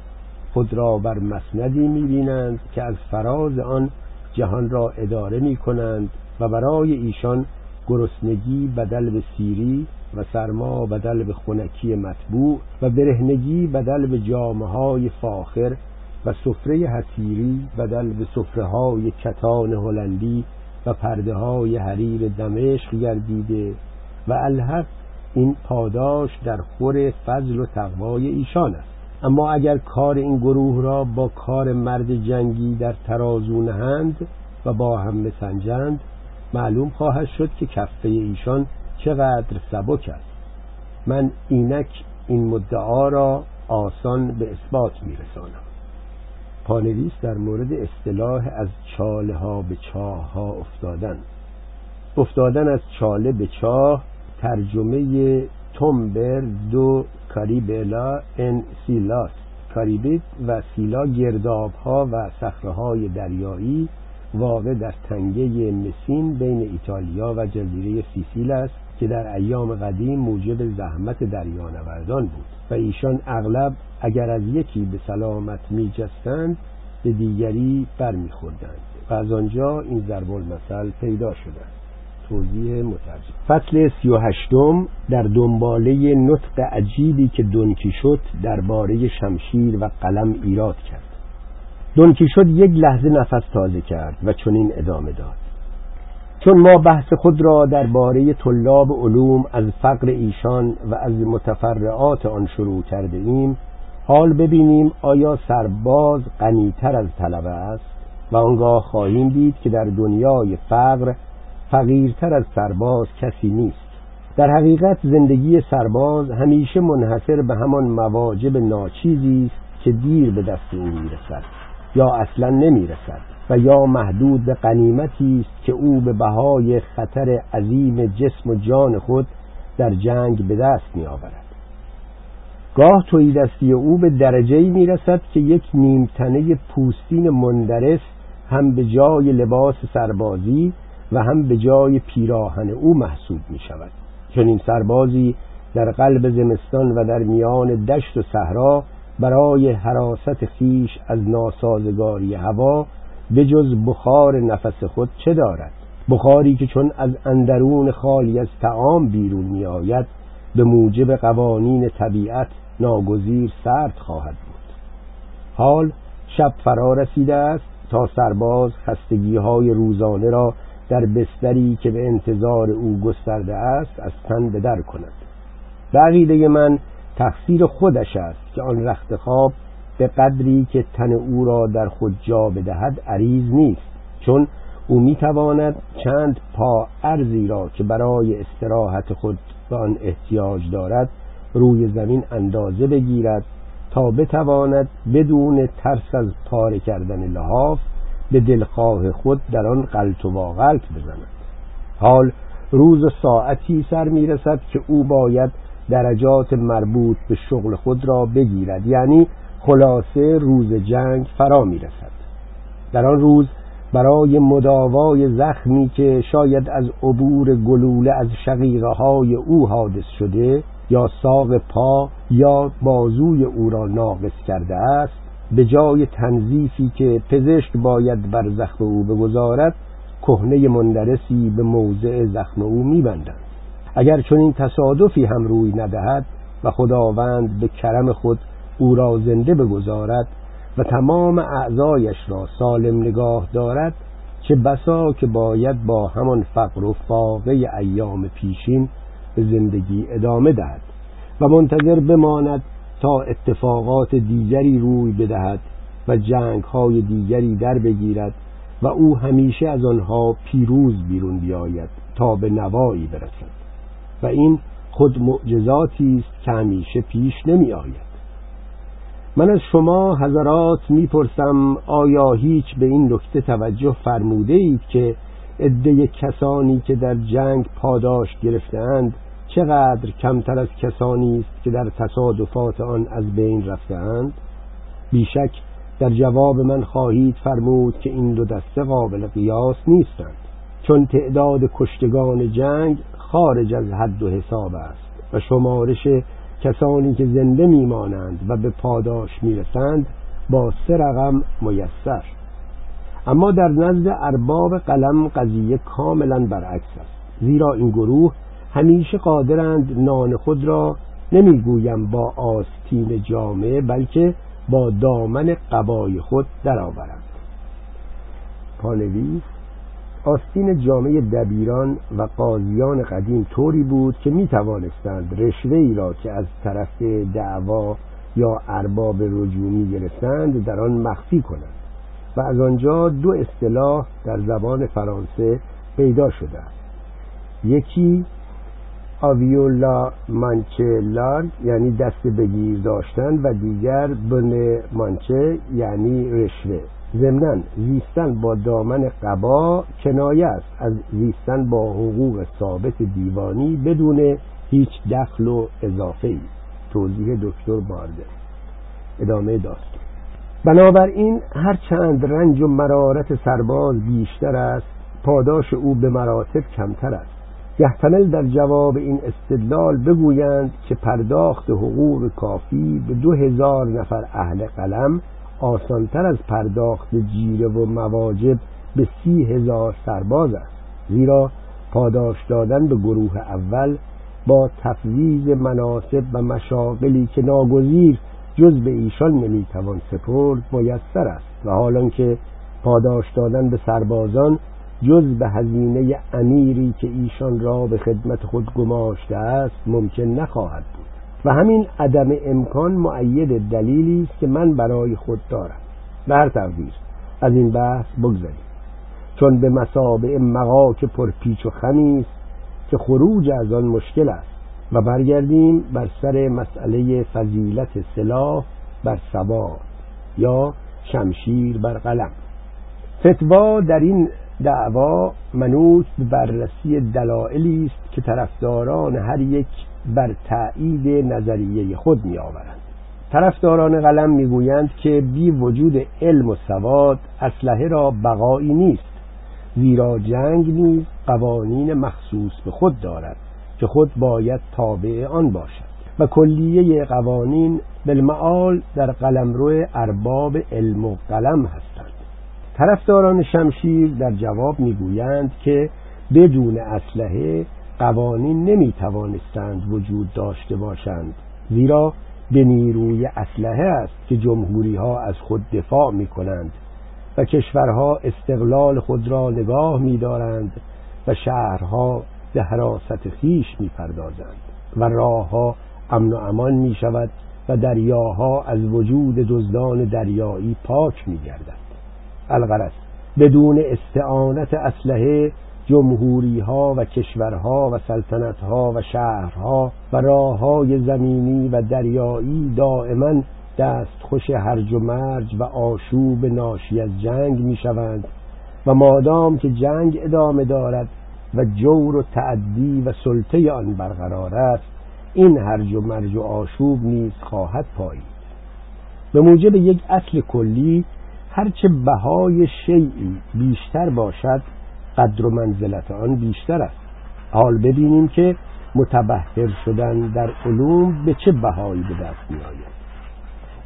خود 0.52 0.75
را 0.75 0.99
بر 0.99 1.18
مسندی 1.18 1.89
می‌بینند 1.89 2.60
که 2.75 2.83
از 2.83 2.94
فراز 3.10 3.59
آن 3.59 3.91
جهان 4.33 4.70
را 4.70 4.93
اداره 4.99 5.41
می 5.41 5.57
کنند 5.57 6.10
و 6.41 6.49
برای 6.49 6.93
ایشان 6.93 7.44
گرسنگی 7.89 8.73
بدل 8.77 9.10
به 9.10 9.23
سیری 9.36 9.86
و 10.17 10.25
سرما 10.33 10.86
بدل 10.86 11.23
به 11.23 11.33
خونکی 11.33 11.94
مطبوع 11.94 12.60
و 12.83 12.91
برهنگی 12.91 13.67
بدل 13.67 14.07
به 14.07 14.18
جامعه 14.18 14.68
های 14.68 15.09
فاخر 15.09 15.77
سفره 16.33 16.77
حسیری 16.77 17.69
بدل 17.79 18.13
به 18.13 18.27
سفره 18.35 18.65
های 18.65 19.11
کتان 19.11 19.73
هلندی 19.73 20.45
و 20.87 20.93
پرده 20.93 21.35
های 21.35 21.77
حریر 21.77 22.29
دمشق 22.29 22.95
گردیده 22.95 23.75
و 24.29 24.33
الحق 24.33 24.87
این 25.35 25.57
پاداش 25.65 26.31
در 26.45 26.57
خور 26.57 27.11
فضل 27.27 27.59
و 27.59 27.67
تقوای 27.67 28.27
ایشان 28.27 28.75
است. 28.75 28.89
اما 29.23 29.53
اگر 29.53 29.79
کار 29.79 30.17
این 30.17 30.39
گروه 30.39 30.83
را 30.83 31.05
با 31.05 31.29
کار 31.29 31.73
مرد 31.73 32.25
جنگی 32.25 32.75
در 32.75 32.95
ترازو 33.07 33.63
نهند 33.63 34.27
و 34.65 34.73
با 34.73 34.99
هم 34.99 35.23
بسنجند 35.23 36.01
معلوم 36.55 36.91
خواهد 36.91 37.27
شد 37.39 37.51
که 37.59 37.67
کفه 37.67 38.09
ایشان 38.09 38.67
چقدر 39.05 39.57
سبک 39.71 40.09
است. 40.09 40.29
من 41.07 41.31
اینک 41.49 42.05
این 42.27 42.47
مدعا 42.49 43.09
را 43.09 43.43
آسان 43.69 44.29
به 44.29 44.53
اثبات 44.53 44.93
میرسانم. 45.03 45.68
پانویس 46.69 47.13
در 47.23 47.35
مورد 47.35 47.73
اصطلاح 47.73 48.49
از 48.57 48.69
چاله 48.97 49.35
ها 49.35 49.63
به 49.63 49.77
چاه 49.93 50.33
ها 50.33 50.53
افتادن. 50.53 51.17
افتادن 52.17 52.69
از 52.69 52.81
چاله 53.01 53.33
به 53.33 53.47
چاه 53.61 54.05
ترجمه 54.41 55.45
تومبر 55.75 56.43
دو 56.71 57.05
کاریبلا 57.35 58.21
ان 58.39 58.63
سیلاس 58.87 59.31
کاریبیت 59.75 60.23
و 60.47 60.63
سیلا 60.77 61.07
گرداب 61.07 61.73
ها 61.73 62.09
و 62.13 62.31
صخره 62.41 62.71
های 62.71 63.09
دریایی 63.09 63.89
واقع 64.35 64.75
در 64.75 64.95
تنگه 65.09 65.73
مسین 65.73 66.35
بین 66.35 66.61
ایتالیا 66.61 67.35
و 67.37 67.47
جزیره 67.47 68.05
سیسیل 68.15 68.51
است 68.51 68.75
که 69.01 69.07
در 69.07 69.35
ایام 69.37 69.75
قدیم 69.75 70.19
موجب 70.19 70.77
زحمت 70.77 71.25
دریانوردان 71.25 72.23
بود. 72.23 72.58
و 72.71 72.75
ایشان 72.75 73.21
اغلب 73.27 73.73
اگر 74.01 74.31
از 74.31 74.43
یکی 74.43 74.85
به 74.85 74.99
سلامت 75.07 75.61
می 75.71 75.93
جستند 75.97 76.57
به 77.05 77.13
دیگری 77.13 77.87
برمیخوردند. 77.99 78.79
و 79.11 79.15
از 79.15 79.33
آنجا 79.33 79.81
این 79.81 80.05
ضرب 80.09 80.31
المثل 80.31 80.91
پیدا 81.01 81.35
شدند. 81.35 81.73
توضیح 82.29 82.83
مترجم. 82.83 83.35
فصل 83.49 83.89
سی 84.03 84.09
و 84.09 84.19
هشتم 84.19 84.89
در 85.11 85.23
دنباله 85.23 86.15
نطق 86.15 86.61
عجیبی 86.73 87.29
که 87.29 87.43
دنکی 87.43 87.93
شد 88.03 88.21
درباره 88.43 89.09
شمشیر 89.09 89.85
و 89.85 89.91
قلم 90.01 90.35
ایراد 90.43 90.77
کرد. 90.77 91.03
دنکی 91.97 92.27
شد 92.35 92.49
یک 92.49 92.71
لحظه 92.75 93.09
نفس 93.09 93.49
تازه 93.53 93.81
کرد 93.81 94.17
و 94.25 94.33
چنین 94.33 94.73
ادامه 94.77 95.13
داد. 95.13 95.48
چون 96.41 96.58
ما 96.58 96.78
بحث 96.78 97.12
خود 97.12 97.41
را 97.41 97.67
درباره 97.67 98.34
طلاب 98.34 98.92
علوم 98.92 99.44
از 99.52 99.65
فقر 99.83 100.08
ایشان 100.08 100.76
و 100.91 100.94
از 100.94 101.12
متفرعات 101.12 102.26
آن 102.26 102.47
شروع 102.47 102.83
کرده 102.83 103.17
ایم 103.17 103.57
حال 104.07 104.33
ببینیم 104.33 104.92
آیا 105.02 105.39
سرباز 105.49 106.23
غنیتر 106.41 106.97
از 106.97 107.07
طلبه 107.18 107.50
است 107.50 107.84
و 108.33 108.36
آنگاه 108.36 108.83
خواهیم 108.83 109.28
دید 109.28 109.55
که 109.62 109.70
در 109.70 109.84
دنیای 109.84 110.58
فقر 110.68 111.12
فقیرتر 111.70 112.34
از 112.34 112.44
سرباز 112.55 113.07
کسی 113.20 113.49
نیست. 113.49 113.89
در 114.36 114.50
حقیقت 114.50 114.99
زندگی 115.02 115.60
سرباز 115.70 116.31
همیشه 116.31 116.81
منحصر 116.81 117.42
به 117.42 117.55
همان 117.55 117.84
مواجب 117.84 118.57
ناچیزی 118.57 119.50
است 119.55 119.84
که 119.84 119.92
دیر 119.92 120.31
به 120.31 120.42
دست 120.42 120.75
او 120.75 120.83
می‌رسد 120.83 121.42
یا 121.94 122.15
اصلا 122.15 122.50
نمی‌رسد. 122.50 123.38
و 123.51 123.59
یا 123.59 123.86
محدود 123.86 124.44
به 124.44 124.55
قنیمتی 124.55 125.44
است 125.47 125.65
که 125.65 125.73
او 125.73 126.01
به 126.01 126.12
بهای 126.12 126.81
خطر 126.81 127.43
عظیم 127.55 128.07
جسم 128.07 128.51
و 128.51 128.55
جان 128.55 128.99
خود 128.99 129.27
در 129.78 129.91
جنگ 129.91 130.49
به 130.49 130.57
دست 130.57 130.97
میآورد. 130.97 131.44
گاه 132.75 133.05
توی 133.10 133.33
دستی 133.33 133.73
او 133.73 133.99
به 133.99 134.10
درجه 134.10 134.60
می 134.60 134.86
رسد 134.86 135.20
که 135.35 135.41
یک 135.41 135.62
نیمتنه 135.75 136.59
پوستین 136.75 137.31
مندرس 137.31 138.01
هم 138.51 138.75
به 138.75 138.85
جای 138.85 139.33
لباس 139.33 139.75
سربازی 139.94 140.73
و 141.12 141.23
هم 141.23 141.49
به 141.49 141.57
جای 141.57 141.99
پیراهن 141.99 142.70
او 142.70 142.94
محسوب 142.94 143.41
می 143.51 143.59
شود 143.59 143.91
چنین 144.35 144.60
سربازی 144.67 145.35
در 145.75 145.91
قلب 145.91 146.31
زمستان 146.31 146.93
و 146.93 147.05
در 147.05 147.18
میان 147.18 147.85
دشت 147.85 148.17
و 148.17 148.23
صحرا 148.33 148.85
برای 149.20 149.73
حراست 149.73 150.44
خیش 150.44 150.91
از 151.09 151.28
ناسازگاری 151.28 152.35
هوا 152.35 152.86
به 153.31 153.47
جز 153.47 153.75
بخار 153.87 154.41
نفس 154.41 154.85
خود 154.85 155.09
چه 155.25 155.35
دارد؟ 155.35 155.73
بخاری 156.11 156.57
که 156.57 156.67
چون 156.67 156.93
از 156.99 157.11
اندرون 157.27 157.91
خالی 157.91 158.39
از 158.39 158.49
تعام 158.61 159.09
بیرون 159.09 159.45
می 159.45 159.67
آید 159.67 160.07
به 160.55 160.65
موجب 160.65 161.17
قوانین 161.17 161.89
طبیعت 161.89 162.49
ناگزیر 162.81 163.53
سرد 163.65 163.95
خواهد 163.99 164.35
بود. 164.35 164.75
حال 165.57 165.93
شب 166.37 166.53
فرا 166.65 166.93
رسیده 166.93 167.35
است 167.35 167.65
تا 167.91 168.09
سرباز 168.17 168.73
خستگی 168.87 169.37
های 169.37 169.71
روزانه 169.71 170.31
را 170.31 170.55
در 170.89 171.07
بستری 171.07 171.79
که 171.83 171.91
به 171.91 172.07
انتظار 172.07 172.71
او 172.71 173.01
گسترده 173.01 173.55
است 173.55 174.01
از 174.01 174.13
تن 174.25 174.51
به 174.51 174.61
در 174.61 174.81
کند. 174.81 175.13
به 175.93 176.49
من 176.49 176.79
تقصیر 177.17 177.67
خودش 177.67 178.17
است 178.17 178.55
که 178.55 178.63
آن 178.63 178.85
رخت 178.85 179.17
خواب 179.17 179.53
به 179.99 180.07
قدری 180.07 180.67
که 180.73 180.85
تن 180.94 181.12
او 181.12 181.44
را 181.44 181.67
در 181.67 181.89
خود 181.89 182.17
جا 182.23 182.49
بدهد 182.51 183.01
عریض 183.07 183.52
نیست. 183.52 183.83
چون 184.20 184.47
او 184.89 185.01
می‌تواند 185.01 185.77
چند 186.05 186.41
پا 186.55 186.86
ارزی 187.02 187.47
را 187.47 187.68
که 187.75 187.85
برای 187.85 188.41
استراحت 188.41 189.12
خود 189.12 189.39
به 189.70 189.77
آن 189.77 189.97
احتیاج 190.02 190.70
دارد 190.70 191.09
روی 191.55 191.89
زمین 191.89 192.23
اندازه 192.33 192.86
بگیرد 192.86 193.44
تا 193.91 194.10
بتواند 194.10 194.89
بدون 195.15 195.68
ترس 195.83 196.15
از 196.15 196.27
پاره 196.51 196.78
کردن 196.78 197.27
لحاف 197.33 197.78
به 198.33 198.41
دلخواه 198.41 199.12
خود 199.12 199.41
در 199.52 199.67
آن 199.67 199.83
قلط 199.83 200.25
و 200.25 200.31
واقلت 200.31 200.83
بزند. 200.97 201.27
حال 201.99 202.33
روز 202.70 203.12
ساعتی 203.23 203.86
سر 203.91 204.09
می‌رسد 204.09 204.60
که 204.73 204.81
او 204.86 205.05
باید 205.05 205.51
درجات 205.91 206.52
مربوط 206.52 207.17
به 207.28 207.35
شغل 207.51 207.75
خود 207.75 208.05
را 208.05 208.27
بگیرد. 208.27 208.86
یعنی 208.86 209.27
خلاصه 209.69 210.39
روز 210.39 210.73
جنگ 210.73 211.27
فرا 211.39 211.65
می‌رسد. 211.65 212.13
در 212.93 213.07
آن 213.07 213.21
روز 213.21 213.47
برای 213.93 214.39
مداوای 214.39 215.37
زخمی 215.37 215.89
که 215.89 216.23
شاید 216.33 216.71
از 216.71 216.85
عبور 217.03 217.55
گلوله 217.55 218.13
از 218.13 218.27
شقیقه 218.45 218.89
های 218.89 219.35
او 219.35 219.69
حادث 219.69 220.05
شده 220.19 220.63
یا 220.91 221.09
ساق 221.23 221.59
پا 221.59 222.09
یا 222.31 222.71
بازوی 222.83 223.45
او 223.45 223.71
را 223.71 223.87
ناقص 223.87 224.33
کرده 224.47 224.77
است 224.77 225.13
به 225.53 225.65
جای 225.65 226.07
تنظیفی 226.07 226.93
که 226.95 227.23
پزشک 227.31 227.77
باید 227.77 228.31
بر 228.31 228.49
زخم 228.49 228.85
او 228.85 229.05
بگذارد 229.05 229.75
کهنه 230.23 230.69
مندرسی 230.69 231.53
به 231.57 231.63
موضع 231.63 232.27
زخم 232.27 232.63
او 232.63 232.85
میبندند. 232.85 233.41
اگر 233.95 234.21
چون 234.21 234.39
این 234.39 234.53
تصادفی 234.53 235.25
هم 235.25 235.45
روی 235.45 235.73
ندهد 235.73 236.25
و 236.65 236.71
خداوند 236.71 237.61
به 237.61 237.69
کرم 237.69 238.13
خود 238.13 238.39
او 238.79 238.95
را 238.95 239.19
زنده 239.19 239.55
بگذارد 239.55 240.29
و 240.79 240.83
تمام 240.83 241.39
اعضایش 241.39 242.17
را 242.29 242.47
سالم 242.59 243.03
نگاه 243.03 243.49
دارد 243.53 243.95
چه 244.49 244.55
بسا 244.55 245.13
که 245.13 245.27
باید 245.27 245.87
با 245.87 246.09
همان 246.09 246.47
فقر 246.55 246.85
و 246.85 246.93
فاقه 247.09 247.71
ایام 247.79 248.29
پیشین 248.29 248.89
به 249.37 249.43
زندگی 249.43 250.07
ادامه 250.11 250.53
دهد 250.53 250.81
و 251.41 251.49
منتظر 251.49 252.01
بماند 252.01 252.63
تا 253.01 253.21
اتفاقات 253.21 254.15
دیگری 254.15 254.79
روی 254.79 255.13
بدهد 255.13 255.61
و 256.09 256.17
جنگ 256.17 256.65
های 256.65 257.01
دیگری 257.01 257.57
در 257.57 257.79
بگیرد 257.79 258.35
و 258.83 258.87
او 258.87 259.19
همیشه 259.19 259.69
از 259.69 259.85
آنها 259.85 260.37
پیروز 260.45 260.95
بیرون 261.09 261.39
بیاید 261.39 261.89
تا 262.17 262.37
به 262.37 262.51
نوایی 262.51 263.07
برسد 263.07 263.59
و 264.23 264.27
این 264.27 264.59
خود 264.91 265.23
معجزاتی 265.23 266.19
است 266.19 266.45
که 266.45 266.53
همیشه 266.53 267.01
پیش 267.01 267.35
نمی 267.47 267.73
آید 267.73 268.08
من 269.37 269.51
از 269.51 269.61
شما 269.73 270.17
حضرات 270.17 270.81
می‌پرسم 270.89 271.77
آیا 271.87 272.33
هیچ 272.33 272.65
به 272.79 272.87
این 272.87 273.13
نکته 273.13 273.41
توجه 273.41 273.97
فرموده 274.05 274.53
اید 274.53 274.81
که 274.89 275.17
عده 275.61 276.07
کسانی 276.07 276.83
که 276.87 276.95
در 276.95 277.15
جنگ 277.15 277.67
پاداش 277.77 278.29
گرفتهاند 278.43 279.15
چقدر 279.55 280.11
کمتر 280.11 280.59
از 280.59 280.69
کسانی 280.83 281.39
است 281.39 281.65
که 281.65 281.71
در 281.71 281.91
تصادفات 281.99 282.81
آن 282.81 283.07
از 283.11 283.35
بین 283.35 283.67
رفتهاند؟ 283.67 284.33
بیشک 285.13 285.51
در 285.99 286.11
جواب 286.11 286.61
من 286.61 286.83
خواهید 286.83 287.37
فرمود 287.45 288.01
که 288.01 288.11
این 288.11 288.35
دو 288.35 288.45
دسته 288.45 288.85
قابل 288.85 289.27
قیاس 289.27 289.77
نیستند 289.87 290.37
چون 290.83 291.07
تعداد 291.07 291.61
کشتگان 291.75 292.53
جنگ 292.53 292.99
خارج 293.19 293.75
از 293.75 293.93
حد 293.93 294.23
و 294.23 294.31
حساب 294.31 294.75
است 294.75 295.33
و 295.33 295.41
شمارش 295.41 296.09
کسانی 296.62 297.15
که 297.15 297.27
زنده 297.27 297.67
میمانند 297.67 298.41
و 298.49 298.57
به 298.57 298.70
پاداش 298.70 299.31
می‌رسند 299.43 300.07
با 300.51 300.73
سه 300.87 300.97
رقم 300.97 301.43
میسر. 301.61 302.25
اما 303.27 303.51
در 303.51 303.69
نزد 303.69 304.09
ارباب 304.20 304.78
قلم 304.78 305.28
قضیه 305.28 305.78
کاملا 305.78 306.47
برعکس 306.47 306.99
است. 307.01 307.41
زیرا 307.41 307.73
این 307.73 307.91
گروه 307.91 308.33
همیشه 308.75 309.19
قادرند 309.19 309.99
نان 309.99 310.37
خود 310.37 310.65
را 310.65 310.97
نمی‌گویم 311.33 312.07
با 312.07 312.33
آستین 312.37 313.23
جامعه 313.23 313.81
بلکه 313.81 314.35
با 314.69 314.91
دامن 314.91 315.57
قبای 315.73 316.20
خود 316.20 316.47
درآورند. 316.65 317.23
پانویس 318.78 319.43
آستین 320.29 320.81
جامعه 320.81 321.21
دبیران 321.21 321.97
و 322.19 322.23
قاضیان 322.23 323.03
قدیم 323.03 323.47
طوری 323.51 323.83
بود 323.83 324.17
که 324.25 324.31
می 324.31 324.49
توانستند 324.49 325.41
رشوه 325.41 325.77
ای 325.77 325.95
را 325.95 326.13
که 326.13 326.33
از 326.33 326.45
طرف 326.65 327.03
دعوا 327.35 327.97
یا 328.37 328.61
ارباب 328.69 329.23
رجومی 329.23 329.91
گرفتند 329.91 330.65
در 330.65 330.81
آن 330.81 330.91
مخفی 330.91 331.43
کنند 331.43 331.79
و 332.37 332.41
از 332.41 332.61
آنجا 332.61 333.09
دو 333.09 333.31
اصطلاح 333.31 334.07
در 334.25 334.41
زبان 334.41 334.87
فرانسه 334.87 335.61
پیدا 335.97 336.31
شده 336.31 336.59
است. 336.59 336.79
یکی 337.65 338.25
آویولا 339.21 340.13
مانچه 340.29 341.03
یعنی 341.65 341.91
دست 341.91 342.27
بگیر 342.27 342.79
داشتن 342.79 343.43
و 343.43 343.53
دیگر 343.53 344.07
بن 344.07 344.79
مانچه 344.93 345.59
یعنی 345.75 346.31
رشوه. 346.31 346.81
ضمنا 347.17 347.57
زیستن 347.77 348.35
با 348.35 348.55
دامن 348.55 349.11
قبا 349.23 349.85
کنایه 350.05 350.47
است. 350.47 350.67
از 350.78 350.93
زیستن 351.12 351.70
با 351.70 351.93
حقوق 351.93 352.45
ثابت 352.59 353.03
دیوانی 353.03 353.77
بدون 353.77 354.39
هیچ 354.70 354.89
دخل 355.11 355.47
و 355.47 355.67
اضافه 355.83 356.28
ای 356.28 356.41
توضیح 356.93 357.35
دکتر 357.43 357.81
بارده. 357.89 358.25
ادامه 359.20 359.59
داستان 359.59 359.99
بنابراین 360.65 361.41
هرچند 361.55 362.33
رنج 362.33 362.62
و 362.62 362.67
مرارت 362.67 363.35
سرباز 363.45 364.01
بیشتر 364.01 364.57
است 364.57 364.87
پاداش 365.25 365.75
او 365.75 365.95
به 365.95 366.09
مراتب 366.11 366.61
کمتر 366.77 367.15
است. 367.15 367.39
یحتمل 367.78 368.31
در 368.31 368.43
جواب 368.43 368.97
این 368.97 369.20
استدلال 369.27 369.97
بگویند 369.97 370.70
که 370.89 370.95
پرداخت 370.95 371.70
حقوق 371.70 372.28
کافی 372.37 373.03
به 373.09 373.15
دو 373.15 373.33
هزار 373.33 373.87
نفر 373.87 374.25
اهل 374.35 374.67
قلم 374.67 375.20
آسانتر 375.61 376.27
از 376.27 376.37
پرداخت 376.49 377.09
جیره 377.33 377.69
و 377.69 377.87
مواجب 377.87 378.59
به 378.97 379.09
سی 379.25 379.45
هزار 379.45 379.95
سرباز 380.07 380.55
است. 380.55 380.73
زیرا 381.09 381.51
پاداش 381.93 382.37
دادن 382.49 382.87
به 382.87 382.97
گروه 382.97 383.37
اول 383.37 383.97
با 384.47 384.70
تفویض 384.83 385.49
مناسب 385.49 386.25
و 386.33 386.43
مشاقلی 386.43 387.28
که 387.35 387.43
ناگزیر 387.43 388.19
جز 388.57 388.81
به 388.81 388.91
ایشان 388.91 389.33
نمی‌توان 389.33 390.01
سپرد 390.11 390.62
میسر 390.73 391.28
است. 391.28 391.45
و 391.65 391.70
حالان 391.70 392.11
که 392.11 392.39
پاداش 392.83 393.25
دادن 393.35 393.69
به 393.69 393.81
سربازان 393.87 394.59
جز 395.03 395.25
به 395.25 395.49
هزینه 395.49 396.19
امیری 396.33 396.95
که 396.99 397.09
ایشان 397.09 397.61
را 397.61 397.87
به 397.87 397.99
خدمت 397.99 398.45
خود 398.45 398.70
گماشته 398.75 399.37
است 399.37 399.77
ممکن 399.87 400.23
نخواهد 400.23 400.85
بود. 400.97 401.08
و 401.44 401.52
همین 401.52 401.86
عدم 401.99 402.28
امکان 402.44 402.92
معید 402.92 403.70
دلیلی 403.70 404.28
است 404.31 404.41
که 404.41 404.47
من 404.47 404.75
برای 404.75 405.17
خود 405.17 405.41
دارم. 405.50 405.81
به 406.26 406.34
هر 406.34 406.49
تقدیر 406.49 406.92
از 407.41 407.52
این 407.52 407.70
بحث 407.70 408.07
بگذاریم 408.23 408.68
چون 409.41 409.60
به 409.60 409.68
مسابع 409.68 410.39
مقاک 410.39 411.05
پرپیچ 411.05 411.67
و 411.67 411.70
خمی 411.70 412.20
است 412.20 412.31
که 412.91 412.99
خروج 412.99 413.50
از 413.50 413.73
آن 413.73 413.84
مشکل 413.84 414.28
است 414.28 414.49
و 414.92 415.00
برگردیم 415.00 415.84
بر 415.92 416.08
سر 416.23 416.49
مسئله 416.49 417.23
فضیلت 417.23 417.89
سلاح 418.17 418.65
بر 419.05 419.18
سوار 419.33 419.76
یا 420.39 420.75
شمشیر 421.12 421.78
بر 421.78 421.94
قلم. 421.94 422.31
فتوا 423.26 423.81
در 423.81 423.99
این 424.00 424.28
دعوا 424.65 425.33
منوط 425.55 426.07
به 426.18 426.25
بررسی 426.25 427.00
دلایلی 427.00 427.86
است 427.86 428.12
که 428.12 428.20
طرفداران 428.20 429.17
هر 429.17 429.41
یک 429.41 429.67
بر 430.15 430.35
تایید 430.49 431.33
نظریه 431.33 431.97
خود 431.97 432.25
می 432.25 432.39
آورند 432.39 432.78
طرفداران 433.33 434.01
قلم 434.01 434.31
می‌گویند 434.31 434.91
که 435.03 435.20
بی 435.20 435.51
وجود 435.51 436.07
علم 436.23 436.49
و 436.49 436.57
سواد 436.69 437.19
اسلحه 437.41 437.89
را 437.89 438.12
بقایی 438.25 438.75
نیست 438.75 439.03
زیرا 439.77 440.19
جنگ 440.19 440.70
نیز 440.70 441.05
قوانین 441.27 441.95
مخصوص 441.95 442.53
به 442.65 442.70
خود 442.70 443.01
دارد 443.01 443.37
که 443.78 443.87
خود 443.87 444.11
باید 444.17 444.61
تابع 444.77 445.27
آن 445.27 445.51
باشد. 445.51 445.89
و 446.19 446.27
کلیه 446.27 447.05
قوانین 447.05 447.81
بالمعال 448.07 448.83
در 448.97 449.12
قلمرو 449.12 449.87
ارباب 449.95 450.57
علم 450.73 451.05
و 451.05 451.17
قلم 451.28 451.67
هستند. 451.67 452.12
طرفداران 452.75 453.43
شمشیر 453.43 454.15
در 454.19 454.33
جواب 454.33 454.81
می‌گویند 454.81 455.53
که 455.65 455.91
بدون 456.35 456.78
اسلحه 456.78 457.67
قوانین 457.99 458.65
نمی 458.65 458.93
توانستند 458.93 459.93
وجود 459.93 460.33
داشته 460.35 460.77
باشند 460.77 461.35
زیرا 461.70 462.12
به 462.51 462.65
نیروی 462.65 463.27
اسلحه 463.27 463.85
است 463.85 464.15
که 464.28 464.36
جمهوری 464.36 464.97
ها 464.97 465.20
از 465.20 465.35
خود 465.35 465.70
دفاع 465.73 466.12
می 466.12 466.27
کنند 466.27 466.73
و 467.39 467.44
کشورها 467.44 468.20
استقلال 468.25 469.01
خود 469.01 469.28
را 469.28 469.51
نگاه 469.51 470.01
می 470.01 470.18
دارند 470.18 470.73
و 471.27 471.35
شهرها 471.35 472.23
به 472.55 472.62
حراست 472.62 473.28
خیش 473.41 473.67
می 473.81 473.91
پردازند 473.97 474.62
و 474.97 475.05
راهها 475.05 475.75
امن 476.10 476.33
و 476.33 476.36
امان 476.36 476.75
می 476.75 476.94
شود 476.94 477.31
و 477.68 477.77
دریاها 477.77 478.62
از 478.62 478.85
وجود 478.85 479.35
دزدان 479.35 480.05
دریایی 480.05 480.77
پاک 480.85 481.28
می 481.28 481.39
گردند 481.39 481.89
بدون 483.39 483.78
استعانت 483.78 484.75
اسلحه 484.75 485.52
جمهوری 485.89 486.60
ها 486.60 486.94
و 486.97 487.05
کشورها 487.05 487.91
و 487.92 487.99
سلطنت 487.99 488.60
ها 488.60 488.92
و 488.92 489.02
شهرها 489.02 489.92
و 490.12 490.17
راه 490.17 490.58
های 490.58 490.99
زمینی 490.99 491.68
و 491.68 491.83
دریایی 491.83 492.75
دائما 492.76 493.42
دست 493.78 494.23
خوش 494.23 494.50
هرج 494.50 494.92
و 494.92 494.99
مرج 494.99 495.55
و 495.58 495.62
آشوب 495.62 496.44
ناشی 496.44 497.00
از 497.00 497.20
جنگ 497.20 497.60
می 497.60 497.76
شوند 497.76 498.28
و 498.86 498.94
مادام 498.94 499.58
که 499.58 499.70
جنگ 499.70 500.18
ادامه 500.23 500.65
دارد 500.65 501.08
و 501.55 501.65
جور 501.65 502.17
و 502.17 502.23
تعدی 502.34 503.02
و 503.07 503.12
سلطه 503.25 503.73
آن 503.73 503.94
برقرار 503.94 504.55
است 504.55 504.84
این 505.34 505.58
هرج 505.58 505.94
و 505.94 506.00
مرج 506.00 506.36
و 506.36 506.42
آشوب 506.42 507.05
نیز 507.05 507.33
خواهد 507.41 507.84
پایید. 507.97 508.23
به 509.33 509.41
موجب 509.41 509.75
یک 509.75 510.00
اصل 510.08 510.41
کلی 510.41 511.05
هرچه 511.50 511.89
بهای 512.05 512.67
شیعی 512.86 513.36
بیشتر 513.55 514.10
باشد 514.10 514.62
قدر 515.19 515.47
و 515.47 515.51
منزلت 515.51 516.11
آن 516.11 516.35
بیشتر 516.35 516.83
است. 516.83 516.97
حال 517.51 517.79
ببینیم 517.79 518.29
که 518.29 518.57
متبهر 518.95 519.69
شدن 519.85 520.21
در 520.21 520.51
علوم 520.65 521.25
به 521.25 521.35
چه 521.45 521.53
بهایی 521.53 522.03
به 522.03 522.15
دست 522.15 522.51
می 522.51 522.57
آید 522.57 522.99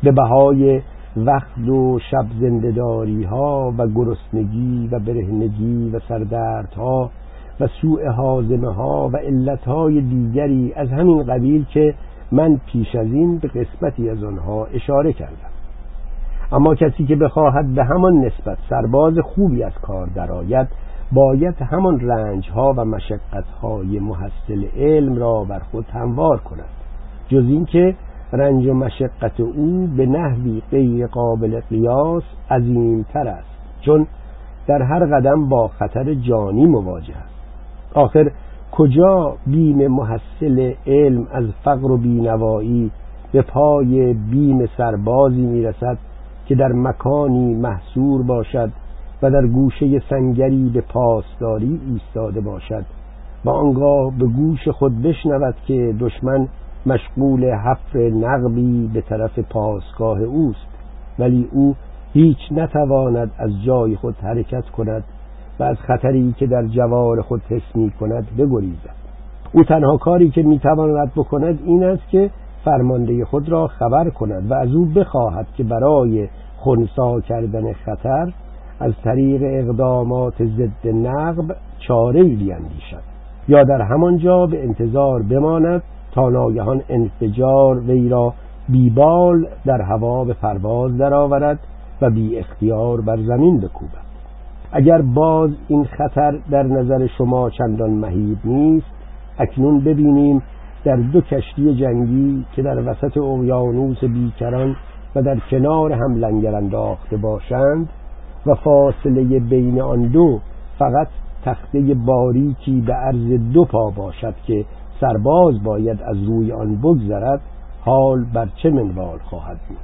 به 0.03 0.13
بهای 0.13 0.83
وقت 1.17 1.59
و 1.59 1.99
شب 2.11 2.27
زندداری 2.41 3.25
ها 3.25 3.75
و 3.79 3.89
گرسنگی 3.89 4.89
و 4.93 4.99
برهنگی 4.99 5.91
و 5.91 6.01
سردردها 6.09 7.11
و 7.61 7.67
سوء 7.67 8.11
حازمه 8.11 8.75
ها 8.75 9.11
و 9.13 9.17
علتهای 9.17 10.01
دیگری 10.01 10.73
از 10.77 10.89
همین 10.89 11.23
قبیل 11.23 11.65
که 11.65 11.95
من 12.33 12.61
پیش 12.67 12.95
از 12.95 13.07
این 13.07 13.39
به 13.39 13.49
قسمتی 13.49 14.11
از 14.11 14.25
آنها 14.25 14.65
اشاره 14.65 15.13
کردم. 15.13 15.53
اما 16.53 16.75
کسی 16.75 17.05
که 17.05 17.17
بخواهد 17.17 17.75
به 17.75 17.85
همان 17.85 18.15
نسبت 18.15 18.59
سرباز 18.71 19.15
خوبی 19.19 19.63
از 19.63 19.73
کار 19.83 20.07
درآید 20.07 20.69
باید 21.15 21.55
همان 21.63 22.01
رنج 22.01 22.51
ها 22.51 22.75
و 22.77 22.85
مشقت 22.85 23.45
های 23.63 23.99
محصل 23.99 24.65
علم 24.77 25.17
را 25.17 25.45
بر 25.45 25.59
خود 25.59 25.87
هموار 25.93 26.39
کند. 26.39 26.69
جز 27.29 27.45
اینکه 27.45 27.95
رنج 28.33 28.67
و 28.67 28.75
مشقت 28.75 29.41
او 29.41 29.89
به 29.97 30.07
نحوی 30.07 30.63
غیر 30.71 31.07
قابل 31.07 31.61
قیاس 31.61 32.23
عظیمتر 32.51 33.29
است 33.29 33.49
چون 33.81 34.07
در 34.67 34.83
هر 34.83 35.07
قدم 35.07 35.49
با 35.49 35.69
خطر 35.69 36.15
جانی 36.15 36.67
مواجه 36.67 37.17
است. 37.17 37.35
آخر 37.95 38.31
کجا 38.73 39.37
بیم 39.47 39.87
محصل 39.87 40.73
علم 40.87 41.27
از 41.33 41.45
فقر 41.65 41.91
و 41.91 41.97
بینوایی 41.97 42.91
به 43.33 43.43
پای 43.43 44.15
بیم 44.15 44.67
سربازی 44.77 45.47
می‌رسد 45.47 45.99
که 46.47 46.55
در 46.55 46.73
مکانی 46.73 47.55
محصور 47.55 48.23
باشد 48.23 48.71
و 49.23 49.31
در 49.31 49.47
گوشه 49.47 50.03
سنگری 50.11 50.71
به 50.75 50.81
پاسداری 50.81 51.81
ایستاده 51.87 52.41
باشد 52.41 52.85
و 53.45 53.51
آنگاه 53.51 54.13
به 54.19 54.27
گوش 54.27 54.69
خود 54.69 55.03
بشنود 55.03 55.55
که 55.67 55.95
دشمن 56.01 56.49
مشغول 56.87 57.45
حفر 57.45 57.99
نقبی 57.99 58.91
به 58.95 59.01
طرف 59.01 59.39
پاسگاه 59.39 60.21
اوست 60.21 60.67
ولی 61.19 61.49
او 61.53 61.77
هیچ 62.13 62.39
نتواند 62.51 63.31
از 63.39 63.51
جای 63.65 63.97
خود 63.97 64.17
حرکت 64.23 64.65
کند 64.69 65.05
و 65.61 65.63
از 65.63 65.77
خطری 65.77 66.35
که 66.39 66.47
در 66.47 66.67
جوار 66.67 67.23
خود 67.23 67.43
حس 67.49 67.77
می 67.77 67.91
کند 67.91 68.27
بگریزد. 68.39 69.03
او 69.53 69.65
تنها 69.65 69.97
کاری 69.97 70.31
که 70.31 70.43
می‌تواند 70.43 71.13
بکند 71.17 71.59
این 71.65 71.85
است 71.85 72.09
که 72.09 72.31
فرمانده 72.65 73.25
خود 73.25 73.49
را 73.49 73.67
خبر 73.67 74.11
کند 74.11 74.51
و 74.51 74.55
از 74.55 74.75
او 74.75 74.85
بخواهد 74.85 75.47
که 75.57 75.65
برای 75.65 76.29
خونسا 76.57 77.21
کردن 77.21 77.73
خطر 77.73 78.33
از 78.83 78.93
طریق 79.05 79.43
اقدامات 79.45 80.45
ضد 80.45 80.89
نقب 80.89 81.57
چاره 81.79 82.23
بیندیشد 82.23 83.03
یا 83.49 83.65
در 83.65 83.83
همانجا 83.83 84.47
به 84.47 84.65
انتظار 84.65 85.23
بماند 85.23 85.83
تا 86.13 86.29
ناگهان 86.29 86.83
انفجار 86.89 87.81
وی 87.81 88.09
را 88.09 88.35
بیبال 88.69 89.47
در 89.65 89.81
هوا 89.83 90.25
به 90.25 90.33
پرواز 90.33 90.99
درآورد 90.99 91.59
و 92.03 92.11
بی 92.11 92.39
اختیار 92.39 93.01
بر 93.01 93.17
زمین 93.17 93.61
بکوبد. 93.61 94.13
اگر 94.73 95.03
باز 95.03 95.51
این 95.69 95.85
خطر 95.85 96.39
در 96.51 96.63
نظر 96.63 97.07
شما 97.07 97.51
چندان 97.51 97.91
مهیب 97.91 98.39
نیست 98.45 98.87
اکنون 99.39 99.81
ببینیم 99.81 100.43
در 100.85 100.97
دو 100.97 101.21
کشتی 101.21 101.75
جنگی 101.75 102.45
که 102.53 102.63
در 102.63 102.91
وسط 102.91 103.17
اقیانوس 103.17 104.05
بیکران 104.05 104.77
و 105.15 105.23
در 105.23 105.39
کنار 105.51 105.93
هم 105.93 106.15
لنگر 106.15 106.55
انداخته 106.55 107.17
باشند 107.17 107.89
و 108.47 108.55
فاصله 108.55 109.39
بین 109.39 109.81
آن 109.81 110.03
دو 110.03 110.41
فقط 110.79 111.09
تخته 111.45 111.95
باریکی 111.95 112.81
به 112.81 112.95
عرض 112.95 113.53
دو 113.53 113.65
پا 113.65 113.91
باشد 113.91 114.35
که 114.47 114.65
سرباز 115.01 115.63
باید 115.63 116.03
از 116.03 116.23
روی 116.23 116.53
آن 116.53 116.77
بگذرد 116.77 117.41
حال 117.81 118.25
بر 118.35 118.49
چه 118.63 118.71
منوال 118.71 119.19
خواهد 119.19 119.59
بود؟ 119.69 119.79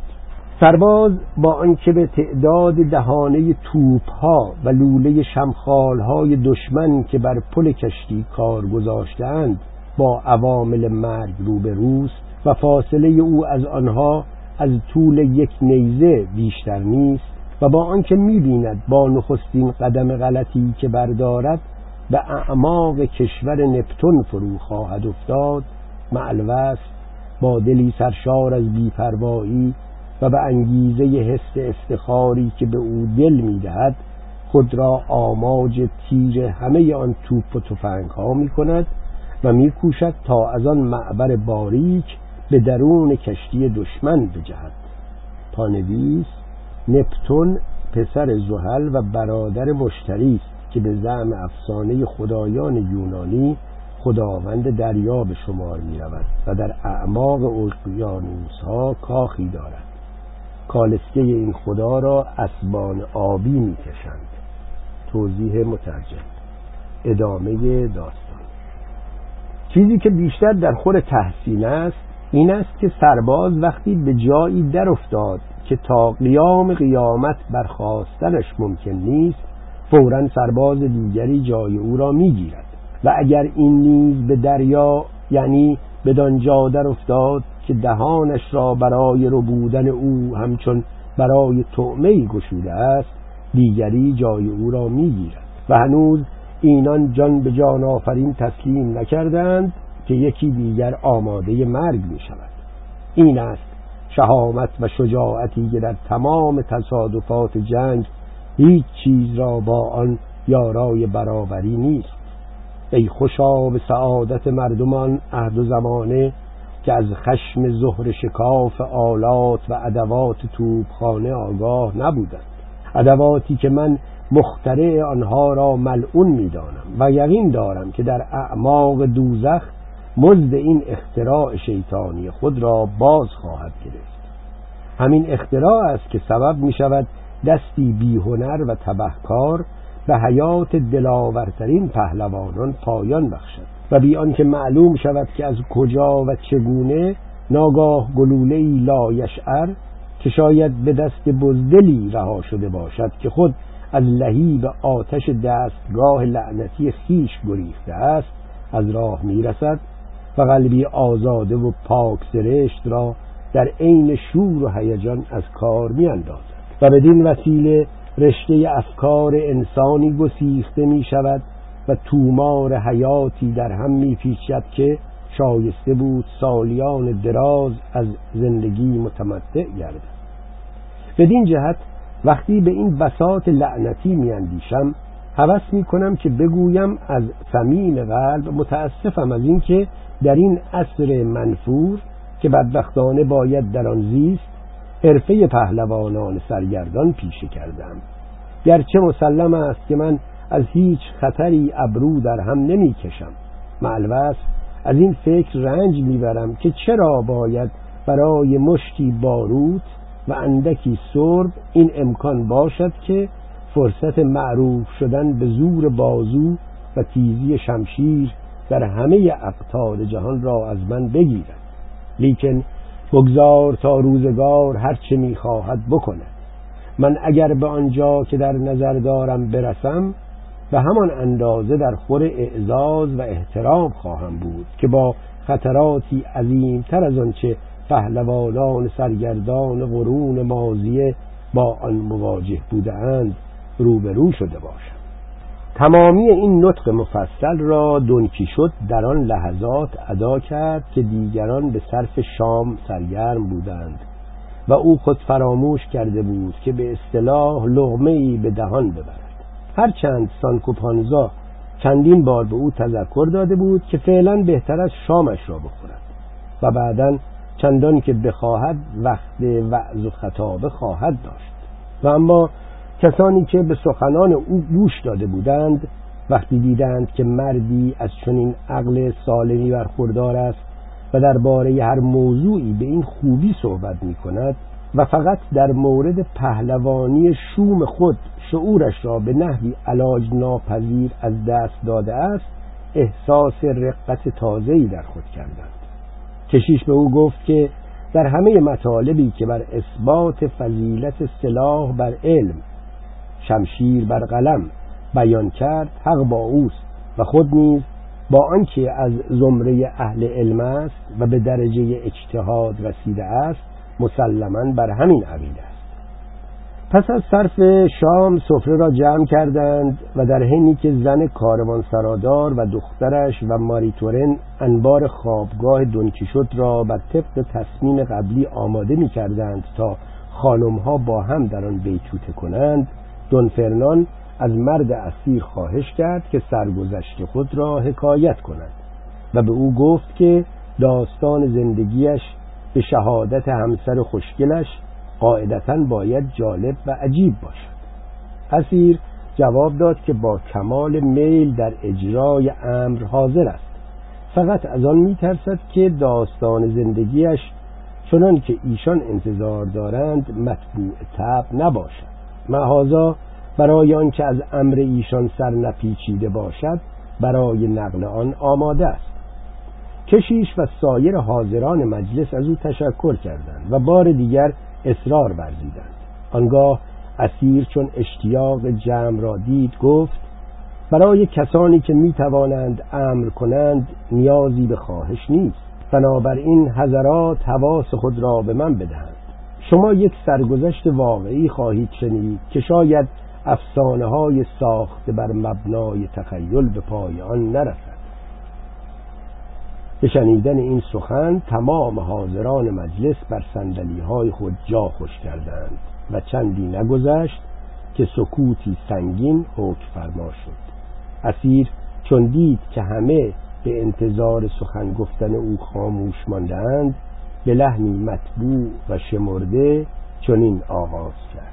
سرباز 0.60 1.12
با 1.36 1.52
آنکه 1.52 1.92
به 1.92 2.06
تعداد 2.06 2.74
دهانه 2.74 3.54
توپها 3.72 4.52
و 4.64 4.68
لوله 4.68 5.22
شمخالهای 5.22 6.36
دشمن 6.36 7.02
که 7.02 7.18
بر 7.18 7.42
پل 7.52 7.72
کشتی 7.72 8.24
کار 8.36 8.66
گذاشتند 8.66 9.60
با 9.98 10.20
عوامل 10.26 10.88
مرگ 10.88 11.34
روبروست 11.38 12.14
و 12.46 12.54
فاصله 12.54 13.08
او 13.08 13.46
از 13.46 13.64
آنها 13.64 14.24
از 14.58 14.70
طول 14.92 15.18
یک 15.18 15.50
نیزه 15.62 16.26
بیشتر 16.36 16.78
نیست 16.78 17.37
و 17.62 17.68
با 17.68 17.84
آنکه 17.84 18.16
می‌بیند 18.16 18.82
با 18.88 19.08
نخستین 19.08 19.70
قدم 19.70 20.16
غلطی 20.16 20.74
که 20.78 20.88
بردارد 20.88 21.60
به 22.10 22.30
اعماق 22.30 23.00
کشور 23.00 23.66
نپتون 23.66 24.22
فرو 24.22 24.58
خواهد 24.58 25.06
افتاد 25.06 25.64
معلوست 26.12 26.90
با 27.40 27.60
دلی 27.60 27.94
سرشار 27.98 28.54
از 28.54 28.72
بیپروایی 28.72 29.74
و 30.22 30.30
به 30.30 30.38
انگیزه 30.38 31.04
حس 31.04 31.56
افتخاری 31.56 32.52
که 32.58 32.66
به 32.66 32.78
او 32.78 33.08
دل 33.18 33.32
می‌دهد 33.32 33.94
خود 34.48 34.74
را 34.74 35.02
آماج 35.08 35.88
تیر 36.08 36.44
همه 36.44 36.94
آن 36.94 37.14
توپ 37.24 37.56
و 37.56 37.60
تفنگ 37.60 38.10
ها 38.10 38.34
می 38.34 38.48
کند 38.48 38.86
و 39.44 39.52
میکوشد 39.52 40.14
تا 40.24 40.50
از 40.50 40.66
آن 40.66 40.78
معبر 40.78 41.36
باریک 41.36 42.16
به 42.50 42.60
درون 42.60 43.16
کشتی 43.16 43.68
دشمن 43.68 44.26
بجهد. 44.26 44.72
پانویس 45.52 46.26
نپتون 46.88 47.58
پسر 47.92 48.38
زحل 48.48 48.90
و 48.94 49.02
برادر 49.02 49.64
مشتری 49.64 50.34
است 50.34 50.72
که 50.72 50.80
به 50.80 50.94
زعم 50.94 51.32
افسانه 51.32 52.04
خدایان 52.04 52.76
یونانی 52.76 53.56
خداوند 53.98 54.76
دریا 54.76 55.24
به 55.24 55.34
شمار 55.46 55.78
می 55.78 55.98
رود 55.98 56.24
و 56.46 56.54
در 56.54 56.74
اعماق 56.84 57.44
اقیانوس 57.44 58.60
ها 58.66 58.94
کاخی 59.02 59.48
دارد. 59.48 59.84
کالسکه 60.68 61.20
این 61.20 61.52
خدا 61.52 61.98
را 61.98 62.26
اسبان 62.38 63.02
آبی 63.14 63.60
می 63.60 63.76
کشند 63.76 64.28
توضیح 65.12 65.66
مترجم. 65.66 66.24
ادامه 67.04 67.86
داستان. 67.86 68.38
چیزی 69.74 69.98
که 69.98 70.10
بیشتر 70.10 70.52
در 70.52 70.72
خور 70.72 71.00
تحسین 71.00 71.64
است 71.64 71.96
این 72.32 72.50
است 72.50 72.78
که 72.78 72.92
سرباز 73.00 73.58
وقتی 73.58 73.94
به 73.94 74.14
جایی 74.14 74.70
در 74.70 74.88
افتاد 74.88 75.40
که 75.68 75.76
تا 75.76 76.10
قیام 76.10 76.74
قیامت 76.74 77.36
برخواستنش 77.50 78.44
ممکن 78.58 78.90
نیست 78.90 79.38
فورا 79.90 80.28
سرباز 80.28 80.78
دیگری 80.78 81.40
جای 81.40 81.76
او 81.76 81.96
را 81.96 82.12
می‌گیرد. 82.12 82.64
و 83.04 83.14
اگر 83.16 83.48
این 83.54 83.80
نیز 83.80 84.26
به 84.26 84.36
دریا 84.36 85.04
یعنی 85.30 85.78
بدان 86.04 86.38
جا 86.38 86.68
در 86.68 86.88
افتاد 86.88 87.42
که 87.66 87.74
دهانش 87.74 88.40
را 88.52 88.74
برای 88.74 89.26
ربودن 89.26 89.88
او 89.88 90.36
همچون 90.36 90.84
برای 91.18 91.64
تعمه 91.76 92.26
گشوده 92.26 92.72
است 92.72 93.08
دیگری 93.54 94.12
جای 94.12 94.48
او 94.48 94.70
را 94.70 94.88
می‌گیرد. 94.88 95.44
و 95.68 95.78
هنوز 95.78 96.20
اینان 96.60 97.12
جان 97.12 97.40
به 97.40 97.52
جان 97.52 97.84
آفرین 97.84 98.34
تسلیم 98.34 98.98
نکردند 98.98 99.72
که 100.06 100.14
یکی 100.14 100.50
دیگر 100.50 100.94
آماده 101.02 101.64
مرگ 101.64 102.00
می 102.12 102.18
شود 102.18 102.50
این 103.14 103.38
است 103.38 103.67
شهامت 104.08 104.70
و 104.80 104.88
شجاعتی 104.88 105.68
که 105.70 105.80
در 105.80 105.94
تمام 106.08 106.62
تصادفات 106.62 107.58
جنگ 107.58 108.06
هیچ 108.56 108.84
چیز 109.04 109.38
را 109.38 109.60
با 109.60 109.88
آن 109.88 110.18
یارای 110.48 111.06
برابری 111.06 111.76
نیست. 111.76 112.18
ای 112.90 113.08
خوشا 113.08 113.70
به 113.70 113.80
سعادت 113.88 114.46
مردمان 114.46 115.20
عهد 115.32 115.58
و 115.58 115.64
زمانه 115.64 116.32
که 116.82 116.92
از 116.92 117.04
خشم 117.14 117.68
زهر 117.68 118.12
شکاف 118.12 118.80
آلات 118.80 119.60
و 119.68 119.80
ادوات 119.84 120.36
توبخانه 120.52 121.32
آگاه 121.32 121.96
نبودند. 121.96 122.42
ادواتی 122.94 123.56
که 123.56 123.68
من 123.68 123.98
مخترع 124.32 125.02
آنها 125.02 125.52
را 125.52 125.76
ملعون 125.76 126.28
می‌دانم 126.28 126.84
و 126.98 127.10
یقین 127.10 127.50
دارم 127.50 127.92
که 127.92 128.02
در 128.02 128.26
اعماق 128.32 129.04
دوزخ 129.04 129.62
مزد 130.18 130.54
این 130.54 130.82
اختراع 130.88 131.56
شیطانی 131.56 132.30
خود 132.30 132.62
را 132.62 132.88
باز 132.98 133.28
خواهد 133.28 133.72
گرفت. 133.84 134.18
همین 134.98 135.30
اختراع 135.30 135.84
است 135.84 136.10
که 136.10 136.20
سبب 136.28 136.56
می 136.56 136.72
شود 136.72 137.06
دستی 137.46 137.92
بیهنر 137.92 138.64
و 138.68 138.74
تبهکار 138.74 139.64
به 140.06 140.18
حیات 140.18 140.76
دلاورترین 140.76 141.88
پهلوانان 141.88 142.72
پایان 142.72 143.30
بخشد 143.30 143.66
و 143.90 144.00
بیان 144.00 144.32
که 144.32 144.44
معلوم 144.44 144.96
شود 144.96 145.28
که 145.36 145.46
از 145.46 145.56
کجا 145.70 146.24
و 146.24 146.36
چگونه 146.50 147.16
ناگاه 147.50 148.12
گلوله 148.16 148.58
لایشعر 148.84 149.68
که 150.20 150.30
شاید 150.30 150.84
به 150.84 150.92
دست 150.92 151.28
بزدلی 151.28 152.10
رها 152.10 152.42
شده 152.42 152.68
باشد 152.68 153.12
که 153.20 153.30
خود 153.30 153.54
از 153.92 154.04
لهیب 154.04 154.66
آتش 154.82 155.28
دستگاه 155.28 156.24
لعنتی 156.24 156.92
خیش 156.92 157.30
گریخته 157.48 157.92
است 157.92 158.28
از 158.72 158.90
راه 158.90 159.22
می‌رسد 159.22 159.78
و 160.38 160.42
قلبی 160.42 160.84
آزاده 160.84 161.56
و 161.56 161.72
پاک 161.84 162.18
سرشت 162.32 162.82
را 162.84 163.14
در 163.52 163.68
عین 163.80 164.16
شور 164.32 164.64
و 164.64 164.68
هیجان 164.68 165.24
از 165.30 165.42
کار 165.54 165.92
میاندازد. 165.92 166.58
و 166.82 166.90
بدین 166.90 167.26
وسیله 167.26 167.86
رشته 168.18 168.70
افکار 168.76 169.34
انسانی 169.36 170.12
گسیخته 170.12 170.86
می 170.86 171.04
شود 171.10 171.42
و 171.88 171.96
تومار 172.04 172.76
حیاتی 172.76 173.52
در 173.52 173.72
هم 173.72 173.90
می 173.90 174.18
که 174.72 174.98
شایسته 175.38 175.94
بود 175.94 176.24
سالیان 176.40 177.20
دراز 177.24 177.72
از 177.92 178.06
زندگی 178.34 178.98
متمتع 178.98 179.62
گردد. 179.78 180.18
بدین 181.18 181.44
جهت 181.44 181.76
وقتی 182.24 182.60
به 182.60 182.70
این 182.70 182.98
بساط 182.98 183.48
لعنتی 183.48 184.14
میاندیشم 184.14 184.94
هوس 185.36 185.62
می 185.72 185.84
کنم 185.84 186.16
که 186.16 186.28
بگویم 186.28 186.98
از 187.08 187.22
صمیم 187.52 188.04
قلب 188.04 188.48
متاسفم 188.48 189.32
از 189.32 189.42
اینکه 189.42 189.86
در 190.22 190.34
این 190.34 190.60
عصر 190.72 191.22
منفور 191.22 191.98
که 192.40 192.48
بدبختانه 192.48 193.24
باید 193.24 193.72
در 193.72 193.88
آن 193.88 194.02
زیست 194.02 194.48
حرفه 195.04 195.46
پهلوانان 195.46 196.40
سرگردان 196.48 197.12
پیشه 197.12 197.46
کردم. 197.46 197.96
گرچه 198.64 199.00
مسلم 199.00 199.54
است 199.54 199.80
که 199.88 199.96
من 199.96 200.18
از 200.50 200.64
هیچ 200.72 201.00
خطری 201.20 201.72
ابرو 201.76 202.20
در 202.20 202.40
هم 202.40 202.58
نمی 202.58 202.94
کشم 202.94 203.32
معلوست 203.82 204.40
از 204.84 204.96
این 204.96 205.16
فکر 205.24 205.58
رنج 205.58 206.02
می‌برم 206.02 206.54
که 206.54 206.72
چرا 206.86 207.20
باید 207.20 207.70
برای 208.06 208.58
مشتی 208.58 209.14
باروت 209.20 209.82
و 210.28 210.32
اندکی 210.32 210.98
سرب 211.14 211.50
این 211.72 211.90
امکان 211.94 212.48
باشد 212.48 212.92
که 213.06 213.28
فرصت 213.74 214.18
معروف 214.18 214.86
شدن 214.98 215.32
به 215.32 215.46
زور 215.46 215.88
بازو 215.88 216.56
و 216.96 217.02
تیزی 217.02 217.58
شمشیر 217.58 218.32
در 218.70 218.82
همه 218.82 219.36
اقطار 219.42 220.04
جهان 220.04 220.42
را 220.42 220.70
از 220.70 220.78
من 220.88 221.08
بگیرد. 221.08 221.58
لیکن 222.18 222.64
بگذار 223.12 223.74
تا 223.74 223.98
روزگار 223.98 224.76
هرچه 224.76 225.16
می‌خواهد 225.16 225.78
بکند. 225.90 226.38
من 226.98 227.18
اگر 227.22 227.54
به 227.54 227.66
آنجا 227.66 228.24
که 228.24 228.36
در 228.36 228.52
نظر 228.52 228.92
دارم 228.92 229.50
برسم 229.50 230.14
به 230.70 230.80
همان 230.80 231.10
اندازه 231.10 231.76
در 231.76 231.94
خور 231.94 232.22
اعزاز 232.22 233.14
و 233.14 233.22
احترام 233.22 233.90
خواهم 233.90 234.36
بود 234.36 234.66
که 234.78 234.88
با 234.88 235.14
خطراتی 235.46 236.24
عظیمتر 236.34 237.04
از 237.04 237.18
آنچه 237.18 237.56
پهلوانان 237.88 238.90
سرگردان 238.96 239.86
قرون 239.86 240.42
مازیه 240.42 241.14
با 241.54 241.76
آن 241.82 241.94
مواجه 241.94 242.58
بودند 242.70 243.36
روبرو 243.78 244.32
شده 244.32 244.58
باشم. 244.58 244.97
تمامی 245.78 246.28
این 246.30 246.64
نطق 246.64 246.88
مفصل 246.88 247.58
را 247.58 247.98
دنکی 247.98 248.46
شد 248.56 248.72
در 248.88 249.04
آن 249.04 249.24
لحظات 249.24 249.88
ادا 250.08 250.38
کرد 250.38 250.84
که 250.94 251.02
دیگران 251.02 251.70
به 251.70 251.82
صرف 251.90 252.20
شام 252.38 252.78
سرگرم 252.88 253.44
بودند 253.44 254.00
و 254.68 254.72
او 254.72 254.98
خود 254.98 255.18
فراموش 255.28 255.86
کرده 255.86 256.22
بود 256.22 256.54
که 256.64 256.72
به 256.72 256.92
اصطلاح 256.92 257.64
لغمه 257.64 258.10
ای 258.10 258.36
به 258.36 258.50
دهان 258.50 258.90
ببرد. 258.90 259.44
هرچند 259.76 260.30
سانکوپانزا 260.42 261.30
چندین 261.82 262.24
بار 262.24 262.44
به 262.44 262.54
او 262.54 262.70
تذکر 262.70 263.26
داده 263.32 263.56
بود 263.56 263.82
که 263.88 263.98
فعلا 263.98 264.42
بهتر 264.42 264.80
از 264.80 264.90
شامش 265.06 265.38
را 265.48 265.58
بخورد 265.58 266.00
و 266.62 266.70
بعدا 266.70 267.18
چندان 267.56 268.00
که 268.00 268.12
بخواهد 268.12 268.76
وقت 269.02 269.40
وعظ 269.70 270.06
و 270.06 270.10
خطابه 270.10 270.68
خواهد 270.68 271.18
داشت. 271.24 271.54
و 272.02 272.08
اما 272.08 272.50
کسانی 273.02 273.44
که 273.44 273.62
به 273.62 273.76
سخنان 273.84 274.32
او 274.32 274.64
گوش 274.72 274.92
داده 275.04 275.26
بودند 275.26 275.88
وقتی 276.30 276.58
دیدند 276.58 277.10
که 277.10 277.24
مردی 277.24 277.94
از 277.98 278.10
چنین 278.24 278.54
عقل 278.68 279.12
سالمی 279.26 279.70
برخوردار 279.70 280.36
است 280.36 280.58
و 281.14 281.20
درباره 281.20 281.84
هر 281.84 281.98
موضوعی 282.00 282.72
به 282.72 282.84
این 282.84 283.02
خوبی 283.02 283.54
صحبت 283.62 284.02
می 284.02 284.14
کند 284.14 284.56
و 284.94 285.04
فقط 285.04 285.38
در 285.54 285.66
مورد 285.66 286.26
پهلوانی 286.34 287.34
شوم 287.56 287.84
خود 287.84 288.16
شعورش 288.50 289.04
را 289.04 289.18
به 289.18 289.32
نحوی 289.32 289.74
علاج 289.86 290.22
ناپذیر 290.32 291.10
از 291.22 291.44
دست 291.44 291.86
داده 291.86 292.14
است 292.14 292.44
احساس 292.94 293.64
رقت 293.64 294.28
تازه‌ای 294.28 294.86
در 294.86 295.02
خود 295.02 295.24
کردند. 295.24 295.78
کشیش 296.48 296.84
به 296.84 296.92
او 296.92 297.10
گفت 297.10 297.44
که 297.44 297.70
در 298.12 298.26
همه 298.26 298.60
مطالبی 298.60 299.32
که 299.38 299.46
بر 299.46 299.62
اثبات 299.72 300.46
فضیلت 300.46 301.14
سلاح 301.42 301.92
بر 301.96 302.12
علم 302.24 302.54
شمشیر 303.48 304.04
بر 304.04 304.18
قلم 304.18 304.70
بیان 305.14 305.50
کرد 305.50 305.88
حق 306.04 306.22
با 306.28 306.36
اوست 306.36 306.82
و 307.18 307.24
خود 307.24 307.54
نیز 307.54 307.82
با 308.30 308.48
آنکه 308.52 308.92
از 308.92 309.12
زمره 309.30 309.92
اهل 309.98 310.24
علم 310.24 310.60
است 310.60 310.94
و 311.20 311.26
به 311.26 311.38
درجه 311.38 312.00
اجتهاد 312.04 312.86
رسیده 312.86 313.24
است 313.24 313.60
مسلما 314.00 314.72
بر 314.72 314.90
همین 314.90 315.24
عقیده 315.24 315.62
است. 315.62 315.78
پس 316.90 317.10
از 317.10 317.22
صرف 317.30 317.86
شام 318.00 318.38
سفره 318.38 318.76
را 318.76 318.90
جمع 318.90 319.24
کردند 319.24 319.98
و 320.16 320.26
در 320.26 320.42
حینی 320.42 320.74
که 320.74 320.92
زن 320.92 321.26
کاروان 321.26 321.84
سرادار 321.90 322.60
و 322.60 322.66
دخترش 322.66 323.42
و 323.42 323.58
ماریتورن 323.58 324.36
انبار 324.60 325.06
خوابگاه 325.06 325.84
دونکیشوت 325.84 326.48
را 326.56 326.84
بر 326.84 327.00
طبق 327.12 327.44
تصمیم 327.52 328.04
قبلی 328.04 328.46
آماده 328.46 328.96
می 328.96 329.08
کردند 329.08 329.64
تا 329.76 329.96
خانمها 330.30 330.96
با 330.96 331.22
هم 331.22 331.46
در 331.46 331.64
آن 331.64 331.78
بیتوته 331.78 332.32
کنند 332.32 332.88
دون 333.30 333.48
فرنان 333.48 334.06
از 334.38 334.50
مرد 334.50 334.92
اسیر 334.92 335.42
خواهش 335.42 335.92
کرد 335.92 336.22
که 336.32 336.42
سرگذشت 336.50 337.24
خود 337.24 337.54
را 337.54 337.80
حکایت 337.80 338.40
کند 338.40 338.72
و 339.34 339.42
به 339.42 339.50
او 339.50 339.74
گفت 339.74 340.14
که 340.16 340.44
داستان 340.80 341.46
زندگیش 341.46 342.20
به 342.74 342.80
شهادت 342.80 343.48
همسر 343.48 344.02
خوشگلش 344.02 344.66
قاعدتا 345.20 345.76
باید 345.76 346.24
جالب 346.34 346.76
و 346.86 346.90
عجیب 346.90 347.34
باشد. 347.42 347.78
اسیر 348.52 348.98
جواب 349.36 349.78
داد 349.78 349.96
که 350.00 350.12
با 350.12 350.40
کمال 350.52 351.00
میل 351.00 351.56
در 351.56 351.72
اجرای 351.82 352.50
امر 352.62 353.04
حاضر 353.04 353.48
است. 353.48 353.68
فقط 354.34 354.66
از 354.66 354.84
آن 354.84 354.98
میترسد 354.98 355.58
که 355.72 355.88
داستان 355.88 356.68
زندگیش 356.68 357.40
چنان 358.10 358.40
که 358.40 358.56
ایشان 358.64 359.02
انتظار 359.02 359.66
دارند 359.66 360.38
مطبوع 360.38 360.94
تب 361.18 361.44
نباشد. 361.52 362.17
محازا 362.48 363.16
برای 363.58 363.94
آنکه 363.94 364.24
از 364.24 364.36
امر 364.52 364.74
ایشان 364.74 365.30
سر 365.38 365.50
نپیچیده 365.50 366.28
باشد 366.28 366.80
برای 367.20 367.68
نقل 367.68 368.04
آن 368.04 368.34
آماده 368.40 368.86
است. 368.86 369.08
کشیش 370.06 370.48
و 370.58 370.66
سایر 370.80 371.16
حاضران 371.16 371.84
مجلس 371.84 372.34
از 372.34 372.48
او 372.48 372.54
تشکر 372.54 373.16
کردند 373.16 373.66
و 373.70 373.78
بار 373.78 374.12
دیگر 374.12 374.52
اصرار 374.84 375.32
ورزیدند. 375.32 375.94
آنگاه 376.32 376.80
اسیر 377.18 377.64
چون 377.64 377.88
اشتیاق 377.96 378.66
جمع 378.66 379.20
را 379.20 379.36
دید 379.36 379.72
گفت 379.82 380.20
برای 380.90 381.26
کسانی 381.26 381.80
که 381.80 381.94
می 381.94 382.12
توانند 382.12 382.82
امر 382.92 383.28
کنند 383.28 383.88
نیازی 384.12 384.66
به 384.66 384.76
خواهش 384.76 385.30
نیست. 385.30 385.58
بنابراین 385.92 386.70
حضرات 386.70 387.48
حواس 387.48 387.94
خود 387.94 388.18
را 388.18 388.42
به 388.42 388.52
من 388.52 388.74
بدهند. 388.74 389.17
شما 389.70 389.92
یک 389.92 390.12
سرگذشت 390.26 390.86
واقعی 390.86 391.48
خواهید 391.48 391.88
شنید 392.00 392.40
که 392.50 392.60
شاید 392.60 393.08
افسانه 393.46 394.06
های 394.06 394.44
ساخته 394.60 395.12
بر 395.12 395.32
مبنای 395.32 396.08
تخیل 396.14 396.68
به 396.68 396.80
پای 396.80 397.22
آن 397.22 397.52
نرسد. 397.52 397.98
به 400.00 400.08
شنیدن 400.08 400.58
این 400.58 400.82
سخن 400.92 401.42
تمام 401.46 402.00
حاضران 402.00 402.70
مجلس 402.70 403.16
بر 403.30 403.42
سندلی 403.54 404.00
های 404.00 404.30
خود 404.30 404.56
جا 404.66 404.88
خوش 404.88 405.18
کردند 405.24 405.78
و 406.10 406.20
چندی 406.20 406.66
نگذشت 406.66 407.42
که 407.94 408.08
سکوتی 408.16 408.76
سنگین 408.88 409.46
حکم 409.56 409.84
فرما 409.94 410.30
شد. 410.30 410.68
اسیر 411.24 411.68
چون 412.04 412.26
دید 412.26 412.60
که 412.70 412.82
همه 412.82 413.32
به 413.64 413.82
انتظار 413.82 414.48
سخن 414.60 414.92
گفتن 414.92 415.34
او 415.34 415.56
خاموش 415.56 416.28
ماندند 416.28 416.94
به 417.48 417.54
لحنی 417.54 417.98
مطبوع 417.98 418.66
و 418.88 418.98
شمرده 418.98 419.86
چنین 420.20 420.62
آغاز 420.68 421.12
کرد. 421.34 421.52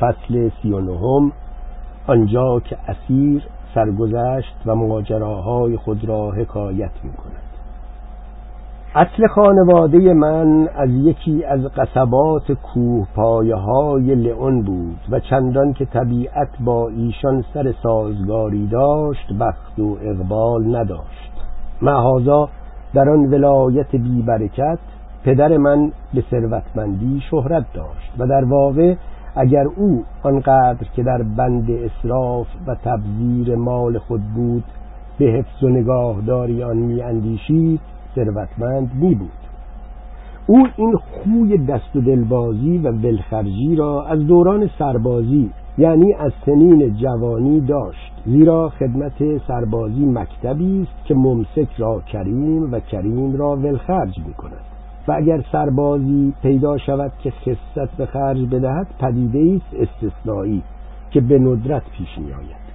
فصل 0.00 0.50
سی 0.62 0.72
و 0.72 0.80
نهم 0.80 1.32
آنجا 2.06 2.60
که 2.60 2.76
اسیر 2.88 3.42
سرگذشت 3.74 4.56
و 4.66 4.74
ماجراهای 4.74 5.76
خود 5.76 6.04
را 6.04 6.30
حکایت 6.30 6.90
می 7.04 7.12
کند 7.12 7.42
اصل 8.94 9.26
خانواده 9.26 10.14
من 10.14 10.68
از 10.68 10.90
یکی 10.90 11.44
از 11.44 11.60
قصبات 11.60 12.52
کوه 12.52 13.06
پایه 13.14 13.56
های 13.56 14.14
لئون 14.14 14.62
بود 14.62 15.00
و 15.10 15.20
چندان 15.20 15.72
که 15.72 15.84
طبیعت 15.84 16.48
با 16.60 16.88
ایشان 16.88 17.44
سر 17.54 17.74
سازگاری 17.82 18.66
داشت 18.66 19.32
بخت 19.40 19.78
و 19.78 19.96
اقبال 20.02 20.76
نداشت. 20.76 21.32
محازا 21.82 22.48
در 22.94 23.08
آن 23.08 23.26
ولایت 23.26 23.96
بیبرکت 23.96 24.78
پدر 25.28 25.56
من 25.56 25.92
به 26.14 26.24
ثروتمندی 26.30 27.22
شهرت 27.30 27.64
داشت 27.74 28.12
و 28.18 28.26
در 28.26 28.44
واقع 28.44 28.94
اگر 29.36 29.64
او 29.76 30.04
آنقدر 30.22 30.86
که 30.96 31.02
در 31.02 31.22
بند 31.22 31.70
اصراف 31.70 32.46
و 32.66 32.74
تبذیر 32.74 33.56
مال 33.56 33.98
خود 33.98 34.20
بود 34.34 34.64
به 35.18 35.24
حفظ 35.24 35.62
و 35.62 35.68
نگاهداری 35.68 36.62
آن 36.62 36.76
می 36.76 37.02
اندیشید 37.02 37.80
ثروتمند 38.14 38.90
می 38.94 39.14
بود 39.14 39.30
او 40.46 40.66
این 40.76 40.96
خوی 40.96 41.58
دست 41.58 41.96
و 41.96 42.00
دلبازی 42.00 42.78
و 42.78 42.92
ولخرجی 42.92 43.76
را 43.76 44.04
از 44.04 44.26
دوران 44.26 44.70
سربازی 44.78 45.50
یعنی 45.78 46.12
از 46.14 46.32
سنین 46.46 46.96
جوانی 46.96 47.60
داشت 47.60 48.12
زیرا 48.26 48.68
خدمت 48.68 49.38
سربازی 49.48 50.06
مکتبی 50.06 50.82
است 50.82 51.04
که 51.04 51.14
ممسک 51.14 51.68
را 51.78 52.00
کریم 52.00 52.72
و 52.72 52.80
کریم 52.80 53.36
را 53.36 53.56
ولخرج 53.56 54.18
می 54.26 54.34
کند 54.34 54.67
و 55.08 55.12
اگر 55.12 55.44
سربازی 55.52 56.34
پیدا 56.42 56.78
شود 56.78 57.12
که 57.22 57.30
خصت 57.30 57.96
به 57.96 58.06
خرج 58.06 58.46
بدهد 58.46 58.86
پدیده 58.98 59.56
است 59.56 59.74
استثنایی 59.74 60.62
که 61.10 61.20
به 61.20 61.38
ندرت 61.38 61.82
پیش 61.90 62.18
می 62.18 62.32
آید 62.32 62.68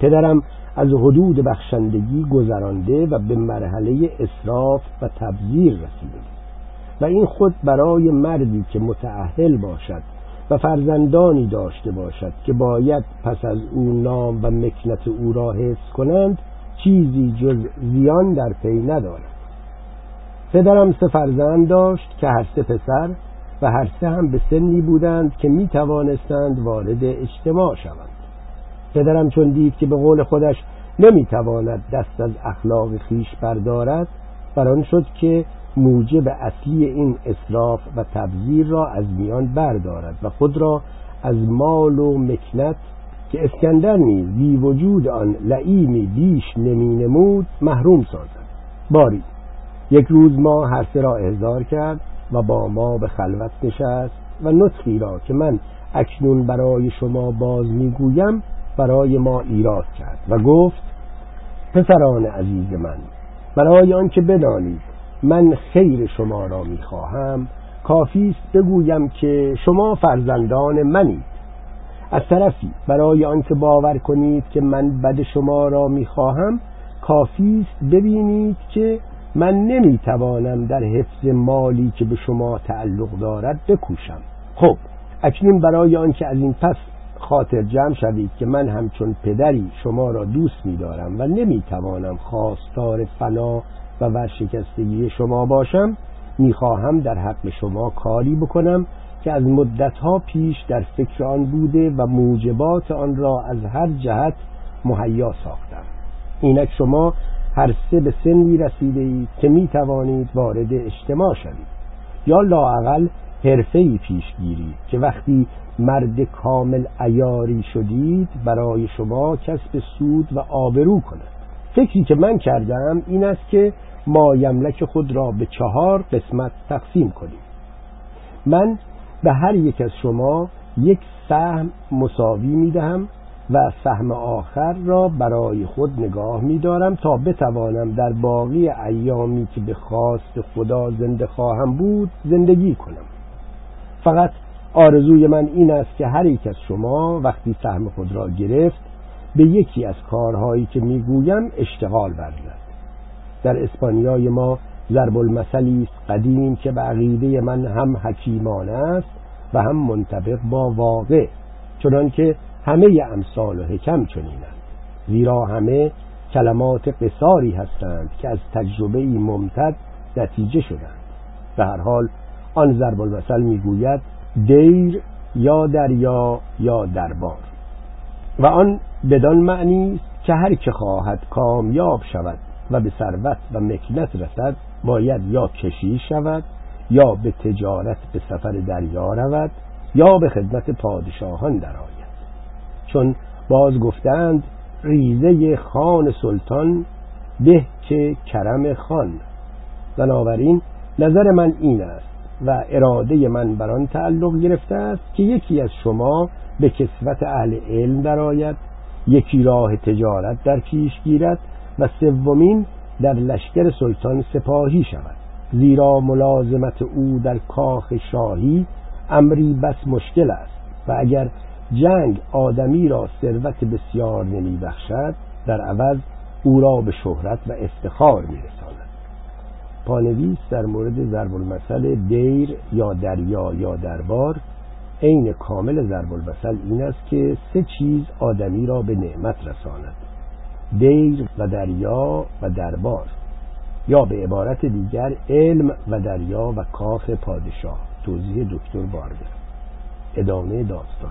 پدرم 0.00 0.42
از 0.76 0.88
حدود 0.88 1.36
بخشندگی 1.36 2.26
گذرانده 2.30 3.06
و 3.06 3.18
به 3.18 3.36
مرحله 3.36 4.10
اصراف 4.20 4.82
و 5.02 5.08
تبذیر 5.08 5.72
رسیده. 5.72 6.18
و 7.00 7.04
این 7.04 7.26
خود 7.26 7.54
برای 7.64 8.10
مردی 8.10 8.64
که 8.70 8.78
متعهل 8.78 9.56
باشد 9.56 10.02
و 10.50 10.58
فرزندانی 10.58 11.46
داشته 11.46 11.90
باشد 11.90 12.32
که 12.44 12.52
باید 12.52 13.04
پس 13.24 13.44
از 13.44 13.58
او 13.72 14.02
نام 14.02 14.38
و 14.42 14.50
مکنت 14.50 15.08
او 15.08 15.32
را 15.32 15.52
حفظ 15.52 15.92
کنند 15.94 16.38
چیزی 16.84 17.34
جز 17.40 17.66
زیان 17.92 18.34
در 18.34 18.52
پی 18.62 18.82
ندارد. 18.82 19.37
پدرم 20.52 20.92
سه 20.92 21.08
فرزند 21.08 21.68
داشت 21.68 22.18
که 22.18 22.28
هر 22.28 22.46
سه 22.54 22.62
پسر 22.62 23.10
و 23.62 23.70
هر 23.70 23.88
سه 24.00 24.08
هم 24.08 24.30
به 24.30 24.40
سنی 24.50 24.80
بودند 24.80 25.36
که 25.36 25.48
می 25.48 25.68
توانستند 25.68 26.58
وارد 26.58 27.04
اجتماع 27.04 27.74
شوند. 27.74 28.18
پدرم 28.94 29.30
چون 29.30 29.50
دید 29.50 29.76
که 29.76 29.86
به 29.86 29.96
قول 29.96 30.22
خودش 30.22 30.56
نمی‌تواند 30.98 31.84
دست 31.92 32.20
از 32.20 32.30
اخلاق 32.44 32.96
خیش 32.96 33.26
بردارد 33.40 34.08
بران 34.54 34.82
شد 34.82 35.06
که 35.20 35.44
موجب 35.76 36.28
اصلی 36.28 36.84
این 36.84 37.16
اصراف 37.26 37.80
و 37.96 38.04
تبذیر 38.14 38.66
را 38.66 38.86
از 38.86 39.04
میان 39.18 39.46
بردارد 39.46 40.14
و 40.22 40.30
خود 40.30 40.56
را 40.56 40.82
از 41.22 41.36
مال 41.36 41.98
و 41.98 42.18
مکنت 42.18 42.76
که 43.32 43.44
اسکندر 43.44 43.96
نیز 43.96 44.26
بی 44.26 44.56
وجود 44.56 45.08
آن 45.08 45.36
لعیمی 45.44 46.06
بیش 46.06 46.44
نمی 46.56 46.96
نمود 46.96 47.46
محروم 47.60 48.02
سازد. 48.02 48.48
باری 48.90 49.22
یک 49.90 50.06
روز 50.06 50.38
ما 50.38 50.66
هر 50.66 50.86
را 50.94 51.16
احضار 51.16 51.62
کرد 51.62 52.00
و 52.32 52.42
با 52.42 52.68
ما 52.68 52.98
به 52.98 53.08
خلوت 53.08 53.50
نشست 53.62 54.14
و 54.42 54.52
نطخی 54.52 54.98
را 54.98 55.18
که 55.18 55.34
من 55.34 55.58
اکنون 55.94 56.46
برای 56.46 56.90
شما 56.90 57.30
باز 57.30 57.66
می‌گویم 57.66 58.42
برای 58.76 59.18
ما 59.18 59.40
ایراد 59.40 59.84
کرد 59.98 60.18
و 60.28 60.38
گفت 60.38 60.82
پسران 61.74 62.26
عزیز 62.26 62.72
من 62.72 62.96
برای 63.56 63.94
آنکه 63.94 64.20
بدانید 64.20 64.80
من 65.22 65.54
خیر 65.72 66.06
شما 66.06 66.46
را 66.46 66.62
می‌خواهم 66.62 67.46
کافی 67.84 68.30
است 68.30 68.56
بگویم 68.56 69.08
که 69.08 69.54
شما 69.64 69.94
فرزندان 69.94 70.82
منید. 70.82 71.24
از 72.10 72.22
طرفی 72.30 72.70
برای 72.86 73.24
آنکه 73.24 73.54
باور 73.54 73.98
کنید 73.98 74.44
که 74.50 74.60
من 74.60 75.00
بد 75.02 75.22
شما 75.22 75.68
را 75.68 75.88
می‌خواهم 75.88 76.60
کافی 77.02 77.66
است 77.66 77.92
ببینید 77.92 78.56
که 78.68 78.98
من 79.38 79.54
نمی‌توانم 79.54 80.66
در 80.66 80.84
حفظ 80.84 81.26
مالی 81.26 81.92
که 81.96 82.04
به 82.04 82.16
شما 82.16 82.58
تعلق 82.58 83.08
دارد 83.20 83.60
بکوشم. 83.68 84.18
خب 84.54 84.76
اکنون 85.22 85.60
برای 85.60 85.96
آنکه 85.96 86.26
از 86.26 86.38
این 86.38 86.52
پس 86.52 86.76
خاطر 87.18 87.62
جمع 87.62 87.94
شوید 87.94 88.30
که 88.38 88.46
من 88.46 88.68
همچون 88.68 89.16
پدری 89.22 89.70
شما 89.82 90.10
را 90.10 90.24
دوست 90.24 90.66
می‌دارم 90.66 91.20
و 91.20 91.26
نمی‌توانم 91.26 92.16
خواستار 92.16 93.04
فنا 93.18 93.62
و 94.00 94.04
ورشکستگی 94.04 95.10
شما 95.10 95.46
باشم 95.46 95.96
می‌خواهم 96.38 97.00
در 97.00 97.18
حق 97.18 97.48
شما 97.60 97.90
کاری 97.90 98.34
بکنم 98.34 98.86
که 99.22 99.32
از 99.32 99.42
مدتها 99.42 100.18
پیش 100.26 100.56
در 100.68 100.80
فکر 100.96 101.24
آن 101.24 101.44
بوده 101.44 101.90
و 101.90 102.06
موجبات 102.06 102.90
آن 102.90 103.16
را 103.16 103.40
از 103.40 103.64
هر 103.64 103.86
جهت 103.86 104.34
مهیا 104.84 105.34
ساختم. 105.44 105.84
اینک 106.40 106.68
شما 106.78 107.14
هر 107.58 107.74
سه 107.90 108.00
به 108.00 108.14
سنی 108.24 108.56
رسیده 108.56 109.00
اید 109.00 109.28
که 109.40 109.48
می 109.48 109.68
توانید 109.68 110.28
وارد 110.34 110.72
اجتماع 110.72 111.34
شوید. 111.34 111.66
یا 112.26 112.40
لاعقل 112.40 113.08
حرفه 113.44 113.96
پیش 113.96 114.24
گیرید 114.40 114.74
که 114.88 114.98
وقتی 114.98 115.46
مرد 115.78 116.22
کامل 116.22 116.84
ایاری 117.00 117.64
شدید 117.72 118.28
برای 118.44 118.88
شما 118.96 119.36
کسب 119.36 119.82
سود 119.98 120.28
و 120.32 120.40
آبرو 120.40 121.00
کند. 121.00 121.20
فکری 121.74 122.04
که 122.04 122.14
من 122.14 122.38
کردم 122.38 123.02
این 123.06 123.24
است 123.24 123.48
که 123.50 123.72
ما 124.06 124.36
یملک 124.36 124.84
خود 124.84 125.12
را 125.12 125.30
به 125.30 125.46
چهار 125.46 126.04
قسمت 126.12 126.52
تقسیم 126.68 127.10
کنیم. 127.10 127.40
من 128.46 128.78
به 129.22 129.32
هر 129.32 129.54
یک 129.54 129.80
از 129.80 129.90
شما 130.02 130.48
یک 130.76 130.98
سهم 131.28 131.70
مساوی 131.92 132.56
می 132.56 132.70
دهم 132.70 133.08
و 133.50 133.70
سهم 133.84 134.12
آخر 134.12 134.72
را 134.72 135.08
برای 135.08 135.66
خود 135.66 136.00
نگاه 136.00 136.40
می 136.40 136.58
دارم 136.58 136.94
تا 136.94 137.16
بتوانم 137.16 137.92
در 137.92 138.12
باقی 138.12 138.70
ایامی 138.70 139.48
که 139.54 139.60
به 139.60 139.74
خواست 139.74 140.40
خدا 140.54 140.90
زنده 140.90 141.26
خواهم 141.26 141.76
بود 141.76 142.10
زندگی 142.24 142.74
کنم. 142.74 143.06
فقط 144.04 144.30
آرزوی 144.74 145.26
من 145.26 145.48
این 145.54 145.70
است 145.70 145.96
که 145.98 146.06
هر 146.06 146.26
یک 146.26 146.46
از 146.46 146.56
شما 146.68 147.20
وقتی 147.24 147.56
سهم 147.62 147.88
خود 147.88 148.12
را 148.12 148.28
گرفت 148.28 148.80
به 149.36 149.44
یکی 149.44 149.84
از 149.84 149.94
کارهایی 150.10 150.66
که 150.66 150.80
می‌گویم 150.80 151.50
اشتغال 151.58 152.10
ورزد. 152.10 152.58
در 153.42 153.62
اسپانیای 153.62 154.28
ما 154.28 154.58
ضرب 154.90 155.16
المثلی 155.16 155.82
است 155.82 156.10
قدیم 156.10 156.56
که 156.56 156.72
به 156.72 156.80
عقیده 156.80 157.40
من 157.40 157.66
هم 157.66 157.96
حکیمانه 157.96 158.72
است 158.72 159.08
و 159.54 159.62
هم 159.62 159.76
منطبق 159.76 160.38
با 160.50 160.70
واقع 160.70 161.26
چنانکه 161.78 162.36
همه 162.68 163.02
امثال 163.12 163.58
و 163.58 163.64
حکم 163.64 164.04
چنینند. 164.04 164.58
زیرا 165.06 165.44
همه 165.44 165.92
کلمات 166.32 166.88
قصاری 167.02 167.52
هستند 167.52 168.10
که 168.18 168.28
از 168.28 168.38
تجربه 168.54 169.06
ممتد 169.06 169.74
نتیجه 170.16 170.60
شدند. 170.60 170.98
به 171.56 171.64
هر 171.64 171.80
حال 171.80 172.08
آن 172.54 172.78
ضرب 172.78 173.00
المثل 173.00 173.40
می‌گوید 173.40 174.00
دیر 174.46 175.02
یا 175.34 175.66
دریا 175.66 176.40
یا 176.60 176.86
دربار. 176.86 177.38
و 178.38 178.46
آن 178.46 178.80
بدان 179.10 179.38
معنی 179.38 179.94
است 179.94 180.24
که 180.24 180.34
هر 180.34 180.54
که 180.54 180.70
خواهد 180.70 181.26
کامیاب 181.30 182.00
شود 182.12 182.38
و 182.70 182.80
به 182.80 182.92
ثروت 182.98 183.38
و 183.52 183.60
مکنت 183.60 184.16
رسد 184.16 184.56
باید 184.84 185.24
یا 185.24 185.48
کشی 185.48 186.00
شود 186.08 186.44
یا 186.90 187.14
به 187.14 187.32
تجارت 187.32 187.98
به 188.12 188.20
سفر 188.28 188.52
دریا 188.52 189.14
رود 189.14 189.50
یا 189.94 190.18
به 190.18 190.28
خدمت 190.28 190.70
پادشاهان 190.70 191.58
درآید. 191.58 191.97
چون 192.92 193.14
باز 193.48 193.78
گفتند 193.78 194.42
ریزه 194.84 195.56
خان 195.56 196.14
سلطان 196.22 196.84
به 197.40 197.64
که 197.88 198.16
کرم 198.26 198.74
خان. 198.74 199.12
بنابراین 199.96 200.62
نظر 200.98 201.30
من 201.30 201.52
این 201.60 201.82
است 201.82 202.08
و 202.46 202.64
اراده 202.70 203.28
من 203.28 203.54
بر 203.54 203.70
آن 203.70 203.86
تعلق 203.86 204.40
گرفته 204.40 204.74
است 204.74 205.02
که 205.14 205.22
یکی 205.22 205.60
از 205.60 205.70
شما 205.84 206.28
به 206.60 206.70
کسوت 206.70 207.22
اهل 207.22 207.54
علم 207.70 208.02
درآید 208.02 208.56
یکی 209.06 209.42
راه 209.42 209.76
تجارت 209.76 210.44
در 210.44 210.60
پیش 210.60 210.92
گیرد 211.04 211.38
و 211.78 211.88
سومین 212.00 212.66
در 213.00 213.12
لشکر 213.12 213.70
سلطان 213.70 214.24
سپاهی 214.32 214.84
شود. 214.84 215.16
زیرا 215.52 216.00
ملازمت 216.00 216.82
او 216.82 217.20
در 217.24 217.38
کاخ 217.38 217.92
شاهی 218.12 218.66
امری 219.10 219.54
بس 219.62 219.76
مشکل 219.86 220.30
است 220.30 220.52
و 220.88 220.94
اگر 220.98 221.28
جنگ 221.72 222.20
آدمی 222.32 222.88
را 222.88 223.08
ثروت 223.20 223.64
بسیار 223.64 224.24
نمی 224.24 224.56
بخشد 224.56 225.14
در 225.46 225.60
عوض 225.60 225.98
او 226.42 226.60
را 226.60 226.80
به 226.80 226.92
شهرت 226.92 227.38
و 227.46 227.52
افتخار 227.52 228.22
می 228.22 228.36
رساند 228.36 228.88
پانویس 229.86 230.38
در 230.50 230.66
مورد 230.66 231.10
ضرب 231.10 231.34
المثل 231.34 231.94
دیر 231.94 232.56
یا 232.72 232.92
دریا 232.92 233.54
یا 233.54 233.76
دربار 233.76 234.36
عین 235.02 235.32
کامل 235.32 235.86
ضرب 235.86 236.12
المثل 236.12 236.56
این 236.70 236.82
است 236.82 237.06
که 237.10 237.36
سه 237.52 237.64
چیز 237.78 238.04
آدمی 238.20 238.66
را 238.66 238.82
به 238.82 238.94
نعمت 238.94 239.36
رساند 239.40 239.94
دیر 240.78 241.28
و 241.38 241.46
دریا 241.46 242.26
و 242.42 242.50
دربار 242.50 243.06
یا 243.88 244.04
به 244.04 244.24
عبارت 244.24 244.66
دیگر 244.66 245.16
علم 245.28 245.76
و 245.88 246.00
دریا 246.00 246.52
و 246.56 246.64
کاخ 246.72 247.10
پادشاه. 247.10 247.78
توضیح 248.04 248.44
دکتر 248.50 248.80
بارگر 248.92 249.32
ادامه 250.16 250.62
داستان. 250.62 251.10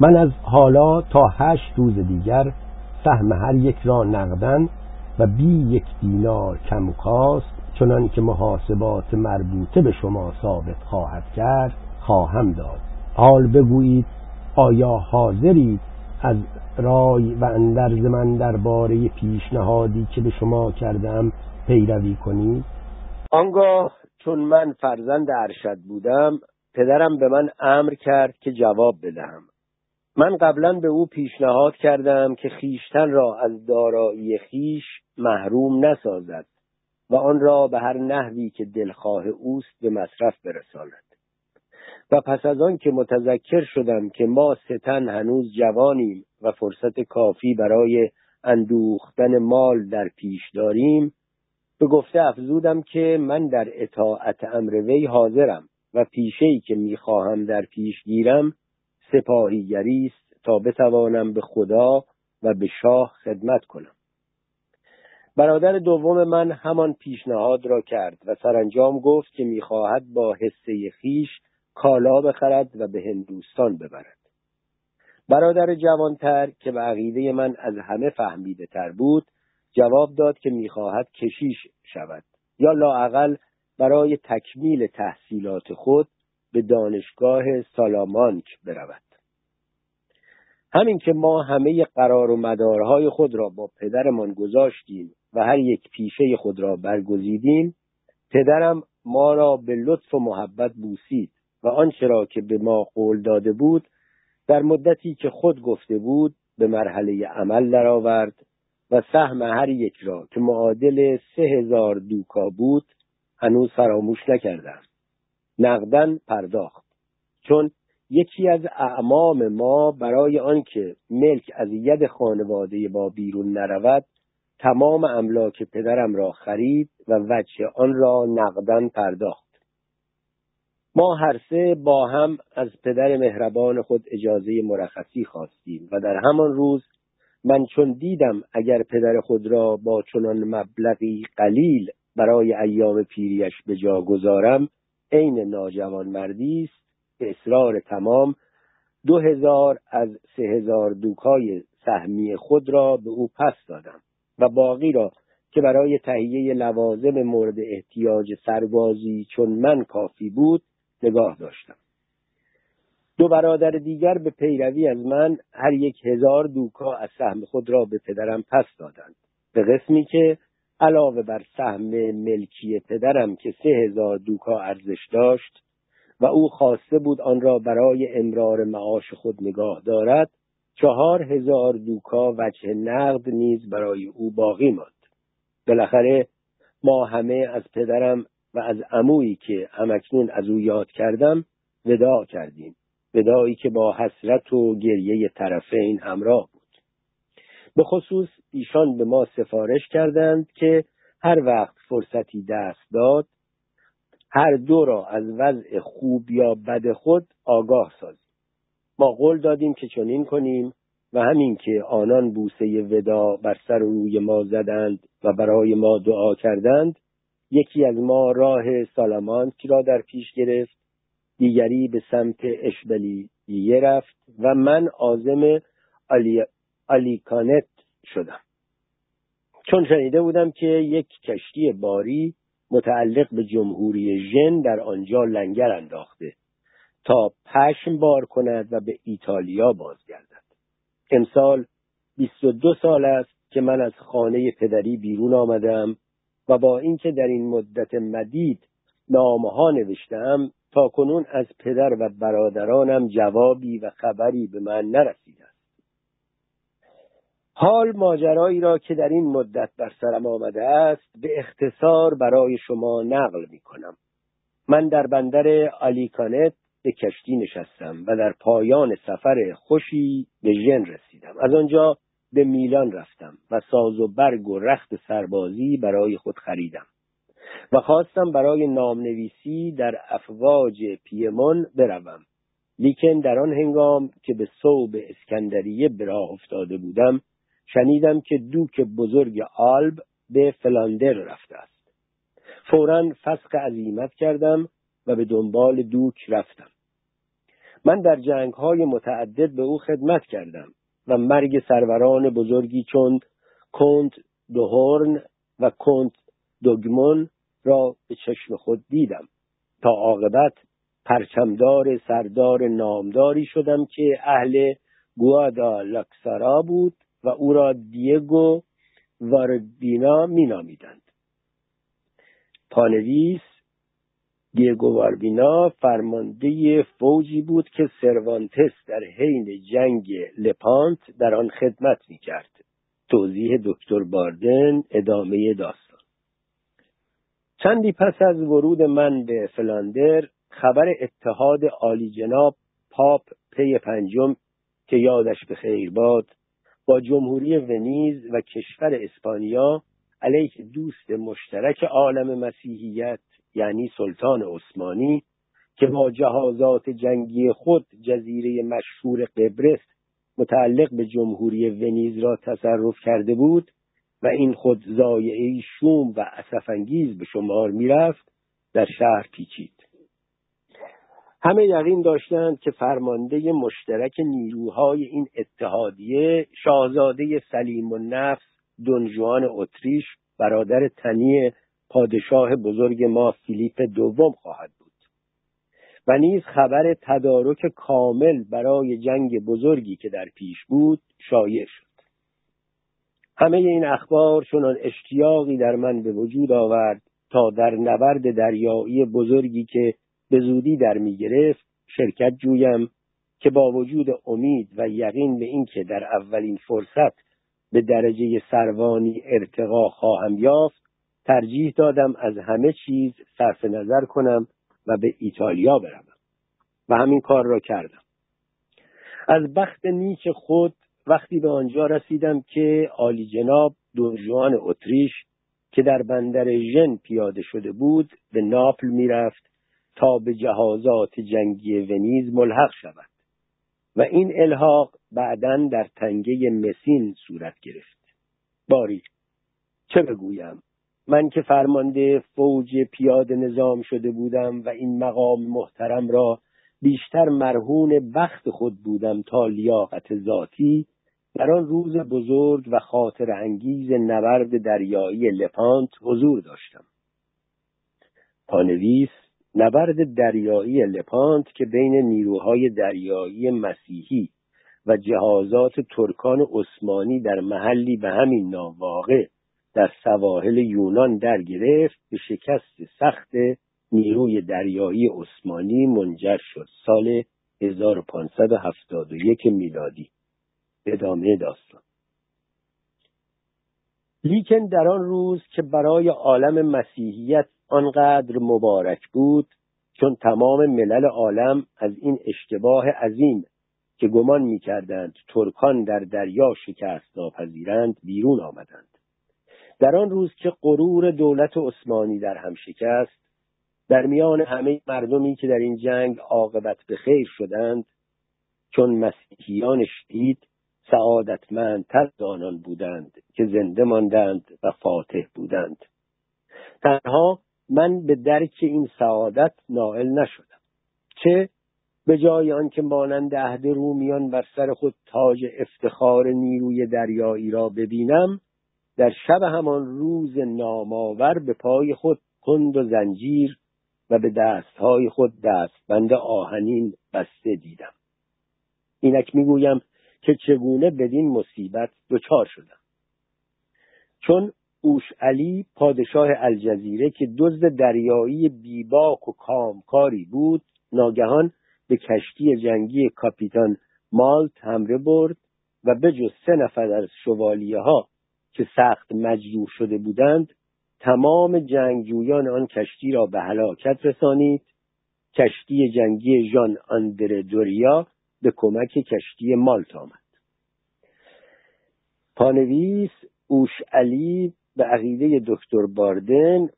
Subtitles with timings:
[0.00, 2.52] من از حالا تا هشت روز دیگر
[3.04, 4.68] سهم هر یک را نقدن
[5.18, 11.72] و بی یک دینار کم کاست چنان که محاسبات مربوطه به شما ثابت خواهد کرد
[12.00, 12.80] خواهم داد.
[13.14, 14.06] حال بگویید
[14.56, 15.80] آیا حاضرید
[16.22, 16.36] از
[16.76, 21.32] رای و اندرز من درباره پیشنهادی که به شما کردم
[21.66, 22.64] پیروی کنید؟
[23.30, 26.38] آنگاه چون من فرزند ارشد بودم
[26.74, 29.42] پدرم به من امر کرد که جواب بدهم.
[30.18, 34.84] من قبلا به او پیشنهاد کردم که خیشتن را از دارایی خیش
[35.18, 36.46] محروم نسازد
[37.10, 40.92] و آن را به هر نحوی که دلخواه اوست به مصرف برساند.
[42.12, 47.54] و پس از آن که متذکر شدم که ما ستن هنوز جوانیم و فرصت کافی
[47.54, 48.10] برای
[48.44, 51.12] اندوختن مال در پیش داریم
[51.80, 57.62] به گفته افزودم که من در اطاعت امر وی حاضرم و پیشهی که می‌خواهم در
[57.62, 58.52] پیش گیرم
[59.12, 62.04] سپاهیگری است تا بتوانم به خدا
[62.42, 63.92] و به شاه خدمت کنم.
[65.36, 71.28] برادر دوم من همان پیشنهاد را کرد و سرانجام گفت که می‌خواهد با حسه خیش
[71.74, 74.18] کالا بخرد و به هندوستان ببرد.
[75.28, 79.24] برادر جوانتر که به عقیده من از همه فهمیده تر بود
[79.76, 81.56] جواب داد که می‌خواهد کشیش
[81.92, 82.24] شود
[82.58, 83.36] یا لاعقل
[83.78, 86.08] برای تکمیل تحصیلات خود
[86.52, 89.02] به دانشگاه سالامانک برود.
[90.72, 95.90] همین که ما همه قرار و مدارهای خود را با پدرمان گذاشتیم و هر یک
[95.92, 97.74] پیشه خود را برگزیدیم
[98.30, 101.30] پدرم ما را به لطف و محبت بوسید
[101.62, 103.88] و آنچه را که به ما قول داده بود
[104.48, 108.34] در مدتی که خود گفته بود به مرحله عمل درآورد
[108.90, 112.84] و سهم هر یک را که معادل سه هزار دوکا بود
[113.38, 114.80] هنوز فراموش نکردم
[115.58, 116.86] نقدن پرداخت.
[117.48, 117.70] چون
[118.10, 124.04] یکی از اعمام ما برای آنکه ملک از ید خانواده با بیرون نرود
[124.58, 129.48] تمام املاک پدرم را خرید و وجه آن را نقدن پرداخت.
[130.94, 136.52] ما هر سه با هم از پدر مهربان خود اجازه مرخصی خواستیم و در همان
[136.52, 136.82] روز
[137.44, 143.76] من چون دیدم اگر پدر خود را با چنان مبلغی قلیل برای ایام پیریش به
[143.76, 144.68] جا گذارم
[145.12, 146.88] عین ناجوان مردی است.
[147.20, 148.34] اصرار تمام.
[149.06, 154.00] دو هزار از سه هزار دوکای سهمی خود را به او پس دادم
[154.38, 155.10] و باقی را
[155.50, 160.62] که برای تهیه لوازم مورد احتیاج سربازی چون من کافی بود
[161.02, 161.76] نگاه داشتم.
[163.18, 167.84] دو برادر دیگر به پیروی از من هر یک هزار دوکا از سهم خود را
[167.84, 169.14] به پدرم پس دادند.
[169.54, 170.38] به قسمی که
[170.80, 175.58] علاوه بر سهم ملکی پدرم که سه هزار دوکا ارزش داشت
[176.20, 180.30] و او خواسته بود آن را برای امرار معاش خود نگاه دارد
[180.74, 184.92] چهار هزار دوکا وجه نقد نیز برای او باقی ماند.
[185.66, 186.28] بالاخره
[186.84, 188.24] ما همه از پدرم
[188.54, 191.44] و از عمویی که همکنون از او یاد کردم
[191.84, 192.76] وداع کردیم.
[193.14, 196.57] وداعی که با حسرت و گریه طرفین همراه بود.
[197.78, 200.84] به خصوص ایشان به ما سفارش کردند که
[201.20, 203.26] هر وقت فرصتی دست داد
[204.30, 208.20] هر دو را از وضع خوب یا بد خود آگاه سازیم.
[208.98, 210.72] ما قول دادیم که چنین کنیم
[211.12, 216.34] و همین که آنان بوسه ودا بر سر روی ما زدند و برای ما دعا
[216.34, 216.98] کردند
[217.50, 220.78] یکی از ما راه سالامانک را در پیش گرفت
[221.38, 224.88] دیگری به سمت اشبلیه رفت و من
[226.08, 226.42] آلی...
[226.88, 227.68] آلیکانت
[228.06, 228.40] شدم.
[229.70, 232.34] چون شنیده بودم که یک کشتی باری
[232.70, 236.32] متعلق به جمهوری ژن در آنجا لنگر انداخته
[237.04, 240.42] تا پشم بار کند و به ایتالیا بازگردد.
[241.10, 241.64] امسال
[242.16, 245.96] 22 سال است که من از خانه پدری بیرون آمدم
[246.48, 248.68] و با اینکه در این مدت مدید
[249.08, 255.47] نامه نوشتم تا کنون از پدر و برادرانم جوابی و خبری به من نرسیده
[257.60, 263.02] حال ماجرایی را که در این مدت بر سرم آمده است به اختصار برای شما
[263.02, 263.96] نقل می کنم.
[264.68, 266.52] من در بندر آلیکانت
[266.84, 271.96] به کشتی نشستم و در پایان سفر خوشی به ژن رسیدم از آنجا
[272.32, 276.86] به میلان رفتم و ساز و برگ و رخت سربازی برای خود خریدم
[277.72, 282.20] و خواستم برای نامنویسی در افواج پیمون بروم
[282.78, 287.20] لیکن در آن هنگام که به صوب اسکندریه به راه افتاده بودم
[287.72, 289.94] شنیدم که دوک بزرگ آلب
[290.30, 291.92] به فلاندر رفته است.
[292.70, 294.68] فورا فسق عظیمت کردم
[295.06, 296.68] و به دنبال دوک رفتم.
[297.84, 300.68] من در جنگ های متعدد به او خدمت کردم
[301.06, 303.20] و مرگ سروران بزرگی چون
[303.72, 304.12] کنت
[304.54, 305.22] دوهورن
[305.58, 306.12] و کنت
[306.62, 307.28] دوگمون
[307.64, 309.28] را به چشم خود دیدم.
[309.82, 310.52] تا عاقبت
[311.04, 314.74] پرچمدار سردار نامداری شدم که اهل
[315.16, 318.62] گوادا لکسارا بود و او را دیگو
[319.20, 321.02] واردینا مینامیدند.
[322.70, 323.40] پانویس
[324.54, 330.06] دیگو واربینا فرمانده فوجی بود که سروانتس در حین جنگ
[330.38, 332.50] لپانت در آن خدمت می‌کرد.
[333.10, 335.98] توضیح دکتر باردن ادامه داستان.
[337.62, 342.56] چندی پس از ورود من به فلاندر خبر اتحاد عالی جناب
[342.90, 343.22] پاپ
[343.52, 344.36] پی پنجم
[344.86, 346.26] که یادش به خیر باد
[346.88, 349.82] با جمهوری ونیز و کشور اسپانیا
[350.22, 353.20] علیه دوست مشترک عالم مسیحیت
[353.54, 355.22] یعنی سلطان عثمانی
[355.76, 359.80] که با جهازات جنگی خود جزیره مشهور قبرس
[360.38, 363.70] متعلق به جمهوری ونیز را تصرف کرده بود
[364.22, 368.32] و این خود زایعه شوم و اسفانگیز به شمار می‌رفت
[368.74, 369.77] در شهر پیچید.
[371.42, 378.42] همه یقین داشتند که فرمانده مشترک نیروهای این اتحادیه شاهزاده سلیم و نفس
[378.86, 380.04] دنجوان اتریش
[380.38, 381.52] برادر تنی
[381.90, 384.92] پادشاه بزرگ ما فیلیپ دوم خواهد بود.
[386.06, 391.00] و نیز خبر تدارک کامل برای جنگ بزرگی که در پیش بود
[391.30, 391.88] شایع شد.
[393.36, 399.64] همه این اخبار چنان اشتیاقی در من به وجود آورد تا در نبرد دریایی بزرگی
[399.64, 399.94] که
[400.30, 401.66] به زودی در می گرفت
[401.96, 402.90] شرکت جویم
[403.40, 407.18] که با وجود امید و یقین به اینکه در اولین فرصت
[407.72, 410.82] به درجه سروانی ارتقا خواهم یافت
[411.24, 414.46] ترجیح دادم از همه چیز صرف نظر کنم
[414.86, 416.04] و به ایتالیا بروم
[416.88, 417.98] و همین کار را کردم.
[419.28, 420.74] از بخت نیک خود
[421.06, 425.12] وقتی به آنجا رسیدم که عالی جناب دونجوان اتریش
[425.72, 429.50] که در بندر ژن پیاده شده بود به ناپل می‌رفت
[429.98, 433.08] تا به جهازات جنگی ونیز ملحق شود
[433.96, 437.98] و این الحاق بعدا در تنگه مسین صورت گرفت.
[438.68, 439.02] باری
[439.88, 440.62] چه بگویم؟
[441.08, 446.38] من که فرمانده فوج پیاده نظام شده بودم و این مقام محترم را
[446.82, 450.86] بیشتر مرهون بخت خود بودم تا لیاقت ذاتی
[451.34, 456.84] در آن روز بزرگ و خاطر انگیز نبرد دریایی لپانت حضور داشتم.
[458.48, 464.28] پانویس نبرد دریایی لپانت که بین نیروهای دریایی مسیحی
[464.86, 468.76] و جهازات ترکان عثمانی در محلی به همین نام
[469.74, 473.30] در سواحل یونان در گرفت به شکست سخت
[473.92, 477.22] نیروی دریایی عثمانی منجر شد سال
[477.60, 480.10] 1571 میلادی.
[480.86, 481.80] ادامه داستان.
[484.24, 489.46] لیکن در آن روز که برای عالم مسیحیت آنقدر مبارک بود
[490.00, 493.44] چون تمام ملل عالم از این اشتباه عظیم
[493.98, 498.88] که گمان می‌کردند ترکان در دریا شکست ناپذیرند بیرون آمدند.
[499.80, 503.28] در آن روز که غرور دولت عثمانی در هم شکست
[503.88, 507.84] در میان همه مردمی که در این جنگ عاقبت به خیر شدند
[508.74, 510.38] چون مسیحیان شدید
[510.90, 515.76] سعادتمندتر آنان بودند که زنده ماندند و فاتح بودند.
[516.82, 517.40] تنها
[517.70, 520.58] من به درک این سعادت نائل نشدم.
[521.22, 521.48] چه؟
[522.06, 528.40] به جای آنکه مانند عهد رومیان بر سر خود تاج افتخار نیروی دریایی را ببینم
[528.96, 533.58] در شب همان روز نامآور به پای خود کند و زنجیر
[534.10, 537.92] و به دستهای خود دستبند آهنین بسته دیدم.
[539.00, 539.80] اینک می‌گویم
[540.20, 542.78] که چگونه بدین مصیبت دچار شدم.
[544.20, 551.52] چون اوش علی پادشاه الجزیره که دزد دریایی بیباک و کامکاری بود ناگهان
[551.88, 553.76] به کشتی جنگی کاپیتان
[554.12, 555.36] مالت حمله برد
[555.84, 558.08] و به جز سه نفر از شوالیه ها
[558.52, 560.52] که سخت مجروح شده بودند
[561.00, 564.62] تمام جنگجویان آن کشتی را به هلاکت رسانید.
[565.34, 568.06] کشتی جنگی ژان آندر دوریا
[568.42, 570.28] به کمک کشتی مالت آمد.
[572.36, 573.10] پانویس
[573.46, 576.68] اوش علی به عقیده دکتر باردن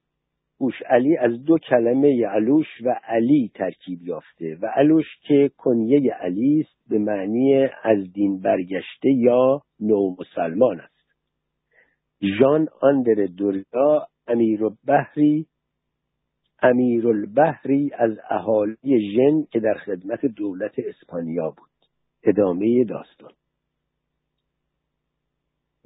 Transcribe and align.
اوش 0.59 0.75
علی 0.87 1.17
از 1.17 1.45
دو 1.45 1.59
کلمه 1.59 2.27
علوش 2.27 2.67
و 2.85 3.01
علی 3.05 3.51
ترکیب 3.55 4.03
یافته 4.03 4.59
و 4.63 4.67
علوش 4.67 5.07
که 5.23 5.51
کنیه 5.57 6.13
علی 6.13 6.61
است 6.61 6.89
به 6.91 6.99
معنی 6.99 7.69
از 7.83 8.13
دین 8.13 8.41
برگشته 8.41 9.11
یا 9.11 9.63
نو 9.81 10.17
مسلمان 10.19 10.81
است. 10.81 11.15
ژان 12.39 12.69
آندر 12.83 13.27
دوریا 13.37 14.07
امیر 14.27 14.61
بحری 14.87 15.47
امیر 16.63 17.09
البحری 17.09 17.91
از 17.99 18.19
اهالی 18.31 19.13
ژن 19.15 19.43
که 19.53 19.61
در 19.61 19.75
خدمت 19.75 20.27
دولت 20.27 20.73
اسپانیا 20.79 21.55
بود. 21.57 21.71
ادامه 22.25 22.85
داستان. 22.85 23.33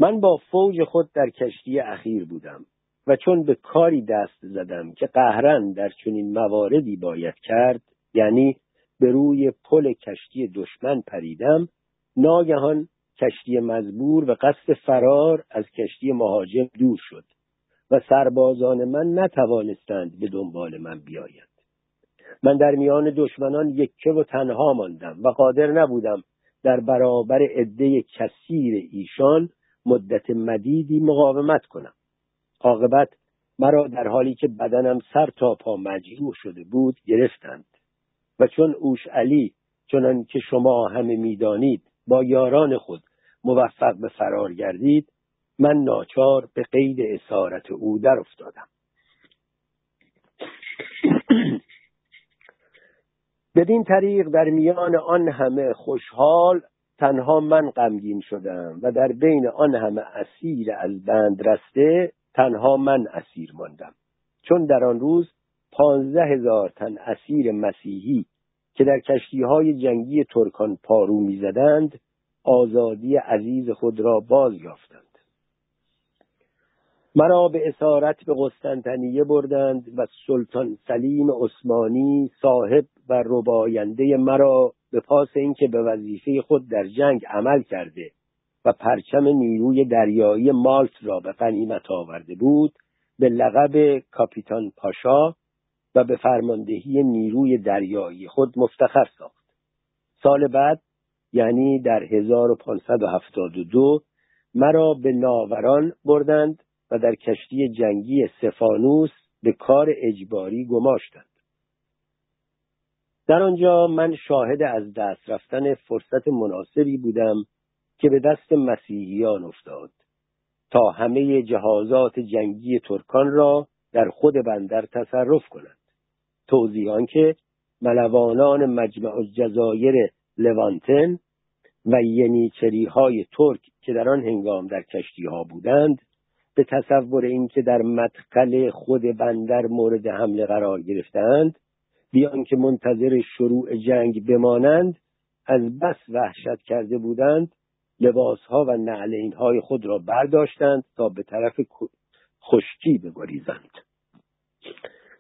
من 0.05 0.21
با 0.21 0.37
فوج 0.51 0.85
خود 0.85 1.13
در 1.15 1.31
کشتی 1.31 1.81
اخیر 1.81 2.25
بودم 2.25 2.65
و 3.07 3.17
چون 3.17 3.45
به 3.45 3.55
کاری 3.55 4.03
دست 4.03 4.39
زدم 4.41 4.93
که 4.93 5.07
قهرن 5.07 5.73
در 5.73 5.89
چنین 6.05 6.33
مواردی 6.33 6.97
باید 6.97 7.35
کرد 7.35 7.81
یعنی 8.15 8.57
به 9.01 9.11
روی 9.11 9.53
پل 9.65 9.93
کشتی 9.93 10.49
دشمن 10.49 11.01
پریدم 11.07 11.69
ناگهان 12.17 12.89
کشتی 13.21 13.59
مزبور 13.59 14.31
و 14.31 14.37
قصد 14.41 14.73
فرار 14.87 15.45
از 15.51 15.65
کشتی 15.79 16.13
مهاجم 16.13 16.69
دور 16.79 16.99
شد 17.01 17.25
و 17.91 18.01
سربازان 18.09 18.85
من 18.85 19.19
نتوانستند 19.19 20.21
به 20.21 20.29
دنبال 20.29 20.79
من 20.79 21.01
بیایند. 21.01 21.55
من 22.43 22.57
در 22.57 22.71
میان 22.71 23.15
دشمنان 23.17 23.69
یکه 23.69 24.11
و 24.11 24.25
تنها 24.25 24.73
ماندم 24.73 25.17
و 25.25 25.29
قادر 25.29 25.67
نبودم 25.67 26.23
در 26.65 26.81
برابر 26.81 27.43
عده 27.43 28.03
کثیر 28.03 28.89
ایشان 28.93 29.49
مدت 29.87 30.31
مدیدی 30.31 31.01
مقاومت 31.01 31.67
کنم. 31.67 31.93
عاقبت 32.61 33.09
مرا 33.59 33.89
در 33.89 34.09
حالی 34.09 34.35
که 34.35 34.49
بدنم 34.49 34.99
سر 35.13 35.31
تا 35.37 35.55
پا 35.55 35.77
مجروح 35.77 36.33
شده 36.35 36.65
بود 36.65 36.97
گرفتند. 37.07 37.67
و 38.39 38.47
چون 38.47 38.75
اوش 38.79 39.07
علی 39.07 39.55
چنان 39.87 40.25
که 40.25 40.39
شما 40.51 40.89
همه 40.89 41.17
می‌دانید 41.17 41.83
با 42.07 42.25
یاران 42.25 42.79
خود 42.79 43.03
موفق 43.45 43.97
به 44.01 44.09
فرار 44.09 44.55
گردید 44.55 45.13
من 45.59 45.77
ناچار 45.85 46.49
به 46.55 46.63
قید 46.63 47.01
اسارت 47.01 47.71
او 47.71 47.99
در 47.99 48.19
افتادم. 48.19 48.69
بدین 53.57 53.85
طریق 53.85 54.29
در 54.29 54.45
میان 54.45 54.97
آن 54.97 55.29
همه 55.29 55.73
خوشحال 55.73 56.61
تنها 56.99 57.41
من 57.41 57.71
غمگین 57.71 58.21
شدم 58.21 58.81
و 58.83 58.93
در 58.93 59.09
بین 59.09 59.49
آن 59.49 59.75
همه 59.75 60.01
اسیر 60.01 60.73
از 60.73 61.05
بند 61.05 61.49
رسته 61.49 62.13
تنها 62.35 62.77
من 62.77 63.07
اسیر 63.13 63.51
ماندم. 63.55 63.95
چون 64.43 64.67
در 64.67 64.85
آن 64.85 65.01
روز 65.01 65.31
پانزده 65.73 66.25
هزار 66.25 66.69
تن 66.77 66.99
اسیر 66.99 67.53
مسیحی 67.53 68.27
که 68.75 68.85
در 68.85 69.01
کشتی 69.01 69.43
های 69.43 69.75
جنگی 69.75 70.25
ترکان 70.25 70.79
پارو 70.83 71.21
می‌زدند 71.21 72.01
آزادی 72.45 73.17
عزیز 73.17 73.71
خود 73.71 74.01
را 74.01 74.21
باز 74.21 74.53
یافتند. 74.55 75.05
مرا 77.17 77.49
به 77.49 77.69
اسارت 77.69 78.25
به 78.25 78.35
قسطنطنیه 78.39 79.25
بردند 79.25 79.99
و 79.99 80.07
سلطان 80.27 80.79
سلیم 80.89 81.31
عثمانی 81.31 82.31
صاحب 82.43 82.85
و 83.09 83.23
رباینده 83.27 84.17
مرا 84.17 84.73
به 84.95 85.01
پاس 85.01 85.29
اینکه 85.37 85.69
به 85.69 85.83
وظیفه 85.83 86.43
خود 86.43 86.69
در 86.69 86.85
جنگ 86.87 87.27
عمل 87.27 87.63
کرده 87.63 88.11
و 88.65 88.73
پرچم 88.73 89.25
نیروی 89.29 89.85
دریایی 89.85 90.51
مالت 90.51 90.91
را 91.03 91.21
به 91.21 91.33
غنیمت 91.33 91.91
آورده 91.91 92.35
بود 92.35 92.73
به 93.19 93.29
لقب 93.29 93.99
کاپیتان 93.99 94.73
پاشا 94.77 95.35
و 95.95 96.05
به 96.05 96.17
فرماندهی 96.17 97.03
نیروی 97.03 97.59
دریایی 97.59 98.29
خود 98.29 98.55
مفتخر 98.57 99.05
ساخت. 99.19 99.45
سال 100.23 100.49
بعد 100.49 100.81
یعنی 101.33 101.83
در 101.83 102.03
1572 102.03 104.01
مرا 104.55 104.95
به 105.03 105.13
ناوران 105.13 105.93
بردند 106.05 106.63
و 106.91 106.99
در 106.99 107.15
کشتی 107.15 107.69
جنگی 107.69 108.29
سفانوس 108.41 109.11
به 109.43 109.53
کار 109.53 109.95
اجباری 110.03 110.67
گماشتند. 110.67 111.34
در 113.29 113.43
آنجا 113.43 113.87
من 113.87 114.17
شاهد 114.29 114.63
از 114.63 114.95
دست 114.95 115.31
رفتن 115.31 115.75
فرصت 115.75 116.29
مناسبی 116.29 116.97
بودم 116.97 117.35
که 117.99 118.09
به 118.09 118.21
دست 118.21 118.53
مسیحیان 118.53 119.45
افتاد 119.45 119.91
تا 120.71 120.91
همه 120.91 121.43
جهازات 121.43 122.21
جنگی 122.21 122.79
ترکان 122.79 123.31
را 123.31 123.67
در 123.93 124.09
خود 124.09 124.35
بندر 124.35 124.87
تصرف 124.87 125.49
کنند. 125.49 125.79
توضیحان 126.49 127.07
که 127.07 127.35
ملوانان 127.83 128.67
مجمع 128.67 129.15
الجزایر 129.15 129.95
لوانتن 130.39 131.19
و 131.87 132.03
ینیچری 132.03 132.85
های 132.85 133.27
ترک 133.33 133.61
که 133.83 133.93
در 133.93 134.09
آن 134.09 134.21
هنگام 134.21 134.67
در 134.67 134.83
کشتی 134.83 135.27
ها 135.27 135.45
بودند 135.45 135.99
به 136.55 136.65
تصور 136.65 137.25
اینکه 137.25 137.63
در 137.63 137.83
مدخل 137.83 138.71
خود 138.71 139.03
بندر 139.03 139.67
مورد 139.67 140.07
حمله 140.07 140.47
قرار 140.47 140.81
گرفتند 140.81 141.59
بیان 142.15 142.45
که 142.45 142.57
منتظر 142.57 143.21
شروع 143.37 143.77
جنگ 143.77 144.27
بمانند 144.27 144.99
از 145.47 145.79
بس 145.79 145.97
وحشت 146.09 146.63
کرده 146.67 146.99
بودند 146.99 147.53
لباسها 148.01 148.65
و 148.69 148.97
های 149.37 149.61
خود 149.61 149.87
را 149.87 149.99
برداشتند 149.99 150.85
تا 150.97 151.09
به 151.09 151.23
طرف 151.23 151.61
خشکی 152.43 152.99
بگریزند. 152.99 153.71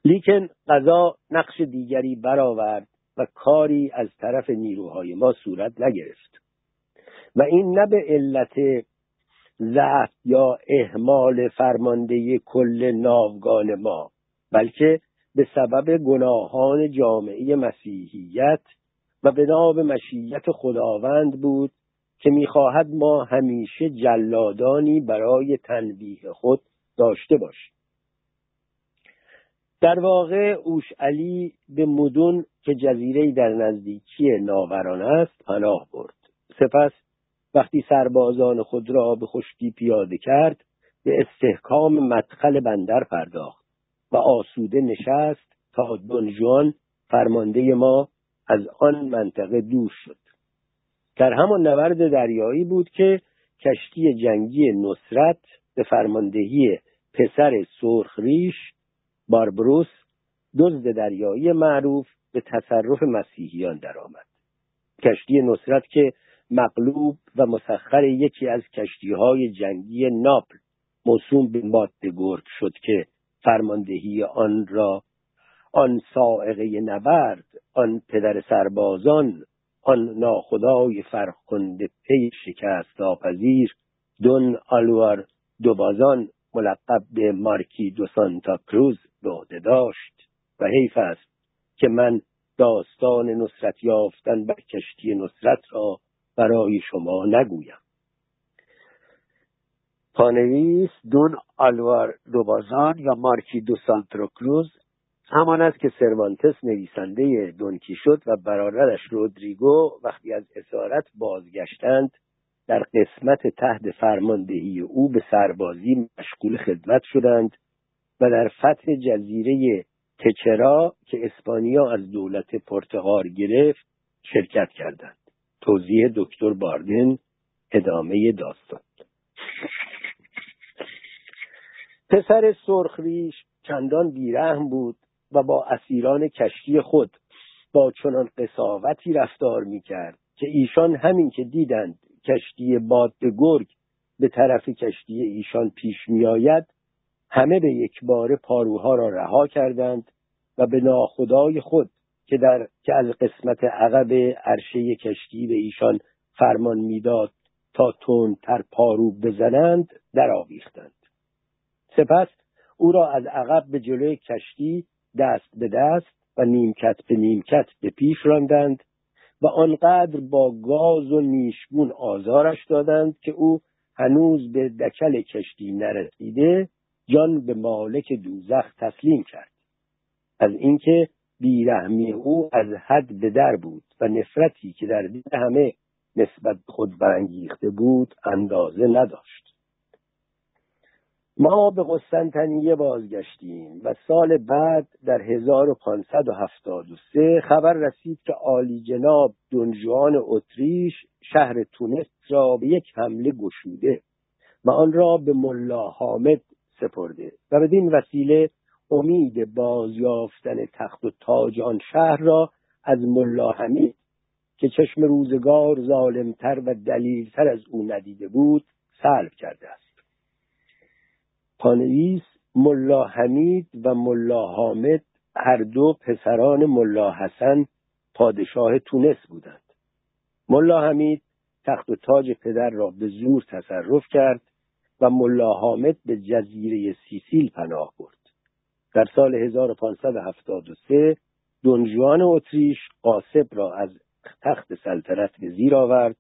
لیکن 0.05 0.49
قضا 0.69 1.17
نقش 1.31 1.61
دیگری 1.61 2.17
برآورد 2.17 2.89
و 3.17 3.27
کاری 3.35 3.91
از 3.95 4.09
طرف 4.21 4.51
نیروهای 4.51 5.15
ما 5.15 5.33
صورت 5.33 5.81
نگرفت. 5.81 6.39
و 7.37 7.43
این 7.43 7.79
نه 7.79 7.87
به 7.87 8.05
علت 8.09 8.85
ضعف 9.59 10.11
یا 10.25 10.59
اهمال 10.69 11.49
فرمانده 11.49 12.39
کل 12.45 12.93
ناوگان 12.93 13.75
ما 13.75 14.11
بلکه 14.53 15.01
به 15.35 15.47
سبب 15.55 15.97
گناهان 15.97 16.91
جامعه 16.91 17.57
مسیحیت 17.57 18.63
و 19.23 19.33
به 19.33 19.47
نام 19.47 19.83
مشیت 19.83 20.51
خداوند 20.51 21.41
بود 21.41 21.71
که 22.19 22.31
می‌خواهد 22.31 22.87
ما 22.91 23.25
همیشه 23.25 23.91
جلادانی 23.91 25.01
برای 25.01 25.57
تنبیه 25.57 26.33
خود 26.33 26.61
داشته 26.97 27.37
باشیم. 27.37 27.75
در 29.81 30.01
واقع 30.01 30.57
اوش 30.65 30.85
علی 30.99 31.53
به 31.69 31.87
مدون 31.87 32.45
که 32.63 32.75
جزیره 32.75 33.33
در 33.33 33.49
نزدیکی 33.49 34.31
ناوران 34.41 35.03
است 35.03 35.45
پناه 35.47 35.87
برد. 35.93 36.15
سپس 36.59 36.93
وقتی 37.55 37.85
سربازان 37.89 38.63
خود 38.63 38.91
را 38.91 39.15
به 39.15 39.27
خشکی 39.27 39.71
پیاده 39.71 40.19
کرد 40.19 40.65
به 41.05 41.13
استحکام 41.21 42.09
مدخل 42.09 42.61
بندر 42.61 43.05
پرداخت. 43.11 43.64
و 44.15 44.17
آسوده 44.17 44.81
نشست 44.81 45.53
تا 45.73 45.99
دنجوان 46.09 46.75
فرمانده 47.09 47.75
ما 47.75 48.09
از 48.47 48.61
آن 48.81 49.09
منطقه 49.09 49.61
دور 49.61 49.91
شد. 50.05 50.17
در 51.17 51.33
همان 51.33 51.67
نبرد 51.67 52.11
دریایی 52.13 52.65
بود 52.65 52.91
که 52.91 53.21
کشتی 53.61 54.15
جنگی 54.15 54.73
نصرت 54.73 55.41
به 55.75 55.83
فرماندهی 55.83 56.79
پسر 57.15 57.65
سرخریش 57.81 58.55
باربروس 59.29 59.87
دزد 60.59 60.97
دریایی 60.97 61.53
معروف 61.53 62.07
به 62.33 62.41
تصرف 62.41 63.03
مسیحیان 63.03 63.79
درآمد. 63.79 64.27
کشتی 65.03 65.43
نصرت 65.43 65.87
که 65.87 66.13
مغلوب 66.51 67.19
و 67.37 67.47
مسخر 67.47 68.05
یکی 68.05 68.49
از 68.49 68.63
کشتی 68.73 69.13
های 69.13 69.53
جنگی 69.53 70.11
ناپل 70.11 70.59
موسوم 71.07 71.53
به 71.53 71.63
ماده 71.65 72.11
گرد 72.17 72.43
شد 72.59 72.73
که 72.83 73.07
فرماندهی 73.45 74.23
آن 74.23 74.67
را 74.67 75.03
آن 75.73 76.01
سائقه 76.15 76.81
نبرد 76.81 77.45
آن 77.75 78.03
پدر 78.09 78.41
سربازان 78.49 79.45
آن 79.83 80.19
ناخدای 80.19 81.03
فرخنده 81.03 81.89
پی 82.07 82.31
شکست 82.45 83.01
آپذیر 83.01 83.75
دون 84.23 84.59
آلوار 84.69 85.25
دوبازان 85.63 86.29
ملقب 86.55 87.03
به 87.15 87.33
مارکی 87.33 87.91
دو 87.91 88.07
سانتا 88.07 88.57
کروز 88.69 88.99
به 89.23 89.61
داشت. 89.61 90.15
و 90.61 90.67
حیف 90.67 90.97
است 90.97 91.29
که 91.77 91.89
من 91.89 92.21
داستان 92.59 93.31
نصرت 93.31 93.85
یافتن 93.85 94.45
بر 94.47 94.55
کشتی 94.55 95.15
نصرت 95.15 95.63
را 95.71 95.97
برای 96.37 96.81
شما 96.91 97.25
نگویم. 97.27 97.84
پانویس 100.15 100.91
دون 101.11 101.37
آلوار 101.57 102.15
دوبازان 102.33 102.99
یا 102.99 103.15
مارکی 103.15 103.61
دو 103.61 103.75
کروز 104.35 104.73
همان 105.27 105.63
است 105.63 105.79
که 105.79 105.93
سروانتس 105.99 106.65
نویسنده 106.65 107.55
دونکی 107.59 107.95
شد 107.97 108.23
و 108.27 108.37
برادرش 108.37 109.01
رودریگو 109.11 109.91
وقتی 110.05 110.33
از 110.33 110.45
اسارت 110.57 111.05
بازگشتند 111.19 112.11
در 112.67 112.83
قسمت 112.95 113.47
تحت 113.47 113.91
فرماندهی 114.01 114.81
او 114.81 115.09
به 115.09 115.23
سربازی 115.31 116.09
مشغول 116.19 116.57
خدمت 116.57 117.03
شدند 117.05 117.51
و 118.21 118.31
در 118.31 118.49
فتح 118.49 118.95
جزیره 119.07 119.85
تچرا 120.19 120.95
که 121.07 121.19
اسپانیا 121.23 121.93
از 121.93 122.11
دولت 122.11 122.57
پرتغال 122.67 123.29
گرفت 123.29 123.87
شرکت 124.23 124.69
کردند. 124.69 125.17
توضیح 125.61 126.09
دکتر 126.17 126.53
باردن 126.53 127.19
ادامه 127.73 128.33
داستان. 128.33 128.81
پسر 132.11 132.55
سرخریش 132.67 133.35
چندان 133.63 134.11
بیرحم 134.11 134.69
بود 134.69 134.97
و 135.33 135.43
با 135.43 135.65
اسیران 135.65 136.29
کشتی 136.29 136.81
خود 136.81 137.17
با 137.73 137.93
چنان 138.03 138.29
قصاوتی 138.39 139.13
رفتار 139.13 139.65
می‌کرد 139.65 140.19
که 140.37 140.47
ایشان 140.47 140.97
همین 140.97 141.31
که 141.31 141.45
دیدند 141.45 141.99
کشتی 142.25 142.79
باد 142.79 143.15
گرگ 143.39 143.67
به 144.19 144.29
طرف 144.29 144.69
کشتی 144.69 145.23
ایشان 145.23 145.71
پیش 145.71 145.97
میآید 146.09 146.65
همه 147.31 147.61
به 147.61 147.73
یک 147.73 147.93
بار 148.03 148.37
پاروها 148.37 148.95
را 148.95 149.09
رها 149.09 149.47
کردند 149.47 150.11
و 150.59 150.67
به 150.67 150.81
ناخدای 150.81 151.61
خود 151.61 151.91
که 152.27 152.37
در 152.37 152.69
که 152.83 152.95
از 152.95 153.07
قسمت 153.07 153.65
عقب 153.65 154.13
عرشه 154.45 154.95
کشتی 154.95 155.47
به 155.47 155.55
ایشان 155.55 155.99
فرمان 156.39 156.79
می‌داد 156.79 157.33
تا 157.75 157.93
تر 158.43 158.65
پارو 158.73 159.13
بزنند 159.21 159.89
در 160.15 160.31
آویختند 160.31 161.04
سپس 161.97 162.29
او 162.77 162.93
را 162.93 163.11
از 163.11 163.27
عقب 163.27 163.65
به 163.71 163.81
جلوی 163.81 164.17
کشتی 164.17 164.87
دست 165.19 165.59
به 165.59 165.69
دست 165.69 166.15
و 166.37 166.45
نیمکت 166.45 166.97
به 167.09 167.17
نیمکت 167.17 167.67
به 167.81 167.91
پیش 167.91 168.17
راندند 168.25 168.83
و 169.43 169.47
آنقدر 169.47 170.21
با 170.21 170.51
گاز 170.63 171.13
و 171.13 171.21
نیشگون 171.21 171.93
آزارش 171.93 172.67
دادند 172.69 173.19
که 173.19 173.33
او 173.33 173.61
هنوز 173.97 174.53
به 174.53 174.69
دکل 174.69 175.23
کشتی 175.23 175.73
نرسیده 175.73 176.69
جان 177.09 177.47
به 177.47 177.55
مالک 177.55 178.13
دوزخ 178.13 178.75
تسلیم 178.79 179.23
کرد. 179.23 179.51
از 180.41 180.53
اینکه 180.53 181.09
بیرحمی 181.41 182.13
او 182.13 182.51
از 182.53 182.67
حد 182.87 183.21
به 183.21 183.31
در 183.31 183.57
بود 183.57 183.85
و 184.01 184.09
نفرتی 184.09 184.73
که 184.73 184.87
در 184.87 185.03
دل 185.03 185.39
همه 185.39 185.73
نسبت 186.17 186.57
خود 186.67 186.99
برانگیخته 186.99 187.71
بود 187.71 188.15
اندازه 188.25 188.87
نداشت. 188.87 189.54
ما 191.39 191.71
به 191.71 191.85
قسطنطنیه 191.89 192.75
بازگشتیم 192.75 193.81
و 193.85 193.95
سال 194.07 194.39
بعد 194.39 194.89
در 195.05 195.23
1573 195.23 197.41
خبر 197.49 197.73
رسید 197.73 198.19
که 198.25 198.33
عالی 198.33 198.81
جناب 198.81 199.35
دنجوان 199.53 200.17
اتریش 200.17 200.95
شهر 201.33 201.65
تونس 201.73 202.07
را 202.31 202.57
به 202.57 202.67
یک 202.67 202.85
حمله 202.95 203.31
گشوده 203.31 204.01
و 204.65 204.71
آن 204.71 204.93
را 204.93 205.17
به 205.17 205.33
ملا 205.33 205.89
حامد 205.89 206.41
سپرده 206.81 207.33
و 207.53 207.61
بدین 207.61 207.93
وسیله 207.93 208.51
امید 208.91 209.55
بازیافتن 209.55 210.67
تخت 210.73 211.05
و 211.05 211.11
تاج 211.21 211.61
آن 211.61 211.79
شهر 211.93 212.17
را 212.17 212.51
از 212.85 212.99
ملا 212.99 213.51
حمید 213.51 213.95
که 214.57 214.69
چشم 214.69 215.03
روزگار 215.03 215.83
ظالمتر 215.83 216.63
و 216.67 216.75
دلیلتر 216.75 217.49
از 217.49 217.61
او 217.71 217.83
ندیده 217.83 218.29
بود 218.29 218.65
سلب 219.03 219.31
کرده 219.31 219.71
است. 219.71 219.94
پانویس 221.59 222.23
ملا 222.55 223.05
حمید 223.05 223.69
و 223.85 223.95
ملا 223.95 224.47
حامد 224.47 225.05
هر 225.37 225.57
دو 225.57 225.97
پسران 226.01 226.67
ملا 226.67 227.13
حسن 227.13 227.65
پادشاه 228.15 228.79
تونس 228.79 229.17
بودند. 229.29 229.63
ملا 230.49 230.89
حمید 230.89 231.23
تخت 231.65 231.91
و 231.91 231.97
تاج 231.97 232.31
پدر 232.31 232.71
را 232.71 232.91
به 232.91 233.09
زور 233.09 233.45
تصرف 233.49 234.03
کرد 234.11 234.41
و 235.01 235.11
ملا 235.11 235.53
حامد 235.53 235.97
به 236.07 236.17
جزیره 236.17 236.97
سیسیل 237.09 237.51
پناه 237.51 237.93
برد. 237.99 238.19
در 238.95 239.05
سال 239.15 239.35
1573 239.35 241.17
دنجوان 241.65 242.23
اتریش 242.23 242.79
قاسب 243.03 243.47
را 243.53 243.75
از 243.75 243.91
تخت 244.43 244.75
سلطنت 244.75 245.31
به 245.41 245.51
زیر 245.51 245.75
آورد 245.75 246.17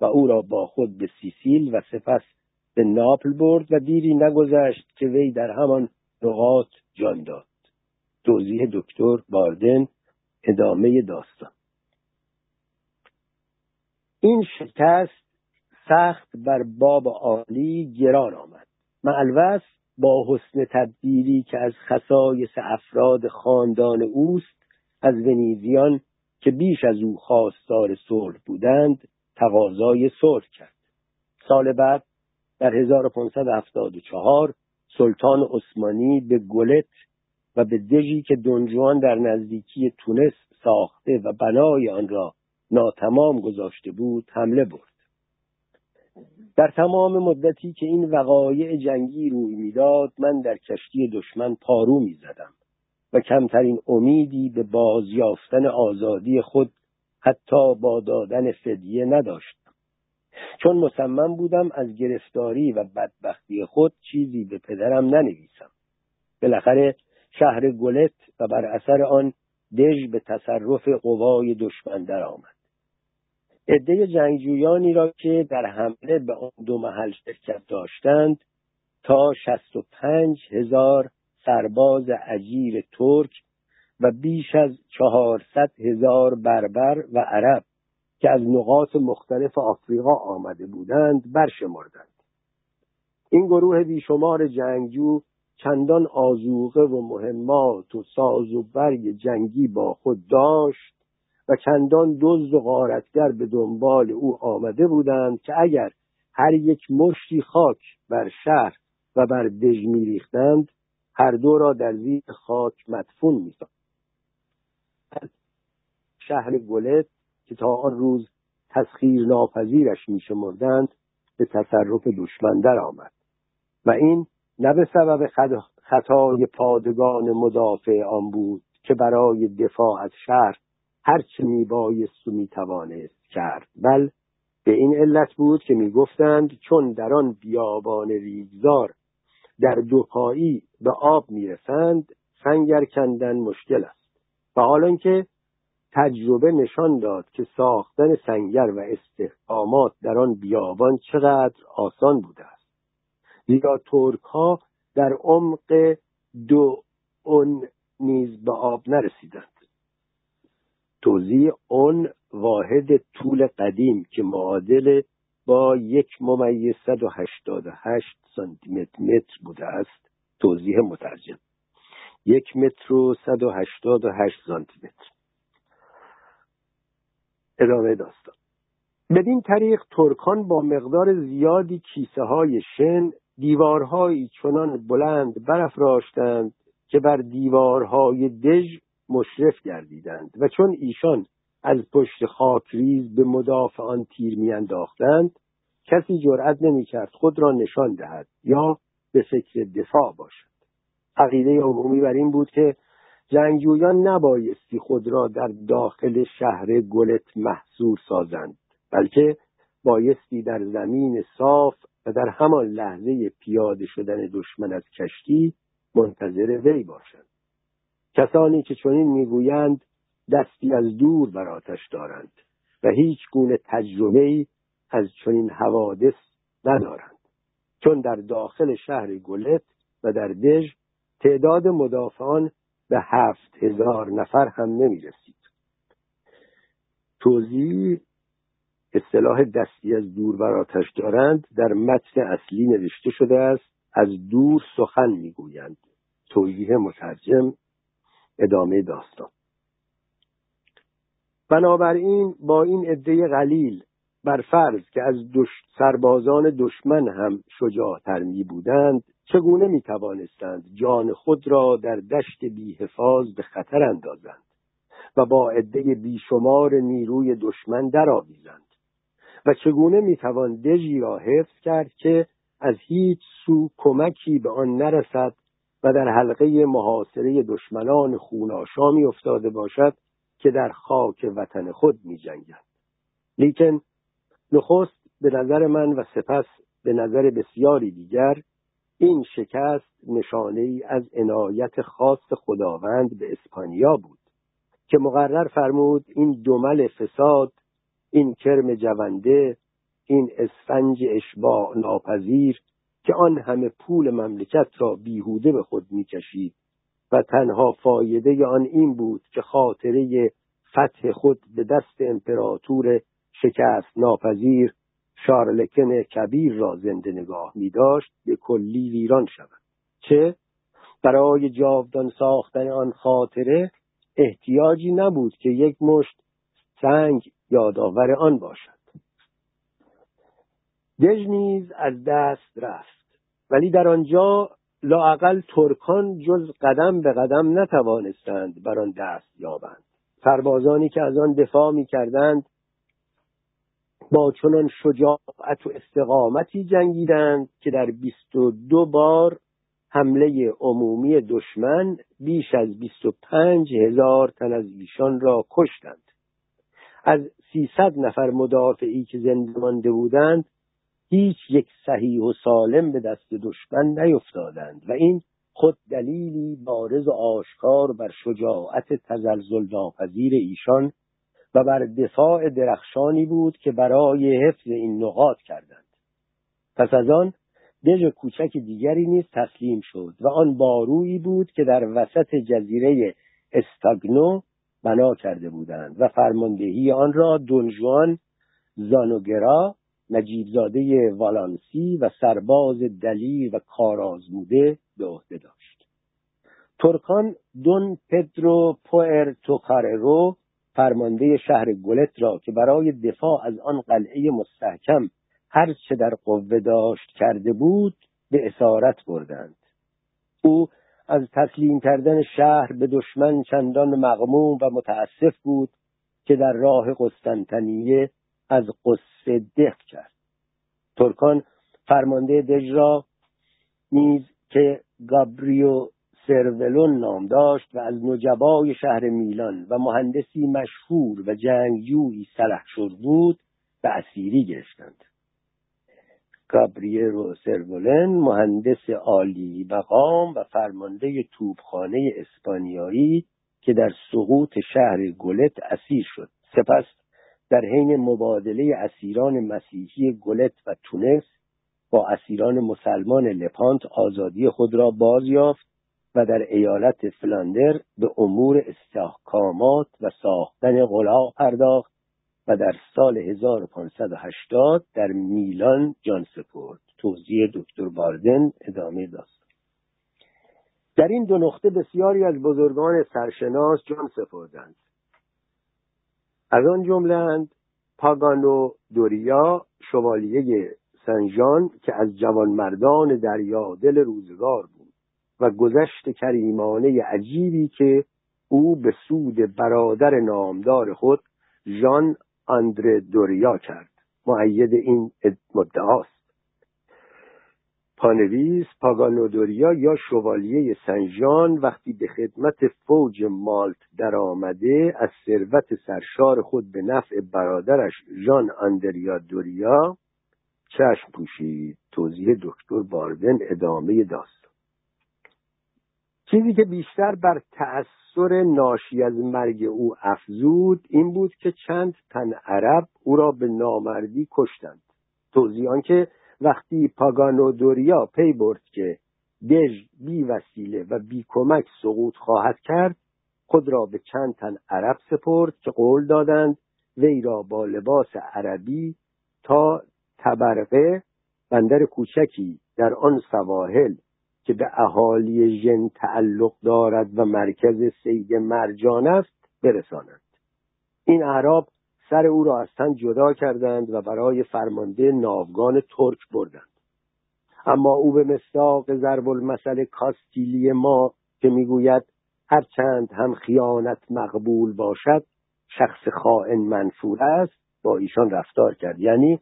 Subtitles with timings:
[0.00, 2.22] و او را با خود به سیسیل و سپس
[2.74, 5.88] به ناپل برد و دیری نگذشت که وی در همان
[6.22, 7.46] نقاط جان داد.
[8.24, 9.88] توضیح دکتر باردن
[10.44, 11.50] ادامه داستان.
[14.20, 15.22] این شکست
[15.88, 18.66] سخت بر باب عالی گران آمد.
[19.04, 19.62] معلوس
[19.98, 24.62] با حسن تدبیری که از خصایص افراد خاندان اوست
[25.02, 26.00] از ونیزیان
[26.40, 30.72] که بیش از او خواستار صلح بودند تقاضای صلح کرد.
[31.48, 32.02] سال بعد
[32.62, 34.54] در 1574
[34.98, 36.84] سلطان عثمانی به گلت
[37.56, 40.32] و به دژی که دنجوان در نزدیکی تونس
[40.64, 42.34] ساخته و بنای آن را
[42.70, 44.92] ناتمام گذاشته بود حمله برد.
[46.56, 52.52] در تمام مدتی که این وقایع جنگی روی می‌داد من در کشتی دشمن پارو می‌زدم
[53.12, 56.70] و کمترین امیدی به بازیافتن آزادی خود
[57.20, 59.61] حتی با دادن فدیه نداشتم.
[60.62, 65.70] چون مصمم بودم از گرفتاری و بدبختی خود چیزی به پدرم ننویسم.
[66.42, 66.96] بالاخره
[67.38, 69.32] شهر گلت و بر اثر آن
[69.78, 72.54] دژ به تصرف قوای دشمن درآمد.
[73.68, 78.36] عده جنگجویانی را که در حمله به آن دو محل شرکت داشتند
[79.02, 81.10] تا شست و پنج هزار
[81.44, 83.30] سرباز عجیر ترک
[84.00, 87.64] و بیش از چهارصد هزار بربر و عرب
[88.22, 92.08] که از نقاط مختلف آفریقا آمده بودند برشمردند.
[93.30, 95.20] این گروه بیشمار جنگجو
[95.56, 100.94] چندان آزوقه و مهمات و ساز و برگ جنگی با خود داشت
[101.48, 105.90] و چندان دزد و غارتگر به دنبال او آمده بودند که اگر
[106.34, 108.76] هر یک مشتی خاک بر شهر
[109.16, 110.68] و بر دژ میریختند
[111.14, 113.72] هر دو را در زیر خاک مدفون میساخت.
[116.18, 117.06] شهر گلت
[117.46, 118.28] که تا آن روز
[118.70, 120.88] تسخیر ناپذیرش میشمردند
[121.38, 123.12] به تصرف دشمن در آمد
[123.86, 124.26] و این
[124.58, 125.26] نه به سبب
[125.82, 130.56] خطای پادگان مدافع آن بود که برای دفاع از شهر
[131.04, 134.08] هرچه میبایست و می‌توانست کرد بل
[134.64, 138.94] به این علت بود که می‌گفتند چون در آن بیابان ریگزار
[139.60, 142.12] در دو پایی به آب می‌رسند
[142.44, 144.02] سنگر کندن مشکل است.
[144.56, 145.26] و حالا که
[145.92, 152.66] تجربه نشان داد که ساختن سنگر و استحکامات در آن بیابان چقدر آسان بوده است.
[153.46, 154.58] زیرا ترک ها
[154.94, 155.96] در عمق
[156.48, 156.82] دو
[157.22, 157.68] اون
[158.00, 159.52] نیز به آب نرسیدند.
[161.02, 165.02] توضیح اون واحد طول قدیم که معادل
[165.46, 168.06] با یک ممیز 188
[168.36, 171.38] سانتی متر بوده است توضیح مترجم.
[172.26, 175.11] یک متر و 188 سانتی متر
[177.58, 178.34] ادامه داستان.
[179.16, 186.54] بدین طریق ترکان با مقدار زیادی کیسه های شن دیوارهایی چنان بلند برافراشتند
[186.88, 191.26] که بر دیوارهای دژ مشرف گردیدند و چون ایشان
[191.62, 195.30] از پشت خاکریز به مدافعان تیر میانداختند
[195.84, 198.78] کسی جرأت نمی‌کرد خود را نشان دهد یا
[199.12, 200.52] به فکر دفاع باشد.
[201.16, 202.76] عقیده عمومی بر این بود که
[203.32, 208.56] جنگجویان نبایستی خود را در داخل شهر گلت محصور سازند
[208.92, 209.36] بلکه
[209.84, 211.74] بایستی در زمین صاف
[212.06, 215.54] و در همان لحظه پیاده شدن دشمن از کشتی
[215.94, 217.26] منتظر وی باشند.
[218.14, 219.84] کسانی که چنین می‌گویند
[220.32, 222.32] دستی از دور بر آتش دارند
[222.82, 224.46] و هیچ گونه تجربه
[224.90, 226.14] از چنین حوادث
[226.64, 227.18] ندارند.
[227.84, 229.62] چون در داخل شهر گلت
[230.04, 230.64] و در دژ
[231.20, 232.50] تعداد مدافعان
[232.92, 235.36] به هفت هزار نفر هم نمی رسید.
[237.20, 238.00] توضیح
[238.94, 243.64] اصطلاح دستی از دور بر آتش دارند در متن اصلی نوشته شده است
[243.94, 245.76] از دور سخن می‌گویند
[246.30, 247.52] توضیح مترجم
[248.38, 249.28] ادامه داستان
[251.50, 253.84] بنابراین با این عده قلیل
[254.24, 255.48] بر فرض که از دش...
[255.78, 263.34] سربازان دشمن هم شجاعتر می بودند چگونه می توانستند جان خود را در دشت بیحفاظ
[263.36, 264.42] به خطر اندازند
[265.16, 268.62] و با عده بیشمار نیروی دشمن درآویزند
[269.46, 272.26] و چگونه می‌توان دژی را حفظ کرد که
[272.60, 275.34] از هیچ سو کمکی به آن نرسد
[275.82, 279.94] و در حلقه محاصره دشمنان خوناشامی افتاده باشد
[280.38, 282.64] که در خاک وطن خود می جنگند.
[283.38, 283.80] لیکن
[284.52, 286.44] نخست به نظر من و سپس
[286.84, 288.42] به نظر بسیاری دیگر
[289.02, 294.18] این شکست نشانه ای از عنایت خاص خداوند به اسپانیا بود
[294.88, 297.52] که مقرر فرمود این دمل فساد
[298.12, 299.56] این کرم جونده
[300.06, 302.58] این اسفنج اشباع ناپذیر
[303.04, 306.54] که آن همه پول مملکت را بیهوده به خود می‌کشید
[307.12, 310.32] و تنها فایده آن این بود که خاطره
[310.70, 313.00] فتح خود به دست امپراتور
[313.42, 314.74] شکست ناپذیر
[315.26, 319.48] شارلکن کبیر را زنده نگاه می داشت به کلی ویران شود.
[320.08, 320.34] چه؟
[321.04, 323.70] برای جاودان ساختن آن خاطره
[324.16, 326.20] احتیاجی نبود که یک مشت
[326.80, 328.82] سنگ یادآور آن باشد.
[331.02, 333.18] دژ نیز از دست رفت
[333.50, 334.50] ولی در آنجا
[334.82, 339.84] لاعقل ترکان جز قدم به قدم نتوانستند بر آن دست یابند.
[340.24, 342.46] سربازانی که از آن دفاع می کردند
[344.12, 349.38] با چنان شجاعت و استقامتی جنگیدند که در بیست و دو بار
[349.90, 356.02] حمله عمومی دشمن بیش از بیست و پنج هزار تن از ایشان را کشتند.
[357.04, 357.20] از
[357.52, 360.44] سیصد نفر مدافعی که زنده مانده بودند
[361.10, 365.20] هیچ یک صحیح و سالم به دست دشمن نیفتادند و این
[365.52, 370.92] خود دلیلی بارز و آشکار بر شجاعت تزلزل ناپذیر ایشان
[371.54, 375.86] و بر دفاع درخشانی بود که برای حفظ این نقاط کردند.
[376.76, 377.32] پس از آن
[377.86, 383.14] دژ کوچک دیگری نیز تسلیم شد و آن بارویی بود که در وسط جزیره
[383.52, 384.40] استاگنو
[384.84, 388.18] بنا کرده بودند و فرماندهی آن را دونجوان
[388.76, 389.74] زانوگرا
[390.10, 395.88] نجیبزاده والانسی و سرباز دلیر و کارازموده به عهده داشت.
[396.78, 400.36] ترکان دون پدرو پوئرتوکاررو
[400.74, 405.08] فرمانده شهر گلت را که برای دفاع از آن قلعه مستحکم
[405.50, 407.94] هر چه در قوه داشت کرده بود
[408.30, 409.56] به اسارت بردند.
[410.44, 410.68] او
[411.08, 415.68] از تسلیم کردن شهر به دشمن چندان مغموم و متاسف بود
[416.24, 418.10] که در راه قسطنطنیه
[418.50, 420.12] از قصه دق کرد.
[420.96, 421.42] ترکان
[421.88, 423.04] فرمانده دژ را
[423.92, 425.88] نیز که گابریو
[426.26, 432.26] سرولون نام داشت و از نجبای شهر میلان و مهندسی مشهور و جنگجویی
[432.74, 433.38] شد بود
[433.82, 435.04] به اسیری گرفتند.
[436.48, 443.24] گابریرو سرولن مهندس عالی مقام و فرمانده توپخانه اسپانیایی
[443.60, 446.28] که در سقوط شهر گلت اسیر شد.
[446.56, 446.84] سپس
[447.50, 451.24] در حین مبادله اسیران مسیحی گلت و تونس
[451.90, 455.71] با اسیران مسلمان لپانت آزادی خود را باز یافت
[456.14, 461.92] و در ایالت فلاندر به امور استحکامات و ساختن غلا پرداخت
[462.48, 466.80] و در سال 1580 در میلان جان سپرد.
[466.98, 469.42] توضیح دکتر باردن ادامه داست
[470.96, 474.74] در این دو نقطه بسیاری از بزرگان سرشناس جان سپردند.
[476.50, 477.54] از آن جملند
[477.98, 480.70] پاگانو دوریا شوالیه
[481.06, 484.81] سنجان که از جوانمردان دریا دل روزگار بود.
[485.42, 488.04] و گذشت کریمانه عجیبی که
[488.48, 491.20] او به سود برادر نامدار خود
[491.66, 493.90] ژان آندره دوریا کرد.
[494.26, 495.10] معید این
[495.54, 496.22] مدعاست
[497.96, 506.72] پانویس پاگانودوریا یا شوالیه سنجان وقتی به خدمت فوج مالت درآمده از ثروت سرشار خود
[506.72, 507.92] به نفع برادرش
[508.26, 509.96] ژان آندریا دوریا
[510.70, 511.78] چشم پوشید.
[511.92, 514.41] توضیح دکتر باردن ادامه داستان
[516.32, 522.32] چیزی که بیشتر بر تأثیر ناشی از مرگ او افزود این بود که چند تن
[522.46, 524.82] عرب او را به نامردی کشتند.
[525.32, 526.08] توضیح که
[526.40, 528.98] وقتی پاگانو دوریا پی برد که
[529.50, 532.96] دژ بی وسیله و بی کمک سقوط خواهد کرد
[533.46, 536.58] خود را به چند تن عرب سپرد که قول دادند
[536.96, 538.96] وی را با لباس عربی
[539.42, 539.82] تا
[540.18, 541.02] تبرقه
[541.50, 543.94] بندر کوچکی در آن سواحل
[544.44, 550.20] که به اهالی ژن تعلق دارد و مرکز سید مرجان است برسانند.
[551.04, 551.68] این اعراب
[552.10, 556.72] سر او را از تن جدا کردند و برای فرمانده ناوگان ترک بردند.
[557.66, 562.02] اما او به مستاق ضرب المثل کاستیلی ما که می‌گوید
[562.48, 565.24] هرچند هم خیانت مقبول باشد
[565.68, 567.54] شخص خائن منفور است
[567.84, 569.00] با ایشان رفتار کرد.
[569.00, 569.40] یعنی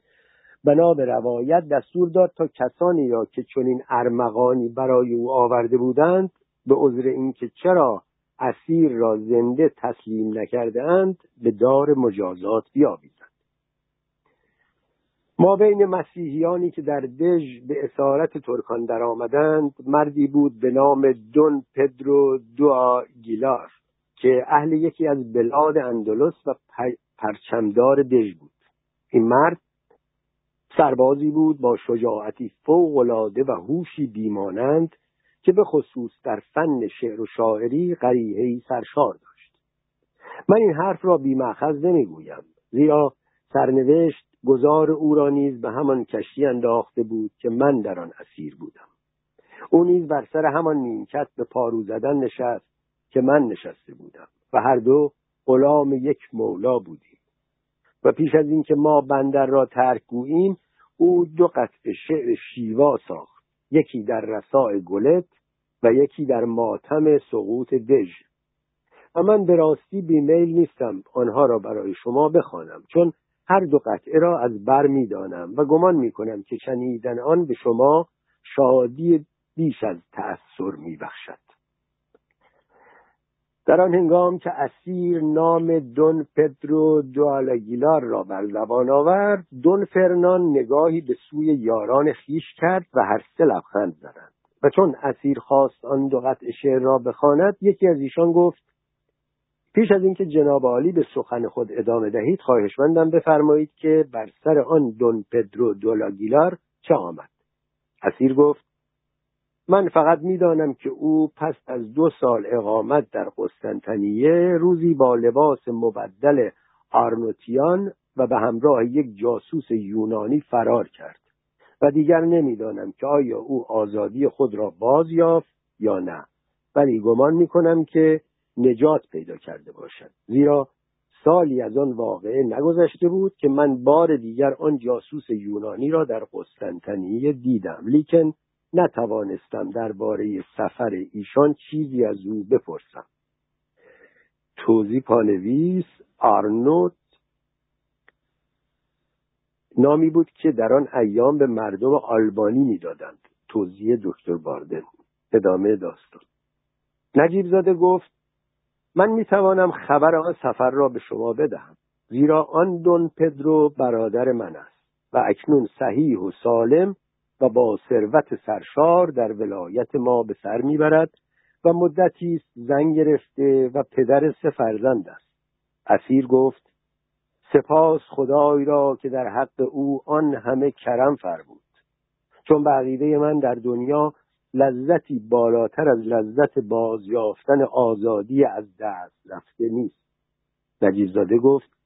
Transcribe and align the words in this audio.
بنا 0.64 0.94
به 0.94 1.04
روایت 1.04 1.68
دستور 1.68 2.08
داد 2.08 2.32
تا 2.36 2.46
کسانی 2.46 3.08
را 3.08 3.24
که 3.24 3.42
چنین 3.42 3.82
ارمغانی 3.88 4.68
برای 4.68 5.14
او 5.14 5.30
آورده 5.30 5.76
بودند 5.76 6.30
به 6.66 6.74
عذر 6.78 7.08
اینکه 7.08 7.50
چرا 7.62 8.02
اسیر 8.38 8.92
را 8.92 9.16
زنده 9.16 9.72
تسلیم 9.76 10.38
نکرده 10.38 10.82
اند 10.82 11.18
به 11.42 11.50
دار 11.50 11.94
مجازات 11.94 12.64
بیاویزند. 12.72 13.30
ما 15.38 15.56
بین 15.56 15.84
مسیحیانی 15.84 16.70
که 16.70 16.82
در 16.82 17.00
دژ 17.00 17.60
به 17.68 17.84
اسارت 17.84 18.38
ترکان 18.38 18.84
درآمدند 18.84 19.74
مردی 19.86 20.26
بود 20.26 20.60
به 20.60 20.70
نام 20.70 21.12
دون 21.12 21.64
پدرو 21.74 22.38
دو 22.56 23.02
گیلار 23.22 23.68
که 24.16 24.44
اهل 24.48 24.72
یکی 24.72 25.06
از 25.06 25.32
بلاد 25.32 25.78
اندلس 25.78 26.46
و 26.46 26.54
پرچمدار 27.18 28.02
دژ 28.02 28.34
بود. 28.34 28.50
این 29.10 29.28
مرد 29.28 29.60
سربازی 30.76 31.30
بود 31.30 31.60
با 31.60 31.76
شجاعتی 31.76 32.52
فوقالعاده 32.64 33.44
و 33.44 33.52
هوشی 33.52 34.06
بیمانند 34.06 34.96
که 35.42 35.52
به 35.52 35.64
خصوص 35.64 36.10
در 36.24 36.40
فن 36.54 36.88
شعر 37.00 37.20
و 37.20 37.26
شاعری 37.26 37.94
غریحهای 37.94 38.60
سرشار 38.68 39.14
داشت. 39.14 39.56
من 40.48 40.56
این 40.56 40.72
حرف 40.72 41.04
را 41.04 41.16
بیمخز 41.16 41.84
نمی‌گویم 41.84 42.42
زیرا 42.70 43.14
سرنوشت 43.52 44.26
گذار 44.46 44.90
او 44.90 45.14
را 45.14 45.28
نیز 45.28 45.60
به 45.60 45.70
همان 45.70 46.04
کشتی 46.04 46.46
انداخته 46.46 47.02
بود 47.02 47.30
که 47.38 47.50
من 47.50 47.80
در 47.80 48.00
آن 48.00 48.12
اسیر 48.20 48.56
بودم. 48.56 48.88
او 49.70 49.84
نیز 49.84 50.08
بر 50.08 50.28
سر 50.32 50.46
همان 50.46 50.76
نیمکت 50.76 51.28
به 51.36 51.44
پارو 51.44 51.82
زدن 51.82 52.16
نشست 52.16 52.66
که 53.10 53.20
من 53.20 53.42
نشسته 53.42 53.94
بودم 53.94 54.28
و 54.52 54.60
هر 54.60 54.76
دو 54.76 55.12
غلام 55.46 55.92
یک 55.92 56.18
مولا 56.32 56.78
بودیم. 56.78 57.09
و 58.04 58.12
پیش 58.12 58.34
از 58.34 58.48
اینکه 58.48 58.74
ما 58.74 59.00
بندر 59.00 59.46
را 59.46 59.66
ترک 59.66 60.02
گوییم 60.06 60.56
او 60.96 61.26
دو 61.36 61.46
قطع 61.46 61.92
شعر 62.06 62.34
شیوا 62.34 62.98
ساخت. 63.08 63.44
یکی 63.70 64.02
در 64.02 64.20
رساء 64.20 64.78
گلت 64.78 65.24
و 65.82 65.92
یکی 65.92 66.26
در 66.26 66.44
ماتم 66.44 67.18
سقوط 67.18 67.74
دژ. 67.74 68.08
و 69.14 69.22
من 69.22 69.44
به 69.44 69.56
راستی 69.56 70.02
بیمیل 70.02 70.58
نیستم 70.58 71.02
آنها 71.14 71.46
را 71.46 71.58
برای 71.58 71.94
شما 71.94 72.28
بخوانم 72.28 72.82
چون 72.88 73.12
هر 73.46 73.60
دو 73.60 73.78
قطعه 73.78 74.18
را 74.18 74.38
از 74.38 74.64
بر 74.64 74.86
می‌دانم 74.86 75.54
و 75.56 75.64
گمان 75.64 75.96
می‌کنم 75.96 76.42
که 76.42 76.56
شنیدن 76.56 77.18
آن 77.18 77.46
به 77.46 77.54
شما 77.54 78.08
شادی 78.56 79.26
بیش 79.56 79.84
از 79.84 79.96
تأثیر 80.12 80.74
میبخشد 80.78 81.49
در 83.70 83.80
آن 83.80 83.94
هنگام 83.94 84.38
که 84.38 84.50
اسیر 84.50 85.20
نام 85.22 85.78
دون 85.78 86.26
پدرو 86.36 87.02
دوالگیلار 87.02 88.02
را 88.02 88.22
بر 88.22 88.46
زبان 88.46 88.90
آورد 88.90 89.46
دون 89.62 89.84
فرنان 89.84 90.40
نگاهی 90.40 91.00
به 91.00 91.14
سوی 91.30 91.46
یاران 91.46 92.12
خیش 92.12 92.44
کرد 92.56 92.86
و 92.94 93.00
هر 93.04 93.22
سه 93.36 93.44
لبخند 93.44 93.94
زدند. 93.94 94.32
و 94.62 94.70
چون 94.70 94.94
اسیر 95.02 95.38
خواست 95.38 95.84
آن 95.84 96.08
دو 96.08 96.20
قطع 96.20 96.50
شعر 96.62 96.78
را 96.78 96.98
بخواند 96.98 97.56
یکی 97.60 97.88
از 97.88 98.00
ایشان 98.00 98.32
گفت 98.32 98.62
پیش 99.74 99.92
از 99.92 100.02
اینکه 100.02 100.26
جناب 100.26 100.64
عالی 100.64 100.92
به 100.92 101.06
سخن 101.14 101.48
خود 101.48 101.68
ادامه 101.70 102.10
دهید 102.10 102.40
خواهشمندم 102.40 103.10
بفرمایید 103.10 103.70
که 103.74 104.04
بر 104.12 104.30
سر 104.44 104.58
آن 104.58 104.90
دون 104.98 105.24
پدرو 105.32 105.74
دولاگیلار 105.74 106.58
چه 106.82 106.94
آمد. 106.94 107.30
اسیر 108.02 108.34
گفت 108.34 108.69
من 109.70 109.88
فقط 109.88 110.18
می‌دانم 110.18 110.74
که 110.74 110.88
او 110.88 111.28
پس 111.36 111.54
از 111.66 111.92
دو 111.92 112.10
سال 112.20 112.46
اقامت 112.50 113.10
در 113.10 113.28
قسطنطنیه 113.38 114.56
روزی 114.60 114.94
با 114.94 115.14
لباس 115.14 115.68
مبدل 115.68 116.50
آرنوتیان 116.90 117.92
و 118.16 118.26
به 118.26 118.36
همراه 118.36 118.84
یک 118.84 119.18
جاسوس 119.18 119.70
یونانی 119.70 120.40
فرار 120.40 120.88
کرد 120.88 121.20
و 121.82 121.90
دیگر 121.90 122.20
نمی‌دانم 122.20 122.92
که 122.98 123.06
آیا 123.06 123.38
او 123.38 123.72
آزادی 123.72 124.28
خود 124.28 124.54
را 124.54 124.72
باز 124.78 125.10
یافت 125.10 125.54
یا 125.78 125.98
نه. 125.98 126.24
ولی 126.76 127.00
گمان 127.00 127.34
می‌کنم 127.34 127.84
که 127.84 128.20
نجات 128.56 129.02
پیدا 129.12 129.36
کرده 129.36 129.72
باشد. 129.72 130.10
زیرا 130.26 130.68
سالی 131.24 131.62
از 131.62 131.76
آن 131.76 131.92
واقعه 131.92 132.42
نگذشته 132.42 133.08
بود 133.08 133.32
که 133.36 133.48
من 133.48 133.84
بار 133.84 134.16
دیگر 134.16 134.54
آن 134.58 134.78
جاسوس 134.78 135.30
یونانی 135.30 135.90
را 135.90 136.04
در 136.04 136.22
قسطنطنیه 136.32 137.32
دیدم. 137.32 137.82
لیکن 137.86 138.32
نتوانستم 138.72 139.70
درباره 139.70 140.44
سفر 140.56 140.90
ایشان 141.12 141.54
چیزی 141.54 142.04
از 142.04 142.26
او 142.26 142.44
بپرسم. 142.44 143.04
توزی 144.56 145.00
پانویس 145.00 145.86
آرنوت 146.18 146.92
نامی 149.78 150.10
بود 150.10 150.30
که 150.30 150.52
در 150.52 150.72
آن 150.72 150.88
ایام 150.94 151.38
به 151.38 151.46
مردم 151.46 151.94
آلبانی 151.94 152.64
می‌دادند. 152.64 153.28
توضیح 153.48 153.96
دکتر 154.02 154.36
باردن. 154.36 154.82
ادامه 155.32 155.76
داستان. 155.76 156.22
نجیب 157.14 157.46
زاده 157.46 157.74
گفت 157.74 158.10
من 158.94 159.08
می‌توانم 159.10 159.70
خبر 159.70 160.14
آن 160.14 160.32
سفر 160.32 160.70
را 160.70 160.88
به 160.88 160.98
شما 160.98 161.32
بدهم. 161.32 161.76
زیرا 162.08 162.42
آن 162.42 162.82
دون 162.82 163.10
پدرو 163.16 163.68
برادر 163.68 164.32
من 164.32 164.56
است 164.56 164.84
و 165.12 165.24
اکنون 165.28 165.68
صحیح 165.78 166.18
و 166.18 166.30
سالم 166.42 166.96
و 167.40 167.48
با 167.48 167.78
ثروت 167.88 168.34
سرشار 168.46 169.06
در 169.06 169.32
ولایت 169.32 169.94
ما 169.94 170.22
به 170.22 170.34
سر 170.42 170.60
می‌برد 170.60 171.10
و 171.64 171.72
مدتی 171.72 172.34
است 172.34 172.50
زن 172.54 172.92
گرفته 172.92 173.70
و 173.74 173.82
پدر 173.92 174.32
سه 174.42 174.50
فرزند 174.50 175.08
است. 175.08 175.30
اسیر 175.86 176.26
گفت 176.26 176.70
سپاس 177.52 178.00
خدای 178.10 178.64
را 178.64 178.98
که 179.02 179.08
در 179.08 179.28
حق 179.28 179.68
او 179.72 180.00
آن 180.06 180.34
همه 180.34 180.70
کرم 180.70 181.16
فرمود. 181.16 181.60
چون 182.48 182.64
به 182.64 183.18
من 183.18 183.38
در 183.38 183.54
دنیا 183.54 184.12
لذتی 184.54 185.18
بالاتر 185.30 185.88
از 185.88 185.98
لذت 185.98 186.58
بازیافتن 186.58 187.62
آزادی 187.62 188.44
از 188.44 188.76
دست 188.78 189.30
رفته 189.30 189.68
نیست. 189.68 190.00
نجیبزاده 190.82 191.38
گفت 191.38 191.79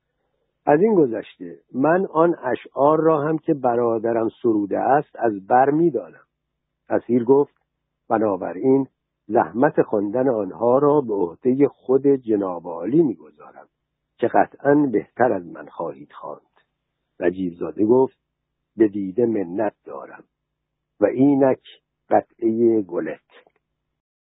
از 0.66 0.80
این 0.80 0.94
گذشته 0.94 1.58
من 1.74 2.06
آن 2.06 2.36
اشعار 2.42 3.00
را 3.00 3.20
هم 3.20 3.38
که 3.38 3.54
برادرم 3.54 4.28
سروده 4.42 4.78
است 4.80 5.16
از 5.18 5.46
بر 5.46 5.70
می‌دانم. 5.70 6.24
اسیر 6.88 7.24
گفت 7.24 7.54
بنابراین 8.08 8.88
زحمت 9.26 9.82
خواندن 9.82 10.28
آنها 10.28 10.78
را 10.78 11.00
به 11.00 11.14
عهده 11.14 11.68
خود 11.68 12.06
جناب 12.06 12.66
عالی 12.66 13.02
می‌گذارم 13.02 13.68
که 14.18 14.26
قطعا 14.26 14.74
بهتر 14.74 15.32
از 15.32 15.46
من 15.46 15.66
خواهید 15.66 16.12
خواند. 16.12 16.40
نجیبزاده 17.20 17.86
گفت 17.86 18.18
به 18.76 18.88
دیده 18.88 19.26
منت 19.26 19.74
دارم 19.84 20.24
و 21.00 21.06
اینک 21.06 21.62
قطعه 22.10 22.82
گلت. 22.82 23.43